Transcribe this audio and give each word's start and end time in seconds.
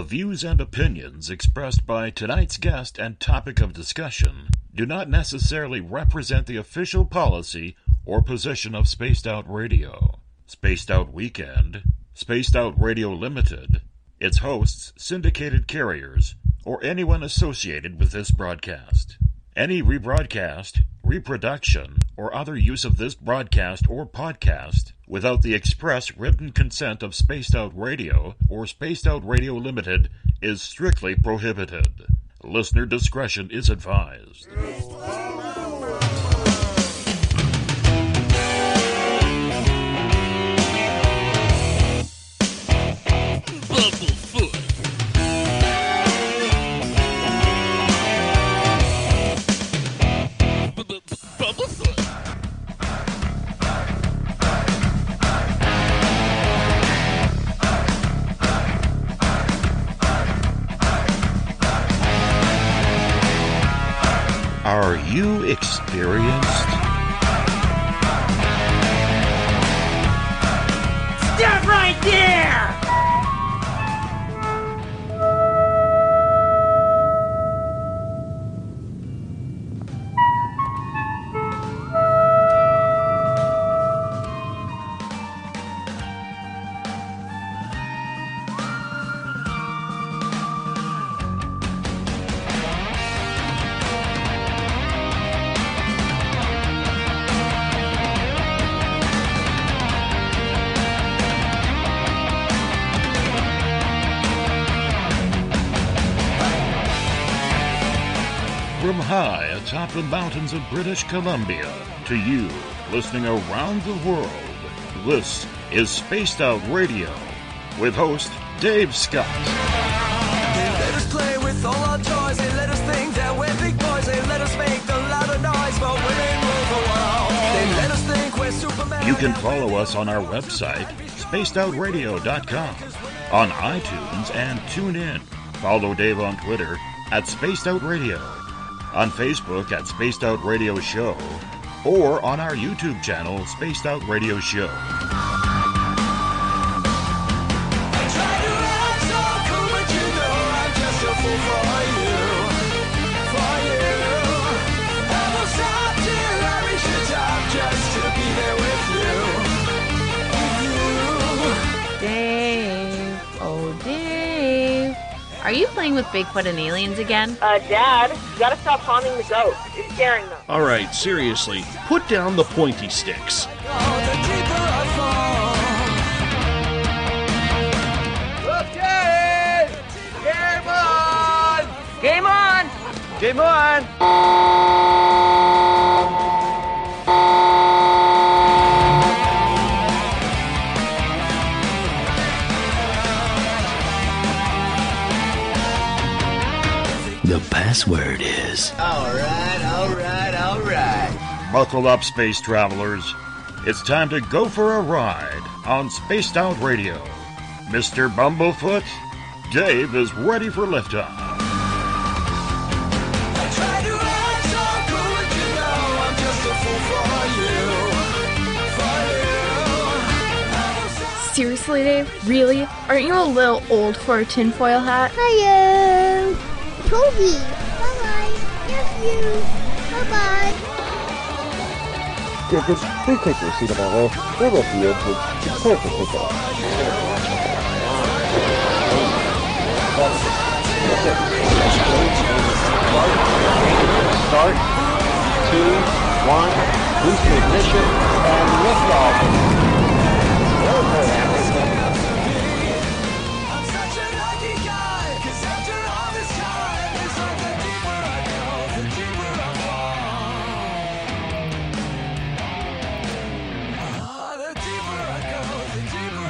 The 0.00 0.06
views 0.06 0.44
and 0.44 0.62
opinions 0.62 1.28
expressed 1.28 1.84
by 1.84 2.08
tonight's 2.08 2.56
guest 2.56 2.98
and 2.98 3.20
topic 3.20 3.60
of 3.60 3.74
discussion 3.74 4.48
do 4.74 4.86
not 4.86 5.10
necessarily 5.10 5.82
represent 5.82 6.46
the 6.46 6.56
official 6.56 7.04
policy 7.04 7.76
or 8.06 8.22
position 8.22 8.74
of 8.74 8.88
Spaced 8.88 9.26
Out 9.26 9.44
Radio, 9.46 10.20
Spaced 10.46 10.90
Out 10.90 11.12
Weekend, 11.12 11.82
Spaced 12.14 12.56
Out 12.56 12.80
Radio 12.80 13.10
Limited, 13.10 13.82
its 14.18 14.38
hosts, 14.38 14.94
syndicated 14.96 15.68
carriers, 15.68 16.34
or 16.64 16.82
anyone 16.82 17.22
associated 17.22 18.00
with 18.00 18.12
this 18.12 18.30
broadcast. 18.30 19.18
Any 19.54 19.82
rebroadcast, 19.82 20.82
reproduction, 21.04 21.98
or 22.16 22.34
other 22.34 22.56
use 22.56 22.84
of 22.84 22.96
this 22.96 23.14
broadcast 23.14 23.88
or 23.88 24.06
podcast 24.06 24.92
without 25.06 25.42
the 25.42 25.54
express 25.54 26.16
written 26.16 26.52
consent 26.52 27.02
of 27.02 27.14
Spaced 27.14 27.54
Out 27.54 27.72
Radio 27.76 28.34
or 28.48 28.66
Spaced 28.66 29.06
Out 29.06 29.26
Radio 29.26 29.54
Limited 29.54 30.08
is 30.40 30.62
strictly 30.62 31.14
prohibited. 31.14 32.06
Listener 32.42 32.86
discretion 32.86 33.50
is 33.50 33.68
advised. 33.68 34.48
The 110.00 110.06
mountains 110.06 110.54
of 110.54 110.62
British 110.70 111.04
Columbia 111.04 111.70
to 112.06 112.16
you 112.16 112.48
listening 112.90 113.26
around 113.26 113.82
the 113.82 114.08
world, 114.08 114.30
this 115.04 115.46
is 115.70 115.90
Spaced 115.90 116.40
Out 116.40 116.62
Radio 116.70 117.12
with 117.78 117.94
host 117.94 118.32
Dave 118.60 118.96
Scott. 118.96 119.26
They 120.54 120.70
let 120.70 120.94
us 120.94 121.12
play 121.12 121.36
with 121.36 121.62
all 121.66 121.74
our 121.74 121.98
toys. 121.98 122.38
They 122.38 122.50
let 122.54 122.70
us 122.70 122.80
think 122.80 123.14
that 123.14 123.38
we're 123.38 123.54
big 123.58 123.78
boys. 123.78 124.06
They 124.06 124.18
let 124.22 124.40
us 124.40 124.56
make 124.56 124.88
lot 124.88 125.28
of 125.28 125.42
noise, 125.42 125.78
but 125.78 125.92
women 125.92 126.34
rule 126.48 126.66
the 126.72 126.82
world. 126.88 127.30
They 127.52 127.66
let 127.76 127.90
us 127.90 128.02
think 128.04 128.38
we're 128.38 128.52
Superman. 128.52 129.06
You 129.06 129.14
can 129.16 129.34
follow 129.34 129.74
us 129.74 129.94
on 129.96 130.08
our 130.08 130.24
website, 130.24 130.86
spacedoutradio.com, 131.20 132.74
on 133.32 133.50
iTunes 133.50 134.34
and 134.34 134.60
TuneIn. 134.60 135.20
Follow 135.56 135.92
Dave 135.92 136.20
on 136.20 136.38
Twitter 136.38 136.78
at 137.12 137.28
Spaced 137.28 137.66
Out 137.66 137.82
Radio, 137.82 138.18
on 138.94 139.10
Facebook 139.10 139.72
at 139.72 139.86
Spaced 139.86 140.24
Out 140.24 140.42
Radio 140.44 140.78
Show, 140.78 141.16
or 141.84 142.24
on 142.24 142.40
our 142.40 142.54
YouTube 142.54 143.02
channel, 143.02 143.44
Spaced 143.46 143.86
Out 143.86 144.06
Radio 144.08 144.38
Show. 144.38 144.68
Are 165.50 165.52
you 165.52 165.66
playing 165.66 165.96
with 165.96 166.06
Bigfoot 166.06 166.46
and 166.46 166.58
aliens 166.60 167.00
again? 167.00 167.36
Uh, 167.42 167.58
Dad, 167.58 168.12
you 168.12 168.38
gotta 168.38 168.56
stop 168.58 168.78
haunting 168.78 169.10
the 169.16 169.24
ghost. 169.24 169.58
It's 169.74 169.92
scaring 169.94 170.24
them. 170.26 170.38
All 170.48 170.60
right, 170.60 170.94
seriously, 170.94 171.64
put 171.88 172.06
down 172.06 172.36
the 172.36 172.44
pointy 172.44 172.88
sticks. 172.88 173.46
The 173.46 173.50
deeper 173.58 174.54
I 174.54 174.86
fall. 174.94 175.50
Okay! 178.60 179.66
Game 180.22 180.68
on! 180.68 181.66
Game 182.00 182.20
on! 182.26 182.70
Game 183.20 183.40
on! 183.40 183.84
Password 197.70 198.20
is 198.20 198.72
Alright, 198.80 199.64
alright, 199.64 200.34
alright. 200.34 201.52
Buckle 201.52 201.86
up, 201.86 202.02
space 202.02 202.40
travelers. 202.40 203.14
It's 203.64 203.80
time 203.84 204.08
to 204.08 204.20
go 204.22 204.48
for 204.48 204.74
a 204.74 204.80
ride 204.80 205.44
on 205.64 205.88
Spaced 205.88 206.36
Out 206.36 206.60
Radio. 206.60 206.96
Mr. 207.68 208.12
Bumblefoot, 208.12 208.82
Dave 209.52 209.94
is 209.94 210.12
ready 210.14 210.50
for 210.50 210.62
liftoff. 210.66 211.14
I 213.38 213.48
try 213.54 213.82
to 213.86 213.94
act 214.02 214.46
so 214.50 214.58
cool, 214.90 215.06
but 215.14 215.30
you 215.38 215.46
know 215.54 215.78
I'm 216.02 216.16
just 216.18 216.42
a 216.50 216.54
fool 216.58 216.80
for 216.90 217.22
you. 217.38 217.62
For 218.74 218.98
you. 221.22 221.34
Seriously, 221.34 221.80
Dave? 221.84 222.10
Really? 222.28 222.66
Aren't 222.88 223.04
you 223.04 223.14
a 223.14 223.22
little 223.22 223.62
old 223.70 223.96
for 223.96 224.18
a 224.18 224.24
tinfoil 224.24 224.80
hat? 224.80 225.12
Hello. 225.14 226.36
Toby. 226.88 227.59
Bye-bye. 229.00 229.08
Love 229.08 229.24
you. 229.24 229.40
Bye-bye. 229.90 230.52
Tickets, 232.50 232.84
please 233.04 233.20
take 233.22 233.40
your 233.40 233.52
seat 233.52 233.70
above 233.70 233.94
all. 233.94 234.08
There 234.38 234.50
will 234.50 234.62
be 234.62 234.86
exits. 234.86 235.24
Prepare 235.40 235.76
for 235.76 235.88
pickup. 235.88 236.32
Start. 244.28 244.56
Two, 245.50 245.72
one, 246.28 246.52
boost 247.02 247.24
ignition, 247.24 247.86
and 248.24 248.48
liftoff. 248.64 249.59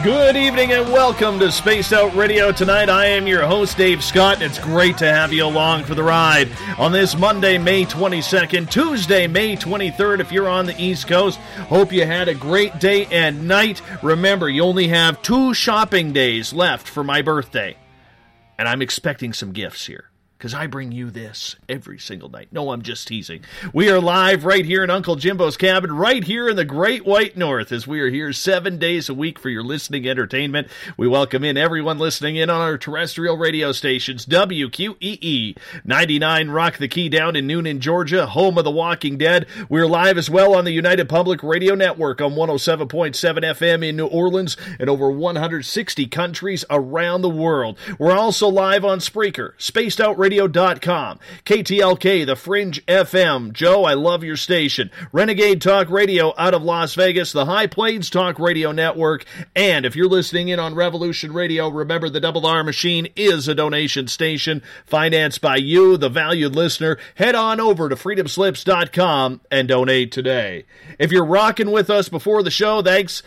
Good 0.03 0.35
evening 0.35 0.73
and 0.73 0.91
welcome 0.91 1.39
to 1.41 1.53
Spaced 1.53 1.93
Out 1.93 2.15
Radio 2.15 2.53
tonight. 2.53 2.89
I 2.89 3.05
am 3.05 3.27
your 3.27 3.43
host, 3.43 3.77
Dave 3.77 4.03
Scott, 4.03 4.41
it's 4.41 4.59
great 4.59 4.97
to 4.99 5.05
have 5.05 5.31
you 5.31 5.45
along 5.45 5.85
for 5.85 5.95
the 5.95 6.03
ride 6.03 6.49
on 6.79 6.91
this 6.91 7.19
Monday, 7.19 7.59
May 7.59 7.85
22nd, 7.85 8.71
Tuesday, 8.71 9.27
May 9.27 9.57
23rd, 9.57 10.21
if 10.21 10.33
you're 10.33 10.49
on 10.49 10.65
the 10.65 10.83
East 10.83 11.07
Coast. 11.07 11.39
Hope 11.69 11.93
you 11.93 12.07
had 12.07 12.29
a 12.29 12.35
great 12.35 12.79
day 12.79 13.05
and 13.07 13.47
night. 13.47 13.83
Remember, 14.03 14.49
you 14.49 14.63
only 14.63 14.89
have 14.89 15.21
two 15.21 15.53
shopping 15.53 16.15
days 16.15 16.55
left 16.55 16.89
for 16.89 17.05
my 17.05 17.21
birthday, 17.21 17.77
and 18.59 18.69
I'm 18.69 18.81
expecting 18.81 19.35
some 19.35 19.53
gifts 19.53 19.87
here. 19.87 20.10
Because 20.41 20.55
I 20.55 20.69
bring 20.69 20.91
you 20.91 21.11
this 21.11 21.55
every 21.69 21.99
single 21.99 22.31
night. 22.31 22.49
No, 22.51 22.73
I'm 22.73 22.81
just 22.81 23.07
teasing. 23.07 23.43
We 23.75 23.91
are 23.91 24.01
live 24.01 24.47
right 24.47 24.65
here 24.65 24.83
in 24.83 24.89
Uncle 24.89 25.17
Jimbo's 25.17 25.59
cabin, 25.59 25.93
right 25.93 26.25
here 26.25 26.49
in 26.49 26.57
the 26.57 26.65
Great 26.65 27.05
White 27.05 27.37
North, 27.37 27.71
as 27.73 27.87
we 27.87 28.01
are 28.01 28.09
here 28.09 28.33
seven 28.33 28.79
days 28.79 29.11
a 29.11 29.15
week 29.15 29.39
for 29.39 29.51
your 29.51 29.63
listening 29.63 30.09
entertainment. 30.09 30.69
We 30.97 31.07
welcome 31.09 31.45
in 31.45 31.59
everyone 31.59 31.99
listening 31.99 32.37
in 32.37 32.49
on 32.49 32.63
our 32.63 32.79
terrestrial 32.79 33.37
radio 33.37 33.73
stations 33.73 34.25
WQEE 34.25 35.59
99 35.85 36.49
Rock 36.49 36.79
the 36.79 36.89
Key 36.89 37.11
down 37.11 37.37
in 37.37 37.47
Newnan, 37.47 37.81
Georgia, 37.81 38.25
home 38.25 38.57
of 38.57 38.65
the 38.65 38.71
Walking 38.71 39.19
Dead. 39.19 39.45
We're 39.69 39.87
live 39.87 40.17
as 40.17 40.31
well 40.31 40.55
on 40.55 40.65
the 40.65 40.73
United 40.73 41.07
Public 41.11 41.43
Radio 41.43 41.75
Network 41.75 42.23
on 42.23 42.33
107.7 42.33 43.11
FM 43.13 43.87
in 43.87 43.95
New 43.95 44.07
Orleans 44.07 44.57
and 44.79 44.89
over 44.89 45.11
160 45.11 46.07
countries 46.07 46.65
around 46.71 47.21
the 47.21 47.29
world. 47.29 47.77
We're 47.99 48.17
also 48.17 48.49
live 48.49 48.87
on 48.87 49.01
Spreaker, 49.01 49.53
Spaced 49.59 50.01
Out 50.01 50.19
Radio 50.19 50.30
Radio.com, 50.31 51.19
KTLK, 51.45 52.25
The 52.25 52.37
Fringe 52.37 52.87
FM. 52.87 53.53
Joe, 53.53 53.85
I 53.85 53.95
love 53.95 54.23
your 54.23 54.37
station. 54.37 54.93
Renegade 55.11 55.61
Talk 55.61 55.91
Radio 55.91 56.33
out 56.39 56.55
of 56.55 56.63
Las 56.63 56.95
Vegas, 56.95 57.33
the 57.33 57.47
High 57.47 57.67
Plains 57.67 58.09
Talk 58.09 58.39
Radio 58.39 58.71
Network. 58.71 59.25
And 59.57 59.85
if 59.85 59.97
you're 59.97 60.07
listening 60.07 60.47
in 60.47 60.61
on 60.61 60.77
Revolution 60.77 61.33
Radio, 61.33 61.69
remember 61.69 62.09
the 62.09 62.21
Double 62.21 62.47
R 62.47 62.63
Machine 62.63 63.09
is 63.17 63.49
a 63.49 63.57
donation 63.57 64.07
station 64.07 64.63
financed 64.87 65.41
by 65.41 65.57
you, 65.57 65.97
the 65.97 66.09
valued 66.09 66.55
listener. 66.55 66.97
Head 67.17 67.35
on 67.35 67.59
over 67.59 67.89
to 67.89 67.97
freedomslips.com 67.97 69.41
and 69.51 69.67
donate 69.67 70.13
today. 70.13 70.65
If 71.01 71.11
you're 71.11 71.25
rocking 71.25 71.73
with 71.73 71.91
us 71.91 72.09
before 72.09 72.45
the 72.45 72.53
show, 72.53 72.83
thanks. 72.83 73.25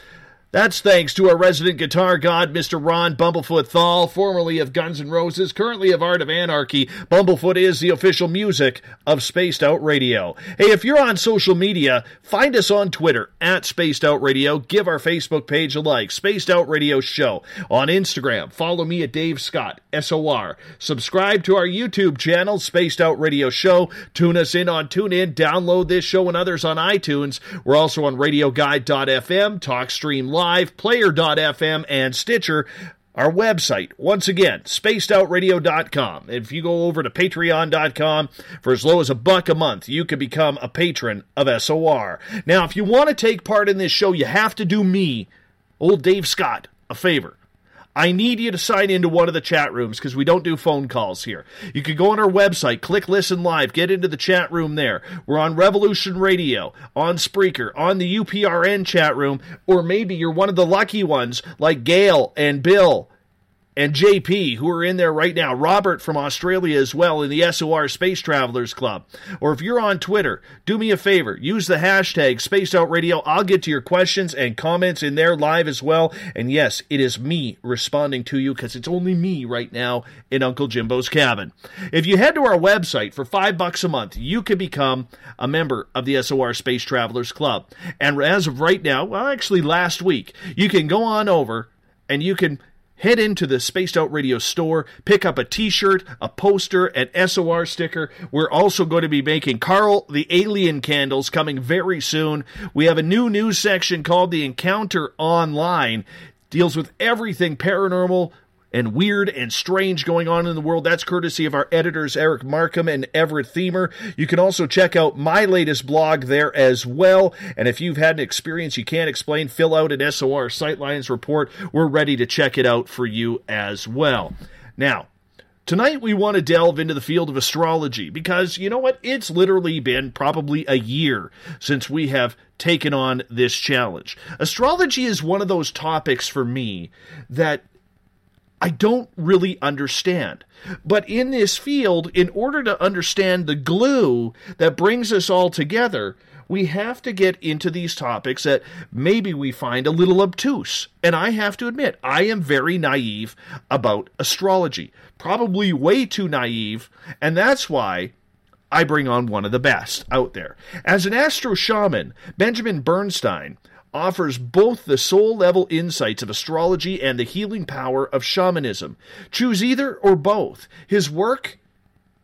That's 0.54 0.82
thanks 0.82 1.16
to 1.16 1.28
our 1.30 1.36
resident 1.36 1.80
guitar 1.80 2.20
god, 2.20 2.54
Mr. 2.54 2.80
Ron 2.80 3.16
Bumblefoot 3.16 3.66
Thal, 3.66 4.08
formerly 4.08 4.60
of 4.60 4.72
Guns 4.72 5.02
N' 5.02 5.10
Roses, 5.10 5.52
currently 5.52 5.90
of 5.92 6.04
Art 6.04 6.22
of 6.22 6.30
Anarchy. 6.30 6.86
Bumblefoot 7.10 7.58
is 7.58 7.80
the 7.80 7.90
official 7.90 8.28
music 8.28 8.84
of 9.08 9.24
Spaced 9.24 9.64
Out 9.64 9.84
Radio. 9.84 10.36
Hey, 10.60 10.66
if 10.66 10.86
you're 10.86 11.02
on 11.02 11.18
social 11.18 11.56
media, 11.56 12.04
find 12.22 12.56
us 12.56 12.70
on 12.70 12.92
Twitter 12.92 13.32
at 13.42 13.66
Spaced 13.66 14.06
Out 14.06 14.22
Radio. 14.22 14.60
Give 14.60 14.88
our 14.88 15.00
Facebook 15.00 15.48
page 15.48 15.76
a 15.76 15.82
like, 15.82 16.12
Spaced 16.12 16.52
Out 16.52 16.70
Radio 16.70 17.02
Show. 17.02 17.42
On 17.72 17.88
Instagram, 17.88 18.54
follow 18.54 18.86
me 18.86 19.02
at 19.02 19.12
Dave 19.12 19.42
Scott, 19.42 19.82
S-O-R. 19.92 20.56
Subscribe 20.78 21.44
to 21.46 21.56
our 21.56 21.66
YouTube 21.66 22.20
channel, 22.20 22.60
Spaced 22.60 23.02
Out 23.02 23.20
Radio 23.20 23.50
Show. 23.50 23.90
Tune 24.14 24.38
us 24.38 24.54
in 24.54 24.70
on 24.70 24.88
TuneIn. 24.88 25.34
Download 25.34 25.88
this 25.88 26.06
show 26.06 26.28
and 26.28 26.38
others 26.38 26.64
on 26.64 26.78
iTunes. 26.78 27.40
We're 27.66 27.76
also 27.76 28.06
on 28.06 28.18
RadioGuide.fm, 28.18 29.60
TalkStream 29.60 30.30
Live, 30.30 30.43
Live, 30.44 30.76
Player.fm, 30.76 31.86
and 31.88 32.14
Stitcher. 32.14 32.66
Our 33.16 33.32
website, 33.32 33.94
once 33.98 34.28
again, 34.28 34.64
spacedoutradio.com. 34.66 36.30
If 36.30 36.52
you 36.52 36.62
go 36.62 36.84
over 36.84 37.02
to 37.02 37.10
patreon.com 37.10 38.28
for 38.62 38.74
as 38.74 38.84
low 38.84 39.00
as 39.00 39.10
a 39.10 39.16
buck 39.16 39.48
a 39.48 39.56
month, 39.56 39.88
you 39.88 40.04
can 40.04 40.20
become 40.20 40.60
a 40.62 40.68
patron 40.68 41.24
of 41.38 41.48
SOR. 41.62 42.20
Now, 42.46 42.66
if 42.66 42.76
you 42.76 42.84
want 42.84 43.08
to 43.08 43.16
take 43.16 43.46
part 43.46 43.70
in 43.70 43.78
this 43.78 43.94
show, 43.94 44.12
you 44.12 44.26
have 44.26 44.54
to 44.56 44.66
do 44.66 44.84
me, 44.84 45.30
old 45.80 46.02
Dave 46.02 46.28
Scott, 46.28 46.68
a 46.90 46.96
favor. 46.96 47.38
I 47.96 48.12
need 48.12 48.40
you 48.40 48.52
to 48.52 48.58
sign 48.58 48.90
into 48.90 49.08
one 49.08 49.28
of 49.28 49.34
the 49.34 49.42
chat 49.42 49.72
rooms 49.72 49.98
because 49.98 50.16
we 50.16 50.26
don't 50.26 50.44
do 50.44 50.58
phone 50.58 50.88
calls 50.88 51.24
here. 51.26 51.46
You 51.74 51.84
can 51.84 51.96
go 51.96 52.12
on 52.12 52.20
our 52.20 52.30
website, 52.30 52.82
click 52.82 53.08
listen 53.08 53.44
live, 53.44 53.74
get 53.74 53.92
into 53.92 54.08
the 54.08 54.18
chat 54.18 54.52
room 54.52 54.76
there. 54.76 55.04
We're 55.26 55.38
on 55.38 55.56
Revolution 55.56 56.18
Radio, 56.18 56.74
on 56.96 57.18
Spreaker, 57.18 57.72
on 57.76 58.00
the 58.00 58.18
UPRN 58.18 58.86
chat 58.86 59.16
room, 59.16 59.42
or 59.68 59.84
maybe 59.84 60.16
you're 60.16 60.32
one 60.32 60.50
of 60.50 60.56
the 60.56 60.66
lucky 60.66 61.04
ones 61.04 61.44
like 61.60 61.84
Gail 61.84 62.34
and 62.36 62.64
Bill 62.64 63.10
and 63.76 63.94
JP, 63.94 64.58
who 64.58 64.70
are 64.70 64.84
in 64.84 64.98
there 64.98 65.14
right 65.14 65.36
now, 65.36 65.54
Robert 65.54 66.02
from 66.02 66.16
Australia 66.16 66.80
as 66.80 66.94
well 66.94 67.22
in 67.22 67.30
the 67.30 67.52
SOR 67.52 67.88
Space 67.88 68.20
Travelers 68.20 68.74
Club. 68.74 69.06
Or 69.42 69.52
if 69.52 69.62
you're 69.62 69.80
on 69.80 70.00
Twitter, 70.00 70.42
do 70.66 70.78
me 70.78 70.92
a 70.92 70.98
favor, 70.98 71.38
use 71.40 71.68
the 71.68 71.78
hashtag 71.78 72.40
Spaced 72.40 72.76
Out 72.76 72.90
Radio. 72.90 73.20
I'll 73.22 73.44
get 73.44 73.64
to 73.64 73.72
your 73.72 73.82
questions 73.82 74.34
and 74.34 74.56
comments 74.56 75.02
in 75.02 75.16
there 75.16 75.36
live 75.36 75.68
as 75.68 75.82
well. 75.82 76.14
And 76.36 76.52
yes, 76.52 76.84
it 76.90 77.00
is 77.00 77.20
me 77.20 77.58
responding 77.64 78.24
to 78.26 78.38
you 78.38 78.54
because 78.54 78.76
it's 78.76 78.88
only 78.88 79.16
me 79.16 79.46
right 79.46 79.72
now 79.72 80.04
in 80.30 80.44
Uncle 80.44 80.68
Jimbo's 80.68 81.10
cabin. 81.10 81.52
If 81.92 82.06
you 82.06 82.18
head 82.18 82.36
to 82.36 82.44
our 82.44 82.58
website 82.58 83.14
for 83.14 83.26
five 83.26 83.58
bucks 83.58 83.84
a 83.84 83.90
month, 83.90 84.16
you 84.16 84.44
can 84.44 84.58
become 84.58 85.08
a 85.40 85.48
member 85.48 85.88
of 85.96 86.06
the 86.06 86.22
SOR 86.22 86.54
Space 86.54 86.84
Travelers 86.84 87.32
Club. 87.32 87.70
And 88.00 88.22
as 88.22 88.46
of 88.46 88.62
right 88.62 88.84
now, 88.84 89.06
well, 89.06 89.28
actually 89.28 89.62
last 89.62 90.02
week, 90.02 90.34
you 90.56 90.70
can 90.70 90.88
go 90.88 91.04
on 91.04 91.28
over 91.28 91.70
and 92.08 92.22
you 92.22 92.36
can 92.36 92.60
head 93.04 93.20
into 93.20 93.46
the 93.46 93.60
Spaced 93.60 93.98
Out 93.98 94.12
Radio 94.14 94.40
store, 94.40 94.86
pick 95.04 95.26
up 95.26 95.38
a 95.38 95.44
t 95.44 95.70
shirt, 95.70 96.06
a 96.22 96.30
poster, 96.30 96.86
an 96.88 97.10
SOR 97.28 97.66
sticker. 97.66 98.10
We're 98.32 98.50
also 98.50 98.86
going 98.86 99.02
to 99.02 99.10
be 99.10 99.22
making 99.22 99.60
Carl 99.60 100.06
the 100.10 100.26
Alien 100.30 100.80
candles 100.80 101.30
coming 101.30 101.60
very 101.60 102.00
soon. 102.00 102.46
We 102.74 102.86
have 102.86 102.98
a 102.98 103.04
new 103.04 103.30
news 103.30 103.60
section 103.60 104.04
called 104.04 104.32
The 104.32 104.46
Encounter 104.46 105.14
Online. 105.18 106.06
Deals 106.50 106.78
with 106.78 106.94
everything 106.98 107.58
paranormal, 107.58 108.32
and 108.74 108.94
weird 108.94 109.30
and 109.30 109.54
strange 109.54 110.04
going 110.04 110.28
on 110.28 110.48
in 110.48 110.56
the 110.56 110.62
world. 110.62 110.84
That's 110.84 111.04
courtesy 111.04 111.46
of 111.46 111.54
our 111.54 111.68
editors, 111.72 112.18
Eric 112.18 112.44
Markham 112.44 112.88
and 112.88 113.08
Everett 113.14 113.48
Themer. 113.48 113.92
You 114.18 114.28
can 114.28 114.40
also 114.40 114.66
check 114.68 114.96
out 114.96 115.18
my 115.18 115.46
latest 115.46 115.86
blog 115.86 116.24
there 116.24 116.54
as 116.56 116.86
well. 116.86 117.34
And 117.56 117.68
if 117.68 117.80
you've 117.80 117.98
had 117.98 118.18
an 118.18 118.24
experience 118.24 118.78
you 118.78 118.86
can't 118.86 119.10
explain, 119.10 119.48
fill 119.48 119.76
out 119.76 119.92
an 119.92 120.12
SOR 120.12 120.50
Sightlines 120.50 121.10
report. 121.10 121.52
We're 121.72 121.88
ready 121.88 122.16
to 122.18 122.26
check 122.26 122.58
it 122.58 122.66
out 122.66 122.90
for 122.90 123.06
you 123.06 123.44
as 123.48 123.88
well. 123.88 124.34
Now, 124.76 125.08
Tonight, 125.66 126.02
we 126.02 126.14
want 126.14 126.36
to 126.36 126.42
delve 126.42 126.78
into 126.78 126.94
the 126.94 127.00
field 127.00 127.30
of 127.30 127.38
astrology 127.38 128.10
because 128.10 128.58
you 128.58 128.70
know 128.70 128.80
what? 128.80 129.00
It's 129.02 129.32
literally 129.32 129.80
been 129.80 130.12
probably 130.12 130.66
a 130.68 130.78
year 130.78 131.32
since 131.58 131.90
we 131.90 132.10
have 132.10 132.36
taken 132.58 132.94
on 132.94 133.24
this 133.30 133.56
challenge. 133.56 134.18
Astrology 134.40 135.06
is 135.06 135.24
one 135.24 135.42
of 135.42 135.48
those 135.48 135.72
topics 135.72 136.28
for 136.28 136.44
me 136.44 136.92
that 137.30 137.64
I 138.64 138.70
don't 138.70 139.10
really 139.18 139.62
understand. 139.62 140.46
But 140.86 141.10
in 141.10 141.32
this 141.32 141.58
field, 141.58 142.10
in 142.14 142.30
order 142.30 142.64
to 142.64 142.82
understand 142.82 143.46
the 143.46 143.56
glue 143.56 144.32
that 144.58 144.78
brings 144.78 145.12
us 145.12 145.30
all 145.30 145.50
together, 145.50 146.16
we 146.48 146.68
have 146.68 147.02
to 147.02 147.12
get 147.12 147.36
into 147.44 147.70
these 147.70 147.94
topics 147.94 148.44
that 148.44 148.64
maybe 148.90 149.34
we 149.34 149.52
find 149.52 149.86
a 149.86 149.92
little 149.92 150.22
obtuse. 150.22 150.88
And 151.04 151.14
I 151.14 151.32
have 151.32 151.58
to 151.58 151.68
admit, 151.68 152.00
I 152.02 152.24
am 152.24 152.42
very 152.42 152.78
naive 152.78 153.36
about 153.70 154.10
astrology. 154.18 154.94
Probably 155.18 155.74
way 155.74 156.06
too 156.06 156.30
naive. 156.30 156.90
And 157.20 157.36
that's 157.36 157.70
why 157.70 158.14
I 158.72 158.86
bring 158.86 159.10
on 159.10 159.26
one 159.26 159.44
of 159.44 159.52
the 159.52 159.60
best 159.60 160.06
out 160.10 160.34
there. 160.34 160.56
As 160.86 161.06
an 161.06 161.14
astro 161.14 161.54
shaman, 161.54 162.14
Benjamin 162.38 162.80
Bernstein 162.80 163.58
offers 163.94 164.38
both 164.38 164.86
the 164.86 164.98
soul 164.98 165.38
level 165.38 165.68
insights 165.70 166.24
of 166.24 166.30
astrology 166.30 167.02
and 167.02 167.20
the 167.20 167.24
healing 167.24 167.66
power 167.66 168.06
of 168.08 168.24
shamanism. 168.24 168.98
Choose 169.32 169.64
either 169.64 169.96
or 169.96 170.16
both. 170.16 170.68
His 170.88 171.10
work 171.10 171.60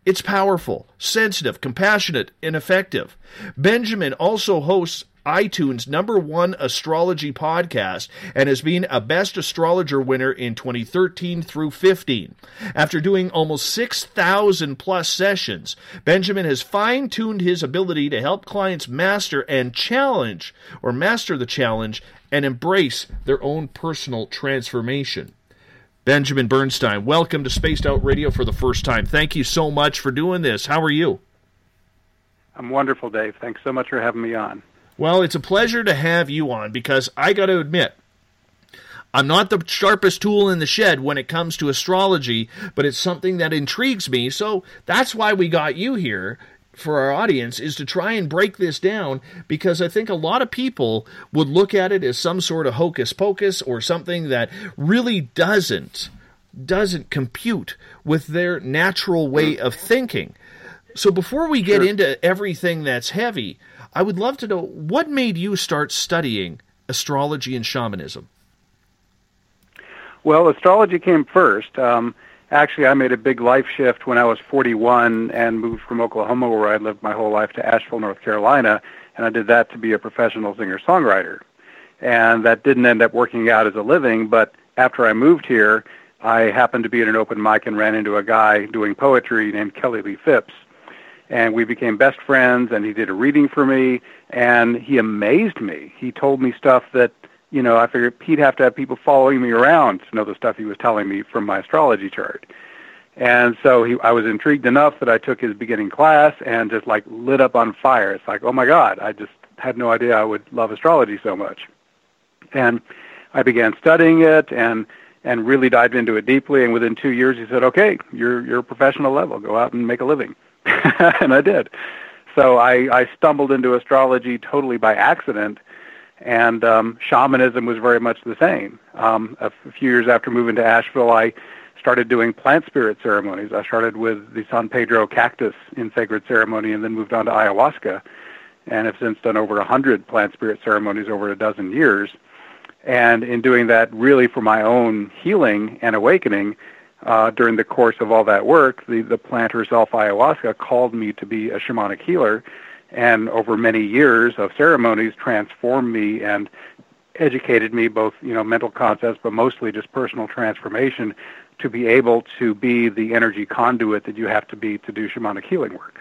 it's 0.06 0.22
powerful, 0.24 0.88
sensitive, 0.98 1.62
compassionate, 1.62 2.32
and 2.42 2.56
effective. 2.56 3.16
Benjamin 3.56 4.14
also 4.14 4.60
hosts 4.60 5.06
iTunes 5.26 5.88
number 5.88 6.18
one 6.18 6.56
astrology 6.60 7.32
podcast 7.32 8.08
and 8.36 8.50
has 8.50 8.62
been 8.62 8.86
a 8.90 9.02
best 9.02 9.38
astrologer 9.38 10.02
winner 10.02 10.32
in 10.32 10.56
2013 10.56 11.42
through 11.42 11.72
15. 11.72 12.36
After 12.76 13.00
doing 13.00 13.30
almost 13.32 13.70
6,000 13.72 14.78
plus 14.78 15.10
sessions, 15.10 15.76
Benjamin 16.06 16.46
has 16.46 16.62
fine 16.62 17.10
tuned 17.10 17.42
his 17.42 17.64
ability 17.64 18.10
to 18.10 18.22
help 18.22 18.46
clients 18.46 18.88
master 18.88 19.42
and 19.42 19.74
challenge 19.74 20.54
or 20.82 20.92
master 20.92 21.38
the 21.38 21.46
challenge 21.46 22.02
and 22.32 22.46
embrace 22.46 23.08
their 23.26 23.42
own 23.44 23.68
personal 23.68 24.28
transformation. 24.28 25.34
Benjamin 26.06 26.48
Bernstein, 26.48 27.06
welcome 27.06 27.44
to 27.44 27.50
Spaced 27.50 27.86
Out 27.86 28.04
Radio 28.04 28.32
for 28.32 28.44
the 28.44 28.54
first 28.54 28.84
time. 28.86 29.06
Thank 29.06 29.36
you 29.36 29.44
so 29.44 29.70
much 29.70 30.00
for 30.00 30.12
doing 30.12 30.42
this. 30.42 30.66
How 30.66 30.82
are 30.82 30.90
you? 30.90 31.20
I'm 32.56 32.70
wonderful, 32.70 33.10
Dave. 33.10 33.36
Thanks 33.40 33.62
so 33.64 33.72
much 33.72 33.90
for 33.90 34.02
having 34.02 34.22
me 34.22 34.34
on. 34.34 34.64
Well, 35.00 35.22
it's 35.22 35.36
a 35.36 35.40
pleasure 35.40 35.84
to 35.86 35.94
have 35.94 36.30
you 36.30 36.52
on 36.52 36.74
because 36.74 37.10
I 37.16 37.32
got 37.32 37.46
to 37.46 37.60
admit, 37.60 37.94
I'm 39.14 39.28
not 39.28 39.50
the 39.50 39.64
sharpest 39.66 40.22
tool 40.22 40.50
in 40.50 40.60
the 40.60 40.66
shed 40.66 41.00
when 41.00 41.18
it 41.18 41.30
comes 41.30 41.56
to 41.58 41.70
astrology, 41.70 42.50
but 42.76 42.86
it's 42.86 42.98
something 42.98 43.38
that 43.38 43.54
intrigues 43.54 44.10
me. 44.10 44.30
So 44.30 44.62
that's 44.86 45.16
why 45.16 45.32
we 45.32 45.48
got 45.48 45.78
you 45.78 45.96
here 45.96 46.38
for 46.74 47.00
our 47.00 47.14
audience 47.14 47.60
is 47.62 47.76
to 47.78 47.86
try 47.86 48.12
and 48.12 48.30
break 48.30 48.58
this 48.58 48.78
down 48.78 49.22
because 49.48 49.82
I 49.82 49.88
think 49.88 50.10
a 50.10 50.16
lot 50.16 50.42
of 50.42 50.52
people 50.52 51.08
would 51.32 51.48
look 51.48 51.74
at 51.74 51.94
it 51.94 52.04
as 52.04 52.18
some 52.18 52.42
sort 52.42 52.68
of 52.68 52.74
hocus 52.76 53.14
pocus 53.14 53.62
or 53.62 53.80
something 53.80 54.28
that 54.30 54.50
really 54.76 55.22
doesn't 55.22 56.10
doesn't 56.66 57.10
compute 57.10 57.78
with 58.04 58.28
their 58.28 58.60
natural 58.60 59.30
way 59.30 59.58
of 59.58 59.76
thinking. 59.76 60.36
So 60.96 61.10
before 61.12 61.48
we 61.48 61.62
get 61.62 61.82
Sure. 61.82 61.90
into 61.90 62.26
everything 62.26 62.84
that's 62.84 63.12
heavy, 63.12 63.60
I 63.94 64.02
would 64.04 64.20
love 64.20 64.38
to 64.38 64.48
know 64.48 64.62
what 64.62 65.10
made 65.10 65.38
you 65.38 65.56
start 65.56 65.92
studying 65.92 66.62
astrology 66.88 67.56
and 67.56 67.66
shamanism. 67.66 68.30
Well, 70.24 70.48
astrology 70.48 71.00
came 71.00 71.26
first. 71.26 71.78
Um, 71.80 72.14
actually, 72.52 72.88
I 72.88 72.94
made 72.94 73.12
a 73.12 73.18
big 73.18 73.40
life 73.40 73.66
shift 73.68 74.06
when 74.06 74.18
I 74.18 74.26
was 74.26 74.40
41 74.40 75.32
and 75.32 75.60
moved 75.60 75.82
from 75.84 76.02
Oklahoma, 76.02 76.50
where 76.50 76.68
I 76.68 76.78
lived 76.78 77.02
my 77.02 77.14
whole 77.14 77.32
life, 77.32 77.54
to 77.54 77.66
Asheville, 77.66 78.00
North 78.00 78.22
Carolina, 78.22 78.82
and 79.16 79.26
I 79.26 79.30
did 79.30 79.48
that 79.48 79.72
to 79.72 79.78
be 79.78 79.94
a 79.94 80.00
professional 80.00 80.56
singer-songwriter. 80.56 81.42
And 82.02 82.46
that 82.46 82.64
didn't 82.64 82.86
end 82.86 83.02
up 83.02 83.14
working 83.14 83.50
out 83.50 83.68
as 83.68 83.76
a 83.76 83.82
living, 83.82 84.28
but 84.28 84.54
after 84.78 85.06
I 85.06 85.14
moved 85.14 85.46
here, 85.46 85.84
I 86.22 86.42
happened 86.42 86.84
to 86.84 86.90
be 86.90 87.02
at 87.02 87.08
an 87.08 87.16
open 87.16 87.42
mic 87.42 87.66
and 87.66 87.78
ran 87.78 87.96
into 87.96 88.18
a 88.18 88.24
guy 88.24 88.66
doing 88.66 88.96
poetry 88.96 89.52
named 89.52 89.76
Kelly 89.76 90.02
Lee 90.02 90.16
Phipps. 90.16 90.54
And 91.30 91.54
we 91.54 91.64
became 91.64 91.96
best 91.98 92.20
friends, 92.22 92.72
and 92.72 92.84
he 92.84 92.94
did 92.94 93.10
a 93.10 93.14
reading 93.14 93.48
for 93.48 93.66
me, 93.66 94.02
and 94.32 94.76
he 94.76 94.98
amazed 94.98 95.62
me. 95.62 95.94
He 95.98 96.12
told 96.12 96.42
me 96.42 96.54
stuff 96.58 96.84
that, 96.94 97.12
you 97.52 97.62
know, 97.62 97.78
I 97.78 97.86
figured 97.86 98.16
he'd 98.24 98.40
have 98.40 98.56
to 98.58 98.64
have 98.64 98.76
people 98.76 98.96
following 98.96 99.42
me 99.42 99.52
around 99.52 100.00
to 100.00 100.16
know 100.16 100.26
the 100.26 100.36
stuff 100.36 100.58
he 100.58 100.66
was 100.66 100.78
telling 100.78 101.08
me 101.08 101.22
from 101.22 101.46
my 101.46 101.60
astrology 101.60 102.10
chart. 102.10 102.48
And 103.16 103.58
so 103.62 103.84
he, 103.84 103.98
I 104.02 104.12
was 104.12 104.26
intrigued 104.26 104.66
enough 104.66 105.00
that 105.00 105.10
I 105.10 105.18
took 105.18 105.42
his 105.42 105.54
beginning 105.54 105.90
class 105.90 106.34
and 106.46 106.72
just 106.72 106.88
like 106.88 107.04
lit 107.08 107.42
up 107.42 107.56
on 107.56 107.74
fire. 107.74 108.14
It's 108.14 108.28
like, 108.28 108.44
oh 108.44 108.54
my 108.54 108.66
God, 108.66 108.98
I 109.00 109.12
just 109.12 109.32
had 109.58 109.78
no 109.78 109.92
idea 109.92 110.16
I 110.16 110.24
would 110.24 110.42
love 110.54 110.72
astrology 110.72 111.20
so 111.22 111.36
much. 111.36 111.68
And 112.54 112.82
I 113.34 113.44
began 113.44 113.76
studying 113.78 114.22
it 114.22 114.52
and 114.52 114.86
and 115.26 115.46
really 115.46 115.70
dived 115.70 115.96
into 115.96 116.16
it 116.16 116.26
deeply. 116.26 116.64
And 116.64 116.72
within 116.72 116.96
two 116.96 117.10
years, 117.10 117.38
he 117.38 117.46
said, 117.48 117.64
"Okay, 117.64 117.98
you're 118.14 118.46
you're 118.46 118.60
a 118.60 118.64
professional 118.64 119.12
level. 119.12 119.38
Go 119.40 119.58
out 119.58 119.74
and 119.74 119.86
make 119.86 120.02
a 120.02 120.06
living." 120.06 120.34
and 121.22 121.34
I 121.34 121.42
did. 121.42 121.70
So 122.36 122.58
I, 122.58 123.02
I 123.02 123.10
stumbled 123.18 123.52
into 123.52 123.76
astrology 123.76 124.38
totally 124.38 124.78
by 124.78 124.96
accident, 124.96 125.60
and 126.20 126.64
um, 126.64 126.98
shamanism 127.02 127.66
was 127.66 127.78
very 127.78 128.00
much 128.00 128.20
the 128.26 128.38
same. 128.40 128.80
Um, 128.94 129.36
a, 129.42 129.46
f- 129.46 129.54
a 129.68 129.72
few 129.72 129.90
years 129.90 130.08
after 130.08 130.30
moving 130.30 130.56
to 130.56 130.66
Asheville, 130.66 131.12
I 131.12 131.34
started 131.80 132.08
doing 132.08 132.34
plant 132.34 132.66
spirit 132.66 132.98
ceremonies. 133.02 133.52
I 133.54 133.64
started 133.64 133.98
with 133.98 134.34
the 134.34 134.46
San 134.52 134.70
Pedro 134.70 135.08
cactus 135.08 135.56
in 135.76 135.92
sacred 135.96 136.24
ceremony, 136.28 136.72
and 136.72 136.84
then 136.84 136.94
moved 136.94 137.14
on 137.14 137.26
to 137.26 137.32
ayahuasca, 137.32 138.02
and 138.68 138.86
have 138.86 138.96
since 139.00 139.18
done 139.24 139.38
over 139.38 139.58
a 139.60 139.66
hundred 139.66 140.06
plant 140.08 140.34
spirit 140.34 140.60
ceremonies 140.64 141.08
over 141.08 141.32
a 141.32 141.38
dozen 141.38 141.72
years. 141.72 142.10
And 142.84 143.24
in 143.24 143.42
doing 143.42 143.68
that, 143.68 143.94
really 143.94 144.28
for 144.28 144.42
my 144.42 144.62
own 144.62 145.12
healing 145.22 145.80
and 145.82 145.96
awakening, 145.96 146.56
uh, 147.04 147.32
during 147.32 147.56
the 147.56 147.64
course 147.64 147.96
of 148.00 148.12
all 148.12 148.24
that 148.26 148.46
work, 148.46 148.86
the, 148.88 149.02
the 149.02 149.18
plant 149.18 149.52
herself, 149.52 149.92
ayahuasca, 149.92 150.58
called 150.58 150.94
me 150.94 151.14
to 151.14 151.26
be 151.26 151.50
a 151.50 151.60
shamanic 151.60 152.02
healer, 152.02 152.44
and 152.92 153.30
over 153.30 153.56
many 153.56 153.82
years 153.82 154.34
of 154.38 154.52
ceremonies, 154.58 155.14
transformed 155.16 155.94
me 155.94 156.24
and 156.24 156.50
educated 157.16 157.74
me 157.74 157.88
both, 157.88 158.14
you 158.22 158.34
know, 158.34 158.44
mental 158.44 158.72
concepts, 158.72 159.20
but 159.22 159.34
mostly 159.34 159.72
just 159.72 159.92
personal 159.92 160.28
transformation 160.28 161.14
to 161.60 161.70
be 161.70 161.88
able 161.88 162.24
to 162.40 162.56
be 162.56 162.90
the 162.90 163.14
energy 163.14 163.46
conduit 163.46 164.06
that 164.06 164.18
you 164.18 164.28
have 164.28 164.48
to 164.48 164.56
be 164.56 164.78
to 164.80 164.92
do 164.92 165.10
shamanic 165.10 165.46
healing 165.46 165.74
work. 165.74 166.00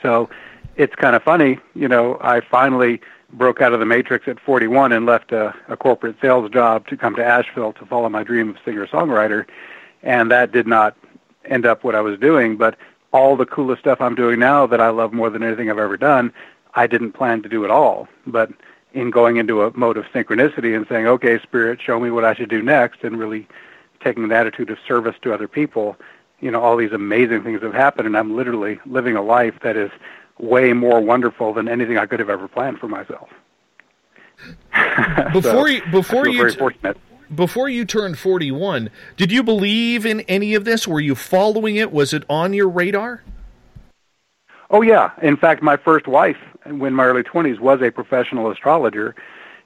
So 0.00 0.28
it's 0.76 0.94
kind 0.94 1.14
of 1.14 1.22
funny, 1.22 1.58
you 1.74 1.86
know, 1.86 2.18
I 2.22 2.40
finally 2.40 3.00
broke 3.32 3.60
out 3.60 3.72
of 3.72 3.80
the 3.80 3.86
matrix 3.86 4.28
at 4.28 4.38
41 4.40 4.92
and 4.92 5.06
left 5.06 5.32
a, 5.32 5.54
a 5.68 5.76
corporate 5.76 6.16
sales 6.20 6.50
job 6.50 6.86
to 6.88 6.96
come 6.96 7.14
to 7.16 7.24
Asheville 7.24 7.72
to 7.74 7.86
follow 7.86 8.08
my 8.08 8.22
dream 8.22 8.50
of 8.50 8.56
singer-songwriter, 8.64 9.46
and 10.02 10.30
that 10.30 10.52
did 10.52 10.66
not 10.66 10.96
end 11.44 11.66
up 11.66 11.84
what 11.84 11.94
I 11.94 12.00
was 12.00 12.18
doing. 12.18 12.56
But 12.56 12.76
all 13.12 13.36
the 13.36 13.46
coolest 13.46 13.80
stuff 13.80 14.00
I'm 14.00 14.14
doing 14.14 14.38
now 14.38 14.66
that 14.66 14.80
I 14.80 14.88
love 14.88 15.12
more 15.12 15.30
than 15.30 15.42
anything 15.42 15.70
I've 15.70 15.78
ever 15.78 15.96
done, 15.96 16.32
I 16.74 16.86
didn't 16.86 17.12
plan 17.12 17.42
to 17.42 17.48
do 17.48 17.64
at 17.64 17.70
all. 17.70 18.08
But 18.26 18.50
in 18.92 19.10
going 19.10 19.36
into 19.36 19.62
a 19.62 19.76
mode 19.76 19.96
of 19.96 20.04
synchronicity 20.06 20.76
and 20.76 20.86
saying, 20.88 21.06
okay, 21.06 21.38
Spirit, 21.40 21.80
show 21.80 21.98
me 21.98 22.10
what 22.10 22.24
I 22.24 22.34
should 22.34 22.50
do 22.50 22.62
next, 22.62 23.02
and 23.02 23.18
really 23.18 23.46
taking 24.02 24.24
an 24.24 24.32
attitude 24.32 24.70
of 24.70 24.78
service 24.86 25.16
to 25.22 25.32
other 25.32 25.48
people, 25.48 25.96
you 26.40 26.50
know, 26.50 26.60
all 26.60 26.76
these 26.76 26.92
amazing 26.92 27.42
things 27.44 27.62
have 27.62 27.72
happened, 27.72 28.06
and 28.06 28.16
I'm 28.16 28.36
literally 28.36 28.80
living 28.84 29.16
a 29.16 29.22
life 29.22 29.54
that 29.62 29.76
is 29.76 29.90
way 30.42 30.72
more 30.74 31.00
wonderful 31.00 31.54
than 31.54 31.68
anything 31.68 31.96
I 31.96 32.04
could 32.04 32.18
have 32.20 32.28
ever 32.28 32.48
planned 32.48 32.78
for 32.78 32.88
myself. 32.88 33.30
Before 35.32 35.42
So, 35.42 35.66
you, 35.66 35.82
before 35.92 36.26
you, 36.28 36.38
very 36.38 36.52
t- 36.52 36.58
fortunate. 36.58 36.96
before 37.34 37.68
you 37.68 37.84
turned 37.84 38.18
forty-one, 38.18 38.90
did 39.16 39.30
you 39.30 39.42
believe 39.44 40.04
in 40.04 40.20
any 40.22 40.54
of 40.54 40.64
this? 40.64 40.86
Were 40.88 41.00
you 41.00 41.14
following 41.14 41.76
it? 41.76 41.92
Was 41.92 42.12
it 42.12 42.24
on 42.28 42.52
your 42.52 42.68
radar? 42.68 43.22
Oh 44.70 44.82
yeah. 44.82 45.12
In 45.22 45.36
fact, 45.36 45.62
my 45.62 45.76
first 45.76 46.08
wife, 46.08 46.38
in 46.66 46.94
my 46.94 47.04
early 47.04 47.22
20s, 47.22 47.60
was 47.60 47.80
a 47.82 47.90
professional 47.92 48.50
astrologer, 48.50 49.14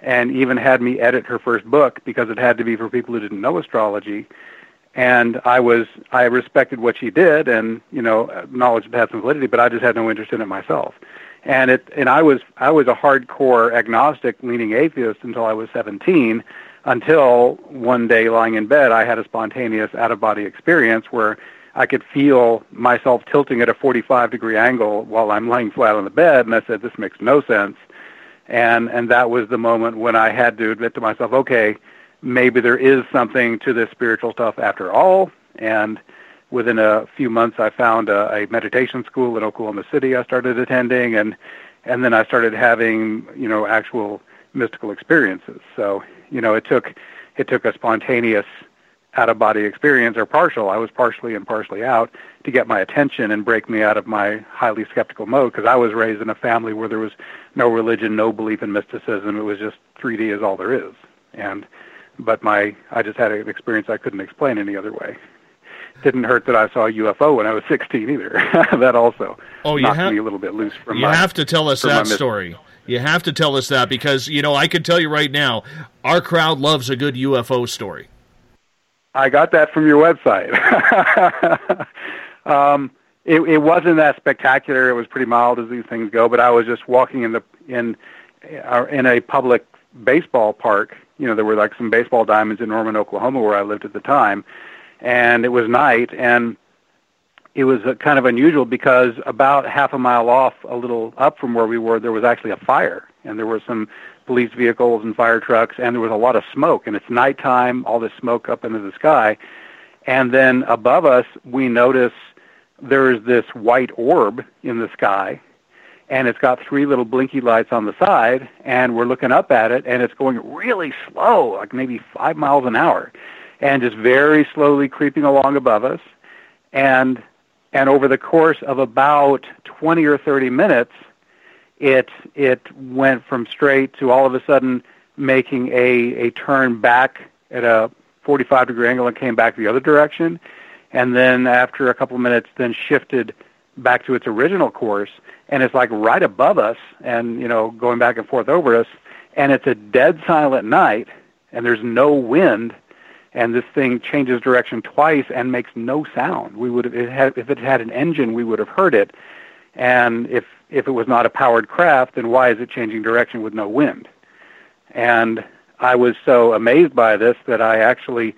and 0.00 0.30
even 0.30 0.56
had 0.58 0.82
me 0.82 1.00
edit 1.00 1.24
her 1.26 1.38
first 1.38 1.64
book 1.64 2.00
because 2.04 2.28
it 2.28 2.38
had 2.38 2.58
to 2.58 2.64
be 2.64 2.76
for 2.76 2.90
people 2.90 3.14
who 3.14 3.20
didn't 3.20 3.40
know 3.40 3.56
astrology. 3.56 4.26
And 4.96 5.42
I 5.44 5.60
was, 5.60 5.86
I 6.10 6.22
respected 6.22 6.80
what 6.80 6.96
she 6.96 7.10
did, 7.10 7.48
and 7.48 7.82
you 7.92 8.00
know, 8.00 8.46
knowledge 8.50 8.88
had 8.92 9.10
some 9.10 9.20
validity, 9.20 9.46
but 9.46 9.60
I 9.60 9.68
just 9.68 9.82
had 9.82 9.94
no 9.94 10.10
interest 10.10 10.32
in 10.32 10.40
it 10.40 10.46
myself. 10.46 10.94
And 11.44 11.70
it, 11.70 11.86
and 11.94 12.08
I 12.08 12.22
was, 12.22 12.40
I 12.56 12.70
was 12.70 12.88
a 12.88 12.94
hardcore 12.94 13.74
agnostic, 13.74 14.36
leaning 14.42 14.72
atheist 14.72 15.20
until 15.22 15.44
I 15.44 15.52
was 15.52 15.68
17. 15.72 16.42
Until 16.86 17.56
one 17.68 18.08
day, 18.08 18.30
lying 18.30 18.54
in 18.54 18.68
bed, 18.68 18.90
I 18.90 19.04
had 19.04 19.18
a 19.18 19.24
spontaneous 19.24 19.94
out-of-body 19.94 20.44
experience 20.44 21.06
where 21.10 21.36
I 21.74 21.84
could 21.84 22.02
feel 22.02 22.64
myself 22.70 23.22
tilting 23.30 23.60
at 23.60 23.68
a 23.68 23.74
45 23.74 24.30
degree 24.30 24.56
angle 24.56 25.04
while 25.04 25.30
I'm 25.30 25.50
laying 25.50 25.70
flat 25.70 25.94
on 25.94 26.04
the 26.04 26.10
bed, 26.10 26.46
and 26.46 26.54
I 26.54 26.62
said, 26.66 26.80
"This 26.80 26.96
makes 26.96 27.20
no 27.20 27.42
sense." 27.42 27.76
And 28.48 28.88
and 28.88 29.10
that 29.10 29.28
was 29.28 29.48
the 29.48 29.58
moment 29.58 29.98
when 29.98 30.16
I 30.16 30.30
had 30.30 30.56
to 30.58 30.70
admit 30.70 30.94
to 30.94 31.00
myself, 31.00 31.32
"Okay, 31.32 31.76
maybe 32.22 32.60
there 32.60 32.76
is 32.76 33.04
something 33.12 33.58
to 33.60 33.72
this 33.72 33.90
spiritual 33.90 34.32
stuff 34.32 34.58
after 34.58 34.92
all." 34.92 35.30
And 35.56 35.98
within 36.50 36.78
a 36.78 37.06
few 37.16 37.30
months, 37.30 37.58
I 37.58 37.70
found 37.70 38.08
a, 38.08 38.32
a 38.32 38.46
meditation 38.48 39.04
school 39.04 39.36
in 39.36 39.44
Oklahoma 39.44 39.84
City. 39.90 40.14
I 40.16 40.24
started 40.24 40.58
attending, 40.58 41.14
and 41.14 41.36
and 41.84 42.04
then 42.04 42.14
I 42.14 42.24
started 42.24 42.52
having 42.52 43.26
you 43.36 43.48
know 43.48 43.66
actual 43.66 44.20
mystical 44.54 44.90
experiences. 44.90 45.60
So 45.74 46.02
you 46.30 46.40
know, 46.40 46.54
it 46.54 46.64
took 46.64 46.94
it 47.36 47.48
took 47.48 47.64
a 47.64 47.72
spontaneous 47.72 48.46
out 49.16 49.28
of 49.28 49.38
body 49.38 49.62
experience 49.62 50.16
or 50.16 50.26
partial 50.26 50.68
i 50.68 50.76
was 50.76 50.90
partially 50.90 51.34
and 51.34 51.46
partially 51.46 51.82
out 51.82 52.10
to 52.44 52.50
get 52.50 52.66
my 52.66 52.80
attention 52.80 53.30
and 53.30 53.44
break 53.44 53.68
me 53.68 53.82
out 53.82 53.96
of 53.96 54.06
my 54.06 54.38
highly 54.50 54.84
skeptical 54.90 55.26
mode 55.26 55.52
because 55.52 55.66
i 55.66 55.74
was 55.74 55.92
raised 55.94 56.20
in 56.20 56.28
a 56.28 56.34
family 56.34 56.72
where 56.72 56.88
there 56.88 56.98
was 56.98 57.12
no 57.54 57.68
religion 57.68 58.14
no 58.14 58.32
belief 58.32 58.62
in 58.62 58.72
mysticism 58.72 59.36
it 59.38 59.42
was 59.42 59.58
just 59.58 59.76
3d 59.98 60.36
is 60.36 60.42
all 60.42 60.56
there 60.56 60.72
is 60.72 60.94
and 61.32 61.66
but 62.18 62.42
my 62.42 62.74
i 62.90 63.02
just 63.02 63.16
had 63.18 63.32
an 63.32 63.48
experience 63.48 63.88
i 63.88 63.96
couldn't 63.96 64.20
explain 64.20 64.58
any 64.58 64.76
other 64.76 64.92
way 64.92 65.16
didn't 66.02 66.24
hurt 66.24 66.44
that 66.46 66.56
i 66.56 66.68
saw 66.70 66.86
a 66.86 66.92
ufo 66.92 67.36
when 67.36 67.46
i 67.46 67.52
was 67.52 67.62
16 67.68 68.08
either 68.10 68.30
that 68.78 68.94
also 68.94 69.38
Oh, 69.64 69.76
you 69.76 69.82
knocked 69.82 69.96
have- 69.96 70.12
me 70.12 70.18
a 70.18 70.22
little 70.22 70.38
bit 70.38 70.54
loose 70.54 70.74
from 70.84 70.96
you 70.96 71.02
my 71.02 71.14
have 71.14 71.34
to 71.34 71.44
tell 71.44 71.68
us 71.68 71.82
that 71.82 72.06
story. 72.06 72.56
You 72.88 73.00
have 73.00 73.24
to 73.24 73.32
tell 73.32 73.56
us 73.56 73.66
that 73.68 73.88
because 73.88 74.28
you 74.28 74.42
know 74.42 74.54
I 74.54 74.68
can 74.68 74.84
tell 74.84 75.00
you 75.00 75.08
right 75.08 75.28
now, 75.32 75.64
our 76.04 76.20
crowd 76.20 76.60
loves 76.60 76.88
a 76.88 76.94
good 76.94 77.16
UFO 77.16 77.68
story. 77.68 78.06
I 79.12 79.28
got 79.28 79.50
that 79.50 79.72
from 79.72 79.88
your 79.88 80.00
website. 80.00 80.52
um, 82.46 82.92
it, 83.24 83.40
it 83.40 83.58
wasn't 83.58 83.96
that 83.96 84.14
spectacular. 84.16 84.88
It 84.88 84.92
was 84.92 85.08
pretty 85.08 85.26
mild 85.26 85.58
as 85.58 85.68
these 85.68 85.84
things 85.88 86.12
go. 86.12 86.28
But 86.28 86.38
I 86.38 86.50
was 86.50 86.64
just 86.64 86.86
walking 86.86 87.22
in 87.24 87.32
the 87.32 87.42
in 87.66 87.96
uh, 88.64 88.86
in 88.88 89.04
a 89.06 89.20
public 89.20 89.66
baseball 90.04 90.52
park. 90.52 90.96
You 91.18 91.26
know, 91.26 91.34
there 91.34 91.44
were 91.44 91.54
like 91.54 91.74
some 91.76 91.90
baseball 91.90 92.24
diamonds 92.24 92.60
in 92.60 92.68
Norman, 92.68 92.96
Oklahoma, 92.96 93.40
where 93.40 93.56
I 93.56 93.62
lived 93.62 93.84
at 93.84 93.92
the 93.92 94.00
time, 94.00 94.44
and 95.00 95.44
it 95.44 95.48
was 95.48 95.68
night, 95.68 96.12
and 96.14 96.56
it 97.54 97.64
was 97.64 97.80
uh, 97.86 97.94
kind 97.94 98.18
of 98.18 98.26
unusual 98.26 98.66
because 98.66 99.14
about 99.24 99.66
half 99.66 99.92
a 99.94 99.98
mile 99.98 100.28
off, 100.28 100.54
a 100.68 100.76
little 100.76 101.14
up 101.16 101.38
from 101.38 101.54
where 101.54 101.66
we 101.66 101.78
were, 101.78 101.98
there 101.98 102.12
was 102.12 102.22
actually 102.22 102.50
a 102.50 102.56
fire, 102.58 103.08
and 103.24 103.38
there 103.38 103.46
were 103.46 103.62
some 103.66 103.88
police 104.26 104.52
vehicles 104.52 105.02
and 105.04 105.16
fire 105.16 105.40
trucks, 105.40 105.76
and 105.78 105.94
there 105.94 106.00
was 106.00 106.10
a 106.10 106.16
lot 106.16 106.36
of 106.36 106.44
smoke. 106.52 106.86
And 106.86 106.94
it's 106.94 107.08
nighttime, 107.08 107.84
all 107.86 107.98
this 107.98 108.12
smoke 108.20 108.48
up 108.48 108.64
into 108.64 108.78
the 108.80 108.92
sky, 108.92 109.38
and 110.06 110.32
then 110.32 110.64
above 110.64 111.06
us, 111.06 111.26
we 111.44 111.68
notice 111.68 112.12
there's 112.80 113.22
this 113.24 113.46
white 113.54 113.90
orb 113.96 114.44
in 114.62 114.78
the 114.78 114.90
sky, 114.92 115.40
and 116.08 116.28
it's 116.28 116.38
got 116.38 116.60
three 116.60 116.86
little 116.86 117.04
blinky 117.04 117.40
lights 117.40 117.72
on 117.72 117.84
the 117.84 117.94
side, 117.98 118.48
and 118.64 118.96
we're 118.96 119.04
looking 119.04 119.32
up 119.32 119.50
at 119.50 119.72
it, 119.72 119.84
and 119.86 120.02
it's 120.02 120.14
going 120.14 120.54
really 120.54 120.92
slow, 121.10 121.54
like 121.54 121.72
maybe 121.72 122.00
five 122.14 122.36
miles 122.36 122.64
an 122.64 122.76
hour, 122.76 123.12
and 123.60 123.82
just 123.82 123.96
very 123.96 124.46
slowly 124.54 124.88
creeping 124.88 125.24
along 125.24 125.56
above 125.56 125.84
us, 125.84 126.00
and 126.72 127.22
and 127.72 127.88
over 127.88 128.08
the 128.08 128.18
course 128.18 128.58
of 128.62 128.78
about 128.78 129.44
20 129.64 130.04
or 130.04 130.16
30 130.16 130.50
minutes, 130.50 130.92
it 131.78 132.08
it 132.34 132.60
went 132.76 133.24
from 133.24 133.46
straight 133.46 133.92
to 133.94 134.10
all 134.10 134.26
of 134.26 134.34
a 134.34 134.42
sudden 134.44 134.82
making 135.16 135.68
a 135.68 136.14
a 136.26 136.30
turn 136.30 136.80
back 136.80 137.30
at 137.50 137.64
a 137.64 137.90
45 138.22 138.68
degree 138.68 138.88
angle 138.88 139.06
and 139.06 139.16
came 139.16 139.34
back 139.34 139.56
the 139.56 139.66
other 139.66 139.80
direction, 139.80 140.38
and 140.92 141.16
then 141.16 141.46
after 141.48 141.90
a 141.90 141.94
couple 141.94 142.14
of 142.14 142.20
minutes, 142.20 142.48
then 142.56 142.72
shifted 142.72 143.34
back 143.76 144.06
to 144.06 144.14
its 144.14 144.26
original 144.26 144.70
course, 144.70 145.10
and 145.48 145.62
it's 145.62 145.74
like 145.74 145.90
right 145.90 146.22
above 146.22 146.58
us, 146.58 146.76
and 147.02 147.40
you 147.40 147.48
know 147.48 147.70
going 147.72 147.98
back 147.98 148.16
and 148.16 148.28
forth 148.28 148.48
over 148.48 148.74
us, 148.74 148.86
and 149.34 149.52
it's 149.52 149.66
a 149.66 149.74
dead 149.74 150.20
silent 150.26 150.66
night, 150.66 151.08
and 151.52 151.64
there's 151.64 151.82
no 151.82 152.12
wind, 152.12 152.74
and 153.32 153.54
this 153.54 153.64
thing 153.74 154.00
changes 154.00 154.40
direction 154.40 154.82
twice 154.82 155.26
and 155.34 155.52
makes 155.52 155.70
no 155.74 156.04
sound. 156.14 156.56
We 156.56 156.70
would 156.70 156.84
have 156.84 156.94
it 156.94 157.08
had, 157.08 157.36
if 157.36 157.50
it 157.50 157.58
had 157.58 157.80
an 157.80 157.90
engine, 157.90 158.32
we 158.32 158.44
would 158.44 158.58
have 158.58 158.68
heard 158.68 158.94
it. 158.94 159.14
And 159.74 160.26
if 160.28 160.44
if 160.70 160.88
it 160.88 160.92
was 160.92 161.06
not 161.06 161.26
a 161.26 161.30
powered 161.30 161.68
craft, 161.68 162.16
then 162.16 162.30
why 162.30 162.50
is 162.50 162.58
it 162.60 162.70
changing 162.70 163.02
direction 163.02 163.42
with 163.42 163.54
no 163.54 163.68
wind? 163.68 164.08
And 164.90 165.44
I 165.78 165.94
was 165.94 166.16
so 166.24 166.54
amazed 166.54 166.94
by 166.94 167.16
this 167.16 167.36
that 167.46 167.60
I 167.60 167.78
actually, 167.78 168.34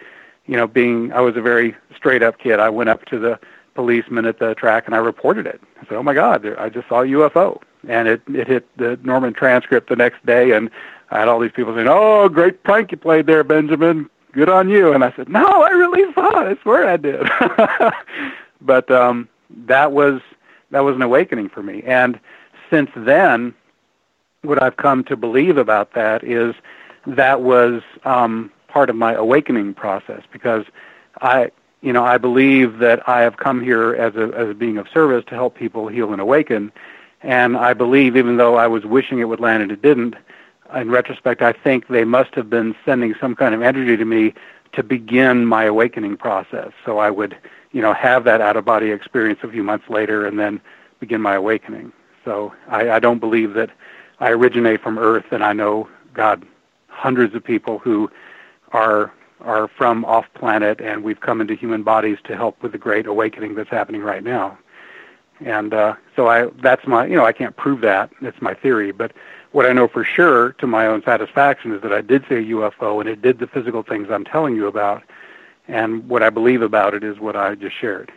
you 0.47 0.57
know, 0.57 0.67
being 0.67 1.13
I 1.13 1.21
was 1.21 1.37
a 1.37 1.41
very 1.41 1.75
straight 1.97 2.23
up 2.23 2.39
kid, 2.39 2.61
I 2.61 2.69
went 2.69 2.91
up 2.91 3.05
to 3.07 3.19
the 3.19 3.39
policeman 3.79 4.25
at 4.27 4.41
the 4.41 4.57
track 4.57 4.87
and 4.87 4.95
I 4.97 4.99
reported 4.99 5.47
it. 5.47 5.61
I 5.81 5.87
said, 5.87 5.99
"Oh 5.99 6.03
my 6.03 6.13
God, 6.13 6.45
I 6.59 6.69
just 6.69 6.89
saw 6.89 7.03
a 7.03 7.07
UFO," 7.07 7.63
and 7.87 8.09
it 8.09 8.21
it 8.35 8.49
hit 8.49 8.67
the 8.77 8.99
Norman 9.05 9.33
transcript 9.33 9.89
the 9.89 9.95
next 9.95 10.27
day, 10.27 10.51
and 10.51 10.69
I 11.13 11.21
had 11.21 11.29
all 11.29 11.39
these 11.39 11.53
people 11.53 11.73
saying, 11.77 11.87
"Oh, 11.89 12.29
great 12.29 12.65
prank 12.65 12.91
you 12.91 12.99
played 12.99 13.27
there, 13.27 13.45
Benjamin. 13.45 14.11
Good 14.33 14.49
on 14.49 14.69
you." 14.69 14.93
And 14.93 15.05
I 15.05 15.13
said, 15.15 15.29
"No, 15.29 15.47
I 15.63 15.71
really 15.71 16.13
saw 16.13 16.41
it. 16.41 16.59
I 16.59 16.63
swear 16.63 16.89
I 16.89 16.97
did." 16.97 17.23
but 18.61 18.91
um, 18.91 19.29
that 19.69 19.93
was 19.93 20.21
that 20.73 20.81
was 20.81 20.97
an 20.97 21.03
awakening 21.03 21.49
for 21.49 21.63
me, 21.63 21.85
and 21.87 22.19
since 22.71 22.91
then, 22.97 23.55
what 24.43 24.61
I've 24.61 24.77
come 24.77 25.05
to 25.05 25.17
believe 25.17 25.57
about 25.57 25.93
that 25.93 26.25
is 26.25 26.53
that 27.07 27.43
was 27.43 27.83
um, 28.05 28.51
part 28.67 28.91
of 28.91 28.97
my 28.97 29.13
awakening 29.15 29.75
process 29.75 30.23
because 30.33 30.65
I, 31.21 31.53
you 31.81 31.93
know, 31.93 32.05
I 32.05 32.19
believe 32.19 32.79
that 32.79 33.09
I 33.09 33.21
have 33.21 33.37
come 33.37 33.63
here 33.63 33.95
as 33.95 34.17
a 34.17 34.33
as 34.37 34.57
being 34.57 34.79
of 34.79 34.89
service 34.89 35.25
to 35.29 35.35
help 35.35 35.55
people 35.55 35.89
heal 35.89 36.13
and 36.13 36.21
awaken, 36.21 36.73
and 37.23 37.57
I 37.57 37.75
believe 37.75 38.17
even 38.17 38.37
though 38.37 38.57
I 38.57 38.67
was 38.67 38.85
wishing 38.85 39.21
it 39.21 39.25
would 39.25 39.41
land 39.41 39.63
and 39.63 39.73
it 39.73 39.83
didn't, 39.83 40.17
in 40.75 40.91
retrospect, 40.91 41.43
I 41.43 41.53
think 41.53 41.89
they 41.89 42.05
must 42.05 42.35
have 42.35 42.51
been 42.51 42.75
sending 42.85 43.15
some 43.21 43.35
kind 43.35 43.55
of 43.55 43.63
energy 43.63 43.97
to 43.97 44.05
me 44.05 44.35
to 44.73 44.83
begin 44.83 45.47
my 45.47 45.65
awakening 45.65 46.17
process. 46.17 46.73
So 46.85 46.99
I 46.99 47.11
would, 47.11 47.37
you 47.73 47.81
know, 47.81 47.95
have 47.95 48.25
that 48.25 48.41
out 48.41 48.57
of 48.57 48.65
body 48.65 48.91
experience 48.91 49.41
a 49.43 49.49
few 49.49 49.63
months 49.63 49.89
later 49.89 50.27
and 50.27 50.39
then 50.39 50.61
begin 51.01 51.23
my 51.23 51.35
awakening. 51.35 51.93
So 52.25 52.53
I, 52.69 52.91
I 52.91 52.99
don't 52.99 53.19
believe 53.19 53.55
that 53.55 53.71
I 54.21 54.31
originate 54.31 54.83
from 54.83 54.99
Earth, 54.99 55.27
and 55.31 55.45
I 55.45 55.53
know 55.53 55.89
God, 56.13 56.45
hundreds 56.89 57.35
of 57.35 57.45
people 57.45 57.79
who 57.79 58.11
are 58.73 59.13
are 59.41 59.69
from 59.69 60.05
off 60.05 60.27
planet, 60.35 60.81
and 60.81 61.05
we've 61.05 61.21
come 61.21 61.41
into 61.41 61.55
human 61.55 61.83
bodies 61.83 62.19
to 62.25 62.37
help 62.37 62.63
with 62.63 62.73
the 62.73 62.79
great 62.79 63.07
awakening 63.07 63.55
that's 63.55 63.71
happening 63.71 64.03
right 64.03 64.25
now. 64.25 64.59
And 65.45 65.73
uh, 65.73 65.95
so 66.17 66.29
I 66.29 66.47
that's 66.63 66.87
my 66.87 67.07
you 67.07 67.17
know 67.17 67.25
I 67.25 67.33
can't 67.33 67.57
prove 67.57 67.81
that 67.83 68.11
it's 68.21 68.43
my 68.43 68.55
theory, 68.55 68.91
but 68.91 69.13
what 69.53 69.67
I 69.67 69.73
know 69.73 69.89
for 69.89 70.05
sure 70.05 70.53
to 70.55 70.67
my 70.67 70.87
own 70.87 71.03
satisfaction 71.03 71.73
is 71.73 71.81
that 71.83 71.93
I 71.93 72.01
did 72.01 72.25
see 72.29 72.35
a 72.35 72.43
UFO 72.43 73.01
and 73.01 73.09
it 73.09 73.23
did 73.23 73.39
the 73.39 73.47
physical 73.47 73.83
things 73.83 74.09
I'm 74.11 74.25
telling 74.25 74.57
you 74.57 74.67
about, 74.67 75.03
and 75.69 76.09
what 76.09 76.23
I 76.23 76.31
believe 76.31 76.63
about 76.63 76.95
it 76.95 77.05
is 77.05 77.19
what 77.19 77.37
I 77.37 77.55
just 77.55 77.79
shared. 77.79 78.13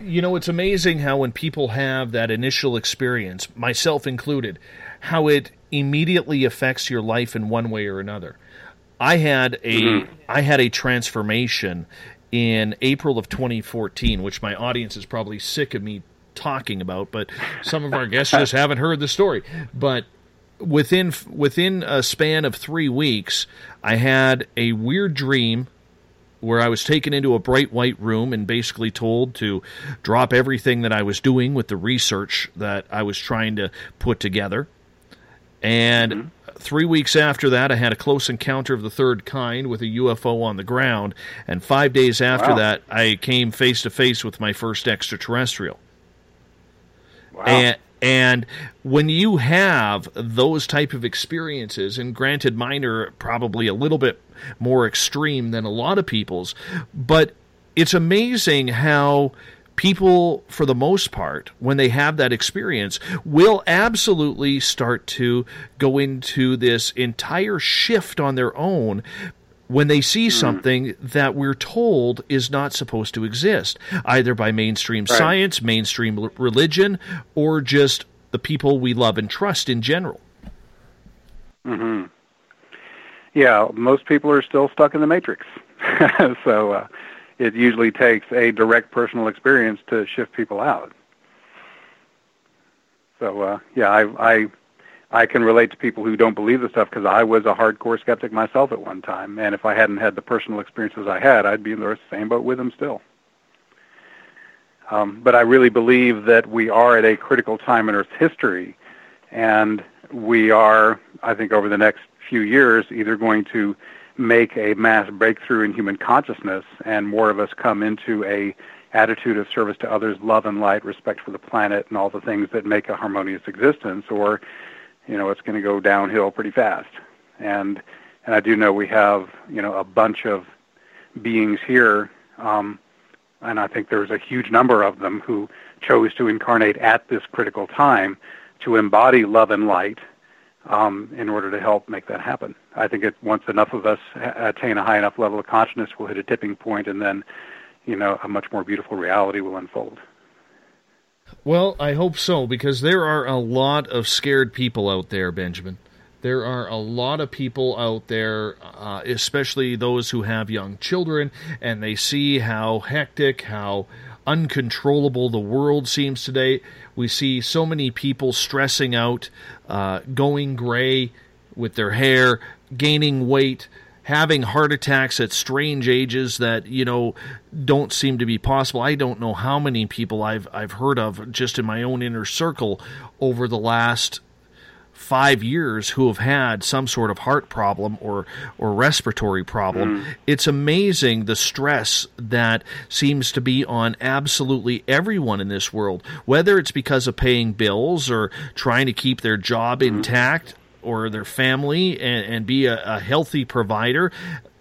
You 0.00 0.22
know, 0.22 0.36
it's 0.36 0.48
amazing 0.48 1.00
how 1.00 1.18
when 1.18 1.32
people 1.32 1.68
have 1.68 2.12
that 2.12 2.30
initial 2.30 2.76
experience, 2.76 3.54
myself 3.54 4.06
included, 4.06 4.58
how 5.00 5.28
it 5.28 5.52
immediately 5.70 6.44
affects 6.44 6.88
your 6.88 7.02
life 7.02 7.36
in 7.36 7.48
one 7.48 7.70
way 7.70 7.86
or 7.86 8.00
another. 8.00 8.36
I 9.00 9.16
had 9.16 9.58
a 9.62 9.80
Mm-hmm. 9.80 10.12
I 10.28 10.40
had 10.40 10.60
a 10.60 10.68
transformation 10.68 11.86
in 12.32 12.74
April 12.80 13.18
of 13.18 13.28
2014, 13.28 14.22
which 14.22 14.40
my 14.42 14.54
audience 14.54 14.96
is 14.96 15.04
probably 15.04 15.38
sick 15.38 15.74
of 15.74 15.82
me 15.82 16.02
talking 16.34 16.80
about, 16.80 17.12
but 17.12 17.30
some 17.62 17.84
of 17.84 17.92
our 17.92 18.06
guests 18.06 18.32
just 18.32 18.52
haven't 18.62 18.78
heard 18.78 19.00
the 19.00 19.08
story. 19.08 19.42
But 19.72 20.06
within 20.58 21.12
within 21.30 21.82
a 21.82 22.02
span 22.02 22.44
of 22.44 22.54
3 22.54 22.88
weeks, 22.88 23.46
I 23.82 23.96
had 23.96 24.46
a 24.56 24.72
weird 24.72 25.14
dream 25.14 25.68
where 26.40 26.60
I 26.60 26.68
was 26.68 26.84
taken 26.84 27.12
into 27.14 27.34
a 27.34 27.38
bright 27.38 27.72
white 27.72 27.98
room 28.00 28.32
and 28.32 28.46
basically 28.46 28.90
told 28.90 29.34
to 29.36 29.62
drop 30.02 30.32
everything 30.32 30.82
that 30.82 30.92
I 30.92 31.02
was 31.02 31.20
doing 31.20 31.54
with 31.54 31.68
the 31.68 31.76
research 31.76 32.50
that 32.54 32.86
I 32.90 33.02
was 33.02 33.18
trying 33.18 33.56
to 33.56 33.70
put 33.98 34.20
together. 34.20 34.68
And 35.64 36.12
mm-hmm. 36.12 36.58
three 36.58 36.84
weeks 36.84 37.16
after 37.16 37.48
that, 37.50 37.72
I 37.72 37.76
had 37.76 37.92
a 37.92 37.96
close 37.96 38.28
encounter 38.28 38.74
of 38.74 38.82
the 38.82 38.90
third 38.90 39.24
kind 39.24 39.68
with 39.68 39.80
a 39.80 39.86
UFO 39.86 40.42
on 40.42 40.56
the 40.56 40.62
ground. 40.62 41.14
And 41.48 41.64
five 41.64 41.92
days 41.92 42.20
after 42.20 42.50
Wow. 42.50 42.56
that, 42.56 42.82
I 42.90 43.18
came 43.20 43.50
face 43.50 43.82
to 43.82 43.90
face 43.90 44.22
with 44.22 44.38
my 44.40 44.52
first 44.52 44.86
extraterrestrial. 44.86 45.80
Wow. 47.32 47.44
And 47.46 47.76
and 48.02 48.44
when 48.82 49.08
you 49.08 49.38
have 49.38 50.10
those 50.14 50.66
type 50.66 50.92
of 50.92 51.06
experiences, 51.06 51.96
and 51.96 52.14
granted, 52.14 52.54
mine 52.54 52.84
are 52.84 53.12
probably 53.12 53.66
a 53.66 53.72
little 53.72 53.96
bit 53.96 54.20
more 54.58 54.86
extreme 54.86 55.52
than 55.52 55.64
a 55.64 55.70
lot 55.70 55.96
of 55.96 56.04
people's, 56.04 56.54
but 56.92 57.32
it's 57.74 57.94
amazing 57.94 58.68
how 58.68 59.32
people, 59.76 60.44
for 60.48 60.66
the 60.66 60.74
most 60.74 61.10
part, 61.10 61.50
when 61.58 61.76
they 61.76 61.88
have 61.88 62.16
that 62.16 62.32
experience, 62.32 63.00
will 63.24 63.62
absolutely 63.66 64.60
start 64.60 65.06
to 65.08 65.44
go 65.78 65.98
into 65.98 66.56
this 66.56 66.90
entire 66.92 67.58
shift 67.58 68.20
on 68.20 68.34
their 68.34 68.56
own 68.56 69.02
when 69.66 69.88
they 69.88 70.00
see 70.00 70.28
something 70.28 70.94
that 71.00 71.34
we're 71.34 71.54
told 71.54 72.22
is 72.28 72.50
not 72.50 72.72
supposed 72.74 73.14
to 73.14 73.24
exist, 73.24 73.78
either 74.04 74.34
by 74.34 74.52
mainstream 74.52 75.04
Right. 75.04 75.16
science, 75.18 75.62
mainstream 75.62 76.30
religion, 76.36 76.98
or 77.34 77.60
just 77.62 78.04
the 78.30 78.38
people 78.38 78.78
we 78.78 78.92
love 78.94 79.16
and 79.16 79.28
trust 79.28 79.68
in 79.68 79.80
general. 79.80 80.20
hmm 81.64 82.04
Yeah, 83.32 83.68
most 83.72 84.04
people 84.04 84.30
are 84.30 84.42
still 84.42 84.68
stuck 84.68 84.94
in 84.94 85.00
the 85.00 85.06
matrix. 85.06 85.46
so 86.44 86.72
uh, 86.72 86.86
it 87.44 87.54
usually 87.54 87.90
takes 87.90 88.30
a 88.32 88.52
direct 88.52 88.90
personal 88.90 89.28
experience 89.28 89.80
to 89.88 90.06
shift 90.06 90.32
people 90.32 90.60
out. 90.60 90.92
So 93.18 93.42
uh, 93.42 93.58
yeah, 93.74 93.90
I, 93.90 94.32
I 94.32 94.46
I 95.10 95.26
can 95.26 95.44
relate 95.44 95.70
to 95.70 95.76
people 95.76 96.04
who 96.04 96.16
don't 96.16 96.34
believe 96.34 96.60
the 96.60 96.68
stuff 96.70 96.90
because 96.90 97.04
I 97.04 97.22
was 97.22 97.44
a 97.44 97.54
hardcore 97.54 98.00
skeptic 98.00 98.32
myself 98.32 98.72
at 98.72 98.80
one 98.80 99.02
time, 99.02 99.38
and 99.38 99.54
if 99.54 99.64
I 99.64 99.74
hadn't 99.74 99.98
had 99.98 100.16
the 100.16 100.22
personal 100.22 100.58
experiences 100.58 101.06
I 101.06 101.20
had, 101.20 101.46
I'd 101.46 101.62
be 101.62 101.72
in 101.72 101.80
the 101.80 101.98
same 102.10 102.28
boat 102.28 102.42
with 102.42 102.58
them 102.58 102.72
still. 102.74 103.00
Um, 104.90 105.20
but 105.22 105.34
I 105.34 105.42
really 105.42 105.70
believe 105.70 106.24
that 106.24 106.48
we 106.48 106.68
are 106.68 106.98
at 106.98 107.04
a 107.04 107.16
critical 107.16 107.58
time 107.58 107.88
in 107.88 107.94
Earth's 107.94 108.10
history, 108.18 108.76
and 109.30 109.84
we 110.12 110.50
are, 110.50 111.00
I 111.22 111.34
think, 111.34 111.52
over 111.52 111.68
the 111.68 111.78
next 111.78 112.00
few 112.28 112.40
years, 112.40 112.84
either 112.90 113.16
going 113.16 113.44
to 113.52 113.76
make 114.16 114.56
a 114.56 114.74
mass 114.74 115.10
breakthrough 115.10 115.64
in 115.64 115.72
human 115.72 115.96
consciousness, 115.96 116.64
and 116.84 117.08
more 117.08 117.30
of 117.30 117.38
us 117.38 117.50
come 117.56 117.82
into 117.82 118.24
a 118.24 118.54
attitude 118.92 119.36
of 119.36 119.48
service 119.52 119.76
to 119.80 119.90
others, 119.90 120.16
love 120.22 120.46
and 120.46 120.60
light, 120.60 120.84
respect 120.84 121.20
for 121.20 121.32
the 121.32 121.38
planet, 121.38 121.86
and 121.88 121.98
all 121.98 122.08
the 122.08 122.20
things 122.20 122.48
that 122.52 122.64
make 122.64 122.88
a 122.88 122.96
harmonious 122.96 123.42
existence, 123.46 124.04
or 124.10 124.40
you 125.08 125.16
know, 125.16 125.30
it's 125.30 125.40
going 125.40 125.56
to 125.56 125.62
go 125.62 125.80
downhill 125.80 126.30
pretty 126.30 126.50
fast. 126.50 126.88
And 127.38 127.82
and 128.26 128.34
I 128.34 128.40
do 128.40 128.56
know 128.56 128.72
we 128.72 128.86
have 128.88 129.28
you 129.50 129.60
know 129.60 129.74
a 129.74 129.84
bunch 129.84 130.24
of 130.26 130.46
beings 131.20 131.60
here, 131.66 132.10
um, 132.38 132.78
and 133.42 133.58
I 133.58 133.66
think 133.66 133.88
there's 133.88 134.10
a 134.10 134.18
huge 134.18 134.50
number 134.50 134.82
of 134.82 135.00
them 135.00 135.20
who 135.20 135.48
chose 135.80 136.14
to 136.14 136.28
incarnate 136.28 136.76
at 136.78 137.08
this 137.08 137.22
critical 137.32 137.66
time 137.66 138.16
to 138.60 138.76
embody 138.76 139.24
love 139.24 139.50
and 139.50 139.66
light 139.66 139.98
um, 140.66 141.10
in 141.16 141.28
order 141.28 141.50
to 141.50 141.60
help 141.60 141.88
make 141.88 142.06
that 142.06 142.20
happen. 142.20 142.54
I 142.74 142.88
think 142.88 143.04
it, 143.04 143.14
once 143.22 143.42
enough 143.48 143.72
of 143.72 143.86
us 143.86 143.98
attain 144.14 144.78
a 144.78 144.84
high 144.84 144.98
enough 144.98 145.18
level 145.18 145.38
of 145.38 145.46
consciousness, 145.46 145.90
we'll 145.98 146.08
hit 146.08 146.18
a 146.18 146.22
tipping 146.22 146.56
point, 146.56 146.86
and 146.86 147.00
then 147.00 147.24
you 147.84 147.96
know 147.96 148.18
a 148.22 148.28
much 148.28 148.50
more 148.52 148.64
beautiful 148.64 148.96
reality 148.96 149.40
will 149.40 149.56
unfold. 149.56 149.98
Well, 151.44 151.76
I 151.80 151.94
hope 151.94 152.16
so, 152.16 152.46
because 152.46 152.80
there 152.80 153.04
are 153.04 153.26
a 153.26 153.38
lot 153.38 153.88
of 153.88 154.08
scared 154.08 154.52
people 154.52 154.88
out 154.88 155.08
there, 155.10 155.32
Benjamin. 155.32 155.78
There 156.20 156.44
are 156.46 156.66
a 156.68 156.76
lot 156.76 157.20
of 157.20 157.30
people 157.30 157.78
out 157.78 158.08
there, 158.08 158.56
uh, 158.62 159.02
especially 159.04 159.76
those 159.76 160.08
who 160.08 160.22
have 160.22 160.48
young 160.48 160.78
children, 160.78 161.30
and 161.60 161.82
they 161.82 161.96
see 161.96 162.38
how 162.38 162.78
hectic, 162.78 163.42
how 163.42 163.86
uncontrollable 164.26 165.28
the 165.30 165.38
world 165.38 165.88
seems 165.88 166.24
today. 166.24 166.60
We 166.96 167.08
see 167.08 167.40
so 167.40 167.66
many 167.66 167.90
people 167.90 168.32
stressing 168.32 168.94
out, 168.94 169.30
uh, 169.68 170.00
going 170.12 170.56
gray 170.56 171.12
with 171.54 171.74
their 171.74 171.92
hair, 171.92 172.40
gaining 172.76 173.28
weight, 173.28 173.68
having 174.04 174.42
heart 174.42 174.72
attacks 174.72 175.18
at 175.18 175.32
strange 175.32 175.88
ages 175.88 176.38
that 176.38 176.66
you 176.66 176.84
know 176.84 177.14
don't 177.64 177.92
seem 177.92 178.18
to 178.18 178.26
be 178.26 178.38
possible. 178.38 178.80
I 178.80 178.94
don't 178.94 179.20
know 179.20 179.34
how 179.34 179.58
many 179.58 179.86
people 179.86 180.22
I've 180.22 180.48
I've 180.52 180.72
heard 180.72 180.98
of 180.98 181.30
just 181.30 181.58
in 181.58 181.64
my 181.64 181.82
own 181.82 182.02
inner 182.02 182.24
circle 182.24 182.80
over 183.20 183.48
the 183.48 183.58
last 183.58 184.20
five 184.94 185.42
years 185.42 185.90
who 185.90 186.06
have 186.06 186.18
had 186.18 186.62
some 186.62 186.86
sort 186.86 187.10
of 187.10 187.18
heart 187.18 187.48
problem 187.48 187.98
or 188.00 188.26
or 188.56 188.72
respiratory 188.72 189.44
problem. 189.44 190.00
Mm. 190.00 190.14
It's 190.26 190.46
amazing 190.46 191.26
the 191.26 191.36
stress 191.36 192.06
that 192.16 192.64
seems 192.88 193.32
to 193.32 193.40
be 193.40 193.64
on 193.64 193.96
absolutely 194.00 194.84
everyone 194.88 195.40
in 195.40 195.48
this 195.48 195.72
world, 195.72 196.02
whether 196.24 196.58
it's 196.58 196.70
because 196.70 197.06
of 197.06 197.16
paying 197.16 197.52
bills 197.52 198.10
or 198.10 198.30
trying 198.54 198.86
to 198.86 198.92
keep 198.92 199.20
their 199.20 199.36
job 199.36 199.80
mm-hmm. 199.80 199.96
intact 199.96 200.54
or 200.82 201.10
their 201.10 201.24
family 201.24 202.00
and, 202.00 202.26
and 202.26 202.46
be 202.46 202.66
a, 202.66 202.80
a 202.84 203.00
healthy 203.00 203.44
provider. 203.44 204.12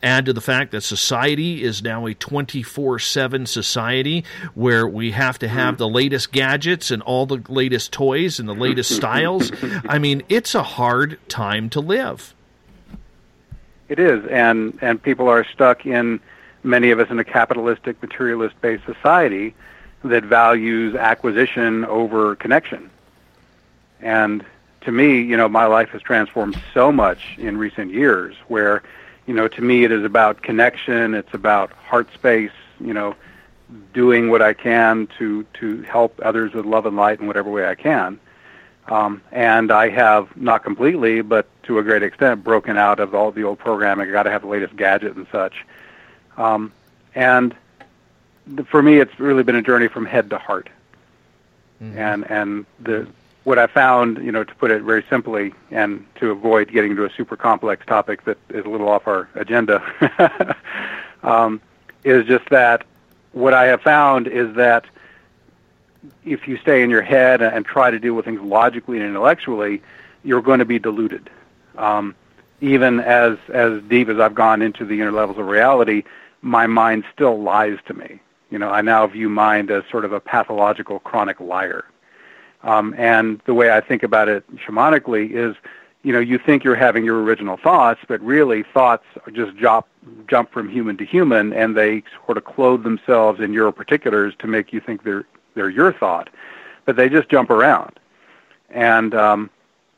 Add 0.03 0.25
to 0.25 0.33
the 0.33 0.41
fact 0.41 0.71
that 0.71 0.81
society 0.81 1.63
is 1.63 1.81
now 1.81 2.05
a 2.05 2.13
24 2.13 2.99
7 2.99 3.45
society 3.45 4.25
where 4.53 4.87
we 4.87 5.11
have 5.11 5.39
to 5.39 5.47
have 5.47 5.75
hmm. 5.75 5.79
the 5.79 5.89
latest 5.89 6.31
gadgets 6.31 6.91
and 6.91 7.01
all 7.01 7.25
the 7.25 7.41
latest 7.47 7.91
toys 7.91 8.39
and 8.39 8.47
the 8.47 8.53
latest 8.53 8.91
styles. 8.95 9.51
I 9.87 9.97
mean, 9.97 10.21
it's 10.29 10.53
a 10.53 10.63
hard 10.63 11.17
time 11.29 11.69
to 11.71 11.79
live. 11.79 12.35
It 13.89 13.99
is, 13.99 14.25
and 14.27 14.77
and 14.81 15.01
people 15.01 15.27
are 15.27 15.45
stuck 15.45 15.85
in 15.85 16.19
many 16.63 16.91
of 16.91 16.99
us 16.99 17.09
in 17.09 17.19
a 17.19 17.23
capitalistic, 17.23 18.01
materialist-based 18.01 18.85
society 18.85 19.53
that 20.03 20.23
values 20.23 20.95
acquisition 20.95 21.85
over 21.85 22.35
connection. 22.35 22.89
And 24.01 24.45
to 24.81 24.91
me, 24.91 25.21
you 25.21 25.37
know, 25.37 25.47
my 25.47 25.65
life 25.65 25.89
has 25.89 26.01
transformed 26.01 26.59
so 26.73 26.91
much 26.91 27.37
in 27.37 27.57
recent 27.57 27.91
years 27.91 28.35
where, 28.47 28.83
you 29.25 29.33
know, 29.33 29.47
to 29.47 29.61
me 29.61 29.83
it 29.83 29.91
is 29.91 30.03
about 30.03 30.41
connection, 30.41 31.13
it's 31.13 31.33
about 31.33 31.71
heart 31.71 32.13
space, 32.13 32.51
you 32.79 32.93
know, 32.93 33.15
doing 33.93 34.29
what 34.29 34.41
I 34.41 34.53
can 34.53 35.07
to 35.19 35.45
to 35.59 35.81
help 35.83 36.19
others 36.23 36.53
with 36.53 36.65
love 36.65 36.85
and 36.85 36.95
light 36.95 37.19
in 37.19 37.27
whatever 37.27 37.49
way 37.49 37.67
I 37.67 37.75
can. 37.75 38.19
Um, 38.87 39.21
and 39.31 39.71
I 39.71 39.89
have 39.89 40.35
not 40.35 40.63
completely, 40.63 41.21
but 41.21 41.47
to 41.63 41.79
a 41.79 41.83
great 41.83 42.03
extent, 42.03 42.43
broken 42.43 42.77
out 42.77 42.99
of 42.99 43.15
all 43.15 43.31
the 43.31 43.43
old 43.43 43.59
programming. 43.59 44.09
I 44.09 44.11
got 44.11 44.23
to 44.23 44.31
have 44.31 44.41
the 44.41 44.49
latest 44.49 44.75
gadget 44.75 45.15
and 45.15 45.25
such. 45.31 45.65
Um, 46.35 46.73
and 47.15 47.55
the, 48.45 48.65
for 48.65 48.81
me, 48.81 48.99
it's 48.99 49.17
really 49.19 49.43
been 49.43 49.55
a 49.55 49.61
journey 49.61 49.87
from 49.87 50.05
head 50.05 50.29
to 50.31 50.37
heart. 50.37 50.69
Mm-hmm. 51.81 51.97
And 51.97 52.31
and 52.31 52.65
the 52.79 53.07
what 53.43 53.59
I 53.59 53.67
found, 53.67 54.17
you 54.19 54.31
know, 54.31 54.43
to 54.43 54.55
put 54.55 54.71
it 54.71 54.83
very 54.83 55.03
simply, 55.09 55.53
and 55.69 56.05
to 56.15 56.31
avoid 56.31 56.71
getting 56.71 56.91
into 56.91 57.05
a 57.05 57.09
super 57.09 57.35
complex 57.35 57.85
topic 57.85 58.23
that 58.25 58.37
is 58.49 58.65
a 58.65 58.69
little 58.69 58.87
off 58.87 59.07
our 59.07 59.27
agenda, 59.35 60.55
um, 61.23 61.61
is 62.03 62.25
just 62.25 62.49
that 62.49 62.85
what 63.33 63.53
I 63.53 63.65
have 63.65 63.81
found 63.81 64.27
is 64.27 64.55
that 64.55 64.85
if 66.25 66.47
you 66.47 66.57
stay 66.57 66.83
in 66.83 66.89
your 66.89 67.01
head 67.01 67.41
and 67.41 67.65
try 67.65 67.91
to 67.91 67.99
deal 67.99 68.13
with 68.13 68.25
things 68.25 68.41
logically 68.41 68.97
and 68.97 69.05
intellectually, 69.05 69.81
you're 70.23 70.41
going 70.41 70.59
to 70.59 70.65
be 70.65 70.79
deluded. 70.79 71.29
Um, 71.77 72.15
even 72.61 72.99
as 73.01 73.37
as 73.49 73.81
deep 73.83 74.07
as 74.07 74.19
I've 74.19 74.35
gone 74.35 74.61
into 74.61 74.85
the 74.85 75.01
inner 75.01 75.11
levels 75.11 75.37
of 75.37 75.47
reality, 75.47 76.03
my 76.41 76.67
mind 76.67 77.03
still 77.13 77.41
lies 77.41 77.77
to 77.87 77.93
me. 77.93 78.21
You 78.51 78.59
know, 78.59 78.69
I 78.69 78.81
now 78.81 79.05
view 79.07 79.29
mind 79.29 79.71
as 79.71 79.83
sort 79.89 80.05
of 80.05 80.13
a 80.13 80.19
pathological, 80.19 80.99
chronic 80.99 81.39
liar. 81.39 81.85
Um, 82.63 82.95
and 82.97 83.41
the 83.45 83.53
way 83.53 83.71
I 83.71 83.81
think 83.81 84.03
about 84.03 84.29
it 84.29 84.43
shamanically 84.55 85.31
is, 85.31 85.55
you 86.03 86.11
know, 86.11 86.19
you 86.19 86.37
think 86.37 86.63
you're 86.63 86.75
having 86.75 87.05
your 87.05 87.21
original 87.21 87.57
thoughts, 87.57 88.01
but 88.07 88.21
really 88.21 88.63
thoughts 88.73 89.05
just 89.31 89.55
jump 89.55 89.85
jump 90.27 90.51
from 90.51 90.69
human 90.69 90.97
to 90.97 91.05
human, 91.05 91.53
and 91.53 91.77
they 91.77 92.03
sort 92.25 92.37
of 92.37 92.43
clothe 92.43 92.83
themselves 92.83 93.39
in 93.39 93.53
your 93.53 93.71
particulars 93.71 94.33
to 94.39 94.47
make 94.47 94.73
you 94.73 94.79
think 94.79 95.03
they're 95.03 95.25
they're 95.55 95.69
your 95.69 95.93
thought, 95.93 96.29
but 96.85 96.95
they 96.95 97.09
just 97.09 97.29
jump 97.29 97.49
around. 97.49 97.99
And 98.69 99.13
um, 99.13 99.49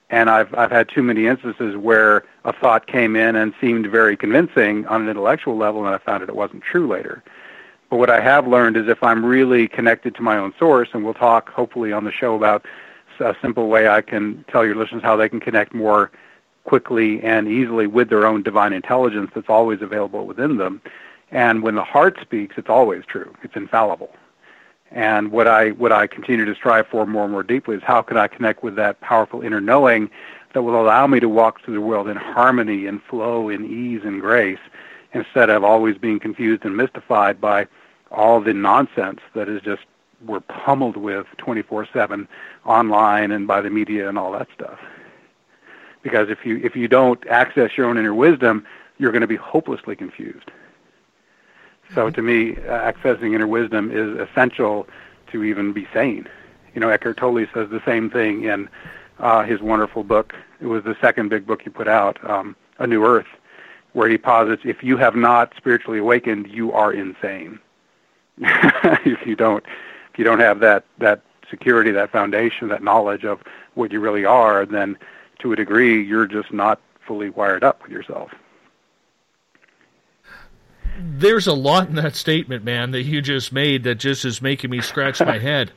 and 0.10 0.30
I've 0.30 0.54
I've 0.54 0.72
had 0.72 0.90
too 0.90 1.02
many 1.02 1.28
instances 1.28 1.76
where 1.76 2.24
a 2.44 2.54
thought 2.54 2.88
came 2.88 3.16
in 3.16 3.36
and 3.36 3.54
seemed 3.60 3.88
very 3.88 4.16
convincing 4.16 4.86
on 4.88 5.04
an 5.04 5.10
intellectual 5.10 5.58
level, 5.58 5.86
and 5.86 5.94
I 5.94 5.98
found 5.98 6.22
that 6.22 6.30
it 6.30 6.36
wasn't 6.36 6.64
true 6.64 6.88
later. 6.88 7.24
But 7.90 7.98
what 7.98 8.10
I 8.10 8.20
have 8.20 8.48
learned 8.48 8.78
is 8.78 8.88
if 8.88 9.04
I'm 9.04 9.26
really 9.26 9.68
connected 9.68 10.16
to 10.16 10.22
my 10.22 10.38
own 10.38 10.54
source, 10.58 10.90
and 10.94 11.04
we'll 11.04 11.14
talk 11.14 11.50
hopefully 11.50 11.92
on 11.92 12.04
the 12.04 12.12
show 12.12 12.36
about 12.36 12.66
a 13.20 13.36
simple 13.42 13.68
way 13.68 13.88
I 13.88 14.02
can 14.02 14.44
tell 14.50 14.66
your 14.66 14.76
listeners 14.76 15.04
how 15.04 15.16
they 15.16 15.30
can 15.30 15.40
connect 15.40 15.74
more 15.74 16.12
quickly 16.66 17.22
and 17.22 17.48
easily 17.48 17.88
with 17.88 18.10
their 18.10 18.26
own 18.26 18.44
divine 18.44 18.74
intelligence 18.74 19.32
that's 19.34 19.50
always 19.50 19.82
available 19.82 20.26
within 20.26 20.58
them. 20.58 20.82
And 21.32 21.64
when 21.64 21.76
the 21.76 21.84
heart 21.84 22.18
speaks, 22.22 22.56
it's 22.58 22.70
always 22.70 23.06
true. 23.06 23.34
It's 23.44 23.56
infallible. 23.56 24.14
And 24.92 25.32
what 25.32 25.48
I 25.48 25.72
what 25.72 25.92
I 25.92 26.08
continue 26.08 26.46
to 26.46 26.56
strive 26.56 26.88
for 26.88 27.06
more 27.06 27.24
and 27.24 27.32
more 27.32 27.44
deeply 27.44 27.76
is 27.76 27.84
how 27.84 28.02
can 28.02 28.18
I 28.18 28.28
connect 28.28 28.64
with 28.64 28.76
that 28.76 29.02
powerful 29.02 29.42
inner 29.42 29.60
knowing 29.60 30.10
that 30.54 30.62
will 30.62 30.80
allow 30.80 31.06
me 31.08 31.20
to 31.20 31.28
walk 31.28 31.62
through 31.62 31.74
the 31.74 31.82
world 31.82 32.08
in 32.08 32.18
harmony 32.18 32.86
and 32.86 33.02
flow 33.04 33.50
in 33.50 33.66
ease 33.66 34.02
and 34.06 34.22
grace 34.22 34.60
instead 35.16 35.50
of 35.50 35.64
always 35.64 35.98
being 35.98 36.20
confused 36.20 36.66
and 36.66 36.76
mystified 36.78 37.42
by 37.42 37.66
all 38.12 38.40
the 38.42 38.54
nonsense 38.54 39.22
that 39.34 39.50
is 39.50 39.62
just 39.62 39.82
we're 40.26 40.42
pummeled 40.42 40.98
with 40.98 41.26
24/7 41.38 42.28
online 42.66 43.32
and 43.32 43.48
by 43.48 43.62
the 43.62 43.70
media 43.70 44.08
and 44.08 44.18
all 44.18 44.32
that 44.34 44.48
stuff. 44.54 44.80
Because 46.04 46.30
if 46.30 46.46
you 46.46 46.58
if 46.58 46.76
you 46.76 46.88
don't 46.88 47.26
access 47.28 47.78
your 47.78 47.88
own 47.88 47.98
inner 47.98 48.14
wisdom, 48.14 48.66
you're 48.98 49.12
going 49.12 49.22
to 49.22 49.28
be 49.28 49.36
hopelessly 49.36 49.96
confused. 49.96 50.52
So 51.94 52.10
to 52.10 52.22
me, 52.22 52.54
accessing 52.54 53.36
inner 53.36 53.48
wisdom 53.48 53.92
is 53.92 54.28
essential 54.28 54.88
to 55.32 55.44
even 55.44 55.72
be 55.72 55.88
sane. 55.94 56.28
You 56.74 56.82
know, 56.82 56.90
Eckhart 56.90 57.18
Tolle 57.18 57.46
says 57.54 57.70
the 57.70 57.82
same 57.86 58.10
thing 58.10 58.44
in 58.44 58.68
uh, 59.20 59.44
his 59.44 59.62
wonderful 59.62 60.04
book. 60.04 60.34
It 60.60 60.68
was 60.68 60.84
the 60.84 60.98
second 61.00 61.30
big 61.30 61.46
book 61.46 61.62
he 61.62 61.70
put 61.70 61.88
out, 61.88 62.18
um, 62.30 62.56
A 62.80 62.88
New 62.88 63.06
Earth, 63.06 63.28
where 63.96 64.10
he 64.10 64.18
posits 64.18 64.62
if 64.66 64.84
you 64.84 64.98
have 64.98 65.16
not 65.16 65.54
spiritually 65.56 66.00
awakened, 66.00 66.48
you 66.48 66.72
are 66.74 66.92
insane. 66.94 67.60
if 68.38 69.26
you 69.26 69.36
don't, 69.36 69.64
if 70.12 70.20
you 70.20 70.26
don't 70.26 70.42
have 70.42 70.60
that 70.60 70.84
that 71.00 71.22
security, 71.50 71.92
that 71.92 72.12
foundation, 72.12 72.68
that 72.68 72.84
knowledge 72.84 73.24
of 73.24 73.42
what 73.76 73.92
you 73.92 74.00
really 74.00 74.26
are, 74.26 74.66
then 74.66 74.98
to 75.40 75.54
a 75.54 75.56
degree, 75.56 76.04
you're 76.04 76.28
just 76.28 76.52
not 76.52 76.82
fully 77.08 77.30
wired 77.30 77.64
up 77.64 77.82
with 77.84 77.92
yourself 77.92 78.32
there's 80.98 81.48
a 81.48 81.54
lot 81.54 81.90
in 81.90 81.96
that 81.96 82.16
statement, 82.16 82.64
man, 82.64 82.92
that 82.92 83.04
you 83.04 83.22
just 83.22 83.52
made 83.52 83.84
that 83.84 83.96
just 83.96 84.26
is 84.26 84.42
making 84.42 84.70
me 84.70 84.82
scratch 84.82 85.20
my 85.20 85.40
head. 85.40 85.72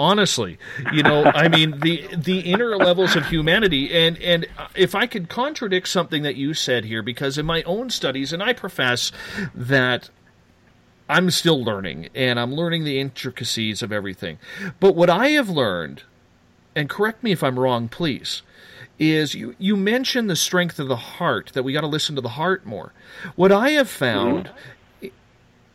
Honestly, 0.00 0.58
you 0.92 1.02
know, 1.02 1.24
I 1.26 1.48
mean 1.48 1.78
the 1.80 2.08
the 2.16 2.40
inner 2.40 2.76
levels 2.76 3.14
of 3.14 3.26
humanity, 3.26 3.92
and 3.92 4.18
and 4.20 4.46
if 4.74 4.94
I 4.94 5.06
could 5.06 5.28
contradict 5.28 5.86
something 5.88 6.22
that 6.22 6.34
you 6.34 6.54
said 6.54 6.84
here, 6.86 7.02
because 7.02 7.38
in 7.38 7.46
my 7.46 7.62
own 7.62 7.90
studies, 7.90 8.32
and 8.32 8.42
I 8.42 8.52
profess 8.52 9.12
that 9.54 10.10
I'm 11.08 11.30
still 11.30 11.62
learning, 11.62 12.08
and 12.14 12.40
I'm 12.40 12.54
learning 12.54 12.84
the 12.84 12.98
intricacies 12.98 13.82
of 13.82 13.92
everything. 13.92 14.38
But 14.80 14.96
what 14.96 15.10
I 15.10 15.28
have 15.28 15.50
learned, 15.50 16.04
and 16.74 16.88
correct 16.88 17.22
me 17.22 17.32
if 17.32 17.42
I'm 17.42 17.58
wrong, 17.58 17.88
please, 17.88 18.42
is 18.98 19.34
you, 19.34 19.54
you 19.58 19.76
mentioned 19.76 20.30
the 20.30 20.36
strength 20.36 20.78
of 20.78 20.88
the 20.88 20.96
heart, 20.96 21.50
that 21.54 21.64
we 21.64 21.72
got 21.72 21.82
to 21.82 21.86
listen 21.86 22.14
to 22.14 22.20
the 22.20 22.30
heart 22.30 22.64
more. 22.64 22.92
What 23.36 23.52
I 23.52 23.70
have 23.70 23.90
found 23.90 24.46
mm-hmm. 24.46 24.56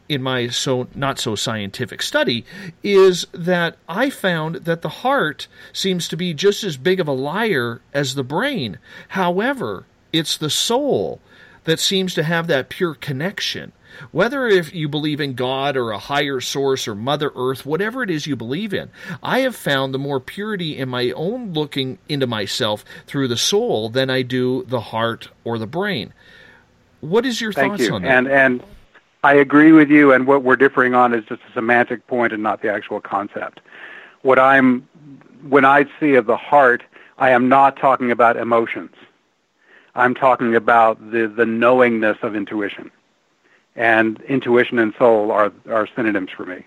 In 0.10 0.22
my 0.22 0.48
so 0.48 0.88
not 0.96 1.20
so 1.20 1.36
scientific 1.36 2.02
study 2.02 2.46
is 2.84 3.28
that 3.34 3.78
I 3.88 4.10
found 4.10 4.56
that 4.56 4.82
the 4.82 4.89
heart 4.89 5.48
seems 5.74 6.08
to 6.08 6.17
be 6.17 6.34
just 6.34 6.63
as 6.63 6.78
big 6.78 7.00
of 7.00 7.08
a 7.08 7.13
liar 7.13 7.82
as 7.93 8.15
the 8.15 8.24
brain. 8.24 8.80
However, 9.10 9.86
it's 10.13 10.38
the 10.38 10.50
soul 10.50 11.20
that 11.65 11.80
seems 11.80 12.13
to 12.13 12.24
have 12.24 12.48
that 12.48 12.70
pure 12.70 12.96
connection. 12.96 13.74
Whether 14.12 14.48
if 14.48 14.74
you 14.74 14.88
believe 14.88 15.20
in 15.20 15.34
God 15.34 15.76
or 15.76 15.91
a 15.91 15.98
higher 15.98 16.39
source 16.39 16.88
or 16.88 16.96
Mother 16.96 17.32
Earth, 17.36 17.65
whatever 17.65 18.04
it 18.04 18.10
is 18.10 18.28
you 18.28 18.36
believe 18.36 18.74
in, 18.74 18.89
I 19.24 19.39
have 19.39 19.56
found 19.56 19.93
the 19.93 20.00
more 20.00 20.20
purity 20.20 20.78
in 20.78 20.88
my 20.89 21.12
own 21.12 21.54
looking 21.54 21.98
into 22.08 22.28
myself 22.28 22.86
through 23.08 23.28
the 23.28 23.38
soul 23.38 23.89
than 23.89 24.10
I 24.10 24.22
do 24.22 24.63
the 24.63 24.80
heart 24.80 25.30
or 25.43 25.58
the 25.58 25.67
brain. 25.67 26.13
What 27.02 27.26
is 27.26 27.41
your 27.41 27.54
Thank 27.54 27.74
thoughts 27.74 27.84
you. 27.84 27.96
on 27.96 28.02
that? 28.04 28.17
And 28.17 28.28
and 28.28 28.63
I 29.23 29.34
agree 29.34 29.71
with 29.71 29.89
you. 29.89 30.13
And 30.13 30.27
what 30.27 30.43
we're 30.43 30.56
differing 30.56 30.93
on 30.93 31.13
is 31.13 31.25
just 31.25 31.41
a 31.49 31.53
semantic 31.53 32.06
point 32.08 32.34
and 32.34 32.43
not 32.43 32.62
the 32.62 32.71
actual 32.71 33.01
concept. 33.01 33.60
What 34.21 34.39
I'm 34.39 34.88
when 35.47 35.65
I 35.65 35.86
see 35.99 36.15
of 36.15 36.25
the 36.25 36.38
heart, 36.38 36.84
I 37.17 37.32
am 37.32 37.49
not 37.49 37.77
talking 37.77 38.12
about 38.12 38.38
emotions. 38.38 38.91
I'm 39.95 40.13
talking 40.13 40.56
about 40.56 41.12
the 41.12 41.27
the 41.27 41.45
knowingness 41.45 42.17
of 42.21 42.36
intuition 42.36 42.91
and 43.75 44.19
intuition 44.23 44.80
and 44.80 44.93
soul 44.97 45.32
are 45.32 45.51
are 45.69 45.88
synonyms 45.95 46.32
for 46.32 46.45
me. 46.45 46.65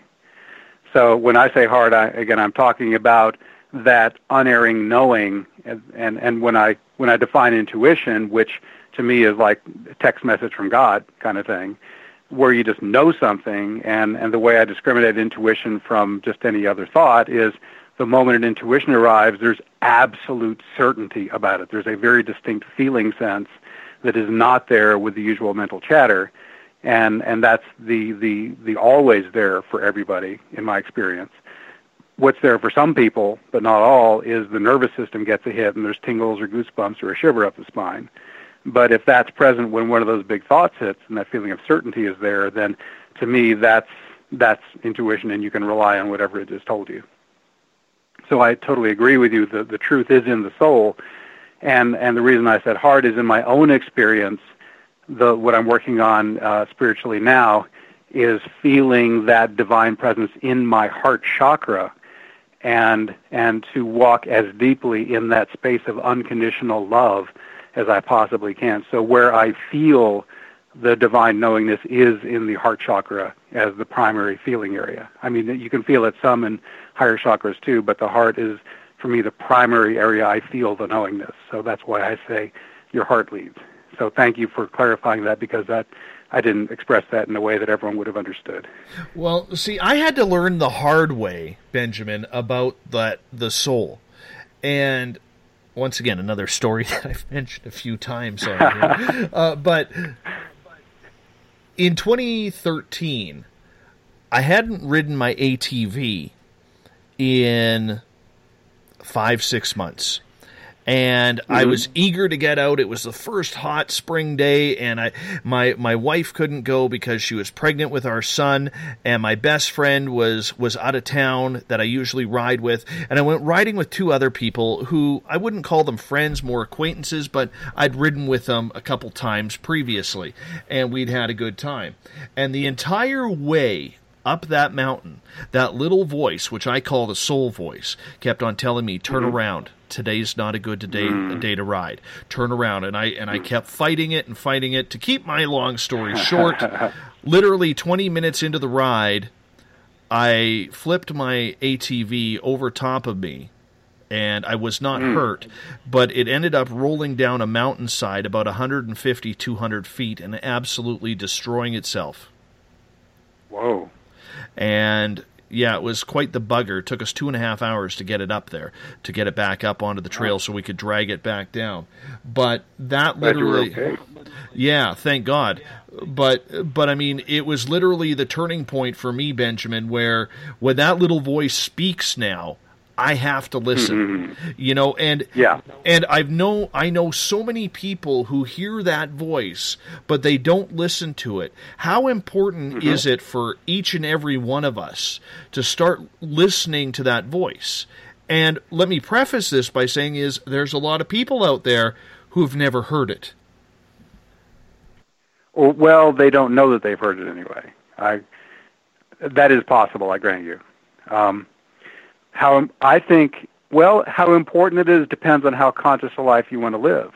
So 0.93 1.17
when 1.17 1.37
I 1.37 1.53
say 1.53 1.67
heart, 1.67 1.93
I, 1.93 2.09
again, 2.09 2.39
I'm 2.39 2.53
talking 2.53 2.95
about 2.95 3.37
that 3.73 4.19
unerring 4.31 4.89
knowing, 4.89 5.47
and, 5.65 5.83
and 5.95 6.19
and 6.19 6.41
when 6.41 6.57
I 6.57 6.77
when 6.97 7.11
I 7.11 7.17
define 7.17 7.53
intuition, 7.53 8.31
which 8.31 8.61
to 8.93 9.03
me 9.03 9.25
is 9.25 9.37
like 9.37 9.61
a 9.91 9.95
text 9.95 10.25
message 10.25 10.55
from 10.55 10.69
God 10.69 11.05
kind 11.21 11.39
of 11.39 11.47
thing, 11.47 11.77
where 12.31 12.53
you 12.53 12.65
just 12.65 12.83
know 12.83 13.13
something, 13.13 13.83
and 13.83 14.17
and 14.17 14.33
the 14.33 14.39
way 14.39 14.59
I 14.59 14.65
discriminate 14.65 15.19
intuition 15.19 15.81
from 15.81 16.21
just 16.25 16.45
any 16.45 16.67
other 16.67 16.87
thought 16.87 17.29
is 17.29 17.53
the 17.99 18.07
moment 18.07 18.37
an 18.37 18.45
intuition 18.45 18.95
arrives, 18.95 19.41
there's 19.41 19.61
absolute 19.83 20.63
certainty 20.77 21.29
about 21.29 21.61
it. 21.61 21.71
There's 21.71 21.87
a 21.87 21.97
very 21.97 22.23
distinct 22.23 22.67
feeling 22.77 23.13
sense 23.19 23.49
that 24.03 24.17
is 24.17 24.31
not 24.31 24.69
there 24.69 24.99
with 24.99 25.15
the 25.15 25.23
usual 25.23 25.53
mental 25.53 25.81
chatter 25.81 26.33
and 26.83 27.23
and 27.25 27.45
that's 27.45 27.65
the 27.79 28.13
the 28.13 28.53
the 28.65 28.75
always 28.75 29.31
there 29.33 29.61
for 29.61 29.83
everybody 29.83 30.39
in 30.53 30.65
my 30.65 30.79
experience 30.79 31.31
what's 32.21 32.41
there 32.43 32.59
for 32.59 32.71
some 32.71 32.95
people, 32.95 33.39
but 33.51 33.63
not 33.63 33.81
all, 33.81 34.21
is 34.21 34.49
the 34.51 34.61
nervous 34.61 34.91
system 34.95 35.25
gets 35.25 35.47
a 35.47 35.51
hit 35.51 35.75
and 35.75 35.85
there's 35.85 35.99
tingles 36.03 36.41
or 36.41 36.47
goosebumps 36.47 37.03
or 37.03 37.13
a 37.13 37.17
shiver 37.17 37.45
up 37.45 37.57
the 37.57 37.65
spine. 37.65 38.09
But 38.67 38.93
if 38.93 39.05
that's 39.05 39.31
present 39.31 39.71
when 39.71 39.89
one 39.89 40.03
of 40.03 40.07
those 40.07 40.25
big 40.25 40.47
thoughts 40.47 40.75
hits 40.79 41.01
and 41.09 41.17
that 41.17 41.29
feeling 41.29 41.51
of 41.51 41.61
certainty 41.67 42.07
is 42.07 42.17
there, 42.21 42.51
then 42.51 42.77
to 43.19 43.27
me 43.27 43.55
that's 43.55 43.89
that's 44.33 44.63
intuition 44.85 45.31
and 45.31 45.43
you 45.43 45.51
can 45.51 45.65
rely 45.65 45.99
on 45.99 46.11
whatever 46.11 46.41
it 46.41 46.51
has 46.51 46.63
told 46.65 46.89
you. 46.89 47.03
So 48.29 48.41
I 48.41 48.55
totally 48.55 48.91
agree 48.91 49.17
with 49.17 49.33
you. 49.33 49.47
The 49.47 49.65
the 49.65 49.79
truth 49.79 50.11
is 50.11 50.27
in 50.27 50.43
the 50.43 50.53
soul, 50.59 50.97
and 51.63 51.97
and 51.97 52.17
the 52.17 52.23
reason 52.23 52.47
I 52.47 52.61
said 52.61 52.77
heart 52.77 53.05
is 53.05 53.17
in 53.17 53.27
my 53.27 53.43
own 53.43 53.71
experience. 53.71 54.41
The 55.09 55.35
what 55.35 55.55
I'm 55.55 55.67
working 55.67 56.01
on 56.01 56.39
uh, 56.39 56.67
spiritually 56.71 57.19
now 57.19 57.67
is 58.13 58.41
feeling 58.61 59.27
that 59.27 59.57
divine 59.57 59.97
presence 59.97 60.31
in 60.43 60.67
my 60.67 60.87
heart 60.87 61.25
chakra, 61.25 61.93
and 62.61 63.15
and 63.31 63.67
to 63.73 63.85
walk 63.85 64.27
as 64.27 64.55
deeply 64.57 65.13
in 65.13 65.29
that 65.31 65.51
space 65.53 65.83
of 65.87 65.99
unconditional 65.99 66.87
love 66.87 67.29
as 67.77 67.89
I 67.89 68.01
possibly 68.01 68.55
can. 68.55 68.85
So 68.91 69.03
where 69.03 69.35
I 69.35 69.53
feel 69.71 70.27
the 70.75 70.95
divine 70.95 71.41
knowingness 71.41 71.81
is 71.85 72.23
in 72.23 72.47
the 72.47 72.55
heart 72.55 72.81
chakra 72.81 73.35
as 73.53 73.75
the 73.77 73.85
primary 73.85 74.39
feeling 74.45 74.77
area. 74.77 75.09
I 75.23 75.29
mean, 75.29 75.61
you 75.61 75.69
can 75.69 75.83
feel 75.83 76.05
it 76.05 76.15
some 76.23 76.45
in 76.45 76.61
higher 76.95 77.19
chakras 77.19 77.61
too, 77.61 77.83
but 77.83 77.99
the 77.99 78.09
heart 78.09 78.39
is, 78.39 78.59
for 78.99 79.09
me, 79.09 79.21
the 79.21 79.33
primary 79.33 79.99
area 79.99 80.27
I 80.27 80.41
feel 80.41 80.77
the 80.77 80.87
knowingness. 80.87 81.35
So 81.51 81.63
that's 81.63 81.83
why 81.83 82.09
I 82.09 82.19
say 82.29 82.53
your 82.93 83.05
heart 83.05 83.33
leads. 83.33 83.57
So 83.99 84.11
thank 84.11 84.39
you 84.39 84.47
for 84.47 84.67
clarifying 84.67 85.25
that 85.25 85.41
because 85.41 85.67
that 85.67 85.87
I 86.33 86.41
didn't 86.41 86.71
express 86.71 87.05
that 87.11 87.29
in 87.29 87.35
a 87.35 87.41
way 87.41 87.59
that 87.59 87.69
everyone 87.69 87.97
would 87.99 88.07
have 88.07 88.17
understood. 88.17 88.69
Well, 89.15 89.55
see, 89.57 89.81
I 89.81 89.97
had 89.97 90.15
to 90.17 90.25
learn 90.25 90.59
the 90.59 90.71
hard 90.71 91.13
way, 91.13 91.59
Benjamin, 91.73 92.27
about 92.31 92.77
that 92.89 93.21
the 93.33 93.51
soul, 93.51 94.01
and 94.63 95.19
once 95.75 96.01
again, 96.01 96.19
another 96.19 96.47
story 96.47 96.85
that 96.91 97.07
I've 97.07 97.31
mentioned 97.31 97.67
a 97.67 97.71
few 97.71 97.97
times 97.97 98.47
uh, 99.33 99.57
but 99.57 99.91
in 101.77 101.97
2013, 101.97 103.45
I 104.33 104.41
hadn't 104.41 104.87
ridden 104.87 105.17
my 105.17 105.35
ATV 105.35 106.31
in 107.19 108.01
five, 108.99 109.43
six 109.43 109.77
months. 109.77 110.21
And 110.87 111.41
mm-hmm. 111.41 111.53
I 111.53 111.65
was 111.67 111.89
eager 111.95 112.29
to 112.29 112.37
get 112.37 112.59
out. 112.59 112.81
It 112.81 112.89
was 112.89 113.03
the 113.03 113.13
first 113.13 113.55
hot 113.55 113.91
spring 113.91 114.37
day, 114.37 114.77
and 114.77 115.01
I 115.01 115.13
my 115.45 115.75
my 115.79 115.95
wife 115.95 116.33
couldn't 116.33 116.63
go 116.63 116.89
because 116.89 117.23
she 117.23 117.35
was 117.35 117.51
pregnant 117.51 117.91
with 117.91 118.07
our 118.07 118.23
son, 118.23 118.71
and 119.05 119.23
my 119.23 119.35
best 119.35 119.71
friend 119.71 120.11
was 120.15 120.59
was 120.59 120.77
out 120.77 120.95
of 120.95 121.05
town 121.05 121.63
that 121.69 121.81
I 121.81 121.85
usually 121.85 122.25
ride 122.25 122.61
with, 122.61 122.85
and 123.09 123.19
I 123.19 123.23
went 123.23 123.43
riding 123.43 123.77
with 123.77 123.91
two 123.91 124.13
other 124.13 124.31
people 124.31 124.87
who 124.87 125.23
I 125.29 125.37
wouldn't 125.37 125.65
call 125.65 125.85
them 125.85 125.97
friends, 125.97 126.43
more 126.43 126.63
acquaintances, 126.63 127.29
but 127.29 127.51
I'd 127.77 127.95
ridden 127.95 128.27
with 128.27 128.47
them 128.47 128.73
a 128.75 128.81
couple 128.81 129.11
times 129.11 129.57
previously, 129.57 130.35
and 130.69 130.93
we'd 130.93 131.09
had 131.09 131.31
a 131.31 131.35
good 131.35 131.59
time. 131.59 131.97
And 132.37 132.55
the 132.55 132.67
entire 132.67 133.29
way 133.29 133.97
up 134.25 134.47
that 134.47 134.75
mountain, 134.75 135.21
that 135.53 135.75
little 135.75 136.05
voice, 136.05 136.51
which 136.51 136.67
I 136.67 136.81
call 136.81 137.07
the 137.07 137.15
soul 137.15 137.51
voice, 137.51 137.97
kept 138.21 138.43
on 138.43 138.57
telling 138.57 138.85
me, 138.85 138.99
"Turn 138.99 139.23
mm-hmm. 139.23 139.37
around. 139.37 139.71
Today's 139.91 140.37
not 140.37 140.55
a 140.55 140.59
good 140.59 140.91
day, 140.91 141.09
mm. 141.09 141.37
a 141.37 141.39
day 141.39 141.55
to 141.55 141.63
ride. 141.63 142.01
Turn 142.29 142.53
around." 142.53 142.85
And 142.85 142.97
I 142.97 143.07
and 143.07 143.29
I 143.29 143.39
kept 143.39 143.67
fighting 143.67 144.13
it 144.13 144.27
and 144.27 144.37
fighting 144.37 144.73
it. 144.73 144.91
To 144.91 144.99
keep 144.99 145.27
my 145.27 145.45
long 145.45 145.77
story 145.77 146.17
short, 146.19 146.63
literally 147.23 147.75
20 147.75 148.09
minutes 148.09 148.43
into 148.43 148.59
the 148.59 148.69
ride, 148.69 149.31
I 150.11 150.69
flipped 150.73 151.13
my 151.13 151.57
ATV 151.61 152.39
over 152.43 152.71
top 152.71 153.07
of 153.07 153.19
me. 153.19 153.51
And 154.13 154.45
I 154.45 154.57
was 154.57 154.81
not 154.81 155.01
mm. 155.01 155.15
hurt, 155.15 155.47
but 155.89 156.11
it 156.11 156.27
ended 156.27 156.53
up 156.53 156.69
rolling 156.69 157.15
down 157.15 157.41
a 157.41 157.47
mountainside 157.47 158.27
about 158.27 158.47
150, 158.47 159.35
200 159.35 159.87
feet 159.87 160.19
and 160.19 160.45
absolutely 160.45 161.15
destroying 161.15 161.75
itself. 161.75 162.29
Whoa 163.51 163.89
and 164.57 165.25
yeah, 165.51 165.75
it 165.77 165.83
was 165.83 166.05
quite 166.05 166.33
the 166.33 166.41
bugger. 166.41 166.79
It 166.79 166.87
took 166.87 167.03
us 167.03 167.13
two 167.13 167.27
and 167.27 167.37
a 167.37 167.41
half 167.41 167.61
hours 167.61 167.97
to 167.97 168.05
get 168.05 168.21
it 168.21 168.31
up 168.31 168.51
there, 168.51 168.73
to 169.03 169.13
get 169.13 169.27
it 169.27 169.35
back 169.35 169.65
up 169.65 169.83
onto 169.83 170.01
the 170.01 170.09
trail, 170.09 170.39
so 170.39 170.53
we 170.53 170.63
could 170.63 170.77
drag 170.77 171.11
it 171.11 171.23
back 171.23 171.53
down. 171.53 171.87
But 172.25 172.65
that 172.79 173.19
literally, 173.19 173.73
okay. 173.73 173.97
yeah, 174.55 174.95
thank 174.95 175.25
God. 175.25 175.63
But 176.07 176.73
but 176.73 176.89
I 176.89 176.95
mean, 176.95 177.23
it 177.27 177.45
was 177.45 177.69
literally 177.69 178.15
the 178.15 178.27
turning 178.27 178.65
point 178.65 178.97
for 178.97 179.13
me, 179.13 179.33
Benjamin, 179.33 179.89
where 179.89 180.29
when 180.61 180.77
that 180.77 180.99
little 180.99 181.21
voice 181.21 181.55
speaks 181.55 182.17
now, 182.17 182.57
I 183.01 183.15
have 183.15 183.49
to 183.51 183.59
listen. 183.59 183.97
Mm-hmm. 183.97 184.51
You 184.59 184.75
know, 184.75 184.95
and 184.95 185.27
yeah, 185.35 185.63
and 185.87 186.05
I've 186.07 186.31
know 186.31 186.69
I 186.75 186.91
know 186.91 187.11
so 187.11 187.43
many 187.43 187.67
people 187.67 188.25
who 188.25 188.45
hear 188.45 188.83
that 188.83 189.09
voice, 189.09 189.79
but 190.07 190.23
they 190.23 190.37
don't 190.37 190.77
listen 190.77 191.15
to 191.15 191.41
it. 191.41 191.55
How 191.79 192.09
important 192.09 192.75
mm-hmm. 192.75 192.89
is 192.89 193.07
it 193.07 193.23
for 193.23 193.57
each 193.67 193.95
and 193.95 194.05
every 194.05 194.37
one 194.37 194.65
of 194.65 194.77
us 194.77 195.19
to 195.53 195.63
start 195.63 196.03
listening 196.21 196.93
to 196.93 197.03
that 197.05 197.25
voice? 197.25 197.87
And 198.29 198.59
let 198.71 198.89
me 198.89 199.01
preface 199.01 199.49
this 199.49 199.71
by 199.71 199.87
saying 199.87 200.17
is 200.17 200.41
there's 200.47 200.75
a 200.75 200.79
lot 200.79 201.01
of 201.01 201.09
people 201.09 201.43
out 201.43 201.65
there 201.65 201.97
who've 202.31 202.55
never 202.55 202.83
heard 202.83 203.11
it. 203.11 203.33
Well, 205.55 206.13
they 206.13 206.31
don't 206.31 206.55
know 206.55 206.71
that 206.73 206.83
they've 206.83 206.99
heard 206.99 207.19
it 207.19 207.29
anyway. 207.29 207.73
I 207.99 208.21
that 209.21 209.51
is 209.51 209.65
possible. 209.65 210.11
I 210.11 210.19
grant 210.19 210.45
you. 210.45 210.61
Um, 211.09 211.47
how 212.33 212.69
I 212.81 212.99
think, 212.99 213.49
well, 213.71 214.05
how 214.07 214.35
important 214.35 214.81
it 214.81 214.89
is 214.89 215.09
depends 215.09 215.45
on 215.47 215.53
how 215.53 215.71
conscious 215.71 216.13
a 216.17 216.23
life 216.23 216.47
you 216.51 216.61
want 216.61 216.75
to 216.75 216.79
live. 216.79 217.13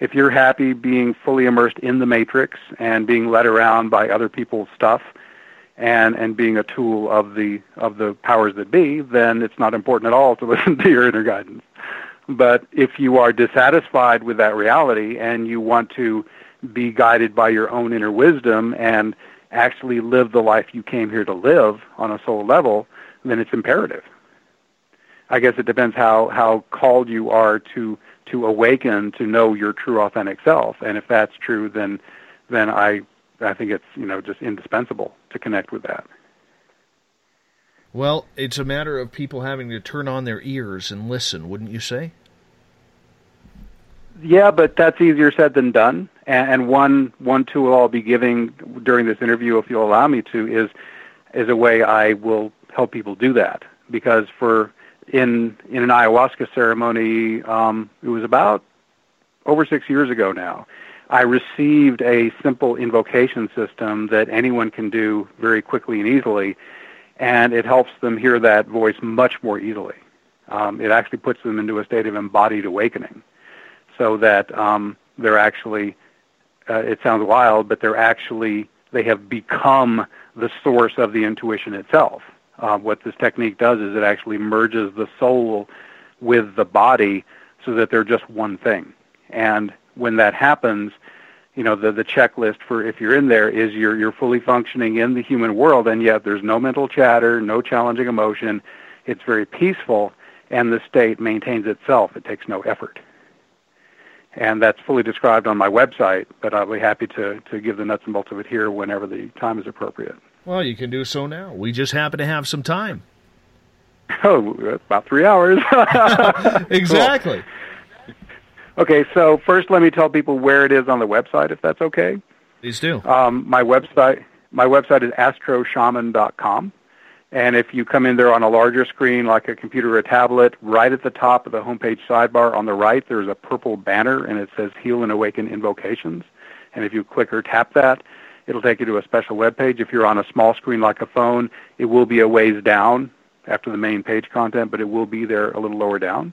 If 0.00 0.14
you're 0.14 0.30
happy 0.30 0.72
being 0.72 1.14
fully 1.14 1.46
immersed 1.46 1.78
in 1.80 1.98
the 1.98 2.06
matrix 2.06 2.58
and 2.78 3.06
being 3.06 3.30
led 3.30 3.46
around 3.46 3.90
by 3.90 4.08
other 4.08 4.28
people's 4.28 4.68
stuff, 4.74 5.02
and 5.78 6.16
and 6.16 6.36
being 6.36 6.56
a 6.56 6.64
tool 6.64 7.10
of 7.10 7.34
the 7.34 7.62
of 7.76 7.96
the 7.98 8.14
powers 8.22 8.54
that 8.56 8.70
be, 8.70 9.00
then 9.00 9.42
it's 9.42 9.58
not 9.58 9.74
important 9.74 10.08
at 10.08 10.12
all 10.12 10.36
to 10.36 10.44
listen 10.52 10.76
to 10.78 10.90
your 10.90 11.08
inner 11.08 11.22
guidance. 11.22 11.62
But 12.28 12.66
if 12.72 12.98
you 12.98 13.16
are 13.18 13.32
dissatisfied 13.32 14.22
with 14.22 14.36
that 14.36 14.54
reality 14.54 15.18
and 15.18 15.48
you 15.48 15.60
want 15.60 15.90
to 15.90 16.26
be 16.72 16.92
guided 16.92 17.34
by 17.34 17.48
your 17.48 17.70
own 17.70 17.92
inner 17.92 18.12
wisdom 18.12 18.74
and 18.78 19.16
actually 19.50 20.00
live 20.00 20.32
the 20.32 20.42
life 20.42 20.66
you 20.72 20.82
came 20.82 21.08
here 21.08 21.24
to 21.24 21.32
live 21.32 21.80
on 21.96 22.10
a 22.10 22.20
soul 22.26 22.44
level, 22.44 22.86
then 23.24 23.38
it's 23.38 23.52
imperative. 23.52 24.02
I 25.30 25.40
guess 25.40 25.54
it 25.58 25.66
depends 25.66 25.94
how 25.94 26.28
how 26.28 26.64
called 26.70 27.08
you 27.08 27.30
are 27.30 27.58
to 27.74 27.98
to 28.26 28.46
awaken 28.46 29.12
to 29.12 29.26
know 29.26 29.54
your 29.54 29.72
true 29.72 30.00
authentic 30.00 30.38
self. 30.44 30.76
And 30.80 30.96
if 30.96 31.06
that's 31.08 31.34
true, 31.36 31.68
then 31.68 32.00
then 32.50 32.70
I 32.70 33.02
I 33.40 33.54
think 33.54 33.70
it's 33.70 33.84
you 33.94 34.06
know 34.06 34.20
just 34.20 34.40
indispensable 34.42 35.14
to 35.30 35.38
connect 35.38 35.72
with 35.72 35.82
that. 35.82 36.06
Well, 37.92 38.26
it's 38.36 38.58
a 38.58 38.64
matter 38.64 38.98
of 38.98 39.12
people 39.12 39.42
having 39.42 39.70
to 39.70 39.80
turn 39.80 40.08
on 40.08 40.24
their 40.24 40.42
ears 40.42 40.90
and 40.90 41.08
listen, 41.08 41.48
wouldn't 41.48 41.70
you 41.70 41.80
say? 41.80 42.12
Yeah, 44.22 44.50
but 44.50 44.76
that's 44.76 45.00
easier 45.00 45.32
said 45.32 45.54
than 45.54 45.72
done. 45.72 46.08
And, 46.26 46.50
and 46.50 46.68
one 46.68 47.12
one 47.18 47.44
tool 47.44 47.74
I'll 47.74 47.88
be 47.88 48.02
giving 48.02 48.48
during 48.82 49.06
this 49.06 49.18
interview, 49.22 49.58
if 49.58 49.70
you'll 49.70 49.86
allow 49.86 50.06
me 50.06 50.22
to, 50.32 50.46
is 50.46 50.70
is 51.34 51.48
a 51.48 51.56
way 51.56 51.82
I 51.82 52.14
will 52.14 52.52
help 52.74 52.92
people 52.92 53.14
do 53.14 53.32
that. 53.34 53.64
Because 53.90 54.26
for 54.38 54.72
in 55.12 55.56
in 55.70 55.82
an 55.82 55.88
ayahuasca 55.88 56.52
ceremony. 56.54 57.42
Um, 57.42 57.90
it 58.02 58.08
was 58.08 58.24
about 58.24 58.62
over 59.46 59.64
six 59.64 59.88
years 59.88 60.10
ago 60.10 60.32
now. 60.32 60.66
I 61.10 61.22
received 61.22 62.02
a 62.02 62.30
simple 62.42 62.76
invocation 62.76 63.48
system 63.54 64.08
that 64.08 64.28
anyone 64.28 64.70
can 64.70 64.90
do 64.90 65.26
very 65.38 65.62
quickly 65.62 66.00
and 66.00 66.08
easily, 66.08 66.56
and 67.16 67.54
it 67.54 67.64
helps 67.64 67.90
them 68.02 68.18
hear 68.18 68.38
that 68.40 68.66
voice 68.66 68.96
much 69.00 69.42
more 69.42 69.58
easily. 69.58 69.96
Um, 70.48 70.80
it 70.80 70.90
actually 70.90 71.18
puts 71.18 71.42
them 71.42 71.58
into 71.58 71.78
a 71.78 71.84
state 71.84 72.06
of 72.06 72.14
embodied 72.14 72.66
awakening, 72.66 73.22
so 73.96 74.16
that 74.18 74.56
um, 74.56 74.96
they're 75.18 75.38
actually. 75.38 75.96
Uh, 76.70 76.80
it 76.80 76.98
sounds 77.02 77.24
wild, 77.24 77.66
but 77.66 77.80
they're 77.80 77.96
actually 77.96 78.68
they 78.92 79.02
have 79.02 79.28
become 79.28 80.06
the 80.36 80.50
source 80.62 80.92
of 80.96 81.12
the 81.12 81.24
intuition 81.24 81.74
itself. 81.74 82.22
Uh, 82.58 82.78
what 82.78 83.02
this 83.04 83.14
technique 83.18 83.58
does 83.58 83.78
is 83.80 83.96
it 83.96 84.02
actually 84.02 84.38
merges 84.38 84.92
the 84.94 85.08
soul 85.18 85.68
with 86.20 86.56
the 86.56 86.64
body 86.64 87.24
so 87.64 87.74
that 87.74 87.90
they're 87.90 88.04
just 88.04 88.28
one 88.28 88.58
thing. 88.58 88.92
And 89.30 89.72
when 89.94 90.16
that 90.16 90.34
happens, 90.34 90.92
you 91.54 91.62
know, 91.62 91.76
the, 91.76 91.92
the 91.92 92.04
checklist 92.04 92.58
for 92.66 92.84
if 92.84 93.00
you're 93.00 93.14
in 93.14 93.28
there 93.28 93.48
is 93.48 93.72
you're, 93.74 93.96
you're 93.96 94.12
fully 94.12 94.40
functioning 94.40 94.96
in 94.96 95.14
the 95.14 95.22
human 95.22 95.54
world 95.54 95.86
and 95.88 96.02
yet 96.02 96.24
there's 96.24 96.42
no 96.42 96.58
mental 96.58 96.88
chatter, 96.88 97.40
no 97.40 97.60
challenging 97.62 98.06
emotion. 98.06 98.62
It's 99.06 99.22
very 99.22 99.46
peaceful 99.46 100.12
and 100.50 100.72
the 100.72 100.80
state 100.88 101.20
maintains 101.20 101.66
itself. 101.66 102.16
It 102.16 102.24
takes 102.24 102.48
no 102.48 102.60
effort. 102.62 102.98
And 104.34 104.62
that's 104.62 104.80
fully 104.80 105.02
described 105.02 105.46
on 105.46 105.56
my 105.56 105.68
website, 105.68 106.26
but 106.40 106.54
I'll 106.54 106.70
be 106.70 106.78
happy 106.78 107.06
to, 107.08 107.40
to 107.50 107.60
give 107.60 107.76
the 107.76 107.84
nuts 107.84 108.04
and 108.04 108.12
bolts 108.12 108.30
of 108.30 108.38
it 108.38 108.46
here 108.46 108.70
whenever 108.70 109.06
the 109.06 109.28
time 109.40 109.58
is 109.58 109.66
appropriate. 109.66 110.16
Well, 110.48 110.64
you 110.64 110.76
can 110.76 110.88
do 110.88 111.04
so 111.04 111.26
now. 111.26 111.52
We 111.52 111.72
just 111.72 111.92
happen 111.92 112.16
to 112.16 112.24
have 112.24 112.48
some 112.48 112.62
time. 112.62 113.02
Oh, 114.24 114.52
about 114.86 115.06
three 115.06 115.26
hours. 115.26 115.58
exactly. 116.70 117.44
Cool. 118.06 118.14
Okay, 118.78 119.04
so 119.12 119.36
first 119.44 119.70
let 119.70 119.82
me 119.82 119.90
tell 119.90 120.08
people 120.08 120.38
where 120.38 120.64
it 120.64 120.72
is 120.72 120.88
on 120.88 120.98
the 120.98 121.06
website, 121.06 121.50
if 121.50 121.60
that's 121.60 121.80
okay. 121.82 122.20
Please 122.62 122.80
do. 122.80 123.02
Um, 123.04 123.48
my 123.48 123.62
website, 123.62 124.24
my 124.50 124.64
website 124.64 125.02
is 125.02 125.10
astroshaman.com. 125.12 126.72
And 127.30 127.54
if 127.54 127.74
you 127.74 127.84
come 127.84 128.06
in 128.06 128.16
there 128.16 128.32
on 128.32 128.42
a 128.42 128.48
larger 128.48 128.86
screen, 128.86 129.26
like 129.26 129.46
a 129.46 129.54
computer 129.54 129.94
or 129.94 129.98
a 129.98 130.02
tablet, 130.02 130.54
right 130.62 130.90
at 130.90 131.02
the 131.02 131.10
top 131.10 131.44
of 131.44 131.52
the 131.52 131.60
homepage 131.60 131.98
sidebar 132.08 132.56
on 132.56 132.64
the 132.64 132.74
right, 132.74 133.04
there's 133.08 133.28
a 133.28 133.34
purple 133.34 133.76
banner, 133.76 134.24
and 134.24 134.38
it 134.38 134.48
says 134.56 134.70
Heal 134.82 135.02
and 135.02 135.12
Awaken 135.12 135.48
Invocations. 135.48 136.24
And 136.74 136.84
if 136.84 136.94
you 136.94 137.04
click 137.04 137.32
or 137.32 137.42
tap 137.42 137.74
that, 137.74 138.02
it'll 138.48 138.62
take 138.62 138.80
you 138.80 138.86
to 138.86 138.98
a 138.98 139.04
special 139.04 139.36
web 139.36 139.56
page. 139.56 139.78
If 139.78 139.92
you're 139.92 140.06
on 140.06 140.18
a 140.18 140.24
small 140.32 140.54
screen 140.54 140.80
like 140.80 141.00
a 141.00 141.06
phone, 141.06 141.50
it 141.76 141.84
will 141.84 142.06
be 142.06 142.18
a 142.18 142.26
ways 142.26 142.60
down 142.64 143.10
after 143.46 143.70
the 143.70 143.76
main 143.76 144.02
page 144.02 144.28
content, 144.30 144.70
but 144.70 144.80
it 144.80 144.88
will 144.88 145.06
be 145.06 145.24
there 145.24 145.52
a 145.52 145.60
little 145.60 145.76
lower 145.76 145.98
down. 145.98 146.32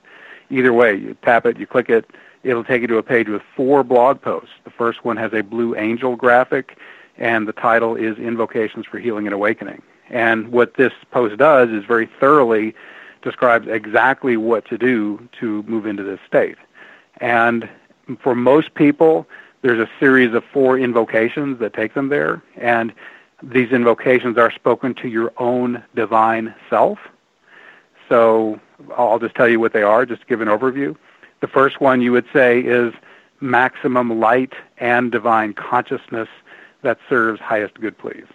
Either 0.49 0.73
way, 0.73 0.95
you 0.95 1.15
tap 1.23 1.45
it, 1.45 1.59
you 1.59 1.67
click 1.67 1.89
it, 1.89 2.09
it'll 2.43 2.63
take 2.63 2.81
you 2.81 2.87
to 2.87 2.97
a 2.97 3.03
page 3.03 3.27
with 3.27 3.41
four 3.55 3.83
blog 3.83 4.21
posts. 4.21 4.53
The 4.63 4.69
first 4.69 5.03
one 5.03 5.17
has 5.17 5.33
a 5.33 5.41
blue 5.41 5.75
angel 5.75 6.15
graphic, 6.15 6.77
and 7.17 7.47
the 7.47 7.53
title 7.53 7.95
is 7.95 8.17
Invocations 8.17 8.85
for 8.85 8.97
Healing 8.97 9.27
and 9.27 9.33
Awakening. 9.33 9.81
And 10.09 10.51
what 10.51 10.75
this 10.75 10.93
post 11.11 11.37
does 11.37 11.69
is 11.69 11.83
very 11.83 12.09
thoroughly 12.19 12.75
describes 13.21 13.67
exactly 13.67 14.37
what 14.37 14.65
to 14.65 14.77
do 14.77 15.27
to 15.39 15.63
move 15.63 15.85
into 15.85 16.03
this 16.03 16.19
state. 16.27 16.57
And 17.17 17.67
for 18.19 18.35
most 18.35 18.75
people, 18.75 19.27
there's 19.65 19.79
a 19.79 19.89
series 19.99 20.31
of 20.35 20.43
four 20.53 20.77
invocations 20.77 21.57
that 21.57 21.73
take 21.73 21.95
them 21.95 22.09
there. 22.09 22.43
And 22.55 22.93
these 23.41 23.71
invocations 23.71 24.37
are 24.37 24.51
spoken 24.51 24.93
to 25.01 25.07
your 25.07 25.33
own 25.37 25.83
divine 25.95 26.53
self. 26.69 26.99
So 28.07 28.59
I'll 28.95 29.17
just 29.17 29.33
tell 29.33 29.49
you 29.49 29.59
what 29.59 29.73
they 29.73 29.81
are, 29.81 30.05
just 30.05 30.21
to 30.21 30.27
give 30.27 30.41
an 30.41 30.49
overview. 30.49 30.95
The 31.41 31.47
first 31.47 31.81
one 31.81 31.99
you 31.99 32.11
would 32.11 32.27
say 32.31 32.59
is 32.59 32.93
maximum 33.41 34.19
light 34.19 34.53
and 34.77 35.11
divine 35.11 35.55
consciousness 35.55 36.29
that 36.83 36.99
serves 37.09 37.41
highest 37.41 37.73
good 37.81 37.97
please 37.97 38.25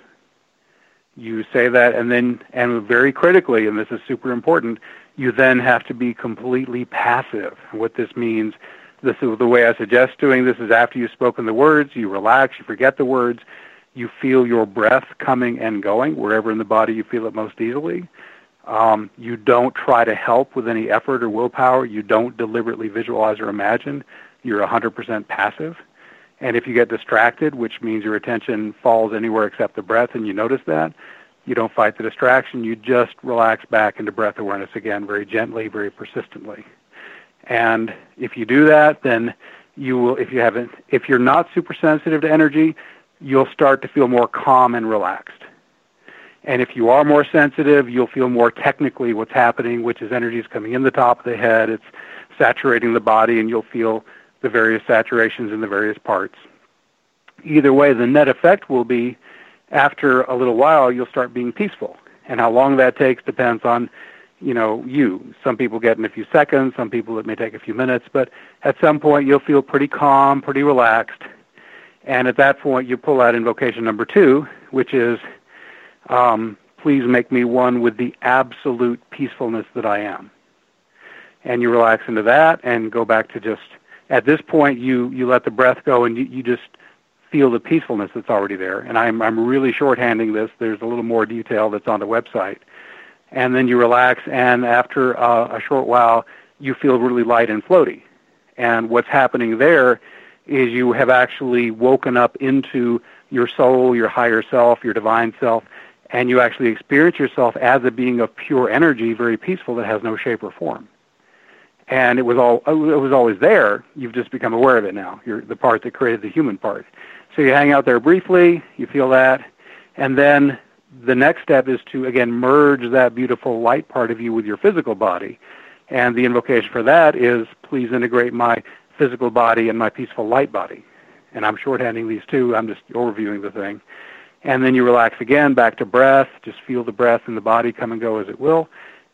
you 1.17 1.45
say 1.53 1.69
that 1.69 1.95
and 1.95 2.11
then 2.11 2.41
and 2.53 2.83
very 2.83 3.13
critically 3.13 3.67
and 3.67 3.79
this 3.79 3.89
is 3.91 4.01
super 4.07 4.31
important 4.31 4.79
you 5.17 5.33
then 5.33 5.59
have 5.59 5.85
to 5.85 5.95
be 5.95 6.15
completely 6.15 6.85
passive 6.85 7.57
what 7.73 7.95
this 7.95 8.15
means 8.15 8.55
this 9.03 9.17
is 9.23 9.39
the 9.39 9.47
way 9.47 9.67
i 9.67 9.75
suggest 9.75 10.19
doing 10.19 10.45
this 10.45 10.57
is 10.59 10.71
after 10.71 10.99
you've 10.99 11.11
spoken 11.11 11.47
the 11.47 11.55
words 11.55 11.95
you 11.95 12.09
relax 12.09 12.59
you 12.59 12.65
forget 12.65 12.97
the 12.97 13.05
words 13.05 13.41
you 13.95 14.09
feel 14.21 14.47
your 14.47 14.67
breath 14.67 15.07
coming 15.19 15.59
and 15.59 15.83
going 15.83 16.17
wherever 16.17 16.51
in 16.51 16.59
the 16.59 16.65
body 16.65 16.93
you 16.93 17.05
feel 17.05 17.27
it 17.27 17.35
most 17.35 17.61
easily 17.61 18.07
um, 18.67 19.11
you 19.17 19.37
don't 19.37 19.75
try 19.75 20.05
to 20.05 20.15
help 20.15 20.55
with 20.55 20.69
any 20.69 20.91
effort 20.91 21.23
or 21.23 21.31
willpower 21.31 21.85
you 21.85 22.03
don't 22.03 22.37
deliberately 22.37 22.89
visualize 22.89 23.41
or 23.41 23.49
imagine 23.49 24.05
you're 24.43 24.67
100% 24.67 25.29
passive 25.29 25.77
and 26.41 26.57
if 26.57 26.67
you 26.67 26.75
get 26.75 26.89
distracted, 26.89 27.55
which 27.55 27.83
means 27.83 28.03
your 28.03 28.17
attention 28.17 28.73
falls 28.83 29.13
anywhere 29.13 29.47
except 29.47 29.77
the 29.77 29.83
breath, 29.83 30.15
and 30.15 30.27
you 30.27 30.33
notice 30.33 30.63
that, 30.67 30.95
you 31.45 31.55
don't 31.55 31.73
fight 31.73 31.99
the 31.99 32.03
distraction. 32.03 32.65
You 32.65 32.77
just 32.77 33.15
relax 33.23 33.65
back 33.67 33.99
into 34.01 34.13
breath 34.13 34.39
awareness 34.39 34.71
again, 34.75 35.07
very 35.07 35.27
gently, 35.27 35.69
very 35.69 35.91
persistently. 35.91 36.65
And 37.45 37.95
if 38.19 38.37
you 38.37 38.45
do 38.45 38.67
that, 38.67 39.03
then 39.03 39.35
you 39.77 39.99
will. 39.99 40.17
If 40.17 40.33
you 40.33 40.41
haven't, 40.41 40.71
if 40.89 41.09
you're 41.09 41.19
not 41.19 41.49
super 41.55 41.75
sensitive 41.75 42.21
to 42.23 42.31
energy, 42.31 42.77
you'll 43.21 43.51
start 43.53 43.83
to 43.83 43.89
feel 43.89 44.09
more 44.09 44.29
calm 44.29 44.75
and 44.75 44.89
relaxed. 44.89 45.43
And 46.45 46.63
if 46.63 46.75
you 46.75 46.89
are 46.89 47.05
more 47.05 47.25
sensitive, 47.25 47.89
you'll 47.89 48.07
feel 48.07 48.31
more 48.31 48.51
technically 48.51 49.13
what's 49.13 49.33
happening, 49.33 49.83
which 49.83 50.01
is 50.01 50.11
energy 50.11 50.39
is 50.39 50.47
coming 50.47 50.73
in 50.73 50.83
the 50.83 50.91
top 50.91 51.19
of 51.19 51.25
the 51.25 51.37
head. 51.37 51.69
It's 51.69 51.85
saturating 52.39 52.95
the 52.95 53.01
body, 53.01 53.39
and 53.39 53.49
you'll 53.49 53.63
feel 53.63 54.05
the 54.41 54.49
various 54.49 54.83
saturations 54.85 55.53
in 55.53 55.61
the 55.61 55.67
various 55.67 55.99
parts. 55.99 56.37
Either 57.45 57.73
way, 57.73 57.93
the 57.93 58.07
net 58.07 58.29
effect 58.29 58.71
will 58.71 58.85
be 58.85 59.19
after 59.71 60.23
a 60.23 60.35
little 60.35 60.57
while 60.57 60.91
you'll 60.91 61.07
start 61.07 61.35
being 61.35 61.53
peaceful. 61.53 61.97
And 62.27 62.41
how 62.41 62.51
long 62.51 62.77
that 62.77 62.97
takes 62.97 63.23
depends 63.23 63.65
on, 63.65 63.91
you 64.41 64.55
know, 64.55 64.83
you. 64.87 65.35
Some 65.45 65.57
people 65.57 65.79
get 65.79 65.99
in 65.99 66.05
a 66.05 66.09
few 66.09 66.27
seconds, 66.33 66.75
some 66.77 66.91
people 66.91 67.19
it 67.19 67.27
may 67.27 67.35
take 67.35 67.55
a 67.55 67.59
few 67.59 67.75
minutes, 67.75 68.07
but 68.13 68.31
at 68.63 68.77
some 68.81 68.99
point 68.99 69.27
you'll 69.27 69.41
feel 69.41 69.63
pretty 69.63 69.89
calm, 69.89 70.41
pretty 70.41 70.63
relaxed. 70.63 71.23
And 72.05 72.27
at 72.27 72.37
that 72.37 72.59
point 72.61 72.89
you 72.89 72.97
pull 72.97 73.21
out 73.21 73.35
invocation 73.35 73.85
number 73.85 74.05
two, 74.05 74.49
which 74.71 74.95
is 74.95 75.19
um, 76.09 76.57
please 76.79 77.05
make 77.05 77.31
me 77.31 77.45
one 77.45 77.81
with 77.81 77.97
the 77.99 78.15
absolute 78.23 79.01
peacefulness 79.11 79.67
that 79.75 79.85
I 79.85 80.01
am. 80.01 80.31
And 81.45 81.63
you 81.63 81.71
relax 81.71 82.05
into 82.09 82.23
that 82.23 82.61
and 82.63 82.91
go 82.91 83.05
back 83.05 83.33
to 83.33 83.41
just 83.41 83.63
at 84.09 84.25
this 84.25 84.41
point 84.41 84.79
you 84.79 85.11
you 85.11 85.27
let 85.27 85.45
the 85.45 85.51
breath 85.51 85.85
go 85.85 86.05
and 86.05 86.17
you, 86.17 86.25
you 86.25 86.43
just 86.43 86.63
feel 87.31 87.51
the 87.51 87.61
peacefulness 87.61 88.11
that's 88.15 88.29
already 88.29 88.57
there. 88.57 88.81
And 88.81 88.99
I'm 88.99 89.23
I'm 89.23 89.39
really 89.47 89.73
shorthanding 89.73 90.35
this. 90.35 90.51
There's 90.59 90.81
a 90.81 90.87
little 90.87 91.05
more 91.05 91.27
detail 91.27 91.71
that's 91.71 91.89
on 91.89 92.01
the 92.01 92.07
website. 92.07 92.59
And 93.33 93.55
then 93.55 93.69
you 93.69 93.77
relax, 93.77 94.23
and 94.27 94.65
after 94.65 95.19
uh, 95.19 95.57
a 95.57 95.61
short 95.61 95.87
while, 95.87 96.27
you 96.59 96.75
feel 96.75 96.99
really 96.99 97.23
light 97.23 97.49
and 97.49 97.65
floaty. 97.65 98.03
And 98.57 98.91
what's 98.91 99.09
happening 99.09 99.59
there 99.59 100.01
is 100.47 100.71
you 100.71 100.93
have 100.93 101.11
actually 101.11 101.71
woken 101.71 102.17
up 102.17 102.37
into 102.37 103.01
your 103.31 103.47
soul, 103.47 103.95
your 103.95 104.09
higher 104.09 104.43
self, 104.43 104.83
your 104.83 104.95
divine 104.95 105.33
self, 105.39 105.65
and 106.11 106.29
you 106.29 106.41
actually 106.41 106.71
experience 106.71 107.19
yourself 107.19 107.57
as 107.57 107.85
a 107.85 107.91
being 107.91 108.19
of 108.19 108.35
pure 108.35 108.69
energy, 108.69 109.13
very 109.13 109.37
peaceful, 109.37 109.77
that 109.77 109.87
has 109.87 110.03
no 110.03 110.17
shape 110.17 110.43
or 110.43 110.51
form 110.51 110.89
and 111.91 112.19
it 112.19 112.23
was 112.23 112.39
all 112.39 112.63
it 112.67 112.73
was 112.73 113.13
always 113.13 113.39
there. 113.41 113.85
You've 113.97 114.15
just 114.15 114.31
become 114.31 114.55
aware 114.55 114.79
of 114.79 114.85
it 114.85 114.95
now. 114.95 115.21
You're 115.27 115.43
the 115.43 115.57
part 115.57 115.83
that 115.83 115.93
created 115.93 116.23
the 116.23 116.31
human 116.31 116.57
part. 116.57 116.87
So 117.35 117.43
you 117.43 117.51
hang 117.51 117.73
out 117.73 117.85
there 117.85 118.01
briefly, 118.01 118.63
you 118.77 118.87
feel 118.87 119.09
that, 119.11 119.45
and 119.97 120.17
then 120.17 120.59
the 121.05 121.15
next 121.15 121.43
step 121.43 121.69
is 121.69 121.81
to 121.93 122.07
again 122.07 122.33
merge 122.33 122.91
that 122.91 123.15
beautiful 123.15 123.61
light 123.61 123.89
part 123.89 124.11
of 124.11 124.21
you 124.21 124.33
with 124.33 124.45
your 124.45 124.57
physical 124.57 124.95
body. 124.95 125.39
And 125.89 126.15
the 126.15 126.25
invocation 126.25 126.71
for 126.71 126.83
that 126.85 127.17
is 127.17 127.47
please 127.63 127.93
integrate 127.93 128.33
my 128.33 128.63
physical 128.97 129.31
body 129.31 129.69
and 129.69 129.79
my 129.79 129.91
peaceful 129.91 130.29
light 130.29 130.53
body. 130.53 130.85
And 131.33 131.47
I'm 131.47 131.57
shorthanding 131.57 132.09
these 132.09 132.23
two. 132.29 132.55
I'm 132.57 132.69
just 132.69 132.87
overviewing 132.91 133.43
the 133.43 133.51
thing. 133.51 133.81
And 134.43 134.65
then 134.65 134.75
you 134.75 134.85
relax 134.85 135.21
again, 135.21 135.55
back 135.55 135.77
to 135.79 135.85
breath. 135.85 136.29
Just 136.43 136.59
feel 136.67 136.83
the 136.83 136.93
breath 136.93 137.23
and 137.27 137.37
the 137.37 137.43
body 137.43 137.73
come 137.73 137.93
and 137.93 138.01
go 138.01 138.19
as 138.19 138.29
it 138.29 138.41
will 138.41 138.69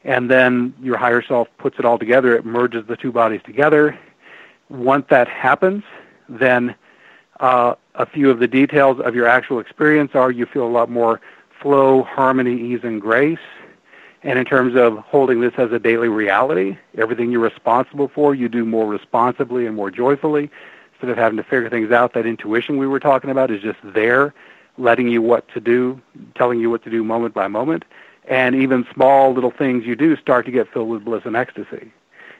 and 0.07 0.31
then 0.31 0.73
your 0.81 0.97
higher 0.97 1.21
self 1.21 1.49
puts 1.59 1.79
it 1.81 1.85
all 1.85 1.99
together. 1.99 2.35
It 2.37 2.47
merges 2.47 2.87
the 2.87 2.97
two 2.97 3.11
bodies 3.11 3.41
together. 3.45 3.99
Once 4.71 5.05
that 5.11 5.27
happens, 5.27 5.83
then 6.29 6.77
uh, 7.41 7.75
a 7.97 8.07
few 8.07 8.31
of 8.31 8.39
the 8.39 8.47
details 8.47 9.01
of 9.01 9.17
your 9.17 9.27
actual 9.27 9.59
experience 9.59 10.13
are 10.15 10.31
you 10.31 10.47
feel 10.47 10.65
a 10.65 10.71
lot 10.71 10.89
more 10.89 11.21
flow, 11.61 12.03
harmony, 12.03 12.61
ease, 12.73 12.81
and 12.83 13.01
grace. 13.01 13.39
And 14.23 14.39
in 14.39 14.45
terms 14.45 14.75
of 14.77 14.99
holding 14.99 15.41
this 15.41 15.55
as 15.57 15.73
a 15.73 15.79
daily 15.79 16.09
reality, 16.09 16.77
everything 16.97 17.31
you're 17.31 17.41
responsible 17.41 18.09
for, 18.09 18.35
you 18.35 18.49
do 18.49 18.65
more 18.65 18.87
responsibly 18.87 19.67
and 19.67 19.77
more 19.77 19.91
joyfully. 19.91 20.51
Instead 20.95 21.11
of 21.11 21.17
having 21.17 21.37
to 21.37 21.45
figure 21.45 21.69
things 21.69 21.91
out, 21.93 22.15
that 22.15 22.27
intuition 22.27 22.79
we 22.79 22.87
were 22.87 23.01
talking 23.01 23.31
about 23.31 23.51
is 23.51 23.61
just 23.61 23.79
there, 23.85 24.35
letting 24.79 25.09
you 25.09 25.23
what 25.23 25.47
to 25.49 25.61
do, 25.61 26.01
telling 26.35 26.59
you 26.59 26.71
what 26.71 26.83
to 26.85 26.91
do 26.91 27.05
moment 27.05 27.35
by 27.35 27.47
moment 27.47 27.85
and 28.29 28.55
even 28.55 28.87
small 28.93 29.33
little 29.33 29.51
things 29.51 29.85
you 29.85 29.95
do 29.95 30.17
start 30.17 30.47
to 30.47 30.53
get 30.53 30.73
filled 30.73 30.89
with 30.89 31.05
bliss 31.05 31.23
and 31.25 31.37
ecstasy. 31.37 31.93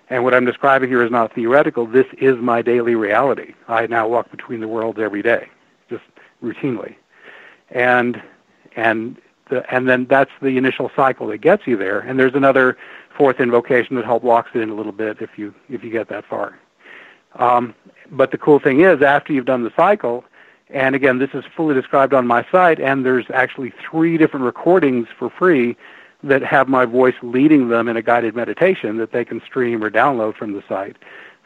And 0.09 0.25
what 0.25 0.35
I'm 0.35 0.45
describing 0.45 0.89
here 0.89 1.03
is 1.03 1.11
not 1.11 1.35
theoretical. 1.35 1.87
This 1.87 2.07
is 2.19 2.37
my 2.37 2.63
daily 2.63 2.95
reality. 2.95 3.55
I 3.69 3.87
now 3.87 4.07
walk 4.09 4.31
between 4.31 4.61
the 4.61 4.69
worlds 4.69 4.99
every 4.99 5.23
day, 5.23 5.49
just 5.89 6.05
routinely, 6.43 6.95
and 7.71 8.23
and 8.77 9.17
the, 9.49 9.75
and 9.75 9.89
then 9.89 10.07
that's 10.07 10.31
the 10.41 10.57
initial 10.57 10.91
cycle 10.95 11.27
that 11.29 11.39
gets 11.39 11.67
you 11.67 11.77
there. 11.77 12.01
And 12.01 12.19
there's 12.19 12.35
another 12.35 12.77
fourth 13.17 13.41
invocation 13.41 13.97
that 13.97 14.05
help 14.05 14.23
locks 14.23 14.51
it 14.55 14.61
in 14.61 14.71
a 14.71 14.75
little 14.75 14.93
bit 14.93 15.21
if 15.21 15.39
you 15.39 15.55
if 15.69 15.83
you 15.83 15.91
get 15.91 16.09
that 16.09 16.25
far. 16.27 16.59
Um, 17.37 17.75
but 18.11 18.31
the 18.31 18.39
cool 18.39 18.59
thing 18.59 18.81
is, 18.81 19.03
after 19.03 19.33
you've 19.33 19.47
done 19.47 19.65
the 19.65 19.73
cycle, 19.77 20.25
and 20.71 20.95
again, 20.95 21.19
this 21.19 21.31
is 21.35 21.45
fully 21.57 21.75
described 21.75 22.15
on 22.15 22.27
my 22.27 22.47
site, 22.51 22.81
and 22.81 23.05
there's 23.05 23.27
actually 23.33 23.73
three 23.91 24.17
different 24.17 24.45
recordings 24.45 25.07
for 25.19 25.31
free 25.31 25.77
that 26.23 26.43
have 26.43 26.69
my 26.69 26.85
voice 26.85 27.15
leading 27.23 27.69
them 27.69 27.89
in 27.89 27.97
a 27.97 28.03
guided 28.03 28.35
meditation 28.35 28.97
that 28.97 29.13
they 29.13 29.25
can 29.25 29.41
stream 29.43 29.83
or 29.83 29.91
download 29.91 30.37
from 30.37 30.55
the 30.55 30.63
site. 30.69 30.97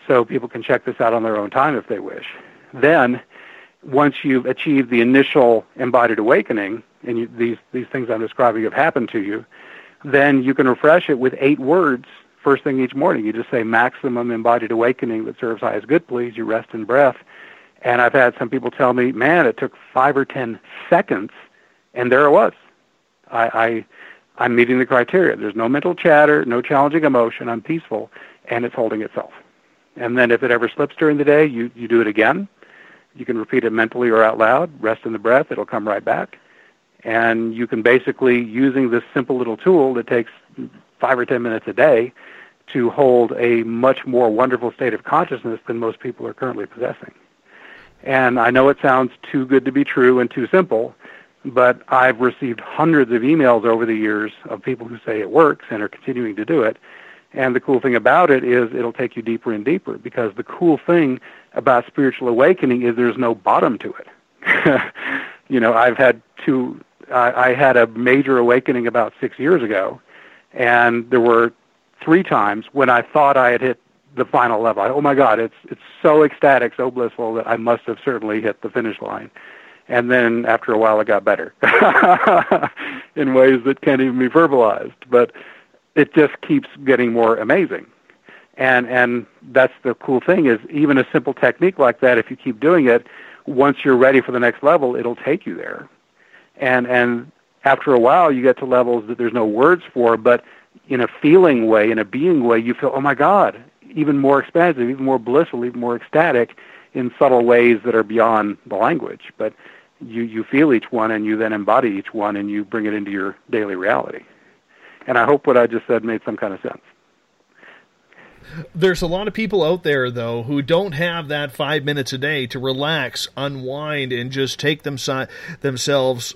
So 0.07 0.25
people 0.25 0.49
can 0.49 0.63
check 0.63 0.85
this 0.85 1.01
out 1.01 1.13
on 1.13 1.23
their 1.23 1.37
own 1.37 1.51
time 1.51 1.77
if 1.77 1.87
they 1.89 1.99
wish. 1.99 2.27
Then, 2.73 3.21
once 3.83 4.17
you've 4.23 4.47
achieved 4.47 4.91
the 4.91 5.01
initial 5.01 5.67
embodied 5.77 6.19
awakening, 6.19 6.83
and 7.07 7.19
you, 7.19 7.31
these, 7.37 7.57
these 7.73 7.87
things 7.91 8.11
I'm 8.11 8.21
describing 8.21 8.65
have 8.65 8.73
happened 8.73 9.09
to 9.11 9.21
you, 9.21 9.45
then 10.05 10.43
you 10.43 10.55
can 10.55 10.69
refresh 10.69 11.09
it 11.09 11.19
with 11.19 11.35
eight 11.39 11.59
words 11.59 12.07
first 12.43 12.65
thing 12.65 12.81
each 12.81 12.95
morning. 12.95 13.27
You 13.27 13.33
just 13.33 13.51
say 13.51 13.63
maximum 13.63 14.31
embodied 14.31 14.71
awakening 14.71 15.27
that 15.27 15.39
serves 15.39 15.61
highest 15.61 15.87
good, 15.89 16.07
please. 16.07 16.37
You 16.37 16.45
rest 16.45 16.71
in 16.73 16.85
breath 16.85 17.17
and 17.83 18.01
I've 18.03 18.13
had 18.13 18.35
some 18.39 18.51
people 18.51 18.71
tell 18.71 18.93
me, 18.93 19.13
man, 19.13 19.47
it 19.47 19.57
took 19.57 19.75
five 19.93 20.17
or 20.17 20.25
ten 20.25 20.61
seconds, 20.89 21.31
and 21.95 22.13
there 22.13 22.25
it 22.27 22.31
was. 22.31 22.53
I, 23.31 23.47
I 23.47 23.87
I'm 24.39 24.55
meeting 24.55 24.79
the 24.79 24.87
criteria. 24.87 25.37
There's 25.37 25.57
no 25.57 25.69
mental 25.69 25.95
chatter, 25.95 26.45
no 26.45 26.63
challenging 26.63 27.05
emotion. 27.05 27.49
I'm 27.49 27.63
peaceful, 27.63 28.11
and 28.47 28.65
it's 28.65 28.75
holding 28.75 29.03
itself. 29.03 29.33
And 29.97 30.17
then 30.17 30.31
if 30.31 30.43
it 30.43 30.51
ever 30.51 30.69
slips 30.69 30.97
during 30.97 31.19
the 31.19 31.25
day, 31.25 31.45
you, 31.45 31.71
you 31.75 31.89
do 31.89 32.01
it 32.01 32.07
again. 32.07 32.49
You 33.15 33.27
can 33.27 33.37
repeat 33.37 33.65
it 33.65 33.71
mentally 33.71 34.09
or 34.09 34.23
out 34.23 34.39
loud. 34.39 34.71
Rest 34.81 35.05
in 35.05 35.13
the 35.13 35.19
breath. 35.19 35.51
It'll 35.51 35.67
come 35.67 35.87
right 35.87 36.05
back. 36.05 36.39
And 37.05 37.55
you 37.55 37.67
can 37.67 37.83
basically, 37.83 38.43
using 38.43 38.91
this 38.91 39.03
simple 39.15 39.37
little 39.37 39.57
tool 39.57 39.95
that 39.95 40.07
takes 40.07 40.31
five 40.99 41.19
or 41.19 41.25
ten 41.25 41.43
minutes 41.43 41.67
a 41.67 41.73
day, 41.73 42.13
to 42.73 42.91
hold 42.91 43.33
a 43.33 43.63
much 43.65 44.07
more 44.07 44.31
wonderful 44.31 44.73
state 44.73 44.95
of 44.95 45.05
consciousness 45.05 45.61
than 45.67 45.79
most 45.79 45.99
people 46.01 46.27
are 46.27 46.35
currently 46.35 46.67
possessing. 46.67 47.13
And 48.03 48.39
I 48.41 48.51
know 48.51 48.69
it 48.69 48.79
sounds 48.81 49.13
too 49.23 49.45
good 49.45 49.65
to 49.65 49.73
be 49.73 49.85
true 49.85 50.21
and 50.21 50.31
too 50.31 50.47
simple, 50.49 50.95
but 51.45 51.83
I've 51.89 52.21
received 52.21 52.61
hundreds 52.61 53.13
of 53.13 53.23
emails 53.23 53.65
over 53.65 53.85
the 53.85 53.95
years 53.95 54.33
of 54.49 54.63
people 54.63 54.87
who 54.87 54.99
say 55.05 55.21
it 55.21 55.31
works 55.31 55.67
and 55.71 55.83
are 55.83 55.89
continuing 55.89 56.37
to 56.37 56.45
do 56.45 56.63
it. 56.63 56.79
And 57.33 57.55
the 57.55 57.61
cool 57.61 57.81
thing 57.81 57.95
about 57.95 58.31
it 58.31 58.43
is 58.43 58.75
it'll 58.75 58.93
take 58.93 59.17
you 59.17 59.23
deeper 59.23 59.53
and 59.53 59.65
deeper 59.65 59.99
because 59.99 60.35
the 60.35 60.43
cool 60.43 60.79
thing 60.79 61.21
about 61.55 61.87
spiritual 61.87 62.29
awakening 62.29 62.83
is 62.83 62.97
there's 62.97 63.19
no 63.19 63.35
bottom 63.35 63.79
to 63.79 63.95
it. 63.95 64.93
you 65.49 65.61
know, 65.61 65.75
I've 65.75 65.97
had 65.97 66.23
two, 66.45 66.81
I, 67.11 67.51
I 67.51 67.55
had 67.55 67.77
a 67.77 67.87
major 67.89 68.39
awakening 68.39 68.87
about 68.87 69.13
six 69.21 69.39
years 69.39 69.63
ago, 69.63 70.01
and 70.53 71.09
there 71.11 71.21
were 71.21 71.53
three 72.03 72.23
times 72.23 72.67
when 72.73 72.89
I 72.89 73.03
thought 73.03 73.37
I 73.37 73.51
had 73.51 73.61
hit 73.61 73.81
the 74.17 74.25
final 74.25 74.61
level. 74.61 74.83
I, 74.83 74.89
oh 74.89 75.01
my 75.01 75.15
God, 75.15 75.39
it's 75.39 75.55
it's 75.65 75.81
so 76.03 76.23
ecstatic, 76.23 76.73
so 76.77 76.91
blissful 76.91 77.35
that 77.35 77.47
I 77.47 77.57
must 77.57 77.85
have 77.85 77.99
certainly 78.05 78.41
hit 78.41 78.63
the 78.63 78.71
finish 78.71 79.01
line. 79.01 79.31
And 79.89 80.11
then 80.11 80.47
after 80.47 80.73
a 80.73 80.79
while, 80.79 81.01
it 81.01 81.07
got 81.07 81.25
better 81.25 81.53
in 83.17 83.35
ways 83.35 83.61
that 83.65 83.81
can't 83.83 84.01
even 84.01 84.19
be 84.19 84.29
verbalized. 84.29 84.95
But 85.09 85.33
it 85.97 86.15
just 86.15 86.41
keeps 86.43 86.69
getting 86.85 87.13
more 87.13 87.37
amazing. 87.37 87.87
And 88.57 88.89
and 88.89 89.27
that's 89.51 89.73
the 89.83 89.95
cool 89.95 90.21
thing 90.21 90.47
is 90.47 90.59
even 90.71 90.99
a 90.99 91.07
simple 91.13 91.35
technique 91.35 91.79
like 91.79 92.01
that, 92.01 92.19
if 92.19 92.31
you 92.31 92.37
keep 92.37 92.61
doing 92.61 92.87
it, 92.87 93.07
once 93.47 93.85
you're 93.85 93.97
ready 93.97 94.21
for 94.21 94.33
the 94.33 94.41
next 94.41 94.63
level, 94.63 94.97
it'll 94.97 95.17
take 95.17 95.47
you 95.47 95.55
there. 95.55 95.89
And 96.61 96.87
and 96.87 97.33
after 97.65 97.93
a 97.93 97.99
while, 97.99 98.31
you 98.31 98.43
get 98.43 98.59
to 98.59 98.65
levels 98.65 99.07
that 99.09 99.19
there's 99.19 99.33
no 99.33 99.45
words 99.45 99.83
for, 99.93 100.17
but 100.17 100.45
in 100.89 101.01
a 101.01 101.09
feeling 101.09 101.67
way, 101.67 101.91
in 101.91 101.99
a 101.99 102.05
being 102.05 102.45
way, 102.45 102.59
you 102.59 102.75
feel, 102.75 102.93
oh 102.95 103.01
my 103.01 103.15
God, 103.15 103.63
even 103.95 104.19
more 104.19 104.41
expansive, 104.41 104.89
even 104.89 105.05
more 105.05 105.19
blissful, 105.19 105.65
even 105.65 105.81
more 105.81 105.97
ecstatic 105.97 106.57
in 106.95 107.13
subtle 107.19 107.45
ways 107.45 107.79
that 107.85 107.95
are 107.95 108.03
beyond 108.03 108.57
the 108.67 108.77
language. 108.77 109.33
But 109.37 109.53
you, 110.01 110.23
you 110.23 110.45
feel 110.45 110.73
each 110.73 110.91
one 110.91 111.11
and 111.11 111.25
you 111.25 111.37
then 111.37 111.53
embody 111.53 111.91
each 111.91 112.15
one 112.15 112.37
and 112.37 112.51
you 112.51 112.65
bring 112.65 112.87
it 112.87 112.95
into 112.95 113.11
your 113.11 113.37
daily 113.51 113.75
reality. 113.75 114.25
And 115.07 115.19
I 115.19 115.25
hope 115.25 115.47
what 115.47 115.57
I 115.57 115.67
just 115.67 115.87
said 115.87 116.05
made 116.05 116.23
some 116.25 116.37
kind 116.37 116.55
of 116.55 116.61
sense. 116.61 116.81
There's 118.75 119.03
a 119.03 119.07
lot 119.07 119.29
of 119.29 119.35
people 119.35 119.63
out 119.63 119.83
there, 119.83 120.11
though, 120.11 120.43
who 120.43 120.63
don't 120.63 120.93
have 120.93 121.29
that 121.29 121.53
five 121.53 121.85
minutes 121.85 122.13
a 122.13 122.19
day 122.19 122.47
to 122.49 122.59
relax, 122.59 123.29
unwind, 123.37 124.13
and 124.13 124.33
just 124.33 124.59
take 124.59 124.83
them 124.83 124.99
si- 124.99 125.27
themselves 125.61 126.35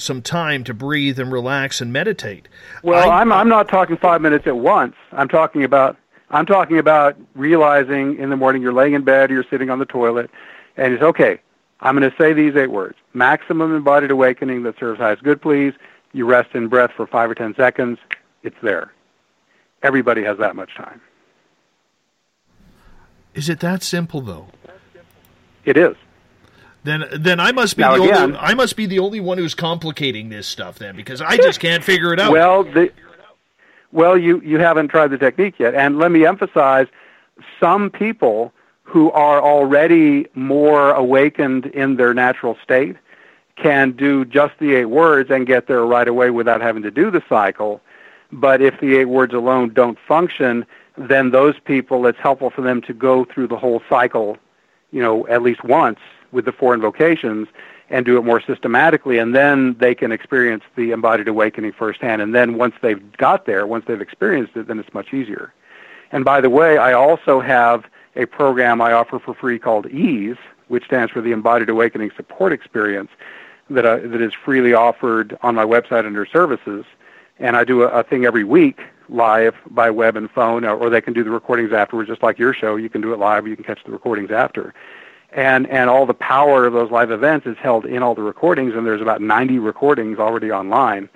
some 0.00 0.22
time 0.22 0.64
to 0.64 0.74
breathe 0.74 1.18
and 1.18 1.30
relax 1.32 1.80
and 1.80 1.92
meditate. 1.92 2.48
Well, 2.82 3.10
I, 3.10 3.20
I'm 3.20 3.32
I'm 3.32 3.48
not 3.48 3.68
talking 3.68 3.96
five 3.96 4.20
minutes 4.20 4.46
at 4.46 4.56
once. 4.56 4.94
I'm 5.12 5.28
talking 5.28 5.64
about 5.64 5.96
I'm 6.30 6.46
talking 6.46 6.78
about 6.78 7.16
realizing 7.34 8.18
in 8.18 8.30
the 8.30 8.36
morning 8.36 8.62
you're 8.62 8.72
laying 8.72 8.94
in 8.94 9.02
bed, 9.02 9.30
or 9.30 9.34
you're 9.34 9.44
sitting 9.50 9.70
on 9.70 9.78
the 9.78 9.86
toilet, 9.86 10.30
and 10.76 10.92
it's 10.92 11.02
okay. 11.02 11.40
I'm 11.80 11.96
going 11.96 12.10
to 12.10 12.16
say 12.16 12.32
these 12.32 12.56
eight 12.56 12.70
words: 12.70 12.96
maximum 13.14 13.74
embodied 13.74 14.10
awakening 14.10 14.62
that 14.64 14.78
serves 14.78 15.00
highest 15.00 15.22
good, 15.22 15.40
please. 15.40 15.74
You 16.12 16.26
rest 16.26 16.54
in 16.54 16.68
breath 16.68 16.90
for 16.96 17.06
five 17.06 17.30
or 17.30 17.34
ten 17.34 17.54
seconds. 17.54 17.98
It's 18.42 18.56
there. 18.62 18.92
Everybody 19.82 20.22
has 20.24 20.38
that 20.38 20.56
much 20.56 20.74
time. 20.74 21.00
Is 23.34 23.48
it 23.48 23.60
that 23.60 23.82
simple, 23.82 24.20
though? 24.20 24.48
It 25.64 25.76
is. 25.76 25.94
Then, 26.82 27.04
then 27.12 27.40
I 27.40 27.52
must 27.52 27.76
be 27.76 27.82
Now, 27.82 27.96
the 27.96 28.04
again- 28.04 28.22
only 28.22 28.38
I 28.38 28.54
must 28.54 28.76
be 28.76 28.86
the 28.86 28.98
only 29.00 29.20
one 29.20 29.38
who's 29.38 29.54
complicating 29.54 30.30
this 30.30 30.46
stuff. 30.46 30.78
Then, 30.78 30.96
because 30.96 31.20
I 31.20 31.36
just 31.36 31.60
can't 31.60 31.84
figure 31.84 32.12
it 32.12 32.20
out. 32.20 32.32
Well, 32.32 32.64
the, 32.64 32.90
well, 33.92 34.16
you 34.16 34.40
you 34.42 34.58
haven't 34.58 34.88
tried 34.88 35.08
the 35.08 35.18
technique 35.18 35.58
yet, 35.58 35.74
and 35.74 35.98
let 35.98 36.10
me 36.10 36.24
emphasize: 36.24 36.86
some 37.58 37.90
people 37.90 38.52
who 38.82 39.10
are 39.12 39.40
already 39.40 40.26
more 40.34 40.92
awakened 40.92 41.66
in 41.66 41.96
their 41.96 42.14
natural 42.14 42.56
state 42.62 42.96
can 43.56 43.92
do 43.92 44.24
just 44.24 44.54
the 44.58 44.74
eight 44.74 44.86
words 44.86 45.30
and 45.30 45.46
get 45.46 45.66
there 45.66 45.84
right 45.84 46.08
away 46.08 46.30
without 46.30 46.60
having 46.60 46.82
to 46.82 46.90
do 46.90 47.10
the 47.10 47.22
cycle. 47.28 47.80
But 48.32 48.62
if 48.62 48.80
the 48.80 48.96
eight 48.96 49.04
words 49.04 49.34
alone 49.34 49.74
don't 49.74 49.98
function, 50.08 50.64
then 50.96 51.30
those 51.30 51.58
people, 51.60 52.06
it's 52.06 52.18
helpful 52.18 52.50
for 52.50 52.62
them 52.62 52.80
to 52.82 52.94
go 52.94 53.24
through 53.24 53.48
the 53.48 53.58
whole 53.58 53.82
cycle, 53.88 54.38
you 54.92 55.02
know, 55.02 55.26
at 55.28 55.42
least 55.42 55.62
once 55.62 55.98
with 56.32 56.44
the 56.44 56.52
four 56.52 56.74
invocations 56.74 57.48
and 57.90 58.06
do 58.06 58.16
it 58.16 58.24
more 58.24 58.40
systematically, 58.40 59.18
and 59.18 59.34
then 59.34 59.76
they 59.80 59.94
can 59.94 60.12
experience 60.12 60.62
the 60.76 60.92
embodied 60.92 61.26
awakening 61.26 61.72
firsthand. 61.72 62.22
And 62.22 62.34
then 62.34 62.56
once 62.56 62.74
they've 62.80 63.12
got 63.16 63.46
there, 63.46 63.66
once 63.66 63.84
they've 63.86 64.00
experienced 64.00 64.56
it, 64.56 64.68
then 64.68 64.78
it's 64.78 64.94
much 64.94 65.12
easier. 65.12 65.52
And 66.12 66.24
by 66.24 66.40
the 66.40 66.50
way, 66.50 66.78
I 66.78 66.92
also 66.92 67.40
have 67.40 67.84
a 68.16 68.26
program 68.26 68.80
I 68.80 68.92
offer 68.92 69.18
for 69.18 69.34
free 69.34 69.58
called 69.58 69.86
EASE, 69.86 70.38
which 70.68 70.84
stands 70.84 71.12
for 71.12 71.20
the 71.20 71.32
Embodied 71.32 71.68
Awakening 71.68 72.12
Support 72.16 72.52
Experience, 72.52 73.10
that, 73.70 73.84
uh, 73.84 73.96
that 73.96 74.20
is 74.20 74.32
freely 74.34 74.72
offered 74.72 75.36
on 75.42 75.54
my 75.56 75.64
website 75.64 76.06
under 76.06 76.24
services. 76.26 76.84
And 77.38 77.56
I 77.56 77.64
do 77.64 77.82
a, 77.82 77.88
a 77.88 78.02
thing 78.04 78.24
every 78.24 78.44
week 78.44 78.80
live 79.08 79.54
by 79.68 79.90
web 79.90 80.16
and 80.16 80.30
phone, 80.30 80.64
or, 80.64 80.88
they 80.90 81.00
can 81.00 81.12
do 81.12 81.24
the 81.24 81.30
recordings 81.30 81.72
afterwards, 81.72 82.08
just 82.08 82.22
like 82.22 82.38
your 82.38 82.54
show. 82.54 82.76
You 82.76 82.88
can 82.88 83.00
do 83.00 83.12
it 83.12 83.18
live, 83.18 83.48
you 83.48 83.56
can 83.56 83.64
catch 83.64 83.82
the 83.84 83.90
recordings 83.90 84.30
after 84.30 84.72
and 85.32 85.68
and 85.68 85.88
all 85.88 86.06
the 86.06 86.14
power 86.14 86.66
of 86.66 86.72
those 86.72 86.90
live 86.90 87.10
events 87.10 87.46
is 87.46 87.56
held 87.58 87.86
in 87.86 88.02
all 88.02 88.14
the 88.14 88.22
recordings 88.22 88.74
and 88.74 88.86
there's 88.86 89.00
about 89.00 89.20
90 89.20 89.58
recordings 89.58 90.18
already 90.18 90.50
online. 90.50 91.08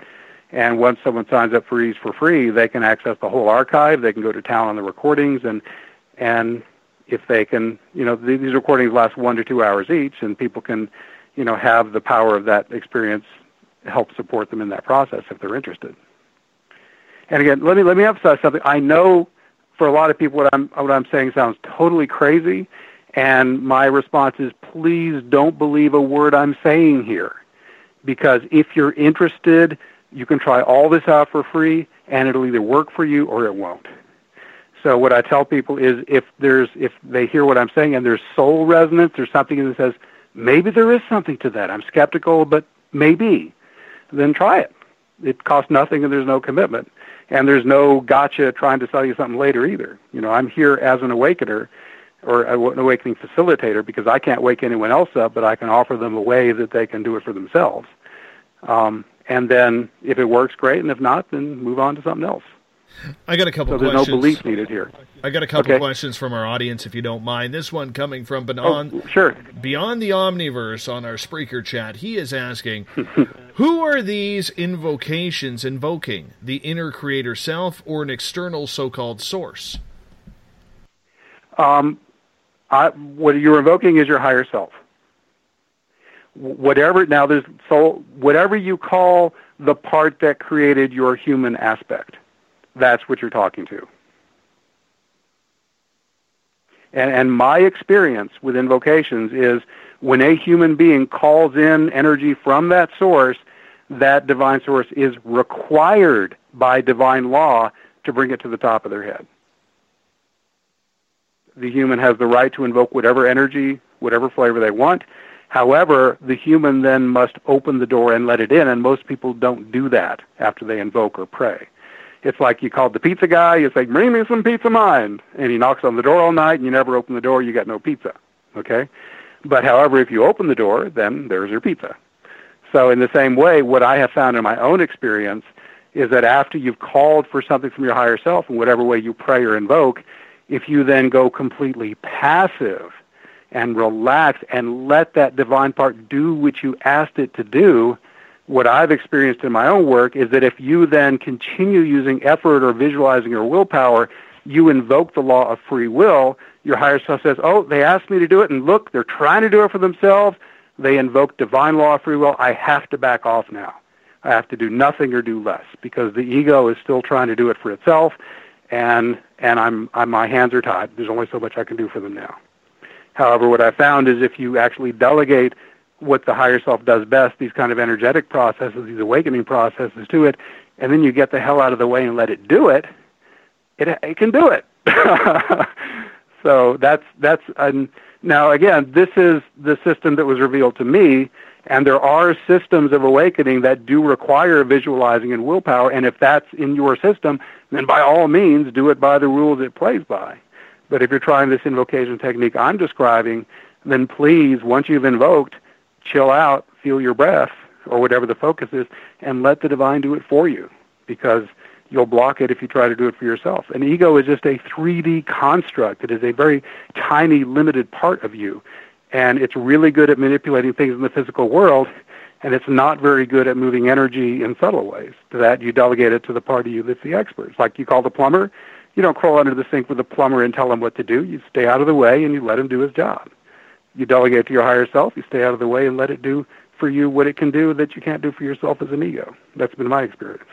And 0.53 0.79
once 0.79 1.01
someone 1.03 1.27
signs 1.29 1.53
up 1.53 1.67
for 1.67 1.83
ease 1.83 1.97
for 2.01 2.12
free 2.12 2.51
they 2.51 2.69
can 2.69 2.85
access 2.85 3.17
the 3.21 3.29
whole 3.29 3.49
archive. 3.49 4.03
They 4.03 4.12
can 4.12 4.23
go 4.23 4.33
to 4.33 4.43
town 4.43 4.69
on 4.69 4.77
the 4.77 4.83
recordings 4.83 5.43
and 5.45 5.62
and 6.19 6.62
if 7.09 7.27
they 7.27 7.45
can 7.45 7.79
you 7.93 8.05
know 8.05 8.17
th- 8.17 8.41
these 8.41 8.55
recordings 8.55 8.93
last 8.93 9.17
one 9.17 9.37
to 9.37 9.45
two 9.45 9.65
hours 9.65 9.91
each 9.91 10.15
and 10.21 10.39
people 10.39 10.62
can 10.62 10.89
you 11.35 11.45
know 11.45 11.57
have 11.57 11.93
the 11.93 12.01
power 12.01 12.37
of 12.37 12.45
that 12.45 12.71
experience 12.73 13.25
help 13.85 14.15
support 14.15 14.51
them 14.51 14.61
in 14.61 14.69
that 14.69 14.85
process 14.85 15.25
if 15.31 15.41
they're 15.41 15.57
interested. 15.57 15.95
And 17.31 17.43
again 17.43 17.65
let 17.65 17.77
me 17.77 17.83
let 17.83 17.97
me 17.97 18.05
emphasize 18.05 18.39
something. 18.41 18.62
I 18.65 18.79
know 18.79 19.29
for 19.77 19.89
a 19.89 19.93
lot 19.93 20.09
of 20.09 20.17
people 20.17 20.37
what 20.37 20.49
i'm 20.53 20.69
what 20.69 20.93
i'm 20.93 21.07
saying 21.11 21.33
sounds 21.35 21.57
totally 21.65 22.07
crazy 22.07 22.69
and 23.17 23.62
my 23.62 23.85
response 23.85 24.37
is, 24.39 24.53
please 24.61 25.23
don't 25.29 25.57
believe 25.57 25.95
a 25.95 26.01
word 26.01 26.35
I'm 26.35 26.57
saying 26.62 27.05
here. 27.05 27.37
Because 28.05 28.43
if 28.51 28.75
you're 28.75 28.93
interested, 28.93 29.79
you 30.12 30.27
can 30.27 30.39
try 30.39 30.61
all 30.62 30.89
this 30.89 31.07
out 31.09 31.31
for 31.31 31.43
free, 31.43 31.87
and 32.09 32.29
it'll 32.29 32.45
either 32.45 32.61
work 32.61 32.91
for 32.91 33.05
you 33.05 33.27
or 33.27 33.47
it 33.47 33.55
won't. 33.55 33.87
So 34.83 34.99
what 34.99 35.12
I 35.12 35.23
tell 35.23 35.45
people 35.47 35.79
is 35.79 36.05
if 36.09 36.25
there's 36.39 36.69
if 36.75 36.93
they 37.03 37.27
hear 37.27 37.47
what 37.47 37.57
I'm 37.57 37.71
saying 37.75 37.95
and 37.95 38.05
there's 38.05 38.21
soul 38.37 38.67
resonance, 38.67 39.15
there's 39.17 39.33
something 39.33 39.67
that 39.67 39.77
says, 39.79 39.95
maybe 40.35 40.71
there 40.71 40.93
is 40.93 41.01
something 41.09 41.39
to 41.39 41.51
that. 41.51 41.71
I'm 41.71 41.83
skeptical, 41.83 42.45
but 42.45 42.67
maybe. 42.93 43.55
Then 44.12 44.35
try 44.35 44.61
it. 44.61 44.75
It 45.23 45.45
costs 45.45 45.71
nothing 45.71 46.05
and 46.05 46.12
there's 46.12 46.27
no 46.27 46.39
commitment. 46.39 46.93
And 47.31 47.49
there's 47.49 47.65
no 47.65 48.03
gotcha 48.03 48.53
trying 48.53 48.81
to 48.81 48.89
sell 48.91 49.07
you 49.07 49.15
something 49.15 49.39
later 49.39 49.65
either. 49.65 49.99
You 50.12 50.21
know, 50.21 50.31
I'm 50.31 50.49
here 50.49 50.75
as 50.75 51.01
an 51.01 51.11
awakener 51.11 51.71
or 52.27 52.43
an 52.45 52.79
awakening 52.79 53.16
facilitator 53.16 53.85
because 53.85 54.07
I 54.07 54.18
can't 54.18 54.43
wake 54.43 54.62
anyone 54.62 54.91
else 54.91 55.11
up, 55.14 55.35
but 55.35 55.45
I 55.45 55.57
can 55.57 55.68
offer 55.68 55.97
them 55.97 56.14
a 56.16 56.20
way 56.20 56.53
that 56.53 56.70
they 56.70 56.87
can 56.87 57.03
do 57.03 57.16
it 57.16 57.22
for 57.25 57.33
themselves. 57.33 57.87
Um, 58.62 59.05
and 59.29 59.49
then 59.49 59.89
if 60.03 60.18
it 60.18 60.25
works, 60.25 60.55
great, 60.55 60.81
and 60.81 60.91
if 60.91 61.01
not, 61.01 61.31
then 61.31 61.57
move 61.57 61.79
on 61.79 61.95
to 61.97 62.03
something 62.03 62.25
else. 62.27 62.43
I 63.27 63.37
got 63.37 63.49
a 63.49 63.53
couple 63.53 63.75
So 63.75 63.79
there's 63.79 63.91
questions. 63.91 64.09
no 64.09 64.20
belief 64.20 64.45
needed 64.45 64.68
here. 64.68 64.91
I 65.25 65.31
got 65.31 65.43
a 65.43 65.47
couple 65.49 65.72
Okay. 65.72 65.79
questions 65.81 66.16
from 66.16 66.33
our 66.33 66.47
audience, 66.47 66.87
if 66.87 66.95
you 66.95 67.03
don't 67.03 67.25
mind. 67.25 67.53
This 67.53 67.72
one 67.72 67.93
coming 67.93 68.25
from 68.25 68.45
Beyond, 68.47 68.93
Oh, 68.95 69.07
sure. 69.09 69.37
Beyond 69.61 70.01
the 70.01 70.11
Omniverse 70.11 70.93
on 70.93 71.05
our 71.05 71.14
Spreaker 71.14 71.64
chat. 71.64 71.97
He 71.97 72.16
is 72.16 72.33
asking, 72.33 72.87
who 73.55 73.81
are 73.83 74.01
these 74.01 74.51
invocations 74.51 75.64
invoking? 75.64 76.33
The 76.41 76.57
inner 76.57 76.93
creator 76.93 77.35
self 77.35 77.83
or 77.85 78.03
an 78.05 78.11
external 78.11 78.66
so-called 78.68 79.20
source? 79.20 79.79
Um, 81.59 81.99
I, 82.75 82.89
what 82.91 83.37
you're 83.37 83.59
invoking 83.59 83.99
is 83.99 84.09
your 84.09 84.18
higher 84.18 84.45
self. 84.45 84.72
Whatever 86.35 87.07
now, 87.07 87.25
there's 87.27 87.45
so 87.68 88.05
whatever 88.16 88.57
you 88.57 88.77
call 88.77 89.33
the 89.61 89.77
part 89.77 90.18
that 90.18 90.41
created 90.41 90.93
your 90.93 91.14
human 91.14 91.55
aspect, 91.57 92.16
that's 92.75 93.09
what 93.09 93.22
you're 93.22 93.31
talking 93.31 93.64
to. 93.66 93.87
And, 96.93 97.12
and 97.12 97.33
my 97.33 97.61
experience 97.61 98.33
with 98.43 98.57
invocations 98.57 99.33
is 99.33 99.62
when 100.01 100.20
a 100.20 100.35
human 100.35 100.75
being 100.75 101.07
calls 101.07 101.55
in 101.55 101.91
energy 101.91 102.35
from 102.35 102.68
that 102.70 102.91
source, 102.99 103.37
that 103.89 104.27
divine 104.27 104.61
source 104.64 104.89
is 104.97 105.14
required 105.25 106.37
by 106.53 106.81
divine 106.81 107.31
law 107.31 107.70
to 108.03 108.12
bring 108.12 108.33
it 108.33 108.41
to 108.41 108.49
the 108.49 108.57
top 108.57 108.85
of 108.85 108.91
their 108.91 109.05
head. 109.05 109.27
The 111.57 111.71
human 111.71 111.99
has 111.99 112.19
the 112.19 112.27
right 112.27 112.53
to 112.55 112.65
invoke 112.65 112.95
whatever 112.95 113.27
energy, 113.27 113.81
whatever 114.01 114.29
flavor 114.29 114.61
they 114.61 114.71
want. 114.71 115.05
However, 115.49 116.19
the 116.21 116.35
human 116.35 116.83
then 116.83 117.07
must 117.07 117.37
open 117.47 117.79
the 117.79 117.87
door 117.87 118.13
and 118.13 118.27
let 118.27 118.41
it 118.41 118.51
in, 118.51 118.67
and 118.67 118.83
most 118.83 119.07
people 119.07 119.33
don't 119.33 119.71
do 119.71 119.89
that 119.89 120.21
after 120.41 120.65
they 120.65 120.81
invoke 120.81 121.19
or 121.19 121.27
pray. 121.27 121.69
It's 122.25 122.41
like 122.41 122.63
you 122.63 122.71
called 122.71 122.95
the 122.95 123.01
pizza 123.01 123.29
guy, 123.29 123.57
you 123.57 123.71
say, 123.75 123.85
bring 123.85 124.13
me 124.13 124.23
some 124.27 124.43
pizza 124.43 124.71
mine. 124.71 125.21
And 125.37 125.53
he 125.53 125.59
knocks 125.59 125.85
on 125.85 125.97
the 125.97 126.03
door 126.03 126.21
all 126.21 126.33
night 126.33 126.55
and 126.55 126.65
you 126.65 126.71
never 126.71 126.97
open 126.97 127.15
the 127.15 127.21
door, 127.21 127.43
you 127.43 127.53
got 127.53 127.67
no 127.67 127.79
pizza. 127.79 128.15
Okay? 128.57 128.89
But 129.45 129.63
however, 129.63 130.01
if 130.01 130.11
you 130.11 130.25
open 130.25 130.49
the 130.49 130.55
door, 130.55 130.89
then 130.89 131.29
there's 131.29 131.51
your 131.51 131.61
pizza. 131.61 131.95
So 132.73 132.91
in 132.91 132.99
the 132.99 133.11
same 133.15 133.37
way, 133.37 133.63
what 133.63 133.83
I 133.83 133.99
have 133.99 134.11
found 134.11 134.37
in 134.37 134.43
my 134.43 134.57
own 134.57 134.81
experience 134.81 135.45
is 135.93 136.11
that 136.11 136.25
after 136.25 136.59
you've 136.59 136.79
called 136.81 137.27
for 137.27 137.43
something 137.43 137.71
from 137.71 137.85
your 137.85 137.95
higher 137.95 138.19
self 138.19 138.49
in 138.51 138.57
whatever 138.57 138.83
way 138.83 138.99
you 138.99 139.13
pray 139.15 139.45
or 139.45 139.57
invoke, 139.57 140.03
if 140.49 140.69
you 140.69 140.85
then 140.85 141.09
go 141.09 141.31
completely 141.31 141.95
passive 141.97 142.93
and 143.51 143.77
relax 143.77 144.43
and 144.53 144.89
let 144.89 145.15
that 145.15 145.37
divine 145.37 145.73
part 145.73 146.09
do 146.09 146.35
what 146.35 146.63
you 146.63 146.77
asked 146.85 147.19
it 147.19 147.33
to 147.35 147.45
do, 147.45 147.97
what 148.47 148.67
I've 148.67 148.91
experienced 148.91 149.43
in 149.43 149.53
my 149.53 149.67
own 149.67 149.87
work 149.87 150.17
is 150.17 150.31
that 150.31 150.45
if 150.45 150.61
you 150.61 150.87
then 150.87 151.19
continue 151.19 151.81
using 151.81 152.23
effort 152.25 152.63
or 152.63 152.73
visualizing 152.73 153.33
or 153.33 153.45
willpower, 153.45 154.11
you 154.45 154.69
invoke 154.69 155.15
the 155.15 155.23
law 155.23 155.49
of 155.49 155.59
free 155.61 155.89
will. 155.89 156.39
Your 156.65 156.77
higher 156.77 156.99
self 156.99 157.23
says, 157.23 157.39
Oh, 157.43 157.63
they 157.63 157.83
asked 157.83 158.11
me 158.11 158.19
to 158.19 158.29
do 158.29 158.43
it, 158.43 158.51
and 158.51 158.67
look, 158.67 158.93
they're 158.93 159.05
trying 159.05 159.43
to 159.43 159.51
do 159.51 159.65
it 159.65 159.71
for 159.71 159.79
themselves. 159.79 160.37
They 160.79 160.99
invoke 160.99 161.37
divine 161.39 161.79
law 161.79 161.95
of 161.95 162.03
free 162.03 162.17
will. 162.17 162.37
I 162.39 162.53
have 162.53 162.89
to 162.91 162.99
back 162.99 163.25
off 163.25 163.51
now. 163.51 163.75
I 164.25 164.31
have 164.31 164.49
to 164.49 164.57
do 164.57 164.69
nothing 164.71 165.15
or 165.15 165.23
do 165.23 165.43
less 165.43 165.65
because 165.83 166.15
the 166.15 166.21
ego 166.21 166.69
is 166.69 166.77
still 166.83 167.03
trying 167.03 167.29
to 167.29 167.37
do 167.37 167.51
it 167.51 167.59
for 167.59 167.71
itself, 167.71 168.15
and 168.71 169.19
and 169.39 169.59
I'm, 169.61 169.91
I'm 169.95 170.11
my 170.11 170.26
hands 170.26 170.55
are 170.55 170.62
tied. 170.62 170.91
There's 170.97 171.09
only 171.09 171.28
so 171.30 171.41
much 171.41 171.57
I 171.57 171.64
can 171.64 171.76
do 171.76 171.89
for 171.89 172.01
them 172.01 172.14
now. 172.14 172.37
However, 173.14 173.49
what 173.49 173.61
I 173.61 173.70
found 173.70 174.09
is 174.09 174.22
if 174.22 174.39
you 174.39 174.59
actually 174.59 174.93
delegate 174.93 175.55
what 176.01 176.26
the 176.26 176.35
higher 176.35 176.61
self 176.61 176.85
does 176.85 177.05
best, 177.05 177.39
these 177.39 177.53
kind 177.53 177.72
of 177.72 177.78
energetic 177.78 178.28
processes, 178.28 178.87
these 178.87 178.99
awakening 178.99 179.45
processes 179.45 180.07
to 180.09 180.24
it, 180.24 180.37
and 180.78 180.93
then 180.93 181.03
you 181.03 181.12
get 181.12 181.30
the 181.30 181.41
hell 181.41 181.61
out 181.61 181.72
of 181.72 181.78
the 181.78 181.87
way 181.87 182.05
and 182.05 182.16
let 182.16 182.30
it 182.30 182.49
do 182.49 182.68
it, 182.68 182.85
it, 183.78 183.99
it 184.03 184.16
can 184.16 184.30
do 184.30 184.49
it. 184.49 184.64
so 186.43 186.76
that's 186.78 187.05
that's 187.18 187.43
um, 187.57 187.89
now 188.22 188.51
again, 188.51 188.91
this 188.93 189.09
is 189.16 189.43
the 189.57 189.78
system 189.85 190.16
that 190.16 190.26
was 190.26 190.41
revealed 190.41 190.76
to 190.76 190.85
me, 190.85 191.30
and 191.67 191.87
there 191.87 192.01
are 192.01 192.37
systems 192.47 192.93
of 192.93 193.05
awakening 193.05 193.62
that 193.62 193.87
do 193.87 194.03
require 194.03 194.62
visualizing 194.65 195.33
and 195.33 195.45
willpower. 195.45 195.91
And 195.91 196.05
if 196.05 196.19
that's 196.19 196.47
in 196.55 196.75
your 196.75 196.97
system, 196.97 197.41
then 197.71 197.87
by 197.87 198.01
all 198.01 198.29
means 198.29 198.73
do 198.73 198.91
it 198.91 199.01
by 199.01 199.19
the 199.19 199.29
rules 199.29 199.61
it 199.61 199.75
plays 199.75 200.03
by. 200.07 200.39
But 200.91 201.03
if 201.03 201.11
you're 201.11 201.21
trying 201.21 201.51
this 201.51 201.62
invocation 201.65 202.19
technique 202.19 202.57
I'm 202.57 202.77
describing, 202.77 203.47
then 203.85 204.07
please, 204.07 204.62
once 204.62 204.89
you've 204.89 205.05
invoked, 205.05 205.55
chill 206.05 206.31
out, 206.31 206.67
feel 206.83 207.01
your 207.01 207.15
breath, 207.15 207.53
or 207.87 208.01
whatever 208.01 208.27
the 208.27 208.35
focus 208.35 208.69
is, 208.73 208.87
and 209.21 209.43
let 209.43 209.61
the 209.61 209.69
divine 209.69 210.01
do 210.01 210.15
it 210.15 210.23
for 210.29 210.49
you 210.49 210.71
because 211.07 211.47
you'll 211.91 212.07
block 212.07 212.41
it 212.41 212.51
if 212.51 212.61
you 212.62 212.69
try 212.69 212.89
to 212.89 212.97
do 212.97 213.07
it 213.07 213.15
for 213.17 213.25
yourself. 213.25 213.69
An 213.71 213.83
ego 213.83 214.17
is 214.17 214.27
just 214.27 214.45
a 214.45 214.59
3D 214.59 215.27
construct. 215.27 216.03
It 216.03 216.11
is 216.11 216.23
a 216.23 216.33
very 216.33 216.62
tiny, 216.95 217.45
limited 217.45 217.91
part 217.91 218.23
of 218.23 218.35
you. 218.35 218.62
And 219.15 219.39
it's 219.39 219.57
really 219.57 219.91
good 219.91 220.11
at 220.11 220.19
manipulating 220.19 220.75
things 220.75 220.93
in 220.93 221.01
the 221.01 221.09
physical 221.09 221.49
world, 221.49 221.89
and 222.43 222.53
it's 222.53 222.69
not 222.69 223.01
very 223.01 223.25
good 223.25 223.49
at 223.49 223.57
moving 223.57 223.89
energy 223.89 224.43
in 224.43 224.55
subtle 224.61 224.85
ways. 224.85 225.15
To 225.31 225.39
that, 225.39 225.62
you 225.62 225.73
delegate 225.73 226.12
it 226.12 226.25
to 226.25 226.35
the 226.35 226.43
party 226.43 226.71
you 226.71 226.83
that's 226.83 227.03
the 227.03 227.15
experts. 227.15 227.59
Like 227.59 227.79
you 227.79 227.87
call 227.87 228.03
the 228.03 228.11
plumber, 228.11 228.53
you 228.95 229.03
don't 229.03 229.17
crawl 229.17 229.39
under 229.39 229.55
the 229.55 229.65
sink 229.71 229.89
with 229.89 229.97
the 229.97 230.05
plumber 230.05 230.45
and 230.45 230.53
tell 230.53 230.71
him 230.71 230.81
what 230.81 230.95
to 230.97 231.03
do. 231.03 231.25
You 231.25 231.41
stay 231.49 231.67
out 231.67 231.81
of 231.81 231.87
the 231.87 231.95
way 231.95 232.23
and 232.23 232.35
you 232.35 232.45
let 232.45 232.59
him 232.59 232.69
do 232.69 232.81
his 232.81 232.93
job 232.93 233.31
you 233.97 234.07
delegate 234.07 234.47
to 234.47 234.53
your 234.53 234.62
higher 234.62 234.87
self, 234.91 235.17
you 235.17 235.23
stay 235.27 235.45
out 235.45 235.55
of 235.55 235.61
the 235.61 235.69
way 235.69 235.87
and 235.87 235.97
let 235.97 236.11
it 236.11 236.23
do 236.23 236.47
for 236.79 236.89
you 236.89 237.09
what 237.09 237.27
it 237.27 237.37
can 237.37 237.51
do 237.51 237.73
that 237.75 237.95
you 237.95 238.03
can't 238.03 238.23
do 238.23 238.33
for 238.33 238.45
yourself 238.45 238.83
as 238.83 238.91
an 238.91 239.03
ego. 239.03 239.35
That's 239.57 239.75
been 239.75 239.89
my 239.89 240.03
experience. 240.03 240.45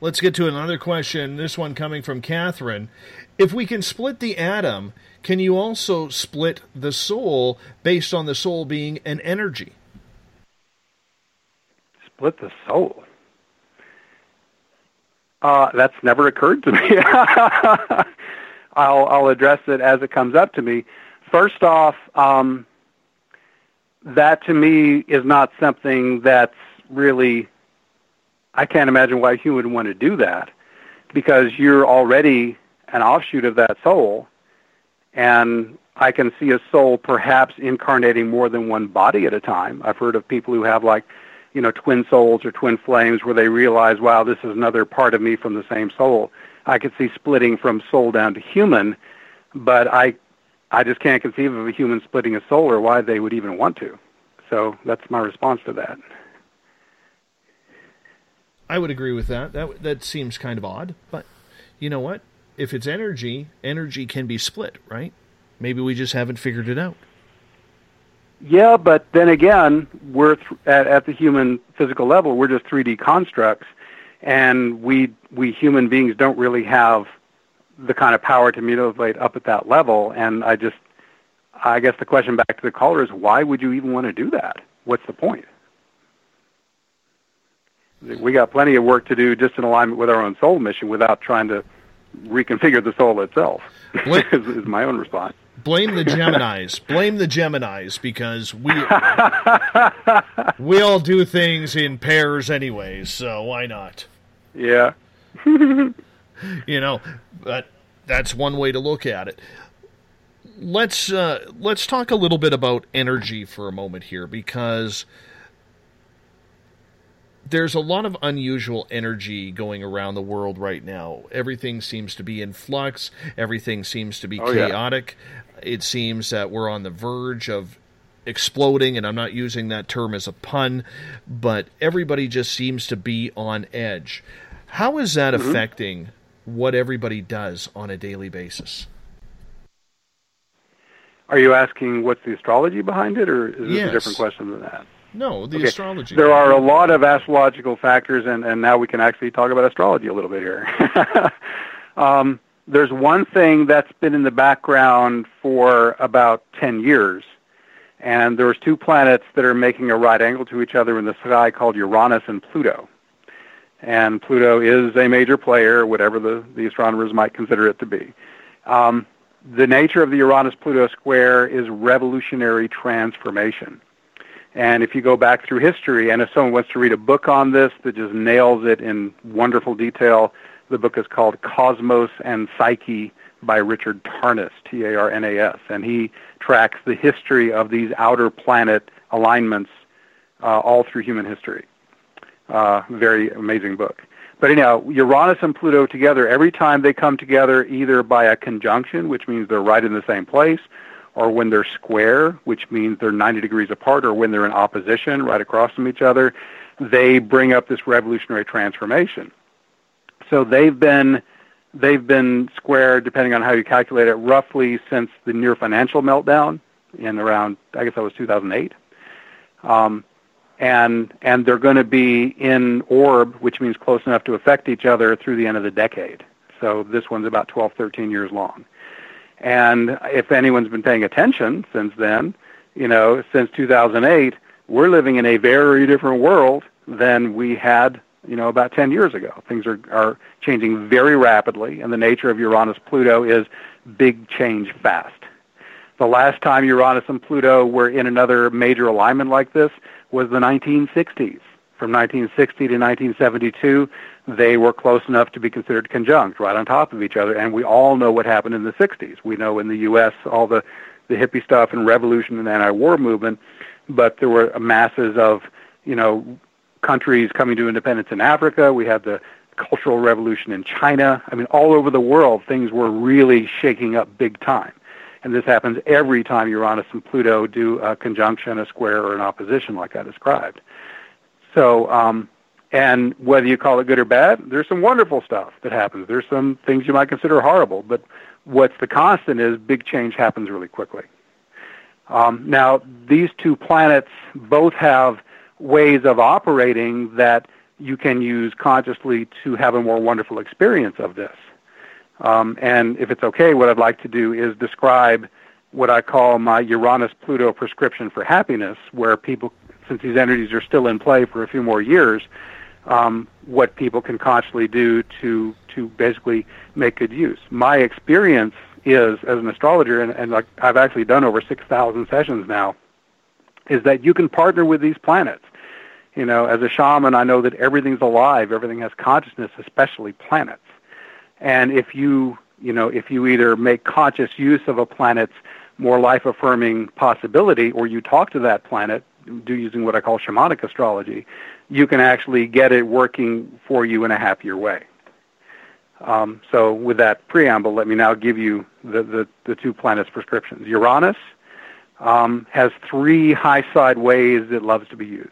Let's 0.00 0.20
get 0.20 0.34
to 0.34 0.48
another 0.48 0.78
question. 0.78 1.36
This 1.36 1.56
one 1.56 1.76
coming 1.76 2.02
from 2.02 2.20
Catherine. 2.20 2.88
If 3.38 3.52
we 3.52 3.66
can 3.66 3.82
split 3.82 4.18
the 4.18 4.36
atom, 4.36 4.94
can 5.22 5.38
you 5.38 5.56
also 5.56 6.08
split 6.08 6.60
the 6.74 6.92
soul 6.92 7.58
based 7.82 8.12
on 8.12 8.26
the 8.26 8.34
soul 8.34 8.64
being 8.64 8.98
an 9.04 9.20
energy? 9.20 9.72
Split 12.06 12.38
the 12.38 12.50
soul? 12.66 13.04
Uh, 15.42 15.70
that's 15.74 15.94
never 16.02 16.26
occurred 16.26 16.62
to 16.62 16.72
me. 16.72 16.98
I'll, 18.74 19.06
I'll 19.06 19.28
address 19.28 19.60
it 19.66 19.80
as 19.80 20.00
it 20.02 20.10
comes 20.10 20.34
up 20.34 20.54
to 20.54 20.62
me. 20.62 20.84
First 21.30 21.62
off, 21.62 21.96
um, 22.14 22.66
that 24.04 24.44
to 24.46 24.54
me 24.54 24.98
is 25.08 25.24
not 25.24 25.50
something 25.58 26.20
that's 26.20 26.54
really, 26.90 27.48
I 28.54 28.66
can't 28.66 28.88
imagine 28.88 29.20
why 29.20 29.32
a 29.32 29.36
human 29.36 29.64
would 29.64 29.72
want 29.72 29.86
to 29.86 29.94
do 29.94 30.16
that 30.16 30.50
because 31.12 31.52
you're 31.58 31.86
already 31.86 32.56
an 32.88 33.02
offshoot 33.02 33.44
of 33.44 33.56
that 33.56 33.76
soul. 33.82 34.28
And 35.14 35.78
I 35.96 36.12
can 36.12 36.32
see 36.40 36.50
a 36.50 36.60
soul 36.70 36.98
perhaps 36.98 37.54
incarnating 37.58 38.28
more 38.28 38.48
than 38.48 38.68
one 38.68 38.86
body 38.86 39.26
at 39.26 39.34
a 39.34 39.40
time. 39.40 39.82
I've 39.84 39.96
heard 39.96 40.16
of 40.16 40.26
people 40.26 40.54
who 40.54 40.62
have 40.62 40.82
like, 40.82 41.04
you 41.52 41.60
know, 41.60 41.70
twin 41.70 42.06
souls 42.08 42.44
or 42.44 42.52
twin 42.52 42.78
flames 42.78 43.24
where 43.24 43.34
they 43.34 43.48
realize, 43.48 44.00
wow, 44.00 44.24
this 44.24 44.38
is 44.38 44.50
another 44.50 44.84
part 44.84 45.12
of 45.12 45.20
me 45.20 45.36
from 45.36 45.54
the 45.54 45.64
same 45.68 45.90
soul. 45.96 46.32
I 46.64 46.78
could 46.78 46.92
see 46.96 47.10
splitting 47.14 47.56
from 47.58 47.82
soul 47.90 48.12
down 48.12 48.34
to 48.34 48.40
human, 48.40 48.96
but 49.54 49.86
I 49.92 50.14
I 50.70 50.84
just 50.84 51.00
can't 51.00 51.20
conceive 51.20 51.52
of 51.52 51.68
a 51.68 51.70
human 51.70 52.00
splitting 52.02 52.34
a 52.34 52.40
soul 52.48 52.64
or 52.64 52.80
why 52.80 53.02
they 53.02 53.20
would 53.20 53.34
even 53.34 53.58
want 53.58 53.76
to. 53.76 53.98
So 54.48 54.78
that's 54.86 55.10
my 55.10 55.18
response 55.18 55.60
to 55.66 55.72
that. 55.74 55.98
I 58.70 58.78
would 58.78 58.90
agree 58.90 59.12
with 59.12 59.26
that. 59.26 59.52
That 59.52 59.82
that 59.82 60.02
seems 60.02 60.38
kind 60.38 60.56
of 60.58 60.64
odd, 60.64 60.94
but 61.10 61.26
you 61.78 61.90
know 61.90 62.00
what? 62.00 62.22
If 62.62 62.72
it's 62.72 62.86
energy, 62.86 63.48
energy 63.64 64.06
can 64.06 64.28
be 64.28 64.38
split, 64.38 64.76
right? 64.88 65.12
Maybe 65.58 65.80
we 65.80 65.96
just 65.96 66.12
haven't 66.12 66.36
figured 66.36 66.68
it 66.68 66.78
out. 66.78 66.94
Yeah, 68.40 68.76
but 68.76 69.04
then 69.10 69.28
again, 69.28 69.88
we're 70.12 70.36
th- 70.36 70.60
at, 70.64 70.86
at 70.86 71.06
the 71.06 71.12
human 71.12 71.58
physical 71.76 72.06
level, 72.06 72.36
we're 72.36 72.46
just 72.46 72.64
3D 72.66 73.00
constructs, 73.00 73.66
and 74.20 74.80
we 74.80 75.12
we 75.32 75.50
human 75.50 75.88
beings 75.88 76.14
don't 76.14 76.38
really 76.38 76.62
have 76.62 77.08
the 77.78 77.94
kind 77.94 78.14
of 78.14 78.22
power 78.22 78.52
to 78.52 78.62
mutilate 78.62 79.16
up 79.18 79.34
at 79.34 79.42
that 79.42 79.66
level. 79.68 80.12
And 80.12 80.44
I 80.44 80.54
just, 80.54 80.76
I 81.64 81.80
guess 81.80 81.96
the 81.98 82.04
question 82.04 82.36
back 82.36 82.60
to 82.60 82.62
the 82.62 82.70
caller 82.70 83.02
is, 83.02 83.10
why 83.10 83.42
would 83.42 83.60
you 83.60 83.72
even 83.72 83.92
want 83.92 84.06
to 84.06 84.12
do 84.12 84.30
that? 84.30 84.62
What's 84.84 85.04
the 85.08 85.12
point? 85.12 85.46
We 88.02 88.30
got 88.30 88.52
plenty 88.52 88.76
of 88.76 88.84
work 88.84 89.06
to 89.06 89.16
do 89.16 89.34
just 89.34 89.58
in 89.58 89.64
alignment 89.64 89.98
with 89.98 90.10
our 90.10 90.22
own 90.22 90.36
soul 90.40 90.60
mission 90.60 90.88
without 90.88 91.20
trying 91.20 91.48
to 91.48 91.64
reconfigure 92.24 92.82
the 92.82 92.94
soul 92.96 93.20
itself. 93.20 93.62
Blame, 94.04 94.24
is, 94.32 94.46
is 94.56 94.66
my 94.66 94.84
own 94.84 94.98
response. 94.98 95.34
Blame 95.62 95.94
the 95.94 96.04
Gemini's. 96.04 96.78
Blame 96.88 97.16
the 97.16 97.26
Gemini's 97.26 97.98
because 97.98 98.54
we 98.54 98.72
we 100.58 100.80
all 100.80 100.98
do 100.98 101.24
things 101.24 101.76
in 101.76 101.98
pairs 101.98 102.50
anyways. 102.50 103.10
So 103.10 103.42
why 103.44 103.66
not? 103.66 104.06
Yeah. 104.54 104.94
you 105.46 105.92
know, 106.66 107.00
but 107.40 107.66
that's 108.06 108.34
one 108.34 108.56
way 108.56 108.72
to 108.72 108.78
look 108.78 109.06
at 109.06 109.28
it. 109.28 109.40
Let's 110.58 111.12
uh, 111.12 111.50
let's 111.58 111.86
talk 111.86 112.10
a 112.10 112.16
little 112.16 112.38
bit 112.38 112.52
about 112.52 112.86
energy 112.92 113.44
for 113.44 113.68
a 113.68 113.72
moment 113.72 114.04
here 114.04 114.26
because 114.26 115.06
there's 117.48 117.74
a 117.74 117.80
lot 117.80 118.06
of 118.06 118.16
unusual 118.22 118.86
energy 118.90 119.50
going 119.50 119.82
around 119.82 120.14
the 120.14 120.22
world 120.22 120.58
right 120.58 120.84
now. 120.84 121.22
Everything 121.32 121.80
seems 121.80 122.14
to 122.14 122.22
be 122.22 122.40
in 122.40 122.52
flux. 122.52 123.10
Everything 123.36 123.84
seems 123.84 124.20
to 124.20 124.28
be 124.28 124.40
Oh, 124.40 124.50
yeah. 124.52 124.68
chaotic. 124.68 125.16
It 125.62 125.82
seems 125.82 126.30
that 126.30 126.50
we're 126.50 126.70
on 126.70 126.82
the 126.82 126.90
verge 126.90 127.48
of 127.48 127.78
exploding, 128.24 128.96
and 128.96 129.06
I'm 129.06 129.14
not 129.16 129.32
using 129.32 129.68
that 129.68 129.88
term 129.88 130.14
as 130.14 130.28
a 130.28 130.32
pun, 130.32 130.84
but 131.26 131.66
everybody 131.80 132.28
just 132.28 132.52
seems 132.52 132.86
to 132.86 132.96
be 132.96 133.32
on 133.36 133.66
edge. 133.72 134.22
How 134.66 134.98
is 134.98 135.14
that 135.14 135.34
Mhm. 135.34 135.40
affecting 135.50 136.08
what 136.44 136.74
everybody 136.74 137.20
does 137.20 137.68
on 137.74 137.90
a 137.90 137.96
daily 137.96 138.28
basis? 138.28 138.86
Are 141.28 141.38
you 141.38 141.54
asking 141.54 142.02
what's 142.02 142.22
the 142.24 142.34
astrology 142.34 142.82
behind 142.82 143.18
it, 143.18 143.28
or 143.28 143.48
is 143.48 143.58
this 143.58 143.70
Yes. 143.70 143.88
a 143.88 143.92
different 143.92 144.16
question 144.16 144.50
than 144.50 144.60
that? 144.60 144.86
No, 145.14 145.46
the 145.46 145.58
Okay. 145.58 145.68
astrology. 145.68 146.14
There 146.14 146.32
are 146.32 146.50
a 146.52 146.58
lot 146.58 146.90
of 146.90 147.04
astrological 147.04 147.76
factors, 147.76 148.26
and, 148.26 148.44
and 148.44 148.60
now 148.62 148.78
we 148.78 148.86
can 148.86 149.00
actually 149.00 149.30
talk 149.30 149.50
about 149.50 149.64
astrology 149.64 150.06
a 150.08 150.12
little 150.12 150.30
bit 150.30 150.40
here. 150.42 150.66
um, 151.96 152.40
there's 152.66 152.92
one 152.92 153.24
thing 153.26 153.66
that's 153.66 153.92
been 154.00 154.14
in 154.14 154.22
the 154.22 154.30
background 154.30 155.26
for 155.40 155.96
about 155.98 156.44
10 156.58 156.80
years, 156.80 157.24
and 158.00 158.38
there's 158.38 158.56
two 158.58 158.76
planets 158.76 159.24
that 159.34 159.44
are 159.44 159.54
making 159.54 159.90
a 159.90 159.96
right 159.96 160.22
angle 160.22 160.44
to 160.46 160.62
each 160.62 160.74
other 160.74 160.98
in 160.98 161.04
the 161.04 161.14
sky 161.20 161.50
called 161.50 161.76
Uranus 161.76 162.22
and 162.26 162.42
Pluto. 162.42 162.88
And 163.82 164.22
Pluto 164.22 164.60
is 164.60 164.96
a 164.96 165.08
major 165.08 165.36
player, 165.36 165.84
whatever 165.84 166.20
the, 166.20 166.44
the 166.54 166.66
astronomers 166.66 167.12
might 167.12 167.34
consider 167.34 167.66
it 167.66 167.78
to 167.80 167.86
be. 167.86 168.12
Um, 168.64 169.06
the 169.56 169.66
nature 169.66 170.02
of 170.02 170.10
the 170.10 170.18
Uranus-Pluto 170.18 170.86
square 170.88 171.46
is 171.48 171.68
revolutionary 171.68 172.68
transformation. 172.68 173.80
And 174.54 174.82
if 174.82 174.94
you 174.94 175.00
go 175.00 175.16
back 175.16 175.46
through 175.46 175.60
history, 175.60 176.10
and 176.10 176.20
if 176.20 176.30
someone 176.34 176.52
wants 176.52 176.70
to 176.72 176.78
read 176.78 176.92
a 176.92 176.96
book 176.96 177.28
on 177.28 177.52
this 177.52 177.72
that 177.84 177.96
just 177.96 178.12
nails 178.12 178.64
it 178.66 178.80
in 178.80 179.14
wonderful 179.24 179.74
detail, 179.74 180.32
the 180.68 180.78
book 180.78 180.98
is 180.98 181.06
called 181.06 181.40
Cosmos 181.42 182.10
and 182.24 182.48
Psyche 182.58 183.12
by 183.42 183.56
Richard 183.56 184.02
Tarnas, 184.04 184.50
T-A-R-N-A-S, 184.70 185.58
and 185.68 185.84
he 185.84 186.10
tracks 186.38 186.78
the 186.84 186.94
history 186.94 187.52
of 187.52 187.70
these 187.70 187.92
outer 187.96 188.30
planet 188.30 188.90
alignments 189.10 189.70
uh, 190.42 190.60
all 190.60 190.84
through 190.84 191.02
human 191.02 191.24
history. 191.24 191.66
Uh, 192.48 192.82
very 192.90 193.30
amazing 193.30 193.76
book. 193.76 194.02
But 194.38 194.50
anyhow, 194.50 194.86
Uranus 194.88 195.38
and 195.40 195.54
Pluto 195.54 195.86
together, 195.86 196.28
every 196.28 196.50
time 196.50 196.82
they 196.82 196.92
come 196.92 197.16
together 197.16 197.64
either 197.66 198.02
by 198.02 198.24
a 198.24 198.36
conjunction, 198.36 199.08
which 199.08 199.28
means 199.28 199.48
they're 199.48 199.62
right 199.62 199.84
in 199.84 199.92
the 199.94 200.02
same 200.06 200.26
place, 200.26 200.60
or 201.14 201.30
when 201.30 201.50
they're 201.50 201.64
square, 201.64 202.32
which 202.44 202.70
means 202.70 202.98
they're 202.98 203.12
90 203.12 203.40
degrees 203.40 203.70
apart, 203.70 204.04
or 204.04 204.14
when 204.14 204.30
they're 204.30 204.46
in 204.46 204.52
opposition, 204.52 205.22
right 205.22 205.40
across 205.40 205.72
from 205.72 205.86
each 205.86 206.02
other, 206.02 206.32
they 206.80 207.18
bring 207.18 207.52
up 207.52 207.68
this 207.68 207.86
revolutionary 207.86 208.44
transformation. 208.44 209.30
So 210.30 210.44
they've 210.44 210.78
been 210.78 211.22
they've 211.74 212.06
been 212.06 212.50
square, 212.56 213.00
depending 213.00 213.34
on 213.34 213.42
how 213.42 213.52
you 213.52 213.64
calculate 213.64 214.08
it, 214.08 214.14
roughly 214.14 214.78
since 214.90 215.10
the 215.24 215.32
near 215.32 215.54
financial 215.56 216.02
meltdown 216.02 216.60
in 216.98 217.18
around, 217.18 217.56
I 217.74 217.84
guess 217.84 217.94
that 217.94 218.02
was 218.02 218.12
2008. 218.14 218.72
Um, 219.62 220.04
and 220.58 221.12
and 221.22 221.44
they're 221.44 221.58
going 221.58 221.76
to 221.76 221.84
be 221.84 222.26
in 222.38 222.82
orb, 222.88 223.34
which 223.36 223.60
means 223.60 223.76
close 223.76 224.00
enough 224.06 224.24
to 224.24 224.34
affect 224.34 224.68
each 224.68 224.86
other 224.86 225.16
through 225.16 225.36
the 225.36 225.46
end 225.46 225.56
of 225.56 225.62
the 225.62 225.70
decade. 225.70 226.24
So 226.60 226.84
this 226.84 227.10
one's 227.10 227.26
about 227.26 227.48
12, 227.48 227.72
13 227.72 228.10
years 228.10 228.30
long. 228.30 228.64
And 229.42 229.98
if 230.04 230.32
anyone's 230.32 230.68
been 230.68 230.82
paying 230.82 231.04
attention 231.04 231.66
since 231.72 231.92
then, 231.98 232.34
you 232.74 232.88
know, 232.88 233.22
since 233.32 233.50
2008, 233.54 234.34
we're 234.68 234.88
living 234.88 235.16
in 235.16 235.26
a 235.26 235.36
very 235.36 235.86
different 235.86 236.20
world 236.20 236.62
than 236.86 237.34
we 237.34 237.54
had 237.56 238.00
you 238.26 238.36
know, 238.36 238.48
about 238.48 238.72
10 238.72 238.90
years 238.92 239.14
ago. 239.14 239.42
Things 239.48 239.66
are, 239.66 239.80
are 239.90 240.18
changing 240.40 240.88
very 240.88 241.16
rapidly, 241.16 241.80
and 241.80 241.92
the 241.92 241.96
nature 241.96 242.30
of 242.30 242.38
Uranus 242.38 242.78
Pluto 242.86 243.24
is 243.24 243.46
big 243.96 244.28
change 244.28 244.72
fast. 244.82 245.12
The 245.98 246.06
last 246.06 246.40
time 246.40 246.64
Uranus 246.64 247.04
and 247.08 247.20
Pluto 247.20 247.66
were 247.66 247.88
in 247.88 248.06
another 248.06 248.50
major 248.50 248.86
alignment 248.86 249.30
like 249.30 249.52
this 249.52 249.70
was 250.10 250.30
the 250.30 250.38
1960s. 250.38 251.40
From 251.78 251.90
1960 251.90 252.68
to 252.68 252.78
1972, 252.78 253.88
they 254.26 254.56
were 254.56 254.72
close 254.72 255.02
enough 255.08 255.32
to 255.32 255.40
be 255.40 255.50
considered 255.50 255.88
conjunct, 255.90 256.38
right 256.38 256.54
on 256.54 256.64
top 256.64 256.92
of 256.92 257.02
each 257.02 257.16
other, 257.16 257.34
and 257.34 257.52
we 257.52 257.64
all 257.64 257.96
know 257.96 258.12
what 258.12 258.26
happened 258.26 258.54
in 258.54 258.62
the 258.62 258.72
60s. 258.74 259.16
We 259.24 259.36
know 259.36 259.58
in 259.58 259.68
the 259.68 259.76
U.S. 259.78 260.12
all 260.26 260.46
the, 260.46 260.62
the 261.08 261.14
hippie 261.14 261.42
stuff 261.42 261.72
and 261.72 261.86
revolution 261.86 262.38
and 262.38 262.48
anti-war 262.48 262.98
movement, 262.98 263.40
but 263.88 264.18
there 264.18 264.28
were 264.28 264.56
masses 264.58 265.16
of, 265.16 265.42
you 265.84 265.96
know, 265.96 266.38
countries 266.82 267.30
coming 267.32 267.56
to 267.56 267.68
independence 267.68 268.08
in 268.10 268.20
Africa. 268.20 268.72
We 268.72 268.86
had 268.86 269.02
the 269.02 269.20
Cultural 269.56 269.98
Revolution 269.98 270.52
in 270.52 270.64
China. 270.64 271.22
I 271.28 271.34
mean, 271.34 271.46
all 271.46 271.72
over 271.72 271.90
the 271.90 272.00
world, 272.00 272.42
things 272.46 272.70
were 272.70 272.90
really 272.90 273.46
shaking 273.46 273.96
up 273.96 274.16
big 274.18 274.40
time. 274.40 274.72
And 275.24 275.34
this 275.34 275.44
happens 275.44 275.78
every 275.86 276.24
time 276.24 276.48
Uranus 276.48 276.86
and 276.92 277.04
Pluto 277.04 277.46
do 277.46 277.78
a 277.78 277.94
conjunction, 277.94 278.58
a 278.58 278.66
square, 278.66 279.02
or 279.02 279.14
an 279.14 279.20
opposition 279.20 279.76
like 279.76 279.94
I 279.94 280.02
described. 280.02 280.60
So, 281.54 281.90
um, 281.90 282.28
and 282.72 283.14
whether 283.18 283.46
you 283.46 283.58
call 283.58 283.78
it 283.80 283.86
good 283.86 283.98
or 283.98 284.04
bad, 284.06 284.42
there's 284.46 284.66
some 284.66 284.80
wonderful 284.80 285.22
stuff 285.22 285.52
that 285.62 285.72
happens. 285.72 286.08
There's 286.08 286.24
some 286.28 286.58
things 286.66 286.86
you 286.86 286.94
might 286.94 287.10
consider 287.10 287.40
horrible, 287.40 287.82
but 287.82 288.02
what's 288.44 288.74
the 288.80 288.86
constant 288.86 289.40
is 289.40 289.58
big 289.58 289.84
change 289.84 290.14
happens 290.14 290.48
really 290.48 290.68
quickly. 290.68 291.04
Um, 292.08 292.42
now, 292.48 292.82
these 293.06 293.30
two 293.38 293.56
planets 293.56 294.08
both 294.34 294.72
have 294.74 295.20
ways 295.58 296.04
of 296.04 296.18
operating 296.18 297.14
that 297.16 297.46
you 297.78 297.96
can 297.96 298.22
use 298.22 298.54
consciously 298.56 299.28
to 299.44 299.54
have 299.56 299.74
a 299.74 299.82
more 299.82 300.00
wonderful 300.00 300.38
experience 300.38 300.96
of 300.98 301.14
this. 301.14 301.36
Um, 302.20 302.58
and 302.60 302.98
if 302.98 303.10
it's 303.10 303.22
okay, 303.22 303.54
what 303.54 303.68
I'd 303.68 303.78
like 303.78 304.00
to 304.02 304.08
do 304.08 304.32
is 304.32 304.56
describe 304.56 305.28
what 305.72 305.90
I 305.90 306.00
call 306.00 306.38
my 306.38 306.60
Uranus 306.60 307.12
Pluto 307.22 307.52
prescription 307.52 308.10
for 308.10 308.24
happiness, 308.24 308.78
where 308.92 309.16
people, 309.16 309.52
since 309.88 310.02
these 310.02 310.16
energies 310.16 310.52
are 310.52 310.60
still 310.60 310.86
in 310.86 310.98
play 310.98 311.24
for 311.24 311.42
a 311.42 311.48
few 311.48 311.62
more 311.62 311.82
years, 311.82 312.22
um, 312.86 313.28
what 313.46 313.76
people 313.76 314.00
can 314.02 314.18
consciously 314.18 314.68
do 314.68 315.02
to 315.20 315.54
to 315.74 315.88
basically 315.88 316.46
make 316.74 316.96
good 316.96 317.12
use. 317.12 317.38
My 317.50 317.78
experience 317.78 318.54
is 318.84 319.18
as 319.22 319.38
an 319.38 319.48
astrologer, 319.48 320.02
and, 320.02 320.12
and 320.12 320.30
like 320.30 320.46
I've 320.58 320.76
actually 320.76 321.04
done 321.04 321.24
over 321.24 321.40
six 321.40 321.64
thousand 321.64 322.08
sessions 322.08 322.48
now, 322.48 322.76
is 323.68 323.82
that 323.84 324.04
you 324.04 324.14
can 324.14 324.28
partner 324.28 324.64
with 324.64 324.80
these 324.80 324.98
planets 324.98 325.44
you 326.14 326.26
know, 326.26 326.44
as 326.44 326.60
a 326.60 326.68
shaman, 326.68 327.14
I 327.14 327.24
know 327.24 327.40
that 327.40 327.54
everything's 327.54 328.02
alive, 328.02 328.52
everything 328.52 328.80
has 328.80 328.92
consciousness, 328.96 329.50
especially 329.58 330.12
planets. 330.12 330.60
And 331.40 331.72
if 331.72 331.94
you, 331.94 332.38
you 332.60 332.72
know, 332.72 332.88
if 332.88 333.10
you 333.10 333.26
either 333.26 333.56
make 333.56 333.84
conscious 333.84 334.38
use 334.38 334.60
of 334.66 334.78
a 334.78 334.86
planet's 334.86 335.32
more 335.78 335.98
life-affirming 335.98 336.88
possibility, 336.88 337.72
or 337.72 337.86
you 337.86 338.00
talk 338.00 338.30
to 338.30 338.38
that 338.40 338.64
planet, 338.64 339.02
do 339.44 339.54
using 339.54 339.84
what 339.84 339.96
I 339.96 340.00
call 340.00 340.18
shamanic 340.18 340.62
astrology, 340.62 341.24
you 341.72 341.86
can 341.86 342.00
actually 342.00 342.46
get 342.46 342.70
it 342.70 342.86
working 342.86 343.58
for 343.66 343.86
you 343.86 344.04
in 344.04 344.10
a 344.10 344.18
happier 344.18 344.58
way. 344.58 344.84
Um, 346.02 346.42
so 346.50 346.74
with 346.74 346.98
that 346.98 347.26
preamble, 347.28 347.72
let 347.72 347.86
me 347.86 347.94
now 347.94 348.12
give 348.12 348.36
you 348.36 348.66
the, 348.84 349.02
the, 349.02 349.28
the 349.44 349.54
two 349.54 349.72
planets' 349.72 350.10
prescriptions. 350.10 350.68
Uranus 350.68 351.16
um, 351.98 352.46
has 352.50 352.72
three 352.86 353.32
high 353.32 353.64
side 353.72 353.96
ways 353.96 354.50
it 354.50 354.62
loves 354.62 354.86
to 354.90 354.96
be 354.96 355.06
used. 355.06 355.30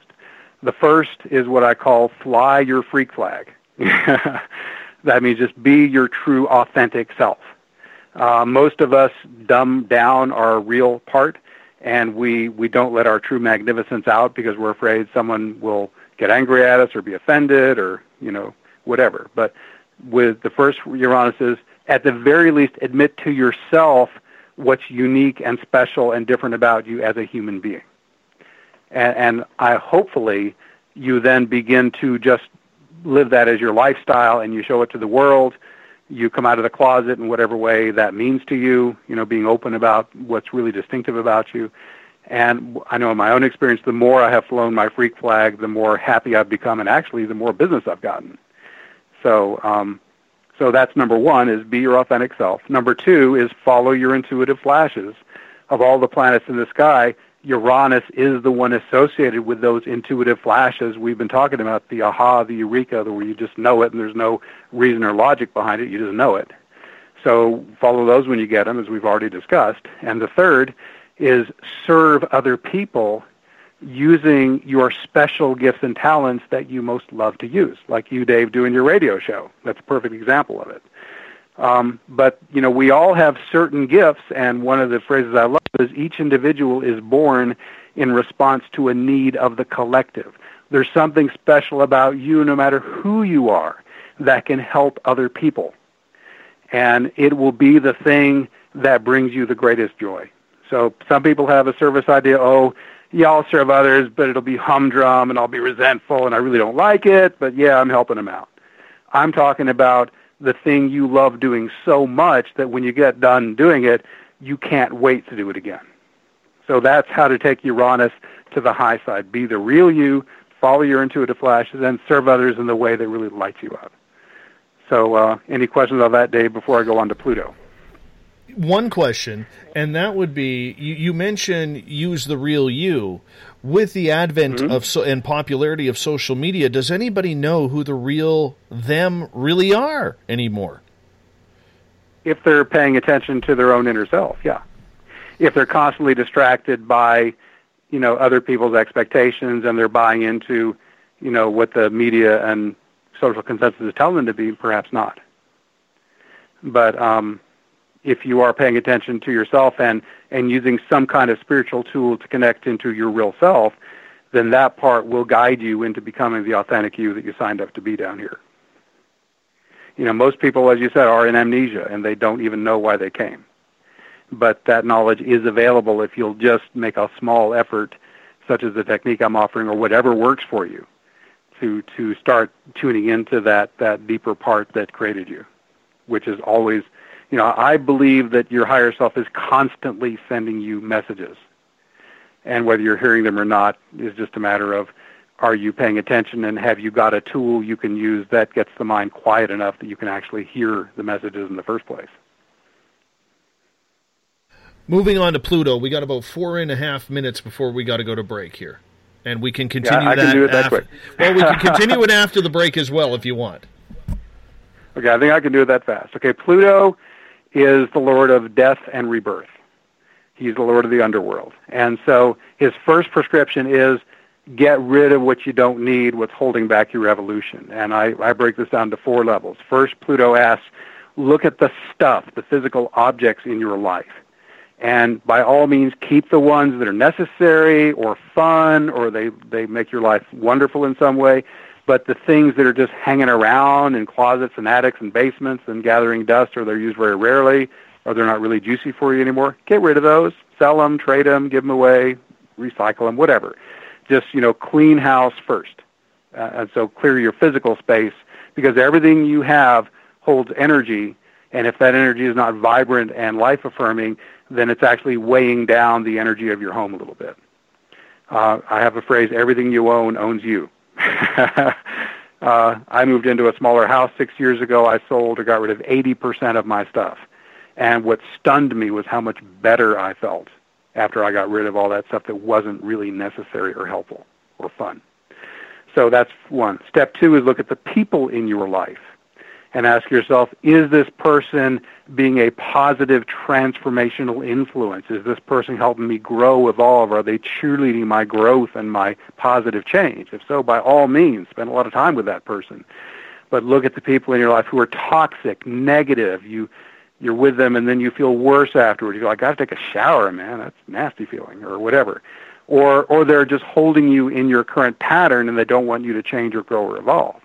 The 0.62 0.72
first 0.72 1.18
is 1.30 1.46
what 1.46 1.62
I 1.62 1.74
call 1.74 2.10
fly 2.22 2.60
your 2.60 2.82
freak 2.82 3.12
flag. 3.12 3.52
that 3.78 5.22
means 5.22 5.38
just 5.38 5.62
be 5.62 5.84
your 5.84 6.08
true, 6.08 6.48
authentic 6.48 7.10
self. 7.18 7.38
Uh, 8.14 8.46
most 8.46 8.80
of 8.80 8.94
us 8.94 9.12
dumb 9.44 9.84
down 9.84 10.32
our 10.32 10.58
real 10.58 11.00
part, 11.00 11.36
and 11.82 12.14
we, 12.14 12.48
we 12.48 12.66
don't 12.66 12.94
let 12.94 13.06
our 13.06 13.20
true 13.20 13.38
magnificence 13.38 14.08
out 14.08 14.34
because 14.34 14.56
we're 14.56 14.70
afraid 14.70 15.06
someone 15.12 15.60
will 15.60 15.90
get 16.20 16.30
angry 16.30 16.64
at 16.64 16.78
us 16.78 16.94
or 16.94 17.02
be 17.02 17.14
offended 17.14 17.80
or, 17.80 18.02
you 18.20 18.30
know, 18.30 18.54
whatever. 18.84 19.28
But 19.34 19.52
with 20.08 20.42
the 20.42 20.50
first 20.50 20.78
Uranus 20.86 21.34
is, 21.40 21.58
at 21.88 22.04
the 22.04 22.12
very 22.12 22.52
least, 22.52 22.74
admit 22.80 23.16
to 23.24 23.32
yourself 23.32 24.10
what's 24.54 24.88
unique 24.88 25.42
and 25.44 25.58
special 25.60 26.12
and 26.12 26.26
different 26.26 26.54
about 26.54 26.86
you 26.86 27.02
as 27.02 27.16
a 27.16 27.24
human 27.24 27.58
being 27.58 27.82
and, 28.90 29.16
and 29.16 29.44
I 29.58 29.76
hopefully 29.76 30.54
you 30.94 31.20
then 31.20 31.46
begin 31.46 31.90
to 32.00 32.18
just 32.18 32.44
live 33.04 33.30
that 33.30 33.48
as 33.48 33.60
your 33.60 33.72
lifestyle 33.72 34.40
and 34.40 34.52
you 34.52 34.62
show 34.62 34.82
it 34.82 34.90
to 34.90 34.98
the 34.98 35.06
world. 35.06 35.54
You 36.08 36.28
come 36.28 36.44
out 36.44 36.58
of 36.58 36.64
the 36.64 36.70
closet 36.70 37.18
in 37.18 37.28
whatever 37.28 37.56
way 37.56 37.92
that 37.92 38.14
means 38.14 38.44
to 38.46 38.56
you, 38.56 38.96
you 39.06 39.14
know, 39.14 39.24
being 39.24 39.46
open 39.46 39.74
about 39.74 40.14
what's 40.16 40.52
really 40.52 40.72
distinctive 40.72 41.16
about 41.16 41.54
you. 41.54 41.70
And 42.30 42.78
I 42.88 42.96
know 42.96 43.10
in 43.10 43.16
my 43.16 43.32
own 43.32 43.42
experience, 43.42 43.82
the 43.84 43.92
more 43.92 44.22
I 44.22 44.30
have 44.30 44.46
flown 44.46 44.72
my 44.72 44.88
freak 44.88 45.18
flag, 45.18 45.58
the 45.58 45.68
more 45.68 45.96
happy 45.96 46.36
I've 46.36 46.48
become, 46.48 46.78
and 46.78 46.88
actually, 46.88 47.26
the 47.26 47.34
more 47.34 47.52
business 47.52 47.84
I've 47.88 48.00
gotten. 48.00 48.38
So, 49.22 49.60
um, 49.64 50.00
so 50.56 50.70
that's 50.70 50.94
number 50.94 51.18
one: 51.18 51.48
is 51.48 51.64
be 51.64 51.80
your 51.80 51.98
authentic 51.98 52.32
self. 52.38 52.62
Number 52.70 52.94
two 52.94 53.34
is 53.34 53.50
follow 53.64 53.90
your 53.90 54.14
intuitive 54.14 54.60
flashes. 54.60 55.14
Of 55.70 55.80
all 55.80 55.98
the 55.98 56.08
planets 56.08 56.46
in 56.48 56.56
the 56.56 56.66
sky, 56.66 57.14
Uranus 57.42 58.04
is 58.14 58.42
the 58.42 58.50
one 58.50 58.72
associated 58.72 59.40
with 59.40 59.60
those 59.60 59.82
intuitive 59.86 60.38
flashes 60.38 60.98
we've 60.98 61.18
been 61.18 61.28
talking 61.28 61.60
about, 61.60 61.88
the 61.88 62.02
aha, 62.02 62.44
the 62.44 62.54
eureka, 62.54 63.02
the 63.02 63.12
where 63.12 63.24
you 63.24 63.34
just 63.34 63.56
know 63.56 63.82
it 63.82 63.92
and 63.92 64.00
there's 64.00 64.16
no 64.16 64.40
reason 64.72 65.02
or 65.02 65.12
logic 65.12 65.54
behind 65.54 65.80
it, 65.80 65.88
you 65.88 65.98
just 65.98 66.12
know 66.12 66.36
it. 66.36 66.50
So 67.24 67.64
follow 67.80 68.04
those 68.04 68.26
when 68.26 68.38
you 68.38 68.46
get 68.46 68.64
them, 68.64 68.78
as 68.78 68.88
we've 68.88 69.04
already 69.04 69.30
discussed. 69.30 69.86
And 70.02 70.20
the 70.20 70.28
third 70.28 70.74
is 71.20 71.46
serve 71.86 72.24
other 72.24 72.56
people 72.56 73.22
using 73.82 74.62
your 74.66 74.90
special 74.90 75.54
gifts 75.54 75.78
and 75.82 75.96
talents 75.96 76.44
that 76.50 76.68
you 76.68 76.82
most 76.82 77.12
love 77.12 77.38
to 77.38 77.46
use, 77.46 77.78
like 77.88 78.10
you, 78.10 78.24
Dave, 78.24 78.52
doing 78.52 78.72
your 78.72 78.82
radio 78.82 79.18
show. 79.18 79.50
That's 79.64 79.80
a 79.80 79.84
perfect 79.84 80.14
example 80.14 80.60
of 80.60 80.70
it. 80.70 80.82
Um, 81.56 82.00
but 82.08 82.38
you 82.52 82.60
know, 82.60 82.70
we 82.70 82.90
all 82.90 83.14
have 83.14 83.36
certain 83.52 83.86
gifts, 83.86 84.22
and 84.34 84.62
one 84.62 84.80
of 84.80 84.90
the 84.90 85.00
phrases 85.00 85.34
I 85.34 85.44
love 85.44 85.60
is 85.78 85.90
each 85.92 86.20
individual 86.20 86.82
is 86.82 87.00
born 87.00 87.56
in 87.96 88.12
response 88.12 88.64
to 88.72 88.88
a 88.88 88.94
need 88.94 89.36
of 89.36 89.56
the 89.56 89.64
collective. 89.64 90.36
There's 90.70 90.88
something 90.94 91.28
special 91.30 91.82
about 91.82 92.18
you, 92.18 92.44
no 92.44 92.56
matter 92.56 92.80
who 92.80 93.24
you 93.24 93.50
are, 93.50 93.82
that 94.20 94.46
can 94.46 94.58
help 94.58 94.98
other 95.04 95.28
people, 95.28 95.74
and 96.72 97.10
it 97.16 97.36
will 97.36 97.52
be 97.52 97.78
the 97.78 97.94
thing 97.94 98.48
that 98.74 99.04
brings 99.04 99.32
you 99.32 99.44
the 99.46 99.54
greatest 99.54 99.98
joy. 99.98 100.30
So 100.70 100.94
some 101.08 101.22
people 101.22 101.46
have 101.48 101.66
a 101.66 101.76
service 101.76 102.08
idea, 102.08 102.38
oh, 102.40 102.74
yeah, 103.12 103.28
I'll 103.28 103.46
serve 103.50 103.70
others, 103.70 104.08
but 104.14 104.28
it'll 104.28 104.40
be 104.40 104.56
humdrum 104.56 105.30
and 105.30 105.38
I'll 105.38 105.48
be 105.48 105.58
resentful 105.58 106.26
and 106.26 106.34
I 106.34 106.38
really 106.38 106.58
don't 106.58 106.76
like 106.76 107.04
it, 107.06 107.38
but 107.40 107.56
yeah, 107.56 107.78
I'm 107.78 107.90
helping 107.90 108.16
them 108.16 108.28
out. 108.28 108.48
I'm 109.12 109.32
talking 109.32 109.68
about 109.68 110.12
the 110.40 110.52
thing 110.52 110.88
you 110.88 111.08
love 111.08 111.40
doing 111.40 111.70
so 111.84 112.06
much 112.06 112.54
that 112.56 112.70
when 112.70 112.84
you 112.84 112.92
get 112.92 113.20
done 113.20 113.56
doing 113.56 113.84
it, 113.84 114.04
you 114.40 114.56
can't 114.56 114.94
wait 114.94 115.28
to 115.28 115.36
do 115.36 115.50
it 115.50 115.56
again. 115.56 115.84
So 116.66 116.78
that's 116.78 117.08
how 117.08 117.26
to 117.26 117.36
take 117.36 117.64
Uranus 117.64 118.12
to 118.54 118.60
the 118.60 118.72
high 118.72 119.00
side. 119.04 119.32
Be 119.32 119.44
the 119.44 119.58
real 119.58 119.90
you, 119.90 120.24
follow 120.60 120.82
your 120.82 121.02
intuitive 121.02 121.36
flashes, 121.36 121.80
and 121.82 121.98
serve 122.06 122.28
others 122.28 122.58
in 122.58 122.68
the 122.68 122.76
way 122.76 122.94
that 122.94 123.08
really 123.08 123.28
lights 123.28 123.58
you 123.60 123.70
up. 123.82 123.92
So, 124.88 125.14
uh, 125.14 125.38
any 125.48 125.66
questions 125.66 126.02
on 126.02 126.12
that, 126.12 126.30
Dave, 126.30 126.52
before 126.52 126.80
I 126.80 126.84
go 126.84 126.98
on 126.98 127.08
to 127.08 127.14
Pluto? 127.14 127.54
One 128.56 128.90
question, 128.90 129.46
and 129.74 129.94
that 129.94 130.14
would 130.14 130.34
be 130.34 130.74
you, 130.78 130.94
you 130.94 131.12
mentioned 131.12 131.88
use 131.88 132.24
the 132.26 132.38
real 132.38 132.68
you. 132.70 133.20
With 133.62 133.92
the 133.92 134.10
advent 134.10 134.56
Mm-hmm. 134.56 134.70
of 134.70 134.86
so, 134.86 135.02
and 135.02 135.22
popularity 135.22 135.88
of 135.88 135.98
social 135.98 136.34
media, 136.34 136.68
does 136.70 136.90
anybody 136.90 137.34
know 137.34 137.68
who 137.68 137.84
the 137.84 137.94
real 137.94 138.56
them 138.70 139.28
really 139.34 139.74
are 139.74 140.16
anymore? 140.28 140.80
If 142.24 142.42
they're 142.42 142.64
paying 142.64 142.96
attention 142.96 143.40
to 143.42 143.54
their 143.54 143.72
own 143.72 143.86
inner 143.86 144.06
self, 144.06 144.38
yeah. 144.44 144.62
If 145.38 145.54
they're 145.54 145.66
constantly 145.66 146.14
distracted 146.14 146.86
by, 146.88 147.34
you 147.90 147.98
know, 147.98 148.16
other 148.16 148.40
people's 148.40 148.74
expectations 148.74 149.64
and 149.64 149.78
they're 149.78 149.88
buying 149.88 150.22
into, 150.22 150.76
you 151.20 151.30
know, 151.30 151.48
what 151.50 151.74
the 151.74 151.90
media 151.90 152.44
and 152.46 152.74
social 153.20 153.42
consensus 153.42 153.80
is 153.80 153.94
telling 153.94 154.16
them 154.16 154.26
to 154.26 154.34
be, 154.34 154.52
perhaps 154.52 154.92
not. 154.92 155.20
But 156.62 156.98
um, 157.00 157.40
if 158.04 158.24
you 158.24 158.40
are 158.40 158.52
paying 158.52 158.76
attention 158.76 159.20
to 159.20 159.32
yourself 159.32 159.78
and, 159.78 160.02
and 160.30 160.50
using 160.50 160.78
some 160.88 161.06
kind 161.06 161.30
of 161.30 161.38
spiritual 161.40 161.84
tool 161.84 162.16
to 162.16 162.28
connect 162.28 162.66
into 162.66 162.92
your 162.92 163.10
real 163.10 163.34
self, 163.38 163.74
then 164.32 164.50
that 164.50 164.76
part 164.76 165.06
will 165.06 165.24
guide 165.24 165.60
you 165.60 165.82
into 165.82 166.00
becoming 166.00 166.44
the 166.44 166.54
authentic 166.54 166.98
you 166.98 167.12
that 167.14 167.24
you 167.24 167.34
signed 167.38 167.60
up 167.60 167.74
to 167.74 167.80
be 167.80 167.96
down 167.96 168.18
here. 168.18 168.38
You 169.96 170.04
know, 170.04 170.12
most 170.12 170.38
people, 170.38 170.70
as 170.70 170.78
you 170.78 170.88
said, 170.90 171.06
are 171.06 171.26
in 171.26 171.36
amnesia 171.36 171.86
and 171.90 172.04
they 172.04 172.14
don't 172.14 172.40
even 172.40 172.64
know 172.64 172.78
why 172.78 172.96
they 172.96 173.10
came. 173.10 173.44
But 174.32 174.64
that 174.64 174.84
knowledge 174.84 175.20
is 175.20 175.44
available 175.44 176.00
if 176.02 176.16
you'll 176.16 176.34
just 176.34 176.64
make 176.74 176.96
a 176.96 177.10
small 177.18 177.52
effort, 177.52 177.96
such 178.46 178.62
as 178.62 178.72
the 178.74 178.84
technique 178.84 179.20
I'm 179.20 179.36
offering 179.36 179.68
or 179.68 179.74
whatever 179.74 180.14
works 180.14 180.44
for 180.48 180.64
you, 180.64 180.86
to, 181.58 181.82
to 181.96 182.14
start 182.14 182.52
tuning 182.74 183.08
into 183.08 183.40
that, 183.42 183.76
that 183.78 184.06
deeper 184.06 184.34
part 184.34 184.72
that 184.72 184.92
created 184.92 185.28
you, 185.28 185.44
which 186.06 186.28
is 186.28 186.38
always, 186.40 186.82
you 187.30 187.38
know, 187.38 187.54
I 187.56 187.76
believe 187.76 188.30
that 188.30 188.50
your 188.50 188.66
higher 188.66 188.92
self 188.92 189.16
is 189.16 189.26
constantly 189.32 190.18
sending 190.28 190.60
you 190.60 190.80
messages. 190.80 191.36
And 192.44 192.66
whether 192.66 192.82
you're 192.82 192.96
hearing 192.96 193.24
them 193.24 193.38
or 193.38 193.44
not 193.44 193.78
is 193.98 194.14
just 194.16 194.34
a 194.36 194.40
matter 194.40 194.72
of 194.72 194.88
are 195.38 195.54
you 195.54 195.72
paying 195.72 195.98
attention 195.98 196.44
and 196.44 196.58
have 196.58 196.78
you 196.78 196.90
got 196.90 197.14
a 197.14 197.20
tool 197.20 197.62
you 197.62 197.76
can 197.76 197.96
use 197.96 198.26
that 198.30 198.52
gets 198.52 198.70
the 198.76 198.84
mind 198.84 199.12
quiet 199.12 199.50
enough 199.50 199.78
that 199.78 199.86
you 199.86 199.96
can 199.96 200.08
actually 200.08 200.44
hear 200.44 200.90
the 200.96 201.02
messages 201.02 201.48
in 201.48 201.56
the 201.56 201.62
first 201.62 201.86
place. 201.86 202.08
Moving 204.86 205.18
on 205.18 205.34
to 205.34 205.38
Pluto, 205.38 205.76
we 205.76 205.88
got 205.88 206.02
about 206.02 206.24
four 206.24 206.58
and 206.58 206.70
a 206.70 206.76
half 206.76 207.08
minutes 207.08 207.40
before 207.40 207.70
we 207.70 207.84
got 207.84 207.98
to 207.98 208.04
go 208.04 208.14
to 208.14 208.24
break 208.24 208.56
here, 208.56 208.80
and 209.24 209.40
we 209.40 209.52
can 209.52 209.68
continue 209.68 210.02
yeah, 210.02 210.10
I 210.10 210.16
can 210.16 210.34
do 210.34 210.44
it 210.44 210.50
that 210.50 210.64
after, 210.64 210.80
quick. 210.80 210.88
well, 211.18 211.34
we 211.34 211.42
can 211.42 211.58
continue 211.60 212.02
it 212.02 212.10
after 212.10 212.40
the 212.40 212.50
break 212.50 212.76
as 212.76 212.90
well 212.90 213.14
if 213.14 213.24
you 213.24 213.36
want. 213.36 213.64
Okay, 214.96 215.08
I 215.08 215.18
think 215.18 215.32
I 215.32 215.38
can 215.38 215.52
do 215.52 215.62
it 215.62 215.66
that 215.66 215.84
fast. 215.84 216.16
Okay, 216.16 216.32
Pluto 216.32 216.96
is 217.52 217.88
the 217.92 217.98
lord 217.98 218.30
of 218.30 218.54
death 218.54 218.78
and 218.92 219.10
rebirth. 219.10 219.48
He's 220.34 220.54
the 220.54 220.62
lord 220.62 220.84
of 220.84 220.90
the 220.90 221.02
underworld. 221.02 221.52
And 221.68 221.98
so 222.06 222.36
his 222.56 222.72
first 222.84 223.10
prescription 223.10 223.66
is 223.66 224.00
get 224.56 224.80
rid 224.80 225.12
of 225.12 225.22
what 225.22 225.46
you 225.46 225.52
don't 225.52 225.84
need, 225.84 226.14
what's 226.14 226.32
holding 226.32 226.66
back 226.66 226.92
your 226.92 227.08
evolution. 227.08 227.68
And 227.70 227.94
I, 227.94 228.14
I 228.20 228.32
break 228.32 228.56
this 228.56 228.68
down 228.68 228.90
to 228.90 228.96
four 228.96 229.24
levels. 229.24 229.58
First, 229.68 230.00
Pluto 230.00 230.34
asks, 230.34 230.64
look 231.16 231.44
at 231.44 231.58
the 231.58 231.70
stuff, 231.94 232.24
the 232.34 232.42
physical 232.42 232.90
objects 232.94 233.44
in 233.44 233.60
your 233.60 233.76
life. 233.76 234.10
And 234.78 235.24
by 235.26 235.42
all 235.42 235.66
means, 235.66 235.92
keep 236.00 236.30
the 236.30 236.40
ones 236.40 236.78
that 236.78 236.88
are 236.88 236.92
necessary 236.92 237.92
or 237.92 238.16
fun 238.34 238.88
or 238.88 239.10
they, 239.10 239.28
they 239.50 239.66
make 239.66 239.92
your 239.92 240.00
life 240.00 240.24
wonderful 240.32 240.84
in 240.84 240.96
some 240.96 241.16
way. 241.16 241.44
But 241.86 242.06
the 242.06 242.14
things 242.14 242.54
that 242.56 242.66
are 242.66 242.72
just 242.72 242.92
hanging 242.92 243.28
around 243.28 243.94
in 243.94 244.06
closets 244.06 244.54
and 244.56 244.68
attics 244.68 245.00
and 245.00 245.12
basements 245.12 245.64
and 245.66 245.82
gathering 245.82 246.24
dust 246.24 246.56
or 246.56 246.64
they're 246.64 246.78
used 246.78 246.96
very 246.96 247.16
rarely 247.16 247.68
or 248.04 248.14
they're 248.14 248.26
not 248.26 248.40
really 248.40 248.60
juicy 248.60 248.92
for 248.92 249.14
you 249.14 249.20
anymore, 249.20 249.56
get 249.66 249.80
rid 249.80 249.96
of 249.96 250.02
those. 250.02 250.32
Sell 250.58 250.78
them, 250.78 250.98
trade 250.98 251.26
them, 251.26 251.48
give 251.48 251.64
them 251.64 251.70
away, 251.70 252.16
recycle 252.58 253.06
them, 253.06 253.16
whatever. 253.16 253.56
Just, 254.08 254.26
you 254.32 254.40
know, 254.40 254.52
clean 254.52 254.98
house 254.98 255.34
first. 255.46 255.82
Uh, 256.36 256.50
and 256.54 256.70
so 256.74 256.86
clear 256.86 257.18
your 257.18 257.32
physical 257.32 257.76
space 257.76 258.12
because 258.54 258.76
everything 258.76 259.24
you 259.24 259.42
have 259.42 259.88
holds 260.20 260.52
energy. 260.56 261.16
And 261.52 261.66
if 261.66 261.78
that 261.78 261.94
energy 261.94 262.26
is 262.26 262.36
not 262.36 262.54
vibrant 262.54 263.10
and 263.12 263.38
life 263.38 263.64
affirming, 263.64 264.16
then 264.50 264.70
it's 264.70 264.82
actually 264.82 265.16
weighing 265.16 265.66
down 265.66 266.04
the 266.04 266.18
energy 266.18 266.50
of 266.50 266.60
your 266.60 266.72
home 266.72 266.94
a 266.94 266.96
little 266.96 267.14
bit. 267.14 267.36
Uh, 268.28 268.60
I 268.68 268.80
have 268.80 268.96
a 268.96 269.02
phrase, 269.02 269.30
everything 269.34 269.72
you 269.72 269.90
own 269.90 270.16
owns 270.16 270.44
you. 270.44 270.70
uh, 272.42 272.78
I 272.88 273.04
moved 273.04 273.26
into 273.26 273.48
a 273.48 273.56
smaller 273.56 273.86
house 273.86 274.10
six 274.18 274.34
years 274.38 274.60
ago. 274.60 274.86
I 274.86 275.00
sold 275.08 275.38
or 275.38 275.44
got 275.44 275.60
rid 275.60 275.70
of 275.70 275.78
80% 275.78 276.58
of 276.58 276.66
my 276.66 276.86
stuff. 276.86 277.18
And 277.76 278.04
what 278.04 278.20
stunned 278.38 278.74
me 278.74 278.90
was 278.90 279.06
how 279.06 279.20
much 279.20 279.38
better 279.62 279.98
I 279.98 280.14
felt 280.14 280.48
after 280.94 281.24
I 281.24 281.32
got 281.32 281.50
rid 281.50 281.66
of 281.66 281.76
all 281.76 281.88
that 281.90 282.06
stuff 282.08 282.24
that 282.26 282.36
wasn't 282.36 282.82
really 282.82 283.10
necessary 283.10 283.72
or 283.74 283.86
helpful 283.86 284.26
or 284.58 284.68
fun. 284.68 285.00
So 285.94 286.10
that's 286.10 286.30
one. 286.48 286.78
Step 286.88 287.14
two 287.14 287.34
is 287.36 287.42
look 287.44 287.58
at 287.58 287.68
the 287.68 287.76
people 287.76 288.28
in 288.28 288.48
your 288.48 288.68
life 288.68 288.98
and 289.72 289.86
ask 289.86 290.10
yourself, 290.10 290.52
is 290.62 290.90
this 290.90 291.08
person 291.18 291.80
being 292.14 292.38
a 292.38 292.50
positive 292.50 293.24
transformational 293.26 294.46
influence? 294.46 295.06
Is 295.10 295.24
this 295.24 295.38
person 295.38 295.76
helping 295.76 296.08
me 296.08 296.18
grow, 296.18 296.68
evolve? 296.68 297.12
Are 297.12 297.22
they 297.22 297.38
cheerleading 297.38 298.06
my 298.06 298.24
growth 298.24 298.70
and 298.74 298.90
my 298.90 299.16
positive 299.36 299.84
change? 299.84 300.28
If 300.32 300.42
so, 300.48 300.62
by 300.62 300.80
all 300.80 301.06
means, 301.06 301.48
spend 301.50 301.70
a 301.70 301.72
lot 301.72 301.86
of 301.86 301.92
time 301.92 302.16
with 302.16 302.26
that 302.26 302.44
person. 302.44 302.84
But 303.48 303.64
look 303.64 303.84
at 303.84 303.94
the 303.94 304.00
people 304.00 304.34
in 304.34 304.40
your 304.40 304.50
life 304.50 304.66
who 304.66 304.78
are 304.80 304.86
toxic, 304.86 305.64
negative. 305.66 306.44
You, 306.44 306.68
you're 307.20 307.34
with 307.34 307.56
them 307.56 307.76
and 307.76 307.88
then 307.88 308.00
you 308.00 308.10
feel 308.10 308.34
worse 308.36 308.74
afterwards. 308.74 309.16
You 309.16 309.22
go, 309.22 309.30
I 309.30 309.36
got 309.36 309.56
to 309.56 309.66
take 309.66 309.76
a 309.76 309.80
shower, 309.92 310.32
man. 310.32 310.58
That's 310.58 310.76
a 310.88 310.90
nasty 310.90 311.26
feeling, 311.26 311.62
or 311.62 311.78
whatever. 311.78 312.22
Or, 312.66 313.04
or 313.04 313.24
they're 313.24 313.44
just 313.44 313.64
holding 313.64 314.08
you 314.08 314.28
in 314.28 314.48
your 314.48 314.62
current 314.64 314.98
pattern 315.00 315.48
and 315.48 315.58
they 315.58 315.64
don't 315.64 315.86
want 315.86 316.04
you 316.04 316.12
to 316.12 316.22
change 316.22 316.54
or 316.54 316.62
grow 316.62 316.86
or 316.86 316.96
evolve. 316.96 317.40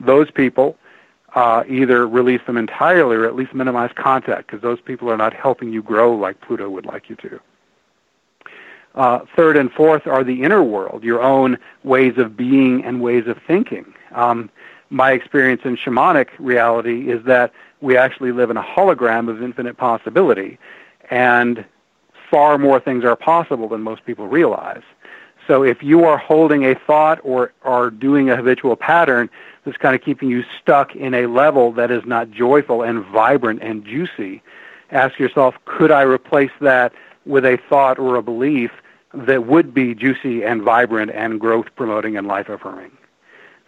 Those 0.00 0.30
people, 0.30 0.76
uh, 1.34 1.64
either 1.68 2.06
release 2.06 2.40
them 2.46 2.56
entirely 2.56 3.16
or 3.16 3.26
at 3.26 3.34
least 3.34 3.54
minimize 3.54 3.90
contact 3.94 4.46
because 4.46 4.62
those 4.62 4.80
people 4.80 5.10
are 5.10 5.16
not 5.16 5.34
helping 5.34 5.72
you 5.72 5.82
grow 5.82 6.14
like 6.14 6.40
Pluto 6.40 6.70
would 6.70 6.86
like 6.86 7.10
you 7.10 7.16
to. 7.16 7.40
Uh, 8.94 9.20
third 9.36 9.58
and 9.58 9.70
fourth 9.72 10.06
are 10.06 10.24
the 10.24 10.42
inner 10.42 10.62
world, 10.62 11.04
your 11.04 11.20
own 11.20 11.58
ways 11.84 12.14
of 12.16 12.36
being 12.36 12.82
and 12.84 13.02
ways 13.02 13.26
of 13.26 13.38
thinking. 13.46 13.92
Um, 14.12 14.48
my 14.88 15.12
experience 15.12 15.62
in 15.64 15.76
shamanic 15.76 16.28
reality 16.38 17.10
is 17.10 17.22
that 17.24 17.52
we 17.82 17.96
actually 17.96 18.32
live 18.32 18.50
in 18.50 18.56
a 18.56 18.62
hologram 18.62 19.28
of 19.28 19.42
infinite 19.42 19.76
possibility, 19.76 20.58
and 21.10 21.64
far 22.30 22.56
more 22.56 22.80
things 22.80 23.04
are 23.04 23.16
possible 23.16 23.68
than 23.68 23.82
most 23.82 24.06
people 24.06 24.26
realize. 24.28 24.82
So 25.46 25.62
if 25.62 25.82
you 25.82 26.04
are 26.04 26.16
holding 26.16 26.64
a 26.64 26.74
thought 26.74 27.20
or 27.22 27.52
are 27.62 27.90
doing 27.90 28.30
a 28.30 28.36
habitual 28.36 28.76
pattern 28.76 29.28
that's 29.66 29.76
kind 29.76 29.96
of 29.96 30.00
keeping 30.00 30.30
you 30.30 30.44
stuck 30.62 30.94
in 30.94 31.12
a 31.12 31.26
level 31.26 31.72
that 31.72 31.90
is 31.90 32.04
not 32.06 32.30
joyful 32.30 32.82
and 32.82 33.04
vibrant 33.04 33.60
and 33.62 33.84
juicy, 33.84 34.40
ask 34.92 35.18
yourself, 35.18 35.56
could 35.64 35.90
I 35.90 36.02
replace 36.02 36.52
that 36.60 36.92
with 37.26 37.44
a 37.44 37.58
thought 37.68 37.98
or 37.98 38.14
a 38.14 38.22
belief 38.22 38.70
that 39.12 39.46
would 39.46 39.74
be 39.74 39.94
juicy 39.94 40.44
and 40.44 40.62
vibrant 40.62 41.10
and 41.10 41.40
growth 41.40 41.66
promoting 41.74 42.16
and 42.16 42.28
life 42.28 42.48
affirming? 42.48 42.92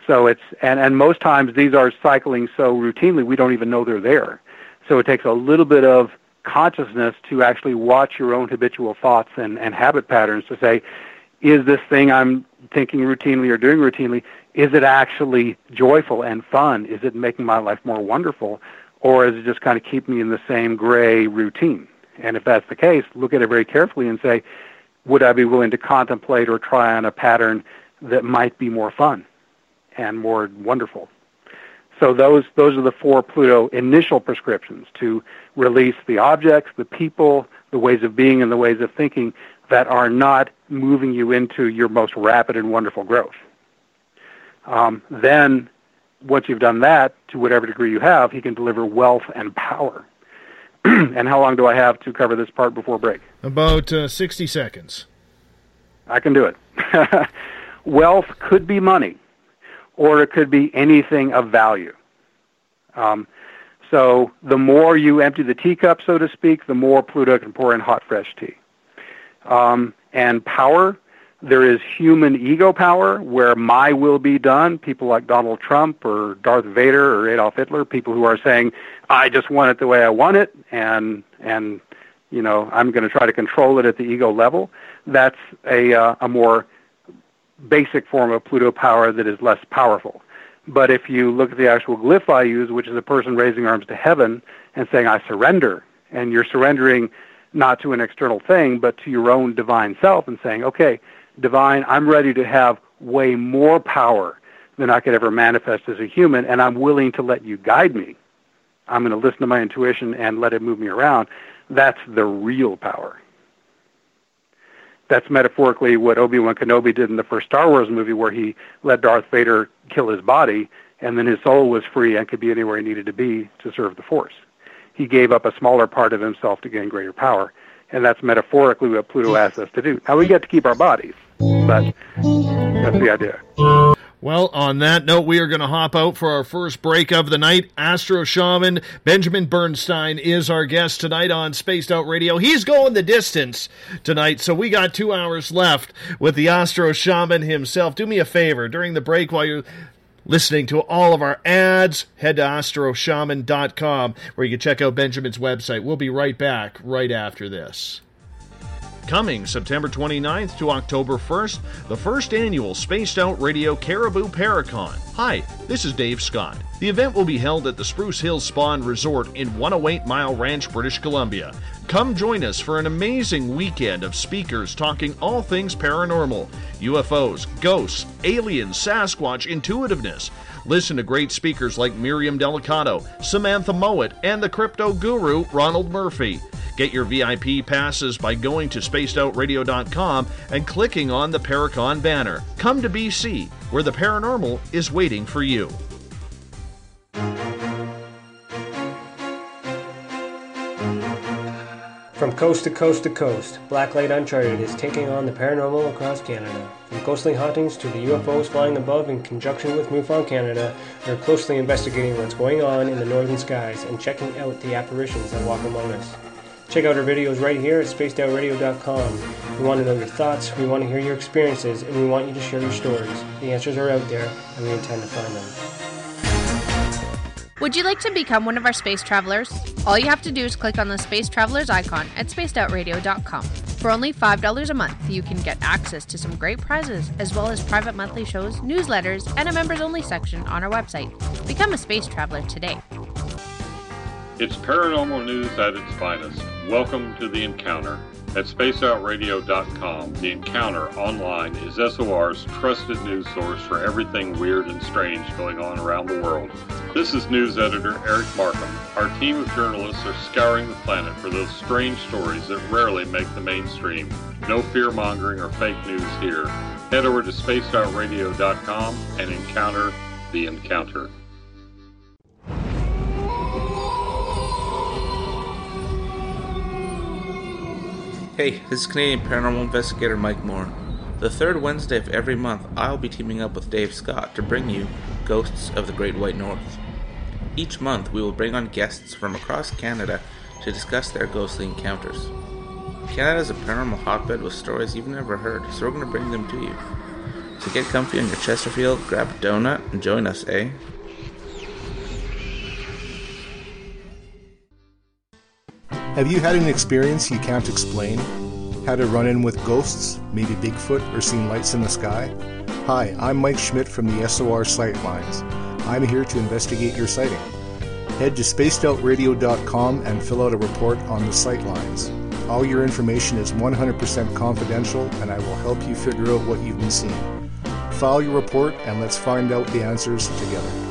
So 0.07 0.28
it's 0.28 0.40
and, 0.62 0.78
and 0.78 0.96
most 0.96 1.20
times 1.20 1.55
these 1.55 1.74
are 1.74 1.92
cycling 2.03 2.49
so 2.57 2.74
routinely 2.74 3.26
we 3.26 3.36
don't 3.36 3.53
even 3.53 3.68
know 3.68 3.84
they're 3.84 4.01
there. 4.01 4.40
So 4.88 4.99
it 4.99 5.05
takes 5.05 5.24
a 5.24 5.32
little 5.32 5.66
bit 5.66 5.84
of 5.84 6.12
consciousness 6.44 7.14
to 7.28 7.42
actually 7.42 7.74
watch 7.74 8.18
your 8.18 8.34
own 8.34 8.49
habitual 8.49 8.94
thoughts 8.94 9.30
and, 9.36 9.59
and 9.59 9.74
habit 9.74 10.09
patterns 10.09 10.44
to 10.49 10.57
say, 10.59 10.80
is 11.40 11.66
this 11.66 11.80
thing 11.88 12.11
I'm 12.11 12.46
thinking 12.72 13.01
routinely 13.01 13.51
or 13.51 13.59
doing 13.59 13.78
routinely, 13.78 14.22
is 14.55 14.74
it 14.74 14.82
actually 14.82 15.57
joyful 15.72 16.22
and 16.22 16.44
fun? 16.44 16.86
Is 16.86 17.01
it 17.03 17.14
making 17.14 17.44
my 17.44 17.59
life 17.59 17.78
more 17.84 18.01
wonderful? 18.01 18.61
Or 19.01 19.26
is 19.26 19.36
it 19.36 19.44
just 19.44 19.61
kind 19.61 19.76
of 19.76 19.84
keeping 19.84 20.16
me 20.16 20.20
in 20.20 20.30
the 20.30 20.40
same 20.49 20.76
gray 20.76 21.26
routine? 21.26 21.86
And 22.18 22.36
if 22.36 22.44
that's 22.44 22.68
the 22.68 22.76
case, 22.76 23.05
look 23.14 23.32
at 23.32 23.42
it 23.42 23.49
very 23.49 23.64
carefully 23.64 24.09
and 24.09 24.18
say, 24.20 24.42
would 25.05 25.22
I 25.22 25.32
be 25.32 25.44
willing 25.44 25.70
to 25.70 25.78
contemplate 25.78 26.49
or 26.49 26.59
try 26.59 26.96
on 26.96 27.05
a 27.05 27.12
pattern 27.12 27.64
that 28.03 28.24
might 28.24 28.59
be 28.59 28.68
more 28.68 28.90
fun 28.90 29.24
and 29.96 30.18
more 30.18 30.51
wonderful? 30.59 31.09
So 32.01 32.14
those 32.14 32.44
those 32.55 32.76
are 32.76 32.82
the 32.82 32.92
four 32.92 33.22
Pluto 33.22 33.68
initial 33.68 34.20
prescriptions 34.20 34.86
to 34.94 35.22
release 35.57 35.96
the 36.07 36.18
objects, 36.18 36.70
the 36.76 36.84
people, 36.84 37.46
the 37.70 37.78
ways 37.78 38.03
of 38.03 38.14
being, 38.14 38.40
and 38.42 38.53
the 38.53 38.57
ways 38.57 38.80
of 38.80 38.92
thinking 38.92 39.32
that 39.68 39.86
are 39.88 40.09
not 40.09 40.51
moving 40.68 41.12
you 41.12 41.32
into 41.32 41.68
your 41.68 41.88
most 41.88 42.14
rapid 42.14 42.57
and 42.57 42.70
wonderful 42.70 43.05
growth. 43.05 43.34
Um, 44.69 45.03
then, 45.11 45.69
once 46.23 46.49
you've 46.49 46.59
done 46.59 46.81
that, 46.81 47.14
to 47.29 47.39
whatever 47.39 47.66
degree 47.66 47.91
you 47.91 48.01
have, 48.01 48.31
he 48.31 48.41
can 48.41 48.55
deliver 48.55 48.85
wealth 48.85 49.23
and 49.35 49.55
power. 49.57 50.05
and 50.85 51.27
how 51.27 51.41
long 51.41 51.57
do 51.57 51.66
I 51.66 51.75
have 51.75 51.99
to 52.01 52.12
cover 52.12 52.37
this 52.37 52.51
part 52.51 52.75
before 52.75 52.99
break? 52.99 53.21
About 53.43 53.93
uh, 53.93 54.09
60 54.09 54.47
seconds. 54.47 55.07
I 56.07 56.21
can 56.21 56.33
do 56.33 56.45
it. 56.45 56.57
wealth 57.85 58.27
could 58.39 58.66
be 58.66 58.79
money, 58.79 59.16
or 59.97 60.23
it 60.23 60.31
could 60.31 60.51
be 60.51 60.75
anything 60.75 61.33
of 61.33 61.51
value. 61.51 61.95
Um, 62.95 63.27
so 63.91 64.31
the 64.43 64.59
more 64.59 64.97
you 64.97 65.21
empty 65.21 65.43
the 65.43 65.55
teacup, 65.55 66.01
so 66.05 66.19
to 66.19 66.29
speak, 66.29 66.66
the 66.66 66.75
more 66.75 67.03
Pluto 67.03 67.39
can 67.39 67.53
pour 67.53 67.75
in 67.75 67.81
hot, 67.81 68.03
fresh 68.07 68.35
tea. 68.39 68.55
Um, 69.47 69.95
and 70.12 70.45
power, 70.45 70.99
there 71.41 71.62
is 71.62 71.80
human 71.97 72.34
ego 72.34 72.72
power 72.72 73.22
where 73.22 73.55
my 73.55 73.93
will 73.93 74.18
be 74.18 74.39
done. 74.39 74.78
People 74.78 75.07
like 75.07 75.26
Donald 75.26 75.61
Trump 75.61 76.05
or 76.05 76.36
Darth 76.36 76.64
Vader 76.64 77.14
or 77.14 77.28
Adolf 77.28 77.57
Hitler, 77.57 77.84
people 77.84 78.12
who 78.12 78.24
are 78.24 78.39
saying, 78.39 78.72
I 79.09 79.28
just 79.28 79.49
want 79.49 79.70
it 79.70 79.78
the 79.78 79.86
way 79.86 80.03
I 80.03 80.09
want 80.09 80.36
it, 80.36 80.55
and 80.72 81.22
and 81.41 81.80
you 82.30 82.43
know 82.43 82.68
I'm 82.72 82.91
going 82.91 83.05
to 83.05 83.09
try 83.09 83.26
to 83.26 83.32
control 83.32 83.78
it 83.78 83.86
at 83.86 83.97
the 83.97 84.05
ego 84.05 84.32
level. 84.32 84.70
That's 85.07 85.39
a 85.64 85.95
uh, 85.95 86.16
a 86.20 86.28
more 86.28 86.66
basic 87.68 88.07
form 88.09 88.30
of 88.32 88.45
Pluto 88.45 88.72
power 88.72 89.12
that 89.12 89.26
is 89.26 89.41
less 89.41 89.59
powerful. 89.70 90.22
But 90.66 90.91
if 90.91 91.09
you 91.09 91.30
look 91.30 91.53
at 91.53 91.57
the 91.57 91.68
actual 91.68 91.97
glyph 91.97 92.28
I 92.28 92.43
use, 92.43 92.70
which 92.70 92.86
is 92.86 92.97
a 92.97 93.03
person 93.03 93.36
raising 93.36 93.66
arms 93.66 93.86
to 93.86 93.97
heaven 93.97 94.43
and 94.76 94.86
saying, 94.93 95.07
I 95.07 95.26
surrender, 95.26 95.82
and 96.12 96.30
you're 96.30 96.45
surrendering 96.45 97.11
not 97.55 97.80
to 97.80 97.95
an 97.95 98.01
external 98.01 98.41
thing, 98.41 98.78
but 98.78 98.99
to 98.99 99.11
your 99.11 99.30
own 99.30 99.55
divine 99.55 99.97
self 100.01 100.28
and 100.28 100.39
saying, 100.43 100.62
okay, 100.64 101.01
divine, 101.41 101.84
I'm 101.89 102.09
ready 102.09 102.34
to 102.34 102.45
have 102.45 102.78
way 103.01 103.34
more 103.34 103.80
power 103.80 104.41
than 104.76 104.91
I 104.91 105.01
could 105.01 105.14
ever 105.14 105.30
manifest 105.30 105.89
as 105.89 105.99
a 105.99 106.07
human, 106.07 106.45
and 106.45 106.62
I'm 106.62 106.76
willing 106.76 107.12
to 107.12 107.22
let 107.22 107.45
you 107.45 107.57
guide 107.57 107.95
me. 107.95 108.16
I'm 108.86 109.03
going 109.03 109.18
to 109.18 109.26
listen 109.26 109.41
to 109.41 109.47
my 109.47 109.61
intuition 109.61 110.14
and 110.14 110.41
let 110.41 110.53
it 110.53 110.62
move 110.62 110.78
me 110.78 110.89
around. 110.89 111.28
That's 111.68 111.99
the 112.07 112.24
real 112.24 112.76
power. 112.76 113.20
That's 115.09 115.28
metaphorically 115.30 115.97
what 115.97 116.18
Obi-Wan 116.18 116.55
Kenobi 116.55 116.95
did 116.95 117.11
in 117.11 117.16
the 117.16 117.24
first 117.24 117.47
Star 117.47 117.68
Wars 117.68 117.89
movie 117.89 118.12
where 118.12 118.30
he 118.30 118.55
let 118.82 119.01
Darth 119.01 119.24
Vader 119.30 119.70
kill 119.89 120.09
his 120.09 120.20
body 120.20 120.68
and 121.01 121.16
then 121.16 121.26
his 121.26 121.39
soul 121.43 121.70
was 121.70 121.84
free 121.84 122.16
and 122.16 122.28
could 122.28 122.41
be 122.41 122.51
anywhere 122.51 122.76
he 122.76 122.82
needed 122.82 123.07
to 123.07 123.12
be 123.12 123.49
to 123.61 123.72
serve 123.72 123.97
the 123.97 124.03
Force. 124.03 124.34
He 124.95 125.07
gave 125.07 125.32
up 125.32 125.45
a 125.45 125.57
smaller 125.57 125.86
part 125.86 126.12
of 126.12 126.20
himself 126.20 126.61
to 126.62 126.68
gain 126.68 126.89
greater 126.89 127.12
power. 127.12 127.53
And 127.91 128.05
that's 128.05 128.22
metaphorically 128.22 128.91
what 128.91 129.09
Pluto 129.09 129.36
asks 129.36 129.59
us 129.59 129.68
to 129.74 129.80
do. 129.80 130.01
Now 130.07 130.16
we 130.16 130.26
get 130.26 130.43
to 130.43 130.49
keep 130.49 130.66
our 130.66 130.74
bodies, 130.74 131.14
but 131.39 131.95
that's 132.16 132.99
the 132.99 133.11
idea. 133.11 133.95
Well, 134.20 134.51
on 134.53 134.80
that 134.80 135.05
note, 135.05 135.26
we 135.26 135.39
are 135.39 135.47
going 135.47 135.61
to 135.61 135.68
hop 135.68 135.95
out 135.95 136.16
for 136.16 136.32
our 136.32 136.43
first 136.43 136.82
break 136.82 137.12
of 137.12 137.30
the 137.30 137.39
night. 137.39 137.70
Astro 137.78 138.24
Shaman 138.24 138.80
Benjamin 139.05 139.47
Bernstein 139.47 140.18
is 140.18 140.51
our 140.51 140.66
guest 140.66 141.01
tonight 141.01 141.30
on 141.30 141.55
Spaced 141.55 141.93
Out 141.93 142.03
Radio. 142.03 142.39
He's 142.39 142.64
going 142.64 142.95
the 142.95 143.03
distance 143.05 143.68
tonight, 144.03 144.41
so 144.41 144.55
we 144.55 144.70
got 144.70 144.93
two 144.93 145.12
hours 145.12 145.53
left 145.53 145.93
with 146.18 146.34
the 146.34 146.49
Astro 146.49 146.93
Shaman 146.93 147.43
himself. 147.43 147.95
Do 147.95 148.07
me 148.07 148.18
a 148.18 148.24
favor 148.24 148.68
during 148.68 148.95
the 148.95 149.01
break 149.01 149.30
while 149.30 149.45
you're 149.45 149.62
listening 150.26 150.66
to 150.66 150.80
all 150.80 151.14
of 151.14 151.22
our 151.22 151.41
ads, 151.45 152.07
head 152.16 152.36
to 152.36 152.43
astroshaman.com 152.43 154.14
where 154.34 154.45
you 154.45 154.57
can 154.57 154.61
check 154.61 154.82
out 154.82 154.97
Benjamin's 154.97 155.39
website. 155.39 155.84
We'll 155.84 155.97
be 155.97 156.11
right 156.11 156.36
back 156.36 156.78
right 156.82 157.12
after 157.12 157.49
this. 157.49 158.01
Coming 159.09 159.46
September 159.46 159.88
29th 159.88 160.59
to 160.59 160.70
October 160.70 161.14
1st, 161.14 161.61
the 161.88 161.96
first 161.96 162.34
annual 162.34 162.74
Spaced 162.74 163.18
Out 163.18 163.40
Radio 163.40 163.74
Cariboo 163.74 164.28
Paracon. 164.28 164.94
Hi, 165.14 165.42
this 165.66 165.86
is 165.86 165.94
Dave 165.94 166.20
Scott. 166.20 166.59
The 166.78 166.90
event 166.90 167.14
will 167.14 167.24
be 167.24 167.38
held 167.38 167.66
at 167.66 167.78
the 167.78 167.84
Spruce 167.86 168.20
Hills 168.20 168.44
Spa 168.44 168.74
and 168.74 168.84
Resort 168.84 169.34
in 169.34 169.56
108 169.56 170.04
Mile 170.04 170.36
Ranch, 170.36 170.70
British 170.70 170.98
Columbia. 170.98 171.54
Come 171.86 172.14
join 172.14 172.44
us 172.44 172.61
for 172.61 172.78
an 172.78 172.84
amazing 172.84 173.56
weekend 173.56 174.04
of 174.04 174.14
speakers 174.14 174.74
talking 174.74 175.16
all 175.22 175.40
things 175.40 175.74
paranormal 175.74 176.46
UFOs, 176.80 177.46
ghosts, 177.62 178.04
aliens, 178.24 178.76
Sasquatch, 178.76 179.48
intuitiveness. 179.48 180.30
Listen 180.66 180.98
to 180.98 181.02
great 181.02 181.32
speakers 181.32 181.78
like 181.78 181.94
Miriam 181.94 182.38
Delicado, 182.38 183.02
Samantha 183.24 183.72
Mowat, 183.72 184.12
and 184.22 184.42
the 184.42 184.50
crypto 184.50 184.92
guru 184.92 185.46
Ronald 185.50 185.90
Murphy. 185.90 186.42
Get 186.79 186.93
your 186.93 187.05
VIP 187.05 187.66
passes 187.66 188.16
by 188.16 188.37
going 188.37 188.68
to 188.68 188.79
spacedoutradio.com 188.79 190.29
and 190.53 190.64
clicking 190.64 191.11
on 191.11 191.33
the 191.33 191.41
Paracon 191.41 192.01
banner. 192.01 192.45
Come 192.57 192.81
to 192.83 192.89
BC, 192.89 193.49
where 193.72 193.83
the 193.83 193.91
paranormal 193.91 194.61
is 194.72 194.93
waiting 194.93 195.26
for 195.26 195.43
you. 195.43 195.68
From 202.12 202.33
coast 202.37 202.62
to 202.62 202.70
coast 202.70 203.03
to 203.03 203.11
coast, 203.11 203.59
Blacklight 203.68 204.16
Uncharted 204.16 204.61
is 204.61 204.76
taking 204.76 205.09
on 205.09 205.26
the 205.26 205.33
paranormal 205.33 205.93
across 205.93 206.20
Canada. 206.20 206.70
From 206.91 207.03
ghostly 207.03 207.35
hauntings 207.35 207.76
to 207.79 207.89
the 207.89 208.07
UFOs 208.07 208.47
flying 208.47 208.76
above 208.76 209.11
in 209.11 209.20
conjunction 209.24 209.76
with 209.76 209.89
MUFON 209.89 210.29
Canada, 210.29 210.72
we're 211.09 211.16
closely 211.16 211.57
investigating 211.59 212.16
what's 212.18 212.35
going 212.35 212.62
on 212.62 212.89
in 212.89 213.01
the 213.01 213.05
northern 213.05 213.39
skies 213.39 213.83
and 213.83 214.01
checking 214.01 214.39
out 214.39 214.61
the 214.61 214.76
apparitions 214.76 215.33
that 215.33 215.45
walk 215.45 215.64
among 215.64 215.91
us. 215.91 216.28
Check 216.69 216.85
out 216.85 216.97
our 216.97 217.03
videos 217.03 217.41
right 217.41 217.59
here 217.59 217.81
at 217.81 217.87
spacedoutradio.com. 217.87 219.59
We 219.59 219.64
want 219.64 219.81
to 219.81 219.87
know 219.87 219.95
your 219.95 220.07
thoughts, 220.07 220.55
we 220.59 220.66
want 220.66 220.83
to 220.83 220.89
hear 220.89 220.99
your 220.99 221.14
experiences, 221.14 221.83
and 221.83 221.97
we 221.97 222.07
want 222.07 222.29
you 222.29 222.35
to 222.35 222.41
share 222.41 222.61
your 222.61 222.73
stories. 222.73 223.25
The 223.41 223.53
answers 223.53 223.79
are 223.79 223.89
out 223.89 224.07
there, 224.09 224.31
and 224.57 224.66
we 224.66 224.73
intend 224.73 225.01
to 225.03 225.09
find 225.09 225.35
them. 225.35 225.45
Would 227.61 227.75
you 227.75 227.83
like 227.83 227.99
to 228.01 228.12
become 228.12 228.45
one 228.45 228.57
of 228.57 228.66
our 228.66 228.73
space 228.73 229.03
travelers? 229.03 229.53
All 229.87 229.99
you 229.99 230.07
have 230.07 230.23
to 230.23 230.31
do 230.31 230.45
is 230.45 230.55
click 230.55 230.79
on 230.79 230.89
the 230.89 230.99
Space 230.99 231.29
Travelers 231.29 231.69
icon 231.71 232.07
at 232.16 232.29
spacedoutradio.com. 232.29 233.43
For 233.43 233.91
only 233.91 234.12
$5 234.12 234.71
a 234.71 234.75
month, 234.75 235.11
you 235.11 235.23
can 235.23 235.39
get 235.39 235.59
access 235.61 236.05
to 236.07 236.19
some 236.19 236.37
great 236.37 236.61
prizes, 236.61 237.11
as 237.19 237.35
well 237.35 237.49
as 237.49 237.64
private 237.64 237.95
monthly 237.95 238.25
shows, 238.25 238.57
newsletters, 238.61 239.33
and 239.37 239.49
a 239.49 239.53
members 239.53 239.81
only 239.81 240.03
section 240.03 240.43
on 240.43 240.62
our 240.62 240.71
website. 240.71 241.11
Become 241.49 241.73
a 241.73 241.79
space 241.79 242.07
traveler 242.07 242.43
today. 242.43 242.79
It's 244.39 244.57
paranormal 244.57 245.25
news 245.25 245.51
at 245.59 245.75
its 245.75 245.93
finest. 245.95 246.43
Welcome 246.69 247.16
to 247.16 247.29
The 247.29 247.45
Encounter. 247.45 247.99
At 248.37 248.45
spaceoutradio.com, 248.45 250.12
The 250.12 250.33
Encounter 250.33 250.91
online 250.99 251.57
is 251.57 251.77
SOR's 251.77 252.45
trusted 252.61 253.03
news 253.05 253.27
source 253.33 253.62
for 253.62 253.83
everything 253.83 254.39
weird 254.39 254.66
and 254.66 254.83
strange 254.83 255.27
going 255.39 255.59
on 255.61 255.79
around 255.79 256.11
the 256.11 256.21
world. 256.21 256.51
This 256.93 257.14
is 257.14 257.31
news 257.31 257.57
editor 257.57 257.99
Eric 258.07 258.27
Markham. 258.37 258.69
Our 258.97 259.09
team 259.19 259.37
of 259.37 259.51
journalists 259.55 260.05
are 260.05 260.14
scouring 260.31 260.69
the 260.69 260.75
planet 260.75 261.16
for 261.16 261.31
those 261.31 261.49
strange 261.57 261.97
stories 262.09 262.49
that 262.49 262.61
rarely 262.71 263.07
make 263.07 263.35
the 263.35 263.41
mainstream. 263.41 264.12
No 264.47 264.61
fear 264.61 264.91
mongering 264.91 265.41
or 265.41 265.49
fake 265.53 265.87
news 265.87 266.05
here. 266.21 266.49
Head 266.91 267.07
over 267.07 267.23
to 267.23 267.31
spaceoutradio.com 267.31 268.95
and 269.19 269.33
encounter 269.33 269.91
The 270.33 270.45
Encounter. 270.45 271.09
Hey, 278.39 278.62
this 278.70 278.82
is 278.82 278.86
Canadian 278.86 279.18
paranormal 279.28 279.62
investigator 279.62 280.16
Mike 280.16 280.45
Moore. 280.45 280.72
The 281.18 281.28
third 281.28 281.61
Wednesday 281.61 281.97
of 281.97 282.09
every 282.11 282.36
month, 282.36 282.68
I'll 282.76 282.97
be 282.97 283.09
teaming 283.09 283.43
up 283.43 283.57
with 283.57 283.68
Dave 283.68 283.93
Scott 283.93 284.36
to 284.36 284.43
bring 284.43 284.70
you 284.70 284.86
Ghosts 285.24 285.72
of 285.74 285.89
the 285.89 285.93
Great 285.93 286.14
White 286.14 286.36
North. 286.36 286.78
Each 287.57 287.80
month, 287.80 288.12
we 288.12 288.22
will 288.22 288.30
bring 288.30 288.55
on 288.55 288.68
guests 288.68 289.12
from 289.12 289.34
across 289.34 289.72
Canada 289.72 290.20
to 290.62 290.70
discuss 290.70 291.11
their 291.11 291.26
ghostly 291.26 291.64
encounters. 291.64 292.28
Canada 293.09 293.41
is 293.41 293.51
a 293.51 293.55
paranormal 293.55 293.99
hotbed 294.05 294.41
with 294.41 294.53
stories 294.53 294.95
you've 294.95 295.09
never 295.09 295.36
heard, 295.36 295.68
so 295.72 295.86
we're 295.86 295.91
going 295.91 296.07
to 296.07 296.12
bring 296.12 296.30
them 296.30 296.47
to 296.47 296.61
you. 296.61 296.76
So 297.59 297.72
get 297.72 297.86
comfy 297.86 298.20
on 298.20 298.28
your 298.28 298.36
Chesterfield, 298.36 299.05
grab 299.09 299.30
a 299.30 299.32
donut, 299.41 299.93
and 299.93 300.01
join 300.01 300.28
us, 300.28 300.47
eh? 300.47 300.70
Have 306.19 306.33
you 306.33 306.41
had 306.41 306.57
an 306.57 306.66
experience 306.66 307.31
you 307.31 307.39
can't 307.39 307.69
explain? 307.69 308.19
Had 308.85 308.99
a 308.99 309.07
run 309.07 309.29
in 309.29 309.41
with 309.41 309.64
ghosts, 309.64 310.19
maybe 310.33 310.55
Bigfoot, 310.55 311.14
or 311.16 311.21
seen 311.21 311.49
lights 311.49 311.75
in 311.75 311.81
the 311.81 311.89
sky? 311.89 312.35
Hi, 312.87 313.14
I'm 313.21 313.37
Mike 313.37 313.57
Schmidt 313.57 313.87
from 313.87 314.07
the 314.09 314.29
SOR 314.29 314.64
Sightlines. 314.64 315.49
I'm 315.87 316.05
here 316.05 316.25
to 316.25 316.39
investigate 316.41 316.97
your 316.97 317.07
sighting. 317.07 317.39
Head 318.19 318.35
to 318.35 318.43
spacedoutradio.com 318.43 320.05
and 320.05 320.21
fill 320.21 320.43
out 320.43 320.55
a 320.55 320.57
report 320.57 320.99
on 321.03 321.25
the 321.25 321.31
sightlines. 321.31 322.11
All 322.49 322.66
your 322.66 322.83
information 322.83 323.39
is 323.39 323.53
100% 323.53 324.35
confidential, 324.35 325.03
and 325.23 325.31
I 325.31 325.39
will 325.39 325.55
help 325.55 325.81
you 325.87 325.95
figure 325.95 326.33
out 326.33 326.45
what 326.49 326.59
you've 326.62 326.81
been 326.81 326.91
seeing. 326.91 327.49
File 327.93 328.21
your 328.21 328.35
report 328.35 328.75
and 328.87 329.01
let's 329.01 329.16
find 329.16 329.53
out 329.53 329.69
the 329.69 329.85
answers 329.85 330.27
together. 330.41 330.88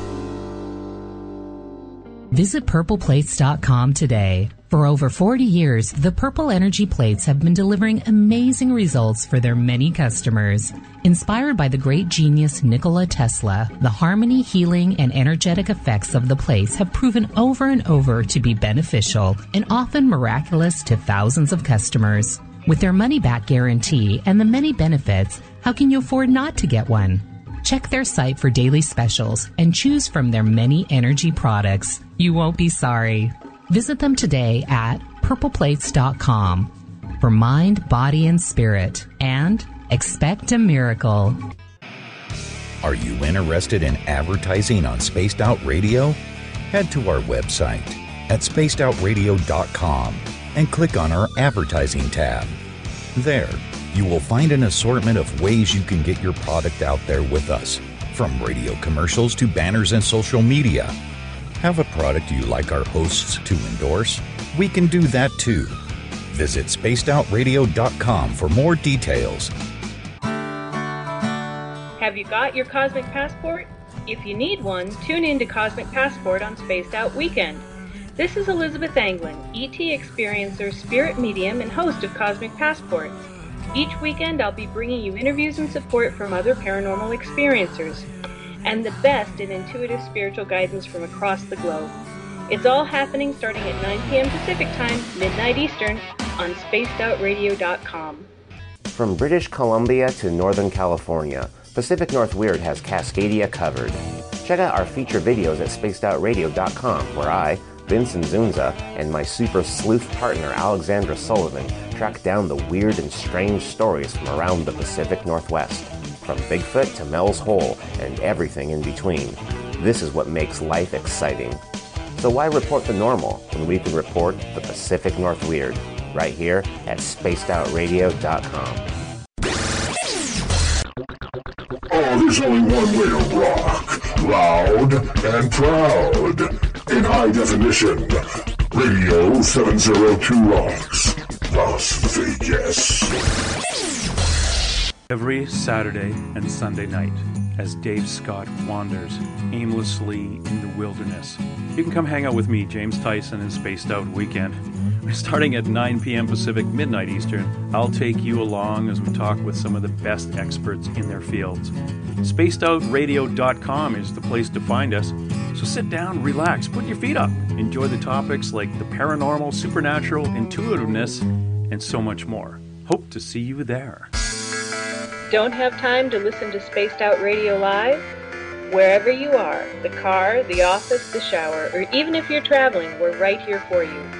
Visit 2.30 2.66
purpleplates.com 2.66 3.94
today. 3.94 4.50
For 4.68 4.84
over 4.84 5.08
40 5.08 5.44
years, 5.44 5.92
the 5.92 6.12
Purple 6.12 6.50
Energy 6.50 6.84
Plates 6.84 7.24
have 7.24 7.40
been 7.40 7.54
delivering 7.54 8.02
amazing 8.04 8.70
results 8.70 9.24
for 9.24 9.40
their 9.40 9.54
many 9.54 9.90
customers. 9.90 10.74
Inspired 11.04 11.56
by 11.56 11.68
the 11.68 11.78
great 11.78 12.10
genius 12.10 12.62
Nikola 12.62 13.06
Tesla, 13.06 13.70
the 13.80 13.88
harmony, 13.88 14.42
healing, 14.42 15.00
and 15.00 15.14
energetic 15.14 15.70
effects 15.70 16.14
of 16.14 16.28
the 16.28 16.36
plates 16.36 16.74
have 16.74 16.92
proven 16.92 17.30
over 17.34 17.70
and 17.70 17.86
over 17.88 18.22
to 18.22 18.40
be 18.40 18.52
beneficial 18.52 19.34
and 19.54 19.64
often 19.70 20.06
miraculous 20.06 20.82
to 20.82 20.98
thousands 20.98 21.54
of 21.54 21.64
customers. 21.64 22.40
With 22.66 22.78
their 22.80 22.92
money 22.92 23.18
back 23.18 23.46
guarantee 23.46 24.22
and 24.26 24.38
the 24.38 24.44
many 24.44 24.74
benefits, 24.74 25.40
how 25.62 25.72
can 25.72 25.90
you 25.90 26.00
afford 26.00 26.28
not 26.28 26.58
to 26.58 26.66
get 26.66 26.90
one? 26.90 27.22
Check 27.64 27.88
their 27.90 28.04
site 28.04 28.38
for 28.38 28.50
daily 28.50 28.80
specials 28.82 29.50
and 29.58 29.74
choose 29.74 30.08
from 30.08 30.30
their 30.30 30.42
many 30.42 30.86
energy 30.90 31.32
products. 31.32 32.00
You 32.16 32.34
won't 32.34 32.56
be 32.56 32.68
sorry. 32.68 33.32
Visit 33.70 33.98
them 33.98 34.16
today 34.16 34.64
at 34.68 34.98
purpleplates.com 35.22 36.72
for 37.20 37.30
mind, 37.30 37.88
body, 37.88 38.26
and 38.26 38.40
spirit, 38.40 39.06
and 39.20 39.64
expect 39.90 40.52
a 40.52 40.58
miracle. 40.58 41.36
Are 42.82 42.94
you 42.94 43.12
interested 43.24 43.82
in 43.82 43.96
advertising 44.06 44.86
on 44.86 45.00
Spaced 45.00 45.40
Out 45.40 45.62
Radio? 45.64 46.12
Head 46.70 46.90
to 46.92 47.10
our 47.10 47.20
website 47.22 47.86
at 48.30 48.40
spacedoutradio.com 48.40 50.14
and 50.54 50.70
click 50.70 50.96
on 50.96 51.12
our 51.12 51.28
advertising 51.36 52.08
tab. 52.10 52.46
There, 53.16 53.50
you 53.94 54.04
will 54.04 54.20
find 54.20 54.52
an 54.52 54.64
assortment 54.64 55.18
of 55.18 55.40
ways 55.40 55.74
you 55.74 55.82
can 55.82 56.02
get 56.02 56.20
your 56.22 56.32
product 56.34 56.82
out 56.82 57.00
there 57.06 57.22
with 57.22 57.50
us, 57.50 57.80
from 58.14 58.42
radio 58.42 58.74
commercials 58.80 59.34
to 59.36 59.46
banners 59.46 59.92
and 59.92 60.02
social 60.02 60.42
media. 60.42 60.84
Have 61.60 61.78
a 61.78 61.84
product 61.84 62.30
you 62.30 62.42
like 62.42 62.70
our 62.70 62.84
hosts 62.84 63.38
to 63.44 63.54
endorse? 63.54 64.20
We 64.56 64.68
can 64.68 64.86
do 64.86 65.02
that 65.08 65.30
too. 65.38 65.66
Visit 66.34 66.66
spacedoutradio.com 66.66 68.34
for 68.34 68.48
more 68.50 68.76
details. 68.76 69.50
Have 71.98 72.16
you 72.16 72.24
got 72.24 72.54
your 72.54 72.64
Cosmic 72.64 73.04
Passport? 73.06 73.66
If 74.06 74.24
you 74.24 74.34
need 74.34 74.62
one, 74.62 74.90
tune 75.02 75.24
in 75.24 75.38
to 75.40 75.46
Cosmic 75.46 75.90
Passport 75.90 76.42
on 76.42 76.56
Spaced 76.56 76.94
Out 76.94 77.14
Weekend. 77.14 77.60
This 78.14 78.36
is 78.36 78.48
Elizabeth 78.48 78.96
Anglin, 78.96 79.36
ET 79.54 79.72
Experiencer, 79.72 80.72
spirit 80.72 81.18
medium, 81.18 81.60
and 81.60 81.70
host 81.70 82.04
of 82.04 82.14
Cosmic 82.14 82.54
Passport. 82.56 83.10
Each 83.74 84.00
weekend, 84.00 84.40
I'll 84.40 84.52
be 84.52 84.66
bringing 84.66 85.00
you 85.02 85.16
interviews 85.16 85.58
and 85.58 85.70
support 85.70 86.14
from 86.14 86.32
other 86.32 86.54
paranormal 86.54 87.16
experiencers 87.16 88.04
and 88.64 88.84
the 88.84 88.90
best 89.02 89.40
in 89.40 89.50
intuitive 89.50 90.02
spiritual 90.02 90.44
guidance 90.44 90.84
from 90.84 91.02
across 91.02 91.42
the 91.44 91.56
globe. 91.56 91.90
It's 92.50 92.66
all 92.66 92.84
happening 92.84 93.34
starting 93.34 93.62
at 93.62 93.82
9 93.82 94.10
p.m. 94.10 94.30
Pacific 94.30 94.68
Time, 94.76 95.00
midnight 95.18 95.58
Eastern, 95.58 95.98
on 96.38 96.54
spacedoutradio.com. 96.54 98.24
From 98.84 99.16
British 99.16 99.48
Columbia 99.48 100.10
to 100.12 100.30
Northern 100.30 100.70
California, 100.70 101.48
Pacific 101.74 102.12
North 102.12 102.34
Weird 102.34 102.60
has 102.60 102.80
Cascadia 102.80 103.50
covered. 103.50 103.92
Check 104.44 104.60
out 104.60 104.74
our 104.74 104.86
feature 104.86 105.20
videos 105.20 105.60
at 105.60 105.68
spacedoutradio.com, 105.68 107.16
where 107.16 107.30
I, 107.30 107.58
Vincent 107.88 108.26
Zunza, 108.26 108.74
and 108.98 109.10
my 109.10 109.22
super 109.22 109.62
sleuth 109.62 110.06
partner 110.18 110.52
Alexandra 110.54 111.16
Sullivan 111.16 111.66
track 111.92 112.22
down 112.22 112.46
the 112.46 112.62
weird 112.70 112.98
and 112.98 113.10
strange 113.10 113.62
stories 113.62 114.14
from 114.14 114.28
around 114.28 114.66
the 114.66 114.72
Pacific 114.72 115.24
Northwest, 115.24 115.82
from 116.24 116.36
Bigfoot 116.50 116.94
to 116.96 117.06
Mel's 117.06 117.38
Hole 117.38 117.78
and 118.00 118.20
everything 118.20 118.68
in 118.70 118.82
between. 118.82 119.34
This 119.82 120.02
is 120.02 120.12
what 120.12 120.28
makes 120.28 120.60
life 120.60 120.92
exciting. 120.92 121.58
So 122.18 122.28
why 122.28 122.44
report 122.46 122.84
the 122.84 122.92
normal 122.92 123.38
when 123.54 123.66
we 123.66 123.78
can 123.78 123.94
report 123.94 124.38
the 124.54 124.60
Pacific 124.60 125.18
North 125.18 125.42
Weird 125.48 125.78
right 126.14 126.34
here 126.34 126.58
at 126.86 126.98
spacedoutradio.com. 126.98 128.76
Oh, 131.90 132.18
there's 132.20 132.40
only 132.42 132.74
one 132.74 132.98
way 132.98 133.06
to 133.06 133.16
rock. 133.34 134.18
Loud 134.22 134.92
and 135.24 135.50
proud. 135.50 136.77
In 136.90 137.04
high 137.04 137.30
definition. 137.30 138.08
Radio 138.74 139.42
702 139.42 140.44
Rocks. 140.44 141.14
Las 141.52 142.16
Vegas. 142.16 143.02
Every 145.10 145.44
Saturday 145.44 146.12
and 146.34 146.50
Sunday 146.50 146.86
night, 146.86 147.12
as 147.58 147.74
Dave 147.76 148.08
Scott 148.08 148.48
wanders 148.66 149.18
aimlessly 149.52 150.20
in 150.20 150.60
the 150.62 150.72
wilderness, 150.78 151.36
you 151.76 151.82
can 151.82 151.92
come 151.92 152.06
hang 152.06 152.24
out 152.24 152.34
with 152.34 152.48
me, 152.48 152.64
James 152.64 152.98
Tyson, 153.00 153.42
in 153.42 153.50
Spaced 153.50 153.90
Out 153.90 154.06
Weekend. 154.08 154.54
Starting 155.14 155.56
at 155.56 155.66
9 155.66 156.00
p.m. 156.00 156.26
Pacific, 156.26 156.64
midnight 156.66 157.08
Eastern, 157.08 157.70
I'll 157.74 157.90
take 157.90 158.18
you 158.22 158.42
along 158.42 158.88
as 158.88 159.00
we 159.00 159.12
talk 159.12 159.38
with 159.40 159.56
some 159.56 159.76
of 159.76 159.82
the 159.82 159.88
best 159.88 160.34
experts 160.36 160.86
in 160.88 161.08
their 161.08 161.20
fields. 161.20 161.70
SpacedOutRadio.com 162.20 163.94
is 163.94 164.14
the 164.14 164.20
place 164.22 164.48
to 164.50 164.60
find 164.60 164.92
us. 164.92 165.12
So 165.58 165.64
sit 165.64 165.90
down, 165.90 166.22
relax, 166.22 166.68
put 166.68 166.84
your 166.84 166.94
feet 166.94 167.16
up, 167.16 167.30
enjoy 167.50 167.88
the 167.88 167.98
topics 167.98 168.52
like 168.52 168.70
the 168.78 168.84
paranormal, 168.84 169.52
supernatural, 169.52 170.24
intuitiveness, 170.36 171.20
and 171.20 171.82
so 171.82 172.00
much 172.00 172.26
more. 172.26 172.60
Hope 172.86 173.10
to 173.10 173.18
see 173.18 173.40
you 173.40 173.64
there. 173.64 174.08
Don't 175.32 175.50
have 175.50 175.76
time 175.80 176.10
to 176.10 176.20
listen 176.20 176.52
to 176.52 176.60
Spaced 176.60 177.00
Out 177.00 177.20
Radio 177.20 177.58
Live? 177.58 178.00
Wherever 178.72 179.10
you 179.10 179.30
are, 179.32 179.66
the 179.82 179.88
car, 179.88 180.44
the 180.44 180.62
office, 180.62 181.12
the 181.12 181.20
shower, 181.20 181.70
or 181.74 181.86
even 181.92 182.14
if 182.14 182.30
you're 182.30 182.40
traveling, 182.40 182.96
we're 183.00 183.18
right 183.18 183.40
here 183.40 183.64
for 183.68 183.82
you. 183.82 184.10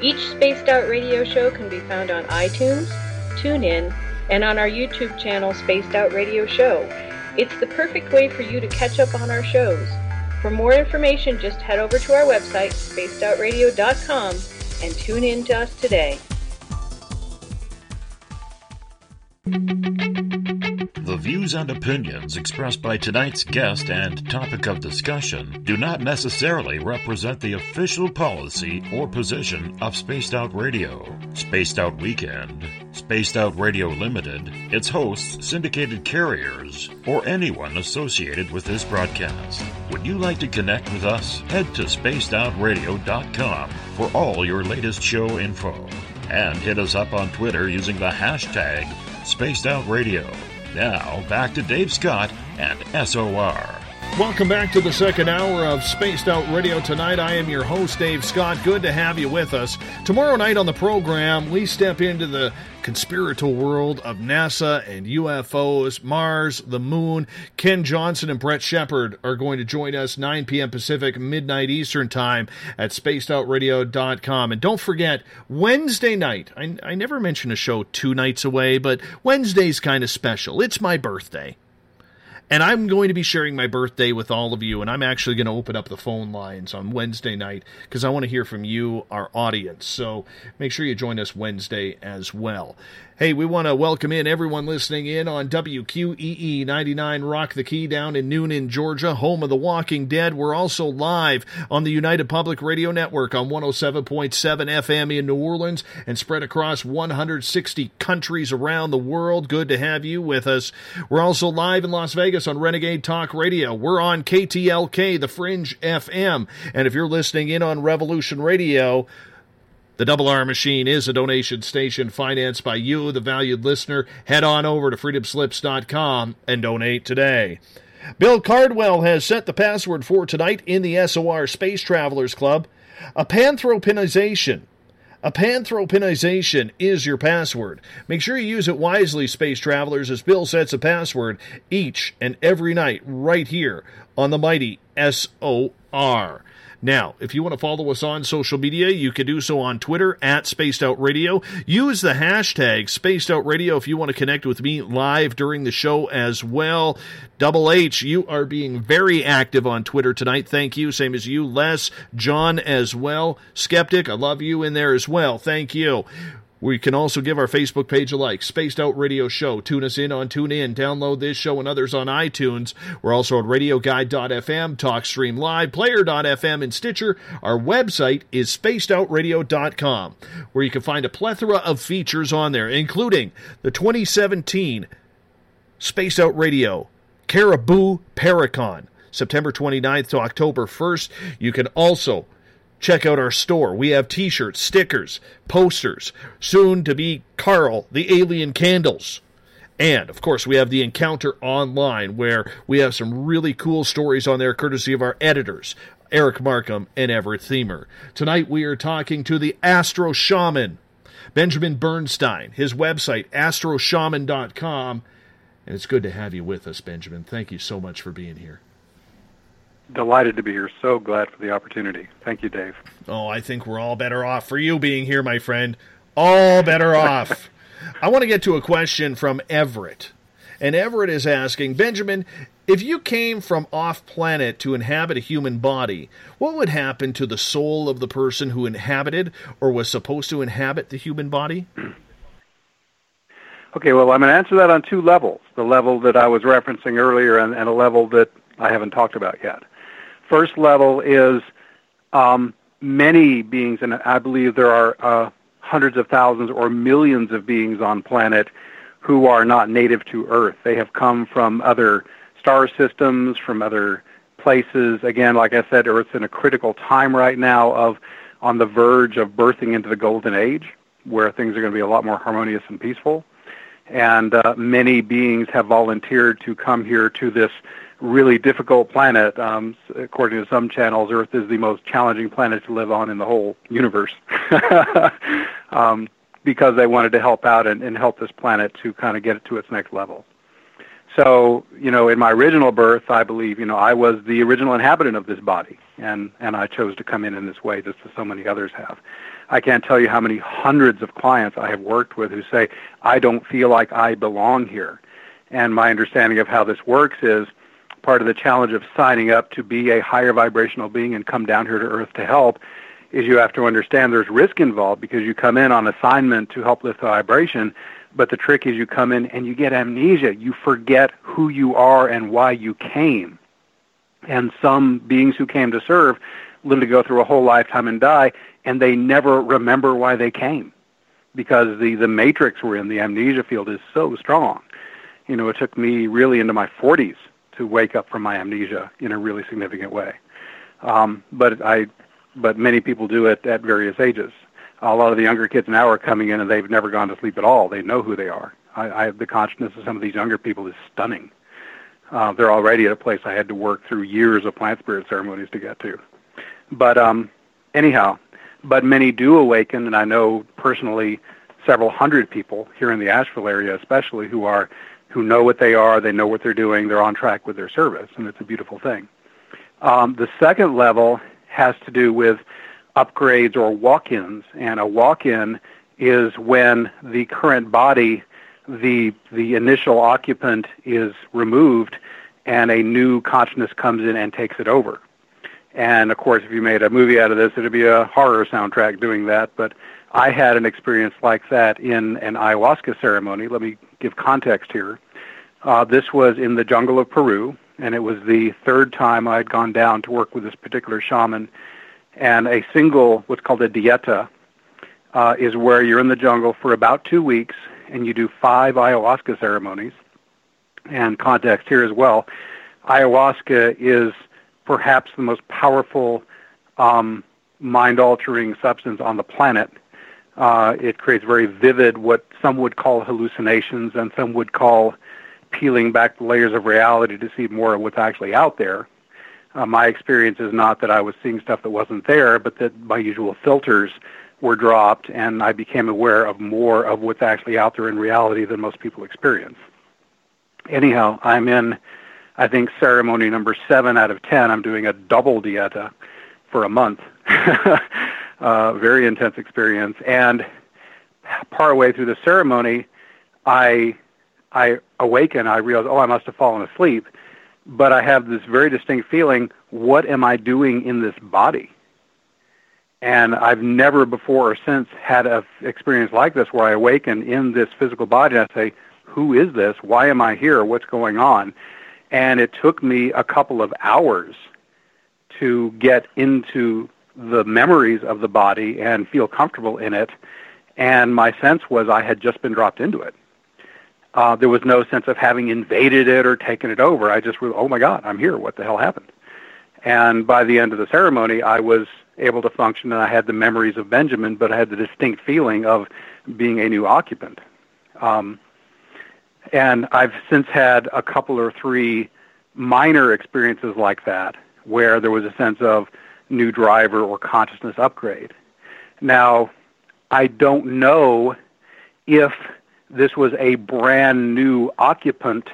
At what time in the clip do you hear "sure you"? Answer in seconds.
90.70-90.94, 138.20-138.46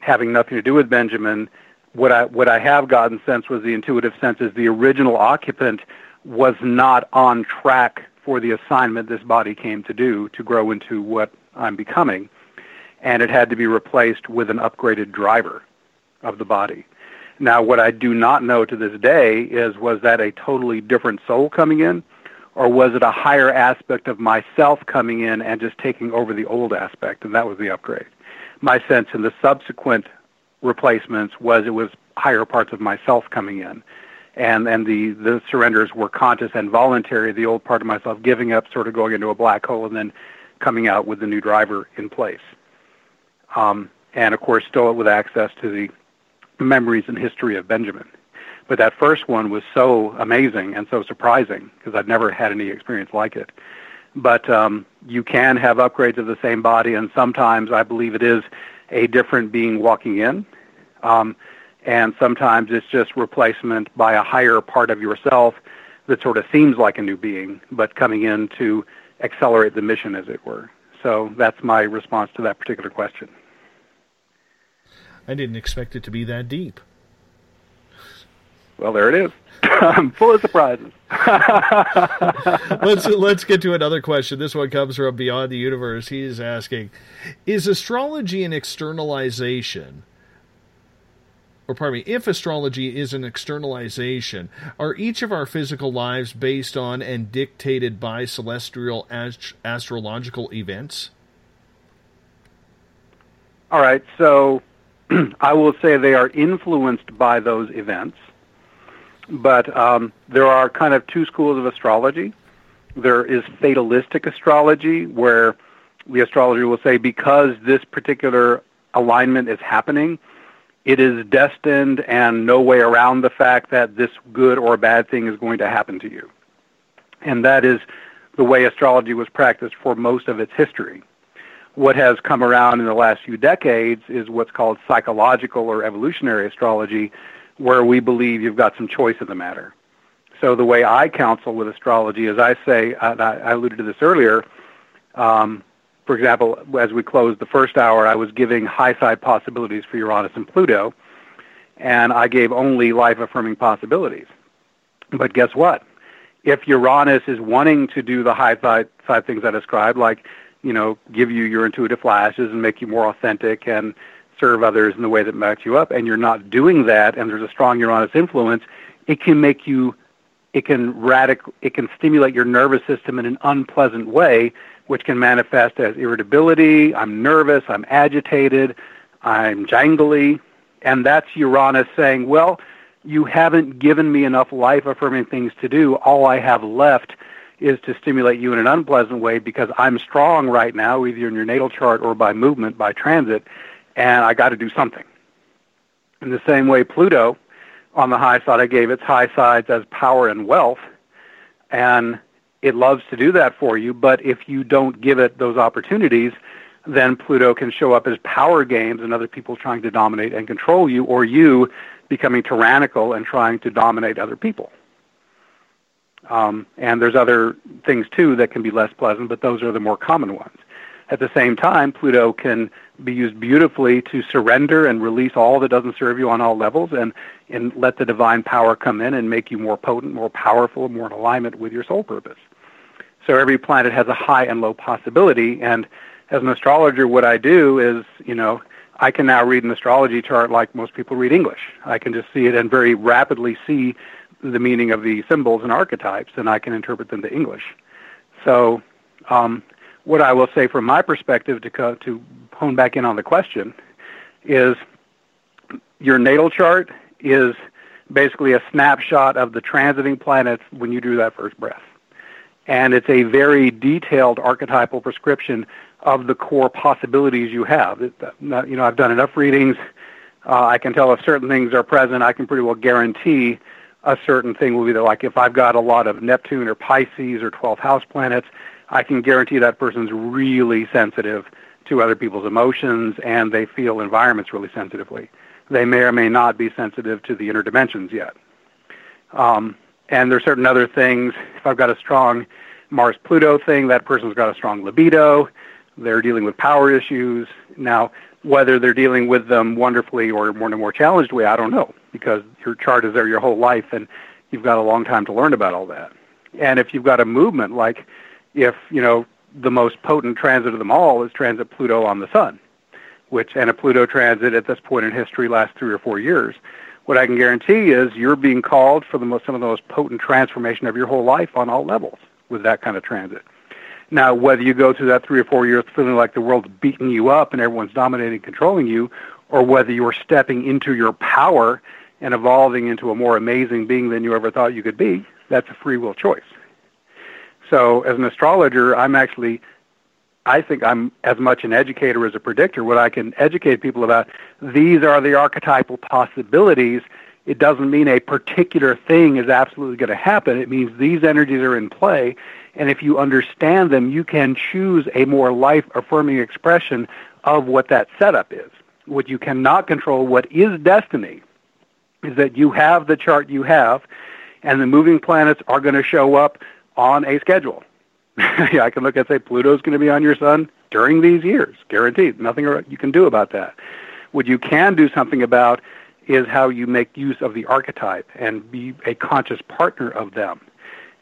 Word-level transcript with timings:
having 0.00 0.32
nothing 0.32 0.56
to 0.56 0.62
do 0.62 0.74
with 0.74 0.90
Benjamin. 0.90 1.48
What 1.94 2.12
I 2.12 2.24
what 2.26 2.48
I 2.48 2.58
have 2.58 2.88
gotten 2.88 3.20
sense 3.24 3.48
was 3.48 3.62
the 3.62 3.74
intuitive 3.74 4.14
sense 4.20 4.40
is 4.40 4.52
the 4.54 4.68
original 4.68 5.16
occupant 5.16 5.80
was 6.24 6.54
not 6.62 7.08
on 7.12 7.44
track 7.44 8.02
for 8.24 8.40
the 8.40 8.52
assignment 8.52 9.08
this 9.08 9.22
body 9.22 9.54
came 9.54 9.82
to 9.84 9.92
do 9.92 10.28
to 10.30 10.42
grow 10.42 10.70
into 10.70 11.02
what 11.02 11.32
I'm 11.56 11.76
becoming, 11.76 12.28
and 13.00 13.22
it 13.22 13.30
had 13.30 13.50
to 13.50 13.56
be 13.56 13.66
replaced 13.66 14.28
with 14.28 14.48
an 14.50 14.58
upgraded 14.58 15.10
driver 15.12 15.62
of 16.22 16.38
the 16.38 16.44
body. 16.44 16.86
Now, 17.38 17.60
what 17.60 17.80
I 17.80 17.90
do 17.90 18.14
not 18.14 18.44
know 18.44 18.64
to 18.64 18.76
this 18.76 18.98
day 19.00 19.42
is 19.42 19.76
was 19.76 20.00
that 20.02 20.20
a 20.20 20.30
totally 20.32 20.80
different 20.80 21.20
soul 21.26 21.50
coming 21.50 21.80
in, 21.80 22.02
or 22.54 22.68
was 22.68 22.94
it 22.94 23.02
a 23.02 23.10
higher 23.10 23.50
aspect 23.52 24.08
of 24.08 24.18
myself 24.18 24.84
coming 24.86 25.20
in 25.20 25.40
and 25.40 25.60
just 25.60 25.78
taking 25.78 26.12
over 26.12 26.34
the 26.34 26.44
old 26.44 26.72
aspect, 26.72 27.24
and 27.24 27.34
that 27.34 27.46
was 27.46 27.58
the 27.58 27.70
upgrade. 27.70 28.06
My 28.60 28.82
sense 28.86 29.08
in 29.14 29.22
the 29.22 29.32
subsequent 29.40 30.06
replacements 30.60 31.40
was 31.40 31.66
it 31.66 31.70
was 31.70 31.90
higher 32.16 32.44
parts 32.44 32.72
of 32.72 32.80
myself 32.80 33.24
coming 33.30 33.60
in, 33.60 33.82
and 34.36 34.68
and 34.68 34.86
the 34.86 35.10
the 35.12 35.42
surrenders 35.50 35.94
were 35.94 36.08
conscious 36.08 36.50
and 36.54 36.70
voluntary. 36.70 37.32
The 37.32 37.46
old 37.46 37.64
part 37.64 37.82
of 37.82 37.86
myself 37.86 38.22
giving 38.22 38.52
up, 38.52 38.70
sort 38.72 38.86
of 38.86 38.94
going 38.94 39.14
into 39.14 39.28
a 39.30 39.34
black 39.34 39.66
hole, 39.66 39.86
and 39.86 39.96
then 39.96 40.12
coming 40.58 40.88
out 40.88 41.06
with 41.06 41.20
the 41.20 41.26
new 41.26 41.40
driver 41.40 41.88
in 41.96 42.08
place. 42.08 42.40
Um, 43.56 43.90
and 44.14 44.34
of 44.34 44.40
course, 44.40 44.64
still 44.68 44.92
with 44.92 45.08
access 45.08 45.50
to 45.60 45.70
the 45.70 45.90
memories 46.62 47.04
and 47.08 47.18
history 47.18 47.56
of 47.56 47.66
Benjamin. 47.66 48.08
But 48.72 48.78
that 48.78 48.94
first 48.94 49.28
one 49.28 49.50
was 49.50 49.62
so 49.74 50.12
amazing 50.12 50.74
and 50.74 50.86
so 50.90 51.02
surprising 51.02 51.70
because 51.76 51.94
I'd 51.94 52.08
never 52.08 52.30
had 52.30 52.52
any 52.52 52.68
experience 52.68 53.12
like 53.12 53.36
it. 53.36 53.52
But 54.16 54.48
um, 54.48 54.86
you 55.06 55.22
can 55.22 55.58
have 55.58 55.76
upgrades 55.76 56.16
of 56.16 56.24
the 56.24 56.38
same 56.40 56.62
body, 56.62 56.94
and 56.94 57.10
sometimes 57.14 57.70
I 57.70 57.82
believe 57.82 58.14
it 58.14 58.22
is 58.22 58.42
a 58.88 59.08
different 59.08 59.52
being 59.52 59.82
walking 59.82 60.20
in. 60.20 60.46
Um, 61.02 61.36
and 61.84 62.14
sometimes 62.18 62.70
it's 62.70 62.86
just 62.86 63.14
replacement 63.14 63.94
by 63.94 64.14
a 64.14 64.22
higher 64.22 64.62
part 64.62 64.88
of 64.88 65.02
yourself 65.02 65.54
that 66.06 66.22
sort 66.22 66.38
of 66.38 66.46
seems 66.50 66.78
like 66.78 66.96
a 66.96 67.02
new 67.02 67.18
being, 67.18 67.60
but 67.70 67.94
coming 67.94 68.22
in 68.22 68.48
to 68.56 68.86
accelerate 69.20 69.74
the 69.74 69.82
mission, 69.82 70.14
as 70.14 70.28
it 70.28 70.46
were. 70.46 70.70
So 71.02 71.30
that's 71.36 71.62
my 71.62 71.82
response 71.82 72.30
to 72.36 72.42
that 72.44 72.58
particular 72.58 72.88
question. 72.88 73.28
I 75.28 75.34
didn't 75.34 75.56
expect 75.56 75.94
it 75.94 76.02
to 76.04 76.10
be 76.10 76.24
that 76.24 76.48
deep. 76.48 76.80
Well, 78.78 78.92
there 78.92 79.08
it 79.08 79.14
is. 79.14 79.30
I'm 79.62 80.10
full 80.18 80.34
of 80.34 80.40
surprises. 80.40 80.92
let's 82.82 83.06
let's 83.06 83.44
get 83.44 83.60
to 83.62 83.74
another 83.74 84.00
question. 84.00 84.38
This 84.38 84.54
one 84.54 84.70
comes 84.70 84.96
from 84.96 85.14
Beyond 85.14 85.52
the 85.52 85.58
Universe. 85.58 86.08
He's 86.08 86.40
asking, 86.40 86.90
is 87.46 87.66
astrology 87.66 88.44
an 88.44 88.52
externalization? 88.52 90.04
Or 91.68 91.74
pardon 91.74 92.00
me, 92.00 92.12
if 92.12 92.26
astrology 92.26 92.98
is 92.98 93.14
an 93.14 93.24
externalization, 93.24 94.48
are 94.78 94.94
each 94.96 95.22
of 95.22 95.30
our 95.32 95.46
physical 95.46 95.92
lives 95.92 96.32
based 96.32 96.76
on 96.76 97.00
and 97.00 97.30
dictated 97.30 98.00
by 98.00 98.24
celestial 98.24 99.06
ast- 99.10 99.54
astrological 99.64 100.52
events? 100.52 101.10
All 103.70 103.80
right, 103.80 104.04
so 104.18 104.60
I 105.40 105.52
will 105.52 105.74
say 105.80 105.96
they 105.96 106.14
are 106.14 106.28
influenced 106.28 107.16
by 107.16 107.40
those 107.40 107.70
events, 107.70 108.18
but 109.28 109.74
um, 109.76 110.12
there 110.28 110.46
are 110.46 110.68
kind 110.68 110.94
of 110.94 111.06
two 111.06 111.24
schools 111.26 111.58
of 111.58 111.66
astrology. 111.66 112.32
There 112.96 113.24
is 113.24 113.42
fatalistic 113.60 114.26
astrology, 114.26 115.06
where 115.06 115.56
the 116.06 116.20
astrologer 116.20 116.66
will 116.66 116.80
say 116.82 116.96
because 116.96 117.56
this 117.62 117.84
particular 117.84 118.62
alignment 118.94 119.48
is 119.48 119.60
happening, 119.60 120.18
it 120.84 120.98
is 120.98 121.24
destined 121.26 122.00
and 122.00 122.44
no 122.44 122.60
way 122.60 122.80
around 122.80 123.20
the 123.20 123.30
fact 123.30 123.70
that 123.70 123.96
this 123.96 124.10
good 124.32 124.58
or 124.58 124.76
bad 124.76 125.08
thing 125.08 125.28
is 125.28 125.38
going 125.38 125.58
to 125.58 125.68
happen 125.68 125.98
to 126.00 126.10
you. 126.10 126.30
And 127.20 127.44
that 127.44 127.64
is 127.64 127.80
the 128.36 128.44
way 128.44 128.64
astrology 128.64 129.14
was 129.14 129.28
practiced 129.28 129.76
for 129.76 129.94
most 129.94 130.26
of 130.26 130.40
its 130.40 130.52
history 130.54 131.02
what 131.74 131.96
has 131.96 132.20
come 132.20 132.42
around 132.42 132.80
in 132.80 132.86
the 132.86 132.94
last 132.94 133.22
few 133.22 133.36
decades 133.36 134.02
is 134.08 134.28
what's 134.28 134.50
called 134.50 134.78
psychological 134.86 135.68
or 135.68 135.84
evolutionary 135.84 136.46
astrology, 136.46 137.10
where 137.62 137.84
we 137.84 138.00
believe 138.00 138.42
you've 138.42 138.56
got 138.56 138.76
some 138.76 138.88
choice 138.88 139.16
in 139.20 139.28
the 139.28 139.34
matter. 139.36 139.72
So 140.40 140.56
the 140.56 140.64
way 140.64 140.82
I 140.82 141.08
counsel 141.08 141.54
with 141.54 141.68
astrology 141.68 142.26
is 142.26 142.36
I 142.38 142.56
say, 142.66 142.96
I 142.96 143.52
alluded 143.52 143.78
to 143.78 143.84
this 143.84 143.96
earlier, 144.00 144.44
um, 145.14 145.62
for 146.04 146.16
example, 146.16 146.58
as 146.80 146.92
we 146.92 147.04
closed 147.04 147.38
the 147.38 147.46
first 147.46 147.78
hour, 147.78 148.08
I 148.08 148.16
was 148.16 148.32
giving 148.32 148.66
high 148.66 148.98
side 148.98 149.20
possibilities 149.20 149.84
for 149.88 149.96
Uranus 149.96 150.32
and 150.34 150.46
Pluto, 150.46 150.92
and 151.76 152.12
I 152.12 152.26
gave 152.26 152.50
only 152.50 152.92
life 152.92 153.20
affirming 153.20 153.54
possibilities. 153.54 154.26
But 155.10 155.32
guess 155.32 155.54
what? 155.54 155.84
If 156.42 156.66
Uranus 156.66 157.22
is 157.28 157.38
wanting 157.38 157.86
to 157.88 158.02
do 158.02 158.24
the 158.24 158.34
high 158.34 158.56
side, 158.56 158.88
side 159.06 159.24
things 159.24 159.44
I 159.44 159.52
described, 159.52 159.96
like 159.96 160.26
you 160.62 160.72
know, 160.72 160.98
give 161.12 161.30
you 161.30 161.44
your 161.44 161.66
intuitive 161.66 162.00
flashes 162.00 162.50
and 162.50 162.60
make 162.60 162.80
you 162.80 162.88
more 162.88 163.06
authentic 163.06 163.68
and 163.68 163.94
serve 164.42 164.64
others 164.64 164.92
in 164.96 165.02
the 165.02 165.08
way 165.08 165.22
that 165.22 165.36
match 165.36 165.64
you 165.64 165.78
up, 165.78 165.92
and 165.92 166.04
you're 166.04 166.16
not 166.16 166.50
doing 166.50 166.86
that, 166.86 167.16
and 167.16 167.30
there's 167.30 167.42
a 167.42 167.48
strong 167.48 167.78
Uranus 167.78 168.10
influence, 168.12 168.64
it 169.06 169.20
can 169.20 169.40
make 169.40 169.66
you 169.68 169.94
it 170.52 170.66
can 170.66 170.92
radic- 170.94 171.50
it 171.62 171.72
can 171.72 171.88
stimulate 171.96 172.34
your 172.34 172.44
nervous 172.44 172.82
system 172.86 173.18
in 173.18 173.24
an 173.24 173.38
unpleasant 173.42 174.08
way, 174.08 174.52
which 174.88 175.04
can 175.04 175.18
manifest 175.18 175.78
as 175.80 175.96
irritability. 175.96 176.94
I'm 176.94 177.22
nervous. 177.22 177.62
I'm 177.68 177.86
agitated. 177.88 178.74
I'm 179.22 179.64
jangly, 179.64 180.40
and 180.82 181.06
that's 181.06 181.28
Uranus 181.36 181.86
saying, 181.96 182.28
"Well, 182.28 182.60
you 183.04 183.24
haven't 183.24 183.78
given 183.78 184.10
me 184.10 184.24
enough 184.24 184.52
life-affirming 184.52 185.26
things 185.26 185.52
to 185.60 185.68
do. 185.68 185.94
All 185.94 186.26
I 186.26 186.38
have 186.38 186.64
left." 186.64 187.14
is 187.60 187.78
to 187.82 187.94
stimulate 187.94 188.40
you 188.40 188.52
in 188.52 188.58
an 188.58 188.66
unpleasant 188.66 189.20
way 189.20 189.38
because 189.38 189.70
I'm 189.78 189.96
strong 190.00 190.48
right 190.48 190.74
now, 190.74 191.06
either 191.06 191.28
in 191.28 191.34
your 191.34 191.44
natal 191.44 191.70
chart 191.70 192.02
or 192.02 192.12
by 192.12 192.32
movement, 192.32 192.76
by 192.76 192.92
transit, 192.92 193.46
and 193.96 194.24
I 194.24 194.34
got 194.34 194.50
to 194.50 194.56
do 194.56 194.70
something. 194.70 195.04
In 196.20 196.30
the 196.30 196.40
same 196.46 196.68
way, 196.68 196.84
Pluto, 196.84 197.36
on 197.94 198.10
the 198.10 198.18
high 198.18 198.40
side, 198.44 198.60
I 198.60 198.66
gave 198.66 198.90
its 198.90 199.02
high 199.02 199.28
sides 199.34 199.68
as 199.70 199.84
power 199.90 200.28
and 200.28 200.46
wealth, 200.46 200.78
and 201.70 202.18
it 202.62 202.74
loves 202.74 203.02
to 203.10 203.16
do 203.16 203.32
that 203.32 203.58
for 203.58 203.76
you. 203.76 203.92
But 203.92 204.24
if 204.24 204.48
you 204.48 204.64
don't 204.64 205.00
give 205.00 205.18
it 205.18 205.38
those 205.38 205.56
opportunities, 205.56 206.32
then 206.86 207.16
Pluto 207.16 207.54
can 207.54 207.70
show 207.70 207.92
up 207.92 208.06
as 208.06 208.18
power 208.22 208.64
games 208.64 209.02
and 209.02 209.12
other 209.12 209.28
people 209.28 209.56
trying 209.56 209.82
to 209.82 209.90
dominate 209.90 210.32
and 210.32 210.46
control 210.46 210.88
you, 210.88 211.04
or 211.04 211.24
you 211.24 211.70
becoming 212.08 212.42
tyrannical 212.42 213.12
and 213.12 213.24
trying 213.26 213.58
to 213.60 213.70
dominate 213.70 214.18
other 214.18 214.36
people. 214.36 214.70
Um, 216.30 216.66
and 216.76 217.02
there's 217.02 217.16
other 217.16 217.56
things 217.84 218.06
too 218.10 218.36
that 218.36 218.50
can 218.50 218.62
be 218.62 218.70
less 218.70 218.92
pleasant, 218.92 219.28
but 219.28 219.40
those 219.40 219.62
are 219.62 219.72
the 219.72 219.80
more 219.80 219.96
common 219.96 220.34
ones. 220.36 220.56
At 221.10 221.18
the 221.18 221.30
same 221.34 221.56
time, 221.56 221.92
Pluto 221.92 222.32
can 222.32 222.70
be 223.04 223.12
used 223.12 223.38
beautifully 223.38 224.02
to 224.02 224.22
surrender 224.22 224.86
and 224.86 225.02
release 225.02 225.32
all 225.34 225.60
that 225.60 225.68
doesn't 225.68 225.96
serve 225.98 226.18
you 226.18 226.30
on 226.30 226.40
all 226.40 226.56
levels 226.56 226.90
and, 226.92 227.12
and 227.48 227.74
let 227.76 227.96
the 227.96 228.04
divine 228.04 228.42
power 228.42 228.76
come 228.76 229.00
in 229.00 229.14
and 229.14 229.28
make 229.28 229.50
you 229.50 229.58
more 229.58 229.76
potent, 229.76 230.14
more 230.14 230.30
powerful, 230.30 230.88
more 230.88 231.06
in 231.06 231.12
alignment 231.12 231.56
with 231.58 231.72
your 231.72 231.84
soul 231.84 232.04
purpose. 232.04 232.38
So 233.26 233.36
every 233.36 233.58
planet 233.58 233.92
has 233.92 234.08
a 234.08 234.14
high 234.14 234.44
and 234.44 234.60
low 234.60 234.74
possibility. 234.74 235.60
And 235.62 235.86
as 236.30 236.42
an 236.42 236.48
astrologer, 236.48 237.06
what 237.06 237.24
I 237.24 237.36
do 237.36 237.78
is, 237.78 238.04
you 238.24 238.34
know, 238.34 238.62
I 238.96 239.10
can 239.10 239.26
now 239.26 239.44
read 239.44 239.64
an 239.64 239.70
astrology 239.70 240.22
chart 240.22 240.50
like 240.50 240.74
most 240.74 240.94
people 240.94 241.16
read 241.16 241.32
English. 241.32 241.60
I 241.84 241.98
can 241.98 242.12
just 242.12 242.28
see 242.32 242.46
it 242.46 242.54
and 242.54 242.70
very 242.70 242.94
rapidly 242.94 243.56
see 243.66 243.94
the 244.42 244.58
meaning 244.58 244.90
of 244.90 245.02
the 245.02 245.24
symbols 245.28 245.62
and 245.62 245.72
archetypes, 245.72 246.32
and 246.36 246.48
I 246.48 246.58
can 246.58 246.72
interpret 246.72 247.08
them 247.08 247.22
to 247.22 247.32
English. 247.32 247.62
So, 248.44 248.82
um, 249.30 249.62
what 250.04 250.20
I 250.20 250.32
will 250.32 250.48
say 250.54 250.66
from 250.66 250.84
my 250.84 251.02
perspective 251.02 251.60
to 251.62 251.70
co- 251.70 251.94
to 251.96 252.22
hone 252.52 252.74
back 252.74 252.96
in 252.96 253.04
on 253.04 253.16
the 253.16 253.22
question 253.22 253.74
is 254.44 254.76
your 256.00 256.18
natal 256.18 256.50
chart 256.50 256.90
is 257.20 257.54
basically 258.12 258.52
a 258.52 258.62
snapshot 258.70 259.36
of 259.36 259.52
the 259.52 259.60
transiting 259.60 260.18
planets 260.18 260.62
when 260.70 260.92
you 260.92 261.00
do 261.00 261.16
that 261.16 261.34
first 261.34 261.58
breath. 261.58 261.82
And 262.66 262.94
it's 262.94 263.08
a 263.08 263.22
very 263.24 263.70
detailed 263.70 264.38
archetypal 264.38 265.00
prescription 265.00 265.66
of 266.00 266.26
the 266.26 266.34
core 266.34 266.68
possibilities 266.68 267.52
you 267.52 267.64
have. 267.64 268.02
It, 268.02 268.12
you 268.40 268.76
know, 268.76 268.84
I've 268.84 268.96
done 268.96 269.10
enough 269.10 269.36
readings. 269.36 269.76
Uh, 270.44 270.66
I 270.66 270.78
can 270.78 270.92
tell 270.92 271.12
if 271.12 271.24
certain 271.24 271.48
things 271.48 271.72
are 271.72 271.82
present. 271.82 272.22
I 272.22 272.32
can 272.32 272.46
pretty 272.46 272.62
well 272.62 272.74
guarantee 272.74 273.58
a 274.04 274.18
certain 274.26 274.54
thing 274.54 274.76
will 274.76 274.84
be 274.84 274.92
there. 274.92 275.02
Like 275.02 275.22
if 275.22 275.36
I've 275.36 275.52
got 275.52 275.74
a 275.76 275.80
lot 275.80 276.06
of 276.06 276.22
Neptune 276.22 276.66
or 276.66 276.74
Pisces 276.74 277.42
or 277.42 277.50
12th 277.50 277.78
house 277.78 278.02
planets, 278.08 278.48
I 278.92 279.02
can 279.02 279.22
guarantee 279.22 279.58
that 279.58 279.78
person's 279.78 280.12
really 280.12 280.86
sensitive 280.92 281.46
to 281.86 282.02
other 282.02 282.14
people's 282.14 282.46
emotions 282.46 283.16
and 283.24 283.50
they 283.50 283.64
feel 283.66 284.00
environments 284.00 284.52
really 284.52 284.70
sensitively. 284.74 285.30
They 285.70 285.86
may 285.86 286.00
or 286.00 286.12
may 286.12 286.28
not 286.28 286.58
be 286.58 286.70
sensitive 286.76 287.22
to 287.24 287.34
the 287.34 287.48
inner 287.48 287.62
dimensions 287.62 288.12
yet. 288.12 288.36
Um, 289.32 289.76
and 290.10 290.30
there's 290.30 290.44
certain 290.44 290.66
other 290.66 290.86
things. 290.86 291.32
If 291.56 291.66
I've 291.66 291.78
got 291.78 291.88
a 291.88 291.96
strong 291.96 292.46
Mars 292.90 293.16
Pluto 293.24 293.58
thing, 293.58 293.88
that 293.88 294.04
person's 294.04 294.34
got 294.34 294.50
a 294.50 294.54
strong 294.54 294.84
libido. 294.84 295.48
They're 295.96 296.20
dealing 296.20 296.44
with 296.44 296.56
power 296.58 296.90
issues. 296.94 297.48
Now, 297.78 298.12
whether 298.42 298.78
they're 298.78 298.92
dealing 298.92 299.26
with 299.26 299.48
them 299.48 299.74
wonderfully 299.74 300.30
or 300.30 300.52
more 300.52 300.68
in 300.68 300.74
a 300.74 300.76
more 300.76 300.92
challenged 300.92 301.32
way, 301.32 301.46
I 301.46 301.56
don't 301.56 301.70
know 301.70 301.94
because 302.12 302.42
your 302.66 302.74
chart 302.74 303.06
is 303.06 303.14
there 303.14 303.26
your 303.26 303.40
whole 303.40 303.56
life 303.56 303.86
and 303.92 304.06
you've 304.50 304.62
got 304.62 304.76
a 304.76 304.82
long 304.82 305.04
time 305.04 305.24
to 305.24 305.32
learn 305.32 305.54
about 305.54 305.72
all 305.72 305.86
that. 305.86 306.12
And 306.58 306.78
if 306.78 306.92
you've 306.92 307.04
got 307.04 307.20
a 307.20 307.24
movement 307.24 307.74
like 307.74 308.06
if, 308.54 308.74
you 308.90 309.02
know, 309.02 309.26
the 309.54 309.70
most 309.70 310.00
potent 310.02 310.38
transit 310.38 310.72
of 310.72 310.78
them 310.78 310.90
all 310.90 311.22
is 311.22 311.32
transit 311.32 311.70
Pluto 311.70 312.04
on 312.04 312.20
the 312.20 312.30
sun, 312.32 312.58
which 313.28 313.52
and 313.54 313.68
a 313.68 313.74
Pluto 313.74 314.06
transit 314.06 314.54
at 314.54 314.66
this 314.66 314.80
point 314.80 315.04
in 315.04 315.12
history 315.12 315.48
lasts 315.48 315.76
three 315.78 315.92
or 315.92 315.98
four 315.98 316.18
years. 316.18 316.54
What 317.04 317.18
I 317.18 317.26
can 317.26 317.36
guarantee 317.36 317.90
is 317.90 318.14
you're 318.14 318.36
being 318.36 318.62
called 318.62 319.04
for 319.04 319.18
the 319.18 319.26
most, 319.26 319.44
some 319.44 319.54
of 319.54 319.60
the 319.60 319.66
most 319.66 319.86
potent 319.88 320.20
transformation 320.20 320.86
of 320.86 320.96
your 320.96 321.06
whole 321.06 321.24
life 321.24 321.56
on 321.56 321.68
all 321.68 321.84
levels 321.84 322.18
with 322.48 322.62
that 322.62 322.80
kind 322.80 322.96
of 322.96 323.02
transit. 323.02 323.42
Now, 324.10 324.34
whether 324.34 324.62
you 324.62 324.74
go 324.74 324.92
through 324.92 325.08
that 325.08 325.24
three 325.24 325.40
or 325.40 325.44
four 325.44 325.66
years 325.66 325.84
feeling 325.96 326.16
like 326.16 326.34
the 326.34 326.40
world's 326.40 326.68
beating 326.80 327.10
you 327.10 327.30
up 327.30 327.52
and 327.52 327.62
everyone's 327.62 327.94
dominating 327.94 328.40
controlling 328.40 328.86
you, 328.86 329.10
or 329.48 329.62
whether 329.62 329.90
you're 329.90 330.12
stepping 330.12 330.66
into 330.66 330.94
your 330.94 331.12
power 331.12 331.82
and 332.20 332.34
evolving 332.34 332.88
into 332.88 333.10
a 333.10 333.14
more 333.14 333.36
amazing 333.36 333.86
being 333.86 334.10
than 334.10 334.22
you 334.22 334.34
ever 334.34 334.50
thought 334.50 334.74
you 334.74 334.82
could 334.82 334.96
be, 334.96 335.24
that's 335.48 335.68
a 335.70 335.74
free 335.74 335.96
will 335.96 336.14
choice. 336.14 336.42
So 337.72 338.02
as 338.02 338.18
an 338.18 338.24
astrologer, 338.24 338.94
I'm 338.94 339.14
actually, 339.14 339.58
I 340.44 340.60
think 340.60 340.82
I'm 340.82 341.10
as 341.24 341.38
much 341.38 341.64
an 341.64 341.72
educator 341.72 342.26
as 342.26 342.34
a 342.34 342.38
predictor. 342.38 342.84
What 342.84 342.98
I 342.98 343.08
can 343.08 343.32
educate 343.38 343.80
people 343.80 344.04
about, 344.04 344.28
these 344.60 345.02
are 345.02 345.22
the 345.22 345.32
archetypal 345.32 345.96
possibilities. 345.96 347.00
It 347.46 347.58
doesn't 347.58 347.90
mean 347.90 348.08
a 348.08 348.20
particular 348.20 348.94
thing 348.94 349.38
is 349.38 349.48
absolutely 349.48 349.96
going 349.96 350.10
to 350.10 350.14
happen. 350.14 350.58
It 350.58 350.68
means 350.68 350.98
these 350.98 351.24
energies 351.24 351.62
are 351.62 351.74
in 351.74 351.88
play. 351.88 352.36
And 352.74 352.90
if 352.90 353.02
you 353.02 353.18
understand 353.18 353.90
them, 353.90 354.12
you 354.12 354.22
can 354.22 354.54
choose 354.54 355.08
a 355.14 355.24
more 355.24 355.50
life 355.50 355.86
affirming 355.94 356.40
expression 356.40 357.08
of 357.44 357.64
what 357.64 357.88
that 357.88 358.08
setup 358.18 358.52
is. 358.52 358.70
What 359.06 359.30
you 359.30 359.38
cannot 359.38 359.86
control, 359.86 360.26
what 360.26 360.50
is 360.52 360.78
destiny, 360.80 361.40
is 362.22 362.36
that 362.36 362.54
you 362.54 362.70
have 362.72 363.06
the 363.06 363.16
chart 363.16 363.48
you 363.48 363.62
have, 363.62 364.02
and 364.62 364.78
the 364.78 364.86
moving 364.86 365.18
planets 365.18 365.62
are 365.68 365.80
going 365.80 365.94
to 365.94 366.02
show 366.02 366.34
up 366.34 366.58
on 366.96 367.24
a 367.24 367.38
schedule. 367.40 367.82
yeah, 368.38 368.82
I 368.82 368.90
can 368.90 369.02
look 369.02 369.16
and 369.16 369.26
say 369.26 369.38
Pluto's 369.38 369.82
going 369.82 369.92
to 369.92 369.98
be 369.98 370.08
on 370.08 370.22
your 370.22 370.36
sun 370.36 370.70
during 370.90 371.20
these 371.20 371.44
years, 371.44 371.76
guaranteed. 371.88 372.40
Nothing 372.40 372.64
you 372.88 372.96
can 372.96 373.10
do 373.10 373.26
about 373.26 373.50
that. 373.50 373.74
What 374.32 374.46
you 374.46 374.58
can 374.58 374.94
do 374.94 375.08
something 375.10 375.42
about 375.42 375.80
is 376.26 376.46
how 376.46 376.68
you 376.68 376.86
make 376.86 377.16
use 377.16 377.36
of 377.40 377.54
the 377.54 377.66
archetype 377.66 378.28
and 378.34 378.70
be 378.70 378.94
a 379.04 379.14
conscious 379.14 379.60
partner 379.68 380.08
of 380.10 380.32
them. 380.32 380.60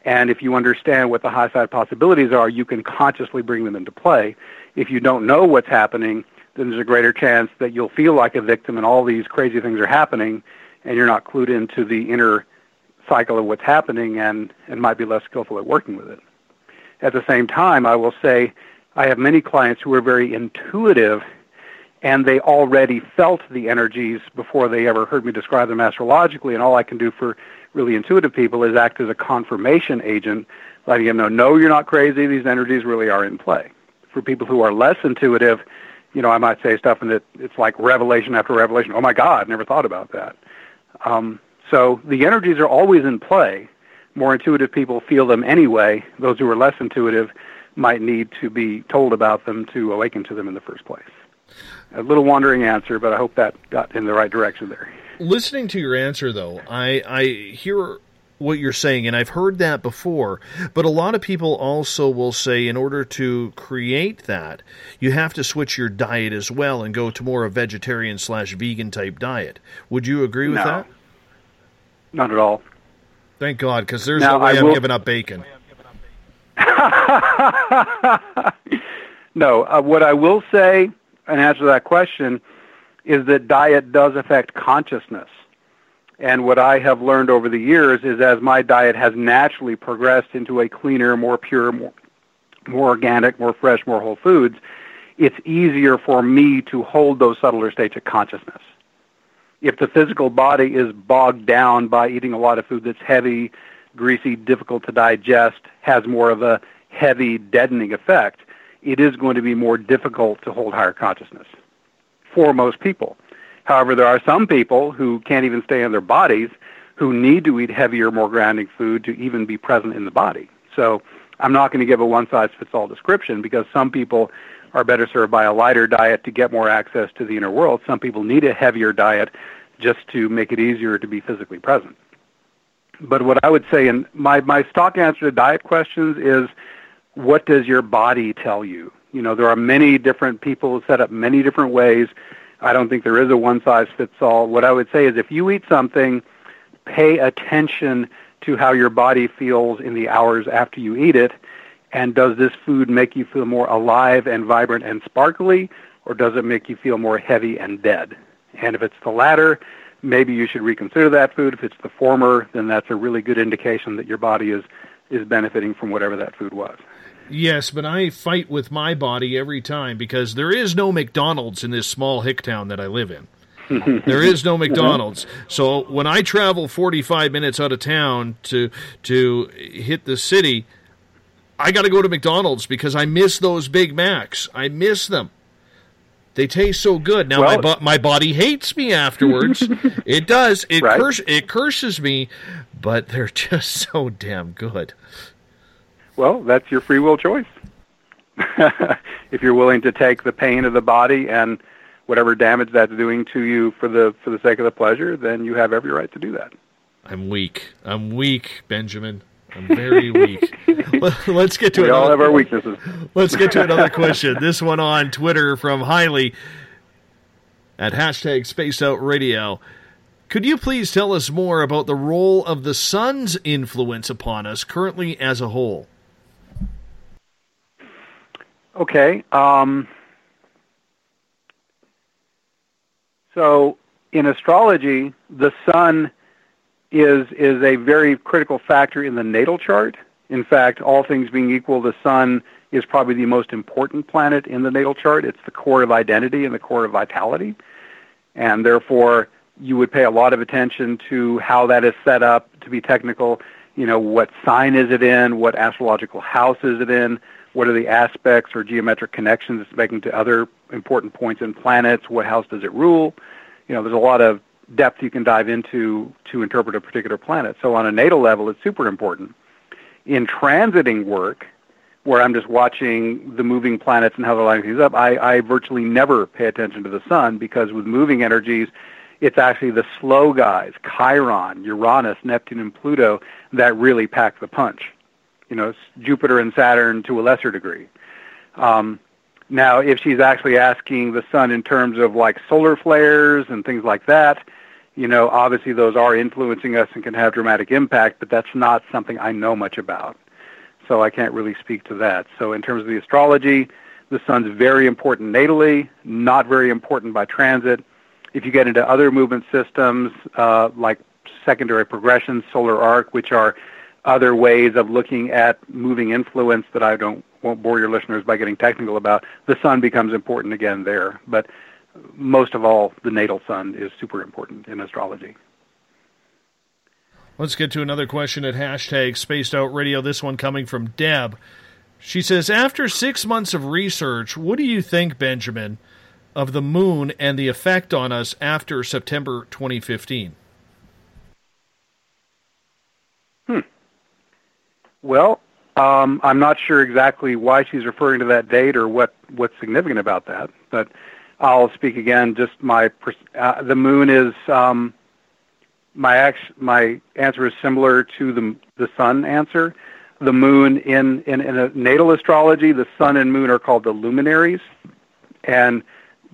And 0.03 0.29
if 0.29 0.41
you 0.41 0.55
understand 0.55 1.09
what 1.09 1.21
the 1.21 1.29
high 1.29 1.49
side 1.49 1.69
possibilities 1.69 2.31
are, 2.31 2.49
you 2.49 2.65
can 2.65 2.83
consciously 2.83 3.41
bring 3.41 3.65
them 3.65 3.75
into 3.75 3.91
play. 3.91 4.35
If 4.75 4.89
you 4.89 4.99
don't 4.99 5.25
know 5.25 5.43
what's 5.43 5.67
happening, 5.67 6.23
then 6.55 6.69
there's 6.69 6.81
a 6.81 6.85
greater 6.85 7.13
chance 7.13 7.51
that 7.59 7.73
you'll 7.73 7.89
feel 7.89 8.13
like 8.13 8.35
a 8.35 8.41
victim 8.41 8.77
and 8.77 8.85
all 8.85 9.03
these 9.03 9.27
crazy 9.27 9.59
things 9.59 9.79
are 9.79 9.87
happening 9.87 10.43
and 10.83 10.95
you're 10.95 11.07
not 11.07 11.25
clued 11.25 11.49
into 11.49 11.85
the 11.85 12.09
inner 12.09 12.45
cycle 13.11 13.37
of 13.37 13.43
what's 13.43 13.61
happening 13.61 14.19
and, 14.19 14.53
and 14.69 14.79
might 14.79 14.97
be 14.97 15.03
less 15.03 15.23
skillful 15.25 15.57
at 15.57 15.65
working 15.65 15.97
with 15.97 16.09
it. 16.09 16.19
At 17.01 17.11
the 17.11 17.25
same 17.27 17.45
time, 17.45 17.85
I 17.85 17.95
will 17.97 18.13
say 18.21 18.53
I 18.95 19.07
have 19.07 19.17
many 19.17 19.41
clients 19.41 19.81
who 19.81 19.93
are 19.93 20.01
very 20.01 20.33
intuitive 20.33 21.21
and 22.01 22.25
they 22.25 22.39
already 22.39 23.01
felt 23.01 23.41
the 23.51 23.67
energies 23.67 24.21
before 24.33 24.69
they 24.69 24.87
ever 24.87 25.05
heard 25.05 25.25
me 25.25 25.33
describe 25.33 25.67
them 25.67 25.81
astrologically. 25.81 26.53
And 26.53 26.63
all 26.63 26.75
I 26.75 26.83
can 26.83 26.97
do 26.97 27.11
for 27.11 27.35
really 27.73 27.95
intuitive 27.95 28.33
people 28.33 28.63
is 28.63 28.75
act 28.77 29.01
as 29.01 29.09
a 29.09 29.13
confirmation 29.13 30.01
agent, 30.03 30.47
letting 30.87 31.05
them 31.05 31.17
know, 31.17 31.27
no, 31.27 31.57
you're 31.57 31.69
not 31.69 31.87
crazy. 31.87 32.25
These 32.27 32.45
energies 32.45 32.85
really 32.85 33.09
are 33.09 33.25
in 33.25 33.37
play. 33.37 33.71
For 34.11 34.21
people 34.21 34.47
who 34.47 34.61
are 34.61 34.73
less 34.73 34.97
intuitive, 35.03 35.59
you 36.13 36.21
know, 36.21 36.31
I 36.31 36.37
might 36.37 36.61
say 36.63 36.77
stuff 36.77 37.01
and 37.01 37.11
it, 37.11 37.23
it's 37.39 37.57
like 37.57 37.77
revelation 37.77 38.35
after 38.35 38.53
revelation. 38.53 38.93
Oh 38.93 39.01
my 39.01 39.13
God, 39.13 39.49
never 39.49 39.65
thought 39.65 39.85
about 39.85 40.11
that. 40.13 40.35
Um, 41.05 41.39
so 41.71 42.01
the 42.03 42.25
energies 42.25 42.59
are 42.59 42.67
always 42.67 43.05
in 43.05 43.19
play. 43.19 43.67
More 44.13 44.33
intuitive 44.33 44.71
people 44.71 44.99
feel 44.99 45.25
them 45.25 45.43
anyway. 45.43 46.03
Those 46.19 46.37
who 46.37 46.49
are 46.49 46.55
less 46.55 46.75
intuitive 46.79 47.31
might 47.75 48.01
need 48.01 48.29
to 48.41 48.49
be 48.49 48.81
told 48.83 49.13
about 49.13 49.45
them 49.45 49.65
to 49.67 49.93
awaken 49.93 50.23
to 50.25 50.35
them 50.35 50.47
in 50.49 50.53
the 50.53 50.61
first 50.61 50.83
place. 50.83 51.03
A 51.95 52.01
little 52.03 52.25
wandering 52.25 52.63
answer, 52.63 52.99
but 52.99 53.13
I 53.13 53.17
hope 53.17 53.35
that 53.35 53.55
got 53.69 53.95
in 53.95 54.05
the 54.05 54.13
right 54.13 54.29
direction 54.29 54.69
there. 54.69 54.93
Listening 55.19 55.67
to 55.69 55.79
your 55.79 55.95
answer, 55.95 56.33
though, 56.33 56.61
I, 56.69 57.01
I 57.07 57.23
hear 57.53 57.99
what 58.37 58.59
you're 58.59 58.73
saying, 58.73 59.07
and 59.07 59.15
I've 59.15 59.29
heard 59.29 59.59
that 59.59 59.81
before. 59.81 60.41
But 60.73 60.83
a 60.83 60.89
lot 60.89 61.15
of 61.15 61.21
people 61.21 61.55
also 61.55 62.09
will 62.09 62.31
say, 62.31 62.67
in 62.67 62.75
order 62.75 63.05
to 63.05 63.53
create 63.55 64.23
that, 64.23 64.63
you 64.99 65.11
have 65.11 65.33
to 65.35 65.43
switch 65.43 65.77
your 65.77 65.89
diet 65.89 66.33
as 66.33 66.49
well 66.49 66.83
and 66.83 66.93
go 66.93 67.11
to 67.11 67.23
more 67.23 67.45
of 67.45 67.51
a 67.51 67.55
vegetarian 67.55 68.17
slash 68.17 68.55
vegan 68.55 68.91
type 68.91 69.19
diet. 69.19 69.59
Would 69.89 70.07
you 70.07 70.23
agree 70.23 70.47
with 70.47 70.57
no. 70.57 70.63
that? 70.65 70.87
Not 72.13 72.31
at 72.31 72.37
all. 72.37 72.61
Thank 73.39 73.57
God, 73.57 73.85
because 73.85 74.05
there's 74.05 74.21
Now, 74.21 74.37
no 74.37 74.45
way 74.45 74.51
I 74.51 74.59
I'm 74.59 74.65
will- 74.65 74.73
giving 74.73 74.91
up 74.91 75.05
bacon. 75.05 75.43
no, 79.35 79.63
uh, 79.63 79.81
what 79.81 80.03
I 80.03 80.13
will 80.13 80.43
say 80.51 80.91
in 81.27 81.39
answer 81.39 81.59
to 81.61 81.65
that 81.65 81.83
question 81.85 82.39
is 83.05 83.25
that 83.25 83.47
diet 83.47 83.91
does 83.91 84.15
affect 84.15 84.53
consciousness. 84.53 85.29
And 86.19 86.45
what 86.45 86.59
I 86.59 86.77
have 86.79 87.01
learned 87.01 87.31
over 87.31 87.49
the 87.49 87.57
years 87.57 88.01
is 88.03 88.21
as 88.21 88.41
my 88.41 88.61
diet 88.61 88.95
has 88.95 89.15
naturally 89.15 89.75
progressed 89.75 90.29
into 90.33 90.61
a 90.61 90.69
cleaner, 90.69 91.17
more 91.17 91.37
pure, 91.37 91.71
more, 91.71 91.93
more 92.67 92.89
organic, 92.89 93.39
more 93.39 93.53
fresh, 93.53 93.87
more 93.87 93.99
whole 93.99 94.17
foods, 94.17 94.57
it's 95.17 95.35
easier 95.45 95.97
for 95.97 96.21
me 96.21 96.61
to 96.63 96.83
hold 96.83 97.17
those 97.17 97.37
subtler 97.39 97.71
states 97.71 97.95
of 97.95 98.03
consciousness. 98.03 98.61
If 99.61 99.77
the 99.77 99.87
physical 99.87 100.29
body 100.29 100.75
is 100.75 100.91
bogged 100.91 101.45
down 101.45 101.87
by 101.87 102.09
eating 102.09 102.33
a 102.33 102.39
lot 102.39 102.57
of 102.57 102.65
food 102.65 102.83
that's 102.83 103.01
heavy, 103.01 103.51
greasy, 103.95 104.35
difficult 104.35 104.83
to 104.85 104.91
digest, 104.91 105.61
has 105.81 106.05
more 106.07 106.29
of 106.29 106.41
a 106.41 106.59
heavy, 106.89 107.37
deadening 107.37 107.93
effect, 107.93 108.41
it 108.81 108.99
is 108.99 109.15
going 109.15 109.35
to 109.35 109.41
be 109.41 109.53
more 109.53 109.77
difficult 109.77 110.41
to 110.43 110.51
hold 110.51 110.73
higher 110.73 110.93
consciousness 110.93 111.47
for 112.33 112.53
most 112.53 112.79
people. 112.79 113.15
However, 113.63 113.93
there 113.93 114.07
are 114.07 114.21
some 114.25 114.47
people 114.47 114.91
who 114.91 115.19
can't 115.21 115.45
even 115.45 115.63
stay 115.63 115.83
in 115.83 115.91
their 115.91 116.01
bodies 116.01 116.49
who 116.95 117.13
need 117.13 117.43
to 117.45 117.59
eat 117.59 117.69
heavier, 117.69 118.11
more 118.11 118.29
grounding 118.29 118.67
food 118.77 119.03
to 119.03 119.11
even 119.17 119.45
be 119.45 119.57
present 119.57 119.95
in 119.95 120.05
the 120.05 120.11
body. 120.11 120.49
So 120.75 121.01
I'm 121.39 121.53
not 121.53 121.71
going 121.71 121.79
to 121.79 121.85
give 121.85 121.99
a 121.99 122.05
one 122.05 122.29
size 122.29 122.49
fits 122.57 122.71
all 122.73 122.87
description 122.87 123.41
because 123.41 123.65
some 123.71 123.91
people 123.91 124.31
are 124.73 124.83
better 124.83 125.07
served 125.07 125.31
by 125.31 125.43
a 125.43 125.53
lighter 125.53 125.87
diet 125.87 126.23
to 126.23 126.31
get 126.31 126.51
more 126.51 126.69
access 126.69 127.09
to 127.15 127.25
the 127.25 127.37
inner 127.37 127.51
world. 127.51 127.81
Some 127.85 127.99
people 127.99 128.23
need 128.23 128.43
a 128.43 128.53
heavier 128.53 128.93
diet 128.93 129.29
just 129.79 129.99
to 130.09 130.29
make 130.29 130.51
it 130.51 130.59
easier 130.59 130.97
to 130.97 131.07
be 131.07 131.19
physically 131.19 131.59
present. 131.59 131.95
But 132.99 133.23
what 133.23 133.43
I 133.43 133.49
would 133.49 133.65
say, 133.71 133.87
and 133.87 134.05
my, 134.13 134.41
my 134.41 134.63
stock 134.69 134.97
answer 134.97 135.21
to 135.21 135.31
diet 135.31 135.63
questions 135.63 136.17
is 136.17 136.47
what 137.15 137.45
does 137.45 137.65
your 137.65 137.81
body 137.81 138.33
tell 138.33 138.63
you? 138.63 138.93
You 139.11 139.21
know, 139.21 139.35
there 139.35 139.49
are 139.49 139.55
many 139.55 139.97
different 139.97 140.41
people 140.41 140.81
set 140.87 141.01
up 141.01 141.11
many 141.11 141.43
different 141.43 141.73
ways. 141.73 142.07
I 142.61 142.73
don't 142.73 142.89
think 142.89 143.03
there 143.03 143.21
is 143.21 143.29
a 143.29 143.35
one 143.35 143.61
size 143.63 143.87
fits 143.97 144.13
all. 144.21 144.47
What 144.47 144.63
I 144.63 144.71
would 144.71 144.87
say 144.91 145.05
is 145.05 145.17
if 145.17 145.31
you 145.31 145.49
eat 145.49 145.63
something, 145.67 146.21
pay 146.85 147.17
attention 147.17 148.07
to 148.41 148.55
how 148.55 148.71
your 148.71 148.89
body 148.89 149.27
feels 149.27 149.79
in 149.79 149.93
the 149.93 150.07
hours 150.07 150.47
after 150.47 150.79
you 150.79 150.95
eat 150.95 151.15
it. 151.15 151.31
And 151.93 152.15
does 152.15 152.37
this 152.37 152.53
food 152.65 152.89
make 152.89 153.15
you 153.15 153.25
feel 153.25 153.45
more 153.45 153.67
alive 153.67 154.27
and 154.27 154.45
vibrant 154.45 154.85
and 154.85 155.01
sparkly, 155.03 155.69
or 156.05 156.13
does 156.13 156.35
it 156.35 156.45
make 156.45 156.69
you 156.69 156.75
feel 156.75 156.97
more 156.97 157.17
heavy 157.17 157.59
and 157.59 157.81
dead? 157.81 158.15
And 158.61 158.75
if 158.75 158.81
it's 158.81 158.95
the 159.03 159.11
latter, 159.11 159.59
maybe 160.01 160.33
you 160.33 160.47
should 160.47 160.61
reconsider 160.61 161.09
that 161.09 161.35
food. 161.35 161.53
If 161.53 161.63
it's 161.63 161.75
the 161.83 161.89
former, 161.89 162.49
then 162.53 162.67
that's 162.67 162.89
a 162.89 162.95
really 162.95 163.21
good 163.21 163.37
indication 163.37 163.97
that 163.97 164.07
your 164.07 164.17
body 164.17 164.51
is 164.51 164.63
is 165.09 165.27
benefiting 165.27 165.73
from 165.73 165.89
whatever 165.89 166.15
that 166.15 166.35
food 166.37 166.53
was. 166.53 166.77
Yes, 167.29 167.69
but 167.69 167.85
I 167.85 168.09
fight 168.09 168.49
with 168.49 168.71
my 168.71 168.93
body 168.93 169.37
every 169.37 169.61
time 169.61 169.97
because 169.97 170.35
there 170.35 170.51
is 170.51 170.75
no 170.75 170.91
McDonald's 170.91 171.63
in 171.63 171.71
this 171.71 171.87
small 171.87 172.21
hick 172.21 172.41
town 172.41 172.69
that 172.69 172.79
I 172.79 172.87
live 172.87 173.11
in. 173.11 173.27
there 174.05 174.21
is 174.21 174.43
no 174.43 174.57
McDonald's. 174.57 175.25
So 175.47 175.89
when 175.89 176.07
I 176.07 176.23
travel 176.23 176.67
45 176.67 177.31
minutes 177.31 177.59
out 177.59 177.71
of 177.71 177.79
town 177.79 178.35
to 178.43 178.69
to 179.03 179.45
hit 179.55 180.05
the 180.05 180.17
city, 180.17 180.65
I 181.63 181.71
got 181.71 181.83
to 181.83 181.89
go 181.89 182.01
to 182.01 182.09
McDonald's 182.09 182.65
because 182.65 182.95
I 182.95 183.05
miss 183.05 183.39
those 183.39 183.67
Big 183.67 183.95
Macs. 183.95 184.49
I 184.53 184.69
miss 184.69 185.07
them. 185.07 185.29
They 186.35 186.47
taste 186.47 186.81
so 186.81 186.97
good. 186.99 187.27
Now 187.27 187.41
Well- 187.41 187.55
my 187.57 187.61
bo- 187.61 187.79
my 187.81 187.97
body 187.97 188.33
hates 188.33 188.75
me 188.77 188.93
afterwards. 188.93 189.61
it 190.05 190.27
does. 190.27 190.65
It 190.69 190.81
Right. 190.83 190.99
curse 190.99 191.19
it 191.27 191.47
curses 191.47 191.99
me, 191.99 192.29
but 192.79 193.09
they're 193.09 193.27
just 193.49 193.71
so 193.91 194.09
damn 194.09 194.51
good. 194.51 194.93
Well, 196.15 196.41
that's 196.41 196.69
your 196.71 196.81
free 196.81 196.99
will 196.99 197.17
choice. 197.17 197.45
if 198.37 199.41
you're 199.41 199.53
willing 199.53 199.81
to 199.81 199.91
take 199.91 200.23
the 200.23 200.31
pain 200.31 200.65
of 200.65 200.73
the 200.73 200.81
body 200.81 201.29
and 201.29 201.59
whatever 202.05 202.33
damage 202.35 202.71
that's 202.71 202.91
doing 202.93 203.25
to 203.33 203.41
you 203.41 203.71
for 203.79 203.87
the 203.87 204.13
for 204.23 204.29
the 204.29 204.39
sake 204.39 204.59
of 204.59 204.65
the 204.65 204.71
pleasure, 204.71 205.17
then 205.17 205.43
you 205.45 205.53
have 205.55 205.73
every 205.73 205.91
right 205.91 206.11
to 206.13 206.19
do 206.19 206.31
that. 206.31 206.53
I'm 207.05 207.29
weak. 207.29 207.73
I'm 207.83 208.11
weak, 208.11 208.61
Benjamin. 208.67 209.21
I'm 209.55 209.67
very 209.67 210.11
weak. 210.11 210.53
Let- 210.93 211.27
Let's 211.27 211.57
get 211.57 211.73
to 211.75 211.81
we 211.81 211.87
another, 211.89 212.03
all 212.03 212.09
have 212.09 212.21
our 212.21 212.31
weaknesses. 212.31 212.77
Let's 213.15 213.35
get 213.35 213.51
to 213.53 213.63
another 213.63 213.89
question. 213.89 214.37
This 214.39 214.61
one 214.61 214.79
on 214.79 215.11
Twitter 215.11 215.57
from 215.57 215.81
Hiley 215.81 216.33
at 217.77 217.93
hashtag 217.93 218.45
Spaced 218.45 218.81
Out 218.81 218.95
Radio. 219.03 219.59
Could 220.29 220.45
you 220.45 220.57
please 220.57 220.91
tell 220.93 221.11
us 221.11 221.29
more 221.29 221.61
about 221.61 221.87
the 221.87 221.95
role 221.95 222.45
of 222.45 222.63
the 222.63 222.73
sun's 222.73 223.37
influence 223.43 224.09
upon 224.09 224.45
us 224.45 224.63
currently 224.63 225.19
as 225.19 225.41
a 225.41 225.49
whole? 225.49 225.87
Okay. 228.75 229.23
Um, 229.33 229.87
so 233.33 233.77
in 234.13 234.25
astrology, 234.25 235.13
the 235.29 235.51
sun 235.69 236.11
is 236.91 237.27
is 237.31 237.63
a 237.63 237.77
very 237.77 238.17
critical 238.17 238.59
factor 238.59 239.03
in 239.03 239.15
the 239.15 239.23
natal 239.23 239.57
chart. 239.57 239.97
In 240.29 240.43
fact, 240.43 240.81
all 240.81 241.03
things 241.03 241.29
being 241.29 241.51
equal, 241.51 241.81
the 241.81 241.95
sun 242.03 242.43
is 242.71 242.85
probably 242.85 243.13
the 243.13 243.25
most 243.25 243.51
important 243.51 244.07
planet 244.07 244.47
in 244.47 244.63
the 244.63 244.71
natal 244.71 244.95
chart. 244.95 245.25
It's 245.25 245.39
the 245.45 245.51
core 245.51 245.83
of 245.83 245.91
identity 245.91 246.45
and 246.45 246.53
the 246.53 246.59
core 246.59 246.85
of 246.85 246.91
vitality, 246.91 247.55
and 248.35 248.65
therefore 248.65 249.27
you 249.59 249.77
would 249.77 249.91
pay 249.91 250.03
a 250.03 250.11
lot 250.11 250.33
of 250.33 250.41
attention 250.41 250.97
to 251.09 251.39
how 251.39 251.67
that 251.67 251.83
is 251.83 251.93
set 252.03 252.23
up. 252.23 252.49
To 252.61 252.69
be 252.69 252.79
technical, 252.79 253.41
you 253.75 253.85
know, 253.85 253.99
what 253.99 254.29
sign 254.45 254.75
is 254.75 254.91
it 254.91 255.03
in? 255.03 255.37
What 255.37 255.55
astrological 255.55 256.21
house 256.21 256.57
is 256.63 256.79
it 256.79 256.89
in? 256.89 257.19
What 257.53 257.67
are 257.67 257.73
the 257.73 257.87
aspects 257.87 258.55
or 258.55 258.63
geometric 258.63 259.11
connections 259.11 259.61
it's 259.61 259.75
making 259.75 260.01
to 260.01 260.15
other 260.15 260.47
important 260.71 261.13
points 261.13 261.41
in 261.41 261.53
planets? 261.53 262.09
What 262.09 262.25
house 262.25 262.45
does 262.49 262.63
it 262.63 262.71
rule? 262.71 263.13
You 263.67 263.75
know, 263.75 263.83
there's 263.83 263.95
a 263.95 263.99
lot 263.99 264.21
of 264.21 264.39
depth 264.75 265.01
you 265.01 265.09
can 265.09 265.23
dive 265.23 265.49
into 265.49 266.13
to 266.31 266.43
interpret 266.43 266.75
a 266.75 266.81
particular 266.81 267.17
planet. 267.17 267.55
So 267.61 267.75
on 267.75 267.85
a 267.85 267.91
natal 267.91 268.19
level, 268.19 268.49
it's 268.49 268.61
super 268.63 268.87
important. 268.87 269.35
In 270.05 270.25
transiting 270.25 271.05
work, 271.05 271.45
where 272.03 272.21
I'm 272.21 272.33
just 272.33 272.47
watching 272.47 273.35
the 273.35 273.43
moving 273.43 273.77
planets 273.77 274.15
and 274.15 274.25
how 274.25 274.35
they're 274.35 274.43
lining 274.43 274.63
things 274.63 274.79
up, 274.79 274.95
I, 274.95 275.17
I 275.17 275.41
virtually 275.41 275.83
never 275.83 276.25
pay 276.25 276.45
attention 276.45 276.83
to 276.83 276.89
the 276.89 277.01
sun 277.07 277.37
because 277.37 277.71
with 277.71 277.85
moving 277.85 278.23
energies, 278.23 278.69
it's 279.19 279.37
actually 279.37 279.71
the 279.71 279.85
slow 279.99 280.33
guys, 280.33 280.73
Chiron, 280.83 281.63
Uranus, 281.63 282.17
Neptune, 282.23 282.59
and 282.59 282.73
Pluto, 282.73 283.21
that 283.53 283.75
really 283.77 284.07
pack 284.07 284.39
the 284.39 284.47
punch. 284.47 284.91
You 285.49 285.55
know, 285.55 285.73
Jupiter 285.99 286.39
and 286.39 286.53
Saturn 286.55 287.03
to 287.03 287.19
a 287.19 287.21
lesser 287.21 287.51
degree. 287.51 287.87
Um, 288.55 288.99
now, 289.49 289.79
if 289.79 289.99
she's 289.99 290.19
actually 290.19 290.57
asking 290.57 291.11
the 291.11 291.23
sun 291.31 291.51
in 291.51 291.61
terms 291.61 291.99
of 291.99 292.15
like 292.15 292.39
solar 292.49 292.75
flares 292.75 293.45
and 293.49 293.63
things 293.63 293.83
like 293.83 294.05
that, 294.07 294.47
you 294.95 295.07
know, 295.07 295.29
obviously 295.29 295.73
those 295.73 295.95
are 295.95 296.15
influencing 296.15 296.75
us 296.75 296.89
and 296.93 297.03
can 297.03 297.13
have 297.13 297.33
dramatic 297.33 297.71
impact, 297.71 298.19
but 298.19 298.29
that's 298.29 298.53
not 298.53 298.83
something 298.91 299.17
I 299.19 299.31
know 299.31 299.55
much 299.55 299.77
about. 299.77 300.17
So 300.87 301.01
I 301.01 301.09
can't 301.09 301.33
really 301.33 301.55
speak 301.59 301.83
to 301.85 301.95
that. 301.95 302.27
So 302.37 302.53
in 302.53 302.61
terms 302.61 302.81
of 302.81 302.87
the 302.87 302.97
astrology, 302.97 303.69
the 304.09 304.19
sun's 304.27 304.53
very 304.57 304.87
important 304.87 305.33
natally, 305.33 305.87
not 306.03 306.45
very 306.45 306.69
important 306.69 307.13
by 307.13 307.25
transit. 307.25 307.83
If 308.33 308.45
you 308.45 308.51
get 308.51 308.67
into 308.67 308.87
other 308.87 309.11
movement 309.11 309.45
systems 309.51 310.11
uh, 310.35 310.69
like 310.75 310.99
secondary 311.45 311.85
progression, 311.85 312.43
solar 312.51 312.81
arc, 312.81 313.13
which 313.13 313.31
are 313.31 313.55
other 314.03 314.35
ways 314.35 314.75
of 314.75 314.89
looking 314.89 315.31
at 315.31 315.57
moving 315.69 316.11
influence 316.11 316.65
that 316.73 316.83
I 316.83 316.95
don't 316.95 317.23
won't 317.41 317.63
bore 317.63 317.79
your 317.79 317.89
listeners 317.89 318.23
by 318.23 318.37
getting 318.37 318.55
technical 318.55 318.97
about, 318.97 319.25
the 319.47 319.57
sun 319.63 319.81
becomes 319.81 320.13
important 320.13 320.53
again 320.53 320.83
there. 320.83 321.19
But 321.27 321.47
most 322.13 322.53
of 322.53 322.63
all, 322.63 322.93
the 323.03 323.11
natal 323.11 323.41
sun 323.47 323.75
is 323.75 323.91
super 323.99 324.21
important 324.21 324.67
in 324.67 324.79
astrology. 324.79 325.35
Let's 327.37 327.55
get 327.55 327.71
to 327.71 327.81
another 327.81 328.05
question 328.05 328.45
at 328.45 328.53
hashtag 328.53 329.17
Spaced 329.17 329.55
Out 329.55 329.73
Radio. 329.73 330.01
This 330.01 330.21
one 330.21 330.37
coming 330.37 330.65
from 330.65 330.91
Deb. 330.91 331.37
She 331.97 332.21
says, 332.21 332.49
After 332.49 332.87
six 332.87 333.25
months 333.25 333.53
of 333.53 333.65
research, 333.65 334.35
what 334.35 334.57
do 334.57 334.63
you 334.63 334.81
think, 334.81 335.17
Benjamin, 335.17 335.77
of 336.35 336.51
the 336.51 336.61
moon 336.61 337.13
and 337.19 337.37
the 337.37 337.47
effect 337.47 337.93
on 337.93 338.11
us 338.11 338.35
after 338.41 338.83
September 338.83 339.47
2015? 339.49 340.35
Hmm. 343.47 343.59
Well, 345.01 345.39
um, 345.77 346.19
I'm 346.23 346.39
not 346.39 346.57
sure 346.59 346.81
exactly 346.81 347.35
why 347.35 347.63
she's 347.63 347.85
referring 347.85 348.19
to 348.19 348.25
that 348.25 348.49
date 348.49 348.75
or 348.75 348.87
what 348.87 349.13
what's 349.35 349.57
significant 349.59 349.99
about 349.99 350.25
that, 350.25 350.49
but 350.69 350.89
I'll 351.41 351.73
speak 351.73 351.97
again. 351.97 352.35
Just 352.35 352.53
my 352.61 352.91
uh, 353.35 353.63
the 353.63 353.75
moon 353.75 354.09
is 354.09 354.33
um, 354.47 354.93
my 355.95 356.33
my 356.57 357.01
answer 357.15 357.47
is 357.47 357.53
similar 357.61 358.03
to 358.03 358.31
the 358.31 358.55
the 358.77 358.89
sun 358.95 359.25
answer. 359.25 359.75
The 360.19 360.33
moon 360.33 360.77
in, 360.77 361.23
in 361.23 361.41
in 361.41 361.71
natal 361.73 362.11
astrology, 362.11 362.71
the 362.71 362.87
sun 362.97 363.17
and 363.17 363.33
moon 363.33 363.49
are 363.49 363.57
called 363.57 363.83
the 363.83 363.91
luminaries, 363.91 364.61
and 365.43 365.81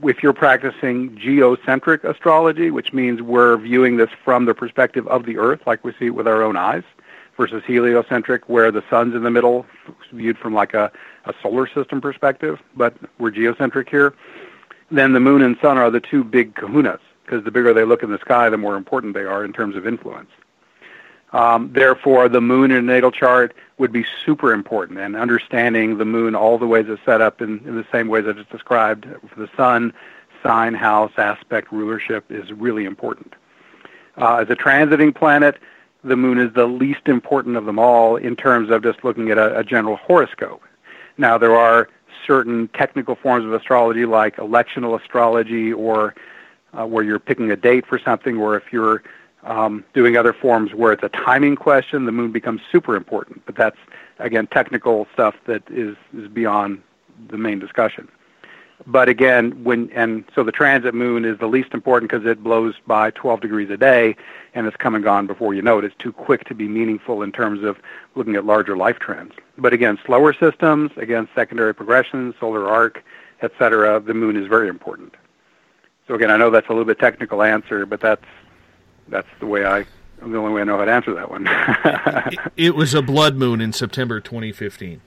if 0.04 0.22
you're 0.22 0.34
practicing 0.34 1.18
geocentric 1.18 2.04
astrology, 2.04 2.70
which 2.70 2.92
means 2.92 3.22
we're 3.22 3.58
viewing 3.58 3.96
this 3.96 4.10
from 4.26 4.44
the 4.44 4.54
perspective 4.54 5.08
of 5.08 5.26
the 5.26 5.38
Earth, 5.38 5.62
like 5.66 5.86
we 5.86 5.94
see 5.94 6.08
it 6.08 6.16
with 6.16 6.28
our 6.28 6.44
own 6.44 6.58
eyes, 6.58 6.84
versus 7.38 7.64
heliocentric, 7.66 8.50
where 8.50 8.72
the 8.72 8.84
sun's 8.90 9.16
in 9.16 9.24
the 9.24 9.32
middle, 9.32 9.66
viewed 10.12 10.38
from 10.38 10.54
like 10.54 10.74
a, 10.74 10.92
a 11.26 11.34
solar 11.42 11.66
system 11.66 12.02
perspective, 12.02 12.60
but 12.76 12.94
we're 13.20 13.32
geocentric 13.32 13.90
here, 13.90 14.14
then 14.92 15.14
the 15.14 15.20
moon 15.20 15.42
and 15.42 15.58
sun 15.62 15.78
are 15.78 15.92
the 15.92 16.00
two 16.00 16.24
big 16.24 16.56
kahunas. 16.56 17.00
because 17.26 17.44
the 17.44 17.52
bigger 17.52 17.74
they 17.74 17.84
look 17.84 18.04
in 18.04 18.12
the 18.12 18.20
sky, 18.20 18.50
the 18.50 18.58
more 18.58 18.76
important 18.76 19.14
they 19.14 19.26
are 19.26 19.44
in 19.44 19.52
terms 19.52 19.76
of 19.76 19.86
influence. 19.86 20.30
Um, 21.34 21.72
therefore, 21.74 22.30
the 22.30 22.40
moon 22.40 22.72
in 22.72 22.78
a 22.78 22.82
natal 22.82 23.12
chart 23.12 23.54
would 23.78 23.92
be 23.92 24.06
super 24.26 24.54
important, 24.54 24.98
and 25.00 25.16
understanding 25.16 25.98
the 25.98 26.06
moon 26.06 26.36
all 26.36 26.58
the 26.58 26.66
ways 26.66 26.86
it's 26.88 27.04
set 27.04 27.20
up 27.20 27.42
in, 27.42 27.60
in 27.66 27.76
the 27.76 27.86
same 27.92 28.08
ways 28.08 28.26
I 28.28 28.32
just 28.32 28.50
described 28.50 29.06
for 29.28 29.40
the 29.40 29.50
sun, 29.58 29.94
sign, 30.42 30.74
house, 30.74 31.12
aspect, 31.18 31.72
rulership 31.72 32.32
is 32.32 32.52
really 32.54 32.86
important. 32.86 33.34
Uh, 34.18 34.38
as 34.38 34.50
a 34.50 34.56
transiting 34.56 35.14
planet, 35.14 35.58
the 36.04 36.16
moon 36.16 36.40
is 36.40 36.54
the 36.54 36.66
least 36.66 37.08
important 37.08 37.58
of 37.58 37.66
them 37.66 37.78
all 37.78 38.16
in 38.16 38.36
terms 38.36 38.70
of 38.70 38.82
just 38.84 39.04
looking 39.04 39.30
at 39.30 39.38
a, 39.38 39.60
a 39.60 39.64
general 39.64 39.98
horoscope. 39.98 40.64
Now, 41.18 41.38
there 41.38 41.56
are 41.56 41.90
certain 42.28 42.68
technical 42.70 43.16
forms 43.16 43.46
of 43.46 43.54
astrology 43.54 44.06
like 44.06 44.36
electional 44.36 45.00
astrology 45.02 45.74
or 45.74 46.14
uh, 46.78 46.86
where 46.86 47.04
you're 47.04 47.20
picking 47.20 47.50
a 47.50 47.56
date 47.56 47.86
for 47.88 47.98
something, 47.98 48.38
or 48.38 48.56
if 48.56 48.72
you're 48.72 49.02
um, 49.44 49.84
doing 49.94 50.18
other 50.18 50.34
forms 50.34 50.74
where 50.74 50.92
it's 50.92 51.04
a 51.04 51.10
timing 51.10 51.56
question, 51.56 52.06
the 52.06 52.12
moon 52.12 52.32
becomes 52.32 52.62
super 52.72 52.96
important. 52.96 53.42
But 53.46 53.56
that's, 53.56 53.78
again, 54.20 54.48
technical 54.48 55.08
stuff 55.14 55.36
that 55.46 55.64
is, 55.72 55.96
is 56.16 56.28
beyond 56.28 56.84
the 57.30 57.38
main 57.38 57.60
discussion. 57.60 58.10
But 58.86 59.10
again, 59.10 59.64
when 59.64 59.90
and 59.92 60.24
so 60.36 60.44
the 60.44 60.52
transit 60.52 60.94
moon 60.94 61.26
is 61.26 61.40
the 61.40 61.48
least 61.48 61.74
important 61.74 62.12
because 62.12 62.28
it 62.28 62.44
blows 62.44 62.76
by 62.86 63.10
12 63.12 63.42
degrees 63.42 63.70
a 63.72 63.78
day, 63.78 64.16
and 64.54 64.68
it's 64.68 64.78
come 64.78 64.94
and 64.94 65.04
gone 65.04 65.26
before 65.26 65.54
you 65.54 65.62
know 65.62 65.80
it. 65.80 65.86
It's 65.86 65.96
too 65.98 66.14
quick 66.14 66.44
to 66.46 66.54
be 66.54 66.68
meaningful 66.68 67.24
in 67.24 67.32
terms 67.32 67.64
of 67.64 67.78
looking 68.16 68.36
at 68.36 68.46
larger 68.46 68.78
life 68.78 69.00
trends. 69.00 69.34
But 69.58 69.74
again, 69.74 69.98
slower 70.06 70.32
systems, 70.32 70.92
again, 70.96 71.28
secondary 71.34 71.74
progressions, 71.74 72.36
solar 72.40 72.70
arc, 72.70 73.04
etc. 73.42 74.00
The 74.00 74.14
moon 74.14 74.38
is 74.38 74.48
very 74.48 74.70
important. 74.70 75.16
So 76.08 76.14
again, 76.14 76.30
I 76.30 76.38
know 76.38 76.52
that's 76.52 76.68
a 76.68 76.72
little 76.72 76.86
bit 76.86 77.00
technical 77.00 77.42
answer, 77.42 77.86
but 77.86 78.00
that's 78.00 78.26
that's 79.08 79.28
the 79.40 79.48
way 79.48 79.66
I 79.66 79.86
the 80.20 80.38
only 80.38 80.54
way 80.54 80.62
I 80.62 80.64
know 80.64 80.78
how 80.78 80.86
to 80.86 80.92
answer 80.92 81.14
that 81.16 81.30
one. 81.30 81.48
it, 82.58 82.68
it 82.68 82.76
was 82.76 82.94
a 82.94 83.02
blood 83.02 83.36
moon 83.36 83.60
in 83.60 83.74
September 83.74 84.20
2015. 84.20 85.02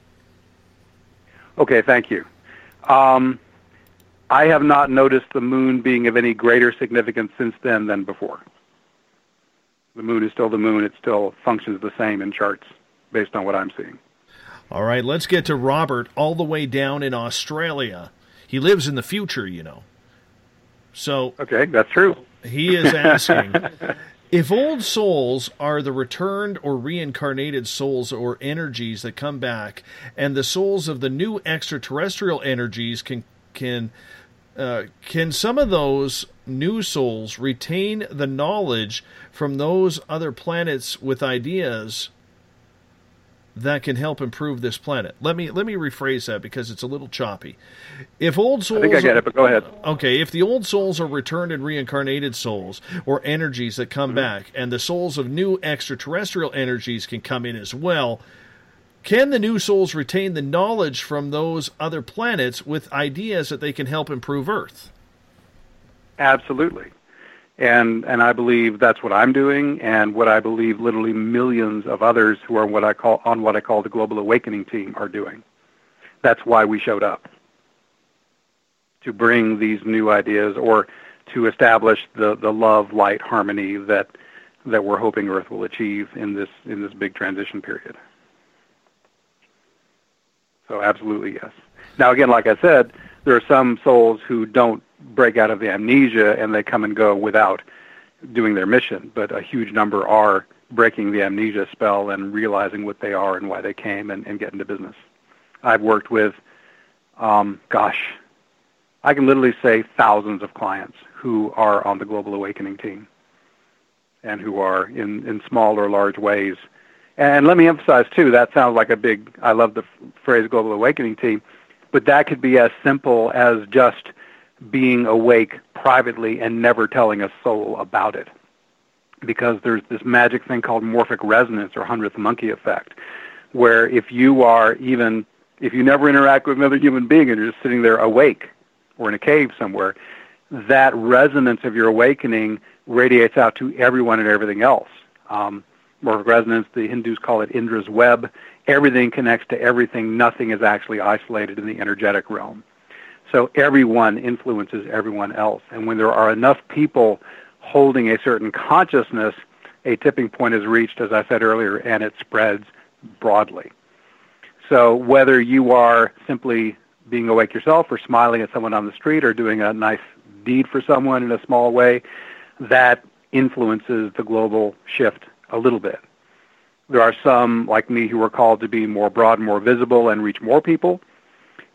Okay, 1.59 1.83
thank 1.83 2.11
you. 2.11 2.25
Um, 2.85 3.39
I 4.31 4.47
have 4.47 4.63
not 4.63 4.91
noticed 4.91 5.27
the 5.35 5.41
moon 5.41 5.83
being 5.83 6.07
of 6.07 6.17
any 6.17 6.35
greater 6.35 6.73
significance 6.73 7.33
since 7.37 7.55
then 7.63 7.87
than 7.87 8.05
before. 8.05 8.41
The 9.97 10.03
moon 10.05 10.23
is 10.23 10.31
still 10.33 10.49
the 10.49 10.57
moon. 10.57 10.85
It 10.85 10.93
still 11.01 11.35
functions 11.45 11.81
the 11.83 11.93
same 11.99 12.23
in 12.23 12.31
charts 12.31 12.65
based 13.13 13.35
on 13.35 13.45
what 13.45 13.57
I'm 13.57 13.73
seeing. 13.77 13.99
All 14.71 14.85
right, 14.85 15.05
let's 15.05 15.27
get 15.27 15.45
to 15.47 15.57
Robert 15.57 16.09
all 16.15 16.37
the 16.37 16.45
way 16.45 16.65
down 16.65 17.03
in 17.03 17.13
Australia. 17.13 18.13
He 18.47 18.61
lives 18.61 18.87
in 18.87 18.95
the 18.95 19.03
future, 19.03 19.47
you 19.47 19.65
know. 19.65 19.83
So 20.93 21.35
Okay, 21.41 21.67
that's 21.67 21.91
true. 21.91 22.17
He 22.45 22.77
is 22.77 22.95
asking 22.95 23.53
if 24.31 24.53
old 24.53 24.85
souls 24.85 25.51
are 25.59 25.83
the 25.83 25.93
returned 25.93 26.59
or 26.63 26.77
reincarnated 26.77 27.67
souls 27.67 28.13
or 28.13 28.39
energies 28.41 29.03
that 29.03 29.17
come 29.17 29.41
back, 29.41 29.83
and 30.17 30.37
the 30.37 30.45
souls 30.45 30.87
of 30.87 31.01
the 31.01 31.11
new 31.11 31.41
extraterrestrial 31.45 32.41
energies 32.43 33.03
can 33.03 33.25
can 33.55 33.91
uh, 34.61 34.85
can 35.07 35.33
some 35.33 35.57
of 35.57 35.71
those 35.71 36.27
new 36.47 36.83
souls 36.83 37.39
retain 37.39 38.07
the 38.11 38.27
knowledge 38.27 39.03
from 39.33 39.57
those 39.57 39.99
other 40.09 40.33
planets 40.33 41.01
with 41.01 41.23
ideas 41.23 42.11
that 43.57 43.83
can 43.83 43.97
help 43.97 44.21
improve 44.21 44.61
this 44.61 44.77
planet? 44.77 45.17
Let 45.21 45.35
me 45.35 45.51
let 45.51 45.65
me 45.65 45.75
rephrase 45.75 46.27
that 46.27 46.43
because 46.43 46.71
it's 46.71 46.83
a 46.83 46.87
little 46.87 47.09
choppy. 47.09 47.57
If 48.19 48.39
old 48.39 48.63
souls, 48.65 48.81
I 48.81 48.83
think 48.83 48.95
I 48.97 49.01
get 49.01 49.17
it, 49.17 49.25
but 49.25 49.35
go 49.35 49.47
ahead. 49.47 49.65
Okay, 49.85 50.21
if 50.21 50.31
the 50.31 50.43
old 50.43 50.67
souls 50.67 51.01
are 51.01 51.07
returned 51.07 51.53
and 51.53 51.65
reincarnated 51.65 52.37
souls 52.37 52.83
or 53.07 53.23
energies 53.25 53.77
that 53.77 53.89
come 53.89 54.11
mm-hmm. 54.11 54.17
back, 54.17 54.53
and 54.55 54.71
the 54.71 54.79
souls 54.79 55.17
of 55.17 55.29
new 55.31 55.59
extraterrestrial 55.63 56.53
energies 56.53 57.07
can 57.07 57.23
come 57.23 57.47
in 57.47 57.57
as 57.57 57.75
well, 57.75 58.21
can 59.03 59.31
the 59.31 59.39
new 59.39 59.59
souls 59.59 59.95
retain 59.95 60.35
the 60.35 60.43
knowledge 60.43 61.03
from 61.03 61.31
those 61.31 61.71
other 61.81 62.03
planets 62.03 62.67
with 62.67 62.93
ideas 62.93 63.49
that 63.49 63.61
they 63.61 63.73
can 63.73 63.87
help 63.87 64.11
improve 64.11 64.49
Earth? 64.49 64.91
Absolutely. 66.19 66.87
And 67.59 68.05
and 68.05 68.23
I 68.23 68.33
believe 68.33 68.79
that's 68.79 69.03
what 69.03 69.13
I'm 69.13 69.33
doing 69.33 69.81
and 69.81 70.15
what 70.15 70.29
I 70.29 70.41
believe 70.41 70.81
literally 70.81 71.13
millions 71.13 71.87
of 71.87 72.03
others 72.03 72.39
who 72.47 72.57
are 72.57 72.67
what 72.67 72.85
I 72.85 72.95
call 72.95 73.21
on 73.25 73.43
what 73.43 73.57
I 73.57 73.61
call 73.61 73.83
the 73.83 73.89
global 73.89 74.19
awakening 74.19 74.65
team 74.65 74.95
are 74.97 75.09
doing. 75.09 75.43
That's 76.23 76.45
why 76.47 76.65
we 76.65 76.79
showed 76.79 77.03
up. 77.03 77.29
To 79.03 79.13
bring 79.13 79.59
these 79.59 79.81
new 79.85 80.11
ideas 80.11 80.57
or 80.57 80.87
to 81.33 81.47
establish 81.47 82.07
the, 82.15 82.35
the 82.37 82.53
love, 82.53 82.93
light, 82.93 83.21
harmony 83.23 83.77
that 83.77 84.09
that 84.67 84.85
we're 84.85 84.99
hoping 84.99 85.29
Earth 85.29 85.51
will 85.51 85.65
achieve 85.65 86.09
in 86.17 86.35
this 86.35 86.49
in 86.65 86.83
this 86.83 86.93
big 86.93 87.15
transition 87.15 87.63
period. 87.63 87.97
So 90.71 90.83
absolutely 90.83 91.33
yes. 91.33 91.51
Now 91.99 92.13
again, 92.13 92.31
like 92.31 92.47
I 92.47 92.55
said, 92.61 92.93
there 93.25 93.35
are 93.35 93.43
some 93.49 93.81
souls 93.83 94.21
who 94.27 94.47
don't 94.47 94.85
break 95.17 95.37
out 95.37 95.51
of 95.51 95.59
the 95.59 95.69
amnesia 95.69 96.41
and 96.41 96.55
they 96.55 96.63
come 96.63 96.85
and 96.85 96.95
go 96.95 97.15
without 97.17 97.61
doing 98.33 98.55
their 98.55 98.67
mission, 98.67 99.11
but 99.13 99.33
a 99.33 99.41
huge 99.41 99.73
number 99.73 100.07
are 100.07 100.47
breaking 100.71 101.11
the 101.11 101.23
amnesia 101.23 101.67
spell 101.73 102.11
and 102.11 102.33
realizing 102.33 102.85
what 102.85 103.01
they 103.01 103.13
are 103.13 103.37
and 103.37 103.49
why 103.49 103.61
they 103.61 103.75
came 103.75 104.13
and, 104.13 104.25
and 104.29 104.39
get 104.39 104.53
into 104.53 104.65
business. 104.65 104.95
I've 105.65 105.81
worked 105.81 106.13
with, 106.13 106.35
um, 107.19 107.61
gosh, 107.69 108.15
I 109.03 109.13
can 109.13 109.27
literally 109.27 109.55
say 109.61 109.83
thousands 109.97 110.41
of 110.41 110.55
clients 110.55 110.99
who 111.13 111.53
are 111.57 111.85
on 111.85 111.99
the 111.99 112.05
Global 112.05 112.33
Awakening 112.33 112.77
team 112.77 113.09
and 114.23 114.41
who 114.41 114.61
are 114.61 114.85
in, 114.85 115.27
in 115.27 115.43
small 115.49 115.81
or 115.81 115.91
large 115.91 116.17
ways 116.17 116.55
and 117.17 117.47
let 117.47 117.57
me 117.57 117.69
emphasize 117.69 118.07
too, 118.15 118.31
that 118.31 118.53
sounds 118.53 118.75
like 118.77 118.91
a 118.91 118.97
big, 118.97 119.31
I 119.43 119.53
love 119.53 119.75
the 119.75 119.85
phrase 120.25 120.49
global 120.49 120.73
awakening 120.73 121.17
team, 121.17 121.43
but 121.93 122.05
that 122.07 122.27
could 122.27 122.41
be 122.41 122.59
as 122.59 122.71
simple 122.83 123.31
as 123.35 123.67
just 123.69 124.09
being 124.71 125.07
awake 125.07 125.59
privately 125.75 126.41
and 126.41 126.63
never 126.63 126.87
telling 126.87 127.21
a 127.23 127.31
soul 127.43 127.77
about 127.79 128.15
it. 128.15 128.29
Because 129.25 129.59
there's 129.63 129.83
this 129.89 130.03
magic 130.05 130.47
thing 130.47 130.63
called 130.63 130.83
morphic 130.83 131.19
resonance 131.23 131.73
or 131.77 131.85
hundredth 131.85 132.17
monkey 132.17 132.51
effect, 132.51 132.95
where 133.53 133.89
if 133.89 134.11
you 134.11 134.43
are 134.43 134.75
even, 134.77 135.27
if 135.61 135.75
you 135.75 135.83
never 135.83 136.09
interact 136.09 136.47
with 136.47 136.57
another 136.57 136.79
human 136.79 137.07
being 137.07 137.29
and 137.31 137.39
you're 137.39 137.51
just 137.51 137.63
sitting 137.63 137.83
there 137.83 137.99
awake 137.99 138.49
or 138.97 139.09
in 139.09 139.15
a 139.15 139.19
cave 139.19 139.51
somewhere, 139.59 139.95
that 140.51 140.95
resonance 140.95 141.61
of 141.65 141.75
your 141.75 141.87
awakening 141.87 142.61
radiates 142.87 143.37
out 143.37 143.55
to 143.57 143.77
everyone 143.77 144.21
and 144.21 144.29
everything 144.29 144.63
else. 144.63 144.89
Um, 145.29 145.65
morphic 146.03 146.27
resonance. 146.27 146.67
The 146.75 146.89
Hindus 146.89 147.19
call 147.19 147.41
it 147.41 147.55
Indra's 147.55 147.89
web. 147.89 148.31
Everything 148.67 149.11
connects 149.11 149.47
to 149.49 149.61
everything. 149.61 150.17
Nothing 150.17 150.51
is 150.51 150.63
actually 150.63 151.01
isolated 151.01 151.59
in 151.59 151.67
the 151.67 151.81
energetic 151.81 152.31
realm. 152.31 152.63
So 153.33 153.51
everyone 153.55 154.19
influences 154.19 154.89
everyone 154.91 155.33
else. 155.33 155.63
And 155.71 155.87
when 155.87 155.99
there 155.99 156.13
are 156.13 156.33
enough 156.33 156.59
people 156.69 157.21
holding 157.61 158.11
a 158.11 158.19
certain 158.23 158.51
consciousness, 158.51 159.35
a 159.85 159.97
tipping 159.97 160.29
point 160.29 160.55
is 160.55 160.67
reached, 160.67 161.01
as 161.01 161.13
I 161.13 161.25
said 161.29 161.43
earlier, 161.43 161.77
and 161.77 162.03
it 162.03 162.13
spreads 162.21 162.65
broadly. 163.21 163.71
So 164.69 164.95
whether 164.95 165.41
you 165.41 165.73
are 165.73 166.13
simply 166.27 166.77
being 167.09 167.29
awake 167.29 167.55
yourself 167.55 167.87
or 167.91 167.99
smiling 167.99 168.41
at 168.41 168.53
someone 168.53 168.73
on 168.73 168.87
the 168.87 168.93
street 168.93 169.25
or 169.25 169.33
doing 169.33 169.61
a 169.61 169.73
nice 169.73 170.01
deed 170.45 170.69
for 170.69 170.81
someone 170.83 171.23
in 171.23 171.33
a 171.33 171.45
small 171.45 171.73
way, 171.73 172.03
that 172.59 173.05
influences 173.33 174.13
the 174.17 174.23
global 174.23 174.75
shift 174.87 175.25
a 175.51 175.59
little 175.59 175.81
bit. 175.81 176.01
There 176.89 177.01
are 177.01 177.15
some, 177.23 177.67
like 177.67 177.89
me, 177.89 178.09
who 178.09 178.23
are 178.23 178.31
called 178.31 178.61
to 178.61 178.69
be 178.69 178.87
more 178.87 179.11
broad, 179.11 179.39
more 179.39 179.61
visible, 179.61 180.09
and 180.09 180.23
reach 180.23 180.41
more 180.41 180.61
people. 180.61 181.01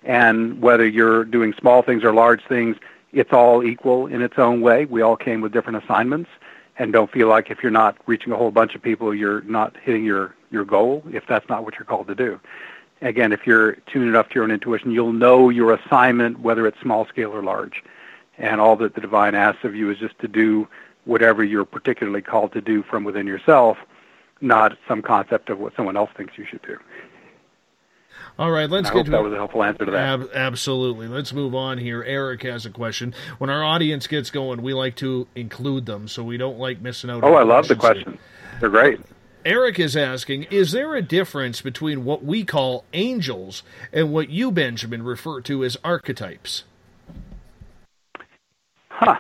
And 0.04 0.62
whether 0.62 0.86
you're 0.86 1.24
doing 1.24 1.54
small 1.54 1.82
things 1.82 2.04
or 2.04 2.14
large 2.14 2.46
things, 2.46 2.76
it's 3.14 3.32
all 3.32 3.64
equal 3.64 4.08
in 4.08 4.22
its 4.22 4.38
own 4.38 4.60
way. 4.62 4.86
We 4.86 5.02
all 5.02 5.16
came 5.16 5.40
with 5.40 5.54
different 5.54 5.84
assignments, 5.84 6.30
and 6.78 6.92
don't 6.92 7.10
feel 7.10 7.30
like 7.30 7.50
if 7.50 7.64
you're 7.64 7.72
not 7.72 7.96
reaching 8.06 8.34
a 8.34 8.36
whole 8.36 8.52
bunch 8.52 8.76
of 8.76 8.82
people, 8.82 9.16
you're 9.16 9.42
not 9.44 9.78
hitting 9.82 10.04
your, 10.04 10.36
your 10.52 10.66
goal, 10.66 11.02
if 11.12 11.26
that's 11.26 11.48
not 11.48 11.64
what 11.64 11.76
you're 11.76 11.86
called 11.86 12.08
to 12.08 12.16
do. 12.16 12.40
Again, 13.02 13.32
if 13.32 13.48
you're 13.48 13.74
tuned 13.88 14.10
enough 14.10 14.30
to 14.30 14.36
your 14.36 14.44
own 14.44 14.52
intuition, 14.52 14.92
you'll 14.92 15.14
know 15.14 15.50
your 15.50 15.74
assignment, 15.74 16.40
whether 16.42 16.68
it's 16.68 16.80
small 16.82 17.06
scale 17.08 17.32
or 17.32 17.42
large. 17.42 17.84
And 18.38 18.60
all 18.60 18.76
that 18.78 18.96
the 18.96 19.02
divine 19.02 19.34
asks 19.34 19.64
of 19.64 19.76
you 19.76 19.90
is 19.90 19.98
just 19.98 20.20
to 20.20 20.28
do 20.28 20.68
whatever 21.06 21.44
you're 21.44 21.66
particularly 21.66 22.22
called 22.22 22.52
to 22.54 22.62
do 22.62 22.84
from 22.84 23.04
within 23.04 23.26
yourself, 23.26 23.78
not 24.42 24.78
some 24.88 25.02
concept 25.02 25.50
of 25.50 25.60
what 25.60 25.76
someone 25.76 25.96
else 25.96 26.10
thinks 26.18 26.38
you 26.38 26.46
should 26.50 26.62
do. 26.64 26.78
All 28.38 28.52
right, 28.52 28.70
let's 28.70 28.90
get 28.90 29.06
to 29.06 29.12
that 29.12 29.24
was 29.24 29.32
a 29.32 29.38
helpful 29.38 29.64
answer 29.64 29.86
to 29.86 29.92
that. 29.92 30.20
Ab- 30.20 30.30
absolutely. 30.34 31.08
Let's 31.08 31.32
move 31.32 31.56
on 31.56 31.78
here. 31.78 32.04
Eric 32.04 32.44
has 32.44 32.66
a 32.66 32.70
question. 32.70 33.14
When 33.38 33.50
our 33.50 33.64
audience 33.64 34.08
gets 34.08 34.30
going, 34.30 34.62
we 34.62 34.74
like 34.74 34.96
to 34.98 35.28
include 35.36 35.86
them, 35.86 36.08
so 36.10 36.24
we 36.24 36.36
don't 36.36 36.60
like 36.60 36.82
missing 36.82 37.10
out. 37.10 37.24
Oh, 37.24 37.36
I 37.36 37.44
love 37.44 37.68
the 37.68 37.76
questions. 37.76 38.20
They're 38.60 38.70
great. 38.70 39.00
Eric 39.46 39.80
is 39.80 39.96
asking, 39.96 40.44
is 40.44 40.72
there 40.72 40.96
a 40.96 41.02
difference 41.02 41.62
between 41.62 42.04
what 42.04 42.24
we 42.26 42.44
call 42.44 42.84
angels 42.94 43.64
and 43.94 44.12
what 44.12 44.30
you, 44.30 44.52
Benjamin, 44.52 45.04
refer 45.04 45.40
to 45.42 45.64
as 45.64 45.78
archetypes? 45.84 46.64
Huh. 48.90 49.20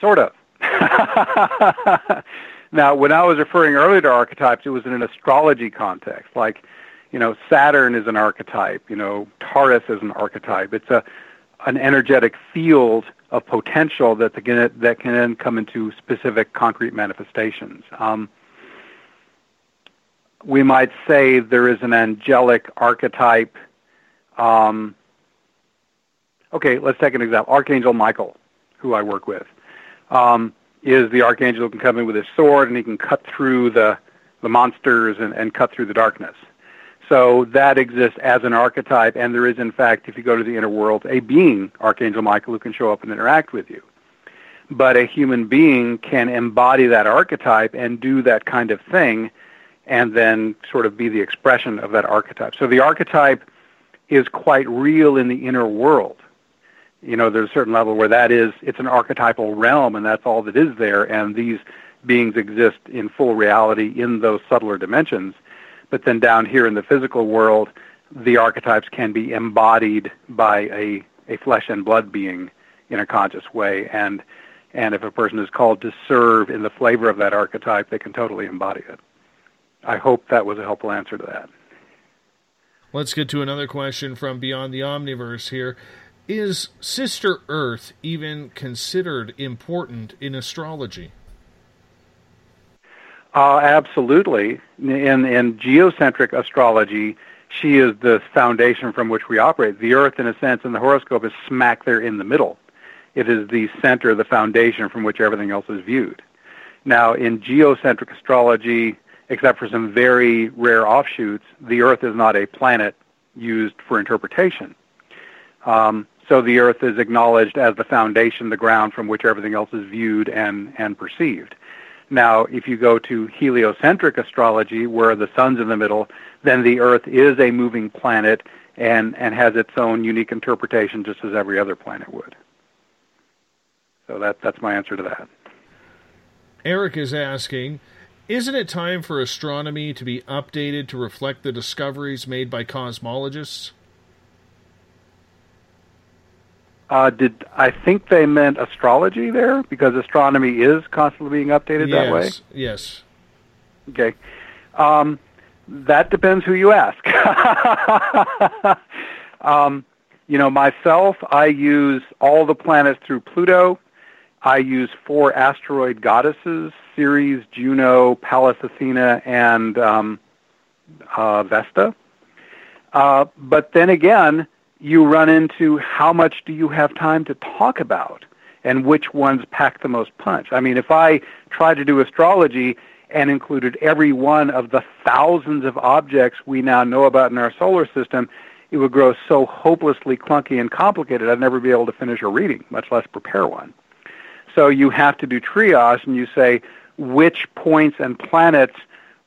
Sort 0.00 0.18
of. 0.18 0.32
now, 2.72 2.94
when 2.94 3.12
I 3.12 3.22
was 3.24 3.38
referring 3.38 3.74
earlier 3.74 4.00
to 4.00 4.10
archetypes, 4.10 4.66
it 4.66 4.70
was 4.70 4.86
in 4.86 4.92
an 4.92 5.02
astrology 5.02 5.70
context. 5.70 6.34
Like, 6.36 6.64
you 7.12 7.18
know, 7.18 7.36
Saturn 7.48 7.94
is 7.94 8.06
an 8.06 8.16
archetype. 8.16 8.88
You 8.88 8.96
know, 8.96 9.28
Taurus 9.40 9.84
is 9.88 10.00
an 10.02 10.12
archetype. 10.12 10.72
It's 10.72 10.90
a 10.90 11.04
an 11.66 11.76
energetic 11.76 12.34
field 12.52 13.04
of 13.30 13.44
potential 13.46 14.14
that 14.16 14.32
can 14.44 14.70
that 14.80 15.00
can 15.00 15.12
then 15.12 15.34
come 15.36 15.58
into 15.58 15.92
specific 15.98 16.52
concrete 16.52 16.94
manifestations. 16.94 17.84
Um, 17.98 18.28
we 20.44 20.62
might 20.62 20.90
say 21.06 21.40
there 21.40 21.68
is 21.68 21.78
an 21.82 21.92
angelic 21.92 22.70
archetype. 22.76 23.56
Um, 24.36 24.94
okay, 26.52 26.78
let's 26.78 26.98
take 27.00 27.14
an 27.14 27.22
example. 27.22 27.52
Archangel 27.52 27.92
Michael, 27.92 28.36
who 28.78 28.94
I 28.94 29.02
work 29.02 29.26
with, 29.26 29.46
um, 30.10 30.52
is 30.82 31.10
the 31.10 31.22
archangel 31.22 31.68
can 31.68 31.80
come 31.80 31.98
in 31.98 32.06
with 32.06 32.16
his 32.16 32.26
sword 32.36 32.68
and 32.68 32.76
he 32.76 32.82
can 32.82 32.98
cut 32.98 33.24
through 33.26 33.70
the 33.70 33.98
the 34.40 34.48
monsters 34.48 35.16
and, 35.18 35.32
and 35.34 35.52
cut 35.52 35.72
through 35.72 35.86
the 35.86 35.94
darkness. 35.94 36.36
So 37.08 37.46
that 37.46 37.78
exists 37.78 38.18
as 38.22 38.44
an 38.44 38.52
archetype, 38.52 39.16
and 39.16 39.34
there 39.34 39.46
is, 39.46 39.58
in 39.58 39.72
fact, 39.72 40.08
if 40.08 40.16
you 40.16 40.22
go 40.22 40.36
to 40.36 40.44
the 40.44 40.56
inner 40.56 40.68
world, 40.68 41.06
a 41.06 41.20
being, 41.20 41.72
Archangel 41.80 42.22
Michael, 42.22 42.52
who 42.52 42.58
can 42.58 42.72
show 42.72 42.92
up 42.92 43.02
and 43.02 43.10
interact 43.10 43.52
with 43.52 43.70
you. 43.70 43.82
But 44.70 44.96
a 44.96 45.06
human 45.06 45.46
being 45.46 45.98
can 45.98 46.28
embody 46.28 46.86
that 46.86 47.06
archetype 47.06 47.74
and 47.74 47.98
do 47.98 48.20
that 48.22 48.44
kind 48.44 48.70
of 48.70 48.80
thing, 48.82 49.30
and 49.86 50.14
then 50.14 50.54
sort 50.70 50.84
of 50.84 50.98
be 50.98 51.08
the 51.08 51.20
expression 51.20 51.78
of 51.78 51.92
that 51.92 52.04
archetype. 52.04 52.54
So 52.56 52.66
the 52.66 52.80
archetype 52.80 53.42
is 54.10 54.28
quite 54.28 54.68
real 54.68 55.16
in 55.16 55.28
the 55.28 55.46
inner 55.46 55.66
world. 55.66 56.18
You 57.02 57.16
know, 57.16 57.30
there's 57.30 57.50
a 57.50 57.52
certain 57.52 57.72
level 57.72 57.94
where 57.94 58.08
that 58.08 58.32
is, 58.32 58.52
it's 58.62 58.80
an 58.80 58.86
archetypal 58.86 59.54
realm, 59.54 59.94
and 59.94 60.04
that's 60.04 60.26
all 60.26 60.42
that 60.42 60.56
is 60.56 60.76
there, 60.78 61.04
and 61.04 61.34
these 61.34 61.58
beings 62.04 62.36
exist 62.36 62.78
in 62.88 63.08
full 63.08 63.34
reality 63.34 64.00
in 64.00 64.20
those 64.20 64.40
subtler 64.48 64.78
dimensions 64.78 65.34
but 65.90 66.04
then 66.04 66.20
down 66.20 66.46
here 66.46 66.66
in 66.66 66.74
the 66.74 66.82
physical 66.82 67.26
world, 67.26 67.68
the 68.10 68.36
archetypes 68.36 68.88
can 68.88 69.12
be 69.12 69.32
embodied 69.32 70.10
by 70.28 70.60
a, 70.60 71.02
a 71.28 71.36
flesh 71.38 71.68
and 71.68 71.84
blood 71.84 72.12
being 72.12 72.50
in 72.90 73.00
a 73.00 73.06
conscious 73.06 73.44
way. 73.52 73.88
And, 73.88 74.22
and 74.74 74.94
if 74.94 75.02
a 75.02 75.10
person 75.10 75.38
is 75.38 75.50
called 75.50 75.80
to 75.82 75.92
serve 76.06 76.50
in 76.50 76.62
the 76.62 76.70
flavor 76.70 77.08
of 77.08 77.16
that 77.18 77.32
archetype, 77.32 77.90
they 77.90 77.98
can 77.98 78.12
totally 78.12 78.46
embody 78.46 78.82
it. 78.88 79.00
I 79.84 79.96
hope 79.96 80.28
that 80.28 80.44
was 80.44 80.58
a 80.58 80.62
helpful 80.62 80.90
answer 80.90 81.16
to 81.16 81.26
that. 81.26 81.48
Let's 82.92 83.12
get 83.12 83.28
to 83.30 83.42
another 83.42 83.66
question 83.66 84.14
from 84.14 84.40
Beyond 84.40 84.72
the 84.72 84.80
Omniverse 84.80 85.50
here. 85.50 85.76
Is 86.28 86.68
Sister 86.78 87.40
Earth 87.48 87.94
even 88.02 88.50
considered 88.50 89.32
important 89.38 90.12
in 90.20 90.34
astrology? 90.34 91.10
Uh, 93.34 93.58
absolutely. 93.60 94.60
In, 94.78 95.24
in 95.24 95.58
geocentric 95.58 96.34
astrology, 96.34 97.16
she 97.48 97.78
is 97.78 97.96
the 98.00 98.20
foundation 98.34 98.92
from 98.92 99.08
which 99.08 99.30
we 99.30 99.38
operate. 99.38 99.80
The 99.80 99.94
Earth, 99.94 100.18
in 100.20 100.26
a 100.26 100.38
sense, 100.38 100.64
in 100.64 100.72
the 100.72 100.78
horoscope 100.78 101.24
is 101.24 101.32
smack 101.46 101.86
there 101.86 101.98
in 101.98 102.18
the 102.18 102.24
middle. 102.24 102.58
It 103.14 103.26
is 103.26 103.48
the 103.48 103.70
center, 103.80 104.14
the 104.14 104.24
foundation 104.24 104.90
from 104.90 105.04
which 105.04 105.22
everything 105.22 105.50
else 105.50 105.64
is 105.70 105.82
viewed. 105.82 106.20
Now, 106.84 107.14
in 107.14 107.40
geocentric 107.40 108.12
astrology, 108.12 108.98
except 109.30 109.58
for 109.58 109.66
some 109.66 109.94
very 109.94 110.50
rare 110.50 110.86
offshoots, 110.86 111.44
the 111.58 111.80
Earth 111.80 112.04
is 112.04 112.14
not 112.14 112.36
a 112.36 112.46
planet 112.46 112.94
used 113.34 113.76
for 113.86 113.98
interpretation. 113.98 114.74
Um, 115.64 116.06
so 116.28 116.42
the 116.42 116.58
Earth 116.58 116.82
is 116.82 116.98
acknowledged 116.98 117.56
as 117.56 117.76
the 117.76 117.84
foundation, 117.84 118.50
the 118.50 118.56
ground 118.56 118.92
from 118.92 119.08
which 119.08 119.24
everything 119.24 119.54
else 119.54 119.70
is 119.72 119.88
viewed 119.88 120.28
and, 120.28 120.74
and 120.76 120.98
perceived. 120.98 121.54
Now, 122.10 122.44
if 122.44 122.66
you 122.66 122.76
go 122.76 122.98
to 123.00 123.26
heliocentric 123.26 124.18
astrology, 124.18 124.86
where 124.86 125.14
the 125.14 125.28
sun's 125.34 125.60
in 125.60 125.68
the 125.68 125.76
middle, 125.76 126.08
then 126.42 126.62
the 126.62 126.80
Earth 126.80 127.06
is 127.06 127.38
a 127.38 127.50
moving 127.50 127.90
planet 127.90 128.42
and, 128.76 129.16
and 129.16 129.34
has 129.34 129.56
its 129.56 129.70
own 129.76 130.04
unique 130.04 130.32
interpretation 130.32 131.04
just 131.04 131.24
as 131.24 131.34
every 131.34 131.58
other 131.58 131.76
planet 131.76 132.12
would. 132.12 132.34
So 134.06 134.18
that, 134.18 134.40
that's 134.40 134.60
my 134.62 134.74
answer 134.74 134.96
to 134.96 135.02
that. 135.02 135.28
Eric 136.64 136.96
is 136.96 137.12
asking 137.12 137.80
Isn't 138.26 138.54
it 138.54 138.68
time 138.68 139.02
for 139.02 139.20
astronomy 139.20 139.92
to 139.94 140.04
be 140.04 140.22
updated 140.22 140.88
to 140.88 140.98
reflect 140.98 141.42
the 141.42 141.52
discoveries 141.52 142.26
made 142.26 142.48
by 142.50 142.64
cosmologists? 142.64 143.72
Uh, 146.90 147.10
did 147.10 147.44
I 147.54 147.70
think 147.70 148.08
they 148.08 148.24
meant 148.24 148.58
astrology 148.58 149.30
there 149.30 149.62
because 149.64 149.94
astronomy 149.94 150.60
is 150.60 150.86
constantly 150.90 151.38
being 151.38 151.48
updated 151.48 151.88
yes, 151.88 152.06
that 152.06 152.12
way? 152.12 152.30
Yes. 152.54 153.02
Okay. 153.90 154.14
Um, 154.74 155.18
that 155.68 156.10
depends 156.10 156.44
who 156.46 156.54
you 156.54 156.72
ask. 156.72 157.06
um, 159.42 159.84
you 160.28 160.38
know, 160.38 160.48
myself, 160.48 161.16
I 161.30 161.46
use 161.46 162.02
all 162.20 162.46
the 162.46 162.54
planets 162.54 163.00
through 163.06 163.20
Pluto. 163.20 163.78
I 164.42 164.58
use 164.58 164.90
four 165.04 165.34
asteroid 165.34 166.00
goddesses: 166.00 166.72
Ceres, 166.96 167.44
Juno, 167.52 168.14
Pallas 168.14 168.56
Athena, 168.62 169.20
and 169.26 169.76
um, 169.76 170.18
uh, 171.16 171.42
Vesta. 171.42 171.94
Uh, 172.94 173.26
but 173.36 173.72
then 173.72 173.90
again, 173.90 174.46
you 174.80 175.04
run 175.04 175.28
into 175.28 175.78
how 175.78 176.12
much 176.12 176.42
do 176.44 176.52
you 176.52 176.68
have 176.68 176.94
time 176.94 177.24
to 177.24 177.34
talk 177.34 177.80
about 177.80 178.24
and 178.64 178.84
which 178.84 179.14
ones 179.14 179.44
pack 179.50 179.82
the 179.82 179.88
most 179.88 180.16
punch. 180.18 180.48
I 180.52 180.60
mean, 180.60 180.76
if 180.76 180.90
I 180.90 181.20
tried 181.50 181.74
to 181.74 181.84
do 181.84 182.00
astrology 182.00 182.76
and 183.10 183.30
included 183.30 183.76
every 183.80 184.12
one 184.12 184.50
of 184.50 184.70
the 184.70 184.84
thousands 185.04 185.64
of 185.64 185.78
objects 185.78 186.40
we 186.46 186.60
now 186.62 186.84
know 186.84 187.04
about 187.04 187.30
in 187.30 187.38
our 187.38 187.52
solar 187.58 187.86
system, 187.86 188.28
it 188.70 188.76
would 188.76 188.92
grow 188.92 189.14
so 189.26 189.46
hopelessly 189.46 190.16
clunky 190.16 190.60
and 190.60 190.70
complicated 190.70 191.28
I'd 191.28 191.40
never 191.40 191.60
be 191.60 191.70
able 191.70 191.86
to 191.86 191.92
finish 191.92 192.20
a 192.22 192.28
reading, 192.28 192.64
much 192.70 192.90
less 192.90 193.06
prepare 193.06 193.46
one. 193.46 193.72
So 194.54 194.68
you 194.68 194.90
have 194.90 195.16
to 195.18 195.26
do 195.26 195.40
triage 195.40 196.06
and 196.06 196.16
you 196.16 196.26
say 196.34 196.60
which 196.98 197.46
points 197.54 197.96
and 198.00 198.18
planets 198.18 198.74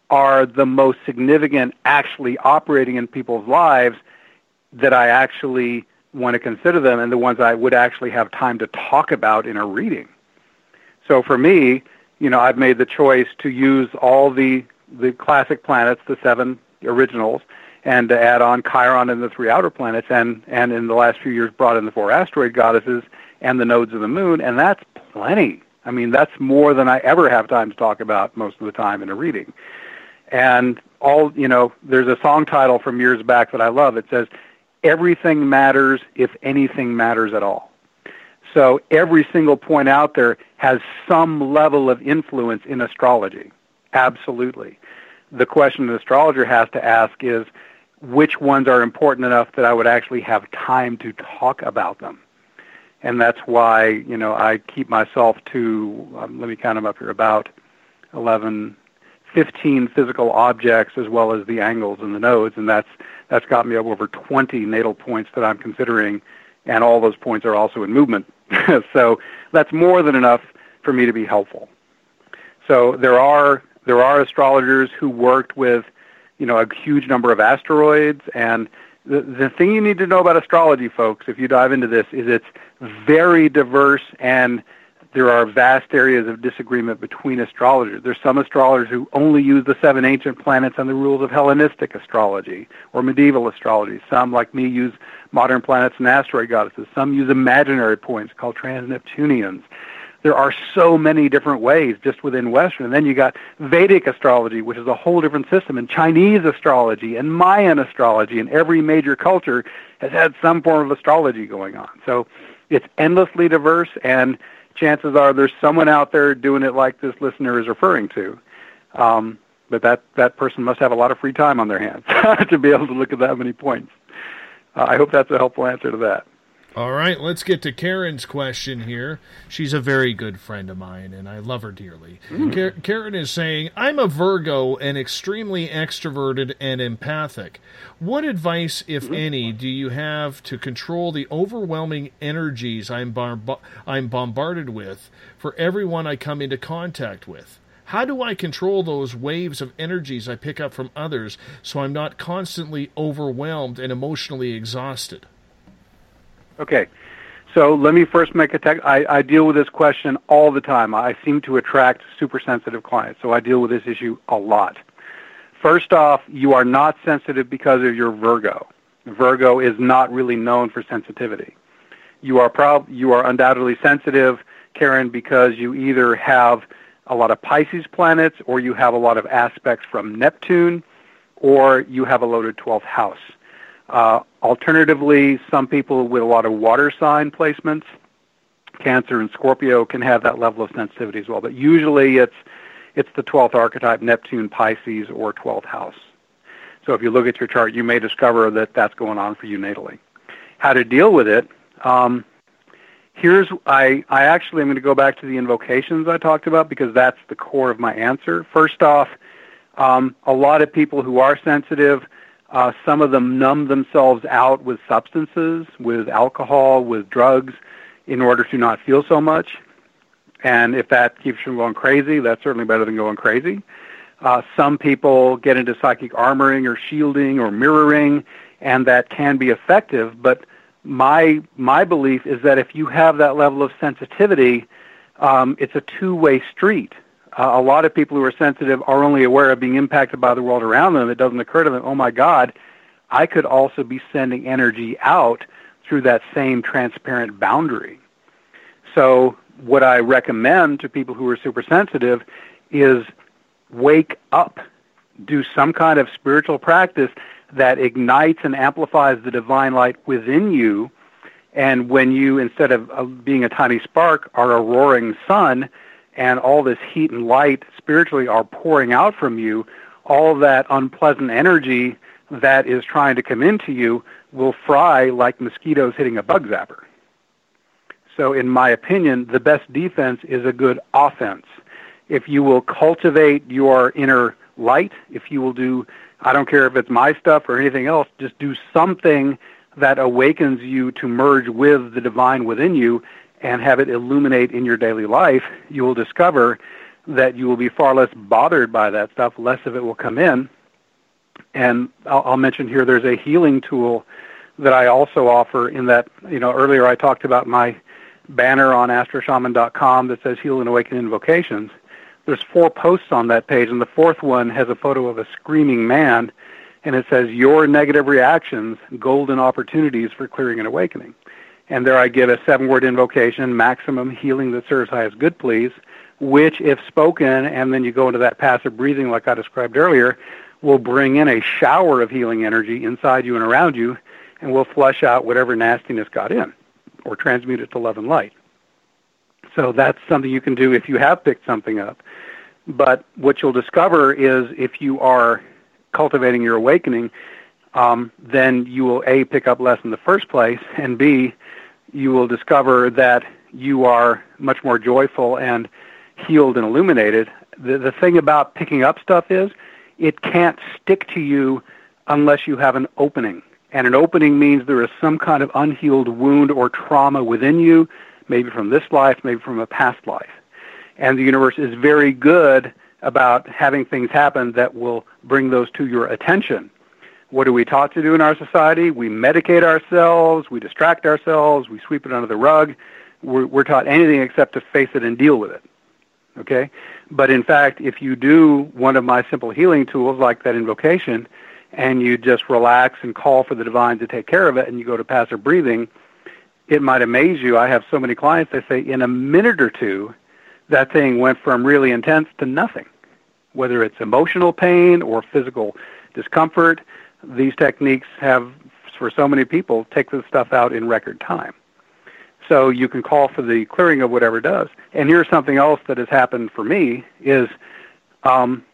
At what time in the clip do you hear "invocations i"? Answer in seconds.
205.37-206.17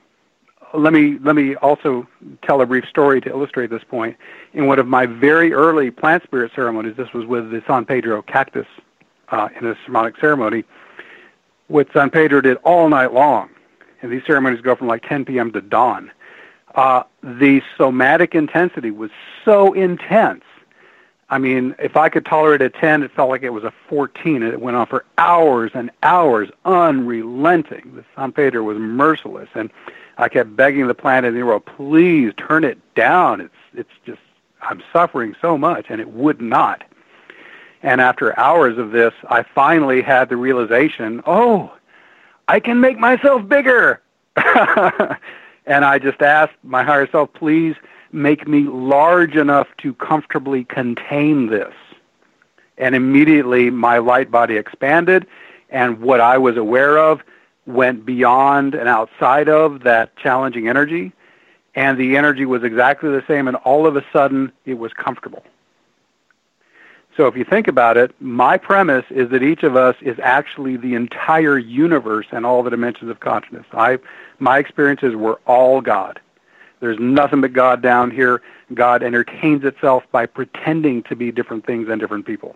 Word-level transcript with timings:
let 0.73 0.93
me 0.93 1.17
let 1.21 1.35
me 1.35 1.55
also 1.55 2.07
tell 2.41 2.61
a 2.61 2.65
brief 2.65 2.85
story 2.85 3.21
to 3.21 3.29
illustrate 3.29 3.69
this 3.69 3.83
point. 3.83 4.17
In 4.53 4.67
one 4.67 4.79
of 4.79 4.87
my 4.87 5.05
very 5.05 5.53
early 5.53 5.91
plant 5.91 6.23
spirit 6.23 6.51
ceremonies, 6.55 6.95
this 6.97 7.13
was 7.13 7.25
with 7.25 7.51
the 7.51 7.61
San 7.67 7.85
Pedro 7.85 8.21
cactus 8.21 8.67
uh, 9.29 9.49
in 9.59 9.67
a 9.67 9.75
shamanic 9.75 10.19
ceremony. 10.19 10.63
What 11.67 11.87
San 11.93 12.09
Pedro 12.09 12.41
did 12.41 12.57
all 12.63 12.89
night 12.89 13.13
long, 13.13 13.49
and 14.01 14.11
these 14.11 14.23
ceremonies 14.25 14.61
go 14.61 14.75
from 14.75 14.87
like 14.87 15.07
10 15.07 15.25
p.m. 15.25 15.51
to 15.51 15.61
dawn. 15.61 16.11
Uh, 16.75 17.03
the 17.23 17.61
somatic 17.77 18.35
intensity 18.35 18.91
was 18.91 19.11
so 19.43 19.73
intense. 19.73 20.43
I 21.29 21.39
mean, 21.39 21.75
if 21.79 21.97
I 21.97 22.07
could 22.07 22.25
tolerate 22.25 22.61
a 22.61 22.69
10, 22.69 23.03
it 23.03 23.11
felt 23.11 23.29
like 23.29 23.43
it 23.43 23.49
was 23.49 23.63
a 23.63 23.73
14, 23.89 24.43
and 24.43 24.53
it 24.53 24.61
went 24.61 24.77
on 24.77 24.85
for 24.85 25.03
hours 25.17 25.71
and 25.73 25.91
hours, 26.03 26.49
unrelenting. 26.63 27.91
The 27.95 28.05
San 28.15 28.31
Pedro 28.31 28.63
was 28.63 28.77
merciless, 28.77 29.49
and 29.53 29.69
I 30.17 30.29
kept 30.29 30.55
begging 30.55 30.87
the 30.87 30.93
planet 30.93 31.33
the 31.33 31.43
world, 31.43 31.65
please 31.65 32.33
turn 32.37 32.63
it 32.63 32.79
down. 32.95 33.41
It's 33.41 33.53
it's 33.73 33.89
just 34.05 34.19
I'm 34.61 34.81
suffering 34.91 35.35
so 35.41 35.57
much, 35.57 35.87
and 35.89 36.01
it 36.01 36.09
would 36.09 36.41
not. 36.41 36.83
And 37.83 38.01
after 38.01 38.37
hours 38.39 38.77
of 38.77 38.91
this, 38.91 39.13
I 39.29 39.43
finally 39.43 40.01
had 40.01 40.29
the 40.29 40.37
realization, 40.37 41.21
oh, 41.27 41.71
I 42.47 42.59
can 42.59 42.79
make 42.79 42.97
myself 42.97 43.47
bigger. 43.47 44.01
and 45.67 45.85
I 45.85 45.99
just 45.99 46.21
asked 46.21 46.55
my 46.63 46.83
higher 46.83 47.07
self, 47.07 47.31
please 47.33 47.75
make 48.11 48.47
me 48.47 48.61
large 48.61 49.35
enough 49.35 49.67
to 49.79 49.93
comfortably 49.95 50.63
contain 50.63 51.47
this. 51.47 51.73
And 52.77 52.95
immediately 52.95 53.69
my 53.69 53.97
light 53.97 54.31
body 54.31 54.55
expanded, 54.55 55.27
and 55.69 55.99
what 55.99 56.21
I 56.21 56.37
was 56.37 56.57
aware 56.57 56.97
of 56.97 57.21
went 57.65 58.05
beyond 58.05 58.75
and 58.75 58.87
outside 58.87 59.49
of 59.49 59.83
that 59.83 60.15
challenging 60.15 60.69
energy, 60.69 61.11
and 61.75 61.97
the 61.97 62.15
energy 62.15 62.45
was 62.45 62.63
exactly 62.63 63.09
the 63.09 63.23
same, 63.27 63.47
and 63.47 63.57
all 63.57 63.85
of 63.85 63.97
a 63.97 64.05
sudden 64.13 64.51
it 64.65 64.75
was 64.75 64.93
comfortable. 64.93 65.43
So 67.17 67.25
if 67.25 67.35
you 67.35 67.43
think 67.43 67.67
about 67.67 67.97
it, 67.97 68.13
my 68.21 68.57
premise 68.57 69.05
is 69.09 69.29
that 69.31 69.41
each 69.41 69.63
of 69.63 69.75
us 69.75 69.95
is 70.01 70.17
actually 70.21 70.77
the 70.77 70.93
entire 70.93 71.57
universe 71.57 72.27
and 72.31 72.45
all 72.45 72.61
the 72.61 72.69
dimensions 72.69 73.09
of 73.09 73.19
consciousness. 73.19 73.65
I, 73.73 73.97
my 74.39 74.59
experiences 74.59 75.15
were 75.15 75.39
all 75.45 75.81
God. 75.81 76.19
There's 76.79 76.99
nothing 76.99 77.41
but 77.41 77.53
God 77.53 77.81
down 77.81 78.11
here. 78.11 78.41
God 78.73 79.01
entertains 79.01 79.63
itself 79.63 80.03
by 80.11 80.25
pretending 80.25 81.03
to 81.03 81.15
be 81.15 81.31
different 81.31 81.65
things 81.65 81.89
and 81.89 81.99
different 81.99 82.25
people. 82.25 82.55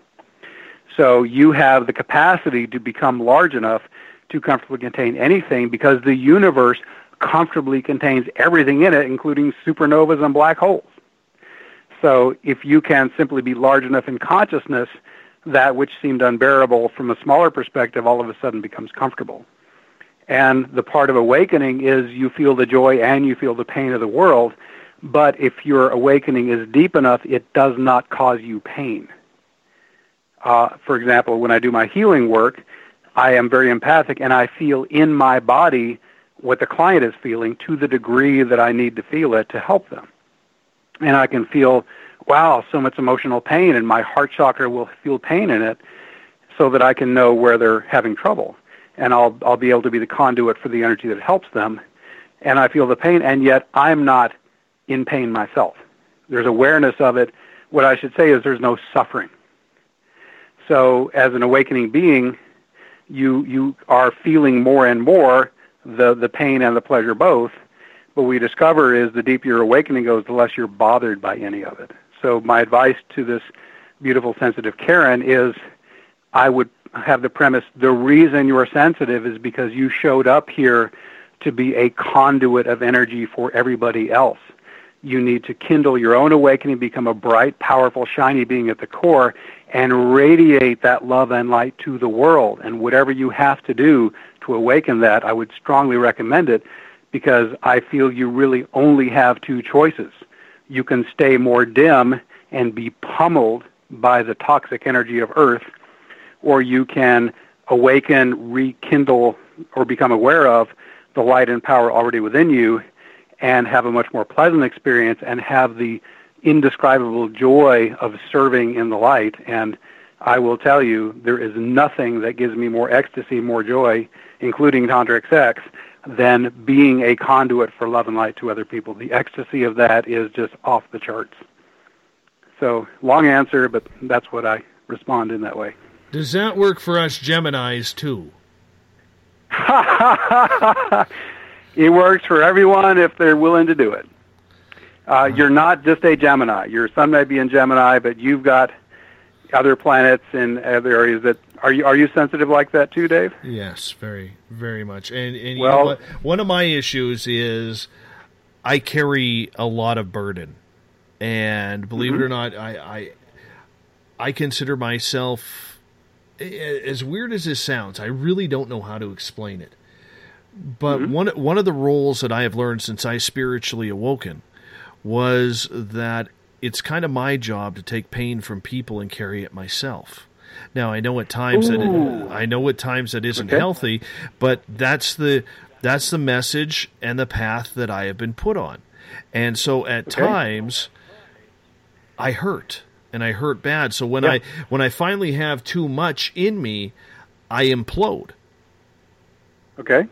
So 0.96 1.22
you 1.22 1.52
have 1.52 1.86
the 1.86 1.92
capacity 1.92 2.66
to 2.68 2.78
become 2.78 3.20
large 3.20 3.54
enough 3.54 3.82
to 4.28 4.40
comfortably 4.40 4.78
contain 4.78 5.16
anything 5.16 5.68
because 5.68 6.02
the 6.02 6.14
universe 6.14 6.78
comfortably 7.18 7.80
contains 7.82 8.26
everything 8.36 8.82
in 8.82 8.94
it, 8.94 9.06
including 9.06 9.52
supernovas 9.64 10.22
and 10.24 10.34
black 10.34 10.58
holes. 10.58 10.84
So 12.00 12.36
if 12.42 12.64
you 12.64 12.80
can 12.80 13.12
simply 13.16 13.42
be 13.42 13.54
large 13.54 13.84
enough 13.84 14.08
in 14.08 14.18
consciousness, 14.18 14.88
that 15.46 15.76
which 15.76 15.92
seemed 16.00 16.20
unbearable 16.20 16.90
from 16.90 17.10
a 17.10 17.16
smaller 17.22 17.50
perspective 17.50 18.06
all 18.06 18.20
of 18.20 18.28
a 18.28 18.36
sudden 18.40 18.60
becomes 18.60 18.90
comfortable. 18.92 19.44
And 20.32 20.64
the 20.72 20.82
part 20.82 21.10
of 21.10 21.16
awakening 21.16 21.82
is 21.82 22.10
you 22.10 22.30
feel 22.30 22.54
the 22.54 22.64
joy 22.64 23.02
and 23.02 23.26
you 23.26 23.34
feel 23.34 23.54
the 23.54 23.66
pain 23.66 23.92
of 23.92 24.00
the 24.00 24.08
world, 24.08 24.54
but 25.02 25.38
if 25.38 25.66
your 25.66 25.90
awakening 25.90 26.48
is 26.48 26.66
deep 26.70 26.96
enough, 26.96 27.20
it 27.26 27.52
does 27.52 27.76
not 27.76 28.08
cause 28.08 28.40
you 28.40 28.58
pain. 28.60 29.08
Uh, 30.42 30.70
for 30.86 30.96
example, 30.96 31.38
when 31.38 31.50
I 31.50 31.58
do 31.58 31.70
my 31.70 31.84
healing 31.84 32.30
work, 32.30 32.64
I 33.14 33.34
am 33.34 33.50
very 33.50 33.68
empathic 33.68 34.22
and 34.22 34.32
I 34.32 34.46
feel 34.46 34.84
in 34.84 35.12
my 35.12 35.38
body 35.38 35.98
what 36.40 36.60
the 36.60 36.66
client 36.66 37.04
is 37.04 37.12
feeling 37.22 37.54
to 37.66 37.76
the 37.76 37.86
degree 37.86 38.42
that 38.42 38.58
I 38.58 38.72
need 38.72 38.96
to 38.96 39.02
feel 39.02 39.34
it 39.34 39.50
to 39.50 39.60
help 39.60 39.90
them 39.90 40.08
and 41.02 41.14
I 41.14 41.26
can 41.26 41.44
feel, 41.44 41.84
wow, 42.26 42.64
so 42.72 42.80
much 42.80 42.98
emotional 42.98 43.42
pain, 43.42 43.74
and 43.74 43.86
my 43.86 44.00
heart 44.00 44.30
chakra 44.34 44.70
will 44.70 44.88
feel 45.02 45.18
pain 45.18 45.50
in 45.50 45.60
it, 45.60 45.78
so 46.56 46.70
that 46.70 46.80
I 46.80 46.94
can 46.94 47.12
know 47.12 47.34
where 47.34 47.58
they're 47.58 47.80
having 47.80 48.14
trouble, 48.14 48.56
and 48.96 49.12
I'll 49.14 49.36
I'll 49.42 49.56
be 49.56 49.70
able 49.70 49.82
to 49.82 49.90
be 49.90 49.98
the 49.98 50.06
conduit 50.06 50.58
for 50.58 50.68
the 50.68 50.82
energy 50.84 51.08
that 51.08 51.20
helps 51.20 51.48
them, 51.52 51.80
and 52.40 52.58
I 52.58 52.68
feel 52.68 52.86
the 52.86 52.96
pain, 52.96 53.22
and 53.22 53.42
yet 53.42 53.68
I'm 53.74 54.04
not 54.04 54.32
in 54.88 55.04
pain 55.04 55.32
myself. 55.32 55.76
There's 56.28 56.46
awareness 56.46 56.94
of 56.98 57.16
it. 57.16 57.32
What 57.70 57.84
I 57.84 57.96
should 57.96 58.14
say 58.16 58.30
is 58.30 58.42
there's 58.42 58.60
no 58.60 58.78
suffering. 58.92 59.30
So 60.68 61.10
as 61.14 61.34
an 61.34 61.42
awakening 61.42 61.90
being, 61.90 62.38
you 63.08 63.44
you 63.44 63.76
are 63.88 64.10
feeling 64.10 64.62
more 64.62 64.86
and 64.86 65.02
more 65.02 65.52
the 65.84 66.14
the 66.14 66.28
pain 66.28 66.62
and 66.62 66.76
the 66.76 66.80
pleasure 66.80 67.14
both, 67.14 67.52
what 68.14 68.24
we 68.24 68.38
discover 68.38 68.94
is 68.94 69.12
the 69.12 69.22
deeper 69.22 69.48
your 69.48 69.60
awakening 69.60 70.04
goes, 70.04 70.24
the 70.26 70.32
less 70.32 70.56
you're 70.56 70.66
bothered 70.66 71.20
by 71.20 71.36
any 71.36 71.64
of 71.64 71.80
it. 71.80 71.90
So 72.20 72.40
my 72.42 72.60
advice 72.60 72.96
to 73.10 73.24
this 73.24 73.42
beautiful, 74.00 74.34
sensitive 74.38 74.76
Karen 74.76 75.22
is 75.22 75.54
I 76.32 76.48
would 76.48 76.68
have 76.94 77.22
the 77.22 77.30
premise, 77.30 77.64
the 77.76 77.90
reason 77.90 78.46
you're 78.46 78.66
sensitive 78.66 79.26
is 79.26 79.38
because 79.38 79.72
you 79.72 79.88
showed 79.88 80.26
up 80.26 80.50
here 80.50 80.92
to 81.40 81.52
be 81.52 81.74
a 81.74 81.90
conduit 81.90 82.66
of 82.66 82.82
energy 82.82 83.26
for 83.26 83.50
everybody 83.52 84.10
else. 84.10 84.38
You 85.02 85.20
need 85.20 85.42
to 85.44 85.54
kindle 85.54 85.98
your 85.98 86.14
own 86.14 86.30
awakening, 86.30 86.78
become 86.78 87.08
a 87.08 87.14
bright, 87.14 87.58
powerful, 87.58 88.06
shiny 88.06 88.44
being 88.44 88.70
at 88.70 88.78
the 88.78 88.86
core, 88.86 89.34
and 89.72 90.14
radiate 90.14 90.82
that 90.82 91.06
love 91.06 91.32
and 91.32 91.50
light 91.50 91.76
to 91.78 91.98
the 91.98 92.08
world. 92.08 92.60
And 92.62 92.80
whatever 92.80 93.10
you 93.10 93.30
have 93.30 93.62
to 93.64 93.74
do 93.74 94.12
to 94.42 94.54
awaken 94.54 95.00
that, 95.00 95.24
I 95.24 95.32
would 95.32 95.50
strongly 95.58 95.96
recommend 95.96 96.48
it 96.48 96.62
because 97.10 97.54
I 97.62 97.80
feel 97.80 98.12
you 98.12 98.28
really 98.28 98.66
only 98.74 99.08
have 99.08 99.40
two 99.40 99.62
choices. 99.62 100.12
You 100.68 100.84
can 100.84 101.04
stay 101.12 101.36
more 101.36 101.64
dim 101.64 102.20
and 102.52 102.74
be 102.74 102.90
pummeled 102.90 103.64
by 103.90 104.22
the 104.22 104.34
toxic 104.34 104.86
energy 104.86 105.18
of 105.18 105.32
Earth, 105.36 105.64
or 106.42 106.62
you 106.62 106.84
can 106.84 107.32
awaken, 107.68 108.52
rekindle, 108.52 109.36
or 109.74 109.84
become 109.84 110.12
aware 110.12 110.46
of 110.46 110.68
the 111.14 111.22
light 111.22 111.48
and 111.48 111.62
power 111.62 111.92
already 111.92 112.20
within 112.20 112.50
you 112.50 112.82
and 113.40 113.66
have 113.66 113.86
a 113.86 113.92
much 113.92 114.12
more 114.12 114.24
pleasant 114.24 114.62
experience 114.62 115.20
and 115.24 115.40
have 115.40 115.76
the 115.76 116.00
indescribable 116.42 117.28
joy 117.28 117.92
of 117.94 118.18
serving 118.30 118.74
in 118.74 118.88
the 118.88 118.96
light. 118.96 119.34
And 119.46 119.76
I 120.20 120.38
will 120.38 120.56
tell 120.56 120.82
you, 120.82 121.20
there 121.24 121.38
is 121.38 121.54
nothing 121.56 122.20
that 122.20 122.34
gives 122.34 122.56
me 122.56 122.68
more 122.68 122.90
ecstasy, 122.90 123.40
more 123.40 123.62
joy, 123.62 124.08
including 124.40 124.86
Tantra 124.86 125.22
sex, 125.28 125.62
than 126.06 126.50
being 126.64 127.02
a 127.02 127.16
conduit 127.16 127.72
for 127.72 127.88
love 127.88 128.08
and 128.08 128.16
light 128.16 128.36
to 128.36 128.50
other 128.50 128.64
people. 128.64 128.94
The 128.94 129.12
ecstasy 129.12 129.62
of 129.62 129.76
that 129.76 130.08
is 130.08 130.30
just 130.32 130.54
off 130.64 130.84
the 130.92 130.98
charts. 130.98 131.34
So, 132.58 132.86
long 133.02 133.26
answer, 133.26 133.68
but 133.68 133.86
that's 134.02 134.30
what 134.30 134.46
I 134.46 134.62
respond 134.86 135.32
in 135.32 135.40
that 135.42 135.56
way. 135.56 135.74
Does 136.12 136.32
that 136.32 136.56
work 136.56 136.78
for 136.78 136.98
us 136.98 137.18
Geminis 137.18 137.94
too? 137.94 138.30
it 141.76 141.90
works 141.90 142.24
for 142.26 142.42
everyone 142.42 142.98
if 142.98 143.16
they're 143.18 143.36
willing 143.36 143.66
to 143.66 143.74
do 143.74 143.92
it. 143.92 144.06
Uh, 145.06 145.24
you're 145.34 145.50
not 145.50 145.84
just 145.84 146.04
a 146.04 146.16
Gemini. 146.16 146.66
Your 146.66 146.88
sun 146.88 147.10
may 147.10 147.24
be 147.24 147.38
in 147.38 147.48
Gemini, 147.48 147.98
but 147.98 148.18
you've 148.18 148.42
got 148.42 148.70
other 149.52 149.74
planets 149.76 150.24
in 150.32 150.58
other 150.58 150.92
areas 150.92 151.22
that 151.24 151.36
are 151.62 151.72
you 151.72 151.84
are 151.84 151.96
you 151.96 152.08
sensitive 152.14 152.48
like 152.48 152.72
that 152.72 152.90
too, 152.92 153.08
Dave? 153.08 153.32
Yes, 153.42 153.90
very 153.92 154.36
very 154.50 154.84
much. 154.84 155.10
And 155.10 155.36
and 155.36 155.56
you 155.58 155.62
Well- 155.62 155.78
know 155.78 155.84
what? 155.84 156.00
One 156.22 156.40
of 156.40 156.46
my 156.46 156.62
issues 156.64 157.26
is 157.26 157.88
I 158.64 158.78
carry 158.78 159.50
a 159.56 159.66
lot 159.66 159.98
of 159.98 160.12
burden, 160.12 160.54
and 161.20 161.88
believe 161.88 162.14
it 162.14 162.18
Mhm. 162.18 162.24
or 162.24 162.28
not, 162.28 162.54
I 162.56 162.76
I 162.78 163.10
I 164.28 164.32
consider 164.32 164.76
myself 164.76 165.71
as 166.42 167.02
weird 167.04 167.32
as 167.32 167.44
this 167.44 167.60
sounds. 167.60 167.98
I 168.00 168.06
really 168.06 168.46
don't 168.48 168.68
know 168.68 168.80
how 168.80 168.98
to 168.98 169.10
explain 169.12 169.60
it. 169.60 169.72
But 170.78 170.98
Mhm. 170.98 171.08
one 171.10 171.26
one 171.28 171.58
of 171.58 171.64
the 171.64 171.72
roles 171.72 172.20
that 172.20 172.30
I 172.32 172.42
have 172.42 172.54
learned 172.54 172.82
since 172.82 173.06
I 173.06 173.16
spiritually 173.18 173.88
awoken 173.88 174.42
was 175.02 175.66
that 175.70 176.28
it's 176.60 176.80
kind 176.80 177.04
of 177.04 177.10
my 177.10 177.36
job 177.36 177.74
to 177.76 177.82
take 177.82 178.10
pain 178.10 178.40
from 178.40 178.60
people 178.60 179.00
and 179.00 179.10
carry 179.10 179.42
it 179.42 179.54
myself. 179.54 180.28
Now 180.74 180.92
I 180.92 181.00
know 181.00 181.18
at 181.20 181.28
times 181.30 181.68
that 181.68 181.80
it, 181.80 182.30
I 182.30 182.44
know 182.46 182.68
at 182.68 182.76
times 182.78 183.12
that 183.12 183.24
isn't 183.24 183.48
Okay. 183.48 183.56
healthy, 183.58 184.00
but 184.38 184.62
that's 184.68 185.14
the 185.14 185.42
that's 185.80 186.10
the 186.10 186.18
message 186.18 186.90
and 187.00 187.18
the 187.18 187.26
path 187.26 187.72
that 187.74 187.90
I 187.90 188.04
have 188.04 188.16
been 188.18 188.34
put 188.34 188.56
on. 188.56 188.82
And 189.32 189.58
so 189.58 189.86
at 189.86 190.06
Okay. 190.08 190.22
times 190.22 190.88
I 192.18 192.32
hurt. 192.32 192.82
And 193.12 193.22
I 193.22 193.32
hurt 193.32 193.62
bad. 193.62 193.92
So 193.94 194.06
when 194.06 194.22
Yeah. 194.24 194.32
I 194.32 194.40
when 194.68 194.80
I 194.80 194.88
finally 194.88 195.32
have 195.32 195.62
too 195.64 195.88
much 195.88 196.32
in 196.34 196.60
me, 196.62 196.92
I 197.50 197.66
implode. 197.66 198.30
Okay. 199.78 200.06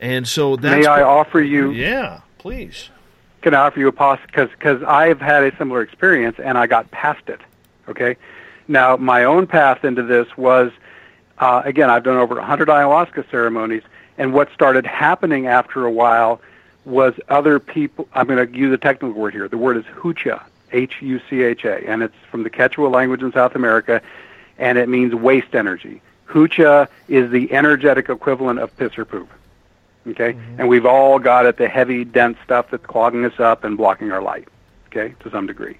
And 0.00 0.26
so 0.28 0.56
that's 0.56 0.84
May 0.84 0.86
I 0.86 1.02
offer 1.02 1.40
you? 1.40 1.70
Yeah, 1.70 2.20
please. 2.38 2.90
Can 3.42 3.54
I 3.54 3.58
offer 3.58 3.78
you 3.80 3.88
a 3.88 3.92
pause? 3.92 4.18
Because 4.26 4.50
because 4.50 4.82
I've 4.82 5.20
had 5.20 5.42
a 5.44 5.56
similar 5.56 5.80
experience 5.82 6.36
and 6.42 6.58
I 6.58 6.66
got 6.66 6.90
past 6.90 7.28
it. 7.28 7.40
Okay. 7.88 8.16
Now 8.68 8.96
my 8.96 9.24
own 9.24 9.46
path 9.46 9.84
into 9.84 10.02
this 10.02 10.26
was, 10.36 10.72
uh, 11.38 11.62
again, 11.64 11.88
I've 11.88 12.02
done 12.02 12.16
over 12.16 12.34
100 12.34 12.68
ayahuasca 12.68 13.30
ceremonies, 13.30 13.82
and 14.18 14.32
what 14.34 14.52
started 14.52 14.84
happening 14.84 15.46
after 15.46 15.84
a 15.86 15.90
while 15.90 16.40
was 16.84 17.14
other 17.28 17.58
people. 17.60 18.08
I'm 18.12 18.26
going 18.26 18.44
to 18.52 18.58
use 18.58 18.72
a 18.72 18.78
technical 18.78 19.12
word 19.12 19.34
here. 19.34 19.46
The 19.48 19.58
word 19.58 19.76
is 19.76 19.84
hucha, 19.84 20.42
H-U-C-H-A, 20.72 21.88
and 21.88 22.02
it's 22.02 22.14
from 22.30 22.42
the 22.42 22.50
Quechua 22.50 22.90
language 22.90 23.22
in 23.22 23.32
South 23.32 23.54
America, 23.54 24.02
and 24.58 24.78
it 24.78 24.88
means 24.88 25.14
waste 25.14 25.54
energy. 25.54 26.00
Hucha 26.28 26.88
is 27.08 27.30
the 27.30 27.52
energetic 27.52 28.08
equivalent 28.08 28.58
of 28.58 28.76
piss 28.76 28.98
or 28.98 29.04
poop. 29.04 29.30
Okay? 30.08 30.36
And 30.58 30.68
we've 30.68 30.86
all 30.86 31.18
got 31.18 31.46
it, 31.46 31.56
the 31.56 31.68
heavy, 31.68 32.04
dense 32.04 32.38
stuff 32.44 32.66
that's 32.70 32.86
clogging 32.86 33.24
us 33.24 33.38
up 33.40 33.64
and 33.64 33.76
blocking 33.76 34.12
our 34.12 34.22
light, 34.22 34.48
okay, 34.86 35.14
to 35.20 35.30
some 35.30 35.46
degree. 35.46 35.78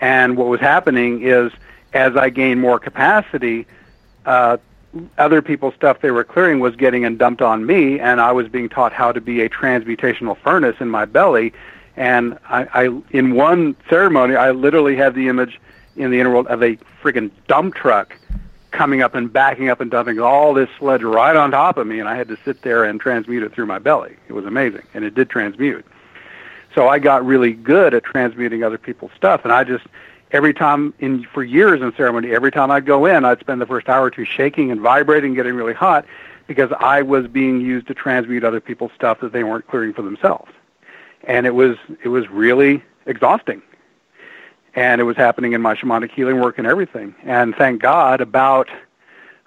And 0.00 0.36
what 0.36 0.48
was 0.48 0.60
happening 0.60 1.22
is 1.22 1.52
as 1.92 2.16
I 2.16 2.30
gained 2.30 2.60
more 2.60 2.78
capacity, 2.78 3.66
uh, 4.24 4.58
other 5.18 5.40
people's 5.40 5.74
stuff 5.74 6.00
they 6.00 6.10
were 6.10 6.24
clearing 6.24 6.60
was 6.60 6.74
getting 6.76 7.04
and 7.04 7.18
dumped 7.18 7.42
on 7.42 7.64
me, 7.64 8.00
and 8.00 8.20
I 8.20 8.32
was 8.32 8.48
being 8.48 8.68
taught 8.68 8.92
how 8.92 9.12
to 9.12 9.20
be 9.20 9.40
a 9.42 9.48
transmutational 9.48 10.36
furnace 10.38 10.76
in 10.80 10.88
my 10.88 11.04
belly. 11.04 11.52
And 12.00 12.38
I, 12.48 12.66
I 12.72 13.02
in 13.10 13.34
one 13.34 13.76
ceremony, 13.90 14.34
I 14.34 14.52
literally 14.52 14.96
had 14.96 15.14
the 15.14 15.28
image 15.28 15.60
in 15.96 16.10
the 16.10 16.18
inner 16.18 16.30
world 16.30 16.46
of 16.46 16.62
a 16.62 16.78
friggin' 17.02 17.30
dump 17.46 17.74
truck 17.74 18.16
coming 18.70 19.02
up 19.02 19.14
and 19.14 19.30
backing 19.30 19.68
up 19.68 19.82
and 19.82 19.90
dumping 19.90 20.18
all 20.18 20.54
this 20.54 20.70
sludge 20.78 21.02
right 21.02 21.36
on 21.36 21.50
top 21.50 21.76
of 21.76 21.86
me, 21.86 22.00
and 22.00 22.08
I 22.08 22.16
had 22.16 22.28
to 22.28 22.38
sit 22.42 22.62
there 22.62 22.84
and 22.84 22.98
transmute 22.98 23.42
it 23.42 23.52
through 23.52 23.66
my 23.66 23.78
belly. 23.78 24.16
It 24.28 24.32
was 24.32 24.46
amazing, 24.46 24.84
and 24.94 25.04
it 25.04 25.14
did 25.14 25.28
transmute. 25.28 25.84
So 26.74 26.88
I 26.88 27.00
got 27.00 27.26
really 27.26 27.52
good 27.52 27.92
at 27.92 28.02
transmuting 28.02 28.64
other 28.64 28.78
people's 28.78 29.12
stuff, 29.14 29.42
and 29.44 29.52
I 29.52 29.64
just 29.64 29.84
every 30.30 30.54
time 30.54 30.94
in 31.00 31.24
for 31.24 31.44
years 31.44 31.82
in 31.82 31.94
ceremony, 31.96 32.30
every 32.30 32.50
time 32.50 32.70
I'd 32.70 32.86
go 32.86 33.04
in, 33.04 33.26
I'd 33.26 33.40
spend 33.40 33.60
the 33.60 33.66
first 33.66 33.90
hour 33.90 34.04
or 34.04 34.10
two 34.10 34.24
shaking 34.24 34.70
and 34.70 34.80
vibrating, 34.80 35.34
getting 35.34 35.54
really 35.54 35.74
hot, 35.74 36.06
because 36.46 36.72
I 36.80 37.02
was 37.02 37.26
being 37.26 37.60
used 37.60 37.88
to 37.88 37.94
transmute 37.94 38.42
other 38.42 38.60
people's 38.60 38.92
stuff 38.94 39.20
that 39.20 39.32
they 39.32 39.44
weren't 39.44 39.66
clearing 39.66 39.92
for 39.92 40.00
themselves, 40.00 40.50
and 41.24 41.46
it 41.46 41.54
was 41.54 41.76
it 42.02 42.08
was 42.08 42.28
really 42.30 42.82
exhausting 43.06 43.62
and 44.74 45.00
it 45.00 45.04
was 45.04 45.16
happening 45.16 45.52
in 45.52 45.60
my 45.60 45.74
shamanic 45.74 46.10
healing 46.10 46.40
work 46.40 46.58
and 46.58 46.66
everything. 46.66 47.14
And 47.24 47.54
thank 47.56 47.82
God, 47.82 48.20
about 48.20 48.68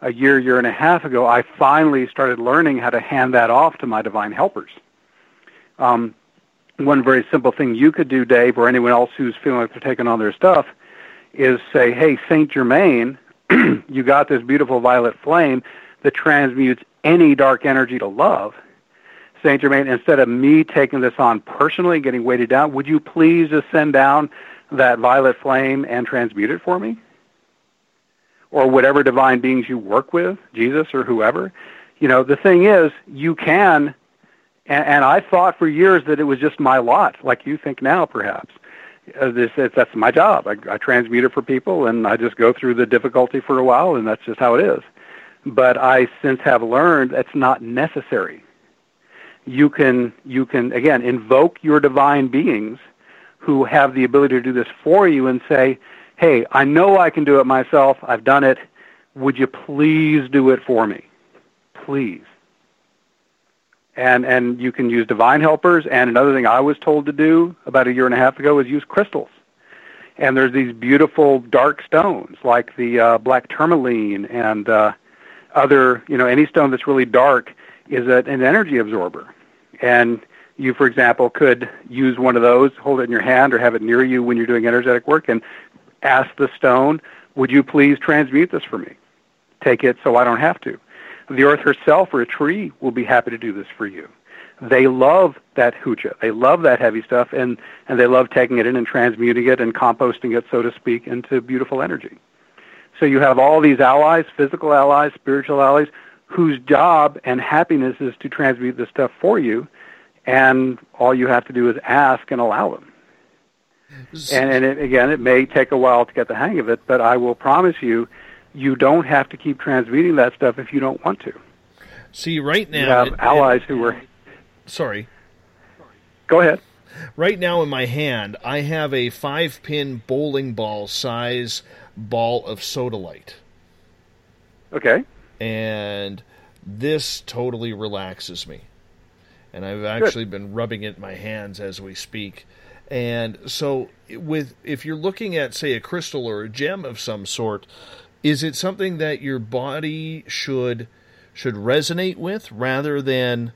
a 0.01 0.11
year, 0.11 0.37
year 0.37 0.57
and 0.57 0.67
a 0.67 0.71
half 0.71 1.05
ago, 1.05 1.25
I 1.25 1.43
finally 1.57 2.07
started 2.07 2.39
learning 2.39 2.79
how 2.79 2.89
to 2.89 2.99
hand 2.99 3.33
that 3.33 3.49
off 3.49 3.77
to 3.77 3.87
my 3.87 4.01
divine 4.01 4.33
helpers. 4.33 4.71
Um, 5.79 6.13
one 6.77 7.03
very 7.03 7.25
simple 7.31 7.51
thing 7.51 7.75
you 7.75 7.91
could 7.91 8.09
do, 8.09 8.25
Dave, 8.25 8.57
or 8.57 8.67
anyone 8.67 8.91
else 8.91 9.11
who's 9.15 9.35
feeling 9.41 9.59
like 9.59 9.71
they're 9.71 9.79
taking 9.79 10.07
on 10.07 10.19
their 10.19 10.33
stuff, 10.33 10.65
is 11.33 11.59
say, 11.71 11.91
"Hey, 11.91 12.19
Saint 12.27 12.51
Germain, 12.51 13.17
you 13.49 14.03
got 14.03 14.27
this 14.27 14.41
beautiful 14.41 14.79
violet 14.79 15.17
flame 15.23 15.63
that 16.01 16.13
transmutes 16.13 16.83
any 17.03 17.35
dark 17.35 17.65
energy 17.65 17.97
to 17.99 18.07
love." 18.07 18.55
Saint 19.43 19.61
Germain, 19.61 19.87
instead 19.87 20.19
of 20.19 20.29
me 20.29 20.63
taking 20.63 21.01
this 21.01 21.13
on 21.17 21.41
personally, 21.41 21.99
getting 21.99 22.23
weighted 22.23 22.49
down, 22.49 22.71
would 22.73 22.87
you 22.87 22.99
please 22.99 23.49
just 23.49 23.67
send 23.71 23.93
down 23.93 24.29
that 24.71 24.99
violet 24.99 25.37
flame 25.37 25.85
and 25.87 26.07
transmute 26.07 26.49
it 26.49 26.61
for 26.61 26.79
me? 26.79 26.97
Or 28.51 28.67
whatever 28.67 29.03
divine 29.03 29.41
beings 29.41 29.67
you 29.67 29.77
work 29.77 30.13
with, 30.13 30.37
Jesus 30.53 30.87
or 30.93 31.03
whoever. 31.03 31.51
You 31.99 32.07
know, 32.07 32.23
the 32.23 32.37
thing 32.37 32.65
is, 32.65 32.91
you 33.07 33.35
can, 33.35 33.93
and, 34.65 34.85
and 34.85 35.03
I 35.03 35.19
thought 35.19 35.57
for 35.59 35.67
years 35.67 36.03
that 36.05 36.19
it 36.19 36.23
was 36.23 36.39
just 36.39 36.59
my 36.59 36.77
lot, 36.77 37.15
like 37.23 37.45
you 37.45 37.57
think 37.57 37.81
now, 37.81 38.05
perhaps. 38.05 38.53
Uh, 39.19 39.31
this, 39.31 39.51
that's 39.57 39.93
my 39.93 40.11
job. 40.11 40.47
I, 40.47 40.55
I 40.71 40.77
transmute 40.77 41.25
it 41.25 41.33
for 41.33 41.41
people, 41.41 41.87
and 41.87 42.07
I 42.07 42.15
just 42.15 42.37
go 42.37 42.53
through 42.53 42.75
the 42.75 42.85
difficulty 42.85 43.41
for 43.41 43.59
a 43.59 43.63
while, 43.63 43.95
and 43.95 44.07
that's 44.07 44.23
just 44.23 44.39
how 44.39 44.55
it 44.55 44.63
is. 44.63 44.81
But 45.45 45.77
I 45.77 46.07
since 46.21 46.39
have 46.41 46.63
learned 46.63 47.11
that's 47.11 47.35
not 47.35 47.61
necessary 47.61 48.42
you 49.45 49.69
can 49.69 50.13
you 50.25 50.45
can 50.45 50.71
again 50.73 51.01
invoke 51.01 51.59
your 51.61 51.79
divine 51.79 52.27
beings 52.27 52.79
who 53.37 53.65
have 53.65 53.93
the 53.93 54.03
ability 54.03 54.35
to 54.35 54.41
do 54.41 54.53
this 54.53 54.67
for 54.83 55.07
you 55.07 55.27
and 55.27 55.41
say, 55.49 55.77
"Hey, 56.15 56.45
I 56.51 56.63
know 56.63 56.97
I 56.97 57.09
can 57.09 57.23
do 57.23 57.39
it 57.39 57.45
myself. 57.45 57.97
I've 58.03 58.23
done 58.23 58.43
it. 58.43 58.57
Would 59.15 59.37
you 59.37 59.47
please 59.47 60.29
do 60.29 60.49
it 60.49 60.63
for 60.63 60.87
me? 60.87 61.03
Please." 61.73 62.23
And 63.95 64.25
and 64.25 64.59
you 64.59 64.71
can 64.71 64.89
use 64.89 65.05
divine 65.05 65.41
helpers 65.41 65.85
and 65.85 66.09
another 66.09 66.33
thing 66.33 66.47
I 66.47 66.59
was 66.59 66.79
told 66.79 67.05
to 67.05 67.11
do 67.11 67.55
about 67.65 67.87
a 67.87 67.93
year 67.93 68.05
and 68.05 68.15
a 68.15 68.17
half 68.17 68.39
ago 68.39 68.59
is 68.59 68.67
use 68.67 68.83
crystals. 68.87 69.29
And 70.17 70.37
there's 70.37 70.51
these 70.51 70.73
beautiful 70.73 71.39
dark 71.39 71.83
stones 71.83 72.37
like 72.43 72.75
the 72.75 72.99
uh, 72.99 73.17
black 73.17 73.47
tourmaline 73.49 74.25
and 74.25 74.69
uh, 74.69 74.93
other, 75.55 76.03
you 76.07 76.17
know, 76.17 76.27
any 76.27 76.45
stone 76.45 76.71
that's 76.71 76.87
really 76.87 77.05
dark 77.05 77.53
is 77.95 78.07
a, 78.07 78.17
an 78.29 78.41
energy 78.41 78.77
absorber. 78.77 79.33
And 79.81 80.21
you, 80.57 80.73
for 80.73 80.85
example, 80.85 81.29
could 81.29 81.69
use 81.89 82.17
one 82.17 82.35
of 82.35 82.41
those, 82.41 82.71
hold 82.77 82.99
it 82.99 83.03
in 83.03 83.11
your 83.11 83.21
hand 83.21 83.53
or 83.53 83.57
have 83.57 83.75
it 83.75 83.81
near 83.81 84.03
you 84.03 84.21
when 84.21 84.37
you're 84.37 84.45
doing 84.45 84.67
energetic 84.67 85.07
work 85.07 85.29
and 85.29 85.41
ask 86.03 86.35
the 86.37 86.49
stone, 86.55 87.01
would 87.35 87.51
you 87.51 87.63
please 87.63 87.97
transmute 87.99 88.51
this 88.51 88.63
for 88.63 88.77
me? 88.77 88.93
Take 89.63 89.83
it 89.83 89.97
so 90.03 90.15
I 90.15 90.23
don't 90.23 90.39
have 90.39 90.59
to. 90.61 90.79
The 91.29 91.43
earth 91.43 91.61
herself 91.61 92.13
or 92.13 92.21
a 92.21 92.25
tree 92.25 92.71
will 92.81 92.91
be 92.91 93.03
happy 93.03 93.31
to 93.31 93.37
do 93.37 93.53
this 93.53 93.67
for 93.75 93.87
you. 93.87 94.07
They 94.61 94.87
love 94.87 95.39
that 95.55 95.73
hucha. 95.75 96.19
They 96.19 96.31
love 96.31 96.61
that 96.61 96.79
heavy 96.79 97.01
stuff 97.01 97.33
and, 97.33 97.57
and 97.87 97.99
they 97.99 98.07
love 98.07 98.29
taking 98.29 98.59
it 98.59 98.67
in 98.67 98.75
and 98.75 98.85
transmuting 98.85 99.47
it 99.47 99.59
and 99.59 99.73
composting 99.73 100.37
it, 100.37 100.45
so 100.51 100.61
to 100.61 100.73
speak, 100.73 101.07
into 101.07 101.41
beautiful 101.41 101.81
energy. 101.81 102.17
So 102.99 103.05
you 103.05 103.19
have 103.19 103.39
all 103.39 103.59
these 103.59 103.79
allies, 103.79 104.25
physical 104.37 104.73
allies, 104.73 105.11
spiritual 105.15 105.61
allies, 105.61 105.87
whose 106.33 106.59
job 106.61 107.19
and 107.23 107.39
happiness 107.39 107.95
is 107.99 108.15
to 108.19 108.27
transmute 108.27 108.75
this 108.75 108.89
stuff 108.89 109.11
for 109.21 109.37
you, 109.37 109.67
and 110.25 110.79
all 110.97 111.13
you 111.13 111.27
have 111.27 111.45
to 111.45 111.53
do 111.53 111.69
is 111.69 111.77
ask 111.83 112.31
and 112.31 112.41
allow 112.41 112.71
them. 112.71 112.91
And, 114.31 114.51
and 114.51 114.65
it, 114.65 114.79
again, 114.79 115.11
it 115.11 115.19
may 115.19 115.45
take 115.45 115.71
a 115.71 115.77
while 115.77 116.05
to 116.05 116.13
get 116.13 116.27
the 116.27 116.33
hang 116.35 116.57
of 116.57 116.69
it, 116.69 116.79
but 116.87 117.01
I 117.01 117.17
will 117.17 117.35
promise 117.35 117.75
you, 117.81 118.07
you 118.55 118.75
don't 118.75 119.05
have 119.05 119.29
to 119.29 119.37
keep 119.37 119.59
transmuting 119.59 120.15
that 120.15 120.33
stuff 120.33 120.57
if 120.57 120.73
you 120.73 120.79
don't 120.79 121.03
want 121.05 121.19
to. 121.21 121.33
See, 122.11 122.39
right 122.39 122.67
now 122.67 122.79
you 122.79 122.85
have 122.89 123.07
it- 123.09 123.19
allies 123.19 123.61
who 123.67 123.83
are. 123.85 124.01
Sorry. 124.65 125.07
Go 126.25 126.41
ahead. 126.41 126.61
Right 127.15 127.37
now 127.37 127.61
in 127.61 127.69
my 127.69 127.85
hand, 127.85 128.37
I 128.43 128.61
have 128.61 128.91
a 128.93 129.11
five 129.11 129.59
pin 129.61 130.01
bowling 130.07 130.53
ball 130.53 130.87
size 130.87 131.61
ball 131.95 132.43
of 132.45 132.59
sodalite. 132.59 133.35
Okay. 134.71 135.03
And 135.43 136.23
this 136.65 137.19
totally 137.19 137.73
relaxes 137.73 138.47
me. 138.47 138.61
And 139.51 139.65
I've 139.65 139.83
actually 139.83 140.23
been 140.23 140.53
rubbing 140.53 140.83
it 140.83 140.95
in 140.95 141.01
my 141.01 141.15
hands 141.15 141.59
as 141.59 141.81
we 141.81 141.95
speak. 141.95 142.47
And 142.89 143.37
so 143.45 143.89
with 144.09 144.55
if 144.63 144.85
you're 144.85 144.95
looking 144.95 145.35
at 145.35 145.53
say 145.53 145.73
a 145.73 145.81
crystal 145.81 146.25
or 146.25 146.43
a 146.43 146.49
gem 146.49 146.85
of 146.85 146.97
some 146.97 147.25
sort, 147.25 147.67
is 148.23 148.41
it 148.41 148.55
something 148.55 148.99
that 148.99 149.21
your 149.21 149.37
body 149.37 150.23
should 150.27 150.87
should 151.33 151.55
resonate 151.55 152.15
with 152.15 152.49
rather 152.49 153.01
than 153.01 153.51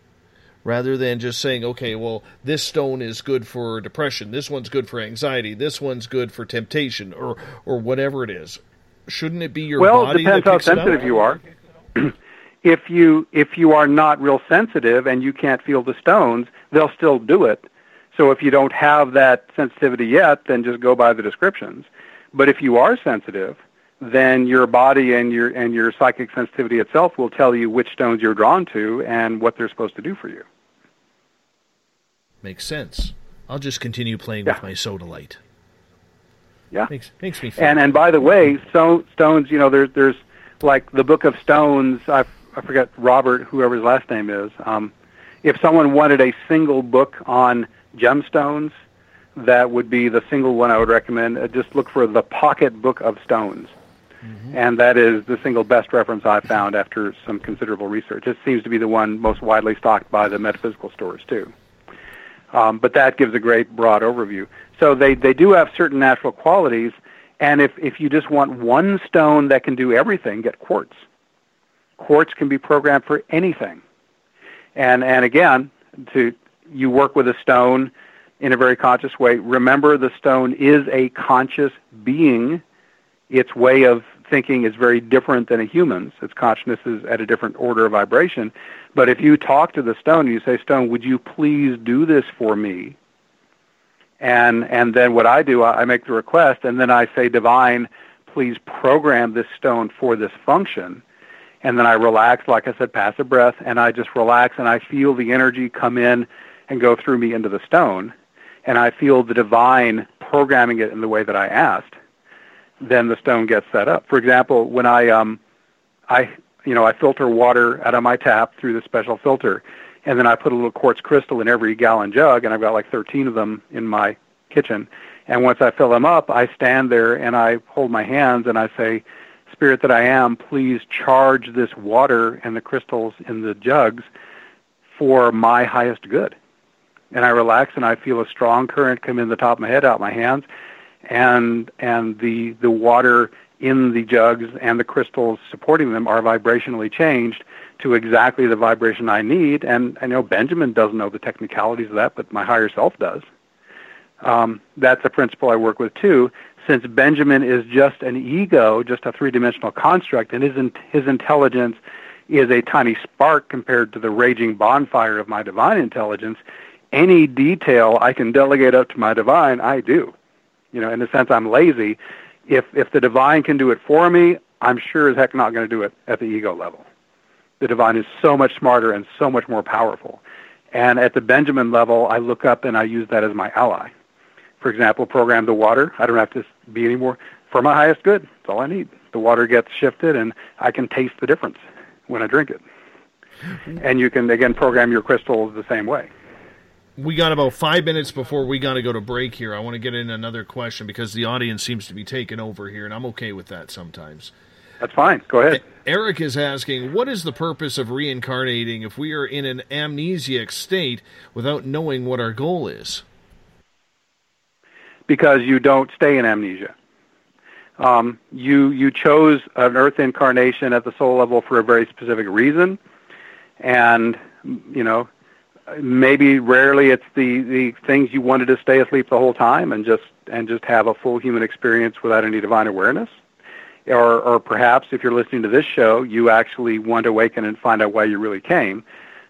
rather 0.65 0.97
than 0.97 1.19
just 1.19 1.39
saying, 1.39 1.63
okay, 1.63 1.95
well, 1.95 2.21
this 2.43 2.63
stone 2.63 3.01
is 3.01 3.21
good 3.21 3.47
for 3.47 3.79
depression, 3.79 4.31
this 4.31 4.49
one's 4.49 4.67
good 4.67 4.89
for 4.89 4.99
anxiety, 4.99 5.53
this 5.53 5.79
one's 5.79 6.05
good 6.07 6.33
for 6.33 6.43
temptation, 6.45 7.13
or 7.13 7.37
or 7.65 7.79
whatever 7.79 8.25
it 8.25 8.29
is. 8.29 8.59
Shouldn't 9.07 9.41
it 9.41 9.53
be 9.53 9.63
your 9.63 9.79
well, 9.79 10.01
it 10.01 10.05
body 10.07 10.23
depends 10.25 10.43
that 10.43 10.49
how 10.49 10.57
picks 10.57 10.67
it 10.67 10.71
up? 10.71 10.77
sensitive 10.79 11.05
you 11.05 11.19
are. 11.19 11.39
if 12.63 12.89
you 12.89 13.27
if 13.31 13.57
you 13.57 13.73
are 13.73 13.87
not 13.87 14.21
real 14.21 14.41
sensitive 14.49 15.07
and 15.07 15.23
you 15.23 15.33
can't 15.33 15.61
feel 15.61 15.83
the 15.83 15.95
stones, 15.99 16.47
they'll 16.71 16.91
still 16.95 17.19
do 17.19 17.45
it. 17.45 17.65
So 18.15 18.31
if 18.31 18.41
you 18.41 18.49
don't 18.49 18.73
have 18.73 19.13
that 19.13 19.49
sensitivity 19.55 20.07
yet, 20.07 20.45
then 20.45 20.63
just 20.63 20.79
go 20.79 20.95
by 20.95 21.13
the 21.13 21.21
descriptions. 21.21 21.85
But 22.33 22.49
if 22.49 22.61
you 22.61 22.77
are 22.77 22.97
sensitive, 23.03 23.57
then 24.01 24.47
your 24.47 24.67
body 24.67 25.13
and 25.13 25.31
your 25.31 25.49
and 25.49 25.73
your 25.73 25.91
psychic 25.97 26.29
sensitivity 26.33 26.79
itself 26.79 27.17
will 27.17 27.29
tell 27.29 27.55
you 27.55 27.69
which 27.69 27.89
stones 27.93 28.21
you're 28.21 28.33
drawn 28.33 28.65
to 28.73 29.03
and 29.03 29.41
what 29.41 29.57
they're 29.57 29.69
supposed 29.69 29.95
to 29.95 30.01
do 30.01 30.15
for 30.15 30.27
you. 30.27 30.43
Makes 32.41 32.65
sense. 32.65 33.13
I'll 33.49 33.59
just 33.59 33.79
continue 33.79 34.17
playing 34.17 34.45
with 34.45 34.61
my 34.61 34.71
sodalite. 34.71 35.37
Yeah. 36.69 36.87
Makes 36.89 37.11
makes 37.21 37.41
me 37.41 37.49
feel 37.49 37.63
And 37.63 37.79
and 37.79 37.93
by 37.93 38.11
the 38.11 38.21
way, 38.21 38.59
so 38.73 39.03
stones, 39.13 39.49
you 39.49 39.57
know, 39.57 39.69
there's 39.69 39.89
there's 39.93 40.15
like 40.61 40.91
the 40.91 41.03
Book 41.03 41.23
of 41.23 41.37
Stones. 41.39 42.01
I 42.07 42.25
I 42.55 42.61
forget 42.61 42.89
Robert, 42.97 43.43
whoever 43.43 43.75
his 43.75 43.83
last 43.83 44.09
name 44.09 44.29
is. 44.29 44.51
Um, 44.65 44.91
if 45.43 45.61
someone 45.61 45.93
wanted 45.93 46.21
a 46.21 46.33
single 46.47 46.81
book 46.81 47.17
on 47.27 47.67
gemstones, 47.95 48.71
that 49.35 49.69
would 49.69 49.89
be 49.89 50.09
the 50.09 50.23
single 50.29 50.55
one 50.55 50.71
I 50.71 50.77
would 50.79 50.89
recommend. 50.89 51.37
Uh, 51.37 51.47
just 51.47 51.75
look 51.75 51.89
for 51.89 52.07
the 52.07 52.23
Pocket 52.23 52.81
Book 52.81 52.99
of 53.01 53.19
Stones. 53.23 53.69
And 54.55 54.79
that 54.79 54.97
is 54.97 55.25
the 55.25 55.37
single 55.43 55.63
best 55.63 55.93
reference 55.93 56.25
I've 56.25 56.43
found 56.43 56.75
after 56.75 57.13
some 57.25 57.39
considerable 57.39 57.87
research. 57.87 58.25
It 58.25 58.37
seems 58.43 58.63
to 58.63 58.69
be 58.69 58.79
the 58.79 58.87
one 58.87 59.19
most 59.19 59.43
widely 59.43 59.75
stocked 59.75 60.09
by 60.09 60.27
the 60.27 60.39
metaphysical 60.39 60.89
stores, 60.89 61.21
too. 61.27 61.53
Um, 62.51 62.79
but 62.79 62.93
that 62.93 63.17
gives 63.17 63.35
a 63.35 63.39
great 63.39 63.75
broad 63.75 64.01
overview. 64.01 64.47
So 64.79 64.95
they, 64.95 65.13
they 65.13 65.33
do 65.33 65.51
have 65.51 65.69
certain 65.77 65.99
natural 65.99 66.31
qualities, 66.31 66.93
and 67.39 67.61
if, 67.61 67.71
if 67.77 67.99
you 67.99 68.09
just 68.09 68.29
want 68.29 68.53
one 68.53 68.99
stone 69.05 69.49
that 69.49 69.63
can 69.63 69.75
do 69.75 69.93
everything, 69.93 70.41
get 70.41 70.59
quartz. 70.59 70.95
Quartz 71.97 72.33
can 72.33 72.47
be 72.47 72.57
programmed 72.57 73.05
for 73.05 73.23
anything. 73.29 73.81
And, 74.75 75.03
and 75.03 75.25
again, 75.25 75.71
to, 76.13 76.33
you 76.71 76.89
work 76.89 77.15
with 77.15 77.27
a 77.27 77.35
stone 77.41 77.91
in 78.39 78.53
a 78.53 78.57
very 78.57 78.75
conscious 78.75 79.17
way. 79.19 79.35
Remember, 79.37 79.97
the 79.97 80.11
stone 80.17 80.53
is 80.53 80.87
a 80.91 81.09
conscious 81.09 81.71
being. 82.03 82.61
Its 83.29 83.55
way 83.55 83.83
of 83.83 84.03
thinking 84.29 84.63
is 84.63 84.75
very 84.75 84.99
different 84.99 85.49
than 85.49 85.59
a 85.59 85.65
human's. 85.65 86.13
Its 86.21 86.33
consciousness 86.33 86.79
is 86.85 87.03
at 87.05 87.21
a 87.21 87.25
different 87.25 87.55
order 87.57 87.85
of 87.85 87.91
vibration. 87.91 88.51
But 88.93 89.09
if 89.09 89.19
you 89.19 89.37
talk 89.37 89.73
to 89.73 89.81
the 89.81 89.95
stone 89.99 90.25
and 90.27 90.33
you 90.33 90.39
say, 90.41 90.57
Stone, 90.59 90.89
would 90.89 91.03
you 91.03 91.17
please 91.17 91.77
do 91.83 92.05
this 92.05 92.25
for 92.37 92.55
me? 92.55 92.95
And 94.19 94.65
and 94.65 94.93
then 94.93 95.13
what 95.13 95.27
I 95.27 95.43
do, 95.43 95.63
I 95.63 95.85
make 95.85 96.05
the 96.05 96.13
request, 96.13 96.63
and 96.63 96.79
then 96.79 96.89
I 96.89 97.07
say, 97.15 97.29
Divine, 97.29 97.87
please 98.25 98.57
program 98.65 99.33
this 99.33 99.45
stone 99.57 99.89
for 99.99 100.15
this 100.15 100.31
function. 100.45 101.03
And 101.63 101.77
then 101.77 101.85
I 101.85 101.93
relax, 101.93 102.47
like 102.47 102.67
I 102.67 102.73
said, 102.77 102.93
pass 102.93 103.15
a 103.17 103.23
breath, 103.23 103.55
and 103.65 103.79
I 103.79 103.91
just 103.91 104.15
relax, 104.15 104.55
and 104.57 104.67
I 104.67 104.79
feel 104.79 105.13
the 105.13 105.31
energy 105.31 105.69
come 105.69 105.97
in 105.97 106.27
and 106.69 106.79
go 106.79 106.95
through 106.95 107.17
me 107.17 107.33
into 107.33 107.49
the 107.49 107.59
stone, 107.65 108.13
and 108.65 108.77
I 108.77 108.91
feel 108.91 109.23
the 109.23 109.33
divine 109.33 110.07
programming 110.19 110.79
it 110.79 110.91
in 110.91 111.01
the 111.01 111.07
way 111.07 111.23
that 111.23 111.35
I 111.35 111.47
asked. 111.47 111.93
Then 112.79 113.07
the 113.07 113.17
stone 113.17 113.45
gets 113.47 113.65
set 113.71 113.87
up. 113.87 114.07
For 114.07 114.17
example, 114.17 114.69
when 114.69 114.85
I 114.85 115.09
um, 115.09 115.39
I 116.09 116.29
you 116.65 116.75
know 116.75 116.85
I 116.85 116.93
filter 116.93 117.27
water 117.27 117.85
out 117.85 117.95
of 117.95 118.03
my 118.03 118.17
tap 118.17 118.53
through 118.57 118.73
the 118.73 118.81
special 118.83 119.17
filter, 119.17 119.63
and 120.07 120.17
then 120.17 120.25
I 120.25 120.35
put 120.35 120.53
a 120.53 120.55
little 120.55 120.71
quartz 120.71 121.01
crystal 121.01 121.41
in 121.41 121.49
every 121.49 121.75
gallon 121.75 122.13
jug, 122.13 122.45
and 122.45 122.53
I've 122.53 122.61
got 122.61 122.71
like 122.71 122.89
13 122.89 123.27
of 123.27 123.33
them 123.33 123.61
in 123.71 123.85
my 123.85 124.15
kitchen. 124.49 124.87
And 125.27 125.43
once 125.43 125.59
I 125.59 125.69
fill 125.69 125.89
them 125.89 126.05
up, 126.05 126.29
I 126.31 126.47
stand 126.55 126.89
there 126.89 127.13
and 127.13 127.35
I 127.35 127.57
hold 127.67 127.91
my 127.91 128.03
hands 128.03 128.47
and 128.47 128.57
I 128.57 128.69
say, 128.77 129.03
Spirit 129.51 129.81
that 129.81 129.91
I 129.91 130.03
am, 130.03 130.37
please 130.37 130.79
charge 130.89 131.53
this 131.53 131.75
water 131.75 132.35
and 132.45 132.55
the 132.55 132.61
crystals 132.61 133.15
in 133.27 133.41
the 133.41 133.53
jugs 133.53 134.03
for 134.97 135.33
my 135.33 135.65
highest 135.65 136.07
good. 136.07 136.35
And 137.11 137.25
I 137.25 137.29
relax 137.29 137.73
and 137.75 137.85
I 137.85 137.95
feel 137.95 138.21
a 138.21 138.27
strong 138.29 138.67
current 138.67 139.01
come 139.01 139.19
in 139.19 139.27
the 139.27 139.35
top 139.35 139.57
of 139.57 139.61
my 139.61 139.67
head, 139.67 139.83
out 139.83 139.99
my 139.99 140.11
hands, 140.11 140.45
and 141.09 141.69
and 141.79 142.17
the 142.19 142.51
the 142.61 142.71
water 142.71 143.29
in 143.59 143.91
the 143.91 144.03
jugs 144.03 144.45
and 144.61 144.79
the 144.79 144.83
crystals 144.85 145.39
supporting 145.49 145.91
them 145.91 146.07
are 146.07 146.21
vibrationally 146.21 146.91
changed 146.91 147.43
to 147.79 147.93
exactly 147.93 148.47
the 148.47 148.55
vibration 148.55 149.09
I 149.09 149.21
need. 149.21 149.63
And 149.63 149.97
I 150.01 150.07
know 150.07 150.23
Benjamin 150.23 150.73
doesn't 150.73 150.97
know 150.97 151.09
the 151.09 151.19
technicalities 151.19 151.89
of 151.89 151.95
that, 151.95 152.15
but 152.15 152.31
my 152.31 152.43
higher 152.43 152.69
self 152.69 152.97
does. 152.99 153.21
Um, 154.21 154.61
that's 154.77 155.01
a 155.05 155.09
principle 155.09 155.49
I 155.49 155.55
work 155.55 155.79
with 155.79 155.93
too. 155.93 156.31
Since 156.65 156.85
Benjamin 156.87 157.43
is 157.43 157.65
just 157.65 158.01
an 158.01 158.17
ego, 158.17 158.83
just 158.83 159.05
a 159.05 159.11
three-dimensional 159.11 159.71
construct, 159.71 160.33
and 160.33 160.43
his 160.43 160.57
in- 160.57 160.73
his 160.91 161.07
intelligence 161.07 161.77
is 162.27 162.49
a 162.49 162.61
tiny 162.61 162.97
spark 163.03 163.47
compared 163.49 163.93
to 163.93 163.99
the 163.99 164.09
raging 164.09 164.55
bonfire 164.55 165.17
of 165.17 165.27
my 165.27 165.43
divine 165.43 165.77
intelligence, 165.77 166.37
any 166.91 167.27
detail 167.27 167.97
I 168.01 168.11
can 168.13 168.31
delegate 168.31 168.75
up 168.75 168.89
to 168.89 168.99
my 168.99 169.13
divine, 169.13 169.61
I 169.61 169.81
do. 169.81 170.13
You 170.73 170.81
know, 170.81 170.91
in 170.91 171.01
a 171.01 171.09
sense, 171.09 171.31
I'm 171.31 171.49
lazy. 171.49 171.97
If 172.47 172.65
if 172.73 172.91
the 172.91 173.01
divine 173.01 173.43
can 173.43 173.57
do 173.57 173.71
it 173.71 173.79
for 173.85 174.09
me, 174.09 174.37
I'm 174.61 174.77
sure 174.77 175.09
as 175.09 175.15
heck 175.15 175.33
not 175.35 175.53
going 175.53 175.63
to 175.63 175.75
do 175.75 175.83
it 175.83 175.93
at 176.07 176.19
the 176.19 176.25
ego 176.25 176.55
level. 176.55 176.85
The 177.59 177.67
divine 177.67 177.97
is 177.97 178.05
so 178.21 178.37
much 178.37 178.57
smarter 178.57 178.91
and 178.91 179.05
so 179.17 179.31
much 179.31 179.47
more 179.47 179.63
powerful. 179.63 180.21
And 180.73 180.99
at 180.99 181.13
the 181.13 181.21
Benjamin 181.21 181.71
level, 181.71 182.07
I 182.07 182.17
look 182.17 182.45
up 182.45 182.65
and 182.65 182.77
I 182.77 182.83
use 182.83 183.07
that 183.09 183.23
as 183.23 183.33
my 183.33 183.51
ally. 183.55 183.89
For 184.59 184.69
example, 184.69 185.05
program 185.05 185.45
the 185.45 185.53
water. 185.53 185.93
I 185.97 186.05
don't 186.05 186.17
have 186.17 186.31
to 186.31 186.43
be 186.71 186.85
anymore 186.85 187.17
for 187.51 187.61
my 187.61 187.73
highest 187.73 188.03
good. 188.03 188.23
That's 188.23 188.49
all 188.49 188.59
I 188.59 188.67
need. 188.67 188.89
The 189.11 189.19
water 189.19 189.47
gets 189.47 189.71
shifted, 189.71 190.15
and 190.15 190.33
I 190.59 190.71
can 190.71 190.87
taste 190.87 191.13
the 191.19 191.27
difference 191.27 191.57
when 192.07 192.21
I 192.21 192.27
drink 192.27 192.49
it. 192.49 192.61
And 193.81 193.99
you 193.99 194.09
can 194.09 194.29
again 194.29 194.53
program 194.53 194.91
your 194.91 195.01
crystals 195.01 195.53
the 195.53 195.65
same 195.69 195.85
way. 195.85 196.09
We 196.97 197.13
got 197.13 197.31
about 197.31 197.53
five 197.53 197.85
minutes 197.85 198.11
before 198.11 198.47
we 198.47 198.57
got 198.57 198.73
to 198.73 198.81
go 198.81 198.91
to 198.91 199.01
break 199.01 199.35
here. 199.35 199.53
I 199.53 199.59
want 199.59 199.75
to 199.75 199.79
get 199.79 199.93
in 199.93 200.09
another 200.09 200.43
question 200.43 200.87
because 200.87 201.13
the 201.13 201.25
audience 201.25 201.61
seems 201.61 201.85
to 201.87 201.93
be 201.93 202.03
taking 202.03 202.39
over 202.39 202.69
here, 202.69 202.85
and 202.85 202.93
I'm 202.93 203.05
okay 203.07 203.31
with 203.33 203.47
that 203.47 203.69
sometimes. 203.69 204.31
That's 204.79 204.93
fine. 204.93 205.21
Go 205.27 205.41
ahead. 205.41 205.63
Eric 205.85 206.19
is 206.19 206.35
asking, 206.35 206.93
what 206.93 207.07
is 207.07 207.23
the 207.23 207.31
purpose 207.31 207.77
of 207.77 207.89
reincarnating 207.91 208.81
if 208.81 208.97
we 208.97 209.13
are 209.13 209.25
in 209.25 209.45
an 209.45 209.63
amnesiac 209.71 210.51
state 210.51 211.01
without 211.33 211.65
knowing 211.65 212.05
what 212.05 212.19
our 212.19 212.33
goal 212.33 212.67
is? 212.67 213.03
because 215.07 215.41
you 215.41 215.59
don't 215.59 215.89
stay 215.95 216.17
in 216.17 216.25
amnesia. 216.25 216.75
Um, 217.79 218.19
you 218.31 218.69
you 218.71 218.91
chose 218.91 219.41
an 219.55 219.77
Earth 219.77 219.99
incarnation 219.99 220.73
at 220.73 220.83
the 220.83 220.93
soul 220.97 221.17
level 221.17 221.41
for 221.41 221.59
a 221.59 221.63
very 221.63 221.85
specific 221.87 222.27
reason, 222.27 222.77
and 223.59 224.19
you 224.43 224.83
know 224.83 225.07
maybe 225.79 226.39
rarely 226.39 226.89
it's 226.89 227.05
the 227.15 227.41
the 227.41 227.71
things 227.85 228.11
you 228.11 228.21
wanted 228.21 228.47
to 228.47 228.57
stay 228.61 228.79
asleep 228.79 229.09
the 229.09 229.17
whole 229.17 229.33
time 229.33 229.71
and 229.71 229.85
just 229.85 230.03
and 230.27 230.47
just 230.47 230.65
have 230.65 230.87
a 230.87 230.93
full 230.93 231.19
human 231.19 231.43
experience 231.43 232.01
without 232.03 232.25
any 232.25 232.41
divine 232.41 232.67
awareness. 232.67 233.09
Or, 233.87 234.19
or 234.19 234.39
perhaps 234.39 234.87
if 234.91 235.01
you're 235.01 235.13
listening 235.13 235.43
to 235.43 235.47
this 235.47 235.65
show, 235.65 236.03
you 236.03 236.29
actually 236.29 236.77
want 236.77 237.05
to 237.05 237.09
awaken 237.09 237.45
and 237.45 237.57
find 237.57 237.81
out 237.81 237.93
why 237.93 238.03
you 238.03 238.19
really 238.19 238.41
came. 238.41 238.83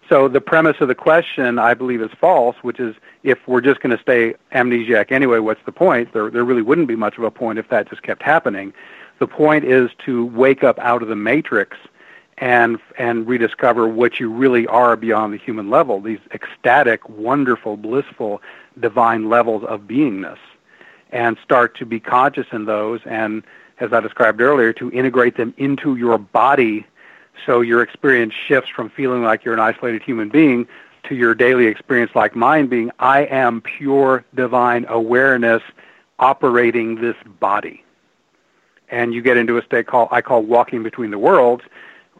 So 0.08 0.26
the 0.26 0.40
premise 0.40 0.76
of 0.80 0.88
the 0.88 0.94
question, 0.94 1.58
I 1.58 1.74
believe, 1.74 2.00
is 2.00 2.10
false, 2.18 2.56
which 2.62 2.80
is 2.80 2.96
if 3.22 3.38
we're 3.46 3.60
just 3.60 3.80
going 3.80 3.94
to 3.94 4.02
stay 4.02 4.34
amnesiac 4.52 5.12
anyway, 5.12 5.38
what's 5.38 5.60
the 5.66 5.72
point? 5.72 6.12
There, 6.12 6.30
there 6.30 6.44
really 6.44 6.62
wouldn't 6.62 6.88
be 6.88 6.96
much 6.96 7.18
of 7.18 7.24
a 7.24 7.30
point 7.30 7.58
if 7.58 7.68
that 7.68 7.90
just 7.90 8.02
kept 8.02 8.22
happening. 8.22 8.72
The 9.18 9.26
point 9.26 9.64
is 9.64 9.90
to 10.06 10.24
wake 10.26 10.64
up 10.64 10.78
out 10.78 11.02
of 11.02 11.08
the 11.08 11.16
matrix 11.16 11.76
and 12.38 12.78
and 12.96 13.26
rediscover 13.26 13.88
what 13.88 14.20
you 14.20 14.30
really 14.30 14.66
are 14.68 14.96
beyond 14.96 15.32
the 15.32 15.38
human 15.38 15.70
level. 15.70 16.00
These 16.00 16.20
ecstatic, 16.32 17.08
wonderful, 17.08 17.76
blissful, 17.76 18.40
divine 18.78 19.28
levels 19.28 19.64
of 19.64 19.82
beingness, 19.82 20.38
and 21.10 21.36
start 21.42 21.76
to 21.78 21.84
be 21.84 22.00
conscious 22.00 22.46
in 22.52 22.64
those. 22.64 23.00
And 23.04 23.42
as 23.80 23.92
I 23.92 24.00
described 24.00 24.40
earlier, 24.40 24.72
to 24.74 24.90
integrate 24.90 25.36
them 25.36 25.54
into 25.56 25.96
your 25.96 26.18
body 26.18 26.86
so 27.46 27.60
your 27.60 27.82
experience 27.82 28.34
shifts 28.34 28.70
from 28.70 28.90
feeling 28.90 29.22
like 29.22 29.44
you're 29.44 29.54
an 29.54 29.60
isolated 29.60 30.02
human 30.02 30.28
being 30.28 30.66
to 31.04 31.14
your 31.14 31.34
daily 31.34 31.66
experience 31.66 32.12
like 32.14 32.36
mine 32.36 32.66
being 32.66 32.90
I 32.98 33.24
am 33.26 33.60
pure 33.60 34.24
divine 34.34 34.86
awareness 34.88 35.62
operating 36.18 37.00
this 37.00 37.16
body. 37.40 37.84
And 38.90 39.14
you 39.14 39.22
get 39.22 39.36
into 39.36 39.56
a 39.58 39.62
state 39.62 39.86
called 39.86 40.08
I 40.10 40.20
call 40.20 40.42
walking 40.42 40.82
between 40.82 41.10
the 41.10 41.18
worlds 41.18 41.64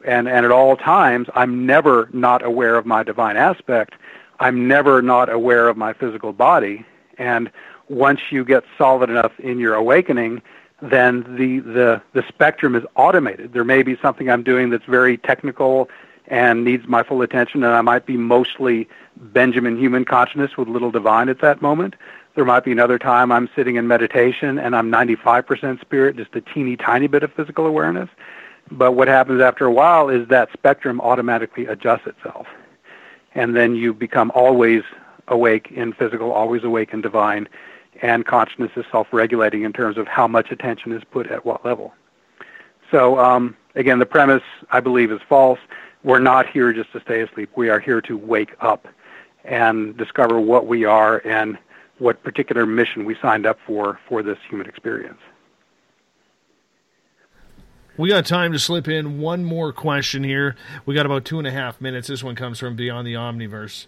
and, 0.04 0.28
and 0.28 0.44
at 0.44 0.52
all 0.52 0.76
times 0.76 1.28
I'm 1.34 1.66
never 1.66 2.08
not 2.12 2.44
aware 2.44 2.76
of 2.76 2.86
my 2.86 3.02
divine 3.02 3.36
aspect. 3.36 3.94
I'm 4.40 4.68
never 4.68 5.02
not 5.02 5.28
aware 5.28 5.68
of 5.68 5.76
my 5.76 5.92
physical 5.92 6.32
body. 6.32 6.84
And 7.18 7.50
once 7.88 8.20
you 8.30 8.44
get 8.44 8.64
solid 8.76 9.10
enough 9.10 9.32
in 9.40 9.58
your 9.58 9.74
awakening, 9.74 10.42
then 10.80 11.22
the, 11.36 11.58
the, 11.60 12.02
the 12.12 12.24
spectrum 12.28 12.74
is 12.74 12.84
automated. 12.94 13.52
There 13.52 13.64
may 13.64 13.82
be 13.82 13.96
something 14.00 14.30
I'm 14.30 14.42
doing 14.42 14.70
that's 14.70 14.84
very 14.84 15.16
technical 15.16 15.88
and 16.28 16.64
needs 16.64 16.86
my 16.86 17.02
full 17.02 17.22
attention, 17.22 17.64
and 17.64 17.72
I 17.72 17.80
might 17.80 18.06
be 18.06 18.16
mostly 18.16 18.88
Benjamin 19.16 19.78
human 19.78 20.04
consciousness 20.04 20.56
with 20.56 20.68
little 20.68 20.90
divine 20.90 21.28
at 21.28 21.40
that 21.40 21.62
moment. 21.62 21.96
There 22.34 22.44
might 22.44 22.64
be 22.64 22.70
another 22.70 22.98
time 22.98 23.32
I'm 23.32 23.48
sitting 23.56 23.76
in 23.76 23.88
meditation 23.88 24.58
and 24.58 24.76
I'm 24.76 24.92
95% 24.92 25.80
spirit, 25.80 26.16
just 26.16 26.36
a 26.36 26.40
teeny 26.40 26.76
tiny 26.76 27.08
bit 27.08 27.22
of 27.22 27.32
physical 27.32 27.66
awareness. 27.66 28.08
But 28.70 28.92
what 28.92 29.08
happens 29.08 29.40
after 29.40 29.64
a 29.64 29.72
while 29.72 30.08
is 30.08 30.28
that 30.28 30.52
spectrum 30.52 31.00
automatically 31.00 31.66
adjusts 31.66 32.06
itself. 32.06 32.46
And 33.34 33.56
then 33.56 33.74
you 33.74 33.92
become 33.94 34.30
always 34.34 34.82
awake 35.26 35.72
in 35.72 35.92
physical, 35.92 36.30
always 36.30 36.62
awake 36.62 36.92
in 36.92 37.00
divine, 37.00 37.48
and 38.02 38.24
consciousness 38.26 38.70
is 38.76 38.84
self-regulating 38.90 39.62
in 39.62 39.72
terms 39.72 39.98
of 39.98 40.06
how 40.06 40.28
much 40.28 40.50
attention 40.50 40.92
is 40.92 41.02
put 41.04 41.26
at 41.28 41.44
what 41.44 41.64
level. 41.64 41.92
So 42.90 43.18
um, 43.18 43.56
again, 43.74 43.98
the 43.98 44.06
premise 44.06 44.42
I 44.70 44.80
believe 44.80 45.12
is 45.12 45.20
false. 45.28 45.58
We're 46.04 46.20
not 46.20 46.48
here 46.48 46.72
just 46.72 46.92
to 46.92 47.00
stay 47.00 47.20
asleep. 47.20 47.50
We 47.56 47.68
are 47.70 47.80
here 47.80 48.00
to 48.02 48.16
wake 48.16 48.54
up 48.60 48.86
and 49.44 49.96
discover 49.96 50.40
what 50.40 50.66
we 50.66 50.84
are 50.84 51.20
and 51.26 51.58
what 51.98 52.22
particular 52.22 52.66
mission 52.66 53.04
we 53.04 53.16
signed 53.20 53.46
up 53.46 53.58
for 53.66 53.98
for 54.08 54.22
this 54.22 54.38
human 54.48 54.68
experience. 54.68 55.18
We 57.96 58.10
got 58.10 58.26
time 58.26 58.52
to 58.52 58.60
slip 58.60 58.86
in 58.86 59.18
one 59.18 59.44
more 59.44 59.72
question 59.72 60.22
here. 60.22 60.54
We 60.86 60.94
got 60.94 61.04
about 61.04 61.24
two 61.24 61.38
and 61.38 61.48
a 61.48 61.50
half 61.50 61.80
minutes. 61.80 62.06
This 62.06 62.22
one 62.22 62.36
comes 62.36 62.60
from 62.60 62.76
Beyond 62.76 63.04
the 63.04 63.14
Omniverse. 63.14 63.86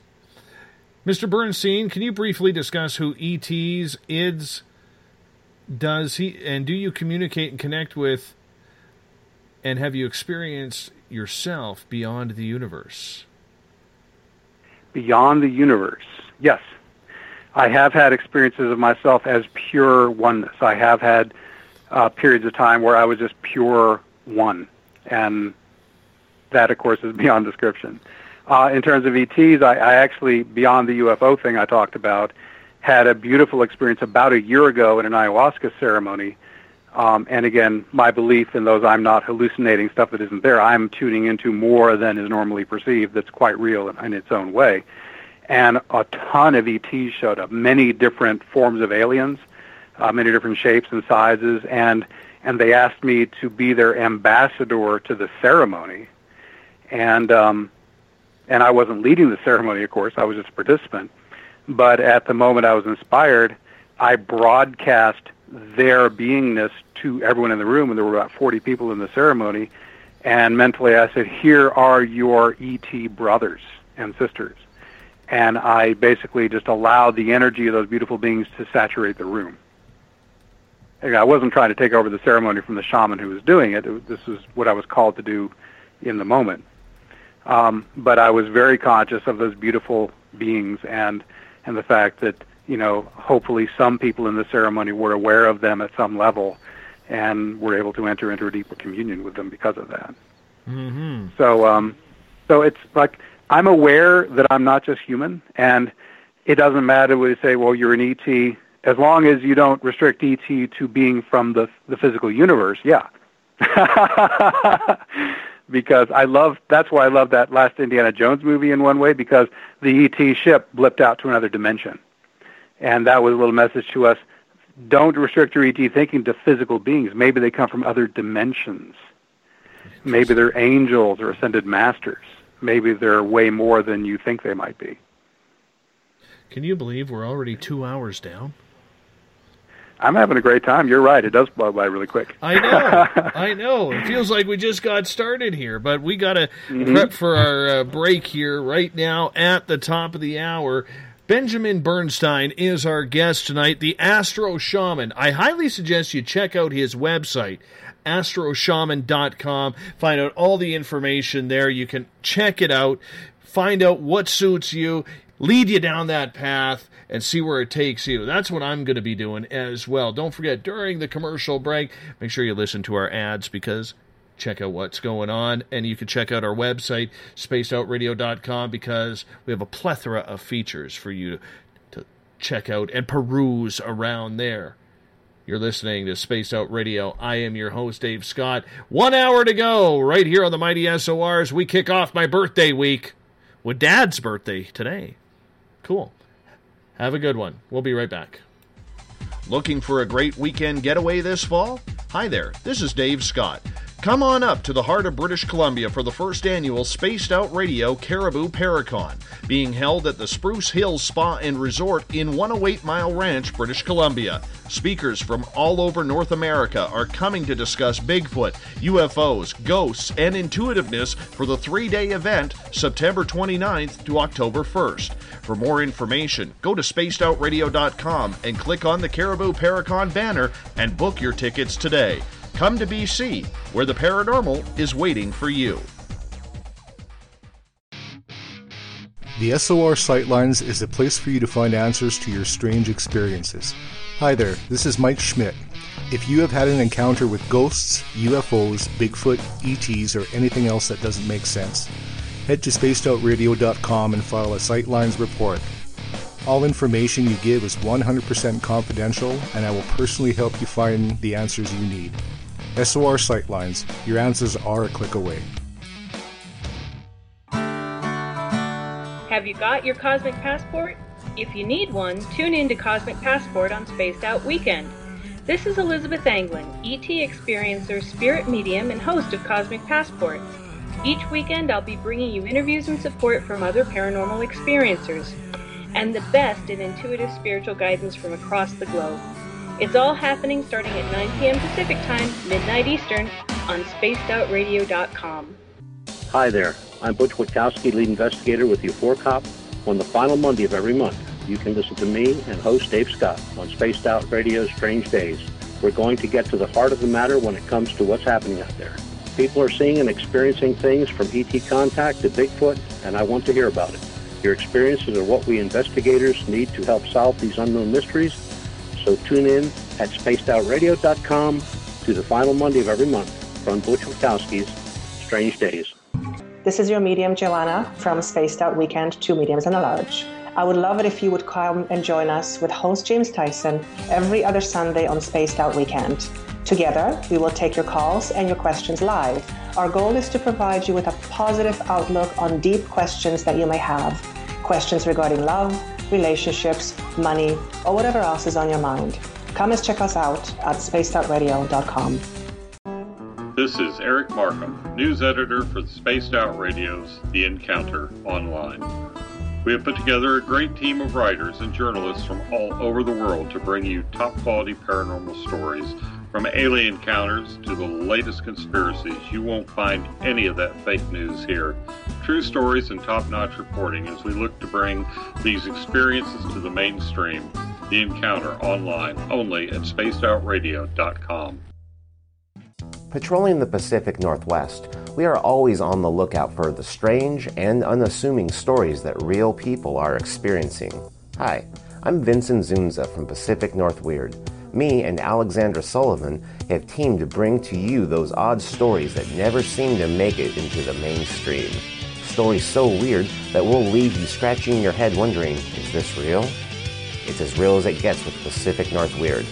Mr. 1.06 1.28
Bernstein, 1.28 1.88
can 1.88 2.02
you 2.02 2.12
briefly 2.12 2.52
discuss 2.52 2.96
who 2.96 3.14
ETs, 3.18 3.96
IDS, 4.06 4.62
does 5.78 6.16
he, 6.16 6.38
and 6.44 6.66
do 6.66 6.74
you 6.74 6.92
communicate 6.92 7.50
and 7.50 7.58
connect 7.58 7.96
with, 7.96 8.34
and 9.64 9.78
have 9.78 9.94
you 9.94 10.04
experienced 10.04 10.90
yourself 11.08 11.86
beyond 11.88 12.32
the 12.32 12.44
universe? 12.44 13.24
Beyond 14.92 15.42
the 15.42 15.48
universe, 15.48 16.04
yes. 16.38 16.60
I 17.54 17.68
have 17.68 17.94
had 17.94 18.12
experiences 18.12 18.70
of 18.70 18.78
myself 18.78 19.26
as 19.26 19.44
pure 19.54 20.10
oneness. 20.10 20.54
I 20.60 20.74
have 20.74 21.00
had 21.00 21.32
uh, 21.90 22.10
periods 22.10 22.44
of 22.44 22.54
time 22.54 22.82
where 22.82 22.96
I 22.96 23.04
was 23.04 23.18
just 23.18 23.40
pure 23.40 24.00
one, 24.26 24.68
and 25.06 25.54
that, 26.50 26.70
of 26.70 26.76
course, 26.76 27.00
is 27.02 27.16
beyond 27.16 27.46
description. 27.46 28.00
Uh, 28.50 28.68
in 28.72 28.82
terms 28.82 29.06
of 29.06 29.14
ETs, 29.16 29.62
I, 29.62 29.76
I 29.76 29.94
actually, 29.94 30.42
beyond 30.42 30.88
the 30.88 30.98
UFO 30.98 31.40
thing 31.40 31.56
I 31.56 31.66
talked 31.66 31.94
about, 31.94 32.32
had 32.80 33.06
a 33.06 33.14
beautiful 33.14 33.62
experience 33.62 34.02
about 34.02 34.32
a 34.32 34.40
year 34.40 34.66
ago 34.66 34.98
in 34.98 35.06
an 35.06 35.12
ayahuasca 35.12 35.70
ceremony. 35.78 36.36
Um, 36.92 37.28
and 37.30 37.46
again, 37.46 37.84
my 37.92 38.10
belief 38.10 38.56
in 38.56 38.64
those, 38.64 38.82
I'm 38.82 39.04
not 39.04 39.22
hallucinating 39.22 39.88
stuff 39.90 40.10
that 40.10 40.20
isn't 40.20 40.42
there. 40.42 40.60
I'm 40.60 40.88
tuning 40.88 41.26
into 41.26 41.52
more 41.52 41.96
than 41.96 42.18
is 42.18 42.28
normally 42.28 42.64
perceived 42.64 43.14
that's 43.14 43.30
quite 43.30 43.56
real 43.56 43.88
in, 43.88 44.04
in 44.04 44.12
its 44.12 44.32
own 44.32 44.52
way. 44.52 44.82
And 45.48 45.80
a 45.90 46.02
ton 46.10 46.56
of 46.56 46.66
ETs 46.66 47.14
showed 47.14 47.38
up, 47.38 47.52
many 47.52 47.92
different 47.92 48.42
forms 48.42 48.80
of 48.80 48.90
aliens, 48.90 49.38
uh, 49.98 50.10
many 50.10 50.32
different 50.32 50.58
shapes 50.58 50.88
and 50.90 51.04
sizes, 51.08 51.64
and 51.66 52.04
and 52.42 52.58
they 52.58 52.72
asked 52.72 53.04
me 53.04 53.26
to 53.40 53.50
be 53.50 53.74
their 53.74 53.96
ambassador 53.96 54.98
to 55.00 55.14
the 55.14 55.28
ceremony. 55.42 56.08
And 56.90 57.30
um, 57.30 57.70
and 58.50 58.64
I 58.64 58.70
wasn't 58.70 59.00
leading 59.00 59.30
the 59.30 59.38
ceremony, 59.44 59.82
of 59.84 59.90
course. 59.90 60.12
I 60.16 60.24
was 60.24 60.36
just 60.36 60.50
a 60.50 60.52
participant. 60.52 61.10
But 61.68 62.00
at 62.00 62.26
the 62.26 62.34
moment 62.34 62.66
I 62.66 62.74
was 62.74 62.84
inspired, 62.84 63.56
I 63.98 64.16
broadcast 64.16 65.22
their 65.48 66.10
beingness 66.10 66.72
to 66.96 67.22
everyone 67.22 67.52
in 67.52 67.58
the 67.58 67.64
room, 67.64 67.90
and 67.90 67.96
there 67.96 68.04
were 68.04 68.16
about 68.16 68.32
40 68.32 68.60
people 68.60 68.92
in 68.92 68.98
the 68.98 69.08
ceremony. 69.14 69.70
And 70.24 70.56
mentally, 70.56 70.96
I 70.96 71.08
said, 71.14 71.26
"Here 71.26 71.70
are 71.70 72.02
your 72.02 72.56
ET 72.60 73.08
brothers 73.08 73.62
and 73.96 74.14
sisters," 74.18 74.56
and 75.28 75.56
I 75.56 75.94
basically 75.94 76.48
just 76.48 76.68
allowed 76.68 77.16
the 77.16 77.32
energy 77.32 77.68
of 77.68 77.72
those 77.72 77.86
beautiful 77.86 78.18
beings 78.18 78.46
to 78.58 78.66
saturate 78.72 79.16
the 79.16 79.24
room. 79.24 79.56
I 81.02 81.24
wasn't 81.24 81.52
trying 81.54 81.70
to 81.70 81.74
take 81.74 81.94
over 81.94 82.10
the 82.10 82.18
ceremony 82.18 82.60
from 82.60 82.74
the 82.74 82.82
shaman 82.82 83.18
who 83.18 83.28
was 83.28 83.42
doing 83.42 83.72
it. 83.72 83.86
it 83.86 84.06
this 84.06 84.26
was 84.26 84.40
what 84.54 84.68
I 84.68 84.72
was 84.72 84.84
called 84.84 85.16
to 85.16 85.22
do 85.22 85.50
in 86.02 86.18
the 86.18 86.24
moment. 86.24 86.64
Um, 87.46 87.86
but 87.96 88.18
I 88.18 88.30
was 88.30 88.48
very 88.48 88.78
conscious 88.78 89.22
of 89.26 89.38
those 89.38 89.54
beautiful 89.54 90.10
beings 90.36 90.78
and 90.88 91.24
and 91.66 91.76
the 91.76 91.82
fact 91.82 92.20
that 92.20 92.36
you 92.66 92.76
know 92.76 93.02
hopefully 93.14 93.68
some 93.76 93.98
people 93.98 94.26
in 94.26 94.36
the 94.36 94.46
ceremony 94.50 94.92
were 94.92 95.12
aware 95.12 95.46
of 95.46 95.60
them 95.60 95.80
at 95.80 95.90
some 95.96 96.16
level 96.16 96.56
and 97.08 97.60
were 97.60 97.76
able 97.76 97.92
to 97.94 98.06
enter 98.06 98.30
into 98.30 98.46
a 98.46 98.50
deeper 98.50 98.76
communion 98.76 99.24
with 99.24 99.34
them 99.34 99.50
because 99.50 99.76
of 99.76 99.88
that. 99.88 100.14
Mm-hmm. 100.68 101.28
So 101.36 101.66
um, 101.66 101.96
so 102.48 102.62
it's 102.62 102.78
like 102.94 103.18
I'm 103.50 103.66
aware 103.66 104.26
that 104.28 104.46
I'm 104.50 104.64
not 104.64 104.84
just 104.84 105.00
human, 105.02 105.42
and 105.56 105.90
it 106.46 106.54
doesn't 106.54 106.86
matter 106.86 107.18
when 107.18 107.30
you 107.30 107.36
say, 107.42 107.56
well, 107.56 107.74
you're 107.74 107.92
an 107.92 108.00
ET, 108.00 108.56
as 108.84 108.96
long 108.96 109.26
as 109.26 109.42
you 109.42 109.54
don't 109.54 109.82
restrict 109.82 110.22
ET 110.22 110.38
to 110.46 110.88
being 110.88 111.22
from 111.22 111.52
the 111.52 111.68
the 111.88 111.96
physical 111.96 112.30
universe. 112.30 112.78
Yeah. 112.84 113.08
because 115.70 116.10
I 116.10 116.24
love 116.24 116.58
that's 116.68 116.90
why 116.90 117.04
I 117.04 117.08
love 117.08 117.30
that 117.30 117.52
last 117.52 117.78
Indiana 117.78 118.12
Jones 118.12 118.42
movie 118.42 118.70
in 118.70 118.82
one 118.82 118.98
way 118.98 119.12
because 119.12 119.48
the 119.82 120.04
ET 120.04 120.36
ship 120.36 120.68
blipped 120.74 121.00
out 121.00 121.18
to 121.20 121.28
another 121.28 121.48
dimension. 121.48 121.98
And 122.80 123.06
that 123.06 123.22
was 123.22 123.34
a 123.34 123.36
little 123.36 123.52
message 123.52 123.88
to 123.92 124.06
us. 124.06 124.18
Don't 124.88 125.16
restrict 125.16 125.54
your 125.54 125.64
ET 125.64 125.76
thinking 125.92 126.24
to 126.24 126.34
physical 126.34 126.78
beings. 126.78 127.12
Maybe 127.14 127.40
they 127.40 127.50
come 127.50 127.68
from 127.68 127.84
other 127.84 128.06
dimensions. 128.06 128.94
Maybe 130.04 130.32
they're 130.32 130.56
angels 130.56 131.20
or 131.20 131.30
ascended 131.30 131.66
masters. 131.66 132.24
Maybe 132.62 132.94
they're 132.94 133.22
way 133.22 133.50
more 133.50 133.82
than 133.82 134.04
you 134.04 134.18
think 134.18 134.42
they 134.42 134.54
might 134.54 134.78
be. 134.78 134.98
Can 136.50 136.64
you 136.64 136.74
believe 136.74 137.10
we're 137.10 137.26
already 137.26 137.56
two 137.56 137.84
hours 137.84 138.18
down? 138.18 138.54
I'm 140.02 140.14
having 140.14 140.36
a 140.36 140.40
great 140.40 140.64
time. 140.64 140.88
You're 140.88 141.00
right. 141.00 141.24
It 141.24 141.30
does 141.30 141.48
blow 141.50 141.72
by 141.72 141.84
really 141.84 142.06
quick. 142.06 142.36
I 142.42 142.54
know. 142.54 143.30
I 143.34 143.54
know. 143.54 143.92
It 143.92 144.06
feels 144.06 144.30
like 144.30 144.46
we 144.46 144.56
just 144.56 144.82
got 144.82 145.06
started 145.06 145.54
here, 145.54 145.78
but 145.78 146.00
we 146.00 146.16
got 146.16 146.34
to 146.34 146.48
mm-hmm. 146.68 146.94
prep 146.94 147.12
for 147.12 147.36
our 147.36 147.68
uh, 147.68 147.84
break 147.84 148.26
here 148.26 148.62
right 148.62 148.94
now 148.94 149.30
at 149.36 149.66
the 149.66 149.78
top 149.78 150.14
of 150.14 150.20
the 150.20 150.38
hour. 150.38 150.86
Benjamin 151.26 151.80
Bernstein 151.80 152.50
is 152.52 152.84
our 152.84 153.04
guest 153.04 153.46
tonight, 153.46 153.78
the 153.78 153.96
Astro 154.00 154.58
Shaman. 154.58 155.12
I 155.14 155.30
highly 155.30 155.68
suggest 155.68 156.12
you 156.12 156.22
check 156.22 156.56
out 156.56 156.72
his 156.72 156.96
website, 156.96 157.60
astroshaman.com. 158.04 159.74
Find 159.96 160.20
out 160.20 160.32
all 160.32 160.58
the 160.58 160.74
information 160.74 161.46
there. 161.46 161.70
You 161.70 161.86
can 161.86 162.06
check 162.22 162.60
it 162.60 162.72
out, 162.72 162.98
find 163.38 163.80
out 163.80 164.00
what 164.00 164.28
suits 164.28 164.72
you, 164.72 165.04
lead 165.38 165.68
you 165.68 165.78
down 165.78 166.08
that 166.08 166.34
path 166.34 166.89
and 167.10 167.22
see 167.22 167.40
where 167.40 167.60
it 167.60 167.70
takes 167.70 168.06
you. 168.06 168.24
That's 168.24 168.50
what 168.50 168.62
I'm 168.62 168.84
going 168.84 168.96
to 168.96 169.02
be 169.02 169.16
doing 169.16 169.44
as 169.46 169.86
well. 169.88 170.12
Don't 170.12 170.32
forget, 170.32 170.62
during 170.62 171.00
the 171.00 171.08
commercial 171.08 171.58
break, 171.58 171.90
make 172.20 172.30
sure 172.30 172.44
you 172.44 172.54
listen 172.54 172.82
to 172.84 172.94
our 172.94 173.10
ads 173.10 173.48
because 173.48 173.94
check 174.38 174.60
out 174.60 174.72
what's 174.72 175.00
going 175.00 175.28
on. 175.28 175.64
And 175.70 175.84
you 175.84 175.96
can 175.96 176.06
check 176.06 176.32
out 176.32 176.44
our 176.44 176.54
website, 176.54 177.10
spacedoutradio.com, 177.34 178.70
because 178.70 179.24
we 179.44 179.52
have 179.52 179.60
a 179.60 179.66
plethora 179.66 180.20
of 180.20 180.40
features 180.40 180.94
for 180.94 181.10
you 181.10 181.38
to, 181.90 182.06
check 182.38 182.70
out 182.70 182.90
and 182.94 183.06
peruse 183.06 183.80
around 183.84 184.38
there. 184.38 184.76
You're 185.46 185.58
listening 185.58 186.06
to 186.06 186.14
Spaced 186.14 186.54
Out 186.54 186.70
Radio. 186.70 187.16
I 187.18 187.36
am 187.36 187.56
your 187.56 187.70
host, 187.70 188.02
Dave 188.02 188.24
Scott. 188.24 188.64
One 188.88 189.14
hour 189.14 189.44
to 189.44 189.52
go, 189.52 189.98
right 189.98 190.26
here 190.26 190.44
on 190.44 190.52
the 190.52 190.58
Mighty 190.58 190.86
SORs. 190.96 191.52
We 191.52 191.66
kick 191.66 191.90
off 191.90 192.14
my 192.14 192.26
birthday 192.26 192.72
week 192.72 193.14
with 193.64 193.80
Dad's 193.80 194.20
birthday 194.20 194.62
today. 194.62 195.16
Cool. 195.82 196.12
Have 197.00 197.14
a 197.14 197.18
good 197.18 197.34
one. 197.34 197.54
We'll 197.70 197.80
be 197.80 197.94
right 197.94 198.10
back. 198.10 198.40
Looking 199.48 199.80
for 199.80 200.02
a 200.02 200.06
great 200.06 200.36
weekend 200.36 200.82
getaway 200.82 201.22
this 201.22 201.42
fall? 201.42 201.80
Hi 202.10 202.28
there, 202.28 202.52
this 202.62 202.82
is 202.82 202.92
Dave 202.92 203.24
Scott. 203.24 203.62
Come 204.02 204.22
on 204.22 204.42
up 204.42 204.62
to 204.62 204.72
the 204.72 204.84
heart 204.84 205.04
of 205.04 205.14
British 205.14 205.44
Columbia 205.44 205.90
for 205.90 206.02
the 206.02 206.10
first 206.10 206.46
annual 206.46 206.86
Spaced 206.86 207.30
Out 207.30 207.54
Radio 207.54 207.94
Cariboo 207.94 208.48
Paracon, 208.48 209.14
being 209.46 209.74
held 209.74 210.06
at 210.06 210.16
the 210.16 210.26
Spruce 210.26 210.70
Hills 210.70 211.02
Spa 211.02 211.36
and 211.36 211.60
Resort 211.60 212.14
in 212.14 212.34
108 212.34 212.82
Mile 212.82 213.12
Ranch, 213.12 213.52
British 213.52 213.82
Columbia. 213.82 214.40
Speakers 214.70 215.20
from 215.20 215.44
all 215.54 215.82
over 215.82 216.02
North 216.02 216.32
America 216.32 216.88
are 216.88 217.04
coming 217.04 217.44
to 217.44 217.54
discuss 217.54 218.00
Bigfoot, 218.00 218.54
UFOs, 218.76 219.62
ghosts, 219.64 220.12
and 220.16 220.34
intuitiveness 220.34 221.12
for 221.12 221.44
the 221.44 221.58
three 221.58 221.90
day 221.90 222.08
event, 222.08 222.54
September 222.72 223.22
29th 223.22 224.02
to 224.06 224.18
October 224.18 224.60
1st. 224.60 225.12
For 225.42 225.54
more 225.54 225.82
information, 225.82 226.54
go 226.62 226.74
to 226.74 226.80
spacedoutradio.com 226.80 228.36
and 228.44 228.58
click 228.58 228.86
on 228.86 229.02
the 229.02 229.10
Cariboo 229.10 229.52
Paracon 229.52 230.14
banner 230.14 230.52
and 230.78 230.96
book 230.96 231.20
your 231.20 231.32
tickets 231.32 231.76
today. 231.76 232.22
Come 232.54 232.78
to 232.78 232.86
BC, 232.86 233.46
where 233.72 233.86
the 233.86 233.94
paranormal 233.94 234.78
is 234.78 234.94
waiting 234.94 235.32
for 235.32 235.48
you. 235.48 235.80
The 239.40 239.58
SOR 239.58 239.94
Sightlines 239.94 240.60
is 240.60 240.82
a 240.82 240.86
place 240.86 241.18
for 241.18 241.30
you 241.30 241.40
to 241.40 241.46
find 241.46 241.72
answers 241.72 242.18
to 242.18 242.30
your 242.30 242.44
strange 242.44 242.90
experiences. 242.90 243.74
Hi 244.18 244.34
there, 244.34 244.56
this 244.68 244.84
is 244.84 244.98
Mike 244.98 245.18
Schmidt. 245.18 245.54
If 246.12 246.28
you 246.28 246.42
have 246.42 246.50
had 246.52 246.68
an 246.68 246.78
encounter 246.78 247.26
with 247.26 247.48
ghosts, 247.48 248.02
UFOs, 248.16 248.86
Bigfoot, 248.98 249.40
ETs, 249.64 250.14
or 250.14 250.26
anything 250.36 250.66
else 250.66 250.88
that 250.88 251.00
doesn't 251.00 251.26
make 251.26 251.46
sense, 251.46 251.86
head 252.46 252.62
to 252.64 252.70
spacedoutradio.com 252.70 254.12
and 254.12 254.22
file 254.22 254.52
a 254.52 254.58
Sightlines 254.58 255.18
report. 255.18 255.60
All 256.46 256.64
information 256.64 257.24
you 257.24 257.36
give 257.36 257.64
is 257.64 257.76
100% 257.76 258.62
confidential, 258.62 259.30
and 259.54 259.64
I 259.64 259.70
will 259.70 259.84
personally 259.96 260.32
help 260.32 260.60
you 260.60 260.66
find 260.66 261.18
the 261.20 261.34
answers 261.34 261.72
you 261.72 261.86
need. 261.86 262.12
SOR 262.76 263.16
Sightlines, 263.16 263.84
your 264.06 264.18
answers 264.18 264.56
are 264.56 264.84
a 264.84 264.88
click 264.88 265.16
away. 265.16 265.42
Have 269.28 269.46
you 269.46 269.54
got 269.54 269.84
your 269.84 269.96
Cosmic 269.96 270.34
Passport? 270.36 270.96
If 271.36 271.54
you 271.54 271.66
need 271.66 271.92
one, 271.92 272.20
tune 272.36 272.54
in 272.54 272.68
to 272.68 272.74
Cosmic 272.76 273.20
Passport 273.20 273.72
on 273.72 273.86
Spaced 273.86 274.22
Out 274.22 274.44
Weekend. 274.44 274.88
This 275.46 275.66
is 275.66 275.78
Elizabeth 275.78 276.26
Anglin, 276.26 276.66
ET 276.84 277.02
experiencer, 277.02 278.02
spirit 278.02 278.48
medium, 278.48 278.90
and 278.92 279.02
host 279.02 279.32
of 279.32 279.42
Cosmic 279.42 279.84
Passport. 279.86 280.40
Each 281.04 281.28
weekend, 281.30 281.72
I'll 281.72 281.80
be 281.80 281.96
bringing 281.96 282.32
you 282.32 282.46
interviews 282.46 282.88
and 282.88 283.00
support 283.00 283.42
from 283.42 283.64
other 283.64 283.84
paranormal 283.84 284.46
experiencers 284.46 285.32
and 285.94 286.14
the 286.14 286.20
best 286.32 286.70
in 286.70 286.80
intuitive 286.80 287.32
spiritual 287.32 287.74
guidance 287.74 288.14
from 288.14 288.32
across 288.32 288.72
the 288.74 288.86
globe. 288.86 289.18
It's 289.80 289.94
all 289.94 290.12
happening 290.12 290.62
starting 290.66 290.92
at 290.92 291.10
9 291.10 291.38
p.m. 291.38 291.58
Pacific 291.58 291.96
Time, 292.02 292.30
midnight 292.46 292.86
Eastern, 292.86 293.30
on 293.66 293.80
spacedoutradio.com. 293.84 295.56
Hi 296.30 296.50
there. 296.50 296.76
I'm 297.00 297.14
Butch 297.14 297.30
Witkowski, 297.30 297.94
lead 297.94 298.10
investigator 298.10 298.66
with 298.66 298.82
UFORCOP, 298.82 299.42
On 299.88 299.96
the 299.96 300.04
final 300.04 300.36
Monday 300.36 300.64
of 300.64 300.74
every 300.74 300.92
month, 300.92 301.16
you 301.48 301.56
can 301.56 301.74
listen 301.74 301.96
to 301.96 302.04
me 302.04 302.32
and 302.42 302.60
host 302.60 302.90
Dave 302.90 303.08
Scott 303.08 303.40
on 303.56 303.70
Spaced 303.70 304.06
Out 304.06 304.30
Radio's 304.30 304.70
Strange 304.72 305.10
Days. 305.10 305.40
We're 305.80 305.92
going 305.92 306.18
to 306.18 306.26
get 306.26 306.44
to 306.46 306.58
the 306.58 306.66
heart 306.66 306.92
of 306.92 307.00
the 307.00 307.06
matter 307.06 307.38
when 307.38 307.56
it 307.56 307.66
comes 307.66 307.94
to 307.94 308.04
what's 308.04 308.24
happening 308.24 308.60
out 308.60 308.76
there. 308.76 308.94
People 309.38 309.62
are 309.62 309.70
seeing 309.70 309.96
and 309.96 310.10
experiencing 310.10 310.74
things 310.74 311.08
from 311.08 311.26
ET 311.32 311.58
contact 311.70 312.20
to 312.20 312.28
Bigfoot, 312.28 312.78
and 313.02 313.16
I 313.16 313.22
want 313.22 313.46
to 313.46 313.54
hear 313.54 313.68
about 313.68 313.94
it. 313.94 314.00
Your 314.42 314.52
experiences 314.52 315.16
are 315.16 315.24
what 315.24 315.46
we 315.46 315.58
investigators 315.58 316.46
need 316.48 316.68
to 316.74 316.84
help 316.84 317.06
solve 317.06 317.40
these 317.40 317.56
unknown 317.56 317.90
mysteries. 317.90 318.49
So 319.04 319.16
tune 319.16 319.46
in 319.46 319.64
at 319.98 320.10
spacedoutradio.com 320.10 321.62
to 322.04 322.14
the 322.14 322.22
final 322.22 322.54
Monday 322.54 322.80
of 322.80 322.88
every 322.88 323.06
month 323.06 323.30
from 323.64 323.80
Butch 323.80 324.00
Witkowski's 324.00 324.68
Strange 325.24 325.58
Days. 325.58 325.94
This 326.64 326.78
is 326.78 326.90
your 326.90 327.00
medium, 327.00 327.34
Joanna, 327.34 327.90
from 327.96 328.20
Spaced 328.20 328.60
Out 328.60 328.76
Weekend, 328.76 329.20
Two 329.20 329.34
Mediums 329.34 329.66
and 329.66 329.74
a 329.74 329.80
Large. 329.80 330.26
I 330.56 330.64
would 330.64 330.76
love 330.76 330.98
it 330.98 331.06
if 331.06 331.22
you 331.22 331.30
would 331.30 331.46
come 331.46 331.86
and 331.88 332.04
join 332.04 332.28
us 332.28 332.60
with 332.60 332.70
host 332.70 333.06
James 333.06 333.30
Tyson 333.30 333.82
every 334.10 334.44
other 334.44 334.60
Sunday 334.60 335.06
on 335.06 335.20
Spaced 335.20 335.58
Out 335.60 335.74
Weekend. 335.74 336.28
Together, 336.64 337.20
we 337.30 337.38
will 337.38 337.50
take 337.50 337.76
your 337.76 337.84
calls 337.84 338.30
and 338.32 338.46
your 338.46 338.56
questions 338.56 339.00
live. 339.00 339.42
Our 339.78 339.88
goal 339.88 340.16
is 340.16 340.28
to 340.30 340.38
provide 340.38 340.86
you 340.86 340.92
with 340.92 341.06
a 341.06 341.12
positive 341.30 341.80
outlook 341.82 342.36
on 342.36 342.60
deep 342.60 342.86
questions 342.88 343.44
that 343.44 343.56
you 343.56 343.64
may 343.64 343.78
have. 343.78 344.20
Questions 344.62 345.06
regarding 345.06 345.44
love, 345.44 345.72
relationships, 346.12 346.94
money, 347.16 347.52
or 347.84 347.94
whatever 347.94 348.18
else 348.18 348.46
is 348.46 348.56
on 348.56 348.68
your 348.68 348.78
mind. 348.78 349.18
Come 349.54 349.72
and 349.72 349.82
check 349.82 350.00
us 350.00 350.16
out 350.16 350.50
at 350.60 350.76
spacedoutradio.com. 350.76 352.20
This 353.56 353.78
is 353.78 354.00
Eric 354.00 354.30
Markham, 354.30 354.94
news 354.96 355.22
editor 355.22 355.64
for 355.66 355.86
Spaced 355.86 356.34
Out 356.34 356.58
Radio's 356.58 357.20
The 357.32 357.44
Encounter 357.44 358.10
Online. 358.24 358.80
We 359.64 359.72
have 359.72 359.84
put 359.84 359.96
together 359.96 360.38
a 360.38 360.40
great 360.40 360.74
team 360.76 361.02
of 361.02 361.14
writers 361.14 361.60
and 361.60 361.74
journalists 361.74 362.24
from 362.24 362.40
all 362.50 362.72
over 362.82 363.02
the 363.02 363.12
world 363.12 363.50
to 363.50 363.58
bring 363.58 363.84
you 363.84 364.02
top 364.12 364.34
quality 364.38 364.74
paranormal 364.74 365.46
stories. 365.46 365.94
From 366.32 366.46
alien 366.46 366.94
encounters 366.94 367.58
to 367.64 367.74
the 367.74 367.86
latest 367.86 368.44
conspiracies, 368.44 369.18
you 369.30 369.42
won't 369.42 369.68
find 369.68 370.08
any 370.22 370.46
of 370.46 370.56
that 370.56 370.74
fake 370.82 371.06
news 371.10 371.44
here. 371.44 371.76
True 372.30 372.42
stories 372.42 372.90
and 372.90 373.02
top 373.02 373.28
notch 373.28 373.58
reporting 373.58 374.06
as 374.06 374.22
we 374.22 374.30
look 374.30 374.56
to 374.60 374.66
bring 374.68 375.04
these 375.42 375.66
experiences 375.66 376.40
to 376.52 376.60
the 376.60 376.70
mainstream. 376.70 377.50
The 377.90 378.02
Encounter 378.02 378.54
online 378.64 379.18
only 379.32 379.68
at 379.70 379.80
spacedoutradio.com. 379.80 381.58
Patrolling 383.10 383.58
the 383.58 383.66
Pacific 383.66 384.20
Northwest, 384.20 384.96
we 385.16 385.24
are 385.24 385.38
always 385.38 385.80
on 385.80 386.02
the 386.02 386.10
lookout 386.10 386.54
for 386.54 386.70
the 386.70 386.84
strange 386.84 387.48
and 387.56 387.82
unassuming 387.82 388.48
stories 388.48 389.02
that 389.02 389.20
real 389.20 389.52
people 389.52 389.96
are 389.96 390.16
experiencing. 390.16 390.92
Hi, 391.36 391.64
I'm 392.04 392.22
Vincent 392.22 392.64
Zunza 392.64 393.12
from 393.12 393.26
Pacific 393.26 393.74
North 393.74 394.02
Weird. 394.02 394.36
Me 394.72 395.02
and 395.02 395.18
Alexandra 395.18 395.82
Sullivan 395.82 396.46
have 396.68 396.86
teamed 396.86 397.18
to 397.18 397.26
bring 397.26 397.58
to 397.62 397.76
you 397.76 398.06
those 398.06 398.30
odd 398.30 398.62
stories 398.62 399.14
that 399.14 399.28
never 399.32 399.64
seem 399.64 399.98
to 399.98 400.06
make 400.06 400.38
it 400.38 400.56
into 400.56 400.80
the 400.82 400.94
mainstream. 400.94 401.72
Stories 402.30 402.64
so 402.64 402.86
weird 402.86 403.26
that 403.52 403.66
will 403.66 403.82
leave 403.82 404.16
you 404.16 404.24
scratching 404.24 404.80
your 404.80 404.92
head 404.92 405.16
wondering, 405.16 405.56
is 405.56 405.92
this 405.92 406.16
real? 406.16 406.44
It's 407.26 407.40
as 407.40 407.58
real 407.58 407.76
as 407.76 407.86
it 407.86 408.00
gets 408.00 408.24
with 408.24 408.40
Pacific 408.44 408.92
North 408.92 409.18
Weird. 409.18 409.44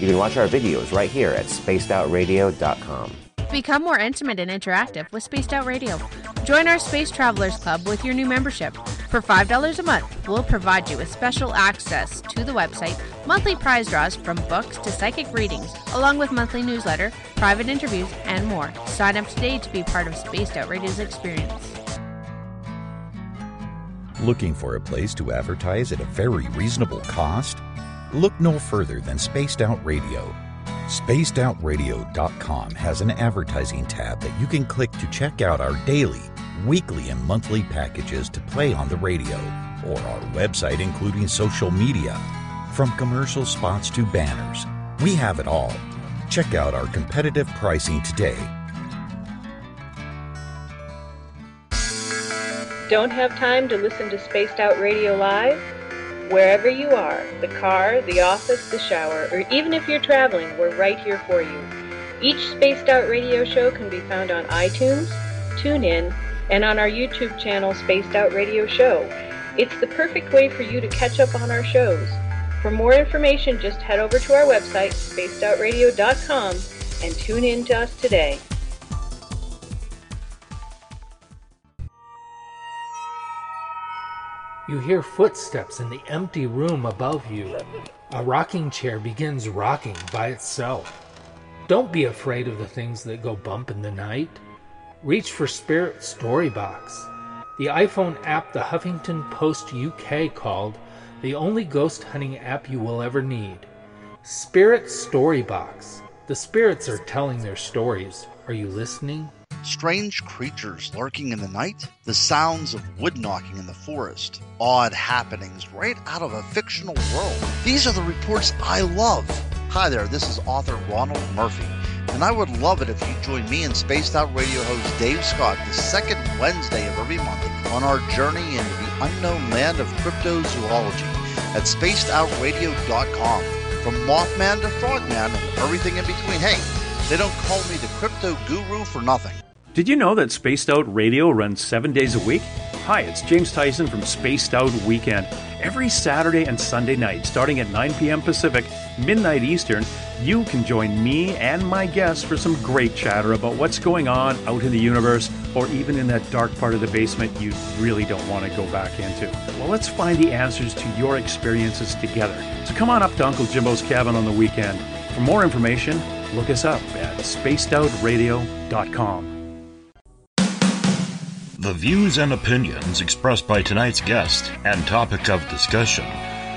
You 0.00 0.08
can 0.08 0.18
watch 0.18 0.36
our 0.36 0.48
videos 0.48 0.92
right 0.92 1.08
here 1.08 1.30
at 1.30 1.46
spacedoutradio.com. 1.46 3.12
Become 3.50 3.84
more 3.84 3.98
intimate 3.98 4.40
and 4.40 4.50
interactive 4.50 5.10
with 5.12 5.22
Spaced 5.22 5.52
Out 5.52 5.66
Radio. 5.66 5.98
Join 6.44 6.66
our 6.66 6.80
Space 6.80 7.12
Travelers 7.12 7.56
Club 7.58 7.86
with 7.86 8.04
your 8.04 8.12
new 8.12 8.26
membership. 8.26 8.76
For 9.08 9.22
$5 9.22 9.78
a 9.78 9.82
month, 9.84 10.28
we'll 10.28 10.42
provide 10.42 10.90
you 10.90 10.96
with 10.96 11.10
special 11.10 11.54
access 11.54 12.20
to 12.22 12.42
the 12.42 12.52
website, 12.52 13.00
monthly 13.24 13.54
prize 13.54 13.86
draws 13.86 14.16
from 14.16 14.36
books 14.48 14.78
to 14.78 14.90
psychic 14.90 15.32
readings, 15.32 15.72
along 15.94 16.18
with 16.18 16.32
monthly 16.32 16.62
newsletter, 16.62 17.12
private 17.36 17.68
interviews, 17.68 18.12
and 18.24 18.46
more. 18.46 18.72
Sign 18.86 19.16
up 19.16 19.28
today 19.28 19.58
to 19.58 19.70
be 19.70 19.84
part 19.84 20.08
of 20.08 20.16
Spaced 20.16 20.56
Out 20.56 20.68
Radio's 20.68 20.98
experience. 20.98 21.75
Looking 24.22 24.54
for 24.54 24.76
a 24.76 24.80
place 24.80 25.12
to 25.16 25.30
advertise 25.32 25.92
at 25.92 26.00
a 26.00 26.06
very 26.06 26.48
reasonable 26.48 27.00
cost? 27.00 27.58
Look 28.14 28.32
no 28.40 28.58
further 28.58 28.98
than 28.98 29.18
Spaced 29.18 29.60
Out 29.60 29.84
Radio. 29.84 30.34
SpacedOutRadio.com 30.86 32.70
has 32.70 33.02
an 33.02 33.10
advertising 33.10 33.84
tab 33.84 34.22
that 34.22 34.40
you 34.40 34.46
can 34.46 34.64
click 34.64 34.90
to 34.92 35.06
check 35.10 35.42
out 35.42 35.60
our 35.60 35.74
daily, 35.84 36.22
weekly, 36.64 37.10
and 37.10 37.22
monthly 37.24 37.62
packages 37.64 38.30
to 38.30 38.40
play 38.40 38.72
on 38.72 38.88
the 38.88 38.96
radio, 38.96 39.36
or 39.86 39.98
our 39.98 40.20
website, 40.32 40.80
including 40.80 41.28
social 41.28 41.70
media. 41.70 42.18
From 42.72 42.96
commercial 42.96 43.44
spots 43.44 43.90
to 43.90 44.06
banners, 44.06 44.64
we 45.02 45.14
have 45.14 45.40
it 45.40 45.46
all. 45.46 45.74
Check 46.30 46.54
out 46.54 46.72
our 46.72 46.86
competitive 46.86 47.48
pricing 47.48 48.02
today 48.02 48.38
Don't 52.88 53.10
have 53.10 53.36
time 53.36 53.68
to 53.70 53.76
listen 53.76 54.08
to 54.10 54.18
Spaced 54.18 54.60
Out 54.60 54.78
Radio 54.78 55.16
Live? 55.16 55.60
Wherever 56.30 56.68
you 56.68 56.90
are, 56.90 57.26
the 57.40 57.48
car, 57.48 58.00
the 58.02 58.20
office, 58.20 58.70
the 58.70 58.78
shower, 58.78 59.28
or 59.32 59.40
even 59.50 59.72
if 59.72 59.88
you're 59.88 59.98
traveling, 59.98 60.56
we're 60.56 60.76
right 60.76 60.96
here 61.00 61.20
for 61.26 61.42
you. 61.42 61.60
Each 62.22 62.46
Spaced 62.50 62.88
Out 62.88 63.08
Radio 63.08 63.44
show 63.44 63.72
can 63.72 63.90
be 63.90 63.98
found 64.02 64.30
on 64.30 64.44
iTunes, 64.44 65.08
TuneIn, 65.58 66.14
and 66.48 66.64
on 66.64 66.78
our 66.78 66.88
YouTube 66.88 67.36
channel, 67.40 67.74
Spaced 67.74 68.14
Out 68.14 68.32
Radio 68.32 68.68
Show. 68.68 69.02
It's 69.58 69.76
the 69.80 69.88
perfect 69.88 70.32
way 70.32 70.48
for 70.48 70.62
you 70.62 70.80
to 70.80 70.86
catch 70.86 71.18
up 71.18 71.34
on 71.34 71.50
our 71.50 71.64
shows. 71.64 72.08
For 72.62 72.70
more 72.70 72.94
information, 72.94 73.60
just 73.60 73.82
head 73.82 73.98
over 73.98 74.20
to 74.20 74.32
our 74.32 74.44
website, 74.44 74.92
spacedoutradio.com, 74.92 76.56
and 77.02 77.14
tune 77.16 77.42
in 77.42 77.64
to 77.64 77.80
us 77.80 78.00
today. 78.00 78.38
You 84.68 84.80
hear 84.80 85.00
footsteps 85.00 85.78
in 85.78 85.88
the 85.90 86.02
empty 86.08 86.46
room 86.46 86.86
above 86.86 87.30
you. 87.30 87.56
A 88.10 88.24
rocking 88.24 88.68
chair 88.68 88.98
begins 88.98 89.48
rocking 89.48 89.96
by 90.12 90.28
itself. 90.28 91.06
Don't 91.68 91.92
be 91.92 92.04
afraid 92.04 92.48
of 92.48 92.58
the 92.58 92.66
things 92.66 93.04
that 93.04 93.22
go 93.22 93.36
bump 93.36 93.70
in 93.70 93.80
the 93.80 93.92
night. 93.92 94.30
Reach 95.04 95.30
for 95.30 95.46
Spirit 95.46 95.98
Storybox, 95.98 97.56
the 97.58 97.66
iPhone 97.66 98.16
app 98.26 98.52
the 98.52 98.58
Huffington 98.58 99.30
Post 99.30 99.72
UK 99.72 100.34
called 100.34 100.76
the 101.22 101.36
only 101.36 101.64
ghost 101.64 102.02
hunting 102.02 102.38
app 102.38 102.68
you 102.68 102.80
will 102.80 103.02
ever 103.02 103.22
need. 103.22 103.58
Spirit 104.24 104.86
Storybox. 104.86 106.00
The 106.26 106.34
spirits 106.34 106.88
are 106.88 106.98
telling 106.98 107.38
their 107.38 107.54
stories. 107.54 108.26
Are 108.48 108.52
you 108.52 108.66
listening? 108.66 109.30
Strange 109.66 110.24
creatures 110.24 110.94
lurking 110.94 111.32
in 111.32 111.40
the 111.40 111.48
night, 111.48 111.88
the 112.04 112.14
sounds 112.14 112.72
of 112.72 113.00
wood 113.00 113.18
knocking 113.18 113.56
in 113.56 113.66
the 113.66 113.74
forest, 113.74 114.40
odd 114.60 114.92
happenings 114.92 115.68
right 115.72 115.96
out 116.06 116.22
of 116.22 116.32
a 116.32 116.42
fictional 116.44 116.94
world. 117.12 117.36
These 117.64 117.84
are 117.84 117.92
the 117.92 118.00
reports 118.02 118.52
I 118.62 118.82
love. 118.82 119.28
Hi 119.70 119.88
there, 119.88 120.06
this 120.06 120.22
is 120.30 120.38
author 120.46 120.76
Ronald 120.88 121.20
Murphy, 121.34 121.66
and 122.12 122.22
I 122.22 122.30
would 122.30 122.48
love 122.60 122.80
it 122.80 122.88
if 122.88 123.00
you 123.08 123.14
join 123.22 123.50
me 123.50 123.64
and 123.64 123.76
Spaced 123.76 124.14
Out 124.14 124.32
Radio 124.36 124.62
host 124.62 124.98
Dave 125.00 125.24
Scott 125.24 125.58
the 125.66 125.74
second 125.74 126.20
Wednesday 126.38 126.86
of 126.88 126.96
every 127.00 127.16
month 127.16 127.44
on 127.72 127.82
our 127.82 127.98
journey 128.10 128.56
into 128.56 128.70
the 128.70 129.04
unknown 129.04 129.50
land 129.50 129.80
of 129.80 129.88
cryptozoology 129.98 131.02
at 131.56 131.62
spacedoutradio.com. 131.62 133.42
From 133.82 133.94
Mothman 134.06 134.60
to 134.60 134.68
Frogman 134.68 135.12
and 135.12 135.58
everything 135.58 135.96
in 135.96 136.06
between. 136.06 136.38
Hey, 136.38 136.58
they 137.08 137.16
don't 137.16 137.34
call 137.46 137.58
me 137.68 137.76
the 137.76 137.88
crypto 137.98 138.36
guru 138.48 138.84
for 138.84 139.02
nothing. 139.02 139.32
Did 139.76 139.90
you 139.90 139.96
know 139.96 140.14
that 140.14 140.32
Spaced 140.32 140.70
Out 140.70 140.94
Radio 140.94 141.28
runs 141.28 141.60
seven 141.60 141.92
days 141.92 142.14
a 142.14 142.18
week? 142.20 142.40
Hi, 142.86 143.02
it's 143.02 143.20
James 143.20 143.52
Tyson 143.52 143.86
from 143.86 144.00
Spaced 144.00 144.54
Out 144.54 144.72
Weekend. 144.86 145.28
Every 145.60 145.90
Saturday 145.90 146.44
and 146.44 146.58
Sunday 146.58 146.96
night, 146.96 147.26
starting 147.26 147.60
at 147.60 147.68
9 147.68 147.92
p.m. 147.96 148.22
Pacific, 148.22 148.64
midnight 148.98 149.42
Eastern, 149.42 149.84
you 150.22 150.44
can 150.44 150.64
join 150.64 151.04
me 151.04 151.36
and 151.36 151.68
my 151.68 151.84
guests 151.84 152.24
for 152.24 152.38
some 152.38 152.54
great 152.62 152.96
chatter 152.96 153.34
about 153.34 153.56
what's 153.56 153.78
going 153.78 154.08
on 154.08 154.34
out 154.48 154.62
in 154.62 154.72
the 154.72 154.78
universe 154.78 155.30
or 155.54 155.66
even 155.66 155.98
in 155.98 156.06
that 156.06 156.30
dark 156.30 156.56
part 156.56 156.72
of 156.72 156.80
the 156.80 156.86
basement 156.86 157.38
you 157.38 157.52
really 157.78 158.06
don't 158.06 158.26
want 158.30 158.50
to 158.50 158.56
go 158.56 158.64
back 158.72 158.98
into. 158.98 159.30
Well, 159.58 159.68
let's 159.68 159.88
find 159.88 160.16
the 160.16 160.32
answers 160.32 160.72
to 160.72 160.88
your 160.96 161.18
experiences 161.18 161.94
together. 161.96 162.42
So 162.64 162.72
come 162.72 162.88
on 162.88 163.02
up 163.02 163.14
to 163.16 163.26
Uncle 163.26 163.44
Jimbo's 163.44 163.82
cabin 163.82 164.16
on 164.16 164.24
the 164.24 164.32
weekend. 164.32 164.80
For 165.14 165.20
more 165.20 165.44
information, 165.44 166.00
look 166.34 166.48
us 166.48 166.64
up 166.64 166.80
at 166.94 167.18
spacedoutradio.com. 167.18 169.35
The 171.66 171.72
views 171.72 172.18
and 172.18 172.32
opinions 172.32 173.00
expressed 173.00 173.48
by 173.48 173.60
tonight's 173.60 174.00
guest 174.00 174.52
and 174.64 174.86
topic 174.86 175.28
of 175.28 175.48
discussion 175.48 176.04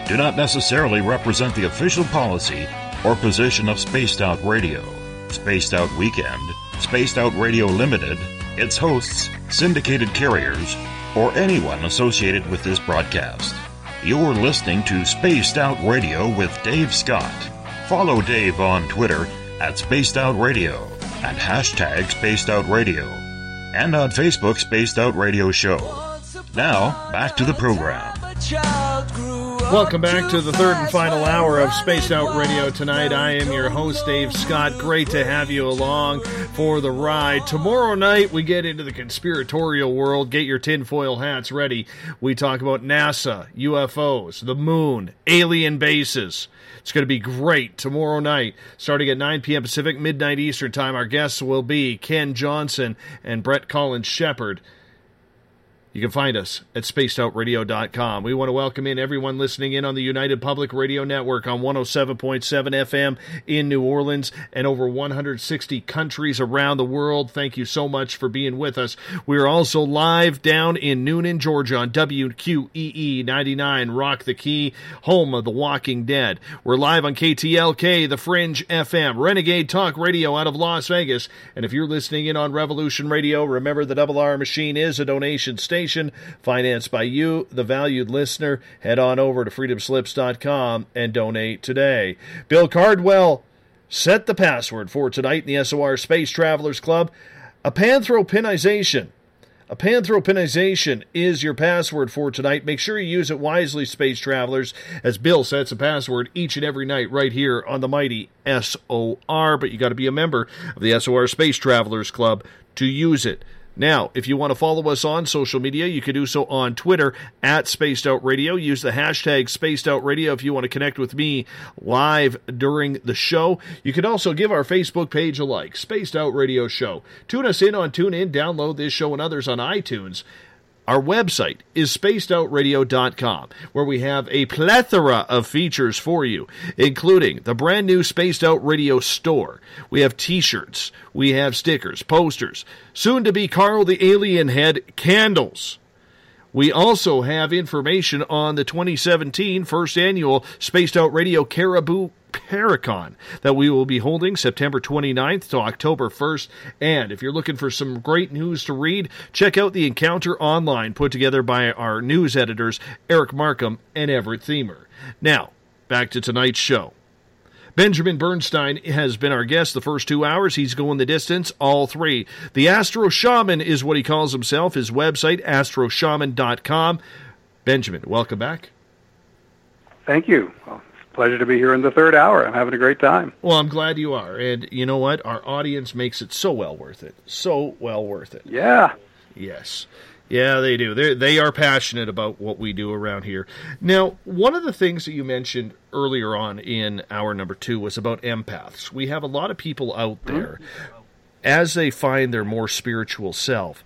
do 0.08 0.16
not 0.16 0.38
necessarily 0.38 1.02
represent 1.02 1.56
the 1.56 1.66
official 1.66 2.04
policy 2.04 2.68
or 3.04 3.16
position 3.16 3.70
of 3.70 3.80
Spaced 3.80 4.22
Out 4.22 4.40
Radio, 4.46 4.84
Spaced 5.30 5.74
Out 5.74 5.92
Weekend, 5.98 6.40
Spaced 6.80 7.18
Out 7.18 7.36
Radio 7.40 7.66
Limited, 7.66 8.20
its 8.56 8.78
hosts, 8.78 9.32
syndicated 9.50 10.10
carriers, 10.10 10.78
or 11.16 11.32
anyone 11.32 11.86
associated 11.86 12.48
with 12.52 12.64
this 12.64 12.78
broadcast. 12.78 13.56
You're 14.04 14.36
listening 14.36 14.84
to 14.84 15.04
Spaced 15.08 15.58
Out 15.58 15.84
Radio 15.84 16.30
with 16.38 16.56
Dave 16.62 16.94
Scott. 16.94 17.34
Follow 17.88 18.22
Dave 18.22 18.60
on 18.60 18.88
Twitter 18.90 19.28
at 19.60 19.80
Spaced 19.80 20.18
Out 20.18 20.40
Radio 20.40 20.84
and 21.24 21.36
hashtag 21.36 22.12
Spaced 22.12 22.52
Out 22.52 22.70
Radio, 22.70 23.08
and 23.74 23.96
on 23.96 24.10
Facebook's 24.10 24.62
Spaced 24.62 24.98
Out 24.98 25.16
Radio 25.16 25.52
Show. 25.52 25.78
Now, 26.56 27.12
back 27.12 27.38
to 27.38 27.46
the 27.46 27.54
program. 27.54 28.14
Welcome 29.72 30.02
back 30.02 30.32
to 30.32 30.42
the 30.42 30.52
third 30.52 30.78
and 30.78 30.90
final 30.90 31.24
hour 31.26 31.60
of 31.60 31.72
Spaced 31.72 32.12
Out 32.12 32.36
Radio 32.36 32.72
tonight. 32.72 33.14
I 33.14 33.34
am 33.34 33.52
your 33.52 33.70
host, 33.70 34.04
Dave 34.04 34.34
Scott. 34.34 34.80
Great 34.80 35.12
to 35.12 35.24
have 35.24 35.52
you 35.52 35.68
along 35.68 36.22
for 36.54 36.82
the 36.82 36.90
ride. 36.90 37.46
Tomorrow 37.46 37.94
night, 37.94 38.34
we 38.34 38.42
get 38.42 38.66
into 38.66 38.84
the 38.84 38.92
conspiratorial 38.92 39.94
world. 39.94 40.32
Get 40.32 40.48
your 40.48 40.58
tinfoil 40.58 41.18
hats 41.18 41.52
ready. 41.52 41.86
We 42.20 42.34
talk 42.34 42.62
about 42.62 42.84
NASA, 42.84 43.54
UFOs, 43.56 44.44
the 44.44 44.56
moon, 44.56 45.12
alien 45.28 45.78
bases. 45.78 46.48
It's 46.80 46.92
going 46.92 47.04
to 47.04 47.06
be 47.06 47.20
great 47.20 47.78
tomorrow 47.78 48.20
night, 48.20 48.56
starting 48.76 49.12
at 49.12 49.20
9 49.20 49.42
p.m. 49.42 49.62
Pacific, 49.62 50.00
midnight 50.00 50.40
Eastern 50.40 50.72
Time. 50.72 50.96
Our 50.96 51.06
guests 51.06 51.44
will 51.44 51.62
be 51.62 51.96
Ken 51.96 52.34
Johnson 52.34 52.98
and 53.24 53.44
Brett 53.44 53.70
Collins 53.70 54.08
Shepard. 54.08 54.62
You 55.92 56.02
can 56.02 56.12
find 56.12 56.38
us 56.38 56.62
at 56.76 56.84
spacedoutradio.com. 56.84 58.22
We 58.22 58.36
want 58.36 58.50
to 58.50 58.54
welcome 58.54 58.86
in 58.86 59.00
everyone 59.00 59.40
listening 59.40 59.74
in 59.74 59.86
on 59.86 59.96
the 59.96 60.04
United 60.04 60.40
Public 60.40 60.72
Radio 60.72 61.04
Network 61.04 61.48
on 61.48 61.62
107.7 61.62 62.46
FM 62.46 63.18
in 63.48 63.68
New 63.68 63.82
Orleans 63.82 64.32
and 64.54 64.68
over 64.68 64.88
160 64.88 65.82
countries 65.82 66.40
around 66.40 66.78
the 66.78 66.86
world. 66.86 67.32
Thank 67.32 67.58
you 67.58 67.66
so 67.66 67.90
much 67.90 68.18
for 68.18 68.30
being 68.30 68.60
with 68.60 68.78
us. 68.78 68.98
We 69.26 69.40
are 69.40 69.48
also 69.48 69.82
live 69.82 70.44
down 70.44 70.78
in 70.78 71.04
Newnan, 71.04 71.40
Georgia 71.40 71.78
on 71.78 71.90
WQEE 71.90 73.26
99 73.26 73.90
Rock 73.90 74.26
the 74.26 74.36
Key, 74.36 74.74
home 75.02 75.34
of 75.34 75.44
The 75.44 75.50
Walking 75.50 76.06
Dead. 76.06 76.40
We're 76.64 76.78
live 76.78 77.04
on 77.04 77.16
KTLK, 77.16 78.08
The 78.08 78.18
Fringe 78.18 78.68
FM, 78.68 79.18
Renegade 79.18 79.70
Talk 79.70 79.98
Radio 79.98 80.38
out 80.38 80.46
of 80.46 80.56
Las 80.56 80.88
Vegas. 80.88 81.30
And 81.56 81.66
if 81.66 81.74
you're 81.74 81.88
listening 81.88 82.28
in 82.28 82.38
on 82.38 82.52
Revolution 82.52 83.10
Radio, 83.10 83.44
remember 83.44 83.86
the 83.86 83.96
Double 83.96 84.20
R 84.20 84.38
Machine 84.38 84.78
is 84.78 85.00
a 85.00 85.06
donation 85.06 85.58
station 85.58 85.79
financed 86.42 86.92
by 86.92 87.04
you, 87.04 87.48
the 87.52 87.64
valued 87.64 88.10
listener. 88.10 88.62
Head 88.82 89.00
on 89.00 89.20
over 89.20 89.46
to 89.46 89.52
freedomslips.com 89.52 90.88
and 90.96 91.14
donate 91.14 91.64
today. 91.64 92.18
Bill 92.48 92.68
Cardwell 92.68 93.44
set 93.90 94.26
the 94.26 94.36
password 94.36 94.92
for 94.92 95.10
tonight 95.10 95.48
in 95.48 95.56
the 95.56 95.64
SOR 95.64 95.98
Space 95.98 96.30
Travelers 96.30 96.80
Club. 96.80 97.12
A 97.64 97.72
panthropinization. 97.72 99.08
A 99.72 99.76
panthropinization 99.76 101.04
is 101.14 101.44
your 101.44 101.54
password 101.54 102.12
for 102.12 102.32
tonight. 102.32 102.66
Make 102.66 102.80
sure 102.80 102.98
you 102.98 103.18
use 103.18 103.30
it 103.30 103.38
wisely, 103.38 103.86
space 103.86 104.20
travelers, 104.20 104.74
as 105.04 105.20
Bill 105.20 105.44
sets 105.44 105.72
a 105.72 105.76
password 105.76 106.30
each 106.34 106.58
and 106.58 106.66
every 106.66 106.88
night 106.88 107.12
right 107.12 107.32
here 107.32 107.64
on 107.68 107.80
the 107.80 107.88
mighty 107.88 108.32
SOR. 108.48 109.58
But 109.58 109.70
you 109.70 109.78
got 109.78 109.90
to 109.90 109.96
be 109.96 110.08
a 110.08 110.12
member 110.12 110.48
of 110.76 110.82
the 110.82 111.00
SOR 111.00 111.28
Space 111.28 111.58
Travelers 111.58 112.10
Club 112.10 112.44
to 112.76 112.86
use 112.86 113.28
it. 113.28 113.46
Now, 113.80 114.12
if 114.14 114.28
you 114.28 114.36
want 114.36 114.52
to 114.52 114.56
follow 114.56 114.90
us 114.90 115.06
on 115.06 115.26
social 115.26 115.62
media, 115.62 115.88
you 115.88 116.02
can 116.02 116.14
do 116.14 116.26
so 116.26 116.44
on 116.48 116.76
Twitter 116.76 117.14
at 117.42 117.66
Spaced 117.66 118.06
Out 118.06 118.22
Radio. 118.26 118.56
Use 118.56 118.82
the 118.82 118.92
hashtag 118.92 119.48
Spaced 119.48 119.88
Out 119.88 120.04
Radio 120.04 120.34
if 120.34 120.44
you 120.44 120.54
want 120.54 120.66
to 120.66 120.70
connect 120.70 121.00
with 121.00 121.16
me 121.16 121.46
live 121.80 122.36
during 122.46 123.00
the 123.06 123.16
show. 123.16 123.58
You 123.82 123.94
can 123.94 124.04
also 124.04 124.34
give 124.34 124.52
our 124.52 124.66
Facebook 124.66 125.10
page 125.10 125.40
a 125.40 125.46
like, 125.46 125.78
Spaced 125.78 126.14
Out 126.14 126.32
Radio 126.32 126.68
Show. 126.68 127.04
Tune 127.30 127.46
us 127.46 127.62
in 127.62 127.74
on 127.74 127.92
TuneIn, 127.92 128.34
download 128.34 128.76
this 128.76 128.92
show 128.92 129.14
and 129.14 129.22
others 129.22 129.48
on 129.48 129.60
iTunes. 129.60 130.24
Our 130.90 131.00
website 131.00 131.58
is 131.76 131.96
spacedoutradio.com, 131.96 133.50
where 133.74 133.86
we 133.86 134.00
have 134.00 134.28
a 134.32 134.48
plethora 134.48 135.28
of 135.30 135.46
features 135.46 136.00
for 136.00 136.26
you, 136.26 136.48
including 136.78 137.42
the 137.44 137.54
brand 137.54 137.86
new 137.86 138.02
Spaced 138.02 138.44
Out 138.44 138.66
Radio 138.66 139.00
store. 139.00 139.62
We 139.92 140.02
have 140.02 140.18
t 140.18 140.42
shirts, 140.42 140.92
we 141.14 141.34
have 141.34 141.56
stickers, 141.56 142.02
posters, 142.02 142.66
soon 142.92 143.24
to 143.24 143.32
be 143.32 143.48
Carl 143.48 143.86
the 143.86 144.04
Alien 144.04 144.48
Head 144.48 144.96
candles. 144.96 145.78
We 146.52 146.72
also 146.72 147.22
have 147.22 147.54
information 147.54 148.24
on 148.24 148.56
the 148.56 148.64
2017 148.64 149.66
first 149.66 149.96
annual 149.96 150.44
Spaced 150.58 150.98
Out 150.98 151.14
Radio 151.14 151.46
Cariboo 151.46 152.10
Paracon 152.32 153.16
that 153.42 153.56
we 153.56 153.70
will 153.70 153.86
be 153.86 154.00
holding 154.00 154.36
September 154.36 154.80
29th 154.80 155.50
to 155.50 155.58
October 155.58 156.10
1st. 156.10 156.48
And 156.82 157.12
if 157.12 157.22
you're 157.22 157.32
looking 157.32 157.56
for 157.56 157.70
some 157.70 158.00
great 158.00 158.32
news 158.32 158.64
to 158.66 158.74
read, 158.74 159.10
check 159.34 159.58
out 159.58 159.74
the 159.74 159.88
Encounter 159.88 160.40
Online 160.42 160.94
put 160.94 161.12
together 161.12 161.42
by 161.44 161.72
our 161.72 162.02
news 162.02 162.36
editors 162.36 162.80
Eric 163.10 163.34
Markham 163.34 163.80
and 163.96 164.10
Everett 164.10 164.42
Themer. 164.42 164.86
Now, 165.22 165.52
back 165.88 166.10
to 166.12 166.22
tonight's 166.22 166.60
show. 166.60 166.94
Benjamin 167.76 168.18
Bernstein 168.18 168.78
has 168.84 169.16
been 169.16 169.32
our 169.32 169.46
guest 169.46 169.74
the 169.74 169.82
first 169.82 170.08
two 170.08 170.26
hours. 170.26 170.56
He's 170.56 170.74
going 170.74 170.98
the 170.98 171.06
distance, 171.06 171.54
all 171.60 171.88
three. 171.88 172.26
The 172.54 172.68
Astro 172.68 173.10
Shaman 173.10 173.62
is 173.62 173.84
what 173.84 173.96
he 173.96 174.04
calls 174.04 174.34
himself. 174.34 174.74
His 174.74 174.92
website, 174.92 175.42
astroshaman.com. 175.46 177.00
Benjamin, 177.64 178.04
welcome 178.06 178.40
back. 178.40 178.72
Thank 180.06 180.28
you. 180.28 180.52
Well, 180.66 180.82
pleasure 181.20 181.38
to 181.38 181.46
be 181.46 181.58
here 181.58 181.74
in 181.74 181.82
the 181.82 181.92
third 181.92 182.16
hour. 182.16 182.48
I'm 182.48 182.54
having 182.54 182.74
a 182.74 182.78
great 182.78 182.98
time. 182.98 183.34
Well, 183.42 183.58
I'm 183.58 183.68
glad 183.68 183.98
you 183.98 184.14
are. 184.14 184.38
And 184.38 184.70
you 184.72 184.86
know 184.86 184.96
what? 184.96 185.26
Our 185.26 185.46
audience 185.46 185.94
makes 185.94 186.22
it 186.22 186.32
so 186.32 186.54
well 186.54 186.78
worth 186.78 187.04
it. 187.04 187.14
So 187.26 187.76
well 187.78 188.06
worth 188.06 188.34
it. 188.34 188.44
Yeah. 188.46 188.94
Yes. 189.36 189.86
Yeah, 190.30 190.62
they 190.62 190.78
do. 190.78 190.94
They 190.94 191.14
they 191.14 191.38
are 191.38 191.52
passionate 191.52 192.08
about 192.08 192.40
what 192.40 192.58
we 192.58 192.72
do 192.72 192.94
around 192.94 193.24
here. 193.24 193.48
Now, 193.82 194.16
one 194.24 194.56
of 194.56 194.64
the 194.64 194.72
things 194.72 195.04
that 195.04 195.12
you 195.12 195.26
mentioned 195.26 195.74
earlier 195.92 196.38
on 196.38 196.58
in 196.58 197.04
hour 197.12 197.34
number 197.34 197.54
two 197.54 197.82
was 197.82 197.98
about 197.98 198.22
empaths. 198.22 198.94
We 198.94 199.08
have 199.08 199.22
a 199.22 199.28
lot 199.28 199.52
of 199.52 199.58
people 199.58 199.94
out 199.98 200.24
mm-hmm. 200.24 200.38
there 200.38 200.60
as 201.44 201.74
they 201.74 201.92
find 201.92 202.34
their 202.34 202.46
more 202.46 202.70
spiritual 202.70 203.34
self. 203.34 203.84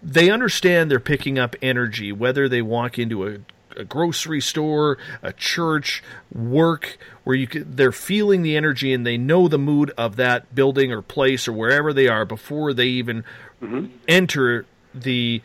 They 0.00 0.30
understand 0.30 0.92
they're 0.92 1.00
picking 1.00 1.40
up 1.40 1.56
energy, 1.60 2.12
whether 2.12 2.48
they 2.48 2.62
walk 2.62 3.00
into 3.00 3.26
a, 3.26 3.38
a 3.76 3.84
grocery 3.84 4.40
store, 4.40 4.98
a 5.22 5.32
church, 5.32 6.02
work, 6.32 6.98
where 7.24 7.36
you 7.36 7.46
can, 7.46 7.76
they're 7.76 7.92
feeling 7.92 8.42
the 8.42 8.56
energy 8.56 8.92
and 8.92 9.06
they 9.06 9.16
know 9.16 9.48
the 9.48 9.58
mood 9.58 9.92
of 9.96 10.16
that 10.16 10.54
building 10.54 10.92
or 10.92 11.02
place 11.02 11.46
or 11.46 11.52
wherever 11.52 11.92
they 11.92 12.08
are 12.08 12.24
before 12.24 12.72
they 12.72 12.86
even 12.86 13.24
mm-hmm. 13.62 13.86
enter 14.08 14.66
the 14.94 15.40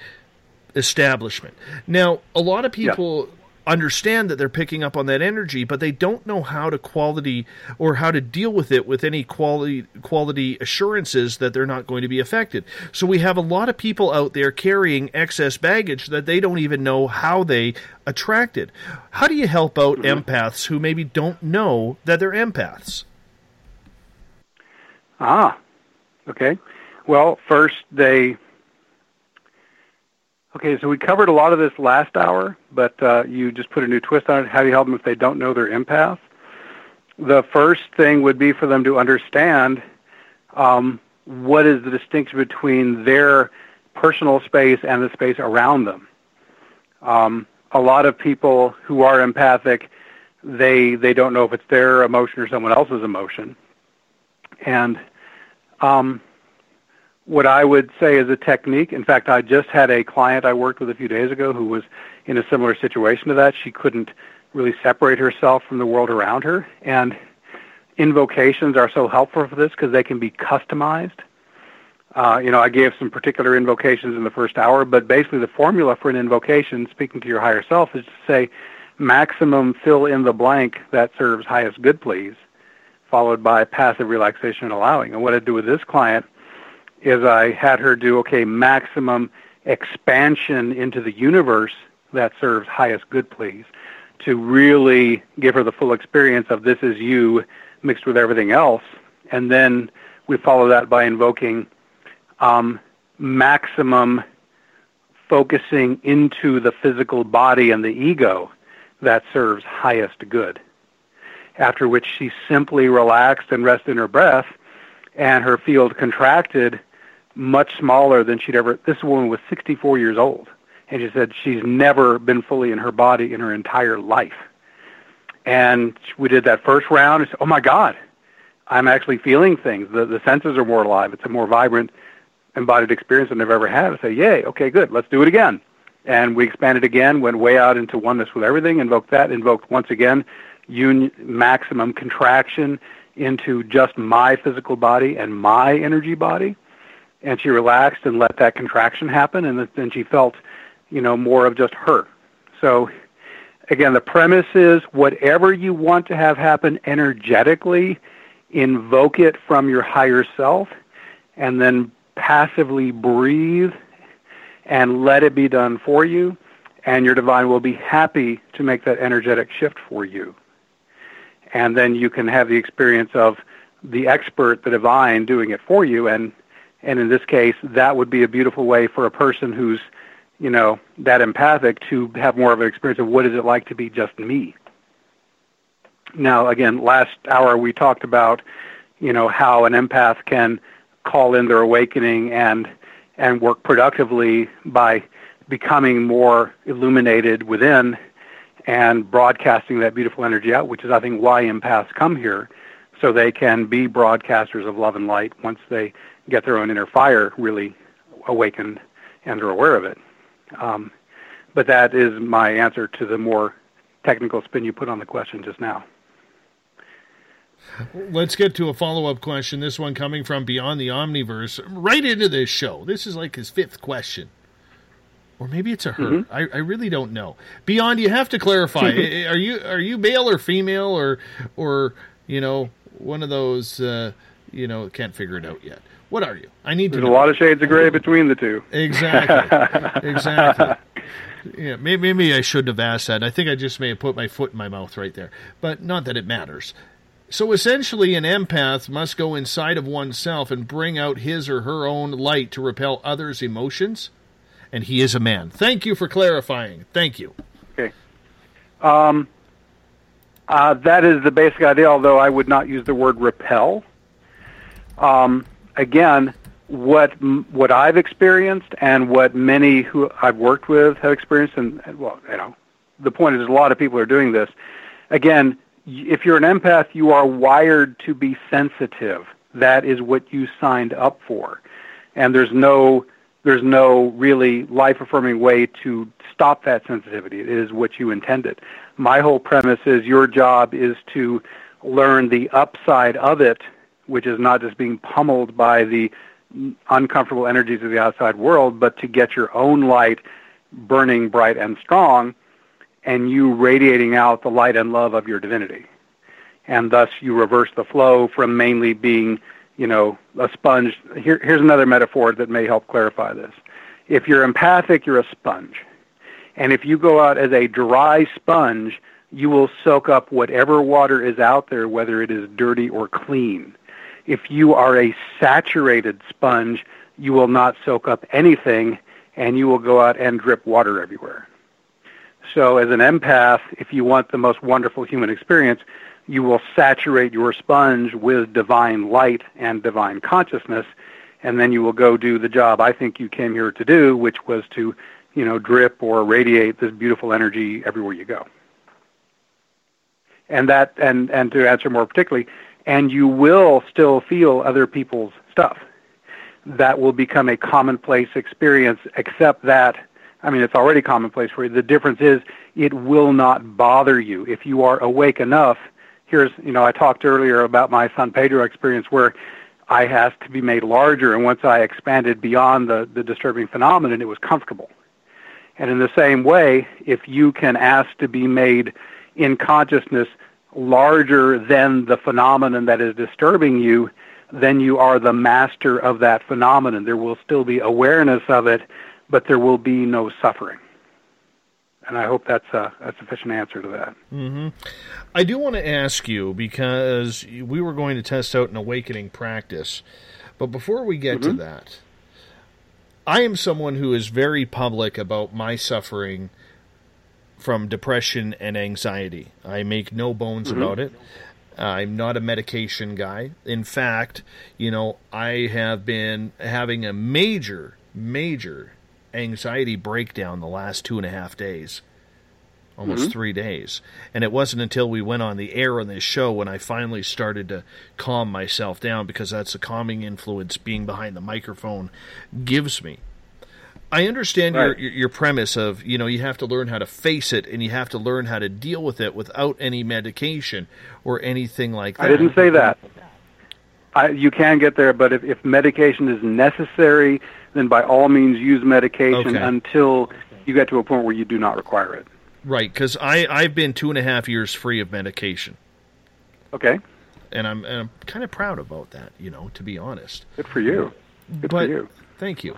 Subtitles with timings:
[0.76, 1.56] establishment.
[1.86, 3.30] Now, a lot of people
[3.68, 7.46] understand that they're picking up on that energy, but they don't know how to quality
[7.78, 12.02] or how to deal with it with any quality quality assurances that they're not going
[12.02, 12.64] to be affected.
[12.92, 16.60] So we have a lot of people out there carrying excess baggage that they don't
[16.60, 17.76] even know how they
[18.06, 18.72] attracted.
[19.12, 23.04] How do you help out empaths who maybe don't know that they're empaths?
[25.20, 25.58] Ah,
[26.28, 26.58] okay.
[27.08, 28.38] Well, first they.
[30.58, 33.84] Okay, so we covered a lot of this last hour, but uh, you just put
[33.84, 34.50] a new twist on it.
[34.50, 36.18] How do you help them if they don't know they're empath?
[37.20, 39.84] The first thing would be for them to understand
[40.56, 43.52] um, what is the distinction between their
[43.94, 46.08] personal space and the space around them.
[47.04, 49.92] Um, a lot of people who are empathic,
[50.44, 53.56] they they don't know if it's their emotion or someone else's emotion,
[54.66, 55.00] and
[55.82, 56.20] um,
[57.28, 58.94] what I would say is a technique.
[58.94, 61.66] In fact, I just had a client I worked with a few days ago who
[61.66, 61.84] was
[62.26, 63.54] in a similar situation to that.
[63.62, 64.10] She couldn't
[64.54, 67.16] really separate herself from the world around her, and
[67.98, 71.20] invocations are so helpful for this because they can be customized.
[72.16, 75.48] Uh, you know, I gave some particular invocations in the first hour, but basically the
[75.48, 78.50] formula for an invocation, speaking to your higher self, is to say,
[79.00, 82.36] maximum fill in the blank that serves highest good, please,
[83.12, 85.14] followed by passive relaxation and allowing.
[85.14, 86.26] And what I do with this client
[87.02, 89.30] is I had her do, okay, maximum
[89.66, 91.74] expansion into the universe
[92.14, 93.66] that serves highest good, please,
[94.20, 97.44] to really give her the full experience of this is you
[97.84, 98.84] mixed with everything else.
[99.32, 99.92] And then
[100.28, 101.68] we follow that by invoking
[102.40, 102.80] um,
[103.18, 104.24] maximum
[105.30, 108.50] focusing into the physical body and the ego
[109.02, 110.60] that serves highest good.
[111.58, 114.46] After which she simply relaxed and rested in her breath,
[115.16, 116.80] and her field contracted
[117.38, 118.80] much smaller than she'd ever.
[118.86, 120.48] This woman was 64 years old,
[120.90, 124.34] and she said she's never been fully in her body in her entire life.
[125.46, 127.24] And we did that first round.
[127.24, 127.96] And said, oh my God,
[128.68, 129.88] I'm actually feeling things.
[129.92, 131.14] The the senses are more alive.
[131.14, 131.92] It's a more vibrant,
[132.56, 133.94] embodied experience than I've ever had.
[133.94, 135.62] I say, yay, okay, good, let's do it again.
[136.06, 139.90] And we expanded again, went way out into oneness with everything, invoked that, invoked once
[139.90, 140.26] again
[140.68, 142.80] union, maximum contraction
[143.16, 146.56] into just my physical body and my energy body.
[147.24, 150.36] And she relaxed and let that contraction happen, and then she felt,
[150.90, 152.08] you know, more of just her.
[152.62, 152.90] So,
[153.70, 158.00] again, the premise is whatever you want to have happen energetically,
[158.52, 160.70] invoke it from your higher self,
[161.36, 163.74] and then passively breathe
[164.66, 166.38] and let it be done for you,
[166.86, 170.36] and your divine will be happy to make that energetic shift for you.
[171.54, 173.38] And then you can have the experience of
[173.84, 176.08] the expert, the divine, doing it for you.
[176.08, 176.32] And,
[176.84, 179.80] and in this case, that would be a beautiful way for a person who's,
[180.40, 183.68] you know, that empathic to have more of an experience of what is it like
[183.70, 184.56] to be just me.
[186.16, 188.42] Now, again, last hour we talked about,
[189.00, 190.60] you know, how an empath can
[191.04, 192.70] call in their awakening and
[193.18, 195.04] and work productively by
[195.50, 197.98] becoming more illuminated within
[198.68, 202.50] and broadcasting that beautiful energy out, which is I think why empaths come here,
[203.02, 205.94] so they can be broadcasters of love and light once they
[206.30, 207.76] get their own inner fire really
[208.28, 208.80] awakened
[209.26, 209.98] and are aware of it.
[210.60, 210.92] Um,
[211.54, 213.56] but that is my answer to the more
[214.06, 215.84] technical spin you put on the question just now.
[217.94, 219.60] Let's get to a follow up question.
[219.60, 222.86] This one coming from Beyond the Omniverse, right into this show.
[222.86, 224.30] This is like his fifth question.
[225.40, 226.04] Or maybe it's a her.
[226.04, 226.26] Mhm.
[226.32, 227.36] I, I really don't know.
[227.66, 228.90] Beyond, you have to clarify.
[229.28, 231.20] Are you are you male or female or
[231.56, 231.94] or
[232.26, 234.14] you know one of those uh,
[234.52, 235.80] you know can't figure it out yet?
[236.10, 236.50] What are you?
[236.64, 238.64] I need There's to a lot of shades of gray between the two.
[238.72, 240.10] Exactly.
[240.10, 240.76] exactly.
[241.58, 243.24] Yeah, maybe, maybe I shouldn't have asked that.
[243.24, 245.32] I think I just may have put my foot in my mouth right there.
[245.62, 246.74] But not that it matters.
[247.30, 251.86] So essentially, an empath must go inside of oneself and bring out his or her
[251.86, 254.10] own light to repel others' emotions.
[254.72, 255.50] And he is a man.
[255.50, 256.86] Thank you for clarifying.
[256.94, 257.34] Thank you.
[257.74, 257.94] Okay.
[258.82, 259.28] Um,
[260.48, 263.84] uh, that is the basic idea, although I would not use the word repel.
[264.98, 265.46] Um,
[265.78, 266.34] again,
[266.68, 267.14] what
[267.52, 272.20] what I've experienced and what many who I've worked with have experienced, and and, well,
[272.30, 272.56] you know,
[273.00, 274.50] the point is a lot of people are doing this.
[275.10, 279.26] Again, if you're an empath, you are wired to be sensitive.
[279.54, 281.62] That is what you signed up for,
[282.16, 283.06] and there's no
[283.44, 287.40] there's no really life affirming way to stop that sensitivity.
[287.40, 288.60] It is what you intended.
[288.98, 291.42] My whole premise is your job is to
[291.82, 293.62] learn the upside of it,
[294.08, 296.12] which is not just being pummeled by the
[296.90, 300.20] uncomfortable energies of the outside world, but to get your own light
[300.72, 302.34] burning bright and strong
[303.04, 305.86] and you radiating out the light and love of your divinity.
[306.68, 309.40] And thus you reverse the flow from mainly being,
[309.78, 310.98] you know, a sponge.
[311.16, 313.54] Here, here's another metaphor that may help clarify this.
[314.10, 315.84] If you're empathic, you're a sponge.
[316.58, 319.02] And if you go out as a dry sponge,
[319.32, 323.76] you will soak up whatever water is out there, whether it is dirty or clean.
[324.28, 326.86] If you are a saturated sponge,
[327.18, 329.00] you will not soak up anything
[329.36, 331.48] and you will go out and drip water everywhere.
[332.54, 335.82] So as an empath, if you want the most wonderful human experience,
[336.28, 340.86] you will saturate your sponge with divine light and divine consciousness,
[341.44, 344.18] and then you will go do the job I think you came here to do,
[344.18, 344.96] which was to,
[345.36, 348.46] you know, drip or radiate this beautiful energy everywhere you go.
[350.50, 352.48] And that and, and to answer more particularly,
[352.88, 355.78] and you will still feel other people's stuff.
[356.66, 359.98] That will become a commonplace experience, except that
[360.44, 361.70] I mean, it's already commonplace for you.
[361.70, 362.42] The difference is
[362.76, 365.78] it will not bother you if you are awake enough.
[366.26, 369.34] Here's, you know, I talked earlier about my San Pedro experience where
[369.90, 374.22] I asked to be made larger, and once I expanded beyond the, the disturbing phenomenon,
[374.22, 374.90] it was comfortable.
[375.80, 378.94] And in the same way, if you can ask to be made
[379.36, 380.28] in consciousness
[380.78, 384.10] larger than the phenomenon that is disturbing you,
[384.54, 387.04] then you are the master of that phenomenon.
[387.04, 388.82] There will still be awareness of it,
[389.30, 390.80] but there will be no suffering.
[392.08, 394.16] And I hope that's a, a sufficient answer to that.
[394.30, 394.70] hmm
[395.36, 399.32] I do want to ask you because we were going to test out an awakening
[399.32, 400.04] practice,
[400.58, 401.58] but before we get to Mhm.
[401.58, 402.00] that,
[403.26, 406.50] I am someone who is very public about my suffering
[407.58, 409.48] from depression and anxiety.
[409.66, 410.78] I make no bones Mhm.
[410.78, 411.12] about it.
[411.78, 413.52] I'm not a medication guy.
[413.66, 414.42] In fact,
[414.78, 418.94] you know, I have been having a major, major
[419.34, 422.02] anxiety breakdown the last two and a half days
[422.98, 423.32] almost Mhm.
[423.32, 424.02] three days.
[424.34, 427.22] And it wasn't until we went on the air on this show when I finally
[427.22, 427.84] started to
[428.18, 432.10] calm myself down because that's the calming influence being behind the microphone
[432.66, 433.20] gives me.
[434.12, 434.98] I understand Right.
[434.98, 437.84] your your premise of you know you have to learn how to face it and
[437.84, 440.88] you have to learn how to deal with it without any medication
[441.24, 442.26] or anything like that.
[442.26, 442.98] I didn't say that.
[444.16, 447.40] I, you can get there, but if, if medication is necessary,
[447.74, 449.64] then by all means use medication Okay.
[449.64, 450.32] until
[450.66, 452.26] you get to a point where you do not require it.
[452.66, 455.78] Right, because I I've been two and a half years free of medication.
[456.74, 457.00] Okay.
[457.52, 460.46] And I'm and I'm kind of proud about that, you know, to be honest.
[460.56, 461.14] Good for you.
[461.62, 462.10] Good but, for you.
[462.38, 462.78] Thank you.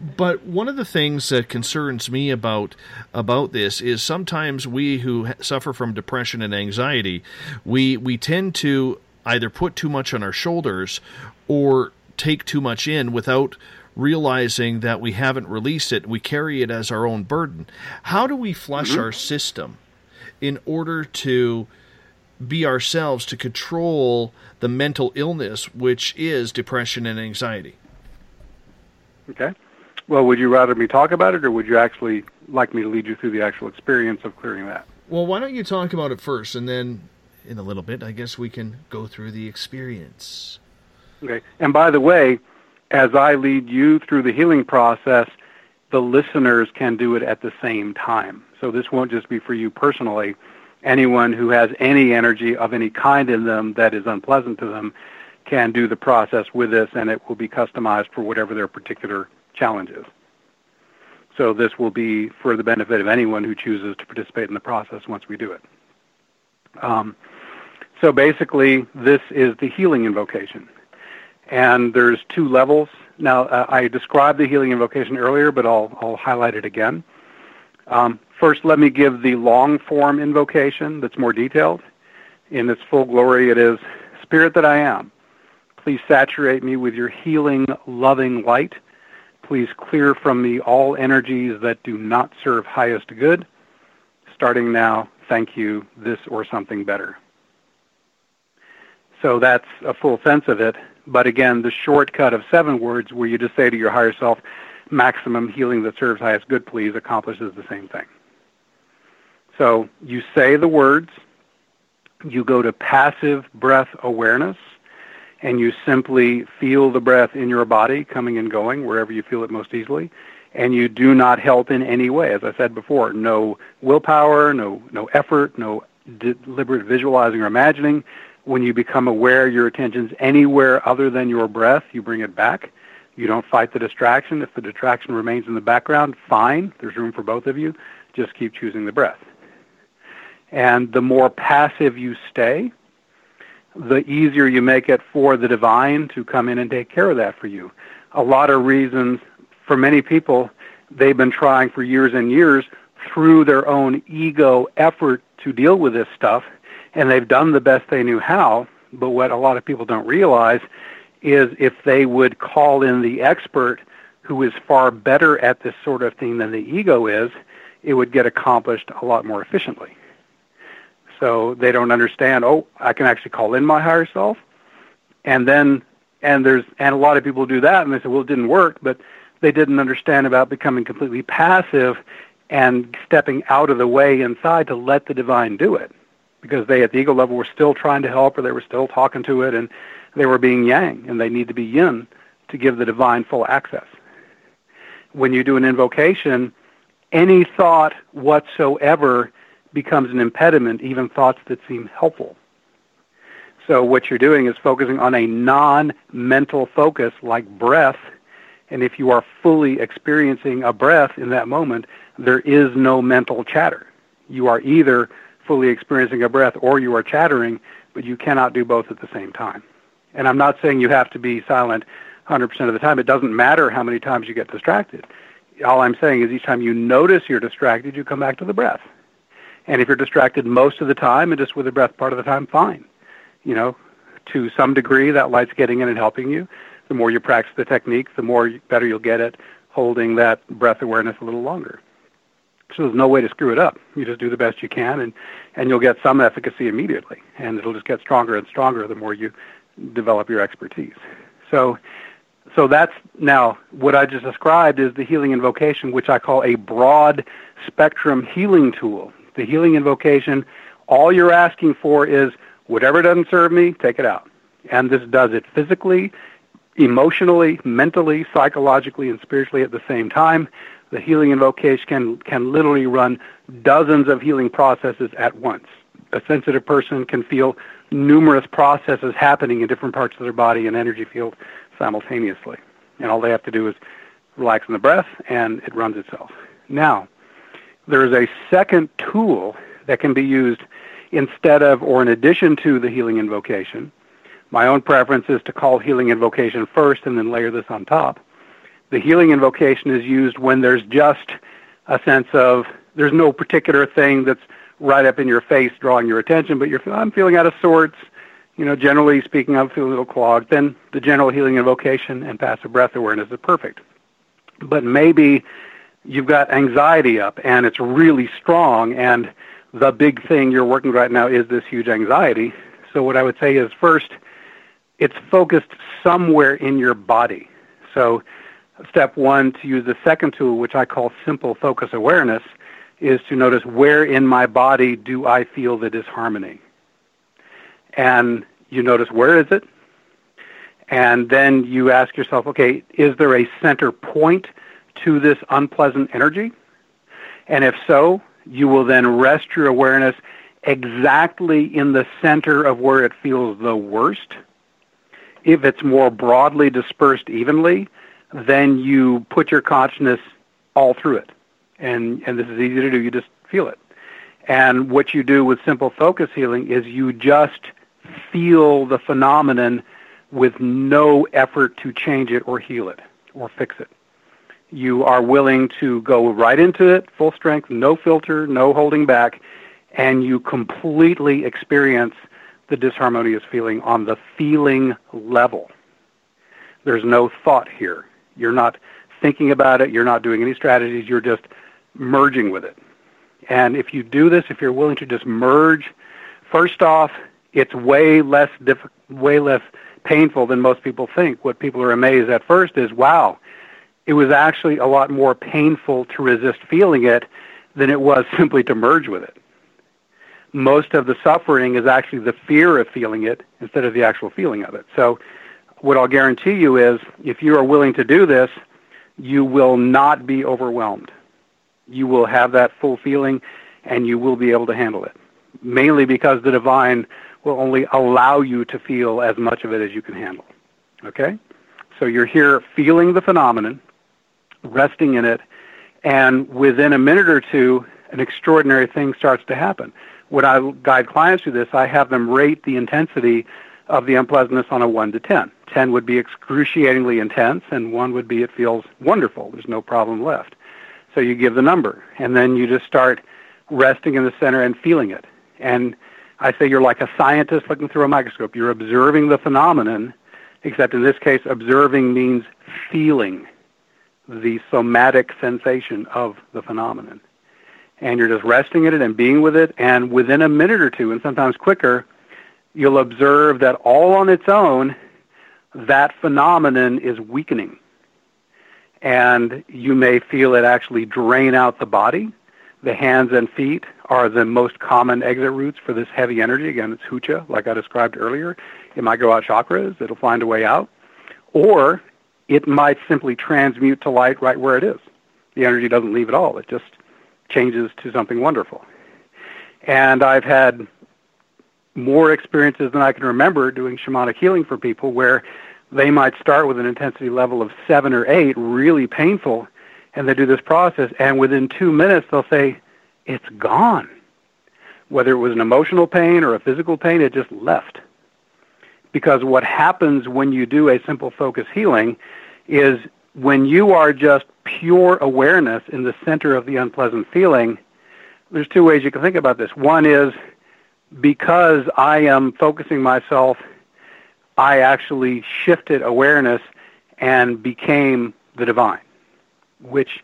[0.00, 2.76] But one of the things that concerns me about
[3.12, 7.22] about this is sometimes we who suffer from depression and anxiety,
[7.64, 11.00] we we tend to either put too much on our shoulders
[11.48, 13.56] or take too much in without
[13.96, 16.06] realizing that we haven't released it.
[16.06, 17.66] We carry it as our own burden.
[18.04, 18.98] How do we flush Mhm.
[18.98, 19.78] our system
[20.40, 21.66] in order to
[22.46, 27.74] be ourselves to control the mental illness which is depression and anxiety?
[29.30, 29.52] Okay.
[30.08, 32.88] Well, would you rather me talk about it, or would you actually like me to
[32.88, 34.86] lead you through the actual experience of clearing that?
[35.08, 37.08] Well, why don't you talk about it first, and then
[37.46, 40.58] in a little bit, I guess we can go through the experience.
[41.22, 41.42] Okay.
[41.60, 42.38] And by the way,
[42.90, 45.28] as I lead you through the healing process,
[45.90, 48.44] the listeners can do it at the same time.
[48.60, 50.36] So this won't just be for you personally.
[50.84, 54.94] Anyone who has any energy of any kind in them that is unpleasant to them
[55.44, 59.28] can do the process with this, and it will be customized for whatever their particular
[59.58, 60.04] challenge is.
[61.36, 64.60] So this will be for the benefit of anyone who chooses to participate in the
[64.60, 65.62] process once we do it.
[66.82, 67.16] Um,
[68.00, 70.68] so basically, this is the healing invocation
[71.48, 72.88] and there's two levels.
[73.18, 77.02] Now, uh, I described the healing invocation earlier, but I'll, I'll highlight it again.
[77.86, 81.80] Um, first, let me give the long form invocation that's more detailed.
[82.50, 83.78] In its full glory, it is
[84.22, 85.10] Spirit that I am,
[85.76, 88.74] please saturate me with your healing, loving light.
[89.48, 93.46] Please clear from me all energies that do not serve highest good.
[94.34, 97.16] Starting now, thank you, this or something better.
[99.22, 100.76] So that's a full sense of it.
[101.06, 104.38] But again, the shortcut of seven words where you just say to your higher self,
[104.90, 108.04] maximum healing that serves highest good, please, accomplishes the same thing.
[109.56, 111.08] So you say the words,
[112.22, 114.58] you go to passive breath awareness,
[115.42, 119.44] and you simply feel the breath in your body coming and going wherever you feel
[119.44, 120.10] it most easily.
[120.54, 122.32] And you do not help in any way.
[122.32, 125.84] As I said before, no willpower, no, no effort, no
[126.18, 128.02] deliberate visualizing or imagining.
[128.44, 132.72] When you become aware your attention's anywhere other than your breath, you bring it back.
[133.14, 134.42] You don't fight the distraction.
[134.42, 136.72] If the distraction remains in the background, fine.
[136.80, 137.74] There's room for both of you.
[138.14, 139.18] Just keep choosing the breath.
[140.50, 142.72] And the more passive you stay,
[143.78, 147.16] the easier you make it for the divine to come in and take care of
[147.16, 147.70] that for you.
[148.12, 149.20] A lot of reasons
[149.66, 150.50] for many people,
[150.90, 152.64] they've been trying for years and years
[153.06, 156.44] through their own ego effort to deal with this stuff,
[156.94, 158.66] and they've done the best they knew how.
[158.92, 160.60] But what a lot of people don't realize
[161.22, 163.80] is if they would call in the expert
[164.22, 167.30] who is far better at this sort of thing than the ego is,
[167.82, 169.96] it would get accomplished a lot more efficiently.
[171.20, 174.38] So they don't understand, oh, I can actually call in my higher self.
[175.24, 175.82] And then,
[176.22, 178.48] and there's, and a lot of people do that and they say, well, it didn't
[178.48, 178.98] work, but
[179.40, 181.98] they didn't understand about becoming completely passive
[182.50, 185.92] and stepping out of the way inside to let the divine do it.
[186.40, 188.88] Because they at the ego level were still trying to help or they were still
[188.88, 189.68] talking to it and
[190.14, 192.06] they were being yang and they need to be yin
[192.48, 193.86] to give the divine full access.
[195.12, 196.52] When you do an invocation,
[197.12, 199.32] any thought whatsoever
[199.72, 202.36] becomes an impediment, even thoughts that seem helpful.
[203.66, 207.98] So what you're doing is focusing on a non-mental focus like breath,
[208.70, 211.86] and if you are fully experiencing a breath in that moment,
[212.18, 213.86] there is no mental chatter.
[214.28, 215.10] You are either
[215.46, 217.60] fully experiencing a breath or you are chattering,
[217.94, 219.62] but you cannot do both at the same time.
[220.14, 221.84] And I'm not saying you have to be silent
[222.28, 222.98] 100% of the time.
[222.98, 225.06] It doesn't matter how many times you get distracted.
[225.64, 228.54] all I'm saying is each time you notice you're distracted, you come back to the
[228.54, 228.80] breath.
[229.68, 232.16] And if you're distracted most of the time and just with the breath part of
[232.16, 232.84] the time, fine.
[233.44, 233.76] You know,
[234.32, 236.48] to some degree, that light's getting in and helping you.
[236.88, 239.36] The more you practice the technique, the more better you'll get at
[239.68, 241.80] holding that breath awareness a little longer.
[242.76, 243.78] So there's no way to screw it up.
[243.94, 245.12] You just do the best you can, and
[245.56, 249.14] and you'll get some efficacy immediately, and it'll just get stronger and stronger the more
[249.14, 249.32] you
[249.92, 250.94] develop your expertise.
[251.50, 251.78] So,
[252.54, 256.56] so that's now what I just described is the healing invocation, which I call a
[256.56, 257.24] broad
[257.66, 259.12] spectrum healing tool.
[259.38, 260.44] The healing invocation,
[260.88, 262.32] all you're asking for is
[262.66, 264.28] whatever doesn't serve me, take it out,
[264.72, 266.10] and this does it physically,
[266.74, 270.48] emotionally, mentally, psychologically, and spiritually at the same time
[270.90, 273.20] the healing invocation can, can literally run
[273.62, 275.66] dozens of healing processes at once.
[276.12, 277.56] A sensitive person can feel
[277.92, 281.36] numerous processes happening in different parts of their body and energy field
[281.78, 282.56] simultaneously.
[282.98, 283.76] And all they have to do is
[284.36, 286.32] relax in the breath and it runs itself.
[286.68, 287.06] Now,
[287.88, 290.60] there is a second tool that can be used
[291.10, 293.90] instead of or in addition to the healing invocation.
[294.50, 298.20] My own preference is to call healing invocation first and then layer this on top
[298.90, 301.32] the healing invocation is used when there's just
[301.86, 304.40] a sense of there's no particular thing that's
[304.80, 307.96] right up in your face drawing your attention, but you're I'm feeling out of sorts.
[308.56, 310.50] You know, generally speaking, I'm feeling a little clogged.
[310.50, 313.80] Then the general healing invocation and passive breath awareness is perfect.
[314.60, 315.44] But maybe
[316.08, 319.30] you've got anxiety up and it's really strong, and
[319.74, 322.52] the big thing you're working right now is this huge anxiety.
[322.92, 324.10] So what I would say is first,
[324.98, 325.70] it's focused
[326.02, 327.48] somewhere in your body.
[327.92, 328.22] So
[328.88, 332.42] step one to use the second tool, which I call simple focus awareness,
[333.00, 336.60] is to notice where in my body do I feel the disharmony.
[337.92, 339.64] And you notice where is it?
[340.88, 344.46] And then you ask yourself, okay, is there a center point
[345.04, 346.52] to this unpleasant energy?
[347.46, 350.14] And if so, you will then rest your awareness
[350.62, 354.34] exactly in the center of where it feels the worst.
[355.44, 357.88] If it's more broadly dispersed evenly,
[358.32, 360.20] then you put your consciousness
[360.74, 361.30] all through it.
[361.78, 363.00] And, and this is easy to do.
[363.00, 363.78] You just feel it.
[364.46, 367.60] And what you do with simple focus healing is you just
[368.32, 369.82] feel the phenomenon
[370.32, 373.00] with no effort to change it or heal it
[373.34, 373.88] or fix it.
[374.70, 379.40] You are willing to go right into it, full strength, no filter, no holding back,
[379.92, 382.14] and you completely experience
[382.68, 385.70] the disharmonious feeling on the feeling level.
[386.84, 388.06] There's no thought here.
[388.36, 388.76] You're not
[389.20, 389.90] thinking about it.
[389.90, 391.08] You're not doing any strategies.
[391.08, 391.42] You're just
[391.94, 392.76] merging with it.
[393.48, 395.90] And if you do this, if you're willing to just merge,
[396.50, 397.10] first off,
[397.54, 399.62] it's way less diff- way less
[400.04, 401.44] painful than most people think.
[401.44, 403.38] What people are amazed at first is, wow,
[404.08, 407.26] it was actually a lot more painful to resist feeling it
[407.76, 409.36] than it was simply to merge with it.
[410.54, 414.30] Most of the suffering is actually the fear of feeling it instead of the actual
[414.30, 414.86] feeling of it.
[414.96, 415.18] So
[415.82, 418.50] what I'll guarantee you is if you are willing to do this,
[419.18, 421.12] you will not be overwhelmed.
[421.86, 423.42] You will have that full feeling
[423.84, 425.14] and you will be able to handle it.
[425.60, 427.06] Mainly because the divine
[427.44, 430.46] will only allow you to feel as much of it as you can handle.
[431.04, 431.38] Okay?
[431.98, 433.80] So you're here feeling the phenomenon,
[434.72, 435.40] resting in it,
[436.04, 439.92] and within a minute or two, an extraordinary thing starts to happen.
[440.28, 443.46] When I guide clients through this, I have them rate the intensity
[443.88, 445.50] of the unpleasantness on a 1 to 10.
[445.66, 449.50] 10 would be excruciatingly intense, and 1 would be it feels wonderful.
[449.50, 450.54] There's no problem left.
[451.14, 453.20] So you give the number, and then you just start
[453.70, 455.26] resting in the center and feeling it.
[455.58, 455.96] And
[456.40, 458.54] I say you're like a scientist looking through a microscope.
[458.54, 460.14] You're observing the phenomenon,
[460.62, 462.44] except in this case, observing means
[462.90, 463.46] feeling
[464.28, 467.20] the somatic sensation of the phenomenon.
[468.00, 470.90] And you're just resting in it and being with it, and within a minute or
[470.90, 472.06] two, and sometimes quicker,
[472.74, 474.94] you'll observe that all on its own,
[475.74, 477.78] that phenomenon is weakening.
[479.02, 482.32] And you may feel it actually drain out the body.
[482.82, 486.68] The hands and feet are the most common exit routes for this heavy energy.
[486.68, 488.56] Again, it's hucha, like I described earlier.
[488.94, 490.88] It might go out chakras, it'll find a way out.
[491.52, 492.02] Or
[492.48, 494.98] it might simply transmute to light right where it is.
[495.54, 496.84] The energy doesn't leave at all, it just
[497.48, 498.84] changes to something wonderful.
[499.82, 500.86] And I've had
[501.94, 505.42] more experiences than I can remember doing shamanic healing for people where
[505.90, 509.66] they might start with an intensity level of seven or eight, really painful,
[510.14, 512.78] and they do this process, and within two minutes they'll say,
[513.26, 514.08] it's gone.
[515.08, 517.98] Whether it was an emotional pain or a physical pain, it just left.
[519.12, 522.16] Because what happens when you do a simple focus healing
[522.66, 522.98] is
[523.34, 527.78] when you are just pure awareness in the center of the unpleasant feeling,
[528.50, 529.74] there's two ways you can think about this.
[529.76, 530.32] One is
[531.20, 533.58] because I am focusing myself,
[534.56, 536.60] I actually shifted awareness
[537.18, 539.00] and became the divine,
[539.80, 540.22] which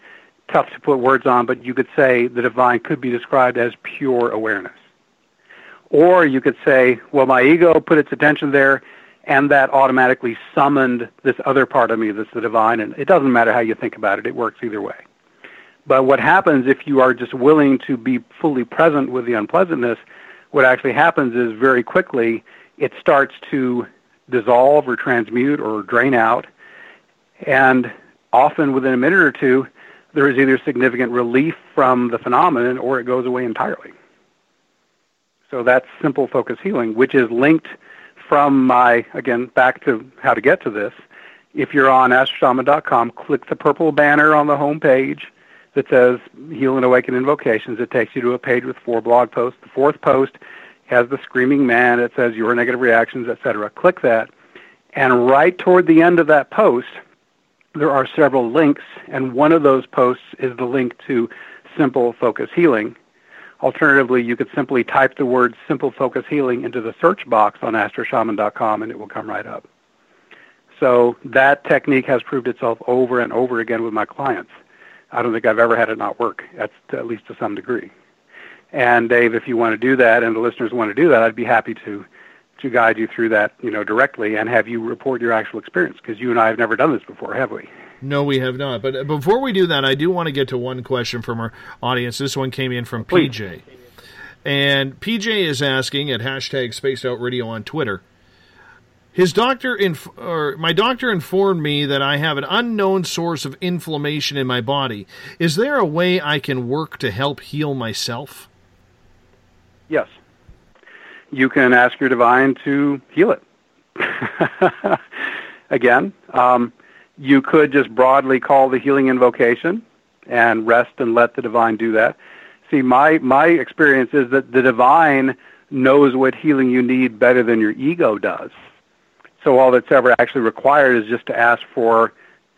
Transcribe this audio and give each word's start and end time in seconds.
tough 0.48 0.70
to 0.70 0.80
put 0.80 0.98
words 0.98 1.26
on, 1.26 1.46
but 1.46 1.64
you 1.64 1.72
could 1.72 1.88
say 1.96 2.26
the 2.26 2.42
divine 2.42 2.80
could 2.80 3.00
be 3.00 3.10
described 3.10 3.56
as 3.56 3.72
pure 3.82 4.30
awareness. 4.30 4.72
Or 5.94 6.26
you 6.26 6.40
could 6.40 6.56
say, 6.64 6.98
well, 7.12 7.24
my 7.24 7.40
ego 7.42 7.78
put 7.78 7.98
its 7.98 8.10
attention 8.10 8.50
there, 8.50 8.82
and 9.28 9.48
that 9.52 9.70
automatically 9.70 10.36
summoned 10.52 11.08
this 11.22 11.36
other 11.44 11.66
part 11.66 11.92
of 11.92 12.00
me 12.00 12.10
that's 12.10 12.28
the 12.34 12.40
divine. 12.40 12.80
And 12.80 12.94
it 12.98 13.06
doesn't 13.06 13.30
matter 13.30 13.52
how 13.52 13.60
you 13.60 13.76
think 13.76 13.96
about 13.96 14.18
it, 14.18 14.26
it 14.26 14.34
works 14.34 14.58
either 14.64 14.82
way. 14.82 14.96
But 15.86 16.02
what 16.02 16.18
happens 16.18 16.66
if 16.66 16.84
you 16.84 17.00
are 17.00 17.14
just 17.14 17.32
willing 17.32 17.78
to 17.86 17.96
be 17.96 18.18
fully 18.40 18.64
present 18.64 19.12
with 19.12 19.24
the 19.24 19.34
unpleasantness, 19.34 19.96
what 20.50 20.64
actually 20.64 20.94
happens 20.94 21.36
is 21.36 21.56
very 21.56 21.84
quickly 21.84 22.42
it 22.76 22.92
starts 22.98 23.36
to 23.52 23.86
dissolve 24.30 24.88
or 24.88 24.96
transmute 24.96 25.60
or 25.60 25.84
drain 25.84 26.12
out. 26.12 26.48
And 27.46 27.92
often 28.32 28.72
within 28.72 28.94
a 28.94 28.96
minute 28.96 29.20
or 29.20 29.30
two, 29.30 29.68
there 30.12 30.28
is 30.28 30.38
either 30.38 30.58
significant 30.64 31.12
relief 31.12 31.54
from 31.72 32.10
the 32.10 32.18
phenomenon 32.18 32.78
or 32.78 32.98
it 32.98 33.04
goes 33.04 33.26
away 33.26 33.44
entirely. 33.44 33.92
So 35.54 35.62
that's 35.62 35.86
simple 36.02 36.26
focus 36.26 36.58
healing, 36.60 36.96
which 36.96 37.14
is 37.14 37.30
linked 37.30 37.68
from 38.28 38.66
my, 38.66 39.06
again, 39.14 39.46
back 39.54 39.84
to 39.84 40.04
how 40.20 40.34
to 40.34 40.40
get 40.40 40.60
to 40.62 40.70
this. 40.70 40.92
If 41.54 41.72
you're 41.72 41.88
on 41.88 42.10
astroshaman.com, 42.10 43.12
click 43.12 43.46
the 43.48 43.54
purple 43.54 43.92
banner 43.92 44.34
on 44.34 44.48
the 44.48 44.56
home 44.56 44.80
page 44.80 45.28
that 45.74 45.88
says 45.88 46.18
Heal 46.50 46.74
and 46.74 46.84
Awaken 46.84 47.14
Invocations. 47.14 47.78
It 47.78 47.92
takes 47.92 48.16
you 48.16 48.22
to 48.22 48.32
a 48.32 48.38
page 48.40 48.64
with 48.64 48.76
four 48.78 49.00
blog 49.00 49.30
posts. 49.30 49.60
The 49.62 49.68
fourth 49.68 50.00
post 50.00 50.32
has 50.86 51.08
the 51.08 51.18
screaming 51.22 51.68
man. 51.68 52.00
It 52.00 52.10
says 52.16 52.34
your 52.34 52.52
negative 52.56 52.80
reactions, 52.80 53.28
etc. 53.28 53.70
Click 53.70 54.00
that. 54.00 54.30
And 54.94 55.28
right 55.28 55.56
toward 55.56 55.86
the 55.86 56.02
end 56.02 56.18
of 56.18 56.26
that 56.26 56.50
post, 56.50 56.88
there 57.76 57.92
are 57.92 58.08
several 58.08 58.50
links, 58.50 58.82
and 59.06 59.34
one 59.34 59.52
of 59.52 59.62
those 59.62 59.86
posts 59.86 60.24
is 60.40 60.56
the 60.56 60.64
link 60.64 60.98
to 61.06 61.30
Simple 61.76 62.12
Focus 62.14 62.50
Healing. 62.52 62.96
Alternatively, 63.64 64.22
you 64.22 64.36
could 64.36 64.50
simply 64.54 64.84
type 64.84 65.16
the 65.16 65.24
word 65.24 65.56
Simple 65.66 65.90
Focus 65.90 66.26
Healing 66.28 66.64
into 66.64 66.82
the 66.82 66.94
search 67.00 67.26
box 67.26 67.60
on 67.62 67.72
astroshaman.com 67.72 68.82
and 68.82 68.92
it 68.92 68.98
will 68.98 69.08
come 69.08 69.26
right 69.26 69.46
up. 69.46 69.66
So 70.78 71.16
that 71.24 71.64
technique 71.64 72.04
has 72.04 72.22
proved 72.22 72.46
itself 72.46 72.76
over 72.86 73.20
and 73.20 73.32
over 73.32 73.60
again 73.60 73.82
with 73.82 73.94
my 73.94 74.04
clients. 74.04 74.50
I 75.12 75.22
don't 75.22 75.32
think 75.32 75.46
I've 75.46 75.58
ever 75.58 75.76
had 75.76 75.88
it 75.88 75.96
not 75.96 76.20
work, 76.20 76.44
at, 76.58 76.72
at 76.92 77.06
least 77.06 77.26
to 77.28 77.36
some 77.40 77.54
degree. 77.54 77.90
And 78.70 79.08
Dave, 79.08 79.34
if 79.34 79.48
you 79.48 79.56
want 79.56 79.72
to 79.72 79.78
do 79.78 79.96
that, 79.96 80.22
and 80.22 80.36
the 80.36 80.40
listeners 80.40 80.72
want 80.72 80.90
to 80.90 80.94
do 80.94 81.08
that, 81.08 81.22
I'd 81.22 81.34
be 81.34 81.44
happy 81.44 81.72
to 81.86 82.04
to 82.58 82.70
guide 82.70 82.98
you 82.98 83.06
through 83.06 83.30
that, 83.30 83.52
you 83.62 83.70
know, 83.70 83.82
directly 83.82 84.36
and 84.36 84.48
have 84.48 84.68
you 84.68 84.80
report 84.80 85.20
your 85.20 85.32
actual 85.32 85.58
experience 85.58 85.96
because 86.00 86.20
you 86.20 86.30
and 86.30 86.38
I 86.38 86.46
have 86.48 86.58
never 86.58 86.76
done 86.76 86.92
this 86.92 87.02
before, 87.02 87.34
have 87.34 87.50
we? 87.50 87.68
No, 88.02 88.22
we 88.24 88.38
have 88.40 88.56
not. 88.56 88.82
But 88.82 88.96
uh, 88.96 89.04
before 89.04 89.40
we 89.40 89.52
do 89.52 89.66
that, 89.66 89.84
I 89.84 89.94
do 89.94 90.10
want 90.10 90.26
to 90.26 90.32
get 90.32 90.48
to 90.48 90.58
one 90.58 90.82
question 90.82 91.22
from 91.22 91.40
our 91.40 91.52
audience. 91.82 92.18
This 92.18 92.36
one 92.36 92.50
came 92.50 92.72
in 92.72 92.84
from 92.84 93.04
Please. 93.04 93.30
PJ. 93.30 93.62
And 94.44 95.00
PJ 95.00 95.26
is 95.46 95.62
asking 95.62 96.10
at 96.10 96.20
hashtag 96.20 96.74
Spaced 96.74 97.04
Out 97.04 97.20
Radio 97.20 97.46
on 97.46 97.64
Twitter. 97.64 98.02
His 99.14 99.32
doctor, 99.32 99.76
inf- 99.76 100.08
or 100.18 100.56
my 100.58 100.72
doctor 100.72 101.10
informed 101.10 101.62
me 101.62 101.86
that 101.86 102.02
I 102.02 102.16
have 102.16 102.36
an 102.36 102.44
unknown 102.48 103.04
source 103.04 103.44
of 103.44 103.56
inflammation 103.60 104.36
in 104.36 104.46
my 104.46 104.60
body. 104.60 105.06
Is 105.38 105.54
there 105.54 105.76
a 105.76 105.84
way 105.84 106.20
I 106.20 106.40
can 106.40 106.68
work 106.68 106.98
to 106.98 107.12
help 107.12 107.38
heal 107.40 107.74
myself? 107.74 108.48
Yes. 109.88 110.08
You 111.30 111.48
can 111.48 111.72
ask 111.72 111.98
your 112.00 112.08
divine 112.08 112.56
to 112.64 113.00
heal 113.12 113.30
it. 113.30 113.42
Again, 115.70 116.12
um, 116.32 116.72
you 117.18 117.40
could 117.40 117.72
just 117.72 117.90
broadly 117.94 118.40
call 118.40 118.68
the 118.68 118.78
healing 118.78 119.08
invocation 119.08 119.82
and 120.26 120.66
rest 120.66 120.92
and 120.98 121.14
let 121.14 121.34
the 121.34 121.42
divine 121.42 121.76
do 121.76 121.92
that. 121.92 122.16
See, 122.70 122.82
my, 122.82 123.18
my 123.18 123.46
experience 123.46 124.10
is 124.12 124.30
that 124.30 124.52
the 124.52 124.62
divine 124.62 125.36
knows 125.70 126.16
what 126.16 126.34
healing 126.34 126.70
you 126.70 126.82
need 126.82 127.18
better 127.18 127.42
than 127.42 127.60
your 127.60 127.72
ego 127.72 128.18
does. 128.18 128.50
So 129.42 129.58
all 129.58 129.70
that's 129.70 129.92
ever 129.92 130.14
actually 130.18 130.40
required 130.40 131.02
is 131.02 131.08
just 131.08 131.26
to 131.26 131.38
ask 131.38 131.62
for 131.74 132.12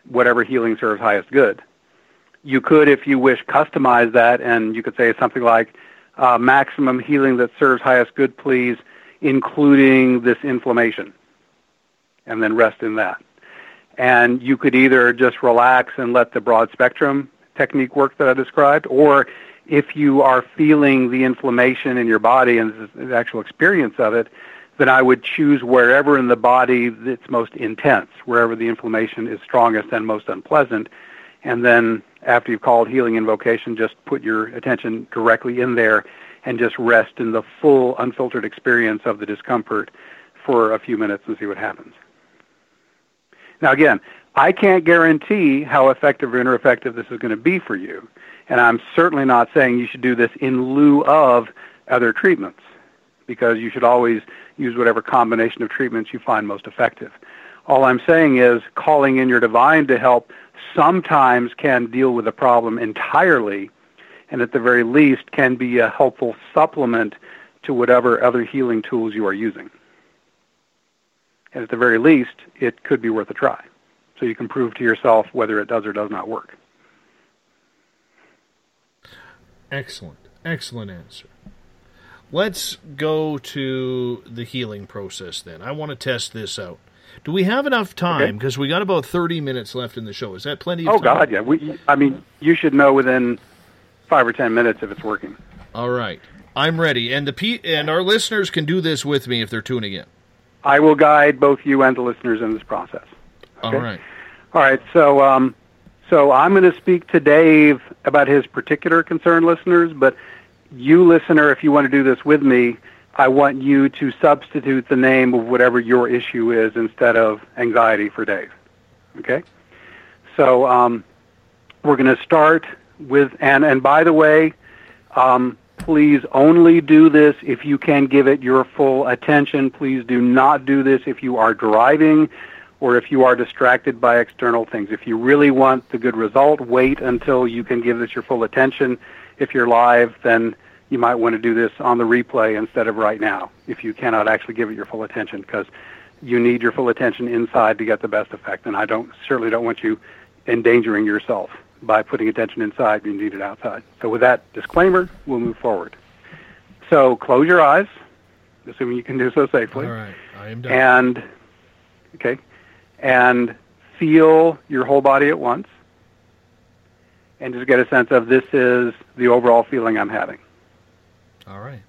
whatever 0.09 0.44
healing 0.44 0.76
serves 0.78 1.01
highest 1.01 1.31
good. 1.31 1.62
You 2.44 2.60
could, 2.60 2.89
if 2.89 3.07
you 3.07 3.18
wish, 3.18 3.44
customize 3.47 4.12
that, 4.12 4.41
and 4.41 4.76
you 4.76 4.83
could 4.83 4.97
say 4.97 5.12
something 5.18 5.43
like, 5.43 5.75
uh, 6.17 6.39
maximum 6.39 7.01
healing 7.01 7.36
that 7.39 7.51
serves 7.59 7.83
highest 7.83 8.15
good, 8.15 8.36
please, 8.36 8.78
including 9.20 10.20
this 10.20 10.39
inflammation, 10.44 11.12
and 12.25 12.43
then 12.43 12.55
rest 12.55 12.83
in 12.83 12.94
that. 12.94 13.20
And 13.99 14.42
you 14.42 14.57
could 14.57 14.75
either 14.75 15.12
just 15.12 15.42
relax 15.42 15.94
and 15.97 16.12
let 16.12 16.33
the 16.33 16.41
broad 16.41 16.70
spectrum 16.73 17.31
technique 17.57 17.97
work 17.97 18.18
that 18.18 18.28
I 18.28 18.34
described, 18.34 18.86
or 18.89 19.26
if 19.66 19.97
you 19.97 20.23
are 20.23 20.42
feeling 20.57 21.10
the 21.10 21.25
inflammation 21.25 21.97
in 21.97 22.07
your 22.07 22.18
body 22.18 22.58
and 22.58 22.89
the 22.94 23.16
actual 23.16 23.41
experience 23.41 23.94
of 23.99 24.15
it, 24.15 24.28
then 24.78 24.89
I 24.89 25.00
would 25.00 25.23
choose 25.23 25.62
wherever 25.62 26.18
in 26.18 26.28
the 26.28 26.36
body 26.36 26.94
it's 27.05 27.28
most 27.31 27.55
intense, 27.55 28.10
wherever 28.26 28.55
the 28.55 28.68
inflammation 28.68 29.26
is 29.26 29.41
strongest 29.42 29.89
and 29.92 30.07
most 30.07 30.28
unpleasant. 30.28 30.89
And 31.42 31.65
then 31.65 32.02
after 32.23 32.52
you've 32.52 32.60
called 32.60 32.89
healing 32.89 33.16
invocation, 33.16 33.76
just 33.76 33.94
put 34.05 34.23
your 34.23 34.49
attention 34.49 35.07
directly 35.10 35.60
in 35.60 35.75
there 35.75 36.05
and 36.44 36.58
just 36.58 36.78
rest 36.78 37.15
in 37.18 37.33
the 37.33 37.42
full 37.60 37.97
unfiltered 37.99 38.44
experience 38.44 39.02
of 39.05 39.18
the 39.18 39.26
discomfort 39.26 39.91
for 40.44 40.75
a 40.75 40.78
few 40.78 40.99
minutes 40.99 41.25
and 41.26 41.39
see 41.39 41.47
what 41.47 41.57
happens. 41.57 41.94
Now 43.60 43.73
again, 43.73 44.01
I 44.35 44.52
can't 44.52 44.85
guarantee 44.85 45.62
how 45.62 45.89
effective 45.89 46.35
or 46.35 46.41
ineffective 46.41 46.94
this 46.94 47.07
is 47.10 47.18
going 47.18 47.31
to 47.31 47.36
be 47.36 47.59
for 47.59 47.76
you. 47.76 48.07
And 48.49 48.60
I'm 48.60 48.81
certainly 48.94 49.25
not 49.25 49.49
saying 49.55 49.78
you 49.78 49.86
should 49.86 50.02
do 50.02 50.15
this 50.15 50.31
in 50.41 50.75
lieu 50.75 51.05
of 51.05 51.49
other 51.89 52.12
treatments 52.12 52.60
because 53.26 53.59
you 53.59 53.70
should 53.70 53.85
always 53.85 54.23
use 54.57 54.76
whatever 54.76 55.02
combination 55.02 55.62
of 55.62 55.68
treatments 55.68 56.12
you 56.12 56.18
find 56.18 56.47
most 56.47 56.67
effective. 56.67 57.12
All 57.67 57.85
I'm 57.85 58.01
saying 58.07 58.39
is 58.39 58.62
calling 58.75 59.17
in 59.17 59.28
your 59.28 59.41
divine 59.41 59.86
to 59.89 59.99
help 59.99 60.33
sometimes 60.75 61.52
can 61.55 61.91
deal 61.91 62.12
with 62.12 62.28
a 62.28 62.33
problem 62.33 62.78
entirely 62.78 63.70
and 64.31 64.43
at 64.43 64.52
the 64.52 64.60
very 64.60 64.83
least 64.83 65.33
can 65.33 65.57
be 65.57 65.78
a 65.78 65.89
helpful 65.89 66.36
supplement 66.55 67.15
to 67.62 67.75
whatever 67.75 68.23
other 68.23 68.44
healing 68.44 68.83
tools 68.83 69.15
you 69.15 69.26
are 69.26 69.33
using. 69.33 69.70
And 71.57 71.62
at 71.62 71.70
the 71.70 71.76
very 71.78 71.97
least, 71.97 72.35
it 72.60 72.85
could 72.85 73.01
be 73.01 73.09
worth 73.09 73.31
a 73.31 73.35
try. 73.35 73.65
So 74.20 74.26
you 74.26 74.35
can 74.35 74.47
prove 74.47 74.75
to 74.75 74.85
yourself 74.85 75.26
whether 75.33 75.59
it 75.59 75.68
does 75.68 75.86
or 75.86 75.93
does 75.94 76.10
not 76.10 76.28
work. 76.28 76.55
Excellent. 79.73 80.18
Excellent 80.44 80.91
answer. 80.91 81.28
Let's 82.31 82.76
go 82.97 83.39
to 83.39 84.23
the 84.26 84.44
healing 84.44 84.86
process 84.86 85.41
then. 85.41 85.62
I 85.62 85.73
want 85.73 85.89
to 85.91 85.97
test 85.97 86.35
this 86.35 86.59
out. 86.59 86.78
Do 87.25 87.33
we 87.33 87.44
have 87.44 87.67
enough 87.67 87.94
time? 87.94 88.36
Because 88.36 88.59
we 88.59 88.68
got 88.68 88.83
about 88.83 89.07
30 89.07 89.41
minutes 89.41 89.75
left 89.75 89.97
in 89.97 90.05
the 90.05 90.12
show. 90.12 90.35
Is 90.35 90.43
that 90.43 90.60
plenty 90.60 90.83
of 90.83 90.89
Oh 90.89 90.99
time? 90.99 91.02
God, 91.05 91.31
yeah. 91.31 91.41
We, 91.41 91.78
I 91.89 91.97
mean, 91.97 92.23
you 92.41 92.55
should 92.55 92.75
know 92.75 92.93
within 92.93 93.39
five 94.09 94.26
or 94.26 94.35
ten 94.35 94.52
minutes 94.52 94.81
if 94.83 94.91
it's 94.91 95.02
working. 95.02 95.39
All 95.75 95.89
right. 95.89 96.20
I'm 96.55 96.78
ready. 96.78 97.15
And 97.15 97.26
the 97.26 97.33
P- 97.33 97.60
and 97.65 97.89
our 97.89 98.02
listeners 98.02 98.51
can 98.51 98.67
do 98.67 98.83
this 98.83 99.07
with 99.07 99.26
me 99.26 99.41
if 99.41 99.49
they're 99.49 99.62
tuning 99.62 99.94
in. 99.94 100.05
I 100.66 100.80
will 100.80 100.96
guide 100.96 101.38
both 101.38 101.64
you 101.64 101.84
and 101.84 101.96
the 101.96 102.02
listeners 102.02 102.42
in 102.42 102.52
this 102.52 102.62
process. 102.64 103.04
All 103.62 103.72
right. 103.72 104.00
All 104.52 104.60
right. 104.60 104.80
So, 104.92 105.22
um, 105.22 105.54
so 106.10 106.32
I'm 106.32 106.54
going 106.54 106.70
to 106.70 106.76
speak 106.76 107.06
to 107.12 107.20
Dave 107.20 107.80
about 108.04 108.26
his 108.26 108.48
particular 108.48 109.04
concern, 109.04 109.44
listeners. 109.44 109.92
But 109.92 110.16
you, 110.72 111.06
listener, 111.06 111.52
if 111.52 111.62
you 111.62 111.70
want 111.70 111.84
to 111.84 111.88
do 111.88 112.02
this 112.02 112.24
with 112.24 112.42
me, 112.42 112.78
I 113.14 113.28
want 113.28 113.62
you 113.62 113.88
to 113.90 114.10
substitute 114.20 114.88
the 114.88 114.96
name 114.96 115.34
of 115.34 115.44
whatever 115.44 115.78
your 115.78 116.08
issue 116.08 116.50
is 116.50 116.74
instead 116.74 117.16
of 117.16 117.40
anxiety 117.56 118.08
for 118.08 118.24
Dave. 118.24 118.50
Okay. 119.18 119.44
So 120.36 120.66
um, 120.66 121.04
we're 121.84 121.96
going 121.96 122.14
to 122.14 122.20
start 122.24 122.66
with 122.98 123.32
and 123.38 123.64
and 123.64 123.84
by 123.84 124.02
the 124.02 124.12
way, 124.12 124.52
um, 125.14 125.56
please 125.78 126.24
only 126.32 126.80
do 126.80 127.08
this 127.08 127.36
if 127.42 127.64
you 127.64 127.78
can 127.78 128.06
give 128.06 128.26
it 128.26 128.42
your 128.42 128.64
full 128.64 129.06
attention. 129.06 129.70
Please 129.70 130.05
do 130.05 130.20
not 130.20 130.64
do 130.64 130.82
this 130.82 131.02
if 131.06 131.22
you 131.22 131.36
are 131.36 131.55
driving 131.55 132.28
or 132.80 132.96
if 132.96 133.10
you 133.10 133.24
are 133.24 133.36
distracted 133.36 134.00
by 134.00 134.18
external 134.18 134.64
things. 134.64 134.90
If 134.90 135.06
you 135.06 135.16
really 135.16 135.50
want 135.50 135.88
the 135.90 135.98
good 135.98 136.16
result, 136.16 136.60
wait 136.60 137.00
until 137.00 137.46
you 137.46 137.64
can 137.64 137.80
give 137.80 137.98
this 137.98 138.14
your 138.14 138.22
full 138.22 138.42
attention. 138.42 138.98
If 139.38 139.55
you're 139.55 139.66
live, 139.66 140.14
then 140.22 140.55
you 140.90 140.98
might 140.98 141.16
want 141.16 141.34
to 141.34 141.38
do 141.38 141.55
this 141.55 141.72
on 141.80 141.98
the 141.98 142.05
replay 142.05 142.56
instead 142.58 142.86
of 142.86 142.96
right 142.96 143.20
now 143.20 143.50
if 143.66 143.82
you 143.82 143.94
cannot 143.94 144.28
actually 144.28 144.55
give 144.55 144.70
it 144.70 144.74
your 144.74 144.86
full 144.86 145.02
attention 145.02 145.40
because 145.40 145.66
you 146.22 146.38
need 146.38 146.62
your 146.62 146.72
full 146.72 146.88
attention 146.88 147.28
inside 147.28 147.78
to 147.78 147.84
get 147.84 148.00
the 148.00 148.08
best 148.08 148.32
effect. 148.32 148.66
And 148.66 148.76
I 148.76 148.86
don't 148.86 149.10
certainly 149.26 149.50
don't 149.50 149.64
want 149.64 149.82
you 149.82 149.98
endangering 150.46 151.05
yourself 151.05 151.50
by 151.82 152.02
putting 152.02 152.28
attention 152.28 152.62
inside 152.62 153.05
you 153.05 153.12
need 153.12 153.34
it 153.34 153.42
outside. 153.42 153.82
So 154.00 154.08
with 154.08 154.20
that 154.22 154.50
disclaimer, 154.52 155.08
we'll 155.26 155.40
move 155.40 155.58
forward. 155.58 155.96
So 156.90 157.16
close 157.16 157.46
your 157.46 157.60
eyes, 157.60 157.86
assuming 158.66 158.96
you 158.96 159.02
can 159.02 159.18
do 159.18 159.30
so 159.32 159.46
safely. 159.48 159.86
All 159.86 159.92
right, 159.92 160.14
I 160.38 160.48
am 160.48 160.62
done. 160.62 160.72
And 160.72 161.22
okay, 162.14 162.38
and 162.98 163.55
feel 163.98 164.58
your 164.68 164.84
whole 164.84 165.00
body 165.00 165.28
at 165.28 165.38
once, 165.38 165.66
and 167.40 167.52
just 167.55 167.66
get 167.66 167.78
a 167.78 167.88
sense 167.88 168.10
of 168.10 168.28
this 168.28 168.44
is 168.52 168.94
the 169.16 169.28
overall 169.28 169.64
feeling 169.64 169.98
I'm 169.98 170.08
having. 170.08 170.38
All 171.46 171.60
right. 171.60 171.82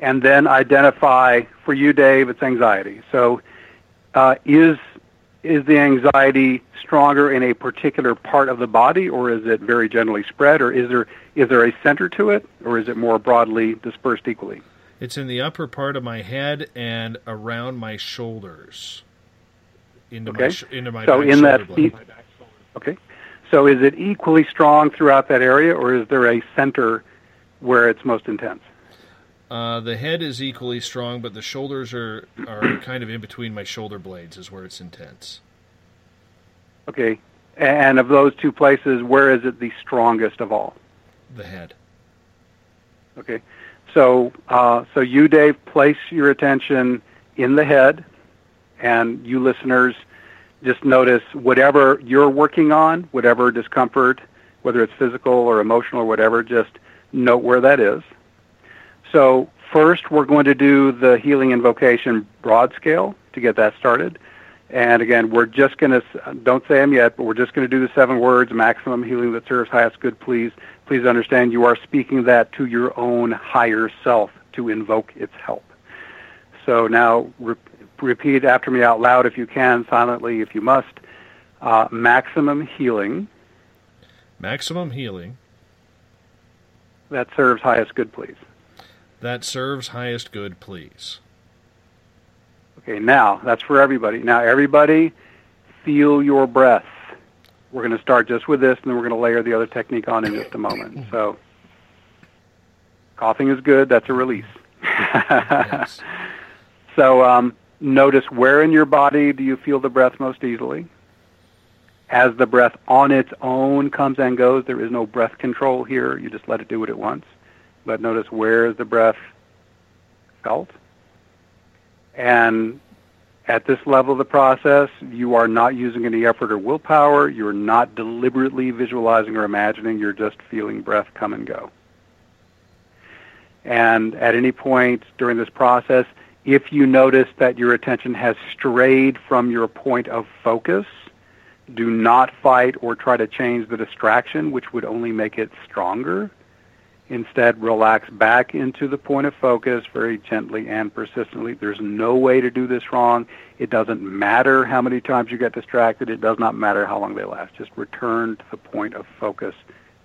And 0.00 0.22
then 0.22 0.46
identify 0.46 1.42
for 1.64 1.74
you, 1.74 1.92
Dave, 1.92 2.28
it's 2.28 2.42
anxiety. 2.42 3.02
So 3.10 3.42
uh, 4.14 4.36
is 4.44 4.78
is 5.42 5.64
the 5.66 5.78
anxiety 5.78 6.62
stronger 6.80 7.32
in 7.32 7.42
a 7.42 7.54
particular 7.54 8.14
part 8.14 8.48
of 8.48 8.58
the 8.58 8.66
body, 8.66 9.08
or 9.08 9.30
is 9.30 9.46
it 9.46 9.60
very 9.60 9.88
generally 9.88 10.24
spread, 10.24 10.60
or 10.60 10.72
is 10.72 10.88
there 10.88 11.06
is 11.36 11.48
there 11.48 11.64
a 11.66 11.72
center 11.82 12.08
to 12.10 12.30
it, 12.30 12.46
or 12.64 12.78
is 12.78 12.88
it 12.88 12.96
more 12.96 13.18
broadly 13.18 13.74
dispersed 13.76 14.26
equally? 14.26 14.60
It's 15.00 15.16
in 15.16 15.28
the 15.28 15.40
upper 15.40 15.68
part 15.68 15.94
of 15.96 16.02
my 16.02 16.22
head 16.22 16.68
and 16.74 17.18
around 17.26 17.76
my 17.76 17.96
shoulders. 17.96 19.02
Into 20.10 20.32
my 20.32 20.38
Okay. 20.40 20.50
sh- 20.50 20.64
into 20.72 20.90
my 20.90 21.06
so 21.06 21.20
back 21.20 21.28
in 21.30 21.42
that 21.42 21.78
e- 21.78 21.92
okay. 22.76 22.96
So 23.50 23.66
is 23.66 23.80
it 23.82 23.94
equally 23.98 24.44
strong 24.44 24.90
throughout 24.90 25.28
that 25.28 25.40
area, 25.42 25.74
or 25.74 25.94
is 25.94 26.08
there 26.08 26.26
a 26.26 26.42
center 26.56 27.04
where 27.60 27.88
it's 27.88 28.04
most 28.04 28.26
intense? 28.26 28.62
Uh, 29.50 29.80
the 29.80 29.96
head 29.96 30.22
is 30.22 30.42
equally 30.42 30.80
strong, 30.80 31.20
but 31.20 31.34
the 31.34 31.42
shoulders 31.42 31.94
are 31.94 32.28
are 32.46 32.78
kind 32.82 33.02
of 33.02 33.10
in 33.10 33.20
between 33.20 33.54
my 33.54 33.64
shoulder 33.64 33.98
blades, 33.98 34.36
is 34.36 34.52
where 34.52 34.64
it's 34.64 34.80
intense. 34.80 35.40
Okay. 36.88 37.20
And 37.56 37.98
of 37.98 38.08
those 38.08 38.34
two 38.36 38.52
places, 38.52 39.02
where 39.02 39.32
is 39.32 39.44
it 39.44 39.58
the 39.58 39.72
strongest 39.80 40.40
of 40.40 40.52
all? 40.52 40.74
The 41.36 41.44
head. 41.44 41.74
Okay. 43.18 43.42
So, 43.94 44.32
uh, 44.48 44.84
so 44.94 45.00
you, 45.00 45.28
Dave, 45.28 45.62
place 45.66 45.96
your 46.10 46.30
attention 46.30 47.02
in 47.36 47.56
the 47.56 47.64
head, 47.64 48.04
and 48.80 49.26
you 49.26 49.42
listeners, 49.42 49.94
just 50.62 50.84
notice 50.84 51.22
whatever 51.32 52.00
you're 52.04 52.28
working 52.28 52.70
on, 52.70 53.04
whatever 53.10 53.50
discomfort, 53.50 54.20
whether 54.62 54.82
it's 54.82 54.92
physical 54.94 55.32
or 55.32 55.60
emotional 55.60 56.02
or 56.02 56.04
whatever, 56.04 56.42
just 56.42 56.70
note 57.12 57.42
where 57.42 57.60
that 57.60 57.80
is. 57.80 58.02
So, 59.12 59.48
first, 59.72 60.10
we're 60.10 60.24
going 60.24 60.44
to 60.44 60.54
do 60.54 60.92
the 60.92 61.18
healing 61.18 61.52
invocation 61.52 62.26
broad 62.42 62.74
scale 62.74 63.14
to 63.32 63.40
get 63.40 63.56
that 63.56 63.74
started. 63.78 64.18
And 64.70 65.00
again, 65.00 65.30
we're 65.30 65.46
just 65.46 65.78
going 65.78 65.92
to, 65.92 66.02
don't 66.42 66.62
say 66.68 66.74
them 66.74 66.92
yet, 66.92 67.16
but 67.16 67.24
we're 67.24 67.34
just 67.34 67.54
going 67.54 67.68
to 67.68 67.74
do 67.74 67.80
the 67.86 67.92
seven 67.94 68.18
words, 68.20 68.52
maximum 68.52 69.02
healing 69.02 69.32
that 69.32 69.46
serves 69.46 69.70
highest 69.70 70.00
good, 70.00 70.20
please. 70.20 70.52
Please 70.86 71.06
understand 71.06 71.52
you 71.52 71.64
are 71.64 71.76
speaking 71.76 72.24
that 72.24 72.52
to 72.52 72.66
your 72.66 72.98
own 72.98 73.32
higher 73.32 73.90
self 74.04 74.30
to 74.52 74.68
invoke 74.68 75.12
its 75.16 75.32
help. 75.42 75.64
So 76.66 76.86
now 76.86 77.32
re- 77.38 77.54
repeat 78.02 78.44
after 78.44 78.70
me 78.70 78.82
out 78.82 79.00
loud 79.00 79.24
if 79.24 79.38
you 79.38 79.46
can, 79.46 79.86
silently 79.88 80.42
if 80.42 80.54
you 80.54 80.60
must. 80.60 80.88
Uh, 81.60 81.88
maximum 81.90 82.66
healing 82.66 83.26
Maximum 84.40 84.90
healing 84.90 85.36
that 87.10 87.28
serves 87.34 87.60
highest 87.60 87.94
good, 87.94 88.12
please. 88.12 88.36
That 89.20 89.44
serves 89.44 89.88
highest 89.88 90.32
good, 90.32 90.60
please. 90.60 91.20
Okay, 92.78 92.98
now 92.98 93.40
that's 93.44 93.62
for 93.62 93.80
everybody. 93.80 94.18
Now, 94.18 94.40
everybody, 94.40 95.12
feel 95.84 96.22
your 96.22 96.46
breath. 96.46 96.86
We're 97.72 97.82
going 97.82 97.96
to 97.96 98.02
start 98.02 98.28
just 98.28 98.48
with 98.48 98.60
this, 98.60 98.78
and 98.82 98.90
then 98.90 98.94
we're 98.96 99.08
going 99.08 99.14
to 99.14 99.20
layer 99.20 99.42
the 99.42 99.52
other 99.52 99.66
technique 99.66 100.08
on 100.08 100.24
in 100.24 100.34
just 100.34 100.54
a 100.54 100.58
moment. 100.58 101.06
So, 101.10 101.36
coughing 103.16 103.48
is 103.48 103.60
good. 103.60 103.88
That's 103.88 104.08
a 104.08 104.12
release. 104.12 104.44
yes. 104.82 106.00
So, 106.96 107.22
um, 107.22 107.54
notice 107.80 108.28
where 108.28 108.60
in 108.60 108.72
your 108.72 108.84
body 108.84 109.32
do 109.32 109.44
you 109.44 109.56
feel 109.56 109.78
the 109.78 109.88
breath 109.88 110.18
most 110.18 110.42
easily. 110.42 110.84
As 112.10 112.34
the 112.34 112.46
breath 112.46 112.76
on 112.88 113.12
its 113.12 113.30
own 113.40 113.90
comes 113.90 114.18
and 114.18 114.36
goes, 114.36 114.64
there 114.64 114.80
is 114.84 114.90
no 114.90 115.06
breath 115.06 115.38
control 115.38 115.84
here. 115.84 116.18
You 116.18 116.28
just 116.28 116.48
let 116.48 116.60
it 116.60 116.66
do 116.66 116.80
what 116.80 116.88
it 116.88 116.98
once. 116.98 117.24
But 117.88 118.02
notice 118.02 118.30
where 118.30 118.66
is 118.66 118.76
the 118.76 118.84
breath 118.84 119.16
felt. 120.44 120.68
And 122.14 122.80
at 123.46 123.64
this 123.64 123.78
level 123.86 124.12
of 124.12 124.18
the 124.18 124.26
process, 124.26 124.90
you 125.10 125.36
are 125.36 125.48
not 125.48 125.74
using 125.74 126.04
any 126.04 126.26
effort 126.26 126.52
or 126.52 126.58
willpower. 126.58 127.30
You're 127.30 127.54
not 127.54 127.94
deliberately 127.94 128.72
visualizing 128.72 129.38
or 129.38 129.44
imagining. 129.44 129.98
You're 129.98 130.12
just 130.12 130.36
feeling 130.50 130.82
breath 130.82 131.06
come 131.14 131.32
and 131.32 131.46
go. 131.46 131.70
And 133.64 134.14
at 134.16 134.34
any 134.34 134.52
point 134.52 135.02
during 135.16 135.38
this 135.38 135.48
process, 135.48 136.04
if 136.44 136.70
you 136.70 136.84
notice 136.84 137.28
that 137.38 137.56
your 137.56 137.72
attention 137.72 138.12
has 138.12 138.36
strayed 138.52 139.16
from 139.16 139.50
your 139.50 139.66
point 139.66 140.08
of 140.08 140.26
focus, 140.44 140.84
do 141.72 141.88
not 141.88 142.34
fight 142.42 142.74
or 142.82 142.94
try 142.94 143.16
to 143.16 143.26
change 143.26 143.70
the 143.70 143.78
distraction, 143.78 144.50
which 144.50 144.74
would 144.74 144.84
only 144.84 145.10
make 145.10 145.38
it 145.38 145.50
stronger. 145.64 146.30
Instead, 147.10 147.62
relax 147.62 148.10
back 148.10 148.54
into 148.54 148.86
the 148.86 148.98
point 148.98 149.26
of 149.26 149.34
focus 149.34 149.84
very 149.94 150.18
gently 150.18 150.68
and 150.68 150.94
persistently. 150.94 151.54
There's 151.54 151.80
no 151.80 152.14
way 152.16 152.40
to 152.42 152.50
do 152.50 152.66
this 152.66 152.92
wrong. 152.92 153.26
It 153.58 153.70
doesn't 153.70 154.02
matter 154.02 154.66
how 154.66 154.82
many 154.82 155.00
times 155.00 155.30
you 155.30 155.38
get 155.38 155.52
distracted. 155.52 156.10
It 156.10 156.20
does 156.20 156.38
not 156.38 156.54
matter 156.54 156.84
how 156.84 156.98
long 156.98 157.14
they 157.14 157.24
last. 157.24 157.54
Just 157.54 157.70
return 157.76 158.36
to 158.36 158.44
the 158.50 158.58
point 158.58 158.94
of 158.94 159.06
focus 159.18 159.54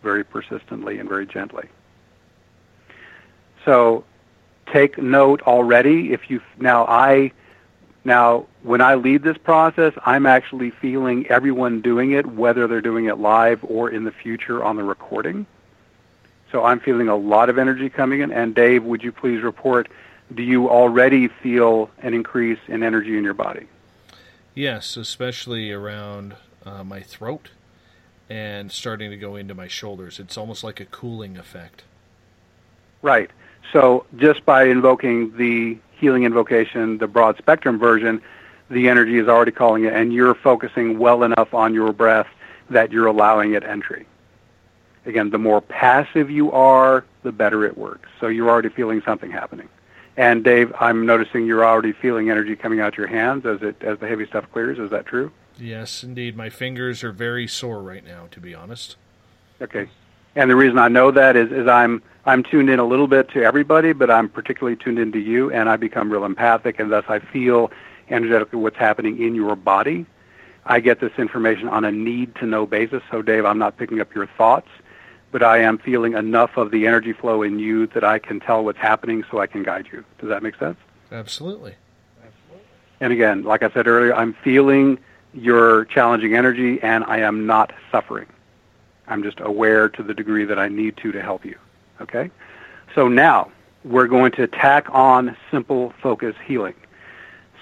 very 0.01 0.23
persistently 0.23 0.97
and 0.97 1.09
very 1.09 1.25
gently. 1.25 1.67
So 3.65 4.05
take 4.71 4.97
note 4.97 5.41
already 5.41 6.13
if 6.13 6.29
you 6.29 6.41
now 6.57 6.85
I 6.85 7.31
now 8.05 8.45
when 8.63 8.81
I 8.81 8.95
lead 8.95 9.23
this 9.23 9.37
process, 9.37 9.93
I'm 10.05 10.25
actually 10.25 10.71
feeling 10.71 11.27
everyone 11.27 11.81
doing 11.81 12.11
it 12.11 12.25
whether 12.25 12.67
they're 12.67 12.81
doing 12.81 13.05
it 13.05 13.17
live 13.17 13.59
or 13.63 13.89
in 13.89 14.05
the 14.05 14.11
future 14.11 14.63
on 14.63 14.77
the 14.77 14.83
recording. 14.83 15.45
So 16.53 16.63
I'm 16.63 16.79
feeling 16.79 17.07
a 17.07 17.15
lot 17.15 17.49
of 17.49 17.57
energy 17.57 17.89
coming 17.89 18.21
in 18.21 18.31
and 18.31 18.53
Dave, 18.53 18.83
would 18.83 19.03
you 19.03 19.11
please 19.11 19.41
report 19.41 19.89
do 20.33 20.43
you 20.43 20.69
already 20.69 21.27
feel 21.27 21.89
an 22.01 22.13
increase 22.13 22.59
in 22.67 22.83
energy 22.83 23.17
in 23.17 23.23
your 23.23 23.33
body? 23.33 23.67
Yes, 24.53 24.95
especially 24.95 25.71
around 25.71 26.35
uh, 26.63 26.83
my 26.83 27.01
throat 27.01 27.49
and 28.29 28.71
starting 28.71 29.09
to 29.09 29.17
go 29.17 29.35
into 29.35 29.55
my 29.55 29.67
shoulders. 29.67 30.19
It's 30.19 30.37
almost 30.37 30.63
like 30.63 30.79
a 30.79 30.85
cooling 30.85 31.37
effect. 31.37 31.83
Right. 33.01 33.31
So 33.71 34.05
just 34.15 34.45
by 34.45 34.65
invoking 34.65 35.35
the 35.35 35.77
healing 35.91 36.23
invocation, 36.23 36.99
the 36.99 37.07
broad 37.07 37.37
spectrum 37.39 37.79
version, 37.79 38.21
the 38.69 38.89
energy 38.89 39.17
is 39.17 39.27
already 39.27 39.51
calling 39.51 39.85
it, 39.85 39.93
and 39.93 40.13
you're 40.13 40.35
focusing 40.35 40.99
well 40.99 41.23
enough 41.23 41.53
on 41.55 41.73
your 41.73 41.91
breath 41.91 42.27
that 42.69 42.91
you're 42.91 43.07
allowing 43.07 43.53
it 43.53 43.63
entry. 43.63 44.05
Again, 45.05 45.29
the 45.29 45.37
more 45.37 45.61
passive 45.61 46.29
you 46.29 46.51
are, 46.51 47.03
the 47.23 47.31
better 47.31 47.65
it 47.65 47.77
works. 47.77 48.09
So 48.19 48.27
you're 48.27 48.49
already 48.49 48.69
feeling 48.69 49.01
something 49.05 49.31
happening. 49.31 49.69
And 50.15 50.43
Dave, 50.43 50.71
I'm 50.79 51.05
noticing 51.05 51.45
you're 51.45 51.65
already 51.65 51.91
feeling 51.91 52.29
energy 52.29 52.55
coming 52.55 52.79
out 52.79 52.93
of 52.93 52.97
your 52.97 53.07
hands 53.07 53.45
as 53.45 53.61
it 53.61 53.81
as 53.81 53.99
the 53.99 54.07
heavy 54.07 54.27
stuff 54.27 54.45
clears. 54.51 54.77
Is 54.77 54.91
that 54.91 55.05
true? 55.05 55.31
Yes, 55.57 56.03
indeed. 56.03 56.35
My 56.37 56.49
fingers 56.49 57.03
are 57.03 57.11
very 57.11 57.47
sore 57.47 57.81
right 57.81 58.05
now, 58.05 58.27
to 58.31 58.39
be 58.39 58.53
honest. 58.53 58.95
Okay. 59.61 59.89
And 60.35 60.49
the 60.49 60.55
reason 60.55 60.77
I 60.77 60.87
know 60.87 61.11
that 61.11 61.35
is, 61.35 61.51
is 61.51 61.67
I'm 61.67 62.01
I'm 62.25 62.43
tuned 62.43 62.69
in 62.69 62.79
a 62.79 62.85
little 62.85 63.07
bit 63.07 63.29
to 63.29 63.43
everybody, 63.43 63.93
but 63.93 64.09
I'm 64.09 64.29
particularly 64.29 64.77
tuned 64.77 64.99
into 64.99 65.19
you, 65.19 65.51
and 65.51 65.67
I 65.67 65.77
become 65.77 66.11
real 66.11 66.25
empathic, 66.25 66.79
and 66.79 66.91
thus 66.91 67.05
I 67.09 67.19
feel 67.19 67.71
energetically 68.09 68.59
what's 68.59 68.77
happening 68.77 69.21
in 69.21 69.35
your 69.35 69.55
body. 69.55 70.05
I 70.65 70.79
get 70.79 70.99
this 71.01 71.11
information 71.17 71.67
on 71.67 71.83
a 71.83 71.91
need 71.91 72.35
to 72.35 72.45
know 72.45 72.65
basis. 72.65 73.03
So, 73.11 73.21
Dave, 73.21 73.45
I'm 73.45 73.57
not 73.57 73.77
picking 73.77 73.99
up 73.99 74.15
your 74.15 74.27
thoughts, 74.37 74.69
but 75.33 75.41
I 75.41 75.57
am 75.57 75.79
feeling 75.79 76.13
enough 76.13 76.57
of 76.57 76.69
the 76.69 76.85
energy 76.85 77.11
flow 77.11 77.41
in 77.41 77.57
you 77.57 77.87
that 77.87 78.03
I 78.03 78.19
can 78.19 78.39
tell 78.39 78.63
what's 78.63 78.77
happening 78.77 79.25
so 79.31 79.39
I 79.39 79.47
can 79.47 79.63
guide 79.63 79.89
you. 79.91 80.05
Does 80.19 80.29
that 80.29 80.43
make 80.43 80.55
sense? 80.57 80.77
Absolutely. 81.11 81.73
And 82.99 83.11
again, 83.11 83.43
like 83.43 83.63
I 83.63 83.71
said 83.71 83.87
earlier, 83.87 84.15
I'm 84.15 84.33
feeling 84.43 84.99
your 85.33 85.85
challenging 85.85 86.35
energy, 86.35 86.79
and 86.83 87.03
I 87.05 87.17
am 87.17 87.47
not 87.47 87.73
suffering. 87.91 88.27
I'm 89.07 89.23
just 89.23 89.39
aware 89.39 89.89
to 89.89 90.03
the 90.03 90.13
degree 90.13 90.45
that 90.45 90.59
I 90.59 90.67
need 90.67 90.97
to 90.97 91.11
to 91.11 91.21
help 91.21 91.43
you. 91.43 91.57
Okay? 91.99 92.29
So 92.93 93.07
now 93.07 93.51
we're 93.83 94.07
going 94.07 94.33
to 94.33 94.45
tack 94.45 94.85
on 94.91 95.35
simple 95.49 95.95
focus 95.99 96.35
healing. 96.45 96.75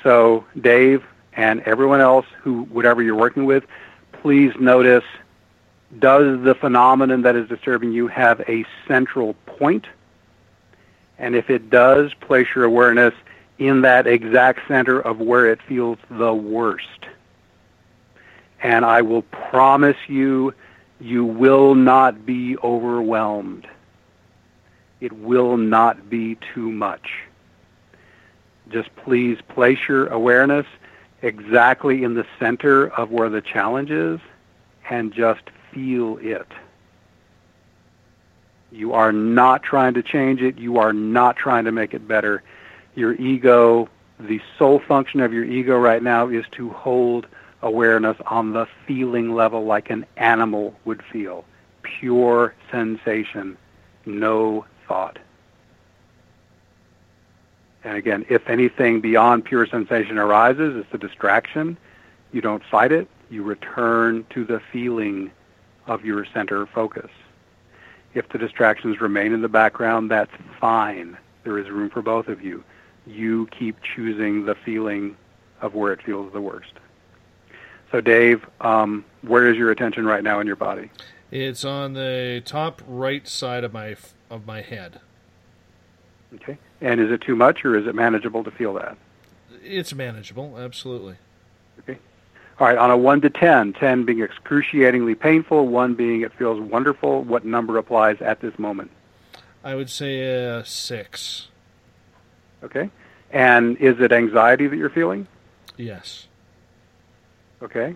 So 0.04 0.46
Dave 0.60 1.06
and 1.34 1.62
everyone 1.62 2.02
else 2.02 2.26
who 2.42 2.64
whatever 2.64 3.02
you're 3.02 3.16
working 3.16 3.46
with, 3.46 3.64
please 4.12 4.54
notice 4.60 5.06
does 6.00 6.42
the 6.44 6.56
phenomenon 6.56 7.22
that 7.24 7.36
is 7.36 7.48
disturbing 7.50 7.92
you 7.92 8.08
have 8.08 8.42
a 8.42 8.66
central 8.88 9.34
point? 9.46 9.88
And 11.18 11.36
if 11.36 11.50
it 11.50 11.70
does, 11.70 12.14
place 12.16 12.48
your 12.56 12.64
awareness 12.66 13.14
in 13.60 13.82
that 13.82 14.08
exact 14.08 14.68
center 14.68 15.00
of 15.00 15.20
where 15.20 15.46
it 15.52 15.62
feels 15.62 15.98
the 16.10 16.34
worst. 16.34 16.88
And 18.64 18.86
I 18.86 19.02
will 19.02 19.22
promise 19.24 19.98
you, 20.08 20.54
you 21.00 21.26
will 21.26 21.76
not 21.76 22.26
be 22.26 22.58
overwhelmed. 22.58 23.68
It 25.00 25.14
will 25.14 25.58
not 25.58 26.10
be 26.10 26.38
too 26.54 26.72
much. 26.72 27.24
Just 28.70 28.96
please 28.96 29.40
place 29.50 29.80
your 29.88 30.08
awareness 30.08 30.66
exactly 31.22 32.04
in 32.04 32.14
the 32.14 32.26
center 32.40 32.88
of 32.88 33.12
where 33.12 33.30
the 33.30 33.42
challenge 33.42 33.92
is 33.92 34.20
and 34.90 35.12
just 35.12 35.42
feel 35.74 36.18
it. 36.22 36.48
You 38.72 38.94
are 38.94 39.12
not 39.12 39.64
trying 39.64 39.96
to 39.96 40.04
change 40.04 40.42
it. 40.42 40.58
You 40.58 40.78
are 40.78 40.94
not 40.94 41.36
trying 41.36 41.66
to 41.66 41.72
make 41.72 41.94
it 41.94 42.08
better. 42.08 42.42
Your 42.96 43.14
ego, 43.14 43.90
the 44.20 44.42
sole 44.58 44.80
function 44.80 45.20
of 45.20 45.34
your 45.34 45.44
ego 45.44 45.78
right 45.78 46.02
now 46.02 46.30
is 46.30 46.46
to 46.52 46.70
hold 46.70 47.28
awareness 47.62 48.18
on 48.26 48.54
the 48.54 48.68
feeling 48.88 49.34
level 49.34 49.66
like 49.66 49.90
an 49.90 50.06
animal 50.18 50.76
would 50.86 51.04
feel. 51.04 51.46
Pure 51.84 52.54
sensation, 52.72 53.58
no 54.06 54.66
thought. 54.88 55.20
And 57.84 57.98
again, 57.98 58.26
if 58.30 58.50
anything 58.50 59.02
beyond 59.02 59.46
pure 59.46 59.66
sensation 59.66 60.18
arises, 60.18 60.76
it's 60.76 60.94
a 60.94 60.98
distraction. 60.98 61.78
You 62.32 62.42
don't 62.42 62.64
fight 62.64 62.92
it. 62.92 63.08
You 63.30 63.44
return 63.44 64.26
to 64.32 64.46
the 64.46 64.62
feeling 64.72 65.32
of 65.88 66.06
your 66.06 66.26
center 66.26 66.66
focus. 66.66 67.10
If 68.14 68.30
the 68.30 68.38
distractions 68.38 69.00
remain 69.00 69.34
in 69.34 69.42
the 69.42 69.50
background, 69.50 70.12
that's 70.12 70.32
fine. 70.60 71.18
There 71.44 71.58
is 71.58 71.70
room 71.70 71.90
for 71.90 72.02
both 72.02 72.28
of 72.28 72.44
you. 72.44 72.64
You 73.08 73.48
keep 73.48 73.78
choosing 73.82 74.46
the 74.46 74.56
feeling 74.56 75.16
of 75.62 75.74
where 75.76 75.94
it 75.94 76.02
feels 76.04 76.32
the 76.34 76.42
worst. 76.42 76.74
So, 77.92 78.02
Dave, 78.02 78.46
um, 78.62 79.06
where 79.22 79.48
is 79.48 79.58
your 79.58 79.72
attention 79.72 80.06
right 80.06 80.24
now 80.24 80.40
in 80.40 80.48
your 80.48 80.56
body? 80.56 80.90
It's 81.30 81.64
on 81.66 81.94
the 81.94 82.42
top 82.46 82.82
right 82.88 83.28
side 83.28 83.64
of 83.64 83.74
my 83.74 83.96
of 84.30 84.46
my 84.46 84.62
head. 84.62 85.00
Okay. 86.36 86.58
And 86.80 87.00
is 87.00 87.12
it 87.12 87.22
too 87.22 87.36
much, 87.36 87.66
or 87.66 87.78
is 87.78 87.86
it 87.88 87.96
manageable 87.96 88.44
to 88.44 88.52
feel 88.52 88.74
that? 88.76 88.98
It's 89.64 89.94
manageable, 89.94 90.58
absolutely. 90.58 91.16
Okay. 91.80 92.00
All 92.60 92.68
right. 92.68 92.78
On 92.78 92.92
a 92.92 92.98
one 92.98 93.22
to 93.22 93.30
10, 93.30 93.74
10 93.74 94.06
being 94.06 94.22
excruciatingly 94.22 95.16
painful, 95.16 95.68
one 95.68 95.96
being 95.96 96.22
it 96.22 96.34
feels 96.34 96.60
wonderful. 96.60 97.24
What 97.24 97.46
number 97.46 97.78
applies 97.78 98.22
at 98.22 98.40
this 98.42 98.58
moment? 98.60 98.92
I 99.64 99.76
would 99.76 99.90
say 99.90 100.48
uh, 100.48 100.64
six. 100.64 101.48
Okay. 102.64 102.90
And 103.32 103.78
is 103.78 104.00
it 104.00 104.12
anxiety 104.12 104.68
that 104.68 104.76
you're 104.76 104.90
feeling? 104.90 105.28
Yes. 105.78 106.28
Okay. 107.62 107.96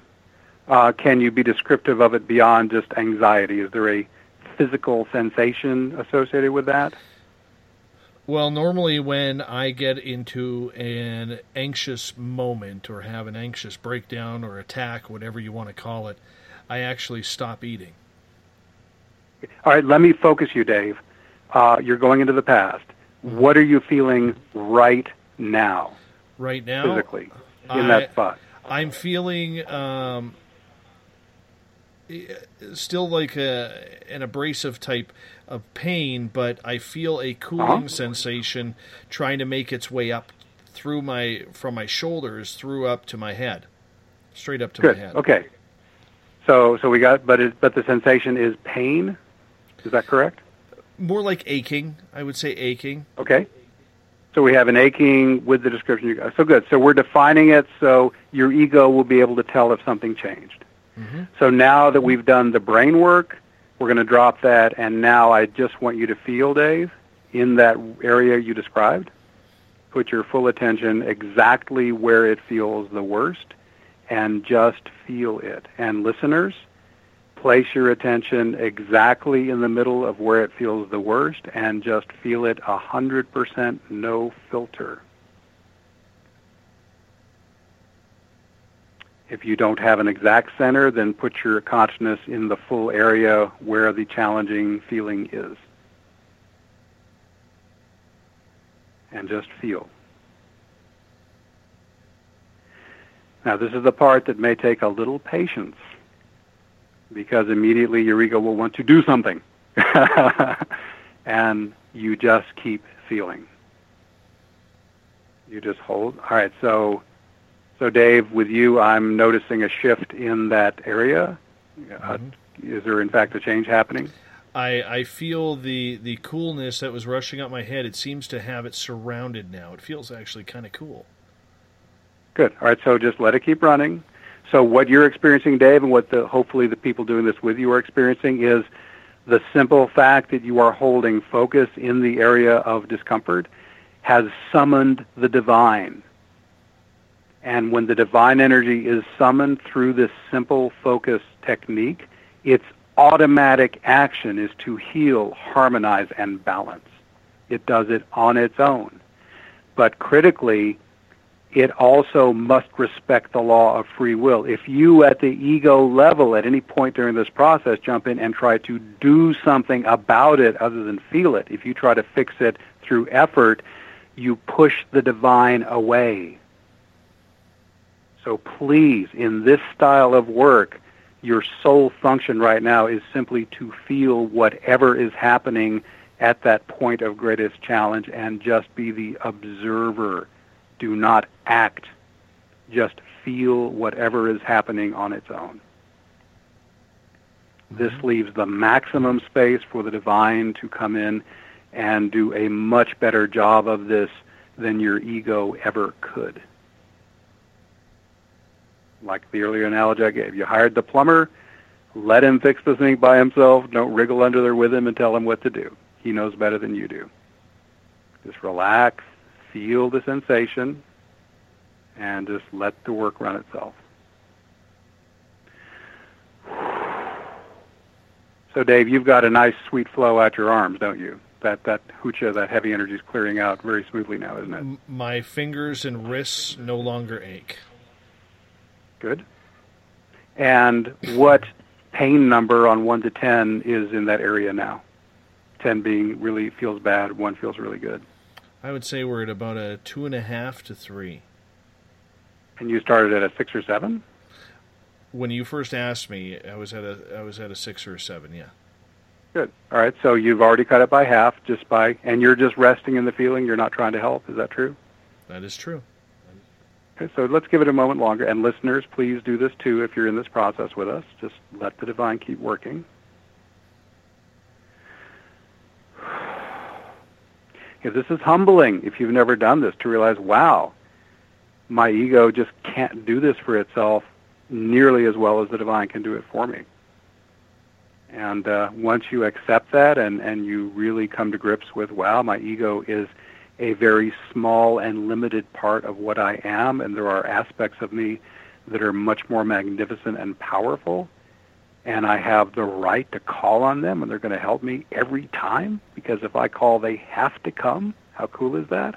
Uh, 0.67 0.91
can 0.91 1.21
you 1.21 1.31
be 1.31 1.43
descriptive 1.43 1.99
of 1.99 2.13
it 2.13 2.27
beyond 2.27 2.71
just 2.71 2.91
anxiety? 2.97 3.59
Is 3.59 3.71
there 3.71 3.89
a 3.89 4.07
physical 4.57 5.07
sensation 5.11 5.99
associated 5.99 6.51
with 6.51 6.65
that? 6.65 6.93
Well, 8.27 8.49
normally 8.49 8.99
when 8.99 9.39
I 9.41 9.69
get 9.69 9.99
into 9.99 10.71
an 10.71 11.39
anxious 11.55 12.17
moment 12.17 12.89
or 12.89 13.01
have 13.01 13.27
an 13.27 13.35
anxious 13.35 13.77
breakdown 13.77 14.43
or 14.43 14.57
attack, 14.57 15.09
whatever 15.09 15.39
you 15.39 15.51
want 15.51 15.69
to 15.69 15.73
call 15.73 16.07
it, 16.07 16.17
I 16.67 16.79
actually 16.79 17.21
stop 17.21 17.63
eating. 17.63 17.93
All 19.63 19.73
right, 19.73 19.85
let 19.85 20.01
me 20.01 20.11
focus 20.11 20.49
you, 20.55 20.63
Dave. 20.63 20.97
Uh, 21.51 21.77
you're 21.83 21.97
going 21.97 22.19
into 22.21 22.33
the 22.33 22.41
past. 22.41 22.83
What 23.21 23.57
are 23.57 23.63
you 23.63 23.79
feeling 23.79 24.35
right 24.55 25.07
now, 25.37 25.93
Right 26.39 26.65
now, 26.65 26.95
physically, 26.95 27.29
in 27.65 27.69
I- 27.69 27.87
that 27.99 28.11
spot? 28.11 28.39
I'm 28.67 28.89
feeling 28.89 29.63
um, 29.69 30.33
eh, 32.09 32.33
still 32.73 33.07
like 33.07 33.35
a, 33.35 33.87
an 34.09 34.23
abrasive 34.23 34.79
type 34.79 35.13
of 35.47 35.61
pain, 35.73 36.29
but 36.31 36.59
I 36.65 36.77
feel 36.77 37.21
a 37.21 37.33
cooling 37.33 37.61
Uh-huh. 37.69 37.87
sensation 37.87 38.75
trying 39.09 39.39
to 39.39 39.45
make 39.45 39.71
its 39.71 39.89
way 39.91 40.11
up 40.11 40.31
through 40.73 41.01
my 41.01 41.43
from 41.53 41.75
my 41.75 41.85
shoulders 41.85 42.55
through 42.55 42.87
up 42.87 43.05
to 43.07 43.17
my 43.17 43.33
head, 43.33 43.65
straight 44.33 44.61
up 44.61 44.73
to 44.73 44.81
Good. 44.81 44.97
my 44.97 45.03
head. 45.03 45.15
Okay. 45.15 45.45
So, 46.47 46.77
so 46.77 46.89
we 46.89 46.99
got, 46.99 47.25
but 47.25 47.39
it, 47.39 47.59
but 47.59 47.73
the 47.73 47.83
sensation 47.83 48.37
is 48.37 48.55
pain. 48.63 49.17
Is 49.83 49.91
that 49.91 50.05
correct? 50.05 50.39
More 50.99 51.21
like 51.21 51.43
aching. 51.47 51.95
I 52.13 52.23
would 52.23 52.35
say 52.35 52.51
aching. 52.51 53.05
Okay. 53.17 53.47
So 54.35 54.41
we 54.43 54.53
have 54.53 54.67
an 54.67 54.75
aching 54.77 55.45
with 55.45 55.63
the 55.63 55.69
description 55.69 56.07
you 56.09 56.15
got. 56.15 56.35
So 56.35 56.43
good. 56.43 56.65
So 56.69 56.77
we're 56.77 56.93
defining 56.93 57.49
it 57.49 57.65
so 57.79 58.11
your 58.31 58.51
ego 58.51 58.89
will 58.89 59.03
be 59.05 59.21
able 59.21 59.35
to 59.37 59.43
tell 59.43 59.71
if 59.71 59.79
something 59.85 60.13
changed. 60.15 60.63
So 61.39 61.49
now 61.49 61.89
that 61.89 62.01
we've 62.01 62.23
done 62.25 62.51
the 62.51 62.59
brain 62.61 62.99
work, 62.99 63.37
we're 63.79 63.87
going 63.87 63.97
to 63.97 64.03
drop 64.03 64.41
that, 64.41 64.73
and 64.77 65.01
now 65.01 65.31
I 65.31 65.45
just 65.45 65.81
want 65.81 65.97
you 65.97 66.07
to 66.07 66.15
feel, 66.15 66.53
Dave, 66.53 66.91
in 67.33 67.55
that 67.55 67.77
area 68.03 68.37
you 68.37 68.53
described. 68.53 69.11
Put 69.91 70.11
your 70.11 70.23
full 70.23 70.47
attention 70.47 71.01
exactly 71.01 71.91
where 71.91 72.25
it 72.25 72.39
feels 72.47 72.89
the 72.91 73.03
worst, 73.03 73.53
and 74.09 74.43
just 74.43 74.89
feel 75.05 75.39
it. 75.39 75.67
And 75.77 76.03
listeners, 76.03 76.53
place 77.35 77.67
your 77.73 77.91
attention 77.91 78.55
exactly 78.55 79.49
in 79.49 79.61
the 79.61 79.69
middle 79.69 80.05
of 80.05 80.19
where 80.19 80.43
it 80.43 80.51
feels 80.57 80.89
the 80.89 80.99
worst, 80.99 81.41
and 81.53 81.83
just 81.83 82.11
feel 82.23 82.45
it 82.45 82.59
a 82.67 82.77
hundred 82.77 83.31
percent, 83.31 83.81
no 83.89 84.33
filter. 84.49 85.01
If 89.35 89.43
you 89.43 89.57
don't 89.57 89.79
have 89.79 89.99
an 89.99 90.07
exact 90.07 90.51
center, 90.57 90.89
then 90.89 91.13
put 91.13 91.43
your 91.43 91.59
consciousness 91.59 92.21
in 92.25 92.47
the 92.47 92.55
full 92.55 92.89
area 92.89 93.51
where 93.59 93.91
the 93.91 94.05
challenging 94.05 94.79
feeling 94.79 95.27
is. 95.33 95.57
And 99.11 99.27
just 99.27 99.49
feel. 99.59 99.89
Now, 103.43 103.57
this 103.57 103.73
is 103.73 103.83
the 103.83 103.91
part 103.91 104.23
that 104.27 104.39
may 104.39 104.55
take 104.55 104.81
a 104.81 104.87
little 104.87 105.19
patience 105.19 105.75
because 107.11 107.49
immediately 107.49 108.03
your 108.03 108.21
ego 108.21 108.39
will 108.39 108.55
want 108.55 108.73
to 108.75 108.83
do 108.83 109.03
something. 109.03 109.41
and 111.25 111.73
you 111.91 112.15
just 112.15 112.47
keep 112.55 112.85
feeling. 113.09 113.45
You 115.49 115.59
just 115.59 115.79
hold. 115.79 116.17
All 116.19 116.37
right, 116.37 116.53
so 116.61 117.03
so 117.79 117.89
Dave, 117.89 118.31
with 118.31 118.47
you, 118.47 118.79
I'm 118.79 119.15
noticing 119.15 119.63
a 119.63 119.69
shift 119.69 120.13
in 120.13 120.49
that 120.49 120.81
area. 120.85 121.37
Uh, 122.01 122.17
is 122.63 122.83
there 122.83 123.01
in 123.01 123.09
fact 123.09 123.35
a 123.35 123.39
change 123.39 123.67
happening? 123.67 124.09
I, 124.53 124.81
I 124.83 125.03
feel 125.03 125.57
the, 125.57 125.97
the 125.97 126.15
coolness 126.17 126.79
that 126.79 126.93
was 126.93 127.05
rushing 127.05 127.41
up 127.41 127.51
my 127.51 127.63
head. 127.63 127.85
It 127.85 127.95
seems 127.95 128.27
to 128.29 128.41
have 128.41 128.65
it 128.65 128.73
surrounded 128.73 129.51
now. 129.51 129.73
It 129.73 129.81
feels 129.81 130.11
actually 130.11 130.45
kind 130.45 130.65
of 130.65 130.71
cool. 130.71 131.05
Good. 132.35 132.53
All 132.61 132.69
right, 132.69 132.79
so 132.83 132.97
just 132.97 133.19
let 133.19 133.35
it 133.35 133.41
keep 133.41 133.61
running. 133.61 134.03
So 134.51 134.63
what 134.63 134.87
you're 134.87 135.05
experiencing, 135.05 135.57
Dave, 135.57 135.83
and 135.83 135.91
what 135.91 136.09
the 136.09 136.27
hopefully 136.27 136.67
the 136.67 136.77
people 136.77 137.03
doing 137.03 137.25
this 137.25 137.41
with 137.41 137.57
you 137.57 137.71
are 137.71 137.79
experiencing 137.79 138.43
is 138.43 138.63
the 139.27 139.41
simple 139.51 139.87
fact 139.87 140.31
that 140.31 140.43
you 140.43 140.59
are 140.59 140.71
holding 140.71 141.19
focus 141.19 141.67
in 141.75 142.01
the 142.01 142.19
area 142.19 142.57
of 142.57 142.87
discomfort 142.87 143.47
has 144.01 144.25
summoned 144.51 145.03
the 145.17 145.27
divine. 145.27 146.03
And 147.45 147.71
when 147.71 147.85
the 147.85 147.93
divine 147.93 148.41
energy 148.41 148.87
is 148.87 149.03
summoned 149.19 149.61
through 149.61 149.93
this 149.93 150.09
simple 150.31 150.73
focus 150.81 151.21
technique, 151.43 152.07
its 152.43 152.63
automatic 152.97 153.79
action 153.83 154.39
is 154.39 154.49
to 154.59 154.77
heal, 154.77 155.31
harmonize, 155.35 156.07
and 156.17 156.43
balance. 156.43 156.87
It 157.49 157.63
does 157.67 157.91
it 157.91 158.03
on 158.13 158.35
its 158.35 158.59
own. 158.59 158.99
But 159.75 159.99
critically, 159.99 160.79
it 161.53 161.69
also 161.71 162.33
must 162.33 162.67
respect 162.77 163.31
the 163.31 163.41
law 163.41 163.77
of 163.77 163.85
free 163.85 164.15
will. 164.15 164.43
If 164.43 164.67
you 164.67 165.03
at 165.03 165.19
the 165.19 165.27
ego 165.27 165.85
level 165.85 166.35
at 166.35 166.47
any 166.47 166.61
point 166.61 166.95
during 166.95 167.13
this 167.13 167.29
process 167.29 167.77
jump 167.79 168.07
in 168.07 168.17
and 168.17 168.33
try 168.33 168.57
to 168.57 168.79
do 168.79 169.35
something 169.35 169.85
about 169.85 170.39
it 170.39 170.57
other 170.57 170.83
than 170.83 170.97
feel 170.97 171.35
it, 171.35 171.45
if 171.51 171.63
you 171.63 171.75
try 171.75 171.93
to 171.93 172.01
fix 172.01 172.33
it 172.39 172.57
through 172.81 173.07
effort, 173.09 173.61
you 174.15 174.35
push 174.35 174.83
the 174.91 175.03
divine 175.03 175.61
away. 175.63 176.39
So 178.25 178.39
please, 178.39 179.07
in 179.13 179.45
this 179.45 179.61
style 179.75 180.15
of 180.15 180.27
work, 180.27 180.81
your 181.21 181.43
sole 181.61 181.91
function 182.01 182.39
right 182.39 182.61
now 182.61 182.87
is 182.87 183.01
simply 183.13 183.45
to 183.57 183.71
feel 183.87 184.25
whatever 184.25 184.99
is 184.99 185.13
happening 185.13 185.83
at 186.19 186.41
that 186.41 186.67
point 186.67 187.01
of 187.01 187.17
greatest 187.17 187.61
challenge 187.61 188.09
and 188.09 188.41
just 188.41 188.73
be 188.75 188.89
the 188.89 189.17
observer. 189.21 190.27
Do 190.79 190.95
not 190.95 191.27
act. 191.45 191.85
Just 192.71 192.95
feel 193.23 193.69
whatever 193.69 194.27
is 194.29 194.41
happening 194.41 194.95
on 194.95 195.13
its 195.13 195.29
own. 195.29 195.61
Mm-hmm. 197.71 197.77
This 197.77 197.93
leaves 198.03 198.33
the 198.33 198.47
maximum 198.47 199.19
space 199.19 199.61
for 199.71 199.83
the 199.83 199.91
divine 199.91 200.55
to 200.55 200.67
come 200.67 200.95
in 200.95 201.23
and 201.73 202.11
do 202.11 202.33
a 202.33 202.49
much 202.49 202.99
better 202.99 203.27
job 203.27 203.67
of 203.67 203.85
this 203.85 204.09
than 204.57 204.79
your 204.79 204.99
ego 204.99 205.55
ever 205.63 205.93
could. 206.01 206.41
Like 209.05 209.29
the 209.31 209.43
earlier 209.43 209.65
analogy 209.65 210.03
I 210.03 210.11
gave, 210.11 210.35
you 210.35 210.45
hired 210.45 210.75
the 210.75 210.81
plumber, 210.81 211.29
let 211.93 212.23
him 212.23 212.39
fix 212.39 212.61
the 212.65 212.75
sink 212.77 212.99
by 212.99 213.17
himself. 213.17 213.69
Don't 213.71 213.93
wriggle 213.93 214.23
under 214.23 214.41
there 214.41 214.55
with 214.55 214.73
him 214.73 214.87
and 214.87 214.97
tell 214.97 215.15
him 215.15 215.23
what 215.23 215.41
to 215.43 215.49
do. 215.49 215.75
He 216.03 216.11
knows 216.11 216.35
better 216.35 216.57
than 216.57 216.75
you 216.75 216.87
do. 216.87 217.09
Just 218.25 218.43
relax, 218.43 219.03
feel 219.53 219.89
the 219.89 220.01
sensation, 220.03 220.83
and 221.97 222.27
just 222.27 222.43
let 222.51 222.83
the 222.83 222.91
work 222.91 223.21
run 223.21 223.35
itself. 223.37 223.73
So, 228.53 228.63
Dave, 228.63 228.87
you've 228.87 229.03
got 229.03 229.25
a 229.25 229.29
nice 229.29 229.53
sweet 229.69 229.87
flow 229.89 230.19
out 230.19 230.37
your 230.37 230.49
arms, 230.49 230.79
don't 230.79 230.99
you? 230.99 231.19
That 231.41 231.63
that 231.65 231.81
hucha, 232.01 232.33
that 232.33 232.49
heavy 232.49 232.73
energy 232.73 232.95
is 232.95 233.01
clearing 233.01 233.37
out 233.37 233.61
very 233.61 233.85
smoothly 233.91 234.17
now, 234.17 234.37
isn't 234.37 234.53
it? 234.53 234.79
My 234.87 235.21
fingers 235.21 235.85
and 235.85 236.09
wrists 236.09 236.57
no 236.57 236.77
longer 236.77 237.21
ache. 237.21 237.59
Good. 239.05 239.23
And 240.35 240.95
what 241.13 241.43
pain 241.91 242.27
number 242.27 242.67
on 242.67 242.85
one 242.85 243.03
to 243.03 243.11
ten 243.11 243.61
is 243.63 243.93
in 243.93 244.05
that 244.05 244.19
area 244.19 244.51
now? 244.51 244.81
Ten 245.59 245.83
being 245.83 246.19
really 246.19 246.49
feels 246.49 246.81
bad, 246.81 247.11
one 247.11 247.35
feels 247.35 247.59
really 247.59 247.77
good. 247.77 248.01
I 248.63 248.71
would 248.71 248.83
say 248.83 249.03
we're 249.03 249.21
at 249.21 249.29
about 249.29 249.57
a 249.57 249.77
two 249.83 250.07
and 250.07 250.15
a 250.15 250.21
half 250.21 250.63
to 250.63 250.73
three. 250.73 251.21
And 252.57 252.71
you 252.71 252.79
started 252.79 253.13
at 253.13 253.21
a 253.21 253.31
six 253.37 253.53
or 253.53 253.61
seven? 253.61 254.01
When 255.11 255.29
you 255.29 255.45
first 255.45 255.75
asked 255.75 256.09
me, 256.09 256.39
I 256.41 256.55
was 256.55 256.73
at 256.73 256.83
a 256.83 257.15
I 257.15 257.21
was 257.21 257.39
at 257.39 257.51
a 257.51 257.55
six 257.55 257.85
or 257.85 257.93
a 257.93 257.99
seven. 257.99 258.33
Yeah. 258.33 258.49
Good. 259.33 259.51
All 259.71 259.77
right. 259.77 259.93
So 260.01 260.15
you've 260.15 260.41
already 260.41 260.65
cut 260.65 260.81
it 260.81 260.89
by 260.89 261.03
half, 261.03 261.35
just 261.43 261.69
by, 261.69 261.95
and 262.03 262.23
you're 262.23 262.35
just 262.35 262.57
resting 262.57 262.95
in 262.95 263.05
the 263.05 263.11
feeling. 263.11 263.45
You're 263.45 263.55
not 263.55 263.71
trying 263.71 263.91
to 263.91 263.99
help. 263.99 264.27
Is 264.27 264.35
that 264.37 264.49
true? 264.49 264.75
That 265.27 265.43
is 265.43 265.55
true. 265.55 265.83
Okay. 266.95 267.11
So 267.15 267.25
let's 267.25 267.47
give 267.47 267.61
it 267.61 267.67
a 267.67 267.73
moment 267.73 267.99
longer. 267.99 268.25
And 268.25 268.41
listeners, 268.41 268.85
please 268.91 269.21
do 269.23 269.37
this 269.37 269.51
too 269.59 269.83
if 269.83 269.95
you're 269.95 270.07
in 270.07 270.15
this 270.15 270.27
process 270.27 270.75
with 270.75 270.87
us. 270.87 271.03
Just 271.19 271.35
let 271.59 271.77
the 271.77 271.85
divine 271.85 272.19
keep 272.19 272.39
working. 272.39 272.85
Yeah, 277.83 277.91
this 277.91 278.07
is 278.09 278.19
humbling 278.19 278.81
if 278.83 278.99
you've 278.99 279.11
never 279.11 279.35
done 279.35 279.61
this 279.61 279.75
to 279.81 279.89
realize, 279.89 280.17
wow, 280.17 280.73
my 281.69 281.91
ego 281.91 282.31
just 282.31 282.49
can't 282.63 283.05
do 283.05 283.19
this 283.19 283.37
for 283.37 283.59
itself 283.59 284.03
nearly 284.49 285.05
as 285.05 285.15
well 285.15 285.43
as 285.43 285.49
the 285.49 285.57
divine 285.59 285.87
can 285.87 286.01
do 286.01 286.15
it 286.15 286.23
for 286.31 286.47
me. 286.47 286.63
And 288.09 288.47
uh, 288.47 288.69
once 288.73 289.05
you 289.11 289.23
accept 289.23 289.71
that 289.71 289.97
and, 289.97 290.19
and 290.19 290.45
you 290.45 290.69
really 290.69 291.07
come 291.07 291.31
to 291.31 291.37
grips 291.37 291.75
with, 291.75 291.91
wow, 291.91 292.23
my 292.23 292.37
ego 292.37 292.83
is 292.87 293.07
a 293.59 293.73
very 293.73 294.13
small 294.31 294.79
and 294.79 295.07
limited 295.07 295.51
part 295.53 295.85
of 295.85 295.97
what 295.97 296.19
I 296.19 296.41
am, 296.43 296.81
and 296.81 296.95
there 296.95 297.09
are 297.09 297.25
aspects 297.25 297.81
of 297.81 297.93
me 297.93 298.19
that 298.67 298.81
are 298.81 298.93
much 298.93 299.29
more 299.29 299.45
magnificent 299.45 300.17
and 300.17 300.37
powerful, 300.39 301.07
and 301.85 302.05
I 302.05 302.17
have 302.17 302.53
the 302.55 302.63
right 302.63 303.09
to 303.11 303.19
call 303.19 303.63
on 303.63 303.81
them, 303.81 304.01
and 304.01 304.09
they're 304.09 304.19
going 304.19 304.33
to 304.33 304.39
help 304.39 304.63
me 304.63 304.85
every 304.91 305.27
time, 305.27 305.79
because 305.93 306.23
if 306.23 306.35
I 306.35 306.47
call, 306.47 306.79
they 306.79 306.95
have 306.95 307.41
to 307.43 307.51
come. 307.51 307.93
How 308.13 308.27
cool 308.27 308.55
is 308.55 308.67
that? 308.69 308.95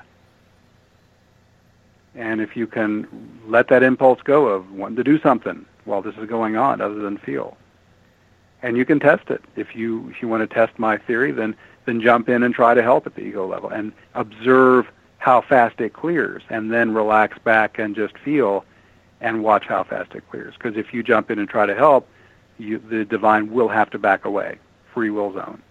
And 2.15 2.41
if 2.41 2.57
you 2.57 2.67
can 2.67 3.07
let 3.47 3.69
that 3.69 3.83
impulse 3.83 4.21
go 4.23 4.49
of 4.49 4.73
wanting 4.73 4.97
to 4.97 5.05
do 5.05 5.21
something 5.21 5.67
while 5.85 6.03
this 6.03 6.17
is 6.17 6.29
going 6.29 6.57
on 6.57 6.81
other 6.81 6.97
than 6.97 7.19
feel, 7.19 7.57
and 8.63 8.77
you 8.77 8.85
can 8.85 8.99
test 8.99 9.31
it. 9.31 9.43
If 9.55 9.77
you 9.77 10.09
if 10.09 10.21
you 10.21 10.27
want 10.27 10.49
to 10.49 10.53
test 10.53 10.79
my 10.79 10.97
theory, 10.97 11.31
then 11.31 11.55
then 11.89 12.03
jump 12.03 12.29
in 12.29 12.43
and 12.43 12.55
try 12.55 12.75
to 12.75 12.83
help 12.83 13.07
at 13.07 13.15
the 13.15 13.23
ego 13.23 13.47
level 13.47 13.71
and 13.71 13.93
observe 14.15 14.87
how 15.17 15.41
fast 15.41 15.81
it 15.81 15.95
clears, 15.95 16.43
and 16.51 16.73
then 16.73 16.93
relax 16.95 17.39
back 17.39 17.79
and 17.79 17.97
just 17.97 18.17
feel, 18.19 18.65
and 19.21 19.43
watch 19.43 19.65
how 19.65 19.83
fast 19.83 20.15
it 20.15 20.23
clears. 20.31 20.55
Because 20.55 20.77
if 20.77 20.95
you 20.95 21.03
jump 21.03 21.31
in 21.31 21.39
and 21.39 21.49
try 21.49 21.67
to 21.67 21.75
help, 21.75 22.07
you, 22.59 22.79
the 22.79 23.05
divine 23.05 23.51
will 23.51 23.69
have 23.69 23.91
to 23.91 23.99
back 23.99 24.25
away, 24.25 24.59
free 24.93 25.11
will 25.11 25.33
zone, 25.33 25.63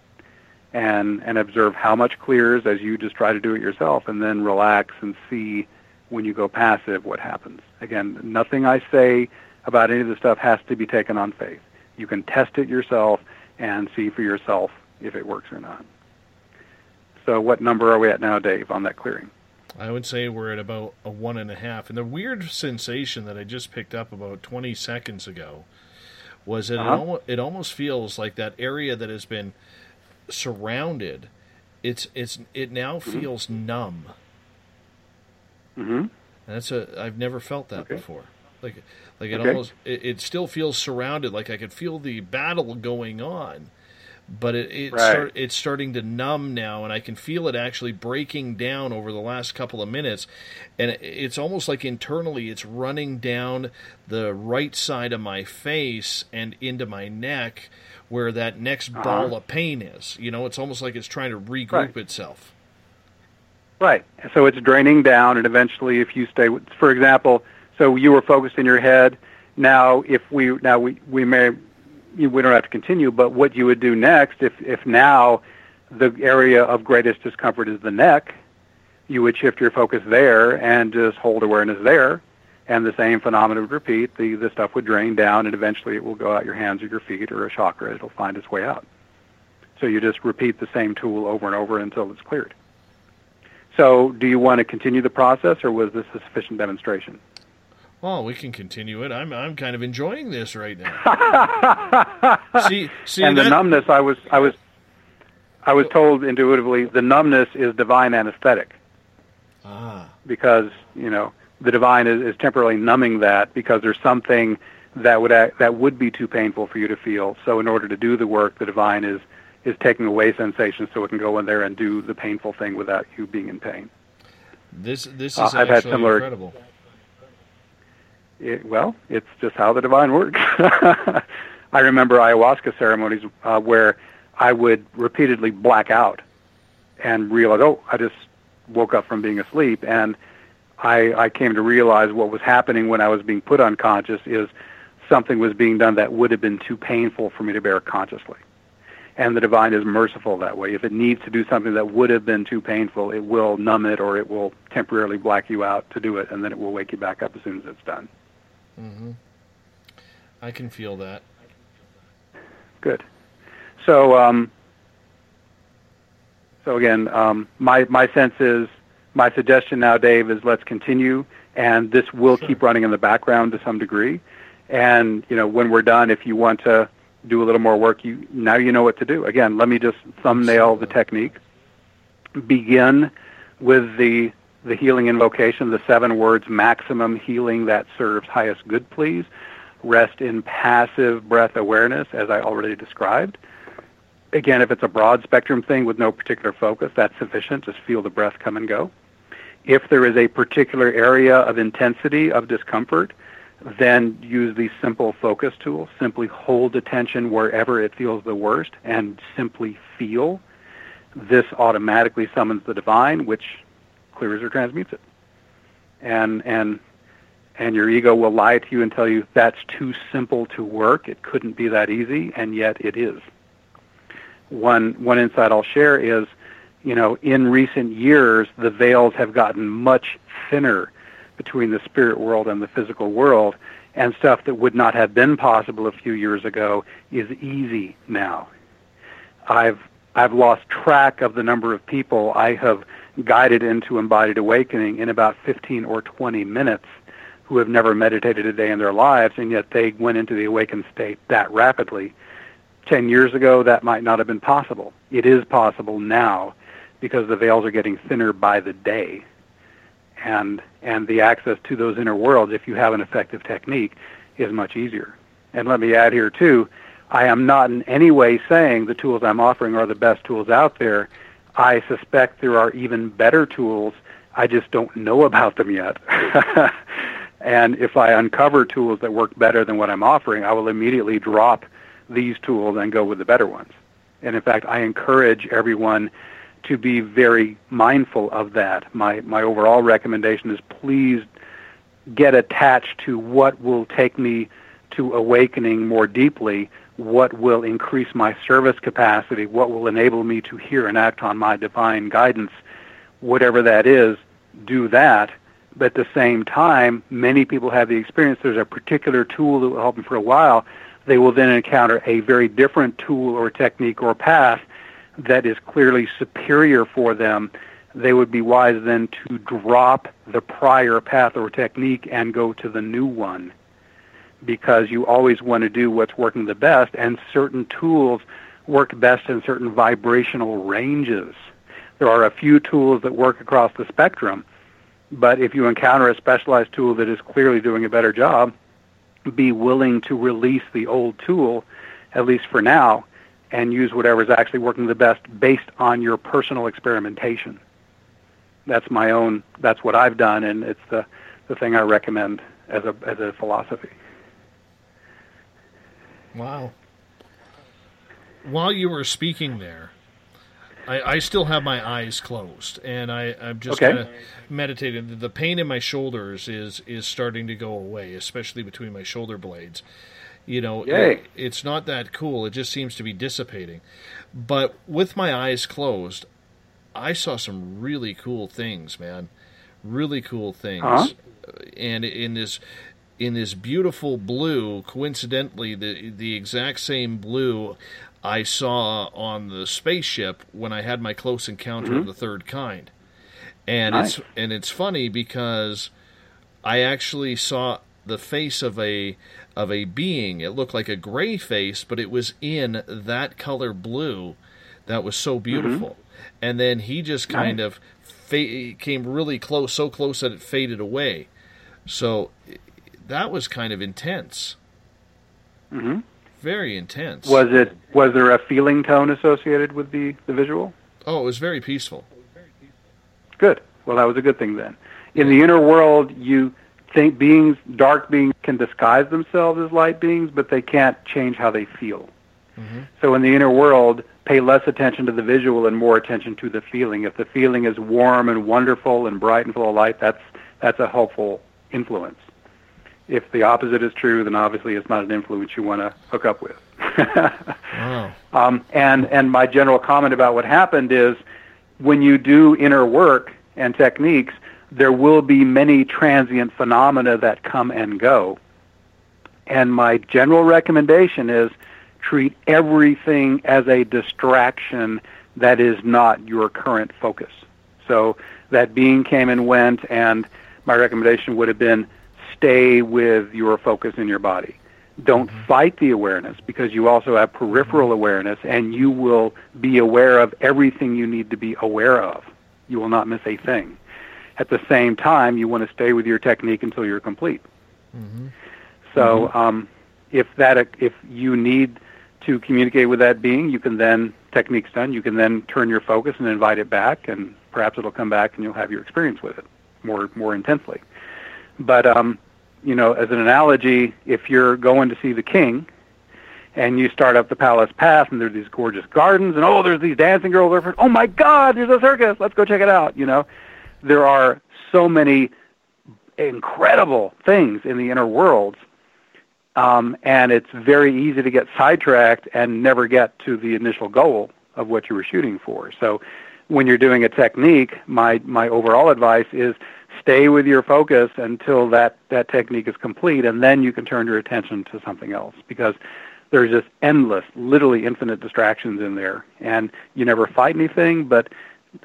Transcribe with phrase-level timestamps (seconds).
[0.72, 4.22] and and observe how much clears as you just try to do it yourself, and
[4.22, 5.66] then relax and see
[6.10, 7.60] when you go passive what happens.
[7.80, 9.28] Again, nothing I say
[9.64, 11.60] about any of this stuff has to be taken on faith.
[11.96, 13.20] You can test it yourself
[13.58, 15.84] and see for yourself if it works or not.
[17.28, 19.28] So what number are we at now, Dave, on that clearing?
[19.78, 21.90] I would say we're at about a one and a half.
[21.90, 25.66] And the weird sensation that I just picked up about 20 seconds ago
[26.46, 26.88] was that Uh-huh.
[26.90, 29.52] it, almost, it almost feels like that area that has been
[30.30, 31.28] surrounded.
[31.82, 34.06] It's it's it now feels numb.
[35.78, 36.06] Mm-hmm.
[36.46, 38.24] That's a I've never felt that before.
[38.62, 38.76] Like
[39.20, 39.50] like it Okay.
[39.50, 41.34] almost it, it still feels surrounded.
[41.34, 43.70] Like I could feel the battle going on,
[44.28, 45.00] but it it Right.
[45.00, 49.10] start, it's starting to numb now, and I can feel it actually breaking down over
[49.12, 50.26] the last couple of minutes,
[50.78, 53.70] and it's almost like internally it's running down
[54.06, 57.68] the right side of my face and into my neck.
[58.10, 59.02] Where that next Uh-huh.
[59.02, 61.96] ball of pain is, you know, it's almost like it's trying to regroup Right.
[61.98, 62.52] itself.
[63.80, 64.02] Right.
[64.34, 67.44] So it's draining down, and eventually, if you stay, with, for example,
[67.76, 69.18] so you were focused in your head.
[69.58, 71.50] Now, if we now we we may
[72.26, 75.42] we don't have to continue, but what you would do next, if if now
[75.90, 78.34] the area of greatest discomfort is the neck,
[79.06, 82.20] you would shift your focus there and just hold awareness there,
[82.66, 84.16] and the same phenomenon would repeat.
[84.16, 86.86] The the stuff would drain down, and eventually it will go out your hands or
[86.86, 87.94] your feet or a chakra.
[87.94, 88.86] It'll find its way out.
[89.80, 92.52] So you just repeat the same tool over and over until it's cleared.
[93.76, 97.20] So, do you want to continue the process, or was this a sufficient demonstration?
[98.02, 99.10] Oh, we can continue it.
[99.10, 102.38] I'm I'm kind of enjoying this right now.
[102.68, 104.54] see, see, and the that- numbness, I was, I was,
[105.64, 108.74] I was told intuitively, the numbness is divine anesthetic
[109.64, 114.56] Ah, because you know the divine is, is temporarily numbing that because there's something
[114.96, 117.36] that would act, that would be too painful for you to feel.
[117.44, 119.20] So, in order to do the work, the divine is
[119.64, 122.76] is taking away sensations so it can go in there and do the painful thing
[122.76, 123.90] without you being in pain.
[124.72, 126.54] this this is Uh, I've had similar- incredible.
[128.40, 130.40] It, well, it's just how the divine works.
[131.72, 133.96] I remember ayahuasca ceremonies uh, where
[134.38, 136.20] I would repeatedly black out
[137.02, 138.14] and realize, oh, I just
[138.68, 140.16] woke up from being asleep, and
[140.78, 144.48] I, I came to realize what was happening when I was being put unconscious is
[145.08, 148.38] something was being done that would have been too painful for me to bear consciously.
[149.16, 150.74] And the divine is merciful that way.
[150.74, 153.84] If it needs to do something that would have been too painful, it will numb
[153.84, 156.72] it or it will temporarily black you out to do it, and then it will
[156.72, 158.08] wake you back up as soon as it's done.
[158.78, 159.10] Hmm
[160.40, 161.22] I can feel that.
[162.80, 163.02] Good.
[163.84, 164.52] So, um,
[166.64, 168.68] so again, um, my my sense is
[169.14, 171.24] my suggestion now, Dave, is let's continue,
[171.56, 174.20] and this will keep running in the background to some degree.
[174.68, 176.88] And you know, when we're done, if you want to
[177.26, 179.24] do a little more work, you now you know what to do.
[179.24, 181.34] Again, let me just thumbnail the technique.
[182.46, 183.10] Begin
[183.58, 184.30] with the
[184.64, 189.24] the healing invocation, the seven words maximum healing that serves highest good, please.
[189.84, 193.38] Rest in passive breath awareness, as I already described.
[194.32, 197.64] Again, if it's a broad spectrum thing with no particular focus, that's sufficient.
[197.64, 198.90] Just feel the breath come and go.
[199.64, 203.12] If there is a particular area of intensity of discomfort,
[203.78, 205.88] then use the simple focus tool.
[205.98, 210.40] Simply hold attention wherever it feels the worst and simply feel.
[211.14, 213.58] This automatically summons the divine, which
[214.18, 215.00] clears or transmutes it.
[216.02, 216.80] And and
[217.58, 221.08] and your ego will lie to you and tell you that's too simple to work.
[221.08, 223.20] It couldn't be that easy, and yet it is.
[224.50, 226.26] One one insight I'll share is,
[226.84, 230.18] you know, in recent years the veils have gotten much
[230.50, 230.92] thinner
[231.36, 233.54] between the spirit world and the physical world,
[233.94, 238.48] and stuff that would not have been possible a few years ago is easy now.
[239.48, 239.80] I've
[240.14, 242.84] I've lost track of the number of people I have
[243.24, 246.86] guided into embodied awakening in about 15 or 20 minutes
[247.44, 250.44] who have never meditated a day in their lives, and yet they went into the
[250.44, 252.12] awakened state that rapidly.
[252.86, 254.92] 10 years ago, that might not have been possible.
[255.10, 256.54] It is possible now
[257.00, 259.24] because the veils are getting thinner by the day.
[260.24, 263.94] And, and the access to those inner worlds, if you have an effective technique,
[264.36, 265.14] is much easier.
[265.54, 266.68] And let me add here, too,
[267.10, 270.48] I am not in any way saying the tools I'm offering are the best tools
[270.48, 271.08] out there.
[271.56, 273.94] I suspect there are even better tools.
[274.36, 275.96] I just don't know about them yet.
[277.40, 281.18] and if I uncover tools that work better than what I'm offering, I will immediately
[281.18, 281.64] drop
[282.08, 283.72] these tools and go with the better ones.
[284.22, 286.10] And in fact, I encourage everyone
[286.64, 288.92] to be very mindful of that.
[288.94, 291.22] My my overall recommendation is please
[292.14, 294.48] get attached to what will take me
[294.92, 300.56] to awakening more deeply, what will increase my service capacity, what will enable me to
[300.56, 302.50] hear and act on my divine guidance,
[303.20, 304.18] whatever that is,
[304.64, 305.30] do that.
[305.76, 309.68] But at the same time, many people have the experience there's a particular tool that
[309.68, 310.66] will help them for a while.
[311.06, 314.60] They will then encounter a very different tool or technique or path
[315.18, 317.50] that is clearly superior for them.
[317.94, 322.68] They would be wise then to drop the prior path or technique and go to
[322.68, 323.52] the new one
[324.44, 328.22] because you always want to do what's working the best, and certain tools
[328.66, 331.34] work best in certain vibrational ranges.
[331.98, 334.44] There are a few tools that work across the spectrum,
[335.10, 338.52] but if you encounter a specialized tool that is clearly doing a better job,
[339.34, 341.64] be willing to release the old tool,
[342.14, 343.04] at least for now,
[343.50, 347.58] and use whatever is actually working the best based on your personal experimentation.
[348.66, 349.42] That's my own.
[349.60, 351.06] That's what I've done, and it's the
[351.48, 353.88] the thing I recommend as a as a philosophy.
[356.38, 356.70] Wow.
[358.44, 359.90] While you were speaking there,
[360.86, 363.88] I, I still have my eyes closed, and I, I'm just Okay.
[363.94, 364.08] kind of
[364.48, 365.18] meditating.
[365.18, 369.36] The pain in my shoulders is is starting to go away, especially between my shoulder
[369.36, 369.82] blades.
[370.46, 372.46] You know, it- it's not that cool.
[372.46, 373.82] It just seems to be dissipating.
[374.32, 376.24] But with my eyes closed,
[376.94, 379.28] I saw some really cool things, man.
[379.84, 380.84] Really cool things.
[380.84, 381.08] Uh-huh.
[381.76, 382.60] And in this
[383.18, 387.76] in this beautiful blue, coincidentally, the the exact same blue
[388.22, 392.06] I saw on the spaceship when I had my close encounter of Mhm.
[392.06, 392.90] the third kind.
[393.66, 394.18] And Nice.
[394.18, 395.90] it's and it's funny because
[396.64, 399.16] I actually saw the face of a
[399.56, 400.40] of a being.
[400.40, 404.36] It looked like a gray face, but it was in that color blue
[404.86, 405.96] that was so beautiful.
[406.40, 407.66] And then he just kind Nice.
[407.66, 411.28] of fa- came really close, so close that it faded away.
[411.86, 412.30] So
[413.08, 414.56] that was kind of intense,
[415.70, 416.00] hmm
[416.40, 417.26] very intense.
[417.26, 420.72] Was it was there a feeling tone associated with the the visual?
[421.06, 422.04] Oh, it was very peaceful.
[423.38, 423.60] Good.
[423.86, 424.76] Well, that was a good thing then.
[425.14, 426.52] In the inner world, you
[426.94, 431.50] think beings, dark beings, can disguise themselves as light beings, but they can't change how
[431.50, 432.08] they feel.
[433.00, 436.48] So in the inner world, pay less attention to the visual and more attention to
[436.48, 437.04] the feeling.
[437.04, 440.20] If the feeling is warm and wonderful and bright and full of light, that's
[440.60, 442.18] that's a helpful influence.
[443.08, 446.24] If the opposite is true, then obviously it's not an influence you want to hook
[446.24, 446.56] up with.
[447.78, 448.12] Wow.
[448.32, 451.16] Um, and and my general comment about what happened is,
[451.78, 454.34] when you do inner work and techniques,
[454.72, 458.38] there will be many transient phenomena that come and go.
[459.46, 461.50] And my general recommendation is
[462.00, 465.00] treat everything as a distraction
[465.36, 467.32] that is not your current focus.
[467.86, 468.16] So
[468.50, 470.26] that being came and went, and
[470.66, 471.86] my recommendation would have been
[472.38, 474.56] stay with your focus in your body.
[475.04, 480.18] Don't fight the awareness because you also have peripheral awareness, and you will be aware
[480.18, 482.24] of everything you need to be aware of.
[482.68, 483.76] You will not miss a thing.
[484.38, 487.40] At the same time, you want to stay with your technique until you're complete.
[488.94, 489.68] So um,
[490.10, 491.78] if that if you need
[492.22, 494.92] to communicate with that being, you can then technique's done.
[494.92, 498.34] You can then turn your focus and invite it back, and perhaps it'll come back,
[498.34, 499.44] and you'll have your experience with it
[499.82, 500.80] more more intensely.
[501.60, 502.18] But um,
[502.68, 505.66] you know, as an analogy, if you're going to see the king,
[506.54, 509.80] and you start up the palace path, and there's these gorgeous gardens, and oh, there's
[509.80, 510.52] these dancing girls.
[510.52, 512.16] over- Oh my God, there's a circus.
[512.20, 512.96] Let's go check it out.
[512.96, 513.26] You know,
[513.82, 514.40] there are
[514.72, 515.30] so many
[516.18, 518.58] incredible things in the inner worlds
[519.56, 524.30] um, and it's very easy to get sidetracked and never get to the initial goal
[524.54, 525.72] of what you were shooting for.
[525.80, 526.00] So
[526.48, 529.54] when you're doing a technique, my my overall advice is
[530.00, 534.06] stay with your focus until that that technique is complete, and then you can turn
[534.06, 535.74] your attention to something else because
[536.30, 541.08] there's just endless, literally infinite distractions in there, and you never fight anything.
[541.08, 541.32] But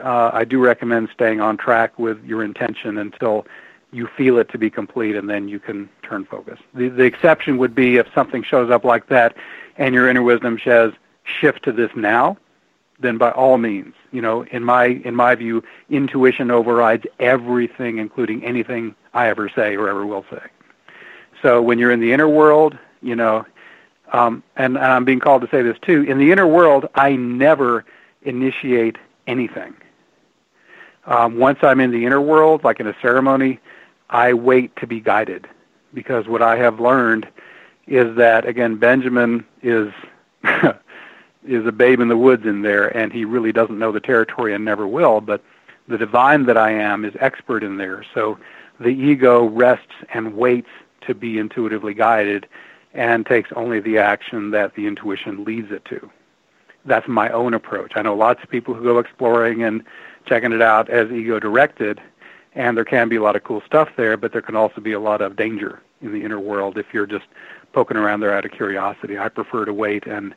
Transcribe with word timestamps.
uh, 0.03 0.31
I 0.33 0.43
do 0.43 0.59
recommend 0.59 1.09
staying 1.13 1.41
on 1.41 1.57
track 1.57 1.97
with 1.97 2.23
your 2.25 2.43
intention 2.43 2.97
until 2.97 3.45
you 3.91 4.07
feel 4.07 4.37
it 4.37 4.49
to 4.49 4.57
be 4.57 4.69
complete, 4.69 5.15
and 5.15 5.29
then 5.29 5.47
you 5.47 5.59
can 5.59 5.87
turn 6.01 6.25
focus. 6.25 6.59
The, 6.73 6.89
the 6.89 7.03
exception 7.03 7.57
would 7.57 7.75
be 7.75 7.97
if 7.97 8.07
something 8.13 8.43
shows 8.43 8.71
up 8.71 8.83
like 8.83 9.07
that, 9.07 9.35
and 9.77 9.93
your 9.93 10.09
inner 10.09 10.23
wisdom 10.23 10.59
says, 10.63 10.93
"Shift 11.23 11.63
to 11.63 11.71
this 11.71 11.91
now." 11.95 12.37
Then, 12.99 13.17
by 13.17 13.31
all 13.31 13.57
means, 13.57 13.95
you 14.11 14.21
know, 14.21 14.43
in 14.45 14.63
my 14.63 14.85
in 14.85 15.15
my 15.15 15.35
view, 15.35 15.63
intuition 15.89 16.51
overrides 16.51 17.05
everything, 17.19 17.97
including 17.97 18.43
anything 18.43 18.95
I 19.13 19.27
ever 19.27 19.49
say 19.49 19.75
or 19.75 19.89
ever 19.89 20.05
will 20.05 20.25
say. 20.29 20.41
So, 21.41 21.61
when 21.61 21.79
you're 21.79 21.91
in 21.91 21.99
the 21.99 22.13
inner 22.13 22.29
world, 22.29 22.77
you 23.01 23.15
know, 23.15 23.45
um, 24.13 24.43
and, 24.55 24.77
and 24.77 24.85
I'm 24.85 25.05
being 25.05 25.19
called 25.19 25.41
to 25.41 25.49
say 25.49 25.61
this 25.63 25.77
too. 25.81 26.03
In 26.03 26.17
the 26.17 26.31
inner 26.31 26.47
world, 26.47 26.87
I 26.95 27.15
never 27.15 27.83
initiate 28.21 28.97
anything. 29.27 29.73
Um, 31.05 31.37
once 31.37 31.59
I'm 31.63 31.79
in 31.79 31.91
the 31.91 32.05
inner 32.05 32.21
world, 32.21 32.63
like 32.63 32.79
in 32.79 32.87
a 32.87 32.95
ceremony, 33.01 33.59
I 34.09 34.33
wait 34.33 34.75
to 34.77 34.87
be 34.87 34.99
guided 34.99 35.47
because 35.93 36.27
what 36.27 36.41
I 36.41 36.55
have 36.57 36.79
learned 36.79 37.27
is 37.87 38.15
that 38.15 38.47
again 38.47 38.77
Benjamin 38.77 39.45
is 39.61 39.91
is 41.45 41.65
a 41.65 41.71
babe 41.71 41.99
in 41.99 42.07
the 42.07 42.17
woods 42.17 42.45
in 42.45 42.61
there 42.61 42.95
and 42.95 43.11
he 43.11 43.25
really 43.25 43.51
doesn't 43.51 43.79
know 43.79 43.91
the 43.91 43.99
territory 43.99 44.53
and 44.53 44.63
never 44.63 44.87
will 44.87 45.21
but 45.21 45.43
the 45.87 45.97
divine 45.97 46.45
that 46.45 46.57
I 46.57 46.71
am 46.71 47.03
is 47.05 47.13
expert 47.19 47.63
in 47.63 47.77
there. 47.77 48.05
So 48.13 48.37
the 48.79 48.89
ego 48.89 49.45
rests 49.45 49.93
and 50.13 50.35
waits 50.35 50.69
to 51.01 51.13
be 51.13 51.37
intuitively 51.37 51.93
guided 51.93 52.47
and 52.93 53.25
takes 53.25 53.51
only 53.55 53.79
the 53.79 53.97
action 53.97 54.51
that 54.51 54.75
the 54.75 54.87
intuition 54.87 55.43
leads 55.43 55.71
it 55.71 55.83
to. 55.85 56.09
That's 56.85 57.07
my 57.07 57.29
own 57.29 57.53
approach. 57.53 57.93
I 57.95 58.01
know 58.01 58.15
lots 58.15 58.43
of 58.43 58.49
people 58.49 58.73
who 58.73 58.83
go 58.83 58.99
exploring 58.99 59.63
and 59.63 59.83
checking 60.25 60.51
it 60.51 60.61
out 60.61 60.89
as 60.89 61.11
ego 61.11 61.39
directed 61.39 62.01
and 62.55 62.77
there 62.77 62.85
can 62.85 63.09
be 63.09 63.15
a 63.15 63.21
lot 63.21 63.35
of 63.35 63.43
cool 63.43 63.63
stuff 63.65 63.89
there, 63.97 64.15
but 64.15 64.31
there 64.31 64.41
can 64.41 64.55
also 64.55 64.79
be 64.79 64.91
a 64.91 64.99
lot 64.99 65.21
of 65.21 65.35
danger 65.35 65.81
in 66.01 66.13
the 66.13 66.23
inner 66.23 66.39
world 66.39 66.77
if 66.77 66.85
you're 66.93 67.07
just 67.07 67.25
poking 67.73 67.97
around 67.97 68.19
there 68.19 68.33
out 68.33 68.45
of 68.45 68.51
curiosity. 68.51 69.17
I 69.17 69.29
prefer 69.29 69.65
to 69.65 69.73
wait 69.73 70.05
and 70.05 70.35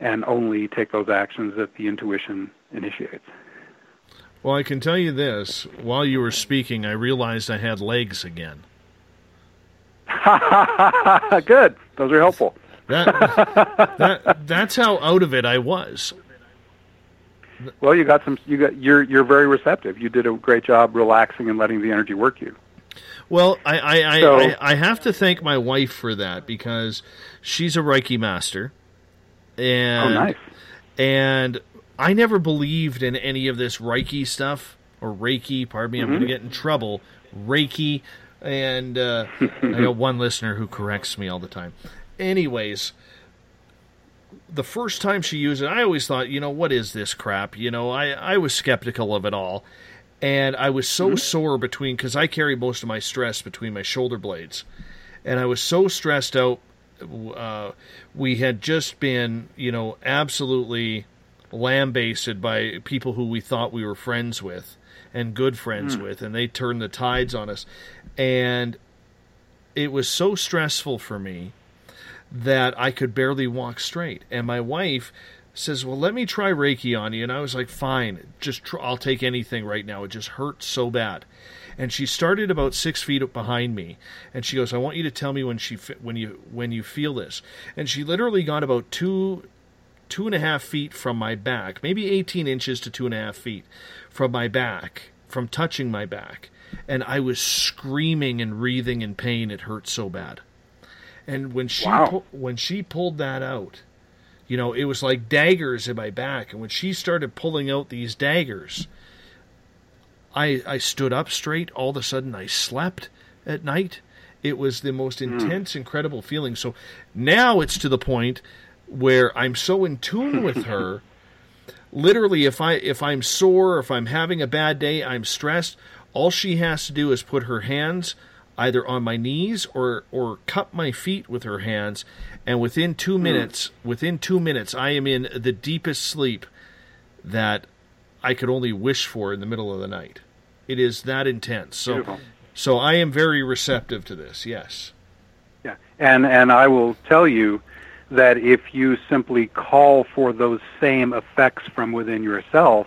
and 0.00 0.24
only 0.24 0.68
take 0.68 0.92
those 0.92 1.08
actions 1.08 1.54
that 1.56 1.74
the 1.76 1.86
intuition 1.88 2.50
initiates. 2.72 3.24
Well, 4.42 4.54
I 4.54 4.62
can 4.62 4.80
tell 4.80 4.96
you 4.98 5.12
this: 5.12 5.64
while 5.82 6.04
you 6.04 6.20
were 6.20 6.30
speaking, 6.30 6.86
I 6.86 6.92
realized 6.92 7.50
I 7.50 7.58
had 7.58 7.80
legs 7.80 8.24
again. 8.24 8.62
Good. 11.44 11.76
Those 11.96 12.12
are 12.12 12.18
helpful. 12.20 12.54
That, 12.86 13.06
that 13.98 14.46
that's 14.46 14.76
how 14.76 14.98
out 15.00 15.22
of 15.22 15.34
it 15.34 15.44
I 15.44 15.58
was. 15.58 16.14
Well, 17.80 17.94
you 17.94 18.04
got 18.04 18.24
some. 18.24 18.38
You 18.46 18.56
got. 18.56 18.76
You're 18.76 19.02
you're 19.02 19.24
very 19.24 19.46
receptive. 19.46 19.98
You 19.98 20.08
did 20.08 20.26
a 20.26 20.32
great 20.32 20.64
job 20.64 20.94
relaxing 20.94 21.50
and 21.50 21.58
letting 21.58 21.82
the 21.82 21.90
energy 21.90 22.14
work 22.14 22.40
you. 22.40 22.54
Well, 23.28 23.58
I 23.66 23.80
I, 24.02 24.20
So- 24.20 24.38
I, 24.38 24.56
I 24.60 24.74
have 24.76 25.00
to 25.00 25.12
thank 25.12 25.42
my 25.42 25.58
wife 25.58 25.92
for 25.92 26.14
that 26.14 26.46
because 26.46 27.02
she's 27.42 27.76
a 27.76 27.80
Reiki 27.80 28.18
master, 28.18 28.72
and 29.58 30.16
Oh, 30.16 30.24
nice. 30.24 30.36
and 30.96 31.60
I 31.98 32.12
never 32.12 32.38
believed 32.38 33.02
in 33.02 33.16
any 33.16 33.48
of 33.48 33.56
this 33.56 33.78
Reiki 33.78 34.26
stuff 34.26 34.76
or 35.00 35.12
Reiki. 35.12 35.68
Pardon 35.68 35.92
me, 35.92 36.00
I'm 36.00 36.08
going 36.08 36.20
to 36.20 36.26
Mhm. 36.26 36.28
get 36.28 36.42
in 36.42 36.50
trouble. 36.50 37.00
Reiki, 37.36 38.02
and 38.40 38.96
uh, 38.96 39.26
I 39.62 39.80
got 39.80 39.96
one 39.96 40.18
listener 40.18 40.54
who 40.54 40.66
corrects 40.66 41.18
me 41.18 41.28
all 41.28 41.38
the 41.38 41.48
time. 41.48 41.72
Anyways, 42.18 42.92
the 44.52 44.62
first 44.64 45.00
time 45.02 45.22
she 45.22 45.38
used 45.38 45.62
it, 45.62 45.66
I 45.66 45.82
always 45.82 46.06
thought, 46.06 46.28
you 46.28 46.40
know, 46.40 46.50
what 46.50 46.72
is 46.72 46.92
this 46.92 47.14
crap? 47.14 47.56
You 47.56 47.70
know, 47.70 47.90
I, 47.90 48.10
I 48.10 48.36
was 48.38 48.54
skeptical 48.54 49.14
of 49.14 49.24
it 49.24 49.34
all. 49.34 49.64
And 50.20 50.56
I 50.56 50.70
was 50.70 50.88
so 50.88 51.14
sore 51.14 51.58
between, 51.58 51.94
because 51.96 52.16
I 52.16 52.26
carry 52.26 52.56
most 52.56 52.82
of 52.82 52.88
my 52.88 52.98
stress 52.98 53.40
between 53.40 53.72
my 53.72 53.82
shoulder 53.82 54.18
blades. 54.18 54.64
And 55.24 55.38
I 55.38 55.44
was 55.46 55.60
so 55.60 55.86
stressed 55.86 56.36
out. 56.36 56.58
Uh, 57.00 57.72
we 58.14 58.36
had 58.36 58.60
just 58.60 58.98
been, 59.00 59.48
you 59.56 59.70
know, 59.72 59.96
absolutely 60.04 61.06
lambasted 61.52 62.40
by 62.40 62.78
people 62.84 63.14
who 63.14 63.26
we 63.26 63.40
thought 63.40 63.72
we 63.72 63.84
were 63.84 63.94
friends 63.94 64.42
with 64.42 64.76
and 65.14 65.34
good 65.34 65.58
friends 65.58 65.94
Hmm. 65.94 66.02
with. 66.02 66.22
And 66.22 66.34
they 66.34 66.46
turned 66.46 66.82
the 66.82 66.88
tides 66.88 67.34
on 67.34 67.48
us. 67.48 67.64
And 68.16 68.76
it 69.74 69.92
was 69.92 70.08
so 70.08 70.34
stressful 70.34 70.98
for 70.98 71.18
me 71.18 71.52
that 72.30 72.78
I 72.78 72.90
could 72.90 73.14
barely 73.14 73.46
walk 73.46 73.80
straight. 73.80 74.24
And 74.30 74.46
my 74.46 74.60
wife 74.60 75.12
says, 75.54 75.84
"Well, 75.84 75.98
let 75.98 76.14
me 76.14 76.26
try 76.26 76.50
Reiki 76.52 76.98
on 76.98 77.12
you." 77.12 77.22
And 77.22 77.32
I 77.32 77.40
was 77.40 77.54
like, 77.54 77.68
"Fine, 77.68 78.26
just 78.38 78.64
tr- 78.64 78.80
I'll 78.80 78.96
take 78.98 79.22
anything 79.22 79.64
right 79.64 79.86
now. 79.86 80.04
It 80.04 80.08
just 80.10 80.28
hurts 80.28 80.66
so 80.66 80.90
bad." 80.90 81.24
And 81.78 81.92
she 81.92 82.06
started 82.06 82.50
about 82.50 82.74
six 82.74 83.02
feet 83.04 83.32
behind 83.32 83.74
me, 83.76 83.98
and 84.34 84.44
she 84.44 84.56
goes, 84.56 84.72
"I 84.74 84.78
want 84.78 84.96
you 84.96 85.04
to 85.04 85.10
tell 85.12 85.32
me 85.32 85.44
when 85.44 85.58
she 85.58 85.76
when 86.02 86.16
you 86.16 86.42
when 86.50 86.72
you 86.72 86.82
feel 86.82 87.14
this." 87.14 87.40
And 87.76 87.88
she 87.88 88.02
literally 88.02 88.42
got 88.42 88.64
about 88.64 88.90
two 88.90 89.44
two 90.08 90.26
and 90.26 90.34
a 90.34 90.40
half 90.40 90.62
feet 90.62 90.92
from 90.92 91.16
my 91.16 91.34
back, 91.36 91.80
maybe 91.82 92.10
eighteen 92.10 92.48
inches 92.48 92.80
to 92.80 92.90
two 92.90 93.04
and 93.06 93.14
a 93.14 93.18
half 93.18 93.36
feet 93.36 93.64
from 94.10 94.32
my 94.32 94.48
back, 94.48 95.10
from 95.28 95.46
touching 95.46 95.88
my 95.90 96.04
back, 96.04 96.50
and 96.88 97.04
I 97.04 97.20
was 97.20 97.38
screaming 97.38 98.40
and 98.42 98.60
wreathing 98.60 99.00
in 99.02 99.14
pain. 99.14 99.50
It 99.50 99.60
hurt 99.62 99.86
so 99.86 100.08
bad. 100.08 100.40
And 101.28 101.52
when 101.52 101.68
she 101.68 101.84
Wow. 101.86 102.06
pu- 102.06 102.24
when 102.36 102.56
she 102.56 102.82
pulled 102.82 103.18
that 103.18 103.42
out, 103.42 103.82
you 104.48 104.56
know, 104.56 104.72
it 104.72 104.84
was 104.84 105.02
like 105.02 105.28
daggers 105.28 105.86
in 105.86 105.94
my 105.94 106.10
back. 106.10 106.50
And 106.52 106.60
when 106.60 106.70
she 106.70 106.92
started 106.92 107.34
pulling 107.36 107.70
out 107.70 107.90
these 107.90 108.14
daggers, 108.16 108.88
I 110.34 110.62
I 110.66 110.78
stood 110.78 111.12
up 111.12 111.30
straight. 111.30 111.70
All 111.72 111.90
of 111.90 111.96
a 111.96 112.02
sudden, 112.02 112.34
I 112.34 112.46
slept 112.46 113.08
at 113.46 113.64
night. 113.64 114.00
It 114.42 114.58
was 114.58 114.80
the 114.80 114.92
most 114.92 115.18
hmm. 115.18 115.32
intense, 115.32 115.74
incredible 115.74 116.22
feeling. 116.22 116.56
So 116.56 116.74
now 117.14 117.60
it's 117.60 117.78
to 117.78 117.88
the 117.88 117.98
point 117.98 118.40
where 118.86 119.36
I'm 119.36 119.54
so 119.54 119.84
in 119.84 119.98
tune 119.98 120.42
with 120.44 120.64
her. 120.64 121.02
Literally, 121.92 122.44
if 122.44 122.60
I 122.60 122.74
if 122.74 123.02
I'm 123.02 123.22
sore, 123.22 123.78
if 123.78 123.90
I'm 123.90 124.06
having 124.06 124.42
a 124.42 124.46
bad 124.46 124.78
day, 124.78 125.02
I'm 125.02 125.24
stressed. 125.24 125.76
All 126.12 126.30
she 126.30 126.56
has 126.56 126.86
to 126.86 126.92
do 126.92 127.12
is 127.12 127.22
put 127.22 127.44
her 127.44 127.60
hands 127.60 128.14
either 128.58 128.86
on 128.86 129.04
my 129.04 129.16
knees 129.16 129.66
or 129.72 130.04
or 130.10 130.38
cup 130.46 130.74
my 130.74 130.92
feet 130.92 131.28
with 131.28 131.44
her 131.44 131.60
hands, 131.60 132.04
and 132.46 132.60
within 132.60 132.94
two 132.94 133.16
hmm. 133.16 133.22
minutes, 133.22 133.70
within 133.84 134.18
two 134.18 134.38
minutes, 134.38 134.74
I 134.74 134.90
am 134.90 135.06
in 135.06 135.28
the 135.34 135.52
deepest 135.52 136.02
sleep 136.02 136.44
that 137.24 137.66
I 138.22 138.34
could 138.34 138.50
only 138.50 138.72
wish 138.72 139.06
for 139.06 139.32
in 139.32 139.40
the 139.40 139.46
middle 139.46 139.72
of 139.72 139.80
the 139.80 139.88
night. 139.88 140.20
It 140.66 140.78
is 140.78 141.02
that 141.02 141.26
intense. 141.26 141.76
So, 141.76 141.94
Beautiful. 141.94 142.20
so 142.54 142.78
I 142.78 142.94
am 142.94 143.10
very 143.10 143.42
receptive 143.42 144.04
to 144.06 144.16
this. 144.16 144.44
Yes. 144.44 144.92
Yeah, 145.64 145.76
and 145.98 146.26
and 146.26 146.52
I 146.52 146.68
will 146.68 146.96
tell 147.08 147.26
you 147.26 147.62
that 148.10 148.38
if 148.38 148.74
you 148.74 148.96
simply 149.08 149.46
call 149.48 150.04
for 150.04 150.32
those 150.32 150.60
same 150.80 151.12
effects 151.12 151.64
from 151.74 151.92
within 151.92 152.22
yourself, 152.22 152.86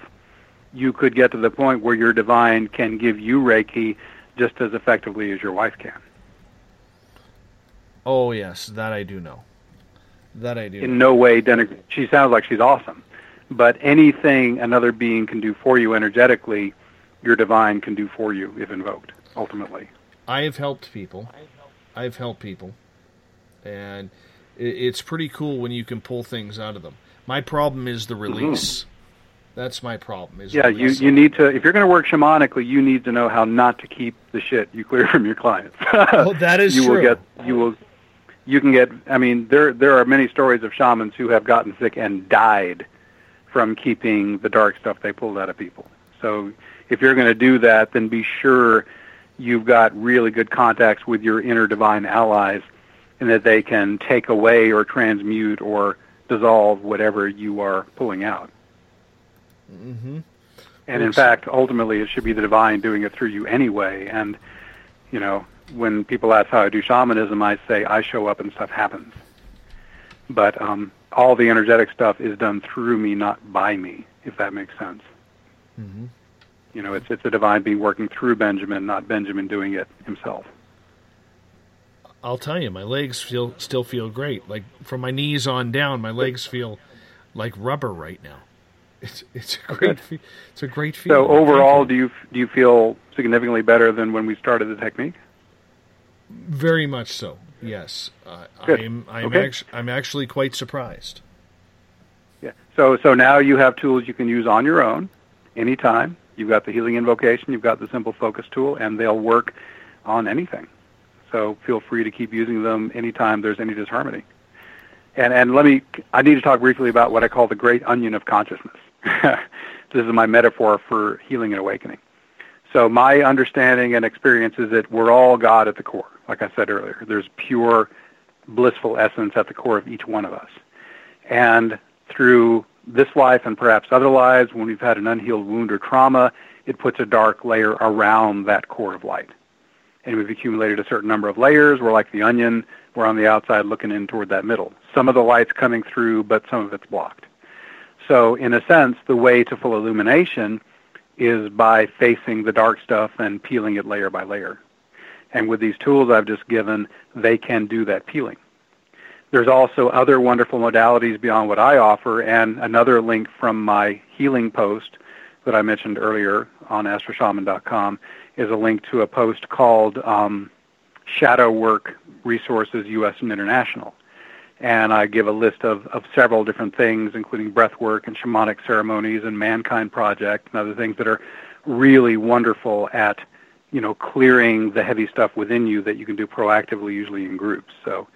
you 0.73 0.93
could 0.93 1.15
get 1.15 1.31
to 1.31 1.37
the 1.37 1.49
point 1.49 1.81
where 1.81 1.95
your 1.95 2.13
divine 2.13 2.67
can 2.67 2.97
give 2.97 3.19
you 3.19 3.41
Reiki 3.41 3.97
just 4.37 4.59
as 4.61 4.73
effectively 4.73 5.31
as 5.31 5.41
your 5.41 5.51
wife 5.51 5.77
can. 5.77 5.99
Oh 8.05 8.31
yes, 8.31 8.67
that 8.67 8.93
I 8.93 9.03
do 9.03 9.19
know. 9.19 9.43
That 10.35 10.57
I 10.57 10.69
do. 10.69 10.79
In 10.79 10.97
no 10.97 11.13
way 11.13 11.41
denigr 11.41 11.77
She 11.89 12.07
sounds 12.07 12.31
like 12.31 12.45
she's 12.45 12.59
awesome, 12.59 13.03
but 13.51 13.77
anything 13.81 14.59
another 14.59 14.91
being 14.91 15.27
can 15.27 15.41
do 15.41 15.53
for 15.53 15.77
you 15.77 15.93
energetically, 15.93 16.73
your 17.21 17.35
divine 17.35 17.81
can 17.81 17.93
do 17.93 18.07
for 18.07 18.33
you 18.33 18.55
if 18.57 18.71
invoked. 18.71 19.11
Ultimately, 19.35 19.89
I 20.27 20.41
have 20.41 20.57
helped 20.57 20.91
people. 20.93 21.29
I've 21.95 22.15
helped 22.15 22.39
people, 22.39 22.73
and 23.65 24.09
it's 24.57 25.01
pretty 25.01 25.29
cool 25.29 25.59
when 25.59 25.71
you 25.71 25.83
can 25.83 26.01
pull 26.01 26.23
things 26.23 26.57
out 26.57 26.75
of 26.75 26.81
them. 26.81 26.95
My 27.27 27.41
problem 27.41 27.87
is 27.87 28.07
the 28.07 28.13
mm-hmm. 28.13 28.23
release. 28.23 28.85
That's 29.53 29.83
my 29.83 29.97
problem. 29.97 30.39
Is 30.39 30.53
yeah, 30.53 30.67
you 30.67 30.87
you 30.89 31.11
need 31.11 31.33
to 31.33 31.47
if 31.47 31.63
you're 31.63 31.73
going 31.73 31.85
to 31.85 31.91
work 31.91 32.07
shamanically, 32.07 32.65
you 32.65 32.81
need 32.81 33.03
to 33.03 33.11
know 33.11 33.27
how 33.27 33.43
not 33.43 33.79
to 33.79 33.87
keep 33.87 34.15
the 34.31 34.39
shit 34.39 34.69
you 34.73 34.85
clear 34.85 35.07
from 35.11 35.25
your 35.25 35.35
clients. 35.35 35.75
Oh, 35.91 36.33
that 36.39 36.61
is 36.61 36.75
you 36.77 36.89
will 36.89 37.01
get 37.01 37.19
you 37.45 37.55
will 37.55 37.75
you 38.45 38.61
can 38.61 38.71
get 38.71 38.89
I 39.07 39.17
mean 39.17 39.49
there 39.49 39.73
there 39.73 39.97
are 39.97 40.05
many 40.05 40.29
stories 40.29 40.63
of 40.63 40.73
shamans 40.73 41.13
who 41.15 41.29
have 41.29 41.43
gotten 41.43 41.75
sick 41.79 41.97
and 41.97 42.27
died 42.29 42.85
from 43.51 43.75
keeping 43.75 44.37
the 44.39 44.49
dark 44.49 44.77
stuff 44.79 44.99
they 45.01 45.11
pulled 45.11 45.37
out 45.37 45.49
of 45.49 45.57
people. 45.57 45.85
So 46.21 46.51
if 46.89 47.01
you're 47.01 47.15
going 47.15 47.27
to 47.27 47.35
do 47.35 47.59
that, 47.59 47.91
then 47.91 48.07
be 48.07 48.23
sure 48.23 48.85
you've 49.37 49.65
got 49.65 49.95
really 49.99 50.31
good 50.31 50.49
contacts 50.49 51.05
with 51.05 51.21
your 51.21 51.41
inner 51.41 51.67
divine 51.67 52.05
allies 52.05 52.61
and 53.19 53.29
that 53.29 53.43
they 53.43 53.61
can 53.61 53.97
take 53.97 54.29
away 54.29 54.71
or 54.71 54.83
transmute 54.83 55.61
or 55.61 55.97
dissolve 56.27 56.83
whatever 56.83 57.27
you 57.27 57.61
are 57.61 57.83
pulling 57.95 58.23
out. 58.23 58.49
Mm-hmm. 59.71 60.19
And 60.87 61.03
in 61.03 61.13
fact, 61.13 61.47
ultimately, 61.47 62.01
it 62.01 62.09
should 62.09 62.23
be 62.23 62.33
the 62.33 62.41
divine 62.41 62.81
doing 62.81 63.03
it 63.03 63.13
through 63.13 63.29
you 63.29 63.45
anyway. 63.45 64.07
And, 64.07 64.37
you 65.11 65.19
know, 65.19 65.45
when 65.73 66.03
people 66.03 66.33
ask 66.33 66.49
how 66.49 66.61
I 66.61 66.69
do 66.69 66.81
shamanism, 66.81 67.41
I 67.41 67.57
say 67.67 67.85
I 67.85 68.01
show 68.01 68.27
up 68.27 68.39
and 68.39 68.51
stuff 68.51 68.69
happens. 68.69 69.13
But 70.29 70.61
um, 70.61 70.91
all 71.11 71.35
the 71.35 71.49
energetic 71.49 71.91
stuff 71.91 72.19
is 72.21 72.37
done 72.37 72.61
through 72.61 72.97
me, 72.97 73.15
not 73.15 73.51
by 73.51 73.75
me, 73.75 74.05
if 74.23 74.37
that 74.37 74.53
makes 74.53 74.77
sense. 74.77 75.01
Mm-hmm. 75.79 76.05
You 76.73 76.81
know, 76.81 76.93
it's 76.93 77.07
it's 77.09 77.25
a 77.25 77.29
divine 77.29 77.63
being 77.63 77.79
working 77.79 78.07
through 78.07 78.35
Benjamin, 78.37 78.85
not 78.85 79.07
Benjamin 79.07 79.47
doing 79.47 79.73
it 79.73 79.87
himself. 80.05 80.45
I'll 82.23 82.37
tell 82.37 82.61
you, 82.61 82.69
my 82.69 82.83
legs 82.83 83.21
feel 83.21 83.53
still 83.57 83.83
feel 83.83 84.09
great. 84.09 84.47
Like 84.47 84.63
from 84.83 85.01
my 85.01 85.11
knees 85.11 85.47
on 85.47 85.71
down, 85.71 86.01
my 86.01 86.11
legs 86.11 86.45
feel 86.45 86.79
like 87.33 87.53
rubber 87.57 87.93
right 87.93 88.21
now. 88.23 88.37
It's 89.01 89.23
it's 89.33 89.57
a 89.67 89.73
great 89.73 89.99
fe- 89.99 90.19
it's 90.53 90.63
a 90.63 90.67
great 90.67 90.95
feeling. 90.95 91.27
So 91.27 91.31
overall, 91.31 91.85
do 91.85 91.95
you 91.95 92.11
do 92.31 92.39
you 92.39 92.47
feel 92.47 92.95
significantly 93.15 93.63
better 93.63 93.91
than 93.91 94.13
when 94.13 94.25
we 94.25 94.35
started 94.35 94.65
the 94.65 94.75
technique? 94.75 95.15
very 96.31 96.87
much 96.87 97.11
so. 97.11 97.37
Yes, 97.61 98.09
uh, 98.25 98.45
I'm 98.61 99.05
I'm 99.09 99.25
Okay. 99.25 99.45
actu- 99.47 99.65
I'm 99.71 99.89
actually 99.89 100.27
quite 100.27 100.55
surprised. 100.55 101.21
Yeah. 102.41 102.51
So 102.75 102.97
so 102.97 103.13
now 103.13 103.37
you 103.37 103.57
have 103.57 103.75
tools 103.75 104.07
you 104.07 104.13
can 104.13 104.27
use 104.27 104.47
on 104.47 104.65
your 104.65 104.81
own, 104.81 105.09
anytime. 105.55 106.17
You've 106.37 106.49
got 106.49 106.65
the 106.65 106.71
healing 106.71 106.95
invocation, 106.95 107.51
you've 107.53 107.61
got 107.61 107.79
the 107.79 107.87
simple 107.89 108.13
focus 108.13 108.45
tool, 108.51 108.75
and 108.77 108.99
they'll 108.99 109.19
work 109.19 109.53
on 110.05 110.27
anything. 110.27 110.67
So 111.31 111.55
feel 111.65 111.79
free 111.79 112.03
to 112.03 112.11
keep 112.11 112.33
using 112.33 112.63
them 112.63 112.91
anytime 112.95 113.41
there's 113.41 113.59
any 113.59 113.73
disharmony. 113.73 114.23
And 115.15 115.33
and 115.33 115.53
let 115.53 115.65
me 115.65 115.81
I 116.13 116.21
need 116.23 116.35
to 116.35 116.41
talk 116.41 116.61
briefly 116.61 116.89
about 116.89 117.11
what 117.11 117.23
I 117.23 117.27
call 117.27 117.47
the 117.47 117.55
great 117.55 117.83
onion 117.85 118.13
of 118.15 118.25
consciousness. 118.25 118.77
this 119.03 119.37
is 119.93 120.05
my 120.13 120.25
metaphor 120.25 120.79
for 120.79 121.21
healing 121.27 121.51
and 121.53 121.59
awakening. 121.59 121.99
So 122.73 122.87
my 122.87 123.21
understanding 123.21 123.93
and 123.95 124.05
experience 124.05 124.55
is 124.57 124.71
that 124.71 124.89
we're 124.91 125.11
all 125.11 125.37
God 125.37 125.67
at 125.67 125.75
the 125.75 125.83
core. 125.83 126.07
Like 126.31 126.41
I 126.41 126.49
said 126.55 126.69
earlier, 126.69 127.03
there's 127.05 127.27
pure 127.35 127.89
blissful 128.47 128.97
essence 128.97 129.33
at 129.35 129.49
the 129.49 129.53
core 129.53 129.77
of 129.77 129.89
each 129.89 130.07
one 130.07 130.23
of 130.23 130.31
us. 130.31 130.47
And 131.29 131.77
through 132.07 132.65
this 132.87 133.09
life 133.17 133.41
and 133.43 133.57
perhaps 133.57 133.89
other 133.91 134.07
lives, 134.07 134.53
when 134.53 134.65
we've 134.65 134.79
had 134.79 134.97
an 134.97 135.07
unhealed 135.07 135.45
wound 135.45 135.73
or 135.73 135.77
trauma, 135.77 136.31
it 136.67 136.79
puts 136.79 137.01
a 137.01 137.05
dark 137.05 137.43
layer 137.43 137.71
around 137.71 138.45
that 138.45 138.69
core 138.69 138.93
of 138.93 139.03
light. 139.03 139.29
And 140.05 140.15
we've 140.15 140.29
accumulated 140.29 140.79
a 140.79 140.85
certain 140.85 141.09
number 141.09 141.27
of 141.27 141.37
layers. 141.37 141.81
We're 141.81 141.91
like 141.91 142.09
the 142.13 142.21
onion. 142.21 142.65
We're 142.95 143.07
on 143.07 143.17
the 143.17 143.27
outside 143.27 143.65
looking 143.65 143.91
in 143.91 144.07
toward 144.07 144.29
that 144.29 144.45
middle. 144.45 144.71
Some 144.95 145.09
of 145.09 145.15
the 145.15 145.23
light's 145.23 145.51
coming 145.51 145.83
through, 145.83 146.23
but 146.23 146.45
some 146.49 146.65
of 146.65 146.71
it's 146.71 146.85
blocked. 146.85 147.25
So, 148.07 148.35
in 148.35 148.53
a 148.53 148.65
sense, 148.67 148.95
the 149.05 149.17
way 149.17 149.43
to 149.43 149.57
full 149.57 149.75
illumination 149.75 150.61
is 151.17 151.49
by 151.49 151.87
facing 151.87 152.43
the 152.43 152.53
dark 152.53 152.79
stuff 152.79 153.11
and 153.19 153.43
peeling 153.43 153.75
it 153.75 153.85
layer 153.85 154.09
by 154.09 154.23
layer. 154.23 154.61
And 155.33 155.47
with 155.47 155.59
these 155.59 155.77
tools 155.79 156.09
I've 156.09 156.25
just 156.25 156.47
given, 156.47 156.87
they 157.15 157.37
can 157.37 157.65
do 157.65 157.85
that 157.85 158.05
peeling. 158.05 158.37
There's 159.31 159.47
also 159.47 159.87
other 159.89 160.19
wonderful 160.19 160.59
modalities 160.59 161.19
beyond 161.19 161.47
what 161.47 161.57
I 161.57 161.77
offer, 161.77 162.21
and 162.21 162.59
another 162.59 163.01
link 163.01 163.29
from 163.39 163.63
my 163.63 164.01
healing 164.11 164.51
post 164.51 164.97
that 165.45 165.55
I 165.55 165.61
mentioned 165.61 165.97
earlier 165.97 166.47
on 166.69 166.85
astroshaman.com 166.85 167.97
is 168.35 168.49
a 168.49 168.55
link 168.55 168.83
to 168.91 169.01
a 169.01 169.07
post 169.07 169.47
called 169.49 169.97
um, 169.99 170.51
Shadow 171.05 171.49
Work 171.49 171.97
Resources 172.23 172.85
U.S. 172.87 173.15
and 173.19 173.31
International. 173.31 173.95
And 174.59 174.93
I 174.93 175.07
give 175.07 175.27
a 175.27 175.31
list 175.31 175.63
of, 175.63 175.87
of 175.87 176.03
several 176.13 176.43
different 176.43 176.75
things, 176.75 177.15
including 177.15 177.51
breath 177.51 177.79
work 177.79 178.07
and 178.07 178.15
shamanic 178.17 178.57
ceremonies 178.67 179.23
and 179.23 179.39
Mankind 179.39 179.91
Project 179.91 180.49
and 180.51 180.59
other 180.59 180.75
things 180.75 180.97
that 180.97 181.07
are 181.07 181.19
really 181.65 182.17
wonderful 182.17 182.89
at, 182.93 183.19
you 183.71 183.81
know, 183.81 183.93
clearing 183.95 184.71
the 184.71 184.83
heavy 184.83 185.07
stuff 185.07 185.35
within 185.35 185.65
you 185.65 185.81
that 185.81 185.97
you 185.97 186.05
can 186.05 186.15
do 186.15 186.27
proactively, 186.27 186.93
usually 186.93 187.25
in 187.25 187.37
groups. 187.37 187.73
So 187.85 188.07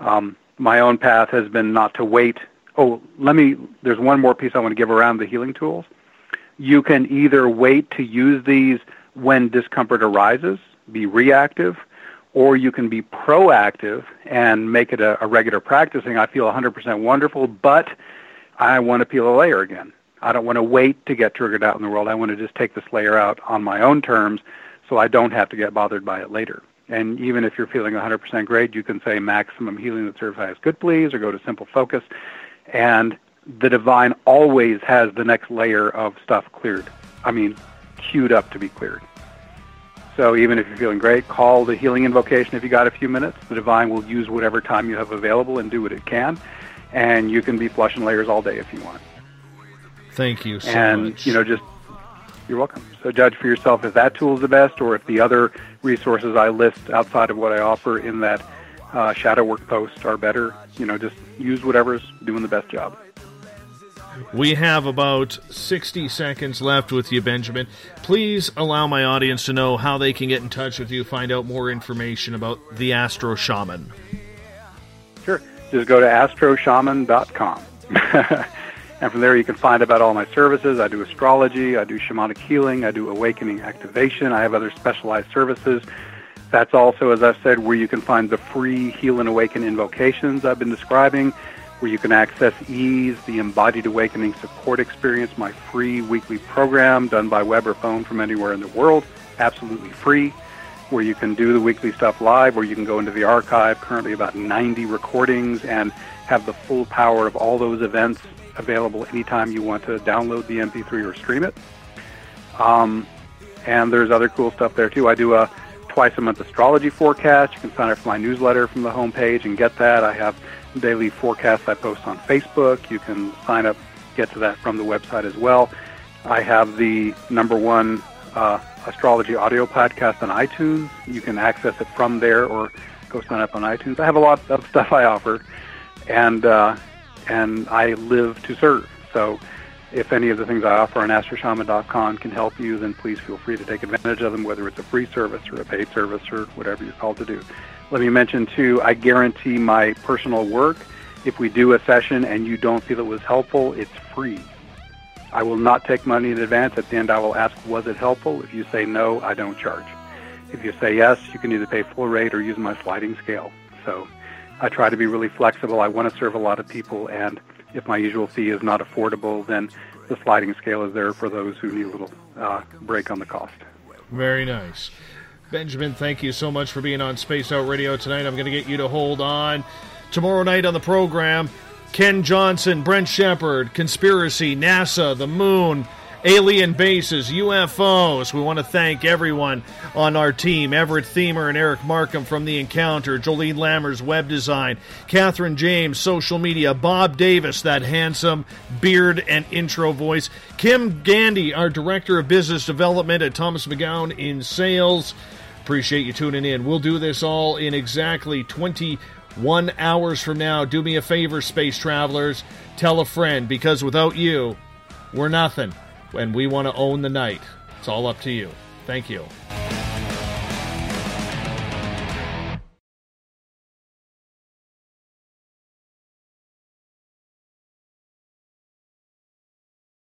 um, 0.00 0.36
my 0.58 0.80
own 0.80 0.98
path 0.98 1.30
has 1.30 1.48
been 1.48 1.72
not 1.72 1.94
to 1.94 2.04
wait. 2.04 2.38
Oh, 2.76 3.00
let 3.18 3.36
me, 3.36 3.56
there's 3.82 3.98
one 3.98 4.20
more 4.20 4.34
piece 4.34 4.52
I 4.54 4.60
want 4.60 4.72
to 4.72 4.76
give 4.76 4.90
around 4.90 5.18
the 5.18 5.26
healing 5.26 5.54
tools. 5.54 5.84
You 6.58 6.82
can 6.82 7.10
either 7.10 7.48
wait 7.48 7.90
to 7.92 8.02
use 8.02 8.44
these 8.44 8.78
when 9.14 9.48
discomfort 9.48 10.02
arises, 10.02 10.58
be 10.90 11.06
reactive, 11.06 11.76
or 12.34 12.56
you 12.56 12.72
can 12.72 12.88
be 12.88 13.02
proactive 13.02 14.04
and 14.24 14.72
make 14.72 14.92
it 14.92 15.00
a, 15.00 15.22
a 15.22 15.26
regular 15.26 15.60
practicing. 15.60 16.16
I 16.16 16.26
feel 16.26 16.46
100% 16.46 17.00
wonderful, 17.00 17.46
but 17.46 17.90
I 18.58 18.78
want 18.78 19.00
to 19.00 19.06
peel 19.06 19.34
a 19.34 19.36
layer 19.36 19.60
again. 19.60 19.92
I 20.22 20.32
don't 20.32 20.46
want 20.46 20.56
to 20.56 20.62
wait 20.62 21.04
to 21.06 21.14
get 21.14 21.34
triggered 21.34 21.64
out 21.64 21.76
in 21.76 21.82
the 21.82 21.88
world. 21.88 22.08
I 22.08 22.14
want 22.14 22.30
to 22.30 22.36
just 22.36 22.54
take 22.54 22.74
this 22.74 22.84
layer 22.92 23.18
out 23.18 23.40
on 23.48 23.62
my 23.62 23.82
own 23.82 24.00
terms 24.00 24.40
so 24.92 24.98
I 24.98 25.08
don't 25.08 25.30
have 25.30 25.48
to 25.48 25.56
get 25.56 25.72
bothered 25.72 26.04
by 26.04 26.20
it 26.20 26.30
later. 26.30 26.62
And 26.86 27.18
even 27.18 27.44
if 27.44 27.56
you're 27.56 27.66
feeling 27.66 27.94
100% 27.94 28.44
great, 28.44 28.74
you 28.74 28.82
can 28.82 29.00
say 29.02 29.18
maximum 29.20 29.78
healing 29.78 30.04
that 30.04 30.18
serves 30.18 30.36
highest 30.36 30.60
good, 30.60 30.78
please, 30.78 31.14
or 31.14 31.18
go 31.18 31.32
to 31.32 31.40
simple 31.46 31.66
focus. 31.72 32.02
And 32.66 33.16
the 33.58 33.70
divine 33.70 34.12
always 34.26 34.82
has 34.82 35.10
the 35.14 35.24
next 35.24 35.50
layer 35.50 35.88
of 35.88 36.14
stuff 36.22 36.44
cleared. 36.52 36.84
I 37.24 37.30
mean, 37.30 37.56
queued 37.96 38.32
up 38.32 38.50
to 38.50 38.58
be 38.58 38.68
cleared. 38.68 39.00
So 40.14 40.36
even 40.36 40.58
if 40.58 40.68
you're 40.68 40.76
feeling 40.76 40.98
great, 40.98 41.26
call 41.26 41.64
the 41.64 41.74
healing 41.74 42.04
invocation 42.04 42.54
if 42.56 42.62
you 42.62 42.68
got 42.68 42.86
a 42.86 42.90
few 42.90 43.08
minutes. 43.08 43.38
The 43.48 43.54
divine 43.54 43.88
will 43.88 44.04
use 44.04 44.28
whatever 44.28 44.60
time 44.60 44.90
you 44.90 44.96
have 44.98 45.10
available 45.10 45.58
and 45.58 45.70
do 45.70 45.80
what 45.80 45.92
it 45.92 46.04
can. 46.04 46.38
And 46.92 47.30
you 47.30 47.40
can 47.40 47.56
be 47.56 47.68
flushing 47.68 48.04
layers 48.04 48.28
all 48.28 48.42
day 48.42 48.58
if 48.58 48.70
you 48.74 48.82
want. 48.82 49.00
Thank 50.10 50.44
you 50.44 50.60
so 50.60 50.68
and 50.68 51.04
much. 51.04 51.26
you 51.26 51.32
know, 51.32 51.42
just 51.42 51.62
you're 52.52 52.58
welcome. 52.58 52.84
So 53.02 53.10
judge 53.10 53.34
for 53.34 53.46
yourself 53.46 53.82
if 53.82 53.94
that 53.94 54.14
tool 54.14 54.34
is 54.34 54.42
the 54.42 54.48
best, 54.48 54.82
or 54.82 54.94
if 54.94 55.06
the 55.06 55.20
other 55.20 55.52
resources 55.82 56.36
I 56.36 56.50
list 56.50 56.90
outside 56.90 57.30
of 57.30 57.38
what 57.38 57.50
I 57.50 57.60
offer 57.60 57.98
in 57.98 58.20
that 58.20 58.42
uh, 58.92 59.14
shadow 59.14 59.42
work 59.42 59.66
post 59.68 60.04
are 60.04 60.18
better. 60.18 60.54
You 60.76 60.84
know, 60.84 60.98
just 60.98 61.16
use 61.38 61.64
whatever's 61.64 62.02
doing 62.24 62.42
the 62.42 62.48
best 62.48 62.68
job. 62.68 62.98
We 64.34 64.52
have 64.52 64.84
about 64.84 65.38
60 65.48 66.10
seconds 66.10 66.60
left 66.60 66.92
with 66.92 67.10
you, 67.10 67.22
Benjamin. 67.22 67.68
Please 68.02 68.50
allow 68.54 68.86
my 68.86 69.04
audience 69.04 69.46
to 69.46 69.54
know 69.54 69.78
how 69.78 69.96
they 69.96 70.12
can 70.12 70.28
get 70.28 70.42
in 70.42 70.50
touch 70.50 70.78
with 70.78 70.90
you, 70.90 71.04
find 71.04 71.32
out 71.32 71.46
more 71.46 71.70
information 71.70 72.34
about 72.34 72.58
the 72.76 72.92
Astro 72.92 73.34
Shaman. 73.34 73.90
Sure. 75.24 75.40
Just 75.70 75.88
go 75.88 76.00
to 76.00 76.06
astroshaman.com. 76.06 77.64
and 79.02 79.10
from 79.10 79.20
there 79.20 79.36
you 79.36 79.42
can 79.42 79.56
find 79.56 79.82
about 79.82 80.00
all 80.00 80.14
my 80.14 80.24
services. 80.26 80.78
I 80.78 80.86
do 80.86 81.02
astrology, 81.02 81.76
I 81.76 81.82
do 81.82 81.98
shamanic 81.98 82.38
healing, 82.38 82.84
I 82.84 82.92
do 82.92 83.10
awakening 83.10 83.60
activation, 83.60 84.30
I 84.32 84.42
have 84.42 84.54
other 84.54 84.70
specialized 84.70 85.28
services. 85.32 85.82
That's 86.52 86.72
also, 86.72 87.10
as 87.10 87.20
I've 87.20 87.36
said, 87.42 87.58
where 87.58 87.74
you 87.74 87.88
can 87.88 88.00
find 88.00 88.30
the 88.30 88.38
free 88.38 88.92
Heal 88.92 89.18
and 89.18 89.28
Awaken 89.28 89.64
invocations 89.64 90.44
I've 90.44 90.60
been 90.60 90.70
describing, 90.70 91.32
where 91.80 91.90
you 91.90 91.98
can 91.98 92.12
access 92.12 92.54
EASE, 92.70 93.16
the 93.26 93.40
Embodied 93.40 93.86
Awakening 93.86 94.34
Support 94.34 94.78
Experience, 94.78 95.36
my 95.36 95.50
free 95.50 96.00
weekly 96.00 96.38
program 96.38 97.08
done 97.08 97.28
by 97.28 97.42
web 97.42 97.66
or 97.66 97.74
phone 97.74 98.04
from 98.04 98.20
anywhere 98.20 98.52
in 98.52 98.60
the 98.60 98.68
world, 98.68 99.04
absolutely 99.40 99.90
free, 99.90 100.28
where 100.90 101.02
you 101.02 101.16
can 101.16 101.34
do 101.34 101.52
the 101.52 101.60
weekly 101.60 101.90
stuff 101.90 102.20
live, 102.20 102.54
where 102.54 102.64
you 102.64 102.76
can 102.76 102.84
go 102.84 103.00
into 103.00 103.10
the 103.10 103.24
archive, 103.24 103.80
currently 103.80 104.12
about 104.12 104.36
90 104.36 104.86
recordings, 104.86 105.64
and 105.64 105.90
have 105.90 106.46
the 106.46 106.52
full 106.52 106.86
power 106.86 107.26
of 107.26 107.34
all 107.34 107.58
those 107.58 107.82
events 107.82 108.20
available 108.56 109.06
anytime 109.06 109.52
you 109.52 109.62
want 109.62 109.84
to 109.84 109.98
download 110.00 110.46
the 110.46 110.58
MP3 110.58 111.04
or 111.04 111.14
stream 111.14 111.44
it. 111.44 111.54
Um, 112.58 113.06
and 113.66 113.92
there's 113.92 114.10
other 114.10 114.28
cool 114.28 114.50
stuff 114.50 114.74
there 114.74 114.90
too. 114.90 115.08
I 115.08 115.14
do 115.14 115.34
a 115.34 115.50
twice 115.88 116.12
a 116.16 116.20
month 116.20 116.40
astrology 116.40 116.90
forecast. 116.90 117.54
You 117.54 117.60
can 117.60 117.74
sign 117.74 117.90
up 117.90 117.98
for 117.98 118.08
my 118.08 118.16
newsletter 118.16 118.66
from 118.66 118.82
the 118.82 118.90
homepage 118.90 119.44
and 119.44 119.56
get 119.56 119.76
that. 119.78 120.04
I 120.04 120.12
have 120.12 120.36
daily 120.78 121.10
forecasts 121.10 121.68
I 121.68 121.74
post 121.74 122.06
on 122.06 122.18
Facebook. 122.18 122.90
You 122.90 122.98
can 122.98 123.32
sign 123.46 123.66
up, 123.66 123.76
get 124.16 124.30
to 124.32 124.38
that 124.40 124.56
from 124.58 124.76
the 124.76 124.84
website 124.84 125.24
as 125.24 125.36
well. 125.36 125.70
I 126.24 126.40
have 126.40 126.76
the 126.76 127.14
number 127.30 127.56
one 127.56 128.02
uh, 128.34 128.60
astrology 128.86 129.34
audio 129.34 129.66
podcast 129.66 130.22
on 130.22 130.30
iTunes. 130.30 130.88
You 131.06 131.20
can 131.20 131.38
access 131.38 131.78
it 131.80 131.88
from 131.88 132.20
there 132.20 132.46
or 132.46 132.72
go 133.08 133.20
sign 133.22 133.40
up 133.40 133.54
on 133.54 133.62
iTunes. 133.62 134.00
I 134.00 134.06
have 134.06 134.16
a 134.16 134.20
lot 134.20 134.40
of 134.50 134.66
stuff 134.68 134.92
I 134.92 135.04
offer, 135.04 135.44
and 136.08 136.44
uh, 136.44 136.76
and 137.28 137.68
I 137.68 137.94
live 137.94 138.40
to 138.42 138.54
serve. 138.56 138.88
So 139.12 139.40
if 139.92 140.12
any 140.12 140.30
of 140.30 140.38
the 140.38 140.46
things 140.46 140.64
I 140.64 140.70
offer 140.78 141.00
on 141.00 141.10
astroshaman.com 141.10 142.18
can 142.18 142.30
help 142.30 142.58
you, 142.58 142.78
then 142.78 142.94
please 142.94 143.18
feel 143.26 143.38
free 143.38 143.56
to 143.56 143.64
take 143.64 143.82
advantage 143.82 144.22
of 144.22 144.32
them, 144.32 144.44
whether 144.44 144.66
it's 144.66 144.78
a 144.78 144.82
free 144.84 145.06
service 145.14 145.42
or 145.52 145.60
a 145.60 145.64
paid 145.64 145.88
service 145.92 146.22
or 146.32 146.46
whatever 146.54 146.82
you're 146.84 146.94
called 146.94 147.18
to 147.18 147.24
do. 147.24 147.44
Let 147.90 148.00
me 148.00 148.08
mention, 148.08 148.46
too, 148.46 148.80
I 148.82 148.94
guarantee 148.94 149.58
my 149.58 149.92
personal 150.02 150.46
work. 150.46 150.86
If 151.24 151.38
we 151.38 151.48
do 151.50 151.74
a 151.74 151.80
session 151.84 152.24
and 152.24 152.46
you 152.46 152.56
don't 152.56 152.82
feel 152.84 152.98
it 152.98 153.06
was 153.06 153.20
helpful, 153.22 153.74
it's 153.74 153.92
free. 154.14 154.40
I 155.32 155.42
will 155.42 155.56
not 155.56 155.84
take 155.84 156.06
money 156.06 156.30
in 156.30 156.38
advance. 156.38 156.74
At 156.76 156.88
the 156.90 156.96
end, 156.96 157.10
I 157.10 157.18
will 157.18 157.36
ask, 157.36 157.54
was 157.66 157.86
it 157.86 157.96
helpful? 157.96 158.42
If 158.42 158.52
you 158.52 158.64
say 158.72 158.84
no, 158.86 159.20
I 159.20 159.34
don't 159.34 159.58
charge. 159.58 159.86
If 160.52 160.64
you 160.64 160.72
say 160.80 160.94
yes, 160.96 161.18
you 161.32 161.38
can 161.38 161.52
either 161.52 161.66
pay 161.66 161.82
full 161.82 162.08
rate 162.08 162.34
or 162.34 162.42
use 162.42 162.58
my 162.58 162.80
sliding 162.82 163.16
scale. 163.22 163.50
So 163.86 164.06
I 164.62 164.68
try 164.68 164.88
to 164.88 164.96
be 164.96 165.06
really 165.06 165.28
flexible. 165.28 165.80
I 165.80 165.88
want 165.88 166.10
to 166.10 166.16
serve 166.18 166.36
a 166.36 166.38
lot 166.38 166.60
of 166.60 166.68
people, 166.68 167.08
and 167.08 167.40
if 167.74 167.88
my 167.88 167.96
usual 167.96 168.28
fee 168.28 168.50
is 168.50 168.62
not 168.62 168.80
affordable, 168.80 169.44
then 169.44 169.68
the 170.08 170.16
sliding 170.22 170.54
scale 170.54 170.84
is 170.84 170.94
there 170.94 171.12
for 171.12 171.28
those 171.28 171.58
who 171.58 171.72
need 171.72 171.86
a 171.86 171.88
little 171.88 172.10
uh, 172.36 172.62
break 172.80 173.10
on 173.10 173.18
the 173.18 173.26
cost. 173.26 173.54
Very 174.12 174.44
nice. 174.44 174.90
Benjamin, 175.50 175.94
thank 175.94 176.22
you 176.22 176.30
so 176.30 176.52
much 176.52 176.70
for 176.70 176.80
being 176.80 177.00
on 177.00 177.16
Space 177.16 177.50
Out 177.50 177.66
Radio 177.66 177.96
tonight. 177.96 178.24
I'm 178.24 178.34
going 178.34 178.44
to 178.44 178.52
get 178.52 178.68
you 178.68 178.76
to 178.76 178.88
hold 178.88 179.20
on. 179.20 179.64
Tomorrow 180.12 180.44
night 180.44 180.64
on 180.64 180.74
the 180.74 180.80
program, 180.80 181.50
Ken 181.92 182.22
Johnson, 182.22 182.82
Brent 182.82 183.08
Shepard, 183.08 183.74
Conspiracy, 183.74 184.54
NASA, 184.54 185.18
the 185.18 185.26
Moon, 185.26 185.86
alien 186.24 186.72
bases, 186.72 187.30
UFOs. 187.30 188.32
We 188.32 188.40
want 188.40 188.58
to 188.58 188.64
thank 188.64 189.04
everyone 189.04 189.62
on 189.94 190.16
our 190.16 190.32
team 190.32 190.72
Everett 190.72 191.04
Themer 191.04 191.48
and 191.48 191.58
Eric 191.58 191.84
Markham 191.84 192.24
from 192.24 192.44
The 192.44 192.58
Encounter, 192.58 193.18
Jolene 193.18 193.56
Lammers, 193.56 194.00
web 194.00 194.28
design, 194.28 194.78
Catherine 195.08 195.56
James, 195.56 195.98
social 195.98 196.38
media, 196.38 196.74
Bob 196.74 197.16
Davis, 197.16 197.62
that 197.62 197.82
handsome 197.82 198.44
beard 198.80 199.24
and 199.28 199.44
intro 199.50 199.92
voice, 199.92 200.30
Kim 200.56 201.02
Gandy, 201.02 201.54
our 201.54 201.68
director 201.68 202.18
of 202.18 202.28
business 202.28 202.66
development 202.66 203.22
at 203.22 203.34
Thomas 203.34 203.66
McGowan 203.66 204.16
in 204.16 204.42
sales. 204.42 205.14
Appreciate 205.62 206.06
you 206.06 206.12
tuning 206.12 206.44
in. 206.44 206.64
We'll 206.64 206.78
do 206.78 206.98
this 206.98 207.22
all 207.22 207.56
in 207.56 207.74
exactly 207.74 208.44
21 208.44 209.72
hours 209.78 210.22
from 210.22 210.38
now. 210.38 210.64
Do 210.64 210.82
me 210.82 210.96
a 210.96 211.02
favor, 211.02 211.40
space 211.40 211.78
travelers. 211.78 212.42
Tell 212.76 213.00
a 213.00 213.04
friend, 213.04 213.48
because 213.48 213.84
without 213.84 214.16
you, 214.16 214.56
we're 215.12 215.28
nothing 215.28 215.72
and 216.14 216.34
we 216.34 216.46
want 216.46 216.68
to 216.68 216.74
own 216.74 217.02
the 217.02 217.08
night. 217.08 217.42
It's 217.78 217.88
all 217.88 218.06
up 218.06 218.20
to 218.22 218.30
you. 218.30 218.50
Thank 218.86 219.10
you. 219.10 219.24